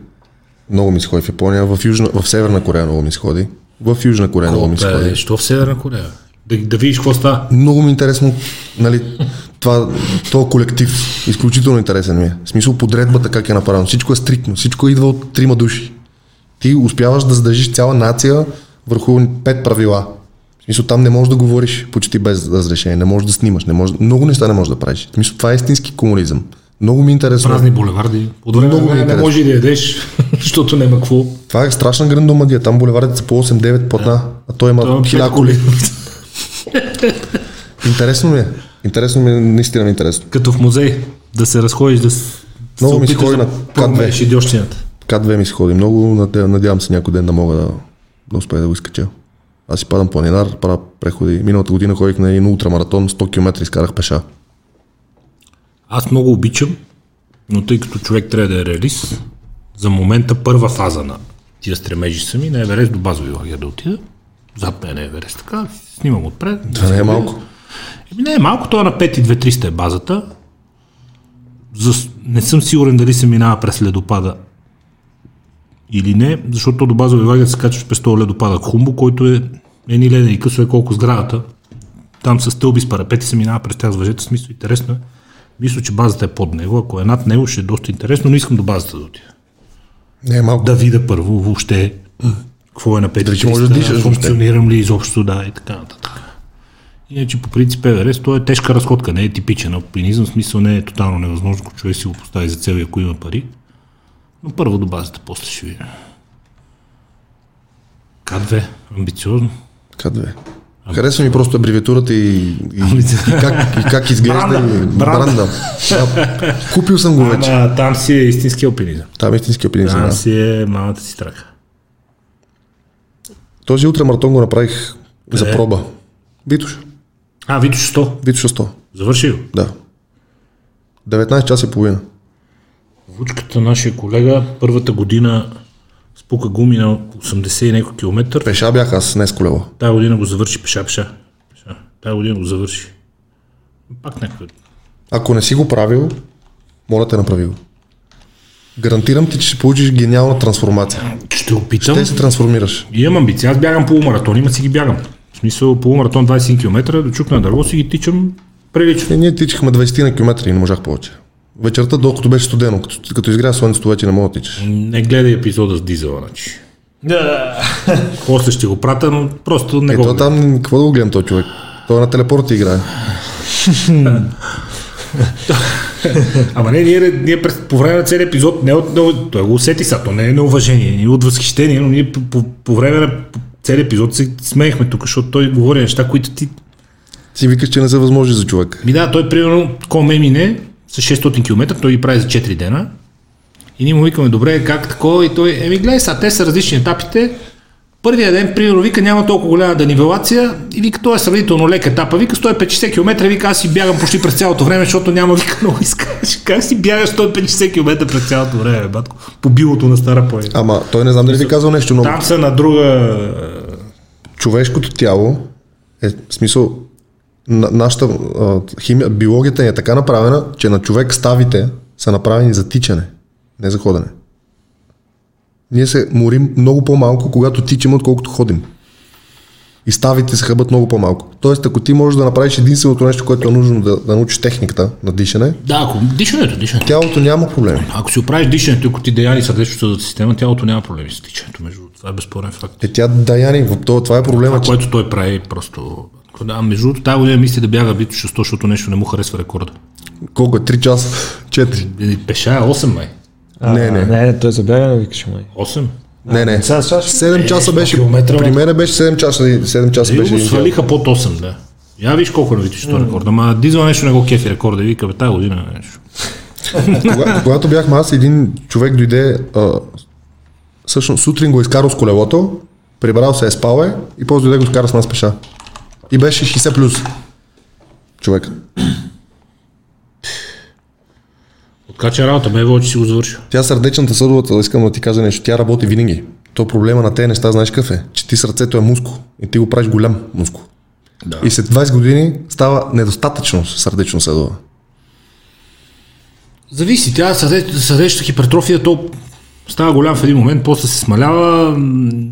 Много 0.70 0.90
ми 0.90 1.00
се 1.00 1.06
ходи 1.06 1.22
в 1.22 1.28
Япония. 1.28 1.66
В, 1.66 1.78
Южна, 1.84 2.08
в 2.14 2.28
Северна 2.28 2.64
Корея 2.64 2.84
много 2.86 3.02
ми 3.02 3.12
се 3.12 3.18
ходи. 3.18 3.46
В 3.80 3.96
Южна 4.04 4.30
Корея 4.30 4.52
много 4.52 4.68
ми 4.68 4.76
Колко 4.76 4.96
е? 4.96 5.02
ходи. 5.02 5.16
Що 5.16 5.36
в 5.36 5.42
Северна 5.42 5.78
Корея? 5.78 6.04
Да, 6.46 6.56
да 6.58 6.76
видиш 6.76 6.96
какво 6.96 7.14
става. 7.14 7.46
Много 7.50 7.82
ми 7.82 7.88
е 7.88 7.90
интересно, 7.90 8.34
нали, 8.78 9.02
това, 9.60 9.88
този 10.30 10.48
колектив, 10.50 10.90
изключително 11.28 11.78
интересен 11.78 12.18
ми 12.18 12.24
е. 12.24 12.34
В 12.44 12.48
смисъл 12.48 12.78
подредбата 12.78 13.30
как 13.30 13.48
е 13.48 13.54
направено. 13.54 13.86
Всичко 13.86 14.12
е 14.12 14.16
стриктно, 14.16 14.54
всичко 14.56 14.88
идва 14.88 15.08
от 15.08 15.32
трима 15.32 15.56
души. 15.56 15.92
Ти 16.64 16.74
успяваш 16.74 17.24
да 17.24 17.34
задържиш 17.34 17.72
цяла 17.72 17.94
нация 17.94 18.46
върху 18.88 19.20
пет 19.44 19.64
правила. 19.64 20.06
В 20.60 20.64
смисъл 20.64 20.84
там 20.84 21.02
не 21.02 21.10
можеш 21.10 21.28
да 21.28 21.36
говориш 21.36 21.86
почти 21.92 22.18
без 22.18 22.48
разрешение, 22.48 22.96
не 22.96 23.04
можеш 23.04 23.26
да 23.26 23.32
снимаш, 23.32 23.64
не 23.64 23.72
можеш, 23.72 23.96
много 24.00 24.26
неща 24.26 24.48
не 24.48 24.54
можеш 24.54 24.68
да 24.68 24.76
правиш. 24.78 25.08
В 25.10 25.14
смисъл 25.14 25.36
това 25.36 25.52
е 25.52 25.54
истински 25.54 25.92
комунизъм. 25.92 26.44
Много 26.80 27.02
ми 27.02 27.10
е 27.10 27.14
интересно. 27.14 27.50
Празни 27.50 27.70
булеварди. 27.70 28.28
От 28.44 28.56
време 28.56 28.68
Много 28.68 28.88
време 28.88 29.04
не 29.04 29.16
може 29.16 29.44
да 29.44 29.50
ядеш, 29.50 29.96
защото 30.42 30.76
няма 30.76 30.96
какво. 30.96 31.24
Това 31.48 31.64
е 31.64 31.70
страшна 31.70 32.06
грандомагия. 32.06 32.60
Там 32.60 32.78
булевардите 32.78 33.16
са 33.16 33.22
по 33.22 33.42
8-9 33.42 33.88
платна, 33.88 34.20
а 34.48 34.52
той 34.52 34.70
има 34.70 35.02
Това 35.02 35.30
коли. 35.30 35.58
Интересно 37.86 38.30
ми 38.30 38.38
е. 38.38 38.46
Интересно 38.84 39.22
ми 39.22 39.30
е, 39.30 39.40
наистина 39.40 39.84
ми 39.84 39.88
е 39.88 39.90
интересно. 39.90 40.26
Като 40.30 40.52
в 40.52 40.60
музей. 40.60 41.00
Да 41.36 41.46
се 41.46 41.62
разходиш, 41.62 42.00
да 42.00 42.08
Много 42.80 42.94
се 42.94 43.00
ми 43.00 43.14
ходи 43.14 43.30
да 43.30 43.36
на 43.36 43.46
К2. 43.46 43.74
промееш 43.74 44.20
идиощината. 44.20 44.83
К2 45.14 45.36
ми 45.36 45.46
се 45.46 45.52
ходи 45.52 45.74
много, 45.74 46.28
надявам, 46.34 46.80
се 46.80 46.92
някой 46.92 47.12
ден 47.12 47.26
да 47.26 47.32
мога 47.32 47.56
да, 47.56 47.68
да 48.28 48.38
успея 48.38 48.62
да 48.62 48.68
го 48.68 48.72
изкача. 48.72 49.06
Аз 49.68 49.80
си 49.80 49.86
падам 49.86 50.08
планинар, 50.08 50.56
правя 50.56 50.78
преходи. 51.00 51.42
Миналата 51.44 51.72
година 51.72 51.94
ходих 51.94 52.18
на 52.18 52.30
един 52.30 52.46
ултрамаратон, 52.46 53.08
100 53.08 53.30
км 53.30 53.62
изкарах 53.62 53.92
пеша. 53.92 54.22
Аз 55.88 56.10
много 56.10 56.32
обичам, 56.32 56.76
но 57.48 57.66
тъй 57.66 57.80
като 57.80 57.98
човек 57.98 58.30
трябва 58.30 58.48
да 58.48 58.60
е 58.60 58.64
реалист, 58.64 59.22
за 59.76 59.90
момента 59.90 60.34
първа 60.34 60.68
фаза 60.68 61.04
на 61.04 61.16
тия 61.60 61.76
стремежи 61.76 62.20
са 62.20 62.38
ми 62.38 62.50
на 62.50 62.60
Еверест 62.60 62.92
до 62.92 62.98
базови 62.98 63.30
лагер 63.30 63.56
да 63.56 63.66
отида. 63.66 63.98
Зад 64.58 64.84
мен 64.84 64.98
е 64.98 65.04
Еверест, 65.04 65.38
така, 65.38 65.66
снимам 66.00 66.26
отпред. 66.26 66.60
Това 66.74 66.88
не 66.88 66.98
е 66.98 67.02
малко. 67.02 67.40
Еми 68.12 68.22
не 68.22 68.32
е 68.32 68.38
малко, 68.38 68.68
това 68.68 68.82
на 68.82 68.98
5,2300 68.98 69.64
е 69.64 69.70
базата. 69.70 70.22
За, 71.74 72.08
не 72.24 72.42
съм 72.42 72.62
сигурен 72.62 72.96
дали 72.96 73.14
се 73.14 73.26
минава 73.26 73.60
през 73.60 73.82
ледопада 73.82 74.34
или 75.92 76.14
не, 76.14 76.42
защото 76.50 76.86
до 76.86 76.94
базови 76.94 77.24
лагер 77.24 77.46
се 77.46 77.58
качваш 77.58 77.86
през 77.86 78.00
този 78.00 78.22
ледопадък 78.22 78.62
Хумбо, 78.62 78.96
който 78.96 79.26
е 79.26 79.42
едни 79.88 80.10
леда 80.10 80.30
и 80.30 80.40
късо 80.40 80.62
е 80.62 80.68
колко 80.68 80.92
сградата. 80.92 81.42
Там 82.22 82.40
са 82.40 82.50
стълби 82.50 82.80
с 82.80 82.88
парапети, 82.88 83.26
се 83.26 83.36
минава 83.36 83.60
през 83.60 83.76
тях 83.76 83.92
с 83.92 83.96
въжета, 83.96 84.22
смисъл 84.22 84.50
интересно 84.50 84.94
е. 84.94 84.98
Мисля, 85.60 85.82
че 85.82 85.92
базата 85.92 86.24
е 86.24 86.28
под 86.28 86.54
него, 86.54 86.78
ако 86.78 87.00
е 87.00 87.04
над 87.04 87.26
него 87.26 87.46
ще 87.46 87.60
е 87.60 87.64
доста 87.64 87.90
интересно, 87.90 88.30
но 88.30 88.36
искам 88.36 88.56
до 88.56 88.62
базата 88.62 88.98
да 88.98 89.04
отида. 89.04 89.26
Не 90.28 90.36
е 90.36 90.42
малко. 90.42 90.64
Да 90.64 90.74
видя 90.74 91.06
първо 91.06 91.40
въобще 91.40 91.94
какво 92.68 92.98
е 92.98 93.00
на 93.00 93.08
5 93.08 93.22
Дали 93.24 93.36
ще 93.36 93.46
можеш 93.46 93.68
да 93.68 93.74
дишаш 93.74 94.00
функционирам 94.00 94.70
ли 94.70 94.76
изобщо, 94.76 95.24
да, 95.24 95.44
и 95.48 95.50
така 95.50 95.72
нататък. 95.72 96.20
Иначе 97.10 97.42
по 97.42 97.50
принцип 97.50 97.86
Еверест, 97.86 98.22
то 98.22 98.36
е 98.36 98.44
тежка 98.44 98.74
разходка, 98.74 99.12
не 99.12 99.22
е 99.24 99.32
типичен 99.32 99.74
алпинизъм, 99.74 100.26
смисъл 100.26 100.60
не 100.60 100.76
е 100.76 100.82
тотално 100.82 101.18
невъзможно, 101.18 101.62
ако 101.66 101.76
човек 101.76 101.96
си 101.96 102.06
го 102.06 102.12
постави 102.12 102.48
за 102.48 102.56
цел 102.56 102.74
и 102.74 102.82
ако 102.82 103.00
има 103.00 103.14
пари. 103.14 103.44
Но 104.44 104.50
първо 104.50 104.78
до 104.78 104.86
базата, 104.86 105.20
после 105.26 105.46
ще 105.46 105.66
видим. 105.66 105.86
К2, 108.24 108.62
амбициозно. 108.98 109.50
К2. 109.96 110.32
Харесва 110.94 111.24
ми 111.24 111.32
просто 111.32 111.56
абревиатурата 111.56 112.14
и, 112.14 112.38
и, 112.74 113.04
и, 113.28 113.40
как, 113.40 113.76
и 113.78 113.90
как 113.90 114.10
изглежда. 114.10 114.48
Бранда. 114.48 114.86
Бранда. 114.86 115.26
бранда. 115.26 115.48
Да. 115.90 116.56
Купил 116.74 116.98
съм 116.98 117.16
го 117.16 117.24
вече. 117.24 117.50
Ама 117.50 117.74
там 117.74 117.94
си 117.94 118.12
е 118.12 118.22
истински 118.22 118.66
алпинизъм. 118.66 119.06
Там 119.18 119.32
е 119.32 119.36
истински 119.36 119.66
алпинизъм. 119.66 120.00
Там 120.00 120.08
да. 120.08 120.14
си 120.14 120.40
е 120.40 120.66
малата 120.66 121.00
си 121.00 121.16
трака. 121.16 121.46
Този 123.64 123.86
ултрамаратон 123.86 124.32
го 124.32 124.40
направих 124.40 124.94
за 125.32 125.44
Къде? 125.44 125.56
проба. 125.56 125.84
Витуш. 126.46 126.78
А, 127.46 127.58
Витош 127.58 127.92
100. 127.92 128.24
Витуш 128.26 128.42
100. 128.42 128.68
Завърши 128.94 129.30
го. 129.30 129.38
Да. 129.54 129.68
19 131.08 131.44
часа 131.44 131.66
и 131.66 131.70
половина. 131.70 132.00
Вучката, 133.08 133.60
нашия 133.60 133.96
колега, 133.96 134.44
първата 134.60 134.92
година 134.92 135.50
спука 136.16 136.48
гуми 136.48 136.76
на 136.76 136.98
80 136.98 137.64
и 137.64 137.72
няколко 137.72 137.96
километър. 137.96 138.44
Пеша 138.44 138.72
бях 138.72 138.92
аз, 138.92 139.16
не 139.16 139.26
с 139.26 139.32
колело. 139.32 139.64
Тая 139.78 139.92
година 139.92 140.16
го 140.16 140.24
завърши 140.24 140.62
пеша, 140.62 140.84
пеша. 140.84 141.12
пеша. 141.50 141.76
Тая 142.00 142.14
година 142.14 142.34
го 142.34 142.44
завърши. 142.44 142.86
Пак 144.02 144.22
някакъв. 144.22 144.48
Ако 145.10 145.34
не 145.34 145.42
си 145.42 145.54
го 145.54 145.68
правил, 145.68 146.08
моля 146.90 147.08
те 147.08 147.16
направи 147.16 147.46
го. 147.46 147.54
Гарантирам 148.78 149.26
ти, 149.26 149.38
че 149.38 149.48
ще 149.48 149.58
получиш 149.58 149.92
гениална 149.92 150.38
трансформация. 150.38 151.16
Ще 151.34 151.54
опитам. 151.54 151.94
Те 151.94 152.06
се 152.06 152.16
трансформираш. 152.16 152.86
Имам 152.92 153.16
амбиция. 153.16 153.50
Аз 153.50 153.58
бягам 153.58 153.86
полумаратон, 153.86 154.36
има 154.36 154.50
си 154.50 154.62
ги 154.62 154.68
бягам. 154.68 154.96
В 155.32 155.36
смисъл 155.38 155.80
полумаратон 155.80 156.26
21 156.26 156.60
км, 156.60 157.02
до 157.02 157.10
чук 157.10 157.30
на 157.30 157.40
дърво 157.40 157.64
си 157.64 157.76
ги 157.76 157.88
тичам 157.88 158.32
прилично. 158.72 159.14
И 159.14 159.18
ние 159.18 159.34
тичахме 159.34 159.72
20 159.72 160.02
на 160.02 160.14
километри 160.14 160.50
и 160.50 160.52
не 160.52 160.58
можах 160.58 160.80
повече. 160.80 161.12
Вечерта, 161.62 161.96
докато 161.96 162.28
беше 162.28 162.44
студено, 162.44 162.82
като, 162.82 163.14
като 163.14 163.30
изгря 163.30 163.52
слънцето, 163.52 163.88
вече 163.88 164.06
не 164.06 164.12
мога 164.12 164.28
да 164.28 164.32
тичаш. 164.32 164.62
Не 164.66 165.02
гледай 165.02 165.32
епизода 165.32 165.76
с 165.76 165.82
дизела, 165.82 166.18
значи. 166.18 166.50
После 168.26 168.50
ще 168.52 168.66
го 168.66 168.76
пратя, 168.76 169.10
но 169.10 169.28
просто 169.44 169.80
не 169.80 169.92
Е, 169.92 169.96
го 169.96 170.16
там, 170.16 170.54
какво 170.56 170.78
да 170.78 170.84
го 170.84 170.92
гледам 170.92 171.10
този 171.10 171.26
човек? 171.26 171.46
Той 171.88 171.96
е 171.96 172.00
на 172.00 172.10
телепорта 172.10 172.54
играе. 172.54 172.78
Ама 176.54 176.72
не, 176.72 176.82
ние, 176.82 177.00
ние 177.00 177.42
през, 177.42 177.60
по 177.68 177.78
време 177.78 177.96
на 177.96 178.02
целия 178.02 178.26
епизод, 178.26 178.62
не 178.62 178.72
от, 178.72 178.96
не, 178.96 179.30
той 179.30 179.42
го 179.42 179.54
усети 179.54 179.84
са, 179.84 180.02
то 180.04 180.12
не 180.12 180.28
е 180.28 180.32
неуважение, 180.32 180.96
не 180.96 181.08
от 181.08 181.24
възхищение, 181.24 181.80
но 181.80 181.88
ние 181.88 182.12
по, 182.12 182.20
по, 182.20 182.42
по 182.64 182.76
време 182.76 182.98
на 182.98 183.10
целия 183.62 183.84
епизод 183.84 184.14
се 184.14 184.30
смеехме 184.42 184.86
тук, 184.86 185.00
защото 185.02 185.30
той 185.30 185.50
говори 185.52 185.80
неща, 185.80 186.08
които 186.08 186.30
ти... 186.30 186.48
Си 187.34 187.48
викаш, 187.48 187.68
че 187.68 187.80
не 187.80 187.88
са 187.88 187.98
възможни 187.98 188.34
за 188.34 188.46
човек. 188.46 188.82
Ми 188.86 188.92
да, 188.92 189.10
той 189.10 189.28
примерно, 189.28 189.70
ко 189.88 190.02
ме 190.02 190.18
мине 190.18 190.60
с 190.94 191.02
600 191.02 191.44
км, 191.44 191.74
той 191.80 191.90
ги 191.90 192.00
прави 192.00 192.20
за 192.20 192.26
4 192.26 192.54
дена. 192.54 192.86
И 193.78 193.84
ние 193.84 193.94
му 193.94 194.04
викаме, 194.04 194.28
добре, 194.28 194.64
как 194.64 194.88
такова? 194.88 195.26
И 195.26 195.28
той, 195.28 195.58
еми 195.60 195.78
гледай 195.78 196.00
сега, 196.00 196.20
те 196.20 196.30
са 196.30 196.46
различни 196.46 196.78
етапите. 196.78 197.30
Първия 198.02 198.32
ден, 198.32 198.52
примерно, 198.56 198.82
вика, 198.82 199.02
няма 199.02 199.26
толкова 199.26 199.48
голяма 199.48 199.74
денивелация 199.74 200.54
и 200.74 200.80
вика, 200.80 201.00
той 201.02 201.16
е 201.16 201.18
сравнително 201.18 201.68
лек 201.68 201.86
етапа. 201.86 202.16
Вика, 202.16 202.36
150 202.36 202.92
км, 202.92 203.28
вика, 203.28 203.48
аз 203.48 203.60
си 203.60 203.72
бягам 203.72 203.98
почти 203.98 204.22
през 204.22 204.34
цялото 204.34 204.64
време, 204.64 204.84
защото 204.84 205.10
няма, 205.10 205.34
вика, 205.34 205.58
много 205.62 205.78
изкаш. 205.80 206.36
Как 206.44 206.64
си 206.64 206.74
бягаш 206.76 207.10
150 207.10 207.72
км 207.72 208.06
през 208.06 208.28
цялото 208.28 208.56
време, 208.56 208.88
батко? 208.88 209.16
По 209.40 209.48
билото 209.48 209.88
на 209.88 209.96
Стара 209.96 210.28
Поя. 210.28 210.44
Ама 210.54 210.82
той 210.92 211.04
не 211.04 211.12
знам 211.12 211.26
дали 211.26 211.36
ви 211.36 211.48
казал 211.48 211.70
нещо 211.70 211.94
много. 211.94 212.08
Там 212.08 212.22
са 212.22 212.38
на 212.38 212.50
друга... 212.50 213.18
Човешкото 214.36 214.90
тяло 214.90 215.38
е 216.02 216.08
в 216.08 216.14
смисъл 216.30 216.78
на, 217.48 217.68
нашата 217.72 218.04
а, 218.04 218.60
химия, 218.80 219.10
биологията 219.10 219.62
ни 219.62 219.68
е 219.68 219.74
така 219.74 219.94
направена, 219.94 220.44
че 220.56 220.68
на 220.68 220.78
човек 220.78 221.14
ставите 221.14 221.68
са 221.98 222.12
направени 222.12 222.54
за 222.54 222.68
тичане, 222.68 223.02
не 223.60 223.70
за 223.70 223.78
ходене. 223.78 224.06
Ние 225.70 225.86
се 225.86 226.08
морим 226.12 226.54
много 226.56 226.84
по-малко, 226.84 227.30
когато 227.30 227.62
тичаме, 227.64 227.94
отколкото 227.94 228.30
ходим. 228.30 228.62
И 229.86 229.92
ставите 229.92 230.36
се 230.36 230.44
хъбат 230.44 230.70
много 230.70 230.88
по-малко. 230.88 231.28
Тоест, 231.40 231.66
ако 231.66 231.80
ти 231.80 231.92
можеш 231.92 232.18
да 232.18 232.24
направиш 232.24 232.58
единственото 232.58 233.04
нещо, 233.04 233.24
което 233.24 233.48
е 233.48 233.52
нужно 233.52 233.80
да, 233.80 233.96
да 233.96 234.16
научиш 234.16 234.38
техниката 234.38 234.90
на 235.02 235.12
дишане, 235.12 235.54
Да, 235.66 235.86
ако 235.88 235.98
дишането, 236.16 236.58
дишането. 236.58 236.86
тялото 236.86 237.20
няма 237.20 237.48
проблеми. 237.48 237.86
Ако 237.94 238.10
си 238.10 238.18
оправиш 238.18 238.48
дишането, 238.48 238.88
ако 238.88 239.00
ти 239.00 239.10
деяни 239.10 239.42
сърдечната 239.42 240.00
система, 240.02 240.36
тялото 240.36 240.66
няма 240.66 240.82
проблеми 240.82 241.10
с 241.10 241.20
тичането. 241.20 241.62
Между 241.62 241.80
това 241.96 242.10
е 242.10 242.12
безспорен 242.12 242.50
факт. 242.50 242.84
Е, 242.84 242.92
тя 242.92 243.08
Даяни, 243.08 243.66
това, 243.86 244.02
това 244.02 244.18
е 244.18 244.22
проблема, 244.22 244.60
Това, 244.60 244.64
че 244.64 244.68
което 244.68 244.90
той 244.90 245.10
прави, 245.10 245.38
просто... 245.38 246.04
Да, 246.40 246.62
между 246.62 246.82
другото, 246.82 247.02
тази 247.02 247.18
година 247.18 247.36
мисли 247.36 247.60
да 247.60 247.68
бяга 247.68 247.92
Вито 247.92 248.14
600, 248.14 248.38
защото 248.38 248.66
нещо 248.66 248.90
не 248.90 248.96
му 248.96 249.04
харесва 249.04 249.38
рекорда. 249.38 249.72
колко 250.34 250.56
е? 250.56 250.60
3 250.60 250.80
часа? 250.80 251.08
4? 251.48 251.86
Или 252.00 252.16
Пеша 252.16 252.50
е 252.50 252.58
8 252.58 252.86
май. 252.86 253.08
Не, 253.62 253.90
не. 253.90 254.04
Не, 254.04 254.22
не, 254.22 254.38
той 254.38 254.52
за 254.52 254.62
бягане 254.62 254.98
викаше 254.98 255.30
май. 255.30 255.42
8? 255.58 255.84
Не, 256.26 256.44
не. 256.44 256.62
Сега, 256.62 256.82
сега 256.82 257.02
ще- 257.02 257.16
7 257.16 257.46
часа 257.46 257.70
Е, 257.70 257.74
беше. 257.74 257.96
километра, 257.96 258.38
При 258.38 258.50
мен 258.50 258.76
беше 258.76 258.92
7 258.94 259.16
часа. 259.16 259.42
7 259.42 259.90
часа 259.90 260.14
И 260.14 260.18
беше. 260.18 260.38
свалиха 260.38 260.86
под 260.86 261.06
8, 261.06 261.40
да. 261.40 261.56
Я 261.98 262.14
виж 262.14 262.30
колко 262.30 262.54
е 262.54 262.56
на 262.56 262.62
Вито 262.62 262.76
600 262.76 263.06
рекорда. 263.06 263.28
Ама 263.28 263.54
Дизел 263.54 263.84
нещо 263.84 264.06
не 264.06 264.12
го 264.12 264.26
кефи 264.26 264.50
рекорда. 264.50 264.82
И 264.82 264.86
вика, 264.86 265.06
бе, 265.06 265.12
тази 265.12 265.32
година 265.32 265.64
е 265.70 265.76
нещо. 265.76 266.00
Кога, 267.02 267.40
когато 267.44 267.68
бяхме 267.68 267.96
аз, 267.96 268.12
един 268.12 268.52
човек 268.68 268.96
дойде, 268.96 269.38
а, 269.54 269.70
всъщност 270.86 271.22
сутрин 271.24 271.52
го 271.52 271.60
изкарал 271.60 271.90
с 271.90 271.94
колелото, 271.94 272.60
прибрал 273.00 273.34
се 273.34 273.46
е 273.46 273.50
спал 273.50 273.82
е 273.82 273.94
и 274.20 274.24
после 274.24 274.48
дойде 274.48 274.58
го 274.58 274.70
скара 274.70 274.88
с 274.88 274.94
нас 274.94 275.06
пеша. 275.08 275.32
И 276.12 276.18
беше 276.18 276.44
60 276.44 276.74
плюс. 276.74 276.94
Човек. 278.20 278.48
Откача 281.88 282.26
работа, 282.26 282.50
ме 282.50 282.80
че 282.80 282.88
си 282.88 282.98
го 282.98 283.04
завършил. 283.04 283.38
Тя 283.50 283.62
сърдечната 283.62 284.14
съдовата, 284.14 284.54
искам 284.58 284.84
да 284.84 284.92
ти 284.92 285.00
кажа 285.00 285.22
нещо, 285.22 285.42
тя 285.42 285.58
работи 285.58 285.86
винаги. 285.86 286.24
То 286.54 286.66
проблема 286.66 287.02
на 287.02 287.14
тези 287.14 287.26
неща, 287.28 287.52
знаеш 287.52 287.70
какъв 287.70 287.90
е? 287.90 288.04
Че 288.12 288.26
ти 288.26 288.36
сърцето 288.36 288.76
е 288.76 288.80
мускул 288.80 289.14
и 289.42 289.46
ти 289.46 289.58
го 289.58 289.70
правиш 289.70 289.88
голям 289.88 290.16
мускул. 290.34 290.62
Да. 291.26 291.40
И 291.44 291.50
след 291.50 291.66
20 291.66 291.92
години 291.92 292.32
става 292.48 292.90
недостатъчно 292.92 293.66
сърдечно 293.66 294.20
съдова. 294.20 294.50
Зависи, 296.70 297.14
тя 297.14 297.34
сърде- 297.34 297.72
сърдечната 297.78 298.24
хипертрофия, 298.24 298.82
то 298.82 299.10
става 299.68 299.92
голям 299.92 300.16
в 300.16 300.24
един 300.24 300.36
момент, 300.36 300.64
после 300.64 300.88
се 300.88 300.98
смалява, 300.98 301.76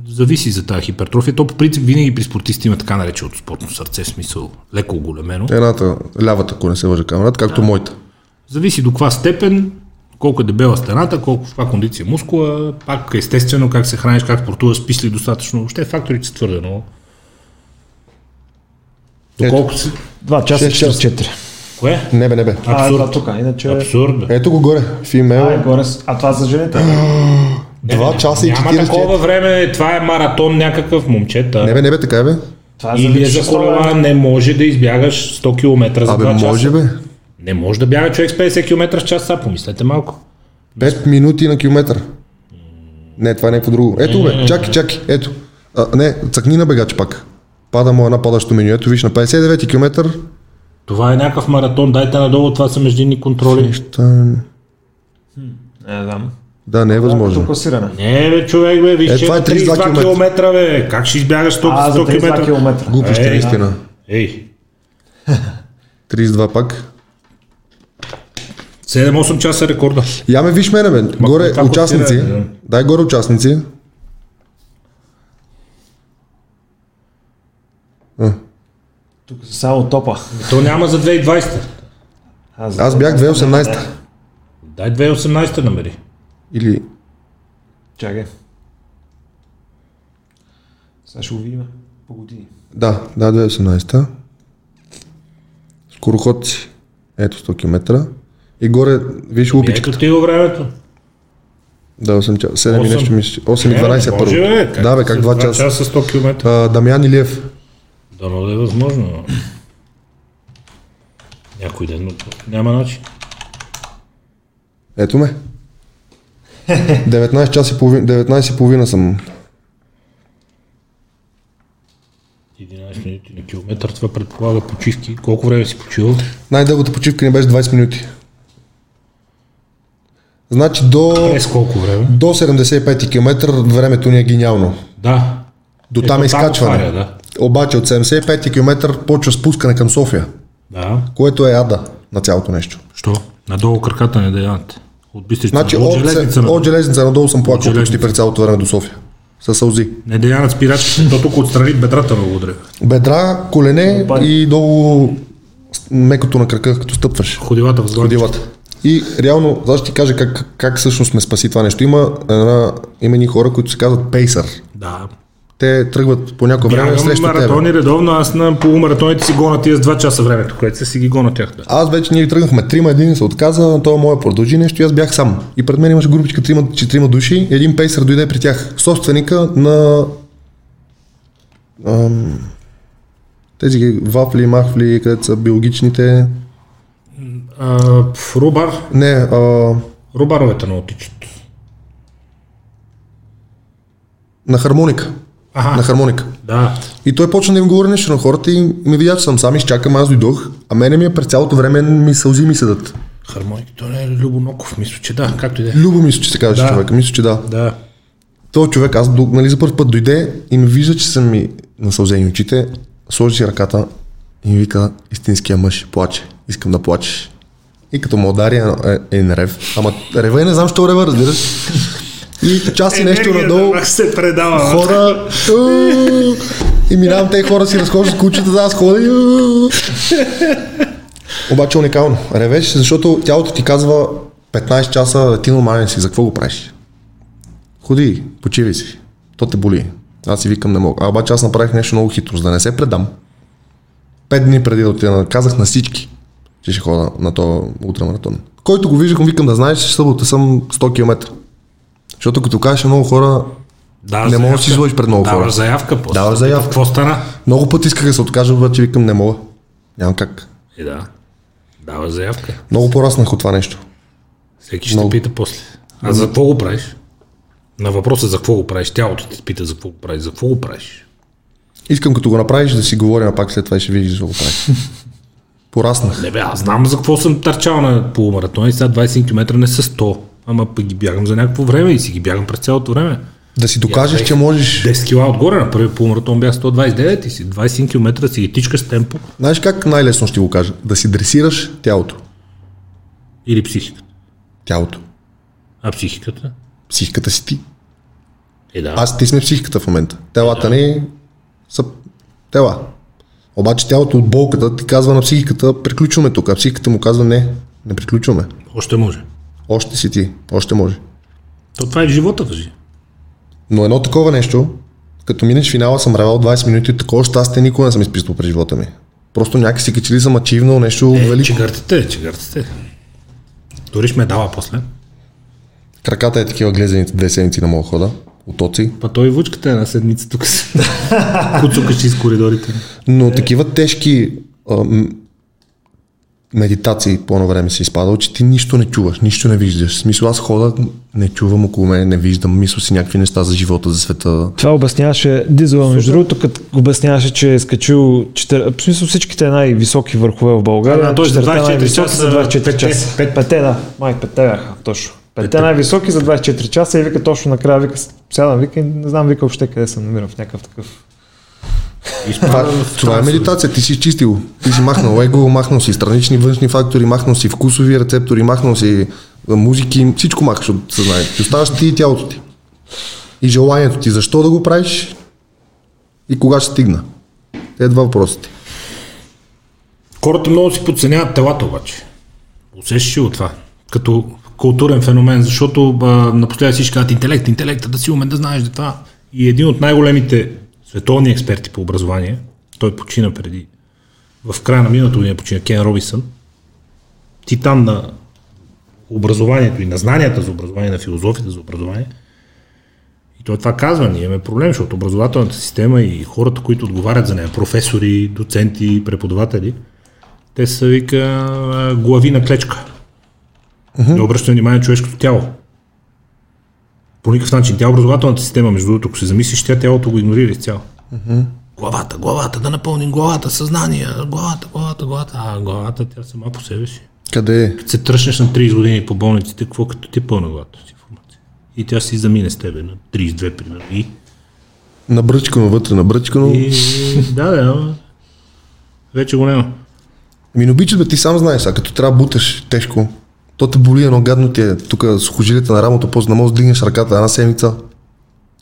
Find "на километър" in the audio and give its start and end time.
41.49-42.01, 123.37-123.91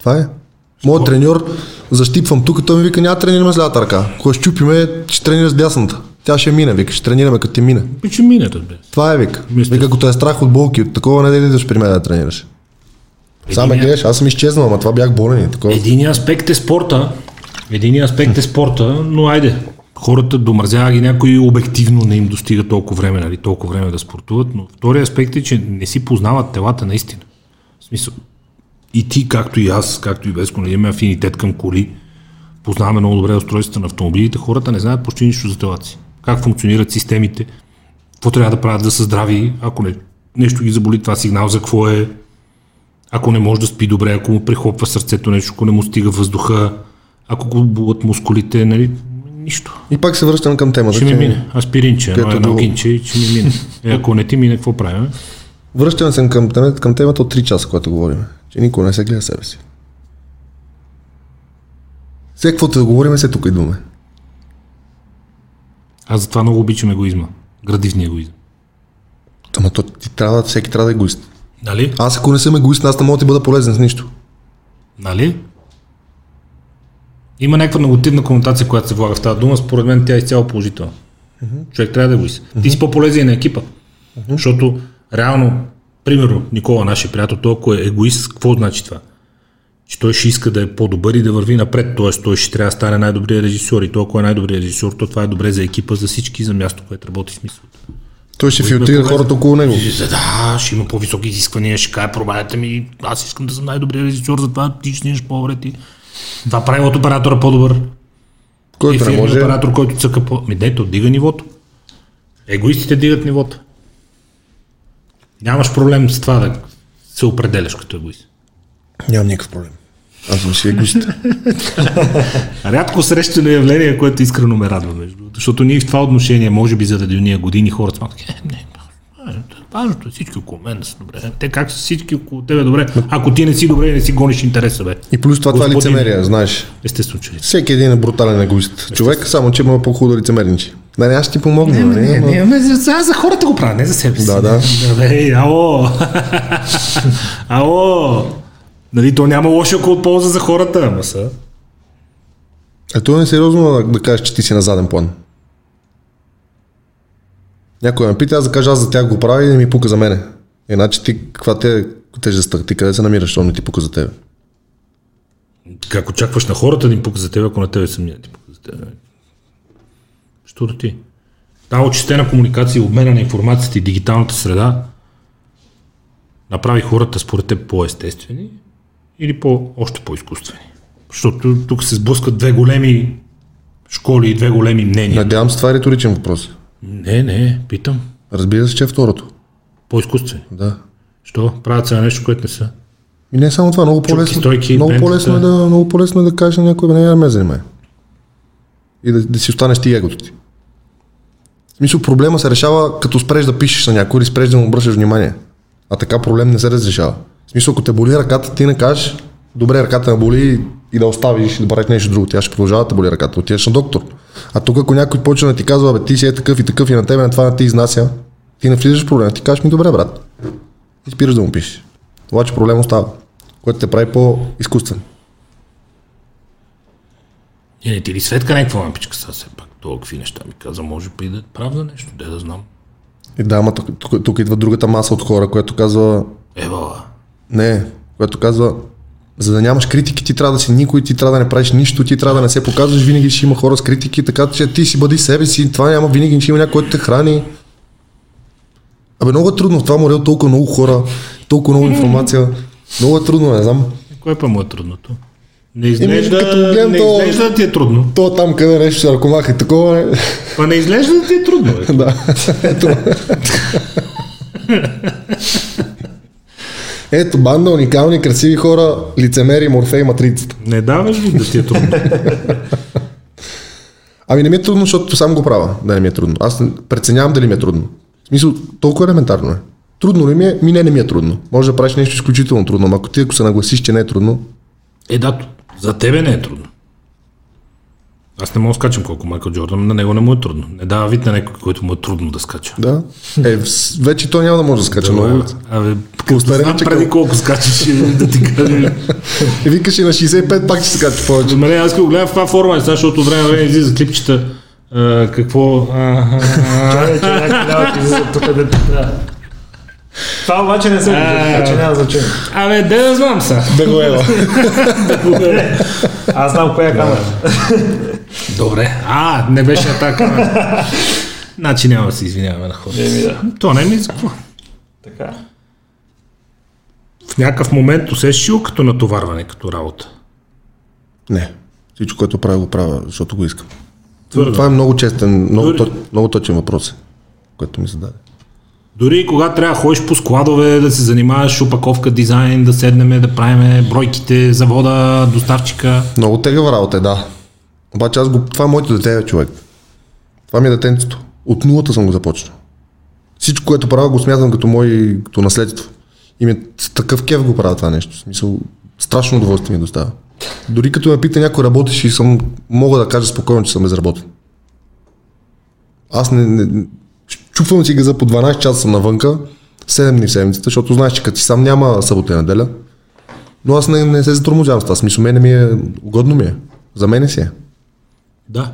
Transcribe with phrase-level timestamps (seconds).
[0.00, 0.26] Това е.
[0.84, 1.46] Моят треньор
[1.90, 4.06] защипвам тук, той ми вика, няма да тренираме с лявата ръка.
[4.18, 6.00] Кога щупиме, ще тренира с дясната.
[6.24, 7.82] Тя ще мине, вика, ще тренираме като ти мине.
[8.04, 8.78] И че мине, разбира.
[8.90, 9.42] Това е вика.
[9.50, 9.74] Мисля.
[9.74, 12.02] Вика, ако те е страх от болки, от такова не да идеш при мен да
[12.02, 12.46] тренираш.
[13.52, 15.74] Само ме Единия- гледаш, аз съм изчезнал, ама това бях болен такова.
[15.74, 17.12] Единият аспект е спорта.
[17.70, 19.56] Единият аспект е спорта, но айде.
[19.94, 24.48] Хората домързява ги някой обективно не им достига толкова време, нали, толкова време да спортуват,
[24.54, 27.22] но вторият аспект е, че не си познават телата наистина.
[27.80, 28.14] В смисъл,
[28.94, 31.90] и ти, както и аз, както и Веско, нали, имаме афинитет към коли,
[32.62, 35.98] познаваме много добре устройствата на автомобилите, хората не знаят почти нищо за телата си.
[36.22, 37.46] Как функционират системите,
[38.14, 39.94] какво трябва да правят да са здрави, ако не,
[40.36, 42.08] нещо ги заболи, това сигнал за какво е,
[43.10, 46.10] ако не може да спи добре, ако му прихлопва сърцето нещо, ако не му стига
[46.10, 46.72] въздуха,
[47.28, 48.90] ако го булат мускулите, нали,
[49.50, 49.80] нищо.
[49.90, 50.96] И пак се връщам към темата.
[50.96, 51.48] Ще ми мине.
[51.56, 53.52] Аспиринче, едно едно гинче ще ми мине.
[53.84, 55.08] Е, ако не ти мине, какво правим?
[55.74, 58.24] Връщаме се към, темата- към темата от 3 часа, която говорим.
[58.50, 59.58] Че никой не се гледа себе си.
[62.34, 63.76] Все каквото да говорим, се тук идваме.
[66.06, 67.26] Аз затова много обичам егоизма.
[67.64, 68.32] Градивния егоизъм.
[69.58, 71.30] Ама то ти трябва, всеки трябва да е егоист.
[71.62, 71.94] Нали?
[71.98, 74.08] Аз ако не съм егоист, аз не мога да ти бъда полезен с нищо.
[74.98, 75.36] Нали?
[77.40, 79.56] Има някаква негативна конотация, която се влага в тази дума.
[79.56, 80.92] Според мен тя е изцяло положителна.
[81.72, 82.42] Човек трябва да е егоист.
[82.62, 83.60] Ти си по-полезен на екипа.
[84.28, 84.80] Защото
[85.14, 85.64] реално,
[86.04, 88.98] примерно, Никола, нашия приятел, той ако е егоист, какво значи това?
[89.88, 91.96] Че той ще иска да е по-добър и да върви напред.
[91.96, 93.82] Тоест, той ще трябва да стане най-добрият режисьор.
[93.82, 96.54] И той, ако е най-добрият режисьор, то това е добре за екипа, за всички, за
[96.54, 97.60] място, което работи смисъл.
[98.38, 99.74] Той ще филтрира хората около него.
[99.96, 104.06] За да, ще има по-високи изисквания, ще каже, пробайте ми, аз искам да съм най-добрият
[104.06, 105.72] режисьор, затова ти ще по-добре ти.
[106.44, 107.80] Това прави от оператора по-добър.
[108.78, 109.38] Който не може.
[109.38, 110.42] оператор, който цъка по...
[110.48, 111.44] Ми дето, дига нивото.
[112.48, 113.60] Егоистите дигат нивото.
[115.42, 116.60] Нямаш проблем с това да
[117.14, 118.28] се определяш като егоист.
[119.08, 119.72] Нямам никакъв проблем.
[120.32, 120.96] Аз съм си егоист.
[122.64, 125.24] Рядко срещано явление, което искрено ме радва, между.
[125.34, 128.66] Защото ние в това отношение, може би заради уния години, хората таки, е, не,
[129.72, 131.30] важното е всички около мен да са добре.
[131.38, 132.86] Те как са всички около тебе добре?
[133.08, 134.94] Ако ти не си добре, не си гониш интереса, бе.
[135.12, 136.66] И плюс това, това е лицемерие, знаеш.
[136.84, 137.42] Естествено, че лице.
[137.42, 138.92] Всеки един е брутален егоист.
[138.94, 140.72] Човек, само че има по-хубаво да лицемерничи.
[140.98, 141.78] Нали, аз ще ти помогна.
[141.78, 144.26] Не, не, ама- не, не, за, за хората го правя, не за себе си.
[144.26, 144.60] Да, да.
[145.00, 145.88] Ей, ало!
[147.48, 148.24] ало!
[148.92, 151.28] Нали, то няма лошо, ако от полза за хората, ама са.
[152.94, 155.08] Е, то е несериозно да, да кажеш, че ти си на заден план.
[157.82, 159.88] Някой ме пита, аз да кажа, аз за тях го правя и не ми пука
[159.88, 160.22] за мене.
[160.70, 161.84] Иначе ти, каква те е
[162.20, 164.12] тежестта, ти къде се намираш, защото не ти пука за тебе.
[165.88, 168.52] Как очакваш на хората да им пука за теб, ако на тебе самия ти пука
[168.52, 168.74] за теб?
[170.46, 170.96] Защото ти.
[171.68, 174.84] Та очистена комуникация, обмена на информацията и дигиталната среда
[176.50, 178.50] направи хората според теб по-естествени
[179.18, 180.64] или по, още по-изкуствени?
[181.12, 183.18] Защото тук се сблъскат две големи
[183.88, 185.16] школи и две големи мнения.
[185.16, 186.50] Надявам се, това е риторичен въпрос.
[186.82, 188.00] Не, не, питам.
[188.32, 189.28] Разбира се, че е второто.
[189.88, 190.44] По-изкуствени.
[190.52, 190.76] Да.
[191.24, 191.52] Що?
[191.62, 192.70] Правят се на нещо, което не са.
[193.32, 195.06] И не само това, много по-лесно, стойки, много бентата.
[195.06, 197.58] по-лесно, е да, много по-лесно е да кажеш на някой, бе, не, не ме занимай.
[199.04, 200.32] И да, да си останеш ти егото ти.
[201.74, 204.66] В смисъл, проблема се решава като спреш да пишеш на някой или спреш да му
[204.66, 205.34] обръщаш внимание.
[205.90, 207.14] А така проблем не се разрешава.
[207.46, 209.16] В смисъл, ако те боли ръката, ти не кажеш,
[209.54, 212.26] добре, ръката ме боли и да оставиш и да правиш нещо друго.
[212.26, 213.40] Тя ще продължава да те боли ръката.
[213.40, 214.04] Отиваш на доктор.
[214.54, 216.90] А тук, ако някой почне да ти казва, бе, ти си е такъв и такъв
[216.90, 218.10] и на тебе на това не ти изнася,
[218.60, 219.30] ти не влизаш в проблема.
[219.30, 220.26] Ти кажеш ми, добре, брат.
[221.06, 221.84] И спираш да му пишеш.
[222.32, 223.08] Обаче проблем остава,
[223.62, 225.00] което те прави по-изкуствен.
[227.86, 229.66] Не ти ли светка някаква лампичка сега все пак?
[229.82, 232.60] Какви неща ми каза, може би да е правда нещо, де да знам.
[233.38, 236.24] И да, ама тук, тук, тук идва другата маса от хора, която казва,
[236.56, 237.02] Ева,
[237.50, 237.86] не,
[238.16, 238.74] която казва,
[239.40, 242.04] за да нямаш критики, ти трябва да си никой, ти трябва да не правиш нищо,
[242.04, 244.84] ти трябва да не се показваш, винаги ще има хора с критики, така че ти
[244.84, 247.42] си бъди себе си, това няма, винаги ще има някой, който те храни.
[249.20, 251.02] Абе, много е трудно в това море, толкова много хора,
[251.48, 252.46] толкова много информация.
[253.00, 253.84] Много е трудно, не знам.
[254.20, 255.10] кое па му е трудното?
[255.74, 258.12] Не изглежда, като го гледам, не то- изглежда да ти е трудно.
[258.14, 259.96] То там къде нещо се ръкомаха и такова.
[259.96, 260.18] Не.
[260.56, 261.72] Па не изглежда да ти е трудно.
[261.72, 261.92] Бе.
[261.92, 262.14] да.
[262.62, 262.88] Ето.
[267.12, 270.56] Ето, банда уникални, красиви хора, лицемери, Морфей, Матрицата.
[270.66, 271.88] Не даваш ли да ти е трудно?
[274.28, 276.36] Ами не ми е трудно, защото сам го правя, да не ми е трудно.
[276.40, 277.88] Аз преценявам дали ми е трудно.
[278.24, 279.56] В смисъл, толкова елементарно е.
[280.00, 280.58] Трудно ли ми е?
[280.62, 281.38] Ми не, не ми е трудно.
[281.52, 284.06] Може да правиш нещо изключително трудно, но ако ти ако се нагласиш, че не е
[284.06, 284.42] трудно,
[285.10, 285.38] Е, да,
[285.80, 286.64] за тебе не е трудно.
[288.42, 290.64] Аз не мога да скачам колко Майкъл Джордан, на него не му е трудно.
[290.78, 292.74] Не дава вид на някой, който му е трудно да скача.
[292.78, 293.02] да.
[293.44, 293.58] Е,
[294.00, 295.44] вече той няма да може да скача много.
[295.70, 295.94] Абе,
[296.38, 298.92] знам че преди колко скачаш, да ти кажа.
[299.66, 301.54] И викаш и на 65 пак ще скача повече.
[301.54, 304.44] Добре, аз го гледам в това форма, е, защото от време на време излиза клипчета.
[304.94, 305.86] А, какво?
[306.92, 309.10] Чакай, да излизат тук да трябва.
[310.42, 312.26] Това обаче не се вижда, така че няма значение.
[312.54, 313.62] Абе, да знам сега.
[313.76, 314.24] Да го ева.
[316.34, 317.24] Аз знам коя е камера.
[318.56, 319.02] Добре.
[319.08, 320.86] А, не беше атака.
[321.58, 323.02] Значи няма да се извиняваме на хората.
[323.02, 323.36] Да.
[323.60, 324.30] То не ми за какво.
[325.04, 325.30] Така.
[327.28, 330.08] В някакъв момент усещаш ли го като натоварване, като работа.
[331.30, 331.52] Не.
[331.94, 333.66] Всичко, което правя, го правя, защото го искам.
[334.30, 334.52] Твърдо.
[334.52, 335.92] Това е много честен, много, Твърдо.
[335.92, 336.94] точ, много точен въпрос,
[337.56, 338.12] който ми зададе.
[339.00, 343.20] Дори и когато трябва да ходиш по складове, да се занимаваш опаковка, дизайн, да седнеме,
[343.20, 346.02] да правиме бройките, завода, доставчика.
[346.16, 347.26] Много тегава работа е, да.
[347.94, 349.48] Обаче аз го, това е моето дете, човек.
[350.46, 351.20] Това ми е детенцето.
[351.46, 352.54] От нулата съм го започнал.
[353.38, 355.90] Всичко, което правя, го смятам като мое като наследство.
[356.40, 356.60] И ми е
[356.94, 358.16] такъв кев го правя това нещо.
[358.16, 358.58] В смисъл,
[358.98, 360.10] страшно удоволствие ми доставя.
[360.68, 362.38] Дори като ме пита някой работиш и съм,
[362.70, 364.24] мога да кажа спокойно, че съм безработен.
[366.12, 366.84] Аз не, не
[367.60, 369.38] чупвам си газа по 12 часа съм навънка,
[369.88, 372.68] 7 дни в седмицата, защото знаеш, че като си сам няма събота и неделя.
[373.64, 374.96] Но аз не, не се затормозявам с това.
[374.96, 375.68] Смисъл, мене ми е,
[376.02, 376.54] угодно ми е.
[376.94, 377.50] За мене си е.
[378.48, 378.72] Да.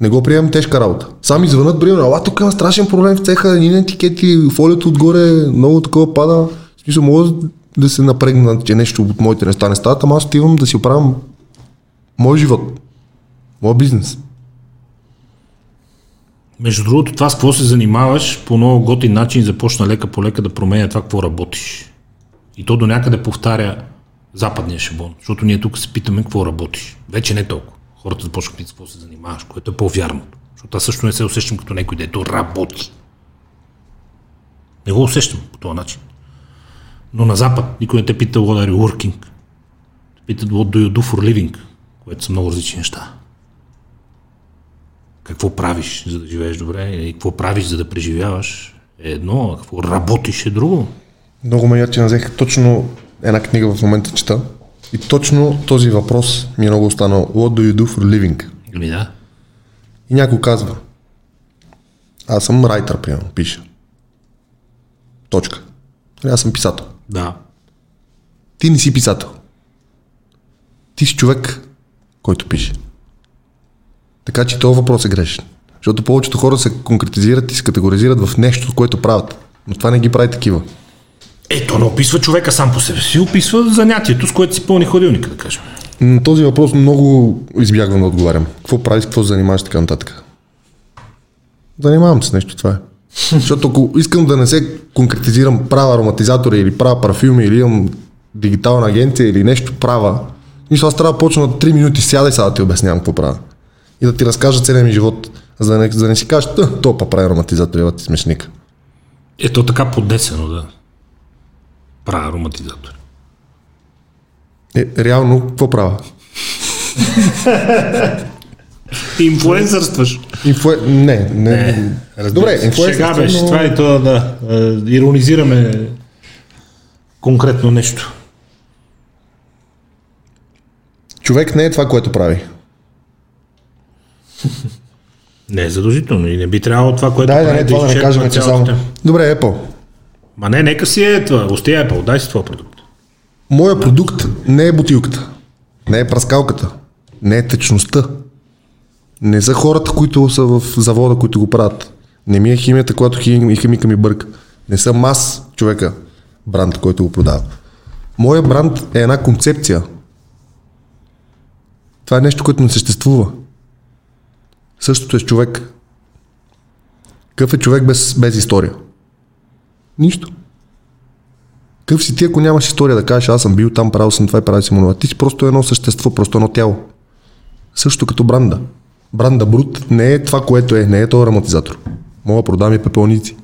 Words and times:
Не 0.00 0.08
го 0.08 0.22
приемам 0.22 0.50
тежка 0.50 0.80
работа. 0.80 1.08
Сами 1.22 1.48
звънат, 1.48 1.80
примерно, 1.80 2.04
ала 2.04 2.22
тук 2.22 2.40
има 2.40 2.52
страшен 2.52 2.86
проблем 2.86 3.16
в 3.16 3.20
цеха, 3.20 3.54
ни 3.54 3.78
етикети, 3.78 4.38
фолиото 4.52 4.88
отгоре, 4.88 5.46
много 5.46 5.80
такова 5.80 6.14
пада. 6.14 6.34
В 6.34 6.48
смисъл, 6.84 7.02
мога 7.02 7.32
да 7.78 7.88
се 7.88 8.02
напрегна, 8.02 8.58
че 8.64 8.74
нещо 8.74 9.02
от 9.02 9.20
моите 9.20 9.46
неща 9.46 9.68
не 9.68 9.76
стават, 9.76 10.04
ама 10.04 10.16
аз 10.16 10.24
отивам 10.24 10.56
да 10.56 10.66
си 10.66 10.76
оправям 10.76 11.14
мой 12.18 12.38
живот, 12.38 12.80
мой 13.62 13.74
бизнес. 13.74 14.18
Между 16.62 16.84
другото, 16.84 17.12
това 17.12 17.30
с 17.30 17.34
какво 17.34 17.52
се 17.52 17.64
занимаваш, 17.64 18.44
по 18.44 18.56
много 18.56 18.84
готин 18.84 19.12
начин 19.12 19.42
започна 19.42 19.86
лека 19.86 20.06
по 20.06 20.24
лека 20.24 20.42
да 20.42 20.54
променя 20.54 20.88
това, 20.88 21.02
какво 21.02 21.22
работиш. 21.22 21.92
И 22.56 22.64
то 22.64 22.76
до 22.76 22.86
някъде 22.86 23.22
повтаря 23.22 23.84
западния 24.34 24.78
шаблон, 24.78 25.14
защото 25.18 25.44
ние 25.44 25.60
тук 25.60 25.78
се 25.78 25.92
питаме 25.92 26.22
какво 26.22 26.46
работиш. 26.46 26.96
Вече 27.08 27.34
не 27.34 27.44
толкова. 27.44 27.78
Хората 27.96 28.24
започват 28.24 28.54
да 28.54 28.56
питат 28.56 28.72
какво 28.72 28.86
се 28.86 28.98
занимаваш, 28.98 29.44
което 29.44 29.70
е 29.70 29.76
по-вярното. 29.76 30.38
Защото 30.56 30.76
аз 30.76 30.84
също 30.84 31.06
не 31.06 31.12
се 31.12 31.24
усещам 31.24 31.58
като 31.58 31.74
някой, 31.74 31.96
дето 31.96 32.26
работи. 32.26 32.92
Не 34.86 34.92
го 34.92 35.02
усещам 35.02 35.40
по 35.52 35.58
този 35.58 35.74
начин. 35.74 36.00
Но 37.14 37.24
на 37.24 37.36
Запад 37.36 37.80
никой 37.80 38.00
не 38.00 38.06
те 38.06 38.18
пита 38.18 38.38
what 38.38 38.66
are 38.66 38.70
you 38.70 38.76
working. 38.76 39.26
Питат 40.26 40.48
what 40.48 40.76
do 40.76 40.88
you 40.88 40.92
do 40.92 41.00
for 41.00 41.32
living, 41.32 41.56
което 42.04 42.24
са 42.24 42.32
много 42.32 42.50
различни 42.50 42.78
неща. 42.78 43.12
Какво 45.24 45.56
правиш, 45.56 46.04
за 46.08 46.18
да 46.18 46.26
живееш 46.26 46.56
добре 46.56 46.90
и 46.90 47.12
какво 47.12 47.36
правиш, 47.36 47.64
за 47.64 47.76
да 47.76 47.88
преживяваш 47.88 48.74
е 48.98 49.10
едно, 49.10 49.52
а 49.52 49.56
какво 49.56 49.82
работиш 49.82 50.46
е 50.46 50.50
друго. 50.50 50.88
Много 51.44 51.68
ме 51.68 51.90
че 51.90 52.04
взех 52.04 52.36
точно 52.36 52.88
една 53.22 53.42
книга 53.42 53.74
в 53.74 53.82
момента 53.82 54.10
чета. 54.10 54.40
И 54.92 54.98
точно 54.98 55.62
този 55.66 55.90
въпрос 55.90 56.48
ми 56.58 56.66
е 56.66 56.70
много 56.70 56.86
останал. 56.86 57.26
What 57.34 57.60
do 57.60 57.72
you 57.72 57.74
do 57.74 57.86
for 57.86 58.00
living? 58.00 58.46
Ами 58.74 58.88
да. 58.88 59.10
И 60.10 60.14
някой 60.14 60.40
казва. 60.40 60.76
Аз 62.28 62.44
съм 62.44 62.64
райтър, 62.64 63.00
примерно, 63.00 63.28
пише. 63.34 63.62
Точка. 65.28 65.62
Аз 66.24 66.40
съм 66.40 66.52
писател. 66.52 66.86
Да. 67.08 67.36
Ти 68.58 68.70
не 68.70 68.78
си 68.78 68.92
писател. 68.92 69.28
Ти 70.96 71.06
си 71.06 71.16
човек, 71.16 71.68
който 72.22 72.48
пише. 72.48 72.72
Така 74.24 74.44
че 74.44 74.58
този 74.58 74.76
въпрос 74.76 75.04
е 75.04 75.08
грешен. 75.08 75.44
Защото 75.76 76.02
повечето 76.02 76.38
хора 76.38 76.58
се 76.58 76.70
конкретизират 76.84 77.52
и 77.52 77.54
се 77.54 77.62
категоризират 77.62 78.26
в 78.26 78.36
нещо, 78.36 78.72
което 78.74 78.96
правят. 78.96 79.36
Но 79.68 79.74
това 79.74 79.90
не 79.90 79.98
ги 79.98 80.08
прави 80.08 80.30
такива. 80.30 80.60
Ето, 81.50 81.78
не 81.78 81.84
описва 81.84 82.18
човека 82.18 82.52
сам 82.52 82.72
по 82.72 82.80
себе 82.80 83.00
си, 83.00 83.18
описва 83.18 83.70
занятието, 83.70 84.26
с 84.26 84.32
което 84.32 84.54
си 84.54 84.66
пълни 84.66 84.84
ходилника, 84.84 85.30
да 85.30 85.36
кажем. 85.36 85.62
На 86.00 86.22
този 86.22 86.44
въпрос 86.44 86.72
много 86.72 87.38
избягвам 87.60 88.00
да 88.00 88.06
отговарям. 88.06 88.46
Какво 88.56 88.82
правиш, 88.82 89.04
какво 89.04 89.22
се 89.22 89.28
занимаваш 89.28 89.62
така 89.62 89.80
нататък. 89.80 90.22
Занимавам 91.82 92.22
се 92.22 92.28
с 92.28 92.32
нещо, 92.32 92.56
това 92.56 92.70
е. 92.70 92.74
Защото 93.30 93.68
ако 93.68 93.90
искам 93.96 94.26
да 94.26 94.36
не 94.36 94.46
се 94.46 94.68
конкретизирам 94.94 95.68
права 95.68 95.94
ароматизатори 95.94 96.58
или 96.58 96.78
права 96.78 97.00
парфюми 97.00 97.44
или 97.44 97.60
имам 97.60 97.88
дигитална 98.34 98.86
агенция 98.86 99.28
или 99.28 99.44
нещо 99.44 99.72
права, 99.72 100.20
нищо 100.70 100.86
аз 100.86 100.96
трябва 100.96 101.12
да 101.12 101.18
почна 101.18 101.42
на 101.42 101.52
3 101.52 101.72
минути 101.72 102.00
сяда 102.00 102.28
и 102.28 102.32
сега 102.32 102.44
да 102.44 102.54
ти 102.54 102.62
обяснявам 102.62 102.98
какво 102.98 103.12
правя. 103.12 103.38
И 104.02 104.06
да 104.06 104.16
ти 104.16 104.24
разкажа 104.24 104.60
целият 104.60 104.86
ми 104.86 104.92
живот, 104.92 105.30
за 105.58 105.72
да 105.72 105.78
не, 105.78 105.90
за 105.90 106.04
да 106.04 106.08
не 106.08 106.16
си 106.16 106.28
кажеш, 106.28 106.50
то 106.82 106.98
па 106.98 107.10
прави 107.10 107.26
ароматизатор, 107.26 107.78
ева 107.78 107.92
ти 107.92 108.04
смешник. 108.04 108.50
Ето 109.38 109.66
така 109.66 109.90
поднесено, 109.90 110.48
да. 110.48 110.66
Правя 112.04 112.28
ароматизатор. 112.28 112.94
Е, 114.76 114.86
реално, 114.98 115.46
какво 115.48 115.70
правя? 115.70 115.98
Инфлуенсърстваш. 119.20 120.20
Инфлу... 120.44 120.72
Не, 120.86 121.30
не. 121.34 121.92
не 122.18 122.30
Добре, 122.30 122.52
инфлуенсърство. 122.52 122.92
Шега 122.92 123.14
беше, 123.14 123.40
но... 123.40 123.46
това 123.46 123.60
е 123.60 123.74
това, 123.74 123.98
да. 123.98 124.36
Иронизираме 124.86 125.88
конкретно 127.20 127.70
нещо. 127.70 128.12
Човек 131.20 131.54
не 131.54 131.64
е 131.64 131.70
това, 131.70 131.88
което 131.88 132.12
прави. 132.12 132.44
Не 135.52 135.62
е 135.62 135.70
задължително 135.70 136.28
и 136.28 136.36
не 136.36 136.46
би 136.46 136.60
трябвало 136.60 136.96
това, 136.96 137.14
което 137.14 137.32
Дай, 137.32 137.44
да, 137.44 137.52
не, 137.52 137.66
това 137.66 137.86
да 137.86 137.94
не 137.94 138.00
кажем, 138.00 138.30
че 138.30 138.42
само... 138.42 138.66
Добре, 139.04 139.38
Apple. 139.40 139.54
Ма 140.36 140.50
не, 140.50 140.62
нека 140.62 140.86
си 140.86 141.04
е 141.04 141.24
това. 141.24 141.46
Остия 141.50 141.88
Apple, 141.88 142.04
дай 142.04 142.20
си 142.20 142.28
това 142.28 142.44
продукт. 142.44 142.78
Моя 143.50 143.80
продукт 143.80 144.26
не 144.48 144.66
е 144.66 144.72
бутилката, 144.72 145.28
не 145.88 145.98
е 145.98 146.06
праскалката, 146.06 146.70
не 147.22 147.36
е 147.38 147.46
течността. 147.46 148.02
Не 149.22 149.42
са 149.42 149.54
хората, 149.54 149.90
които 149.90 150.28
са 150.28 150.42
в 150.42 150.62
завода, 150.76 151.14
които 151.14 151.38
го 151.40 151.50
правят. 151.50 151.92
Не 152.26 152.40
ми 152.40 152.50
е 152.50 152.56
химията, 152.56 152.94
която 152.94 153.18
химика 153.18 153.88
ми 153.88 153.96
бърка. 153.96 154.26
Не 154.68 154.78
съм 154.78 155.04
аз 155.04 155.46
човека, 155.56 155.92
бранд, 156.46 156.78
който 156.78 157.04
го 157.04 157.12
продава. 157.12 157.42
Моя 158.18 158.42
бранд 158.42 158.86
е 158.94 159.00
една 159.00 159.18
концепция. 159.18 159.82
Това 162.04 162.18
е 162.18 162.20
нещо, 162.20 162.44
което 162.44 162.62
не 162.62 162.68
съществува. 162.68 163.26
Същото 164.82 165.16
е 165.16 165.20
с 165.20 165.22
човек. 165.22 165.72
Какъв 167.28 167.54
е 167.54 167.58
човек 167.58 167.86
без, 167.86 168.14
без 168.14 168.36
история? 168.36 168.72
Нищо. 169.98 170.32
Какъв 171.86 172.04
си 172.04 172.16
ти, 172.16 172.24
ако 172.24 172.40
нямаш 172.40 172.66
история 172.66 172.96
да 172.96 173.04
кажеш, 173.04 173.28
аз 173.28 173.42
съм 173.42 173.56
бил 173.56 173.70
там, 173.70 173.90
правил 173.90 174.10
съм 174.10 174.26
това 174.26 174.38
и 174.38 174.42
правил 174.42 174.62
съм 174.62 174.78
това. 174.78 174.94
Ти 174.94 175.06
си 175.06 175.14
просто 175.14 175.46
едно 175.46 175.62
същество, 175.62 176.14
просто 176.14 176.38
едно 176.38 176.48
тяло. 176.48 176.76
Също 177.74 178.06
като 178.06 178.24
бранда. 178.24 178.60
Бранда 179.12 179.46
Брут 179.46 179.90
не 179.90 180.12
е 180.12 180.22
това, 180.22 180.40
което 180.40 180.76
е, 180.76 180.86
не 180.86 181.00
е 181.00 181.08
този 181.08 181.22
ароматизатор. 181.22 181.78
Мога 182.24 182.42
да 182.42 182.44
продам 182.44 182.74
и 182.74 182.78
пепелници. 182.78 183.36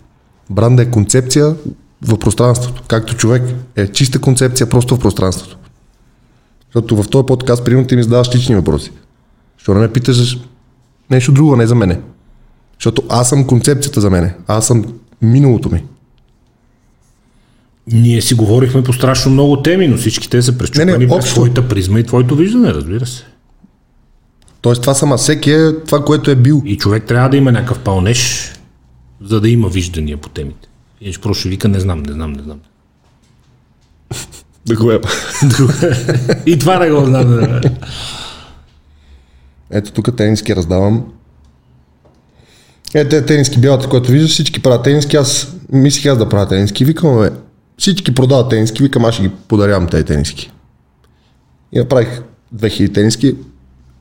Бранда 0.51 0.83
е 0.83 0.91
концепция 0.91 1.57
в 2.03 2.19
пространството. 2.19 2.83
Както 2.89 3.17
човек 3.17 3.43
е 3.77 3.89
чиста 3.89 4.19
концепция 4.19 4.69
просто 4.69 4.97
в 4.97 5.01
пространството. 5.01 5.59
Защото 6.67 7.03
в 7.03 7.09
този 7.09 7.27
подкаст, 7.27 7.65
примерно, 7.65 7.87
ти 7.87 7.97
ми 7.97 8.03
задаваш 8.03 8.35
лични 8.35 8.55
въпроси. 8.55 8.93
Що 9.57 9.75
не 9.75 9.81
ме 9.81 9.93
питаш 9.93 10.39
нещо 11.11 11.33
друго, 11.33 11.57
не 11.57 11.67
за 11.67 11.75
мене. 11.75 12.01
Защото 12.79 13.03
аз 13.09 13.29
съм 13.29 13.47
концепцията 13.47 14.01
за 14.01 14.11
мене. 14.11 14.35
Аз 14.47 14.67
съм 14.67 14.85
миналото 15.23 15.71
ми. 15.71 15.85
Ние 17.93 18.23
си 18.23 18.35
говорихме 18.35 18.83
по 18.83 18.93
страшно 18.93 19.33
много 19.33 19.63
теми, 19.63 19.89
но 19.89 19.97
всички 19.97 20.31
те 20.31 20.43
са 20.43 20.59
пречупени 20.59 21.09
през 21.09 21.25
твоята 21.25 21.69
призма 21.69 22.01
и 22.01 22.05
твоето 22.05 22.37
виждане, 22.37 22.75
разбира 22.75 23.07
се. 23.07 23.25
Тоест 24.61 24.81
това 24.81 24.95
сама 24.95 25.17
всеки 25.17 25.51
е 25.51 25.73
това, 25.87 26.05
което 26.05 26.31
е 26.31 26.37
бил. 26.37 26.63
И 26.65 26.77
човек 26.77 27.05
трябва 27.05 27.29
да 27.29 27.37
има 27.37 27.53
някакъв 27.53 27.79
пълнеж, 27.79 28.53
за 29.25 29.41
да 29.41 29.49
има 29.49 29.69
виждания 29.69 30.17
по 30.17 30.29
темите. 30.29 30.69
Иначе 31.01 31.21
просто 31.21 31.41
ще 31.41 31.49
вика, 31.49 31.69
не 31.69 31.81
знам, 31.81 32.03
не 32.03 32.13
знам, 32.13 32.33
не 32.33 32.43
знам. 32.43 32.59
Да 34.67 34.77
го 34.77 34.91
е. 34.93 35.01
И 36.47 36.59
това 36.59 36.79
не 36.79 36.91
го 36.91 37.05
знам. 37.05 37.61
Ето 39.71 39.93
тук 39.93 40.17
тениски 40.17 40.57
раздавам. 40.57 41.13
Ето 42.95 43.27
тениски 43.27 43.61
бялата, 43.61 43.89
което 43.89 44.11
виждаш, 44.11 44.31
всички 44.31 44.63
правят 44.63 44.85
тениски. 44.85 45.17
Аз 45.17 45.57
мислих 45.73 46.07
аз 46.07 46.19
да 46.19 46.29
правя 46.29 46.49
тениски. 46.49 46.85
Викам, 46.85 47.19
бе, 47.19 47.31
всички 47.79 48.15
продават 48.15 48.51
тениски, 48.51 48.83
викам, 48.83 49.05
аз 49.05 49.15
ще 49.15 49.23
ги 49.23 49.31
подарявам 49.49 49.89
тези 49.89 50.05
тениски. 50.05 50.53
И 51.73 51.79
направих 51.79 52.23
2000 52.55 52.95
тениски 52.95 53.37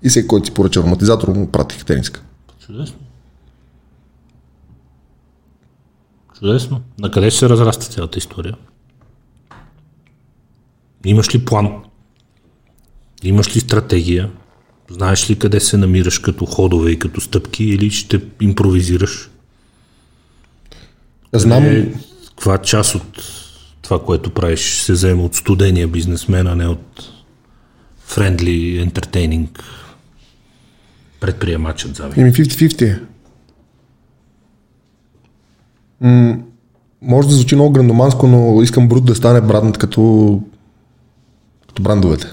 и 0.04 0.10
всеки, 0.10 0.28
който 0.28 0.46
си 0.46 0.54
поръча 0.54 0.80
ароматизатор, 0.80 1.28
му 1.28 1.52
пратих 1.52 1.86
тениска. 1.86 2.22
Чудесно. 2.66 2.98
Чудесно. 6.40 6.82
На 7.00 7.12
къде 7.12 7.30
ще 7.30 7.40
се 7.40 7.50
разраста 7.50 7.86
цялата 7.86 8.18
история? 8.18 8.56
Имаш 11.06 11.36
ли 11.36 11.46
план? 11.46 11.84
Имаш 13.24 13.56
ли 13.56 13.60
стратегия? 13.60 14.32
Знаеш 14.90 15.30
ли 15.30 15.40
къде 15.40 15.60
се 15.60 15.78
намираш 15.78 16.20
като 16.20 16.46
ходове 16.46 16.92
и 16.92 17.00
като 17.00 17.22
стъпки 17.22 17.64
или 17.64 17.90
ще 17.90 18.22
импровизираш? 18.42 19.30
Знам. 21.34 21.66
Е, 21.66 21.94
каква 22.28 22.58
част 22.58 22.96
от 22.96 23.24
това, 23.82 24.04
което 24.04 24.30
правиш, 24.30 24.82
се 24.82 24.94
взема 24.94 25.24
от 25.24 25.36
студения 25.36 25.88
бизнесмен, 25.88 26.48
а 26.48 26.56
не 26.56 26.68
от 26.68 27.12
френдли, 28.06 28.78
ентертейнинг 28.78 29.64
предприемачът 31.20 31.96
за 31.96 32.12
Еми 32.18 32.34
50-50 32.34 33.00
М- 36.02 36.38
може 37.02 37.28
да 37.28 37.34
звучи 37.34 37.56
много 37.56 37.72
грандоманско, 37.72 38.28
но 38.28 38.62
искам 38.62 38.88
Брут 38.88 39.06
да 39.06 39.16
стане 39.16 39.42
бранд 39.42 39.78
като, 39.78 40.42
като 41.68 41.82
брандовете. 41.84 42.28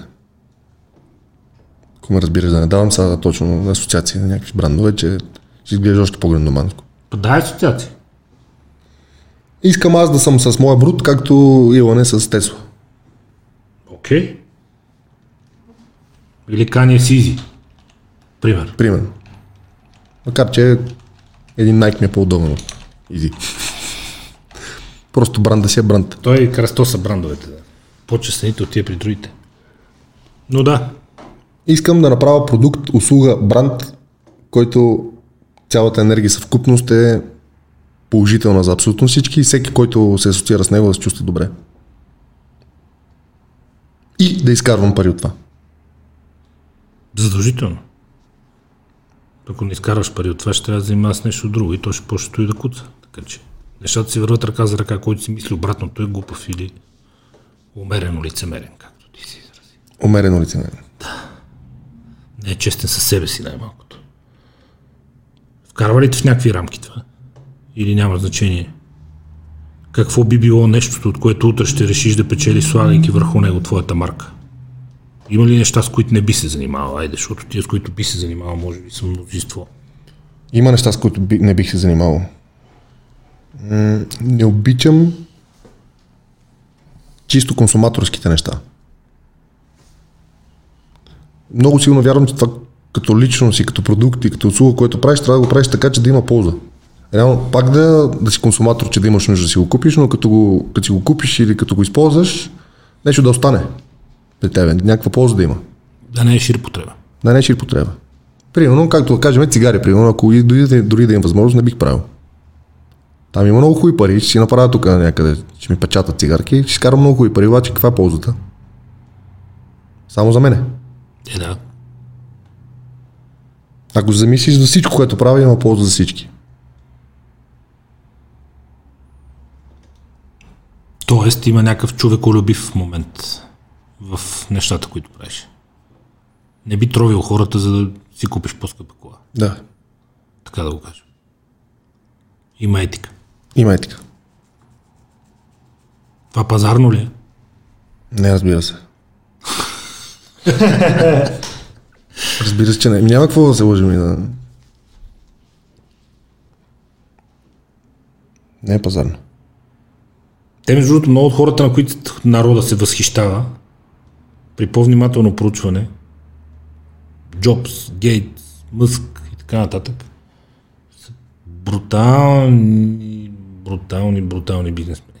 Ако 2.05 2.13
ме 2.13 2.21
разбираш, 2.21 2.51
да 2.51 2.59
не 2.59 2.67
давам 2.67 2.91
сега 2.91 3.17
точно 3.17 3.69
асоциации 3.69 4.21
на 4.21 4.27
някакви 4.27 4.51
брандове, 4.55 4.95
че 4.95 5.17
ще 5.65 5.75
изглежда 5.75 6.01
още 6.01 6.19
по-грандоманско. 6.19 6.83
Дай 7.15 7.39
асоциации. 7.39 7.89
Искам 9.63 9.95
аз 9.95 10.11
да 10.11 10.19
съм 10.19 10.39
с 10.39 10.59
моя 10.59 10.77
Брут, 10.77 11.03
както 11.03 11.33
Илон 11.75 11.99
е 11.99 12.05
с 12.05 12.29
Тесла. 12.29 12.57
Окей. 13.87 14.33
Okay. 14.33 14.37
Или 16.49 16.65
Кания 16.65 16.99
Сизи. 16.99 17.37
Пример. 18.41 18.75
Примерно. 18.77 19.07
Макар, 20.25 20.51
че 20.51 20.79
един 21.57 21.79
Nike 21.79 22.01
ми 22.01 22.05
е 22.05 22.11
по-удобен 22.11 22.51
от 22.51 22.75
Изи. 23.09 23.31
Просто 25.13 25.41
бранда 25.41 25.69
си 25.69 25.79
е 25.79 25.83
бранд. 25.83 26.17
Той 26.21 26.37
е 26.37 26.51
кръсто 26.51 26.85
са 26.85 26.97
брандовете. 26.97 27.47
Да. 27.47 27.57
По-честените 28.07 28.63
от 28.63 28.69
тия 28.69 28.85
при 28.85 28.95
другите. 28.95 29.31
Но 30.49 30.63
да. 30.63 30.89
Искам 31.67 32.01
да 32.01 32.09
направя 32.09 32.45
продукт, 32.45 32.89
услуга, 32.93 33.37
бранд, 33.37 33.93
който 34.51 35.11
цялата 35.69 36.01
енергия 36.01 36.29
съвкупност 36.29 36.91
е 36.91 37.21
положителна 38.09 38.63
за 38.63 38.71
абсолютно 38.71 39.07
всички 39.07 39.39
и 39.39 39.43
всеки, 39.43 39.73
който 39.73 40.17
се 40.17 40.29
асоциира 40.29 40.63
с 40.63 40.71
него 40.71 40.87
да 40.87 40.93
се 40.93 40.99
чувства 40.99 41.25
добре. 41.25 41.49
И 44.19 44.43
да 44.43 44.51
изкарвам 44.51 44.95
пари 44.95 45.09
от 45.09 45.17
това. 45.17 45.31
Задължително. 47.17 47.77
Ако 49.49 49.65
не 49.65 49.71
изкарваш 49.71 50.13
пари 50.13 50.29
от 50.29 50.37
това, 50.37 50.53
ще 50.53 50.65
трябва 50.65 50.81
да 50.81 50.85
занимаваш 50.87 51.17
с 51.17 51.23
нещо 51.23 51.49
друго 51.49 51.73
и 51.73 51.81
то 51.81 51.91
ще 51.91 52.07
почне 52.07 52.43
и 52.43 52.47
да 52.47 52.53
куца. 52.53 52.83
Така 53.01 53.27
че 53.27 53.39
нещата 53.81 54.11
си 54.11 54.19
върват 54.19 54.43
ръка 54.43 54.65
за 54.65 54.77
ръка, 54.77 54.97
който 54.97 55.21
си 55.21 55.31
мисли 55.31 55.53
обратното 55.53 56.03
е 56.03 56.05
глупав 56.05 56.49
или 56.49 56.71
умерено 57.75 58.23
лицемерен, 58.23 58.69
както 58.77 59.09
ти 59.09 59.23
си 59.29 59.37
изрази. 59.37 59.77
Умерено 60.03 60.41
лицемерие. 60.41 60.81
Не 62.45 62.51
е 62.51 62.55
честен 62.55 62.89
със 62.89 63.03
себе 63.03 63.27
си 63.27 63.43
най-малкото. 63.43 64.01
Вкарва 65.69 66.01
ли 66.01 66.11
те 66.11 66.17
в 66.17 66.23
някакви 66.23 66.53
рамки 66.53 66.81
това? 66.81 67.03
Или 67.75 67.95
няма 67.95 68.17
значение? 68.17 68.71
Какво 69.91 70.23
би 70.23 70.37
било 70.37 70.67
нещото, 70.67 71.09
от 71.09 71.19
което 71.19 71.49
утре 71.49 71.65
ще 71.65 71.87
решиш 71.87 72.15
да 72.15 72.27
печели 72.27 72.61
слагайки 72.61 73.11
върху 73.11 73.41
него 73.41 73.59
твоята 73.59 73.95
марка? 73.95 74.31
Има 75.29 75.47
ли 75.47 75.57
неща, 75.57 75.81
с 75.81 75.89
които 75.89 76.13
не 76.13 76.21
би 76.21 76.33
се 76.33 76.47
занимавал? 76.47 76.97
Айде, 76.97 77.15
защото 77.15 77.45
тия, 77.45 77.63
с 77.63 77.67
които 77.67 77.91
би 77.91 78.03
се 78.03 78.17
занимавал, 78.17 78.55
може 78.55 78.79
би 78.79 78.91
са 78.91 79.05
мнозинство. 79.05 79.67
Има 80.53 80.71
неща, 80.71 80.91
с 80.91 80.97
които 80.97 81.21
би, 81.21 81.39
не 81.39 81.53
бих 81.53 81.71
се 81.71 81.77
занимавал. 81.77 82.21
Не 84.21 84.45
обичам 84.45 85.13
чисто 87.27 87.55
консуматорските 87.55 88.29
неща. 88.29 88.59
Много 91.53 91.79
силно 91.79 92.01
вярвам, 92.01 92.25
че 92.25 92.35
това 92.35 92.47
като 92.93 93.19
личност 93.19 93.59
и 93.59 93.65
като 93.65 93.81
продукт 93.81 94.25
и 94.25 94.29
като 94.29 94.47
услуга, 94.47 94.75
което 94.75 95.01
правиш, 95.01 95.19
трябва 95.19 95.33
да 95.33 95.47
го 95.47 95.49
правиш 95.49 95.67
така, 95.67 95.89
че 95.89 96.01
да 96.01 96.09
има 96.09 96.25
полза. 96.25 96.51
Реално, 97.13 97.49
пак 97.51 97.69
да, 97.69 98.11
да 98.21 98.31
си 98.31 98.41
консуматор, 98.41 98.89
че 98.89 98.99
да 98.99 99.07
имаш 99.07 99.27
нужда 99.27 99.45
да 99.45 99.49
си 99.49 99.57
го 99.57 99.69
купиш, 99.69 99.97
но 99.97 100.09
като, 100.09 100.29
го, 100.29 100.69
като 100.73 100.85
си 100.85 100.91
го 100.91 101.03
купиш 101.03 101.39
или 101.39 101.57
като 101.57 101.75
го 101.75 101.81
използваш, 101.81 102.51
нещо 103.05 103.21
да 103.21 103.29
остане 103.29 103.59
при 104.41 104.49
тебе, 104.49 104.73
някаква 104.73 105.11
полза 105.11 105.35
да 105.35 105.43
има. 105.43 105.55
Да 106.15 106.23
не 106.23 106.35
е 106.35 106.39
шир 106.39 106.61
потреба. 106.61 106.91
Да 107.23 107.33
не 107.33 107.39
е 107.39 107.41
шир 107.41 107.57
потреба. 107.57 107.91
Примерно, 108.53 108.89
както 108.89 109.13
да 109.13 109.19
кажем, 109.19 109.47
цигари, 109.47 109.81
примерно, 109.81 110.09
ако 110.09 110.33
и 110.33 110.43
дори, 110.43 110.81
дори 110.81 111.07
да 111.07 111.13
имам 111.13 111.21
възможност, 111.21 111.55
не 111.55 111.61
бих 111.61 111.75
правил. 111.75 112.01
Там 113.31 113.47
има 113.47 113.57
много 113.57 113.73
хубави 113.73 113.97
пари, 113.97 114.19
ще 114.19 114.29
си 114.29 114.39
направя 114.39 114.71
тук 114.71 114.85
някъде, 114.85 115.35
ще 115.59 115.73
ми 115.73 115.79
печатат 115.79 116.19
цигарки, 116.19 116.63
ще 116.63 116.73
си 116.73 116.79
карам 116.79 116.99
много 116.99 117.15
хубави 117.15 117.33
пари, 117.33 117.47
обаче 117.47 117.71
каква 117.71 117.89
е 117.89 117.95
ползата? 117.95 118.33
Само 120.09 120.31
за 120.31 120.39
мене. 120.39 120.61
Е, 121.27 121.39
да. 121.39 121.57
Ако 123.95 124.11
замислиш 124.11 124.55
за 124.55 124.65
всичко, 124.65 124.95
което 124.95 125.17
правя, 125.17 125.41
има 125.41 125.59
полза 125.59 125.83
за 125.83 125.89
всички. 125.89 126.29
Тоест 131.05 131.47
има 131.47 131.63
някакъв 131.63 131.95
човеколюбив 131.95 132.75
момент 132.75 133.41
в 134.01 134.19
нещата, 134.51 134.87
които 134.87 135.09
правиш. 135.09 135.47
Не 136.65 136.77
би 136.77 136.89
тровил 136.89 137.21
хората, 137.21 137.59
за 137.59 137.71
да 137.71 137.91
си 138.15 138.27
купиш 138.27 138.55
по-скъпа 138.55 138.93
кола. 138.93 139.17
Да. 139.35 139.61
Така 140.43 140.63
да 140.63 140.71
го 140.71 140.81
кажа. 140.81 141.03
Има 142.59 142.81
етика. 142.81 143.11
Има 143.55 143.73
етика. 143.73 144.01
Това 146.31 146.47
пазарно 146.47 146.91
ли 146.91 146.97
е? 146.97 147.09
Не, 148.11 148.33
разбира 148.33 148.61
се. 148.61 148.75
разбира 152.41 152.73
се, 152.73 152.79
че 152.79 152.89
не. 152.89 152.97
Ами 152.97 153.09
Няма 153.11 153.25
какво 153.25 153.47
да 153.47 153.53
се 153.53 153.63
лъжим 153.63 153.91
и 153.91 153.95
да... 153.95 154.17
Не 158.63 158.75
е 158.75 158.81
пазарно. 158.81 159.15
Те, 160.65 160.75
между 160.75 160.93
другото, 160.93 161.09
много 161.09 161.27
от 161.27 161.33
хората, 161.33 161.63
на 161.63 161.73
които 161.73 161.95
народа 162.25 162.61
се 162.61 162.75
възхищава, 162.75 163.45
при 164.55 164.67
по-внимателно 164.67 165.35
проучване, 165.35 165.87
Джобс, 167.39 167.91
Гейтс, 167.91 168.43
Мъск 168.73 169.21
и 169.33 169.35
така 169.35 169.57
нататък, 169.57 170.05
са 170.97 171.11
брутални, 171.45 173.31
брутални, 173.65 174.21
брутални 174.21 174.71
бизнесмени. 174.71 175.14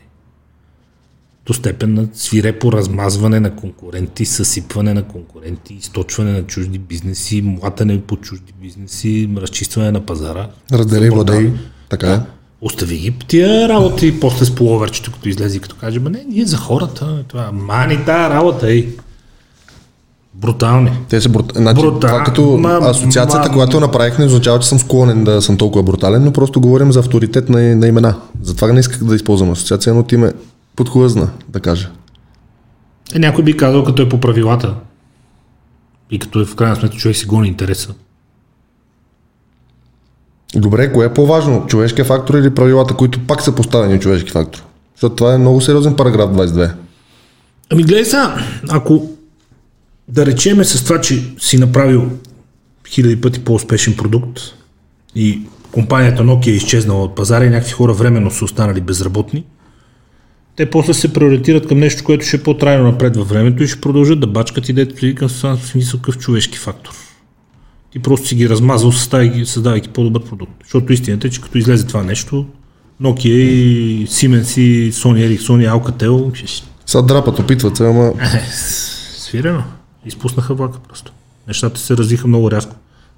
До 1.47 1.53
степен 1.53 1.93
на 1.93 2.05
свирепо 2.13 2.71
размазване 2.71 3.39
на 3.39 3.51
конкуренти, 3.51 4.25
съсипване 4.25 4.93
на 4.93 5.03
конкуренти, 5.03 5.73
източване 5.73 6.31
на 6.31 6.43
чужди 6.43 6.79
бизнеси, 6.79 7.41
млатане 7.41 8.01
по 8.01 8.15
чужди 8.17 8.53
бизнеси, 8.61 9.29
разчистване 9.37 9.91
на 9.91 10.01
пазара. 10.01 10.47
Владей. 10.71 11.09
брутални. 11.09 11.59
Така 11.89 12.13
е. 12.13 12.19
Остави 12.61 12.97
ги 12.97 13.15
тия 13.27 13.69
работи 13.69 14.07
и 14.07 14.19
после 14.19 14.45
с 14.45 14.55
половерчето, 14.55 15.11
като 15.11 15.29
излезе 15.29 15.57
и 15.57 15.61
като 15.61 15.75
каже, 15.75 15.99
ма 15.99 16.09
не, 16.09 16.25
ние 16.29 16.45
за 16.45 16.57
хората, 16.57 17.23
това, 17.27 17.51
мани 17.51 17.99
тая 18.05 18.29
работа, 18.29 18.71
ей. 18.71 18.95
Брутални. 20.33 20.91
Те 21.09 21.21
са 21.21 21.29
брут... 21.29 21.51
значи, 21.55 21.81
Брутал- 21.81 21.99
Това 22.01 22.23
като 22.23 22.41
ма- 22.41 22.89
асоциацията, 22.89 23.49
ма- 23.49 23.53
която 23.53 23.79
направих, 23.79 24.19
не 24.19 24.25
означава, 24.25 24.59
че 24.59 24.67
съм 24.67 24.79
склонен 24.79 25.23
да 25.23 25.41
съм 25.41 25.57
толкова 25.57 25.83
брутален, 25.83 26.23
но 26.23 26.31
просто 26.31 26.61
говорим 26.61 26.91
за 26.91 26.99
авторитет 26.99 27.49
на, 27.49 27.75
на 27.75 27.87
имена. 27.87 28.15
Затова 28.41 28.73
не 28.73 28.79
исках 28.79 29.03
да 29.03 29.15
използвам 29.15 29.51
асоциация, 29.51 29.93
но 29.93 30.03
ти 30.03 30.17
ме 30.17 30.33
подхлъзна, 30.75 31.29
да 31.49 31.59
кажа. 31.59 31.91
Е, 33.15 33.19
някой 33.19 33.43
би 33.43 33.57
казал, 33.57 33.83
като 33.83 34.01
е 34.01 34.09
по 34.09 34.19
правилата. 34.19 34.75
И 36.11 36.19
като 36.19 36.41
е 36.41 36.45
в 36.45 36.55
крайна 36.55 36.75
сметка 36.75 36.97
човек 36.97 37.17
си 37.17 37.25
гони 37.25 37.47
интереса. 37.47 37.93
Добре, 40.55 40.93
кое 40.93 41.05
е 41.05 41.13
по-важно? 41.13 41.65
Човешкия 41.67 42.05
фактор 42.05 42.33
или 42.33 42.55
правилата, 42.55 42.93
които 42.93 43.27
пак 43.27 43.41
са 43.41 43.55
поставени 43.55 43.95
от 43.95 44.01
човешки 44.01 44.31
фактор? 44.31 44.63
Защото 44.95 45.15
това 45.15 45.33
е 45.33 45.37
много 45.37 45.61
сериозен 45.61 45.95
параграф 45.95 46.29
22. 46.29 46.73
Ами 47.69 47.83
гледай 47.83 48.05
сега, 48.05 48.45
ако 48.69 49.09
да 50.07 50.25
речеме 50.25 50.63
с 50.63 50.83
това, 50.83 51.01
че 51.01 51.35
си 51.39 51.57
направил 51.57 52.11
хиляди 52.87 53.21
пъти 53.21 53.43
по-успешен 53.43 53.95
продукт 53.95 54.39
и 55.15 55.41
компанията 55.71 56.23
Nokia 56.23 56.47
е 56.47 56.51
изчезнала 56.51 57.03
от 57.03 57.15
пазара 57.15 57.45
и 57.45 57.49
някакви 57.49 57.71
хора 57.71 57.93
временно 57.93 58.31
са 58.31 58.45
останали 58.45 58.81
безработни, 58.81 59.43
те 60.55 60.69
после 60.69 60.93
се 60.93 61.13
приоритират 61.13 61.67
към 61.67 61.79
нещо, 61.79 62.03
което 62.03 62.25
ще 62.25 62.37
е 62.37 62.43
по-трайно 62.43 62.83
напред 62.83 63.17
във 63.17 63.29
времето 63.29 63.63
и 63.63 63.67
ще 63.67 63.81
продължат 63.81 64.19
да 64.19 64.27
бачкат 64.27 64.69
и 64.69 64.73
дето 64.73 64.99
си 64.99 65.15
към 65.15 65.29
смисъл 65.57 65.99
какъв 65.99 66.17
човешки 66.17 66.57
фактор. 66.57 66.91
Ти 67.91 67.99
просто 67.99 68.27
си 68.27 68.35
ги 68.35 68.49
размазал, 68.49 68.91
създавайки, 68.91 69.45
създавайки 69.45 69.89
по-добър 69.89 70.23
продукт. 70.23 70.51
Защото 70.63 70.93
истината 70.93 71.27
е, 71.27 71.29
че 71.29 71.41
като 71.41 71.57
излезе 71.57 71.87
това 71.87 72.03
нещо, 72.03 72.45
Nokia 73.01 73.27
и 73.27 74.07
Siemens 74.07 74.59
и 74.59 74.93
Sony 74.93 75.37
Ericsson 75.37 75.63
и 75.63 75.67
Alcatel, 75.67 76.45
ще 76.45 76.67
Сега 76.85 77.01
драпат, 77.01 77.39
опитват 77.39 77.77
се, 77.77 77.87
ама 77.87 78.13
Свирено. 79.17 79.63
Изпуснаха 80.05 80.53
влака 80.53 80.79
просто. 80.79 81.11
Нещата 81.47 81.79
се 81.79 81.97
развиха 81.97 82.27
много 82.27 82.51
рязко. 82.51 82.75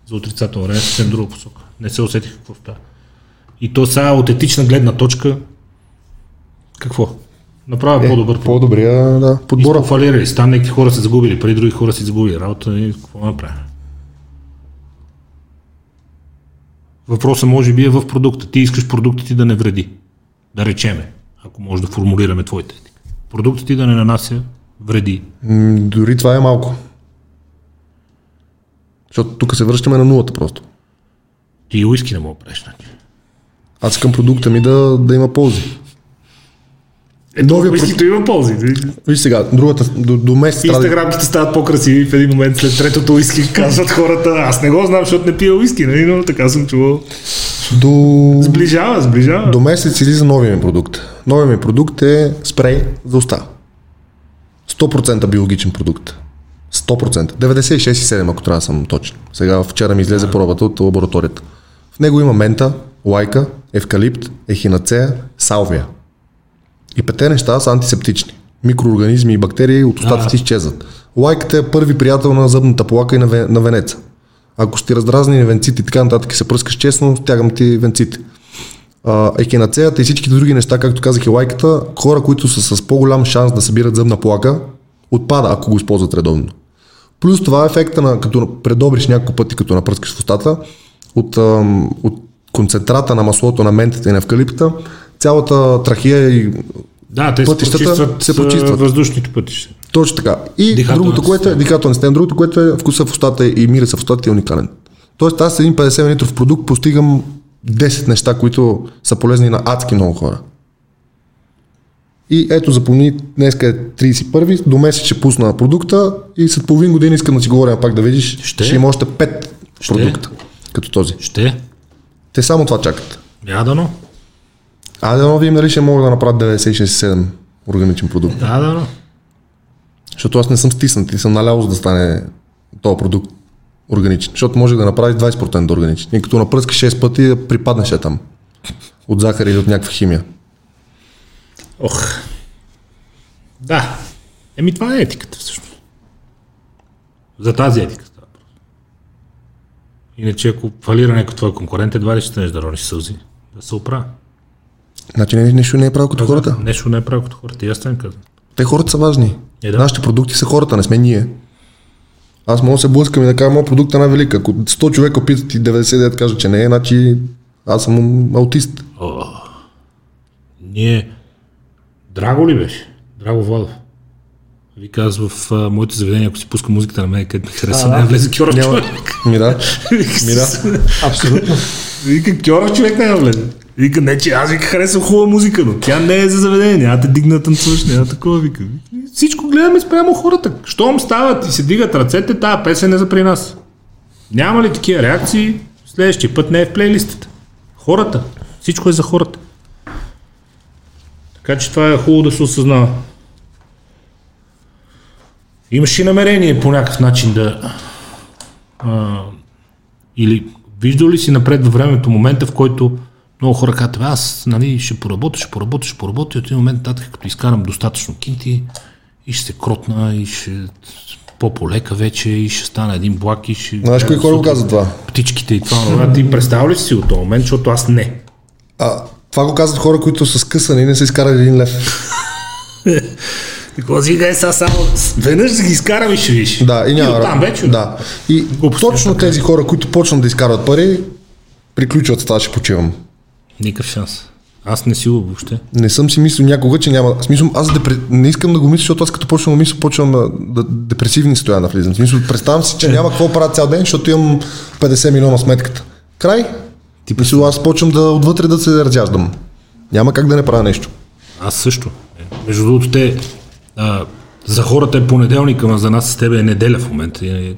За 0.08 0.16
отрицателно 0.16 0.68
време 0.68 0.80
съвсем 0.80 1.10
друга 1.10 1.30
посока. 1.30 1.62
Не 1.80 1.90
се 1.90 2.02
усетиха 2.02 2.36
какво 2.36 2.56
става. 2.56 2.78
И 3.62 3.74
то 3.74 3.86
сега 3.86 4.12
от 4.12 4.30
етична 4.30 4.64
гледна 4.64 4.92
точка 4.92 5.38
какво? 6.80 7.16
Направя 7.68 8.06
е, 8.06 8.10
по-добър 8.10 8.40
по-добрия 8.40 9.20
да, 9.20 9.40
подбора. 9.48 9.80
Изпофалирали. 9.80 10.28
Стан 10.28 10.50
някакви 10.50 10.70
хора 10.70 10.92
се 10.92 11.02
загубили, 11.02 11.40
преди 11.40 11.56
други 11.56 11.72
хора 11.72 11.94
си 11.94 12.04
загубили 12.04 12.40
работа 12.40 12.80
и 12.80 12.94
какво 12.94 13.26
направим? 13.26 13.64
Въпросът 17.08 17.50
може 17.50 17.74
би 17.74 17.86
е 17.86 17.90
в 17.90 18.08
продукта. 18.08 18.52
Ти 18.52 18.60
искаш 18.60 18.88
продуктът 18.88 19.28
ти 19.28 19.36
да 19.36 19.46
не 19.46 19.56
вреди. 19.56 19.90
Да 20.56 20.66
речеме, 20.66 21.12
ако 21.46 21.62
може 21.62 21.82
да 21.82 21.88
формулираме 21.88 22.44
твоите 22.44 22.76
етика. 22.82 23.02
Продуктът 23.30 23.68
ти 23.68 23.76
да 23.76 23.88
не 23.88 23.96
нанася 23.96 24.42
вреди. 24.82 25.22
М, 25.44 25.80
Дори 25.80 26.18
това 26.18 26.36
е 26.36 26.40
малко. 26.40 26.76
Защото 29.08 29.30
тук 29.30 29.56
се 29.56 29.64
връщаме 29.64 29.98
на 29.98 30.06
нулата 30.06 30.34
просто. 30.34 30.62
Ти 31.70 31.78
и 31.78 31.86
уиски 31.86 32.14
не 32.14 32.20
мога 32.20 32.36
да 32.36 32.40
правиш. 32.40 32.64
Значи. 32.64 32.88
Аз 33.82 33.94
искам 33.94 34.12
продукта 34.12 34.50
ми 34.50 34.62
да, 34.62 34.98
да 34.98 35.16
има 35.16 35.34
ползи. 35.34 35.80
Ето, 37.38 37.56
Новия 37.56 37.72
уискито 37.72 38.06
има 38.06 38.26
ползи. 38.26 38.56
Виж 39.08 39.20
сега, 39.20 39.44
другата, 39.54 39.84
до, 39.96 40.18
до 40.18 40.36
месец 40.36 40.62
да... 40.62 40.68
Инстаграмките 40.68 41.26
стават 41.26 41.54
по-красиви 41.54 42.06
в 42.06 42.14
един 42.14 42.30
момент 42.30 42.58
след 42.58 42.78
третото 42.78 43.14
уиски 43.14 43.54
казват 43.54 43.92
хората, 43.92 44.30
аз 44.30 44.62
не 44.62 44.70
го 44.70 44.86
знам, 44.86 45.00
защото 45.00 45.26
не 45.26 45.38
пия 45.38 45.56
уиски, 45.56 45.86
нали? 45.86 46.06
но 46.06 46.24
така 46.24 46.50
съм 46.50 46.68
чувал. 46.68 47.02
До, 47.82 48.34
Сближава, 48.42 49.02
сближава. 49.02 49.52
до 49.52 49.60
месец 49.60 50.02
излиза 50.02 50.26
новия 50.26 50.56
ми 50.56 50.62
продукт. 50.62 51.00
Новия 51.28 51.48
ми 51.48 51.60
продукт 51.60 52.02
е 52.02 52.34
спрей 52.44 52.84
за 53.06 53.18
уста. 53.18 53.44
100% 54.72 55.28
биологичен 55.28 55.72
продукт. 55.72 56.14
100%. 56.74 57.32
96,7 57.34 58.32
ако 58.32 58.44
трябва 58.44 58.58
да 58.58 58.66
съм 58.66 58.86
точен. 58.86 59.18
Сега 59.34 59.64
вчера 59.64 59.96
ми 59.96 60.02
излезе 60.02 60.32
пробата 60.32 60.66
от 60.66 60.80
лабораторията. 60.80 61.42
В 61.92 62.00
него 62.00 62.22
има 62.22 62.34
мента, 62.34 62.74
лайка, 63.06 63.46
евкалипт, 63.74 64.30
ехинацея, 64.48 65.14
салвия. 65.38 65.86
И 66.98 67.04
пете 67.04 67.30
неща 67.30 67.60
са 67.60 67.72
антисептични. 67.72 68.34
Микроорганизми 68.64 69.34
и 69.34 69.38
бактерии 69.38 69.84
от 69.84 70.00
устата 70.00 70.28
ти 70.28 70.36
изчезват. 70.36 70.86
Лайката 71.18 71.58
е 71.58 71.64
първи 71.64 71.98
приятел 71.98 72.34
на 72.34 72.48
зъбната 72.48 72.84
плака 72.84 73.16
и 73.16 73.20
на, 73.20 73.28
ве- 73.28 73.50
на 73.50 73.60
венеца. 73.60 73.98
Ако 74.58 74.78
ще 74.78 74.88
ти 74.88 74.96
раздразни 74.96 75.44
венците 75.44 75.82
и 75.82 75.86
така 75.86 76.04
нататък 76.04 76.34
се 76.34 76.48
пръскаш 76.48 76.78
честно, 76.78 77.18
стягам 77.18 77.50
ти 77.50 77.78
венците. 77.78 78.18
А, 79.04 79.32
екинацеята 79.38 80.02
и 80.02 80.04
всички 80.04 80.30
други 80.30 80.54
неща, 80.54 80.78
както 80.78 81.02
казах 81.02 81.26
и 81.26 81.30
лайката, 81.30 81.82
хора, 82.00 82.22
които 82.22 82.48
са 82.48 82.76
с 82.76 82.82
по-голям 82.82 83.26
шанс 83.26 83.54
да 83.54 83.62
събират 83.62 83.96
зъбна 83.96 84.18
плака, 84.18 84.60
отпада, 85.12 85.50
ако 85.52 85.72
го 85.72 85.78
използват 85.78 86.14
редовно. 86.14 86.48
Плюс 87.20 87.44
това 87.44 87.64
е 87.64 87.66
ефекта 87.66 88.02
на 88.02 88.20
като 88.20 88.62
предобриш 88.64 89.08
няколко 89.08 89.34
пъти, 89.34 89.56
като 89.56 89.74
напръскаш 89.74 90.16
в 90.16 90.20
устата, 90.20 90.58
от, 91.16 91.38
от 92.04 92.24
концентрата 92.52 93.16
на 93.16 93.24
маслото 93.24 93.64
на 93.64 93.72
ментата 93.72 94.10
и 94.10 94.12
на 94.12 94.18
евкалипта, 94.18 94.72
цялата 95.20 95.84
трахия 95.84 96.30
и 96.30 96.52
Да, 97.10 97.36
те 97.36 97.44
Пътищата 97.44 97.78
се 97.78 97.84
почистват, 97.86 98.24
се 98.24 98.36
почистват. 98.36 98.80
въздушните 98.80 99.30
пътища. 99.30 99.74
Точно 99.92 100.16
така. 100.16 100.36
И 100.58 100.76
Дихателна 100.76 101.04
другото, 101.04 101.24
което 101.24 101.50
е 101.50 101.56
дихателна 101.56 101.96
система, 101.96 102.14
другото, 102.14 102.36
което 102.36 102.60
е 102.62 102.78
вкуса 102.78 103.06
в 103.06 103.12
устата 103.12 103.48
и 103.48 103.68
мира 103.68 103.86
в 103.86 103.94
устата 103.94 104.30
е 104.30 104.34
уникален. 104.34 104.70
Тоест 105.18 105.42
аз 105.42 105.56
с 105.56 105.60
един 105.60 105.76
50 105.76 106.22
мл 106.24 106.36
продукт 106.36 106.66
постигам 106.66 107.24
10 107.70 108.08
неща, 108.08 108.34
които 108.34 108.88
са 109.04 109.16
полезни 109.16 109.50
на 109.50 109.62
адски 109.66 109.96
много 109.96 110.14
хора. 110.14 110.40
И 112.30 112.48
ето 112.52 112.72
запомни, 112.72 113.12
днес 113.38 113.56
е 113.56 113.78
31, 113.90 114.68
до 114.68 114.78
месец 114.78 115.06
ще 115.06 115.22
пусна 115.22 115.58
продукта 115.58 116.14
и 116.38 116.48
след 116.48 116.66
половин 116.66 116.92
година 116.92 117.16
искам 117.16 117.36
да 117.36 117.42
си 117.42 117.50
говорим 117.50 117.78
пак 117.82 117.94
да 117.94 118.02
видиш, 118.02 118.38
Ще. 118.44 118.64
ще 118.64 118.76
има 118.76 118.88
още 118.88 119.06
5 119.06 119.48
Ще. 119.80 119.94
продукта, 119.94 120.30
като 120.74 120.92
този. 120.92 121.14
Ще. 121.20 121.62
Те 122.34 122.42
само 122.42 122.66
това 122.66 122.82
чакат. 122.82 123.20
Я 123.48 123.64
дано. 123.64 123.90
А 125.02 125.16
да 125.16 125.38
видим 125.38 125.54
дали 125.54 125.70
ще 125.70 125.82
могат 125.82 126.06
да 126.06 126.10
направят 126.10 126.42
96-7 126.42 127.26
органичен 127.68 128.10
продукт. 128.10 128.40
Да, 128.40 128.60
да, 128.60 128.74
да. 128.74 128.88
Защото 130.14 130.40
аз 130.40 130.50
не 130.50 130.58
съм 130.58 130.72
стиснат 130.72 131.14
и 131.14 131.18
съм 131.18 131.34
наляво 131.34 131.62
за 131.62 131.68
да 131.68 131.76
стане 131.76 132.24
този 132.82 132.98
продукт 132.98 133.32
органичен. 133.90 134.32
Защото 134.32 134.60
може 134.60 134.76
да 134.76 134.86
направиш 134.86 135.16
20% 135.16 135.72
органичен. 135.72 136.10
И 136.14 136.22
като 136.22 136.38
напръскаш 136.38 136.80
6 136.80 137.00
пъти 137.00 137.28
да 137.28 137.48
припаднеш 137.48 137.92
е 137.92 137.98
там. 137.98 138.20
От 139.08 139.22
захар 139.22 139.48
или 139.48 139.58
от 139.58 139.68
някаква 139.68 139.92
химия. 139.92 140.24
Ох. 141.80 142.06
Да. 143.62 143.98
Еми 144.58 144.74
това 144.74 144.96
е 144.96 145.02
етиката 145.02 145.38
всъщност. 145.38 145.82
За 147.40 147.54
тази 147.54 147.82
етика 147.82 148.06
става. 148.06 148.28
Иначе 150.18 150.50
ако 150.50 150.72
фалира 150.82 151.14
някой 151.14 151.36
твой 151.36 151.54
конкурент, 151.54 151.96
едва 151.96 152.16
ли 152.16 152.22
ще 152.22 152.32
станеш 152.32 152.52
да 152.52 152.62
рониш 152.62 152.80
сълзи. 152.80 153.18
Да 153.56 153.62
се 153.62 153.76
оправя. 153.76 154.06
Значи 155.16 155.36
не, 155.36 155.54
нещо 155.54 155.78
не 155.78 155.86
е 155.86 155.92
право 155.94 156.10
като 156.10 156.26
хората. 156.26 156.56
Нещо 156.64 156.90
не 156.90 156.98
е 156.98 157.02
право 157.02 157.24
като 157.24 157.38
хората. 157.38 157.66
И 157.66 157.70
аз 157.70 157.78
съм 157.78 157.96
казвам. 157.96 158.22
Те 158.56 158.64
хората 158.64 158.92
са 158.92 158.98
важни. 158.98 159.36
Е, 159.64 159.72
да. 159.72 159.78
Нашите 159.78 160.02
продукти 160.02 160.34
са 160.36 160.46
хората, 160.46 160.78
не 160.78 160.84
сме 160.84 160.98
ние. 160.98 161.28
Аз 162.48 162.64
мога 162.64 162.76
да 162.76 162.82
се 162.82 162.88
блъскам 162.88 163.24
и 163.24 163.26
да 163.26 163.36
кажа, 163.36 163.52
моят 163.52 163.68
продукт 163.68 163.94
е 163.94 163.98
най-велик. 163.98 164.34
Ако 164.34 164.54
100 164.54 164.92
човека 164.92 165.26
питат 165.26 165.54
и 165.54 165.62
99 165.62 166.16
кажат, 166.18 166.40
че 166.40 166.50
не 166.50 166.64
е, 166.64 166.68
значи 166.68 167.18
аз 167.66 167.84
съм 167.84 168.26
аутист. 168.36 168.84
Ние... 170.74 171.10
Драго 172.16 172.50
ли 172.50 172.56
беше? 172.58 172.94
Драго 173.20 173.44
Владов. 173.44 173.70
Вика 174.78 175.02
аз 175.04 175.18
в 175.18 175.52
а, 175.52 175.70
моето 175.70 175.96
заведение, 175.96 176.28
ако 176.28 176.38
си 176.38 176.46
пуска 176.46 176.72
музиката 176.72 177.02
на 177.02 177.08
мен, 177.08 177.26
където 177.26 177.50
ми 177.50 177.58
хареса, 177.58 177.88
А, 177.88 177.96
не 177.96 178.02
да. 178.02 178.08
влезе 178.08 178.32
Кьоров 178.38 178.56
Няма- 178.56 178.80
човек. 178.82 179.14
Ми 179.26 179.38
да. 179.38 179.48
Ми 180.26 180.34
да. 180.34 180.48
Абсолютно. 181.04 181.56
Вика 182.06 182.38
Кьоров 182.42 182.74
човек 182.74 182.98
не 182.98 183.16
влезе. 183.16 183.44
Вика, 183.78 184.02
не, 184.02 184.18
че 184.18 184.30
аз 184.30 184.52
вика 184.52 184.66
харесвам 184.66 185.04
хубава 185.04 185.28
музика, 185.28 185.66
но 185.66 185.74
тя 185.74 186.00
не 186.00 186.16
е 186.16 186.30
за 186.30 186.38
заведение, 186.38 186.88
няма 186.88 186.98
да 186.98 187.08
дигна 187.08 187.44
танцуваш, 187.44 187.86
няма 187.86 188.06
такова, 188.06 188.40
вика. 188.40 188.64
Всичко 189.14 189.48
гледаме 189.48 189.80
спрямо 189.80 190.14
хората. 190.14 190.54
Щом 190.66 191.00
стават 191.00 191.48
и 191.48 191.52
се 191.52 191.64
дигат 191.64 191.96
ръцете, 191.96 192.40
тази 192.40 192.64
песен 192.64 192.94
е 192.94 192.98
за 192.98 193.10
при 193.10 193.24
нас. 193.24 193.58
Няма 194.32 194.64
ли 194.64 194.74
такива 194.74 195.04
реакции, 195.04 195.60
следващия 195.86 196.34
път 196.34 196.52
не 196.52 196.62
е 196.62 196.66
в 196.66 196.74
плейлистата. 196.74 197.28
Хората. 197.76 198.24
Всичко 198.62 198.90
е 198.90 198.92
за 198.92 199.04
хората. 199.04 199.40
Така 201.34 201.58
че 201.58 201.70
това 201.70 201.92
е 201.92 201.98
хубаво 201.98 202.24
да 202.24 202.32
се 202.32 202.44
осъзнава. 202.44 202.88
Имаш 205.72 206.00
и 206.00 206.04
намерение 206.04 206.60
по 206.60 206.72
някакъв 206.72 207.00
начин 207.00 207.34
да... 207.34 207.74
А, 208.80 209.22
или 210.18 210.48
виждал 210.82 211.10
ли 211.10 211.18
си 211.18 211.32
напред 211.32 211.64
във 211.64 211.74
времето 211.74 212.10
момента, 212.10 212.46
в 212.46 212.52
който 212.52 212.98
много 213.42 213.54
хора 213.54 213.72
казват, 213.72 214.00
«Бе, 214.00 214.06
аз 214.06 214.44
нали, 214.48 214.80
ще 214.80 215.00
поработя, 215.00 215.40
ще 215.40 215.52
поработя, 215.52 215.88
ще 215.88 215.98
поработя 215.98 216.38
и 216.38 216.40
от 216.40 216.46
един 216.46 216.58
момент 216.58 216.78
нататък, 216.78 217.10
като 217.12 217.28
изкарам 217.28 217.64
достатъчно 217.64 218.16
кинти 218.16 218.64
и 219.28 219.34
ще 219.34 219.46
се 219.46 219.54
кротна 219.54 220.16
и 220.16 220.26
ще 220.26 220.52
по-полека 221.40 221.96
вече 221.96 222.30
и 222.30 222.50
ще 222.50 222.66
стана 222.66 222.96
един 222.96 223.14
блак 223.14 223.50
и 223.50 223.54
ще... 223.54 223.80
Знаеш 223.80 224.04
кои 224.04 224.16
хора 224.16 224.36
го 224.36 224.42
казват 224.42 224.70
това? 224.70 224.88
Птичките 225.08 225.56
и 225.56 225.62
това. 225.62 225.82
това. 225.82 226.14
Ти 226.14 226.32
представя 226.32 226.70
ли 226.70 226.76
си 226.76 226.96
от 226.96 227.08
този 227.08 227.20
момент, 227.20 227.42
защото 227.42 227.70
аз 227.70 227.88
не. 227.88 228.14
А, 228.80 229.04
това 229.32 229.46
го 229.46 229.56
казват 229.56 229.80
хора, 229.80 230.00
които 230.00 230.26
са 230.26 230.40
скъсани 230.40 230.82
и 230.82 230.86
не 230.86 230.96
са 230.96 231.04
изкарали 231.04 231.42
един 231.42 231.58
лев. 231.58 231.70
Какво 233.76 234.02
си 234.02 234.16
гай 234.16 234.34
сега 234.34 234.52
само 234.52 234.76
веднъж 235.18 235.52
да 235.52 235.64
ги 235.64 235.72
изкарам 235.72 236.14
и 236.14 236.18
ще 236.18 236.32
видиш. 236.32 236.64
Да, 236.64 236.86
и 236.88 236.94
няма. 236.94 237.22
там 237.22 237.40
вече. 237.40 237.68
Да. 237.68 237.98
И 238.30 238.42
Глупости, 238.42 238.82
точно 238.82 239.16
тези 239.16 239.40
хора, 239.40 239.68
които 239.68 239.92
почнат 239.92 240.22
да 240.22 240.28
изкарват 240.28 240.66
пари, 240.66 241.00
приключват 241.76 242.22
с 242.22 242.26
това, 242.26 242.40
ще 242.40 242.52
почивам. 242.52 242.94
Никакъв 243.60 243.86
шанс. 243.86 244.26
Аз 244.66 244.86
не 244.86 244.96
си 244.96 245.10
въобще. 245.10 245.60
Не 245.74 245.90
съм 245.90 246.10
си 246.10 246.20
мислил 246.20 246.46
някога, 246.46 246.80
че 246.80 246.92
няма. 246.92 247.16
Смисъл, 247.22 247.52
аз 247.54 247.74
депре... 247.74 247.96
не 248.10 248.30
искам 248.30 248.54
да 248.54 248.60
го 248.60 248.68
мисля, 248.70 248.82
защото 248.82 249.04
аз 249.04 249.12
като 249.12 249.28
почвам 249.28 249.56
да 249.56 249.60
мисля, 249.60 249.78
почвам 249.80 250.12
да, 250.12 250.30
да 250.40 250.64
депресивни 250.70 251.36
състояния 251.36 251.62
да 251.62 251.74
влизам. 251.74 251.96
Смисъл, 251.96 252.20
представям 252.28 252.64
си, 252.64 252.76
че 252.80 252.90
няма 252.90 253.10
какво 253.10 253.34
правя 253.34 253.50
цял 253.52 253.68
ден, 253.68 253.80
защото 253.80 254.12
имам 254.12 254.40
50 254.80 255.12
милиона 255.12 255.38
сметката. 255.38 255.84
Край. 256.18 256.46
Ти 257.06 257.16
мисля, 257.20 257.48
аз 257.48 257.64
почвам 257.64 257.92
да 257.92 258.02
отвътре 258.02 258.48
да 258.48 258.58
се 258.58 258.86
разяждам. 258.86 259.32
Няма 259.92 260.14
как 260.14 260.28
да 260.28 260.36
не 260.36 260.46
правя 260.46 260.64
нещо. 260.64 260.90
Аз 261.42 261.56
също. 261.56 261.90
Е, 262.20 262.24
Между 262.48 262.66
другото, 262.66 262.92
те, 262.92 263.18
а, 263.76 264.06
за 264.46 264.62
хората 264.62 264.98
е 264.98 265.08
понеделник, 265.08 265.64
ама 265.64 265.78
за 265.78 265.90
нас 265.92 266.10
с 266.12 266.16
тебе 266.16 266.40
е 266.40 266.44
неделя 266.44 266.80
в 266.80 266.90
момента. 266.90 267.26
И, 267.26 267.56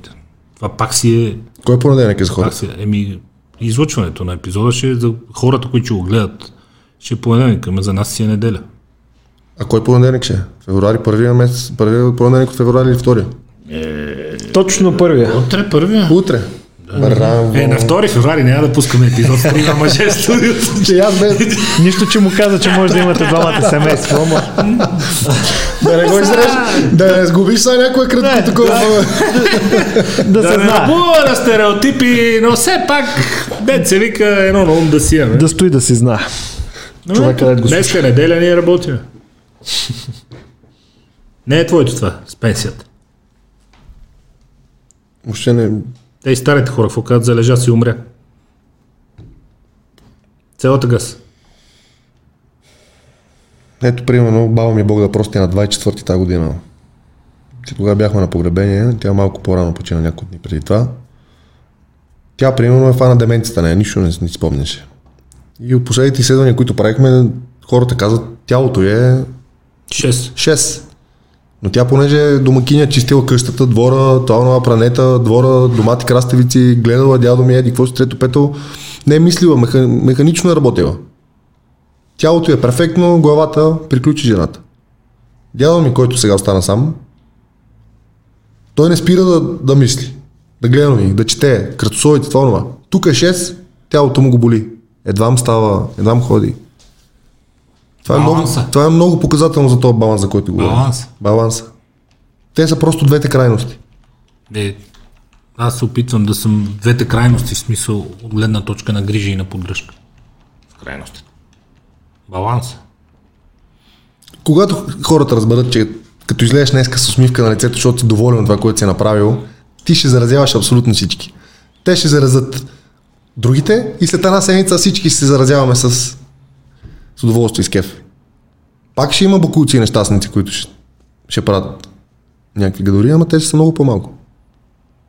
Това 0.55 0.69
пак 0.69 0.93
си 0.93 1.15
е, 1.25 1.37
Кой 1.65 1.75
е 1.75 1.79
понеделник 1.79 2.21
е 2.21 2.25
за 2.25 2.29
пак 2.29 2.35
хората? 2.35 2.55
си 2.57 2.65
е 2.65 2.83
еми, 2.83 3.19
излъчването 3.61 4.23
на 4.25 4.33
епизода 4.33 4.71
ще 4.71 4.89
е 4.89 4.95
за 4.95 5.13
хората, 5.33 5.67
които 5.71 5.85
ще 5.85 5.93
го 5.93 6.03
гледат. 6.03 6.53
Ще 6.99 7.13
е 7.13 7.17
понеделник, 7.17 7.67
ама 7.67 7.81
за 7.81 7.93
нас 7.93 8.11
си 8.13 8.23
е 8.23 8.27
неделя. 8.27 8.61
А 9.59 9.65
кой 9.65 9.83
понеделник 9.83 10.23
ще 10.23 10.33
е? 10.33 10.39
Февруари, 10.65 10.97
първия 11.03 11.33
месец, 11.33 11.71
първия 11.77 12.15
понеделник 12.15 12.49
от 12.49 12.55
февруари 12.55 12.89
или 12.89 12.97
втория? 12.97 13.25
Точно 14.53 14.97
първия. 14.97 15.37
Утре 15.37 15.69
първия. 15.69 16.07
Утре. 16.11 16.41
Браво. 16.97 17.51
Е, 17.55 17.67
на 17.67 17.79
2 17.79 18.09
февруари 18.09 18.43
няма 18.43 18.67
да 18.67 18.73
пускаме 18.73 19.07
епизод 19.07 19.39
с 19.39 19.43
трима 19.43 19.73
мъже 19.73 20.05
в 20.09 20.13
студиото. 20.13 20.83
Че 20.85 20.99
аз 20.99 21.19
бе, 21.19 21.29
Нищо, 21.83 22.05
че 22.05 22.19
му 22.19 22.31
каза, 22.37 22.59
че 22.59 22.69
може 22.69 22.93
да 22.93 22.99
имате 22.99 23.25
двамата 23.25 23.61
семейство, 23.69 24.17
ама 24.21 24.41
да 25.83 25.97
не 25.97 26.09
го 26.09 26.19
изреш, 26.19 26.51
да 26.91 27.17
не 27.17 27.25
сгубиш 27.25 27.59
сега 27.59 27.77
някое 27.77 28.07
кратко 28.07 28.35
Не, 28.35 28.43
такова. 28.43 28.69
да 30.17 30.41
Да 30.41 30.47
се 30.47 30.53
знае. 30.53 30.79
набува 30.79 31.25
на 31.29 31.35
стереотипи, 31.35 32.39
но 32.41 32.55
все 32.55 32.83
пак, 32.87 33.05
дет 33.61 33.87
се 33.87 33.99
вика 33.99 34.25
едно 34.25 34.65
на 34.65 34.71
ум 34.71 34.89
да 34.89 34.99
си 34.99 35.15
имаме. 35.15 35.35
Да 35.37 35.47
стои 35.47 35.69
да 35.69 35.81
си 35.81 35.95
знае. 35.95 36.19
човек, 37.15 37.39
където 37.39 37.61
го 37.61 37.67
Днес 37.67 37.95
е 37.95 38.01
неделя, 38.01 38.35
ние 38.35 38.57
работим. 38.57 38.97
Не 41.47 41.59
е 41.59 41.65
твоето 41.67 41.95
това, 41.95 42.15
с 42.27 42.35
пенсията. 42.35 42.85
Въобще 45.25 45.53
не, 45.53 45.69
Те 46.23 46.31
и 46.31 46.35
старите 46.35 46.71
хора, 46.71 46.87
какво 46.87 47.03
казват, 47.03 47.25
залежа 47.25 47.57
си 47.57 47.71
умря. 47.71 47.97
Цялата 50.57 50.87
газ. 50.87 51.17
Ето, 53.83 54.05
примерно, 54.05 54.47
баба 54.47 54.73
ми 54.73 54.83
Бог 54.83 54.99
да 54.99 55.11
прости 55.11 55.37
на 55.37 55.49
24 55.49 56.05
та 56.05 56.17
година. 56.17 56.55
Ти 57.67 57.75
тогава 57.75 57.95
бяхме 57.95 58.21
на 58.21 58.29
погребение, 58.29 58.97
тя 58.99 59.13
малко 59.13 59.41
по-рано 59.41 59.73
почина 59.73 60.01
няколко 60.01 60.25
дни 60.25 60.39
преди 60.39 60.59
това. 60.59 60.87
Тя, 62.37 62.55
примерно, 62.55 62.89
е 62.89 62.93
фана 62.93 63.17
деменцията, 63.17 63.61
не, 63.61 63.75
нищо 63.75 63.99
не, 63.99 64.09
не 64.21 64.27
спомняше. 64.27 64.85
И 65.61 65.75
от 65.75 65.85
последните 65.85 66.21
изследвания, 66.21 66.55
които 66.55 66.75
правихме, 66.75 67.25
хората 67.69 67.97
казват, 67.97 68.23
тялото 68.45 68.81
е 68.81 69.25
6. 69.91 70.09
6. 70.09 70.88
Но 71.63 71.69
тя, 71.69 71.85
понеже 71.85 72.17
е 72.17 72.39
домакиня, 72.39 72.89
чистила 72.89 73.25
къщата, 73.25 73.67
двора, 73.67 74.25
това 74.25 74.43
нова 74.43 74.63
пранета, 74.63 75.19
двора, 75.19 75.67
домати, 75.67 76.05
краставици, 76.05 76.75
гледала 76.75 77.17
дядо 77.17 77.43
ми, 77.43 77.55
еди, 77.55 77.69
какво 77.69 77.87
си 77.87 77.93
трето, 77.93 78.19
пето, 78.19 78.53
не 79.07 79.15
е 79.15 79.19
мислила, 79.19 79.57
меха, 79.57 79.87
механично 79.87 80.51
е 80.51 80.55
работила. 80.55 80.95
Тялото 82.17 82.51
е 82.51 82.61
перфектно, 82.61 83.21
главата 83.21 83.75
приключи 83.89 84.27
жената. 84.27 84.59
Дядо 85.55 85.81
ми, 85.81 85.93
който 85.93 86.17
сега 86.17 86.35
остана 86.35 86.61
сам, 86.61 86.93
той 88.75 88.89
не 88.89 88.97
спира 88.97 89.25
да, 89.25 89.39
да 89.39 89.75
мисли, 89.75 90.15
да 90.61 90.69
гледа 90.69 90.89
ми, 90.89 91.13
да 91.13 91.25
чете, 91.25 91.71
кръстосовите, 91.77 92.29
това, 92.29 92.45
това. 92.45 92.65
Тук 92.89 93.05
е 93.05 93.09
6, 93.09 93.55
тялото 93.89 94.21
му 94.21 94.29
го 94.29 94.37
боли. 94.37 94.67
Едвам 95.05 95.37
става, 95.37 95.87
едвам 95.97 96.21
ходи. 96.21 96.55
Това 98.09 98.17
е, 98.17 98.21
много, 98.21 98.35
Баланса. 98.35 98.67
това 98.71 98.85
е 98.85 98.89
много 98.89 99.19
показателно 99.19 99.69
за 99.69 99.79
този 99.79 99.97
баланс, 99.97 100.21
за 100.21 100.29
който 100.29 100.51
говорим. 100.51 100.71
Баланс. 100.71 101.07
Баланса. 101.21 101.65
Те 102.55 102.67
са 102.67 102.79
просто 102.79 103.05
двете 103.05 103.29
крайности. 103.29 103.79
Е, 104.55 104.75
аз 105.57 105.77
се 105.77 105.85
опитвам 105.85 106.25
да 106.25 106.35
съм 106.35 106.77
двете 106.81 107.07
крайности, 107.07 107.55
в 107.55 107.57
смисъл 107.57 108.07
от 108.23 108.33
гледна 108.33 108.61
точка 108.61 108.93
на 108.93 109.01
грижа 109.01 109.29
и 109.29 109.35
на 109.35 109.43
поддръжка. 109.43 109.95
В 110.69 110.83
крайностите. 110.83 111.23
Баланс. 112.29 112.75
Когато 114.43 114.85
хората 115.03 115.35
разберат, 115.35 115.71
че 115.71 115.89
като 116.27 116.45
излезеш 116.45 116.71
днеска 116.71 116.99
с 116.99 117.09
усмивка 117.09 117.43
на 117.43 117.51
лицето, 117.51 117.73
защото 117.73 117.99
си 117.99 118.07
доволен 118.07 118.39
от 118.39 118.45
това, 118.45 118.57
което 118.57 118.77
си 118.77 118.83
е 118.83 118.87
направил, 118.87 119.43
ти 119.85 119.95
ще 119.95 120.07
заразяваш 120.07 120.55
абсолютно 120.55 120.93
всички. 120.93 121.33
Те 121.83 121.95
ще 121.95 122.07
заразят 122.07 122.65
другите 123.37 123.93
и 124.01 124.07
след 124.07 124.25
една 124.25 124.41
седмица 124.41 124.77
всички 124.77 125.09
ще 125.09 125.19
се 125.19 125.25
заразяваме 125.25 125.75
с, 125.75 126.17
с 127.19 127.23
удоволствие 127.23 127.63
с 127.63 127.69
кеф. 127.69 128.01
Пак 128.95 129.13
ще 129.13 129.23
има 129.23 129.39
бокуци 129.39 129.77
и 129.77 129.79
нещастници, 129.79 130.29
които 130.29 130.51
ще, 130.51 130.71
ще 131.29 131.41
правят 131.41 131.89
някакви 132.55 132.83
гадори, 132.83 133.11
ама 133.11 133.27
те 133.27 133.39
са 133.39 133.57
много 133.57 133.73
по-малко. 133.73 134.13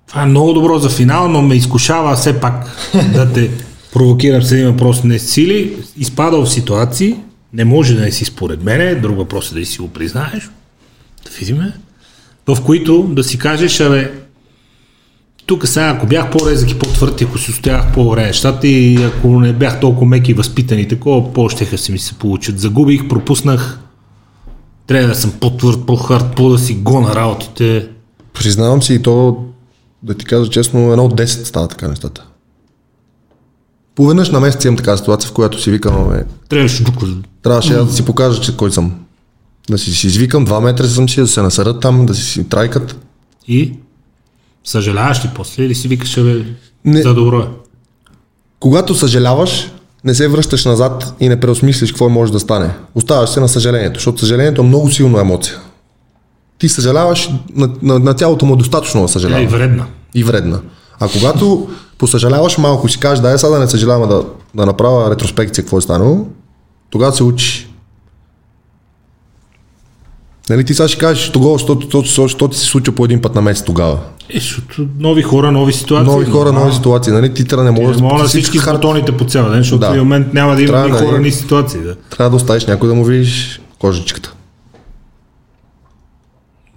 Това 0.09 0.23
е 0.23 0.27
много 0.27 0.53
добро 0.53 0.79
за 0.79 0.89
финал, 0.89 1.29
но 1.29 1.43
ме 1.43 1.55
изкушава 1.55 2.17
все 2.17 2.41
пак 2.41 2.67
да 3.13 3.33
те 3.33 3.51
провокирам 3.93 4.43
с 4.43 4.53
един 4.53 4.67
въпрос. 4.67 5.05
Не 5.05 5.19
сили 5.19 5.85
изпадал 5.97 6.45
в 6.45 6.53
ситуации, 6.53 7.17
не 7.53 7.65
може 7.65 7.95
да 7.95 8.01
не 8.01 8.11
си 8.11 8.25
според 8.25 8.63
мене, 8.63 8.95
друг 8.95 9.17
въпрос 9.17 9.53
е 9.53 9.55
да 9.55 9.67
си 9.67 9.79
го 9.79 9.89
признаеш, 9.89 10.51
да 11.25 11.31
видиме, 11.39 11.73
в 12.47 12.65
които 12.65 13.03
да 13.03 13.25
си 13.25 13.39
кажеш, 13.39 13.81
абе, 13.81 14.13
тук 15.51 15.69
сега, 15.69 15.89
ако 15.89 16.07
бях 16.07 16.31
по-резък 16.31 16.71
и 16.71 16.79
по-твърд, 16.79 17.23
ако 17.23 17.39
си 17.39 17.51
устоях 17.51 17.93
по-добре 17.95 18.27
нещата 18.27 18.67
и 18.67 19.05
ако 19.05 19.41
не 19.41 19.53
бях 19.53 19.81
толкова 19.81 20.07
меки 20.07 20.31
и 20.31 20.35
възпитани, 20.35 20.89
такова, 20.89 21.33
по-щеха 21.33 21.79
си 21.79 21.93
ми 21.93 21.99
се 21.99 22.15
получат. 22.15 22.59
Загубих, 22.59 23.09
пропуснах, 23.09 23.81
трябва 24.87 25.09
да 25.09 25.15
съм 25.15 25.33
по-твърд, 25.41 25.87
по-хард, 25.87 26.37
по-да 26.37 26.59
си 26.59 26.75
гона 26.75 27.15
работите. 27.15 27.89
Признавам 28.33 28.83
си 28.83 28.95
и 28.95 29.03
то, 29.03 29.45
да 30.03 30.15
ти 30.15 30.25
кажа 30.25 30.51
честно, 30.51 30.93
едно 30.93 31.05
от 31.05 31.15
10 31.21 31.25
става 31.25 31.69
така 31.69 31.89
нещата. 31.89 32.27
Поведнъж 33.95 34.31
на 34.31 34.41
месец 34.41 34.65
имам 34.65 34.77
така 34.77 34.97
ситуация, 34.97 35.31
в 35.31 35.33
която 35.33 35.63
си 35.63 35.71
викам, 35.71 36.15
е, 36.15 36.25
Трябваше 36.49 36.85
тук. 36.85 36.95
трябваше 37.43 37.75
да 37.75 37.93
си 37.93 38.05
покажа, 38.05 38.41
че 38.41 38.57
кой 38.57 38.73
съм. 38.73 38.95
Да 39.71 39.79
си, 39.79 39.93
си 39.93 40.07
извикам, 40.07 40.47
2 40.47 40.61
метра 40.61 40.87
съм 40.87 41.09
си, 41.09 41.21
да 41.21 41.27
се 41.27 41.43
насърят 41.43 41.81
там, 41.81 42.07
да 42.07 42.15
си, 42.15 42.23
си 42.23 42.45
трайкат. 42.45 42.97
И 43.49 43.73
съжаляваш 44.65 45.25
ли 45.25 45.31
после 45.35 45.65
или 45.65 45.75
си 45.75 45.89
викаш, 45.89 46.23
бе, 46.23 46.45
Не. 46.85 47.03
за 47.03 47.15
добро 47.15 47.39
е? 47.39 47.47
Когато 48.61 48.95
съжаляваш, 48.95 49.71
не 50.05 50.15
се 50.15 50.29
връщаш 50.29 50.65
назад 50.65 51.15
и 51.21 51.29
не 51.29 51.41
преосмислиш 51.41 51.91
какво 51.93 52.09
може 52.09 52.33
да 52.33 52.41
стане. 52.41 52.71
Оставаш 52.95 53.31
се 53.31 53.41
на 53.41 53.49
съжалението, 53.49 53.95
защото 53.95 54.21
съжалението 54.21 54.61
е 54.61 54.65
много 54.65 54.91
силна 54.91 55.21
емоция. 55.21 55.57
Ти 56.59 56.69
съжаляваш, 56.69 57.31
на, 57.55 57.71
на, 57.83 57.99
на 57.99 58.15
тялото 58.15 58.47
му 58.47 58.55
е 58.55 58.59
достатъчно 58.59 59.01
да 59.01 59.07
Тя 59.07 59.11
е 59.11 59.13
съжалява. 59.13 59.43
и 59.43 59.47
вредна. 59.47 59.87
и 60.15 60.25
вредна. 60.25 60.61
А 61.01 61.09
когато 61.09 61.69
посъжаляваш 61.99 62.59
малко 62.59 62.87
и 62.87 62.91
си 62.91 62.99
кажеш, 62.99 63.23
дай 63.23 63.39
сега 63.39 63.51
да 63.51 63.59
не 63.59 63.69
съжалявам, 63.69 64.09
да, 64.09 64.25
да 64.55 64.67
направя 64.67 65.11
ретроспекция 65.11 65.65
какво 65.65 65.79
е 65.79 65.83
станало, 65.83 66.27
тогава 66.91 67.13
се 67.13 67.25
учиш. 67.25 67.70
Нали 70.51 70.65
ти 70.65 70.75
сега 70.75 70.89
ще 70.89 70.99
кажеш 70.99 71.31
тогава, 71.33 71.53
защото, 71.53 72.01
защото, 72.01 72.49
ти 72.49 72.59
се 72.59 72.65
случва 72.67 72.95
по 72.95 73.05
един 73.05 73.23
път 73.23 73.35
на 73.35 73.41
месец 73.43 73.65
тогава. 73.65 73.99
Е, 74.29 74.41
защото 74.41 74.89
нови 74.99 75.23
хора, 75.23 75.53
нови 75.53 75.73
ситуации. 75.73 76.13
Нови 76.13 76.25
хора, 76.27 76.53
нови 76.53 76.73
ситуации. 76.73 77.13
Нали? 77.13 77.35
Ти 77.35 77.45
трябва 77.45 77.65
да 77.65 77.73
не 77.73 77.81
можеш 77.81 78.01
мога 78.01 78.23
на 78.23 78.29
си 78.29 78.39
всички 78.39 78.59
хар- 78.59 78.73
бутоните 78.73 79.17
по 79.17 79.25
цял 79.25 79.51
ден, 79.51 79.59
защото 79.59 79.81
Да. 79.81 79.93
в 79.93 79.97
момент 79.97 80.35
няма 80.35 80.55
да 80.55 80.63
има 80.63 80.69
Трябва 80.73 80.87
ни 80.87 80.93
да 80.93 80.99
хора, 80.99 81.19
ни 81.19 81.31
ситуации. 81.33 81.81
Да. 81.81 81.97
Трябва 81.97 82.31
да 82.31 82.37
оставиш 82.37 82.67
някой 82.67 82.89
да 82.89 82.95
му 82.95 83.05
видиш 83.05 83.61
кожичката. 83.79 84.35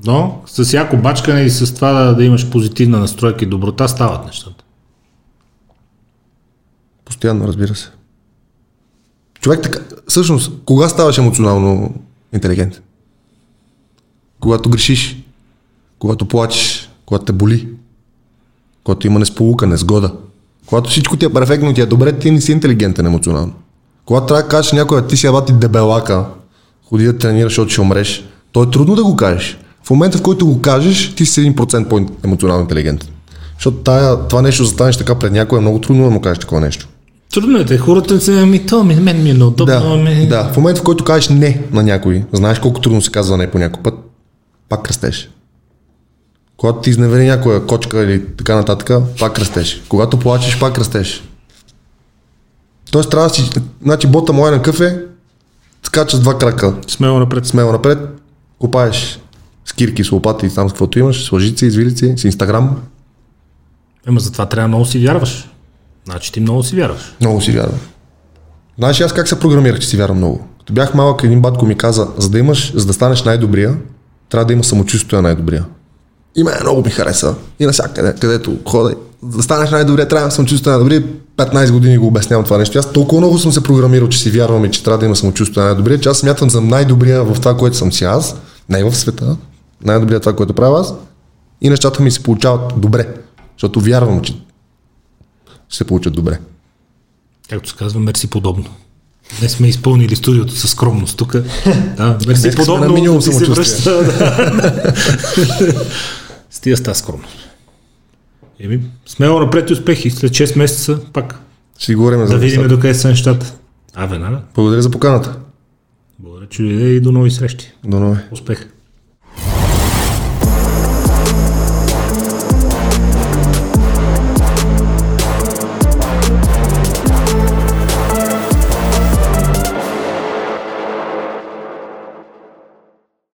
Но 0.06 0.42
с 0.46 0.64
всяко 0.64 0.98
бачкане 0.98 1.42
и 1.42 1.50
с 1.50 1.76
това 1.76 1.92
да, 1.92 2.16
да 2.16 2.24
имаш 2.24 2.50
позитивна 2.50 3.00
настройка 3.00 3.46
и 3.46 3.48
доброта 3.48 3.88
стават 3.88 4.26
нещата. 4.26 4.64
Постоянно, 7.06 7.48
разбира 7.48 7.76
се. 7.76 7.90
Човек 9.42 9.62
така, 9.62 9.80
всъщност, 10.08 10.52
кога 10.66 10.90
ставаш 10.90 11.18
емоционално 11.18 11.94
интелигентен? 12.34 12.82
Когато 14.44 14.70
грешиш, 14.70 15.18
когато 16.00 16.26
плачеш, 16.26 16.90
когато 17.06 17.26
те 17.26 17.32
боли, 17.32 17.68
когато 18.84 19.08
има 19.08 19.20
несполука, 19.20 19.68
незгода. 19.68 20.12
Когато 20.66 20.90
всичко 20.90 21.18
ти 21.18 21.26
е 21.26 21.34
перфектно 21.34 21.74
ти 21.74 21.82
е 21.82 21.86
добре, 21.86 22.20
ти 22.20 22.32
не 22.32 22.42
си 22.42 22.52
интелигентен 22.52 23.06
емоционално. 23.06 23.54
Когато 24.06 24.26
трябва 24.26 24.44
да 24.44 24.50
кажеш 24.50 24.72
някой, 24.72 25.08
ти 25.08 25.18
си 25.18 25.28
абати 25.28 25.54
дебелака, 25.54 26.26
ходи 26.90 27.06
да 27.06 27.18
тренираш, 27.18 27.52
защото 27.52 27.72
ще 27.72 27.82
умреш, 27.82 28.26
то 28.52 28.64
е 28.64 28.70
трудно 28.70 28.96
да 28.96 29.04
го 29.04 29.16
кажеш. 29.16 29.58
В 29.84 29.90
момента, 29.90 30.18
в 30.18 30.22
който 30.22 30.46
го 30.46 30.62
кажеш, 30.62 31.16
ти 31.16 31.26
си 31.26 31.42
1% 31.42 31.88
по-емоционално 31.88 32.62
интелигентен. 32.62 33.10
Защото 33.54 33.78
тая, 33.78 34.28
това 34.28 34.42
нещо 34.42 34.66
застанеш 34.66 34.98
така 34.98 35.16
пред 35.16 35.32
някой 35.32 35.58
е 35.58 35.62
много 35.62 35.80
трудно 35.80 36.04
да 36.04 36.10
му 36.10 36.22
кажеш 36.22 36.40
такова 36.40 36.62
нещо. 36.62 36.88
Трудно 37.34 37.66
е, 37.70 37.78
хората 37.78 38.22
се, 38.22 38.42
ами 38.42 38.66
то 38.66 38.84
ми, 38.84 38.96
мен 38.96 39.24
ми 39.24 39.30
е 39.30 39.34
неудобно, 39.34 39.66
Да, 39.66 39.82
ами... 39.86 40.28
да, 40.28 40.44
в 40.44 40.58
момента 40.58 40.82
в 40.82 40.84
който 40.84 41.04
кажеш 41.04 41.30
не 41.30 41.62
на 41.72 41.84
някой, 41.84 42.24
знаеш 42.34 42.60
колко 42.60 42.82
трудно 42.82 43.02
се 43.02 43.12
казва 43.12 43.38
не 43.38 43.52
по 43.52 43.60
някой 43.60 43.84
път, 43.84 43.94
пак 44.74 44.88
растеш. 44.88 45.30
Когато 46.58 46.80
ти 46.80 46.90
изневери 46.90 47.28
някоя 47.28 47.66
кочка 47.66 48.04
или 48.04 48.26
така 48.38 48.56
нататък, 48.56 49.04
пак 49.20 49.40
растеш. 49.40 49.82
Когато 49.90 50.20
плачеш, 50.20 50.60
пак 50.60 50.78
растеш. 50.78 51.24
Тоест 52.92 53.10
трябва 53.10 53.28
да 53.28 53.34
си, 53.34 53.52
значи 53.84 54.08
бота 54.08 54.34
моя 54.34 54.52
на 54.52 54.62
кафе, 54.62 55.00
скача 55.84 56.18
с 56.18 56.20
два 56.20 56.38
крака, 56.38 56.74
Смело 56.88 57.20
напред. 57.20 57.46
смело 57.46 57.72
напред, 57.72 58.00
копаеш 58.60 59.20
с 59.66 59.74
кирки, 59.74 60.04
с 60.04 60.12
лопати 60.12 60.46
и 60.46 60.50
там 60.50 60.70
с 60.70 60.72
каквото 60.72 61.00
имаш, 61.00 61.26
с 61.28 61.32
лъжици, 61.32 61.66
извилици, 61.66 62.14
с 62.18 62.24
инстаграм, 62.24 62.82
Ема 64.08 64.20
затова 64.20 64.46
трябва 64.46 64.68
много 64.68 64.86
си 64.86 65.06
вярваш. 65.06 65.50
Значи 66.06 66.32
ти 66.32 66.40
много 66.40 66.64
си 66.64 66.76
вярваш. 66.76 67.16
Много 67.22 67.42
си 67.42 67.52
вярвам. 67.52 67.80
Знаеш 68.78 69.02
аз 69.02 69.14
как 69.14 69.28
се 69.28 69.40
програмирах, 69.40 69.80
че 69.80 69.88
си 69.88 69.98
вярвам 69.98 70.18
много? 70.18 70.48
Като 70.60 70.74
бях 70.74 70.94
малък, 70.94 71.24
един 71.24 71.42
батко 71.42 71.66
ми 71.66 71.78
каза, 71.78 72.08
за 72.18 72.30
да 72.30 72.40
имаш, 72.40 72.74
за 72.76 72.86
да 72.86 72.94
станеш 72.94 73.24
най-добрия, 73.24 73.78
трябва 74.34 74.46
да 74.46 74.54
има 74.54 74.64
самочувствие 74.64 75.18
на 75.18 75.22
най-добрия. 75.22 75.66
И 76.36 76.44
мен 76.44 76.54
много 76.62 76.82
ми 76.82 76.90
хареса. 76.90 77.36
И 77.60 77.66
навсякъде, 77.66 78.16
където 78.20 78.58
хода, 78.68 78.96
да 79.24 79.44
станеш 79.44 79.72
най-добрия, 79.72 80.08
трябва 80.08 80.22
да 80.22 80.26
има 80.26 80.32
самочувствие 80.32 80.72
на 80.72 80.78
най-добрия. 80.78 81.04
15 81.38 81.72
години 81.72 81.98
го 81.98 82.08
обяснявам 82.08 82.46
това 82.46 82.58
нещо. 82.58 82.80
Аз 82.80 82.94
толкова 82.94 83.22
много 83.22 83.38
съм 83.38 83.52
се 83.52 83.64
програмирал, 83.64 84.10
че 84.10 84.20
си 84.20 84.32
вярвам 84.32 84.66
и 84.66 84.72
че 84.72 84.84
трябва 84.84 84.98
да 84.98 85.06
има 85.06 85.16
самочувствие 85.16 85.64
на 85.64 85.70
най-добрия, 85.70 86.00
че 86.00 86.10
аз 86.10 86.18
смятам 86.18 86.50
за 86.50 86.62
най-добрия 86.62 87.24
в 87.24 87.40
това, 87.40 87.58
което 87.58 87.78
съм 87.78 87.92
си 87.92 88.04
аз, 88.04 88.36
не 88.70 88.84
в 88.84 88.96
света, 88.96 89.38
най-добрия 89.86 90.20
това, 90.20 90.36
което 90.36 90.54
правя 90.54 90.80
аз. 90.80 90.94
И 91.62 91.70
нещата 91.70 92.04
ми 92.04 92.12
се 92.12 92.24
получават 92.24 92.74
добре, 92.78 93.08
защото 93.58 93.82
вярвам, 93.82 94.22
че 94.22 94.34
ще 95.70 95.78
се 95.78 95.84
получат 95.84 96.14
добре. 96.14 96.40
Както 97.50 97.70
се 97.70 97.76
казва, 97.76 98.00
мерси 98.00 98.30
подобно. 98.30 98.66
Днес 99.40 99.52
сме 99.52 99.68
изпълнили 99.68 100.16
студиото 100.16 100.56
със 100.56 100.72
скромност 100.72 101.18
тук. 101.18 101.36
Да, 101.98 102.18
мерси 102.28 102.42
Днес 102.42 102.56
подобно. 102.56 102.86
на 102.86 102.94
минимум 102.94 103.22
се 103.22 103.46
връща, 103.46 104.04
да. 104.04 104.94
С 106.52 106.60
тия 106.60 106.78
ста 106.78 106.96
скромност. 106.96 107.36
Еми, 108.60 108.80
смело 109.06 109.40
напред 109.40 109.70
и 109.70 109.74
успехи. 109.74 110.10
След 110.12 110.32
6 110.32 110.58
месеца 110.58 111.00
пак 111.14 111.40
Ще 111.78 111.96
говорим 111.96 112.20
за 112.20 112.34
да 112.34 112.38
видим 112.38 112.68
докъде 112.68 112.94
са 112.94 113.08
нещата. 113.08 113.54
А, 113.94 114.06
веднага. 114.06 114.40
Благодаря 114.56 114.82
за 114.82 114.92
поканата. 114.92 115.38
Благодаря, 116.20 116.50
че 116.50 116.64
дойде 116.64 116.86
и 116.90 117.00
до 117.02 117.12
нови 117.12 117.32
срещи. 117.32 117.72
До 117.86 118.00
нови. 118.00 118.20
Успех! 118.32 118.68